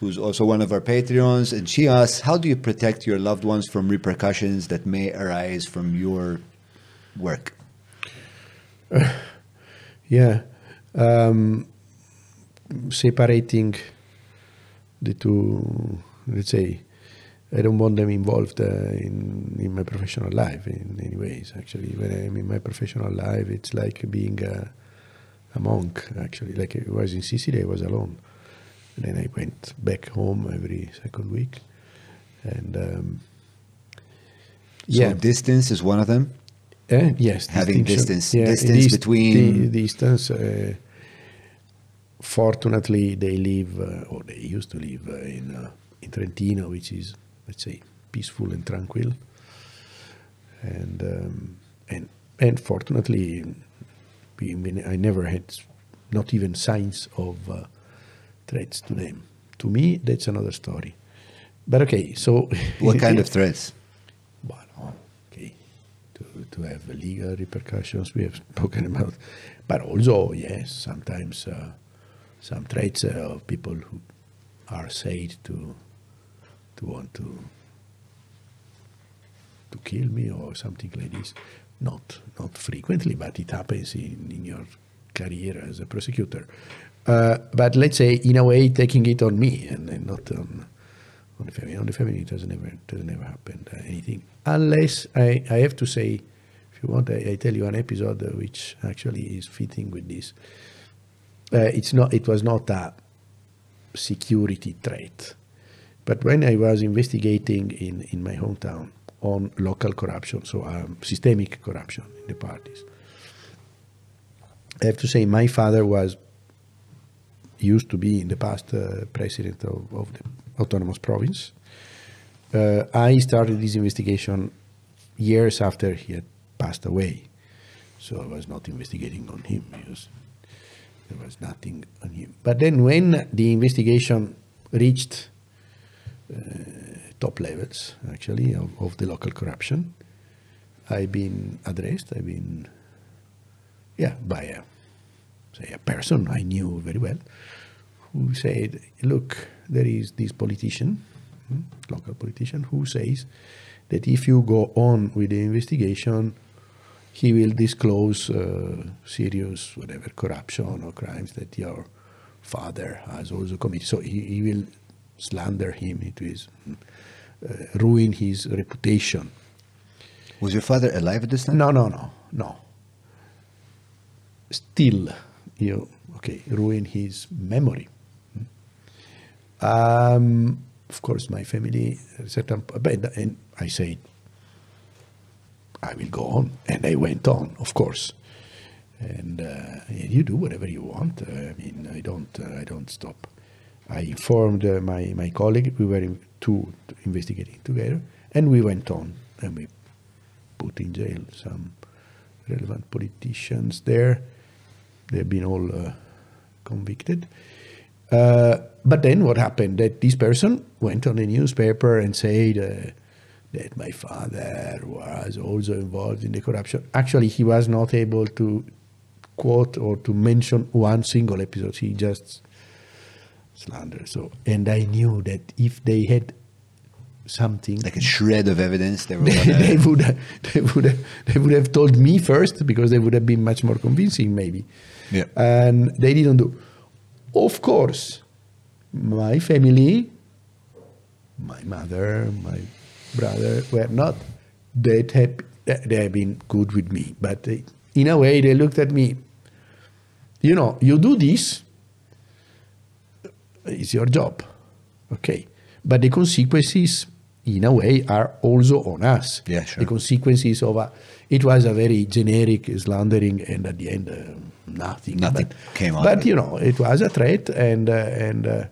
who's 0.00 0.16
also 0.16 0.46
one 0.46 0.62
of 0.62 0.72
our 0.72 0.80
Patreons, 0.80 1.52
and 1.52 1.68
she 1.68 1.88
asks, 1.88 2.20
"How 2.20 2.38
do 2.38 2.48
you 2.48 2.56
protect 2.56 3.06
your 3.06 3.18
loved 3.18 3.44
ones 3.44 3.68
from 3.68 3.86
repercussions 3.90 4.68
that 4.68 4.86
may 4.86 5.12
arise 5.12 5.66
from 5.66 5.94
your 5.94 6.40
work?" 7.16 7.54
Yeah. 10.08 10.40
Um, 10.94 11.68
separating 12.88 13.76
the 15.00 15.14
two, 15.14 16.02
let's 16.26 16.50
say, 16.50 16.80
I 17.56 17.62
don't 17.62 17.78
want 17.78 17.94
them 17.94 18.08
involved 18.10 18.60
uh, 18.60 18.64
in, 18.64 19.54
in 19.60 19.74
my 19.74 19.84
professional 19.84 20.32
life 20.32 20.66
in 20.66 20.98
any 21.00 21.14
ways. 21.14 21.52
Actually, 21.56 21.90
when 21.90 22.10
I'm 22.10 22.36
in 22.36 22.48
my 22.48 22.58
professional 22.58 23.12
life, 23.12 23.48
it's 23.50 23.72
like 23.72 24.10
being 24.10 24.42
a, 24.42 24.72
a 25.54 25.60
monk, 25.60 26.04
actually. 26.18 26.54
Like 26.54 26.76
I 26.76 26.90
was 26.90 27.12
in 27.14 27.22
Sicily, 27.22 27.62
I 27.62 27.66
was 27.66 27.82
alone. 27.82 28.16
And 28.96 29.04
then 29.04 29.16
I 29.18 29.28
went 29.36 29.72
back 29.84 30.08
home 30.10 30.50
every 30.52 30.90
second 31.02 31.30
week. 31.30 31.58
And 32.42 32.76
um, 32.76 33.20
So 34.88 35.12
distance 35.14 35.70
is 35.70 35.82
one 35.82 36.00
of 36.00 36.06
them. 36.06 36.32
Eh, 36.88 37.12
yes, 37.18 37.46
Having 37.46 37.84
distance, 37.84 38.34
Yeah, 38.34 38.46
distance 38.46 38.84
dis- 38.86 38.92
between. 38.92 39.32
the 39.70 39.82
distance. 39.82 40.30
Uh, 40.30 40.74
fortunately, 42.20 43.14
they 43.14 43.36
live, 43.36 43.78
uh, 43.80 44.08
or 44.08 44.22
they 44.24 44.36
used 44.38 44.70
to 44.72 44.78
live 44.78 45.08
uh, 45.08 45.16
in 45.22 45.54
uh, 45.54 45.70
in 46.02 46.10
Trentino, 46.10 46.68
which 46.70 46.92
is 46.92 47.14
let's 47.46 47.62
say 47.62 47.80
peaceful 48.12 48.52
and 48.52 48.66
tranquil. 48.66 49.12
And 50.62 51.02
um, 51.02 51.56
and 51.88 52.08
and 52.40 52.58
fortunately, 52.60 53.44
we- 54.40 54.82
I 54.84 54.96
never 54.96 55.24
had 55.24 55.42
not 56.12 56.34
even 56.34 56.54
signs 56.54 57.08
of 57.16 57.48
uh, 57.50 57.64
threats 58.46 58.80
to 58.82 58.94
them. 58.94 59.22
To 59.58 59.68
me, 59.68 59.98
that's 60.02 60.26
another 60.28 60.52
story. 60.52 60.94
But 61.68 61.82
okay, 61.82 62.14
so 62.14 62.48
What 62.80 62.98
kind 62.98 63.18
of 63.18 63.28
threats? 63.34 63.72
Well, 64.42 64.94
okay, 65.32 65.52
to, 66.14 66.24
to 66.50 66.62
have 66.62 66.88
legal 66.88 67.36
repercussions 67.36 68.14
we 68.14 68.22
have 68.24 68.36
spoken 68.36 68.86
about, 68.96 69.14
but 69.68 69.80
also 69.82 70.32
yes, 70.32 70.72
sometimes 70.72 71.46
uh, 71.46 71.72
some 72.40 72.64
traits 72.66 73.04
uh, 73.04 73.34
of 73.34 73.46
people 73.46 73.74
who 73.74 74.00
are 74.68 74.88
said 74.90 75.36
to 75.44 75.74
to 76.76 76.86
want 76.86 77.12
to 77.14 77.38
to 79.70 79.78
kill 79.84 80.06
me 80.08 80.30
or 80.30 80.54
something 80.54 80.90
like 80.96 81.12
this. 81.12 81.34
Not 81.80 82.20
not 82.38 82.56
frequently, 82.58 83.14
but 83.14 83.38
it 83.38 83.50
happens 83.50 83.94
in, 83.94 84.28
in 84.30 84.44
your 84.44 84.66
career 85.14 85.64
as 85.68 85.80
a 85.80 85.86
prosecutor. 85.86 86.46
Uh, 87.06 87.38
but 87.54 87.74
let's 87.76 87.96
say 87.96 88.14
in 88.14 88.36
a 88.36 88.44
way 88.44 88.68
taking 88.68 89.06
it 89.06 89.22
on 89.22 89.38
me 89.38 89.66
and, 89.68 89.88
and 89.88 90.06
not 90.06 90.30
on 90.32 90.66
on 91.38 91.46
the 91.46 91.52
family. 91.52 91.76
On 91.76 91.86
the 91.86 91.92
family, 91.92 92.20
it 92.20 92.28
doesn't 92.28 92.48
never 92.48 92.72
doesn't 92.86 93.06
never 93.06 93.24
happen 93.24 93.66
uh, 93.72 93.78
anything 93.86 94.22
unless 94.46 95.06
I, 95.14 95.44
I 95.50 95.58
have 95.58 95.76
to 95.76 95.86
say, 95.86 96.20
if 96.72 96.82
you 96.82 96.92
want, 96.92 97.10
I, 97.10 97.30
I 97.30 97.34
tell 97.36 97.54
you 97.54 97.66
an 97.66 97.74
episode 97.74 98.22
which 98.36 98.76
actually 98.82 99.22
is 99.36 99.46
fitting 99.46 99.90
with 99.90 100.08
this. 100.08 100.32
Uh, 101.52 101.58
it's 101.58 101.92
not. 101.92 102.14
It 102.14 102.28
was 102.28 102.42
not 102.42 102.70
a 102.70 102.94
security 103.94 104.76
threat, 104.82 105.34
but 106.04 106.24
when 106.24 106.44
I 106.44 106.56
was 106.56 106.82
investigating 106.82 107.72
in 107.72 108.02
in 108.10 108.22
my 108.22 108.36
hometown 108.36 108.90
on 109.22 109.50
local 109.58 109.92
corruption, 109.92 110.44
so 110.44 110.64
um, 110.64 110.96
systemic 111.02 111.62
corruption 111.62 112.04
in 112.22 112.28
the 112.28 112.34
parties, 112.34 112.84
I 114.82 114.86
have 114.86 114.96
to 114.98 115.08
say 115.08 115.26
my 115.26 115.46
father 115.46 115.84
was 115.84 116.16
used 117.58 117.90
to 117.90 117.98
be 117.98 118.20
in 118.20 118.28
the 118.28 118.36
past 118.36 118.72
uh, 118.72 119.04
president 119.12 119.62
of, 119.64 119.92
of 119.92 120.12
the 120.14 120.62
autonomous 120.62 120.98
province. 120.98 121.52
Uh, 122.54 122.84
I 122.94 123.18
started 123.18 123.60
this 123.60 123.74
investigation 123.74 124.50
years 125.16 125.60
after 125.60 125.94
he 125.94 126.14
had 126.14 126.24
passed 126.58 126.86
away, 126.86 127.24
so 127.98 128.22
I 128.22 128.26
was 128.26 128.48
not 128.48 128.68
investigating 128.68 129.28
on 129.28 129.42
him 129.42 129.64
because 129.70 130.08
there 131.08 131.18
was 131.24 131.40
nothing 131.40 131.84
on 132.02 132.10
him. 132.10 132.34
But 132.42 132.58
then, 132.58 132.82
when 132.82 133.28
the 133.32 133.52
investigation 133.52 134.34
reached 134.72 135.28
uh, 136.34 136.38
top 137.20 137.40
levels, 137.40 137.94
actually, 138.12 138.54
of, 138.54 138.70
of 138.80 138.96
the 138.96 139.06
local 139.06 139.30
corruption, 139.30 139.94
I've 140.88 141.12
been 141.12 141.58
addressed. 141.66 142.12
I've 142.16 142.26
been, 142.26 142.66
yeah, 143.96 144.14
by 144.26 144.42
a 144.42 144.62
say 145.52 145.72
a 145.72 145.78
person 145.78 146.28
I 146.28 146.42
knew 146.42 146.80
very 146.80 146.98
well, 146.98 147.18
who 148.12 148.34
said, 148.34 148.80
"Look, 149.02 149.48
there 149.68 149.86
is 149.86 150.12
this 150.12 150.32
politician, 150.32 151.04
hmm, 151.48 151.60
local 151.90 152.14
politician, 152.14 152.64
who 152.64 152.86
says 152.86 153.26
that 153.88 154.08
if 154.08 154.26
you 154.26 154.42
go 154.42 154.72
on 154.74 155.12
with 155.14 155.30
the 155.30 155.40
investigation, 155.40 156.34
he 157.12 157.32
will 157.32 157.50
disclose 157.50 158.30
uh, 158.30 158.84
serious 159.04 159.76
whatever 159.76 160.10
corruption 160.10 160.82
or 160.84 160.92
crimes 160.92 161.32
that 161.32 161.58
your 161.58 161.84
father 162.40 163.00
has 163.10 163.32
also 163.32 163.56
committed. 163.56 163.86
So 163.86 164.00
he, 164.00 164.20
he 164.20 164.42
will 164.42 164.64
slander 165.18 165.72
him. 165.72 166.00
into 166.02 166.24
his. 166.24 166.48
uh, 166.68 166.74
ruin 167.74 168.12
his 168.12 168.46
reputation." 168.46 169.30
Was 170.40 170.54
your 170.54 170.62
father 170.62 170.90
alive 170.94 171.24
at 171.24 171.30
this 171.30 171.44
time? 171.44 171.58
No, 171.58 171.70
no, 171.70 171.88
no, 171.88 172.10
no. 172.32 172.56
Still, 174.50 175.08
you 175.58 175.88
okay, 176.16 176.42
ruin 176.48 176.84
his 176.86 177.26
memory. 177.30 177.88
Um, 179.60 180.64
of 180.88 181.02
course, 181.02 181.30
my 181.30 181.44
family, 181.44 181.98
certain 182.26 182.64
and 183.16 183.36
I 183.58 183.68
said, 183.68 183.98
I 185.82 185.94
will 185.94 186.08
go 186.08 186.24
on, 186.24 186.50
and 186.66 186.84
I 186.84 186.94
went 186.94 187.28
on, 187.28 187.56
of 187.58 187.74
course. 187.74 188.12
And 188.98 189.40
uh, 189.40 189.80
you 189.88 190.22
do 190.22 190.36
whatever 190.36 190.66
you 190.66 190.82
want. 190.82 191.22
Uh, 191.22 191.30
I 191.30 191.54
mean, 191.56 191.88
I 191.92 192.00
don't, 192.00 192.38
uh, 192.38 192.60
I 192.60 192.64
don't 192.64 192.90
stop. 192.90 193.26
I 193.90 194.00
informed 194.00 194.64
uh, 194.64 194.80
my 194.80 195.12
my 195.16 195.30
colleague. 195.30 195.74
We 195.78 195.86
were 195.86 195.98
in 195.98 196.20
two 196.40 196.72
investigating 197.04 197.60
together, 197.64 198.00
and 198.32 198.50
we 198.50 198.60
went 198.62 198.90
on, 198.90 199.14
and 199.40 199.56
we 199.56 199.66
put 200.58 200.80
in 200.80 200.92
jail 200.92 201.22
some 201.34 201.72
relevant 202.48 202.90
politicians 202.90 203.80
there. 203.82 204.22
They've 205.10 205.28
been 205.28 205.44
all 205.44 205.74
uh, 205.74 205.92
convicted. 206.64 207.26
Uh, 208.10 208.58
but 208.84 209.02
then 209.02 209.24
what 209.24 209.36
happened? 209.36 209.78
That 209.78 210.00
this 210.00 210.14
person 210.14 210.64
went 210.80 211.06
on 211.06 211.18
a 211.18 211.26
newspaper 211.26 211.98
and 211.98 212.14
said 212.14 212.58
uh, 212.58 212.90
that 213.52 213.76
my 213.76 213.90
father 213.90 214.80
was 214.84 215.36
also 215.36 215.74
involved 215.74 216.24
in 216.24 216.32
the 216.32 216.40
corruption. 216.40 216.88
Actually, 216.94 217.28
he 217.28 217.44
was 217.44 217.68
not 217.68 217.92
able 217.94 218.26
to 218.26 218.64
quote 219.36 219.76
or 219.78 219.96
to 219.96 220.12
mention 220.12 220.68
one 220.72 221.02
single 221.02 221.40
episode. 221.40 221.76
He 221.76 221.92
just 221.92 222.42
slandered. 223.60 224.08
So, 224.08 224.30
and 224.46 224.68
I 224.68 224.80
knew 224.94 225.22
that 225.22 225.52
if 225.58 225.84
they 225.84 226.04
had 226.04 226.32
something 227.26 227.78
like 227.82 227.96
a 227.96 228.00
shred 228.00 228.48
of 228.48 228.58
evidence, 228.58 229.06
they, 229.06 229.16
they, 229.64 229.76
would 229.76 230.00
have, 230.00 230.18
they 230.52 230.60
would 230.62 230.84
have, 230.84 230.98
they 231.26 231.38
would 231.40 231.52
have 231.52 231.70
told 231.70 231.96
me 231.96 232.18
first 232.18 232.66
because 232.66 232.90
they 232.90 232.98
would 232.98 233.14
have 233.14 233.26
been 233.26 233.44
much 233.44 233.62
more 233.62 233.76
convincing 233.76 234.34
maybe 234.34 234.64
Yeah. 235.12 235.24
and 235.36 235.94
they 235.96 236.12
didn't 236.14 236.38
do 236.38 236.48
of 237.34 237.60
course 237.62 238.22
my 238.92 239.38
family 239.38 240.10
my 241.38 241.62
mother 241.62 242.32
my 242.42 242.58
brother 243.14 243.62
were 243.70 243.86
not 244.02 244.16
that 244.74 245.12
happy 245.12 245.44
they 245.86 246.02
have 246.02 246.12
been 246.12 246.40
good 246.48 246.72
with 246.72 246.90
me 246.90 247.14
but 247.20 247.46
in 247.94 248.06
a 248.08 248.16
way 248.18 248.40
they 248.40 248.54
looked 248.54 248.78
at 248.78 248.90
me 248.90 249.16
you 250.42 250.54
know 250.58 250.78
you 250.80 250.98
do 250.98 251.14
this 251.16 251.62
it's 253.64 253.94
your 253.94 254.06
job. 254.06 254.42
Okay. 255.12 255.46
But 255.84 256.02
the 256.02 256.10
consequences 256.10 257.06
in 257.44 257.64
a 257.64 257.72
way 257.72 258.04
are 258.08 258.32
also 258.42 258.82
on 258.84 259.02
us. 259.02 259.42
Yeah, 259.46 259.64
sure. 259.64 259.82
the 259.82 259.88
consequences 259.88 260.62
of 260.62 260.76
a, 260.76 260.92
it 261.28 261.44
was 261.44 261.64
a 261.64 261.72
very 261.72 262.04
generic 262.04 262.70
slandering 262.78 263.42
and 263.42 263.66
at 263.66 263.78
the 263.78 263.90
end 263.90 264.08
uh, 264.08 264.38
nothing. 264.66 265.16
Nothing 265.16 265.46
but, 265.46 265.74
came 265.74 265.96
out 265.96 266.04
but 266.04 266.24
you 266.26 266.34
know 266.34 266.56
it 266.56 266.78
was 266.78 267.00
a 267.00 267.08
threat 267.08 267.48
and 267.48 267.88
uh, 267.88 267.92
and 267.94 268.46
uh, 268.46 268.64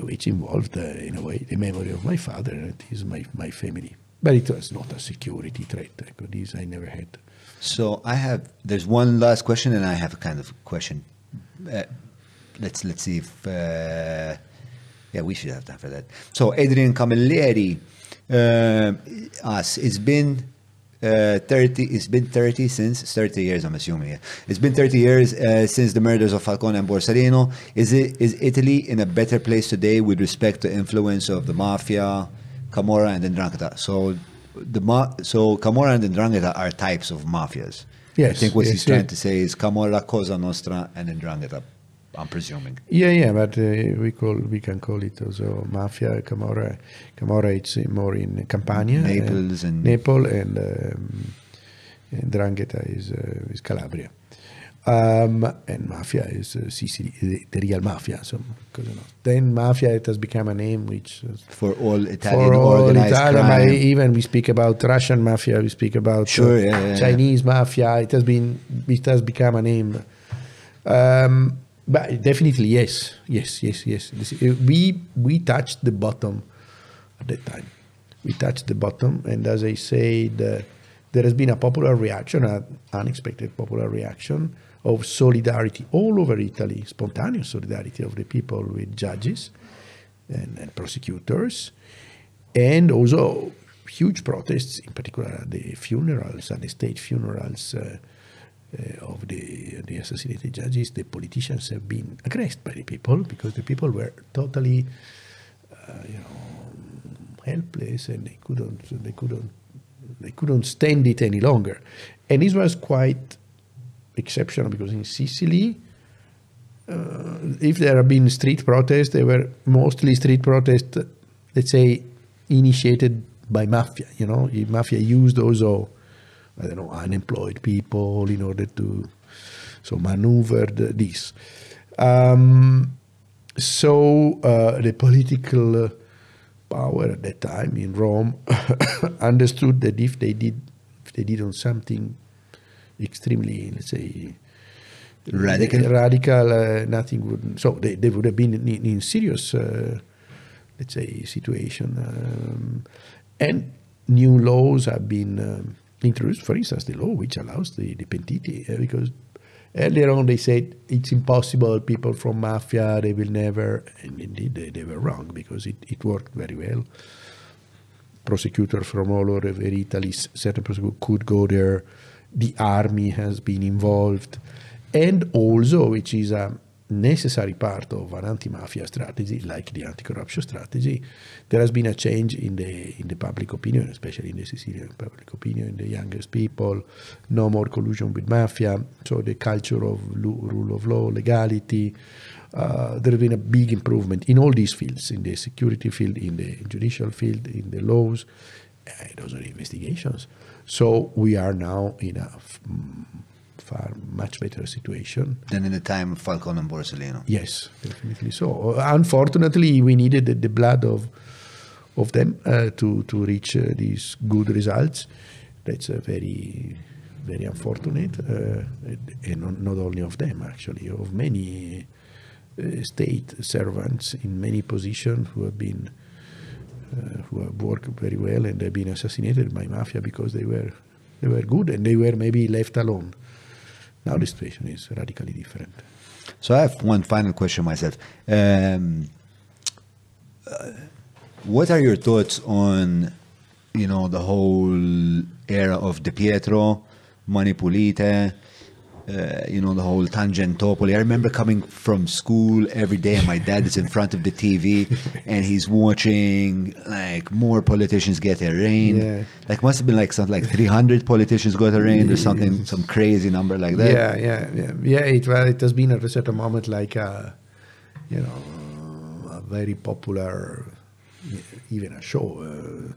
which 0.00 0.26
involved 0.26 0.76
uh, 0.76 0.80
in 0.80 1.16
a 1.16 1.22
way 1.22 1.38
the 1.38 1.56
memory 1.56 1.90
of 1.90 2.04
my 2.04 2.16
father. 2.16 2.52
And 2.52 2.68
it 2.70 2.84
is 2.90 3.04
my, 3.04 3.24
my 3.34 3.50
family. 3.50 3.96
But 4.22 4.34
it 4.34 4.50
was 4.50 4.72
not 4.72 4.92
a 4.92 4.98
security 4.98 5.64
threat. 5.64 5.90
This 6.30 6.54
i 6.54 6.64
never 6.64 6.86
had. 6.86 7.18
So 7.60 8.00
I 8.04 8.14
have. 8.14 8.48
There's 8.64 8.86
one 8.86 9.20
last 9.20 9.42
question, 9.42 9.72
and 9.72 9.84
I 9.84 9.94
have 9.94 10.14
a 10.14 10.16
kind 10.16 10.40
of 10.40 10.52
question. 10.64 11.04
Let's 12.60 12.84
let's 12.84 13.02
see 13.02 13.18
if. 13.18 13.46
Uh, 13.46 14.36
yeah, 15.12 15.22
we 15.22 15.34
should 15.34 15.50
have 15.50 15.64
time 15.64 15.78
for 15.78 15.88
that. 15.88 16.04
So 16.32 16.54
Adrian 16.54 16.92
Camilleri, 16.92 17.78
uh, 18.30 18.92
us. 19.48 19.78
It's 19.78 19.98
been. 19.98 20.52
Uh, 21.02 21.38
30 21.40 21.84
it's 21.94 22.08
been 22.08 22.24
30 22.24 22.68
since 22.68 23.02
30 23.14 23.42
years 23.42 23.64
i'm 23.66 23.74
assuming 23.74 24.08
yeah. 24.08 24.18
it's 24.48 24.58
been 24.58 24.74
30 24.74 24.98
years 24.98 25.34
uh, 25.34 25.66
since 25.66 25.92
the 25.92 26.00
murders 26.00 26.32
of 26.32 26.42
falcone 26.42 26.78
and 26.78 26.88
borsellino 26.88 27.52
is 27.74 27.92
it 27.92 28.18
is 28.18 28.34
italy 28.40 28.78
in 28.88 28.98
a 29.00 29.04
better 29.04 29.38
place 29.38 29.68
today 29.68 30.00
with 30.00 30.18
respect 30.18 30.62
to 30.62 30.72
influence 30.72 31.28
of 31.28 31.46
the 31.46 31.52
mafia 31.52 32.26
camorra 32.70 33.10
and 33.10 33.24
ndrangheta 33.24 33.78
so 33.78 34.16
the 34.54 34.80
ma- 34.80 35.12
so 35.22 35.58
camorra 35.58 35.92
and 35.92 36.04
ndrangheta 36.04 36.56
are 36.56 36.70
types 36.70 37.10
of 37.10 37.26
mafias 37.26 37.84
yes, 38.16 38.30
i 38.30 38.34
think 38.34 38.54
what 38.54 38.64
yes, 38.64 38.72
he's 38.72 38.84
trying 38.86 39.00
yeah. 39.00 39.06
to 39.06 39.16
say 39.16 39.40
is 39.40 39.54
camorra 39.54 40.00
cosa 40.00 40.38
nostra 40.38 40.88
and 40.96 41.10
ndrangheta 41.10 41.62
i'm 42.18 42.28
presuming 42.28 42.78
Yeah, 42.88 43.10
yeah, 43.22 43.32
but 43.32 43.52
uh, 43.58 43.62
we 44.02 44.10
call 44.12 44.36
we 44.54 44.60
can 44.60 44.78
call 44.80 45.02
it 45.02 45.20
also 45.22 45.66
mafia, 45.70 46.22
Camorra. 46.22 46.78
Camorra 47.16 47.50
it's 47.56 47.76
uh, 47.76 47.84
more 47.90 48.14
in 48.16 48.46
Campania, 48.46 49.00
Naples 49.00 49.64
and- 49.64 49.82
Naples, 49.84 50.26
and, 50.40 50.58
um, 50.58 51.32
and 52.12 52.30
Ndrangheta 52.32 52.80
is 52.98 53.10
uh, 53.12 53.52
is 53.54 53.60
Calabria, 53.60 54.08
um, 54.86 55.44
and 55.68 55.88
mafia 55.88 56.24
is 56.40 56.56
uh, 56.56 56.70
Sicily, 56.70 57.12
the, 57.20 57.44
the 57.50 57.60
real 57.66 57.80
mafia. 57.80 58.18
So, 58.24 58.38
then 59.24 59.52
mafia 59.54 59.90
it 59.96 60.06
has 60.06 60.16
become 60.18 60.46
a 60.48 60.54
name 60.54 60.86
which 60.86 61.10
uh, 61.24 61.36
for 61.48 61.72
all 61.74 62.06
Italian 62.06 62.48
for 62.48 62.54
all 62.54 62.82
organized 62.82 63.12
Italian, 63.14 63.46
crime. 63.46 63.68
even 63.92 64.12
we 64.12 64.22
speak 64.22 64.48
about 64.48 64.82
Russian 64.82 65.22
mafia, 65.24 65.60
we 65.60 65.68
speak 65.68 65.94
about 65.96 66.22
uh, 66.22 66.36
Sure, 66.36 66.58
yeah, 66.58 66.64
yeah, 66.70 66.86
yeah. 66.86 66.96
Chinese 67.04 67.42
mafia. 67.44 67.90
It 67.98 68.12
has 68.12 68.22
been, 68.24 68.58
it 68.88 69.04
has 69.06 69.20
become 69.22 69.54
a 69.56 69.62
name. 69.62 69.90
Um, 70.86 71.58
but 71.88 72.20
definitely, 72.22 72.68
yes, 72.68 73.14
yes, 73.26 73.62
yes, 73.62 73.86
yes. 73.86 74.10
This, 74.10 74.32
uh, 74.32 74.54
we 74.64 75.00
we 75.14 75.38
touched 75.38 75.84
the 75.84 75.92
bottom 75.92 76.42
at 77.20 77.28
that 77.28 77.46
time. 77.46 77.66
We 78.24 78.32
touched 78.32 78.66
the 78.66 78.74
bottom, 78.74 79.22
and 79.24 79.46
as 79.46 79.62
I 79.62 79.74
said, 79.74 80.42
uh, 80.42 80.62
there 81.12 81.22
has 81.22 81.34
been 81.34 81.50
a 81.50 81.56
popular 81.56 81.94
reaction, 81.94 82.44
an 82.44 82.64
unexpected 82.92 83.56
popular 83.56 83.88
reaction 83.88 84.56
of 84.84 85.06
solidarity 85.06 85.86
all 85.92 86.20
over 86.20 86.38
Italy, 86.38 86.84
spontaneous 86.86 87.50
solidarity 87.50 88.02
of 88.02 88.14
the 88.16 88.24
people 88.24 88.62
with 88.62 88.96
judges 88.96 89.50
and, 90.28 90.58
and 90.58 90.74
prosecutors, 90.74 91.72
and 92.54 92.90
also 92.90 93.52
huge 93.88 94.24
protests, 94.24 94.80
in 94.80 94.92
particular 94.92 95.44
the 95.46 95.74
funerals, 95.74 96.50
at 96.50 96.60
the 96.60 96.68
state 96.68 96.98
funerals 96.98 97.74
uh, 97.74 97.98
Eh, 98.78 98.98
of 99.00 99.26
the, 99.28 99.80
the 99.86 99.96
assassinated 99.96 100.52
judges. 100.52 100.90
The 100.90 101.04
politicians 101.04 101.70
have 101.70 101.88
been 101.88 102.18
aggressed 102.24 102.62
by 102.62 102.72
the 102.72 102.82
people 102.82 103.18
because 103.18 103.54
the 103.54 103.62
people 103.62 103.90
were 103.90 104.12
totally, 104.34 104.84
uh, 105.72 105.92
you 106.06 106.18
know, 106.18 107.44
helpless 107.44 108.08
and 108.08 108.26
they 108.26 108.36
couldn't, 108.44 109.02
they 109.02 109.12
couldn't, 109.12 109.50
they 110.20 110.32
couldn't 110.32 110.64
stand 110.64 111.06
it 111.06 111.22
any 111.22 111.40
longer. 111.40 111.80
And 112.28 112.42
this 112.42 112.54
was 112.54 112.74
quite 112.74 113.38
exceptional 114.16 114.68
because 114.68 114.92
in 114.92 115.04
Sicily, 115.04 115.80
uh, 116.88 117.38
if 117.60 117.78
there 117.78 117.96
have 117.96 118.08
been 118.08 118.28
street 118.28 118.64
protests, 118.64 119.10
they 119.10 119.24
were 119.24 119.48
mostly 119.64 120.14
street 120.16 120.42
protests, 120.42 120.98
let's 121.54 121.70
say, 121.70 122.02
initiated 122.50 123.24
by 123.50 123.64
mafia. 123.64 124.06
You 124.18 124.26
know, 124.26 124.48
The 124.48 124.66
mafia 124.66 124.98
used 124.98 125.38
also, 125.38 125.88
I 126.60 126.66
don't 126.66 126.76
know, 126.76 126.90
unemployed 126.90 127.60
people 127.62 128.30
in 128.30 128.42
order 128.42 128.66
to 128.66 129.08
so 129.82 129.96
maneuvered 129.96 130.76
this. 130.76 131.32
Um, 131.98 132.98
so 133.56 134.40
uh, 134.42 134.80
the 134.80 134.92
political 134.92 135.90
power 136.68 137.12
at 137.12 137.22
that 137.22 137.40
time 137.40 137.76
in 137.76 137.92
Rome 137.92 138.36
understood 139.20 139.80
that 139.82 140.00
if 140.00 140.18
they 140.18 140.32
did, 140.32 140.60
if 141.04 141.12
they 141.12 141.24
did 141.24 141.40
on 141.40 141.52
something 141.52 142.16
extremely, 143.00 143.70
let's 143.70 143.90
say, 143.90 144.34
Radical? 145.32 145.90
radical, 145.90 146.52
uh, 146.52 146.84
nothing 146.86 147.28
would. 147.28 147.60
So 147.60 147.72
they, 147.72 147.96
they 147.96 148.10
would 148.10 148.24
have 148.24 148.36
been 148.36 148.54
in, 148.54 148.68
in 148.68 149.00
serious, 149.00 149.54
uh, 149.54 149.98
let's 150.78 150.94
say, 150.94 151.22
situation. 151.24 151.96
Um, 151.98 152.84
and 153.40 153.72
new 154.06 154.38
laws 154.38 154.84
have 154.84 155.08
been 155.08 155.40
um, 155.40 155.76
introduced. 156.02 156.42
For 156.42 156.56
instance, 156.56 156.84
the 156.84 156.94
law 156.94 157.12
which 157.12 157.36
allows 157.36 157.76
the, 157.76 157.94
the 157.94 158.04
pentiti, 158.04 158.68
uh, 158.68 158.76
because 158.78 159.10
earlier 159.74 160.10
on 160.10 160.26
they 160.26 160.36
said 160.36 160.76
it's 160.88 161.12
impossible. 161.12 161.80
People 161.80 162.12
from 162.12 162.40
mafia 162.40 163.00
they 163.00 163.12
will 163.12 163.30
never, 163.30 163.84
and 164.02 164.20
indeed 164.20 164.54
they, 164.54 164.70
they 164.70 164.84
were 164.84 164.98
wrong 164.98 165.30
because 165.32 165.66
it, 165.66 165.76
it 165.88 166.04
worked 166.04 166.34
very 166.34 166.54
well. 166.54 166.84
Prosecutors 168.24 168.86
from 168.86 169.10
all 169.10 169.30
over 169.30 169.62
Italy, 169.62 170.12
certain 170.12 170.64
prosecutors 170.64 170.98
could 171.00 171.26
go 171.26 171.46
there. 171.46 171.84
The 172.32 172.54
army 172.58 173.10
has 173.10 173.40
been 173.40 173.62
involved 173.62 174.38
and 174.92 175.30
also 175.32 175.88
which 175.90 176.14
is 176.14 176.32
a 176.32 176.58
necessary 176.88 177.54
part 177.54 177.92
of 177.92 178.12
an 178.12 178.24
anti-mafia 178.24 178.86
strategy 178.86 179.40
like 179.40 179.72
the 179.72 179.84
anti-corruption 179.84 180.42
strategy 180.42 181.02
there 181.48 181.60
has 181.60 181.70
been 181.70 181.86
a 181.86 181.94
change 181.94 182.34
in 182.34 182.56
the 182.56 182.94
in 183.00 183.08
the 183.08 183.16
public 183.16 183.52
opinion 183.52 183.88
especially 183.88 184.30
in 184.30 184.36
the 184.36 184.44
Sicilian 184.44 184.92
public 184.96 185.32
opinion 185.32 185.68
in 185.68 185.76
the 185.76 185.88
youngest 185.88 186.30
people 186.30 186.82
no 187.30 187.50
more 187.50 187.66
collusion 187.66 188.12
with 188.12 188.28
mafia. 188.28 188.78
So 189.04 189.20
the 189.20 189.34
culture 189.34 189.84
of 189.84 190.00
rule 190.14 190.74
of 190.74 190.86
law 190.86 191.08
legality 191.08 191.94
uh, 192.54 192.98
there 193.00 193.12
has 193.12 193.20
been 193.20 193.32
a 193.32 193.36
big 193.36 193.72
improvement 193.72 194.24
in 194.26 194.38
all 194.38 194.52
these 194.52 194.72
fields 194.72 195.10
in 195.10 195.22
the 195.24 195.34
security 195.34 195.90
field 195.90 196.16
in 196.16 196.36
the 196.36 196.56
judicial 196.68 197.10
field 197.10 197.46
in 197.48 197.70
the 197.70 197.80
laws 197.80 198.26
the 198.86 199.48
investigations. 199.48 200.26
So 200.64 201.12
we 201.14 201.36
are 201.36 201.52
now 201.52 201.96
in 202.00 202.16
a 202.16 202.32
f- 202.34 202.60
far 203.66 203.92
much 204.12 204.40
better 204.40 204.66
situation. 204.66 205.36
Than 205.50 205.64
in 205.64 205.72
the 205.72 205.80
time 205.80 206.12
of 206.12 206.18
Falcone 206.20 206.58
and 206.60 206.70
Borsellino. 206.70 207.22
Yes, 207.26 207.68
definitely 207.82 208.30
so. 208.30 208.74
Unfortunately, 208.78 209.82
we 209.82 209.96
needed 209.96 210.26
the, 210.26 210.34
the 210.34 210.48
blood 210.48 210.84
of 210.84 211.08
of 211.96 212.12
them 212.12 212.38
uh, 212.44 212.70
to 212.76 213.02
to 213.04 213.24
reach 213.24 213.56
uh, 213.56 213.62
these 213.76 214.16
good 214.28 214.48
results. 214.50 215.06
That's 215.64 215.90
uh, 215.90 216.00
very 216.04 216.76
very 217.26 217.44
unfortunate, 217.44 218.20
uh, 218.20 218.62
and 219.24 219.64
not, 219.64 219.78
only 219.78 220.00
of 220.00 220.16
them 220.18 220.42
actually, 220.42 220.88
of 220.88 221.12
many 221.12 221.86
uh, 222.58 222.82
state 222.82 223.34
servants 223.44 224.14
in 224.14 224.40
many 224.40 224.62
positions 224.62 225.28
who 225.34 225.42
have 225.42 225.58
been 225.58 225.90
uh, 226.96 227.22
who 227.22 227.42
have 227.42 227.60
worked 227.60 227.86
very 228.00 228.16
well 228.16 228.46
and 228.46 228.62
have 228.62 228.72
been 228.72 228.88
assassinated 228.88 229.52
by 229.52 229.66
mafia 229.66 230.00
because 230.00 230.32
they 230.32 230.44
were 230.44 230.72
they 231.20 231.28
were 231.28 231.42
good 231.42 231.68
and 231.68 231.84
they 231.84 231.96
were 231.96 232.12
maybe 232.12 232.46
left 232.46 232.76
alone. 232.76 233.12
Now 234.06 234.16
the 234.16 234.26
situation 234.26 234.68
is 234.68 234.88
radically 234.90 235.32
different. 235.32 235.74
So 236.40 236.54
I 236.54 236.60
have 236.60 236.82
one 236.82 237.02
final 237.02 237.32
question 237.32 237.64
myself. 237.64 237.98
Um, 238.28 239.08
uh, 240.50 240.70
what 241.44 241.70
are 241.70 241.80
your 241.80 241.96
thoughts 241.96 242.40
on, 242.46 243.12
you 243.74 243.88
know, 243.88 244.08
the 244.08 244.20
whole 244.20 245.22
era 245.48 245.76
of 245.76 246.02
Di 246.02 246.12
Pietro, 246.12 246.84
Mani 247.26 247.52
Pulite, 247.52 248.32
uh, 249.08 249.42
you 249.48 249.60
know, 249.60 249.72
the 249.72 249.82
whole 249.82 250.06
Tangentopoli. 250.06 250.94
I 250.94 250.98
remember 250.98 251.30
coming 251.30 251.62
from 251.62 252.06
school 252.06 252.66
every 252.72 252.96
day 252.96 253.14
and 253.16 253.26
my 253.26 253.38
dad 253.38 253.64
is 253.64 253.76
in 253.76 253.86
front 253.88 254.14
of 254.14 254.24
the 254.24 254.32
TV 254.32 254.86
and 255.26 255.44
he's 255.44 255.68
watching 255.68 256.74
like 256.86 257.30
more 257.30 257.62
politicians 257.62 258.18
get 258.18 258.42
arraigned. 258.42 259.02
Yeah. 259.02 259.24
Like 259.48 259.62
must 259.62 259.78
have 259.78 259.86
been 259.86 259.96
like 259.96 260.12
something 260.12 260.32
like 260.32 260.50
300 260.50 261.06
politicians 261.06 261.54
got 261.54 261.74
arraigned 261.74 262.10
or 262.10 262.16
something, 262.16 262.64
some 262.64 262.82
crazy 262.84 263.30
number 263.30 263.56
like 263.58 263.76
that. 263.76 263.92
Yeah, 263.92 264.16
yeah, 264.16 264.50
yeah. 264.54 264.72
Yeah, 264.82 265.04
it, 265.04 265.28
well, 265.28 265.46
it 265.46 265.60
has 265.60 265.72
been 265.72 265.92
at 265.92 266.02
a 266.02 266.08
certain 266.08 266.36
moment 266.36 266.66
like 266.66 266.96
a, 266.96 267.36
you 268.10 268.20
know, 268.20 269.30
a 269.30 269.40
very 269.40 269.74
popular, 269.74 270.66
even 271.70 271.92
a 271.92 272.02
show. 272.02 272.42
Uh, 272.42 272.92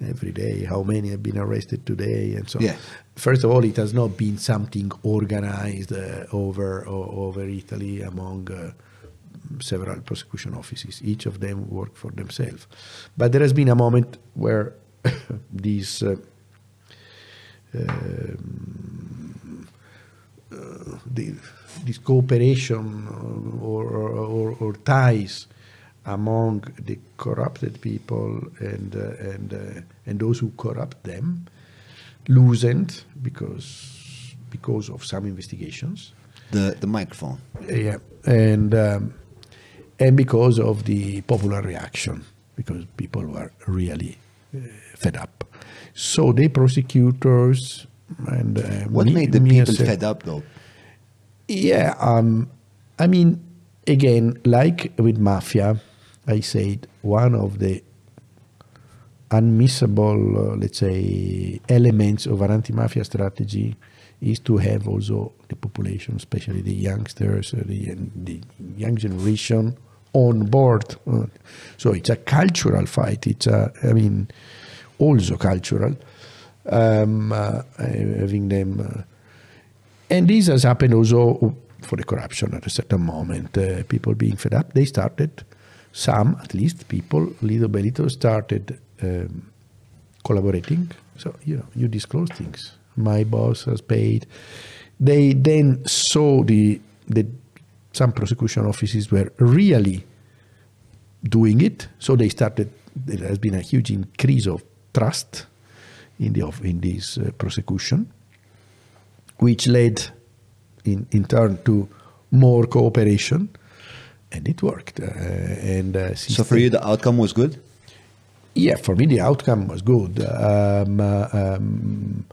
every 0.00 0.32
day, 0.32 0.64
how 0.64 0.82
many 0.82 1.10
have 1.10 1.22
been 1.22 1.38
arrested 1.38 1.86
today, 1.86 2.34
and 2.34 2.48
so. 2.48 2.60
Yeah. 2.60 2.76
First 3.14 3.44
of 3.44 3.50
all, 3.50 3.64
it 3.64 3.76
has 3.76 3.94
not 3.94 4.16
been 4.16 4.36
something 4.36 4.92
organized 5.02 5.92
uh, 5.92 6.26
over 6.32 6.86
over 6.86 7.48
Italy 7.48 8.02
among 8.02 8.50
uh, 8.50 8.72
several 9.60 10.00
prosecution 10.00 10.54
offices. 10.54 11.00
Each 11.02 11.24
of 11.26 11.40
them 11.40 11.68
work 11.70 11.96
for 11.96 12.10
themselves, 12.10 12.66
but 13.16 13.32
there 13.32 13.40
has 13.40 13.52
been 13.52 13.68
a 13.68 13.74
moment 13.74 14.18
where 14.34 14.74
these. 15.52 16.02
Uh, 16.02 16.16
um, 17.74 19.68
uh, 20.52 20.98
the, 21.06 21.34
this 21.84 21.98
cooperation 21.98 23.06
uh, 23.08 23.64
or, 23.64 23.84
or, 23.84 24.10
or, 24.10 24.56
or 24.60 24.72
ties 24.74 25.46
among 26.06 26.64
the 26.86 26.98
corrupted 27.16 27.80
people 27.80 28.40
and 28.60 28.94
uh, 28.96 29.30
and 29.32 29.52
uh, 29.54 29.80
and 30.06 30.18
those 30.20 30.38
who 30.38 30.50
corrupt 30.56 31.02
them 31.04 31.46
loosened 32.28 33.02
because 33.22 34.34
because 34.50 34.88
of 34.92 35.04
some 35.04 35.26
investigations. 35.26 36.12
The 36.52 36.76
the 36.80 36.86
microphone. 36.86 37.38
Yeah, 37.68 37.98
and 38.24 38.74
um, 38.74 39.14
and 39.98 40.16
because 40.16 40.60
of 40.60 40.84
the 40.84 41.22
popular 41.22 41.60
reaction, 41.62 42.24
because 42.56 42.84
people 42.96 43.22
were 43.26 43.50
really 43.66 44.16
uh, 44.54 44.58
fed 44.96 45.16
up. 45.16 45.44
So 45.94 46.32
the 46.32 46.48
prosecutors 46.48 47.86
and 48.28 48.58
uh, 48.58 48.88
What 48.90 49.06
me- 49.06 49.14
made 49.14 49.32
the 49.32 49.40
people 49.40 49.74
a- 49.74 49.86
fed 49.86 50.04
up 50.04 50.22
though? 50.22 50.42
yeah, 51.48 51.94
um, 52.00 52.48
I 52.98 53.06
mean, 53.06 53.40
again, 53.86 54.38
like 54.44 54.92
with 54.98 55.18
mafia, 55.18 55.80
I 56.26 56.40
said 56.40 56.86
one 57.02 57.34
of 57.34 57.58
the 57.58 57.82
unmissable, 59.30 60.52
uh, 60.52 60.56
let's 60.56 60.78
say, 60.78 61.60
elements 61.68 62.26
of 62.26 62.42
an 62.42 62.50
anti-mafia 62.50 63.04
strategy 63.04 63.76
is 64.20 64.38
to 64.40 64.56
have 64.56 64.88
also 64.88 65.32
the 65.48 65.56
population, 65.56 66.16
especially 66.16 66.62
the 66.62 66.72
youngsters, 66.72 67.54
uh, 67.54 67.62
the, 67.66 67.94
the 68.14 68.40
young 68.76 68.96
generation, 68.96 69.76
on 70.12 70.46
board. 70.46 70.96
Uh, 71.06 71.26
so 71.76 71.92
it's 71.92 72.08
a 72.08 72.16
cultural 72.16 72.86
fight. 72.86 73.26
It's 73.26 73.46
a, 73.46 73.72
I 73.82 73.92
mean, 73.92 74.28
also 74.98 75.36
cultural. 75.36 75.96
Um, 76.68 77.30
uh, 77.30 77.62
having 77.78 78.48
them. 78.48 78.80
Uh, 78.80 79.02
and 80.10 80.26
this 80.26 80.48
has 80.48 80.64
happened 80.64 80.94
also 80.94 81.54
for 81.82 81.96
the 81.96 82.02
corruption 82.02 82.54
at 82.54 82.66
a 82.66 82.70
certain 82.70 83.02
moment. 83.02 83.56
Uh, 83.56 83.84
people 83.84 84.14
being 84.14 84.36
fed 84.36 84.54
up, 84.54 84.72
they 84.72 84.84
started, 84.84 85.44
some 85.96 86.36
at 86.42 86.52
least 86.52 86.88
people, 86.88 87.32
little 87.40 87.68
by 87.68 87.80
little, 87.80 88.10
started 88.10 88.78
um, 89.00 89.50
collaborating. 90.22 90.90
So, 91.16 91.34
you 91.46 91.56
know, 91.56 91.66
you 91.74 91.88
disclose 91.88 92.28
things. 92.28 92.76
My 92.96 93.24
boss 93.24 93.64
has 93.64 93.80
paid. 93.80 94.26
They 95.00 95.32
then 95.32 95.86
saw 95.86 96.44
the, 96.44 96.78
the 97.08 97.26
some 97.94 98.12
prosecution 98.12 98.66
offices 98.66 99.10
were 99.10 99.32
really 99.38 100.04
doing 101.24 101.62
it. 101.62 101.88
So 101.98 102.14
they 102.14 102.28
started, 102.28 102.70
there 102.94 103.26
has 103.26 103.38
been 103.38 103.54
a 103.54 103.62
huge 103.62 103.90
increase 103.90 104.46
of 104.46 104.62
trust 104.92 105.46
in, 106.20 106.34
the, 106.34 106.52
in 106.62 106.80
this 106.80 107.16
uh, 107.16 107.30
prosecution 107.38 108.12
which 109.38 109.66
led 109.66 110.02
in, 110.84 111.06
in 111.12 111.24
turn 111.24 111.62
to 111.64 111.88
more 112.32 112.66
cooperation, 112.66 113.48
and 114.32 114.48
it 114.48 114.62
worked. 114.62 115.00
Uh, 115.00 115.06
and 115.76 115.96
uh, 115.96 116.14
So 116.14 116.44
for 116.44 116.56
you, 116.56 116.70
the 116.70 116.86
outcome 116.86 117.18
was 117.18 117.32
good. 117.32 117.58
yeah, 118.54 118.76
for 118.76 118.96
me 118.96 119.06
the 119.06 119.20
outcome 119.20 119.68
was 119.68 119.82
good. 119.82 120.18
Um, 120.20 121.00
uh, 121.00 121.28
um, 121.32 122.24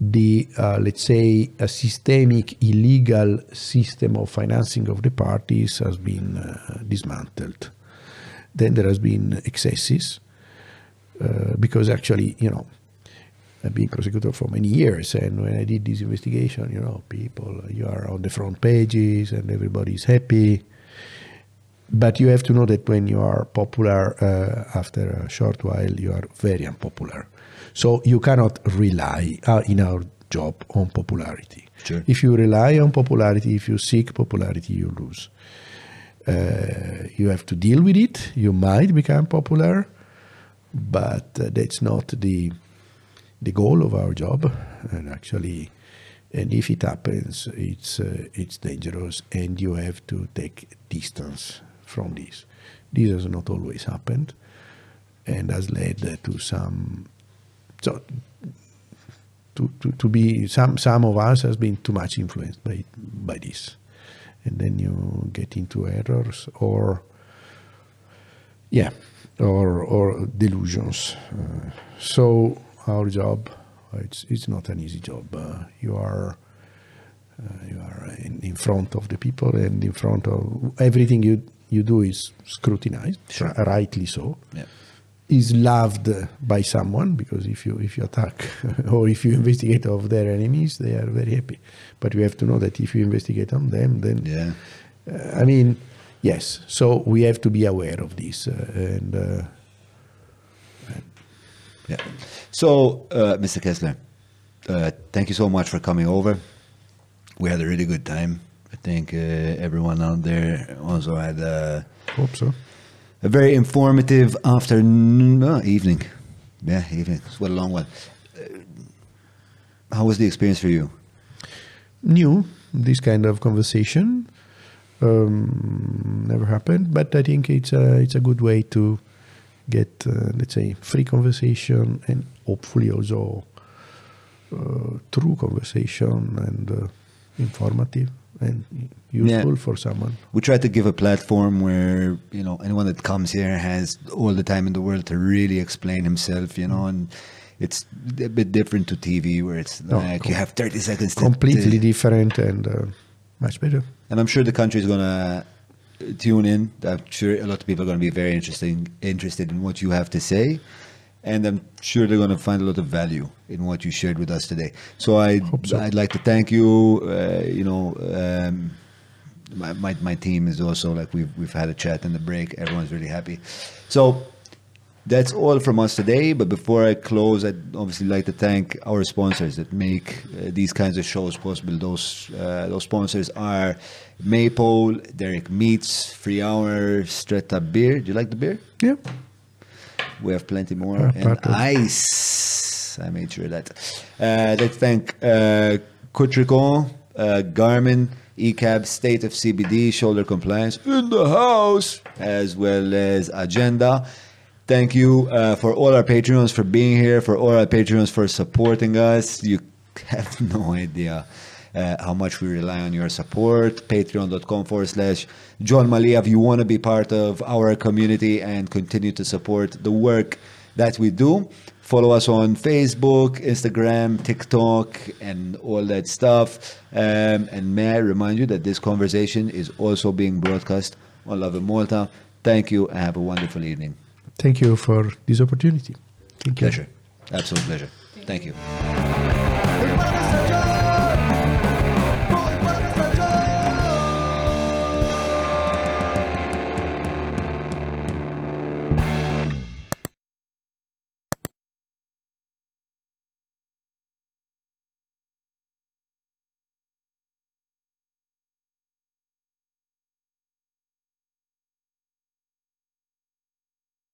the 0.00 0.48
uh, 0.56 0.78
let's 0.80 1.02
say 1.02 1.50
a 1.58 1.68
systemic 1.68 2.62
illegal 2.62 3.38
system 3.52 4.16
of 4.16 4.30
financing 4.30 4.88
of 4.88 5.02
the 5.02 5.10
parties 5.10 5.78
has 5.78 5.96
been 5.98 6.38
uh, 6.38 6.78
dismantled. 6.88 7.70
Then 8.54 8.74
there 8.74 8.86
has 8.88 8.98
been 8.98 9.40
excesses 9.44 10.20
uh, 11.20 11.54
because 11.58 11.90
actually, 11.90 12.34
you 12.38 12.48
know, 12.50 12.66
I've 13.62 13.74
been 13.74 13.88
prosecutor 13.88 14.32
for 14.32 14.48
many 14.48 14.68
years, 14.68 15.14
and 15.14 15.42
when 15.42 15.54
I 15.56 15.64
did 15.64 15.84
this 15.84 16.00
investigation, 16.00 16.72
you 16.72 16.80
know, 16.80 17.02
people 17.10 17.62
you 17.68 17.86
are 17.86 18.08
on 18.10 18.22
the 18.22 18.30
front 18.30 18.60
pages 18.60 19.32
and 19.32 19.50
everybody's 19.50 20.04
happy. 20.04 20.62
But 21.92 22.20
you 22.20 22.28
have 22.28 22.42
to 22.44 22.52
know 22.52 22.66
that 22.66 22.88
when 22.88 23.08
you 23.08 23.20
are 23.20 23.44
popular, 23.46 24.14
uh, 24.22 24.78
after 24.78 25.10
a 25.10 25.28
short 25.28 25.64
while, 25.64 25.92
you 25.92 26.12
are 26.12 26.24
very 26.36 26.66
unpopular. 26.66 27.26
So 27.74 28.00
you 28.04 28.20
cannot 28.20 28.60
rely 28.64 29.38
uh, 29.46 29.62
in 29.66 29.80
our 29.80 30.02
job 30.30 30.64
on 30.74 30.90
popularity. 30.90 31.68
Sure. 31.84 32.04
If 32.06 32.22
you 32.22 32.36
rely 32.36 32.78
on 32.78 32.92
popularity, 32.92 33.56
if 33.56 33.68
you 33.68 33.78
seek 33.78 34.14
popularity, 34.14 34.74
you 34.74 34.94
lose. 34.98 35.30
Uh, 36.28 37.08
you 37.16 37.28
have 37.28 37.44
to 37.46 37.56
deal 37.56 37.82
with 37.82 37.96
it. 37.96 38.32
You 38.36 38.52
might 38.52 38.94
become 38.94 39.26
popular, 39.26 39.88
but 40.72 41.38
uh, 41.40 41.50
that's 41.50 41.82
not 41.82 42.08
the 42.08 42.52
the 43.42 43.52
goal 43.52 43.82
of 43.82 43.94
our 43.94 44.14
job. 44.14 44.52
And 44.92 45.08
actually, 45.08 45.70
and 46.32 46.52
if 46.52 46.70
it 46.70 46.82
happens, 46.82 47.48
it's 47.54 47.98
uh, 47.98 48.28
it's 48.34 48.58
dangerous, 48.58 49.22
and 49.32 49.60
you 49.60 49.74
have 49.74 50.06
to 50.06 50.28
take 50.34 50.68
distance 50.88 51.62
from 51.90 52.14
this. 52.14 52.44
This 52.92 53.10
has 53.10 53.26
not 53.26 53.50
always 53.50 53.84
happened, 53.84 54.32
and 55.26 55.50
has 55.50 55.70
led 55.70 55.98
to 56.24 56.38
some. 56.38 57.06
So, 57.82 58.00
to, 59.56 59.70
to, 59.80 59.92
to 59.92 60.08
be 60.08 60.46
some 60.46 60.78
some 60.78 61.04
of 61.04 61.18
us 61.18 61.42
has 61.42 61.56
been 61.56 61.76
too 61.78 61.92
much 61.92 62.18
influenced 62.18 62.62
by 62.64 62.84
by 62.96 63.38
this, 63.38 63.76
and 64.44 64.58
then 64.58 64.78
you 64.78 65.30
get 65.32 65.56
into 65.56 65.86
errors 65.86 66.48
or 66.54 67.02
yeah, 68.70 68.90
or 69.38 69.82
or 69.82 70.26
delusions. 70.38 71.16
Uh, 71.32 71.70
so 71.98 72.56
our 72.86 73.08
job, 73.10 73.50
it's 73.94 74.24
it's 74.28 74.48
not 74.48 74.68
an 74.68 74.80
easy 74.80 75.00
job. 75.00 75.34
Uh, 75.34 75.64
you 75.80 75.96
are 75.96 76.36
uh, 77.42 77.66
you 77.68 77.80
are 77.80 78.14
in, 78.18 78.40
in 78.42 78.54
front 78.54 78.94
of 78.94 79.08
the 79.08 79.18
people 79.18 79.54
and 79.56 79.82
in 79.84 79.92
front 79.92 80.26
of 80.26 80.72
everything 80.78 81.22
you 81.22 81.42
you 81.70 81.82
do 81.82 82.02
is 82.02 82.32
scrutinized, 82.44 83.18
Sure. 83.28 83.52
rightly 83.66 84.06
so. 84.06 84.36
Yeah. 84.52 84.64
Is 85.28 85.52
loved 85.54 86.08
by 86.42 86.62
someone 86.62 87.14
because 87.14 87.46
if 87.46 87.64
you 87.64 87.78
if 87.78 87.96
you 87.96 88.02
attack 88.04 88.50
or 88.90 89.08
if 89.08 89.24
you 89.24 89.32
investigate 89.34 89.86
of 89.86 90.08
their 90.08 90.28
enemies, 90.32 90.78
they 90.78 90.94
are 90.94 91.06
very 91.06 91.34
happy. 91.36 91.58
But 92.00 92.14
you 92.14 92.22
have 92.22 92.36
to 92.38 92.44
know 92.46 92.58
that 92.58 92.80
if 92.80 92.94
you 92.96 93.04
investigate 93.04 93.52
on 93.52 93.70
them, 93.70 94.00
then 94.00 94.18
yeah. 94.26 94.50
uh, 95.08 95.40
I 95.40 95.44
mean, 95.44 95.76
yes. 96.22 96.58
So 96.66 97.04
we 97.06 97.22
have 97.22 97.40
to 97.42 97.50
be 97.50 97.64
aware 97.66 98.00
of 98.02 98.16
this 98.16 98.48
uh, 98.48 98.52
and. 98.74 99.14
Uh, 99.14 99.42
Yeah. 101.88 101.96
So, 102.52 103.06
uh, 103.10 103.36
Mr. 103.40 103.60
Kessler, 103.60 103.96
uh, 104.68 104.90
thank 105.12 105.28
you 105.28 105.34
so 105.34 105.48
much 105.48 105.68
for 105.68 105.80
coming 105.80 106.06
over. 106.06 106.38
We 107.40 107.50
had 107.50 107.60
a 107.60 107.66
really 107.66 107.84
good 107.84 108.04
time. 108.04 108.40
I 108.80 108.82
think 108.82 109.12
uh, 109.12 109.16
everyone 109.62 110.00
out 110.02 110.22
there 110.22 110.78
also 110.82 111.16
had 111.16 111.38
a, 111.38 111.84
Hope 112.16 112.34
so. 112.34 112.54
a 113.22 113.28
very 113.28 113.54
informative 113.54 114.36
afternoon, 114.44 115.38
no, 115.38 115.60
evening. 115.62 116.02
Yeah, 116.62 116.84
evening. 116.90 117.20
It's 117.26 117.38
what 117.38 117.50
a 117.50 117.54
long 117.54 117.72
one. 117.72 117.86
Uh, 118.36 118.58
how 119.92 120.04
was 120.06 120.16
the 120.18 120.26
experience 120.26 120.60
for 120.60 120.68
you? 120.68 120.90
new 122.02 122.44
this 122.72 123.00
kind 123.00 123.26
of 123.26 123.40
conversation 123.40 124.26
um, 125.02 126.24
never 126.26 126.46
happened 126.46 126.92
but 126.92 127.14
i 127.14 127.22
think 127.22 127.50
it's 127.50 127.72
a 127.72 128.00
it's 128.00 128.14
a 128.14 128.20
good 128.20 128.40
way 128.40 128.62
to 128.62 128.98
get 129.68 130.06
uh, 130.06 130.30
let's 130.36 130.54
say 130.54 130.74
free 130.80 131.04
conversation 131.04 132.02
and 132.06 132.26
hopefully 132.46 132.90
also 132.90 133.44
uh, 134.52 134.98
true 135.12 135.36
conversation 135.36 136.38
and 136.38 136.70
uh, 136.70 136.86
informative 137.38 138.10
and 138.40 138.64
useful 139.12 139.50
Yeah. 139.50 139.64
for 139.66 139.76
someone 139.76 140.12
We 140.32 140.40
try 140.40 140.58
to 140.58 140.68
give 140.68 140.86
a 140.86 140.92
platform 140.92 141.60
where 141.60 142.18
you 142.32 142.42
know 142.46 142.56
anyone 142.64 142.86
that 142.86 143.02
comes 143.02 143.32
here 143.32 143.56
has 143.58 143.98
all 144.20 144.34
the 144.34 144.42
time 144.52 144.66
in 144.66 144.72
the 144.72 144.80
world 144.80 145.04
to 145.06 145.16
really 145.18 145.58
explain 145.60 146.04
himself. 146.04 146.56
You 146.58 146.68
know, 146.68 146.86
and 146.86 147.08
it's 147.58 147.84
a 148.24 148.28
bit 148.28 148.52
different 148.52 148.86
to 148.88 148.96
TV 148.96 149.42
where 149.46 149.58
it's 149.58 149.82
No, 149.82 149.98
like 149.98 150.26
you 150.28 150.34
have 150.34 150.50
thirty 150.60 150.78
seconds. 150.78 151.14
completely 151.14 151.78
to- 151.78 151.86
different 151.90 152.38
and 152.38 152.66
uh, 152.66 152.86
much 153.40 153.60
better 153.60 153.82
And 154.10 154.18
I'm 154.20 154.26
sure 154.26 154.42
the 154.44 154.52
country 154.62 154.80
is 154.80 154.86
gonna 154.86 155.44
tune 156.18 156.46
in. 156.46 156.70
I'm 156.82 157.02
sure 157.10 157.34
a 157.36 157.46
lot 157.46 157.60
of 157.60 157.66
people 157.66 157.82
are 157.84 157.86
gonna 157.90 157.98
be 157.98 158.14
very 158.22 158.32
interesting 158.32 158.88
interested 159.02 159.50
in 159.50 159.58
what 159.62 159.76
you 159.82 159.90
have 159.90 160.08
to 160.16 160.20
say, 160.20 160.58
and 161.22 161.46
I'm 161.46 161.60
sure 161.80 162.06
they're 162.06 162.18
gonna 162.18 162.38
find 162.38 162.62
a 162.62 162.64
lot 162.64 162.78
of 162.78 162.86
value 162.86 163.28
in 163.48 163.64
what 163.64 163.84
you 163.84 163.90
shared 163.90 164.18
with 164.18 164.30
us 164.30 164.46
today. 164.46 164.72
So 164.98 165.16
I 165.16 165.40
I'd 165.74 165.94
like 165.94 166.12
to 166.12 166.18
thank 166.18 166.50
you. 166.50 167.00
Uh, 167.02 167.42
you 167.46 167.64
know. 167.64 167.96
Um, 168.14 168.72
my, 169.54 169.72
my, 169.72 169.96
my 170.00 170.14
team 170.14 170.46
is 170.48 170.60
also 170.60 170.92
like 170.92 171.12
we've 171.12 171.36
we've 171.36 171.52
had 171.52 171.68
a 171.68 171.74
chat 171.74 172.04
in 172.04 172.12
the 172.12 172.18
break. 172.18 172.54
Everyone's 172.58 172.92
really 172.92 173.08
happy. 173.08 173.40
So 173.88 174.22
that's 175.06 175.32
all 175.32 175.58
from 175.58 175.78
us 175.78 175.96
today. 175.96 176.32
But 176.32 176.48
before 176.48 176.84
I 176.84 176.94
close, 176.94 177.44
I'd 177.44 177.74
obviously 177.74 178.06
like 178.06 178.26
to 178.26 178.32
thank 178.32 178.78
our 178.86 179.02
sponsors 179.04 179.56
that 179.56 179.72
make 179.72 180.22
uh, 180.26 180.50
these 180.50 180.72
kinds 180.72 180.98
of 180.98 181.04
shows 181.04 181.36
possible. 181.36 181.76
Those 181.78 182.30
uh, 182.34 182.68
those 182.68 182.84
sponsors 182.84 183.30
are 183.30 183.76
Maypole, 184.22 184.94
Derek 185.16 185.50
Meats, 185.50 186.12
Free 186.12 186.42
Hour, 186.42 187.02
Stretta 187.04 187.60
Beer. 187.72 188.00
Do 188.00 188.08
you 188.08 188.14
like 188.14 188.30
the 188.30 188.36
beer? 188.36 188.60
Yeah. 188.82 188.96
We 190.22 190.32
have 190.32 190.46
plenty 190.46 190.74
more. 190.74 190.98
Uh, 190.98 191.12
and 191.14 191.38
ice. 191.44 192.98
I 192.98 193.10
made 193.10 193.32
sure 193.32 193.48
that. 193.48 193.70
Uh, 194.18 194.56
let's 194.58 194.76
thank 194.76 195.14
uh, 195.22 195.78
Kutricon, 196.14 196.90
uh, 197.16 197.42
Garmin, 197.52 198.08
ECAB, 198.36 198.86
State 198.86 199.24
of 199.24 199.32
CBD, 199.32 199.92
Shoulder 199.92 200.24
Compliance 200.24 200.78
in 200.84 201.10
the 201.10 201.28
house, 201.28 202.00
as 202.18 202.56
well 202.56 202.94
as 202.94 203.30
Agenda. 203.32 204.06
Thank 204.66 204.94
you 204.94 205.28
uh, 205.30 205.56
for 205.56 205.74
all 205.74 205.94
our 205.94 206.04
Patreons 206.04 206.52
for 206.52 206.62
being 206.62 206.96
here, 206.96 207.20
for 207.20 207.36
all 207.36 207.56
our 207.56 207.66
Patreons 207.66 208.10
for 208.10 208.28
supporting 208.28 208.96
us. 208.96 209.42
You 209.42 209.60
have 210.06 210.40
no 210.40 210.72
idea 210.72 211.26
how 211.74 212.14
much 212.14 212.40
we 212.40 212.48
rely 212.48 212.80
on 212.80 212.92
your 212.92 213.08
support. 213.08 213.88
Patreon.com 213.88 214.64
forward 214.64 214.88
slash 214.88 215.26
Jon 215.62 215.88
Mallia. 215.88 216.18
If 216.18 216.26
you 216.26 216.38
want 216.38 216.60
to 216.60 216.64
be 216.64 216.78
part 216.78 217.12
of 217.12 217.42
our 217.42 217.74
community 217.76 218.42
and 218.42 218.70
continue 218.70 219.12
to 219.12 219.24
support 219.24 219.76
the 219.82 219.90
work 219.90 220.38
that 220.76 220.98
we 220.98 221.10
do, 221.10 221.48
follow 221.80 222.10
us 222.12 222.28
on 222.28 222.56
Facebook, 222.56 223.40
Instagram, 223.44 224.22
TikTok, 224.22 224.98
and 225.20 225.56
all 225.56 225.84
that 225.84 226.08
stuff. 226.08 226.78
Um, 226.92 227.48
and 227.52 227.74
may 227.74 227.92
I 227.92 227.98
remind 227.98 228.38
you 228.38 228.46
that 228.46 228.64
this 228.64 228.78
conversation 228.78 229.50
is 229.50 229.70
also 229.78 230.12
being 230.12 230.40
broadcast 230.40 230.96
on 231.26 231.40
Lovin 231.40 231.64
Malta. 231.64 232.08
Thank 232.42 232.70
you 232.70 232.88
and 232.88 232.98
have 232.98 233.16
a 233.16 233.20
wonderful 233.20 233.62
evening. 233.64 233.94
thank 234.38 234.60
you 234.62 234.74
for 234.74 235.12
this 235.26 235.40
opportunity 235.40 235.94
thank 236.42 236.60
you 236.60 236.66
Pleasure. 236.66 236.88
Absolute 237.32 237.64
pleasure. 237.64 237.90
Thank 238.26 238.44
you. 238.46 239.29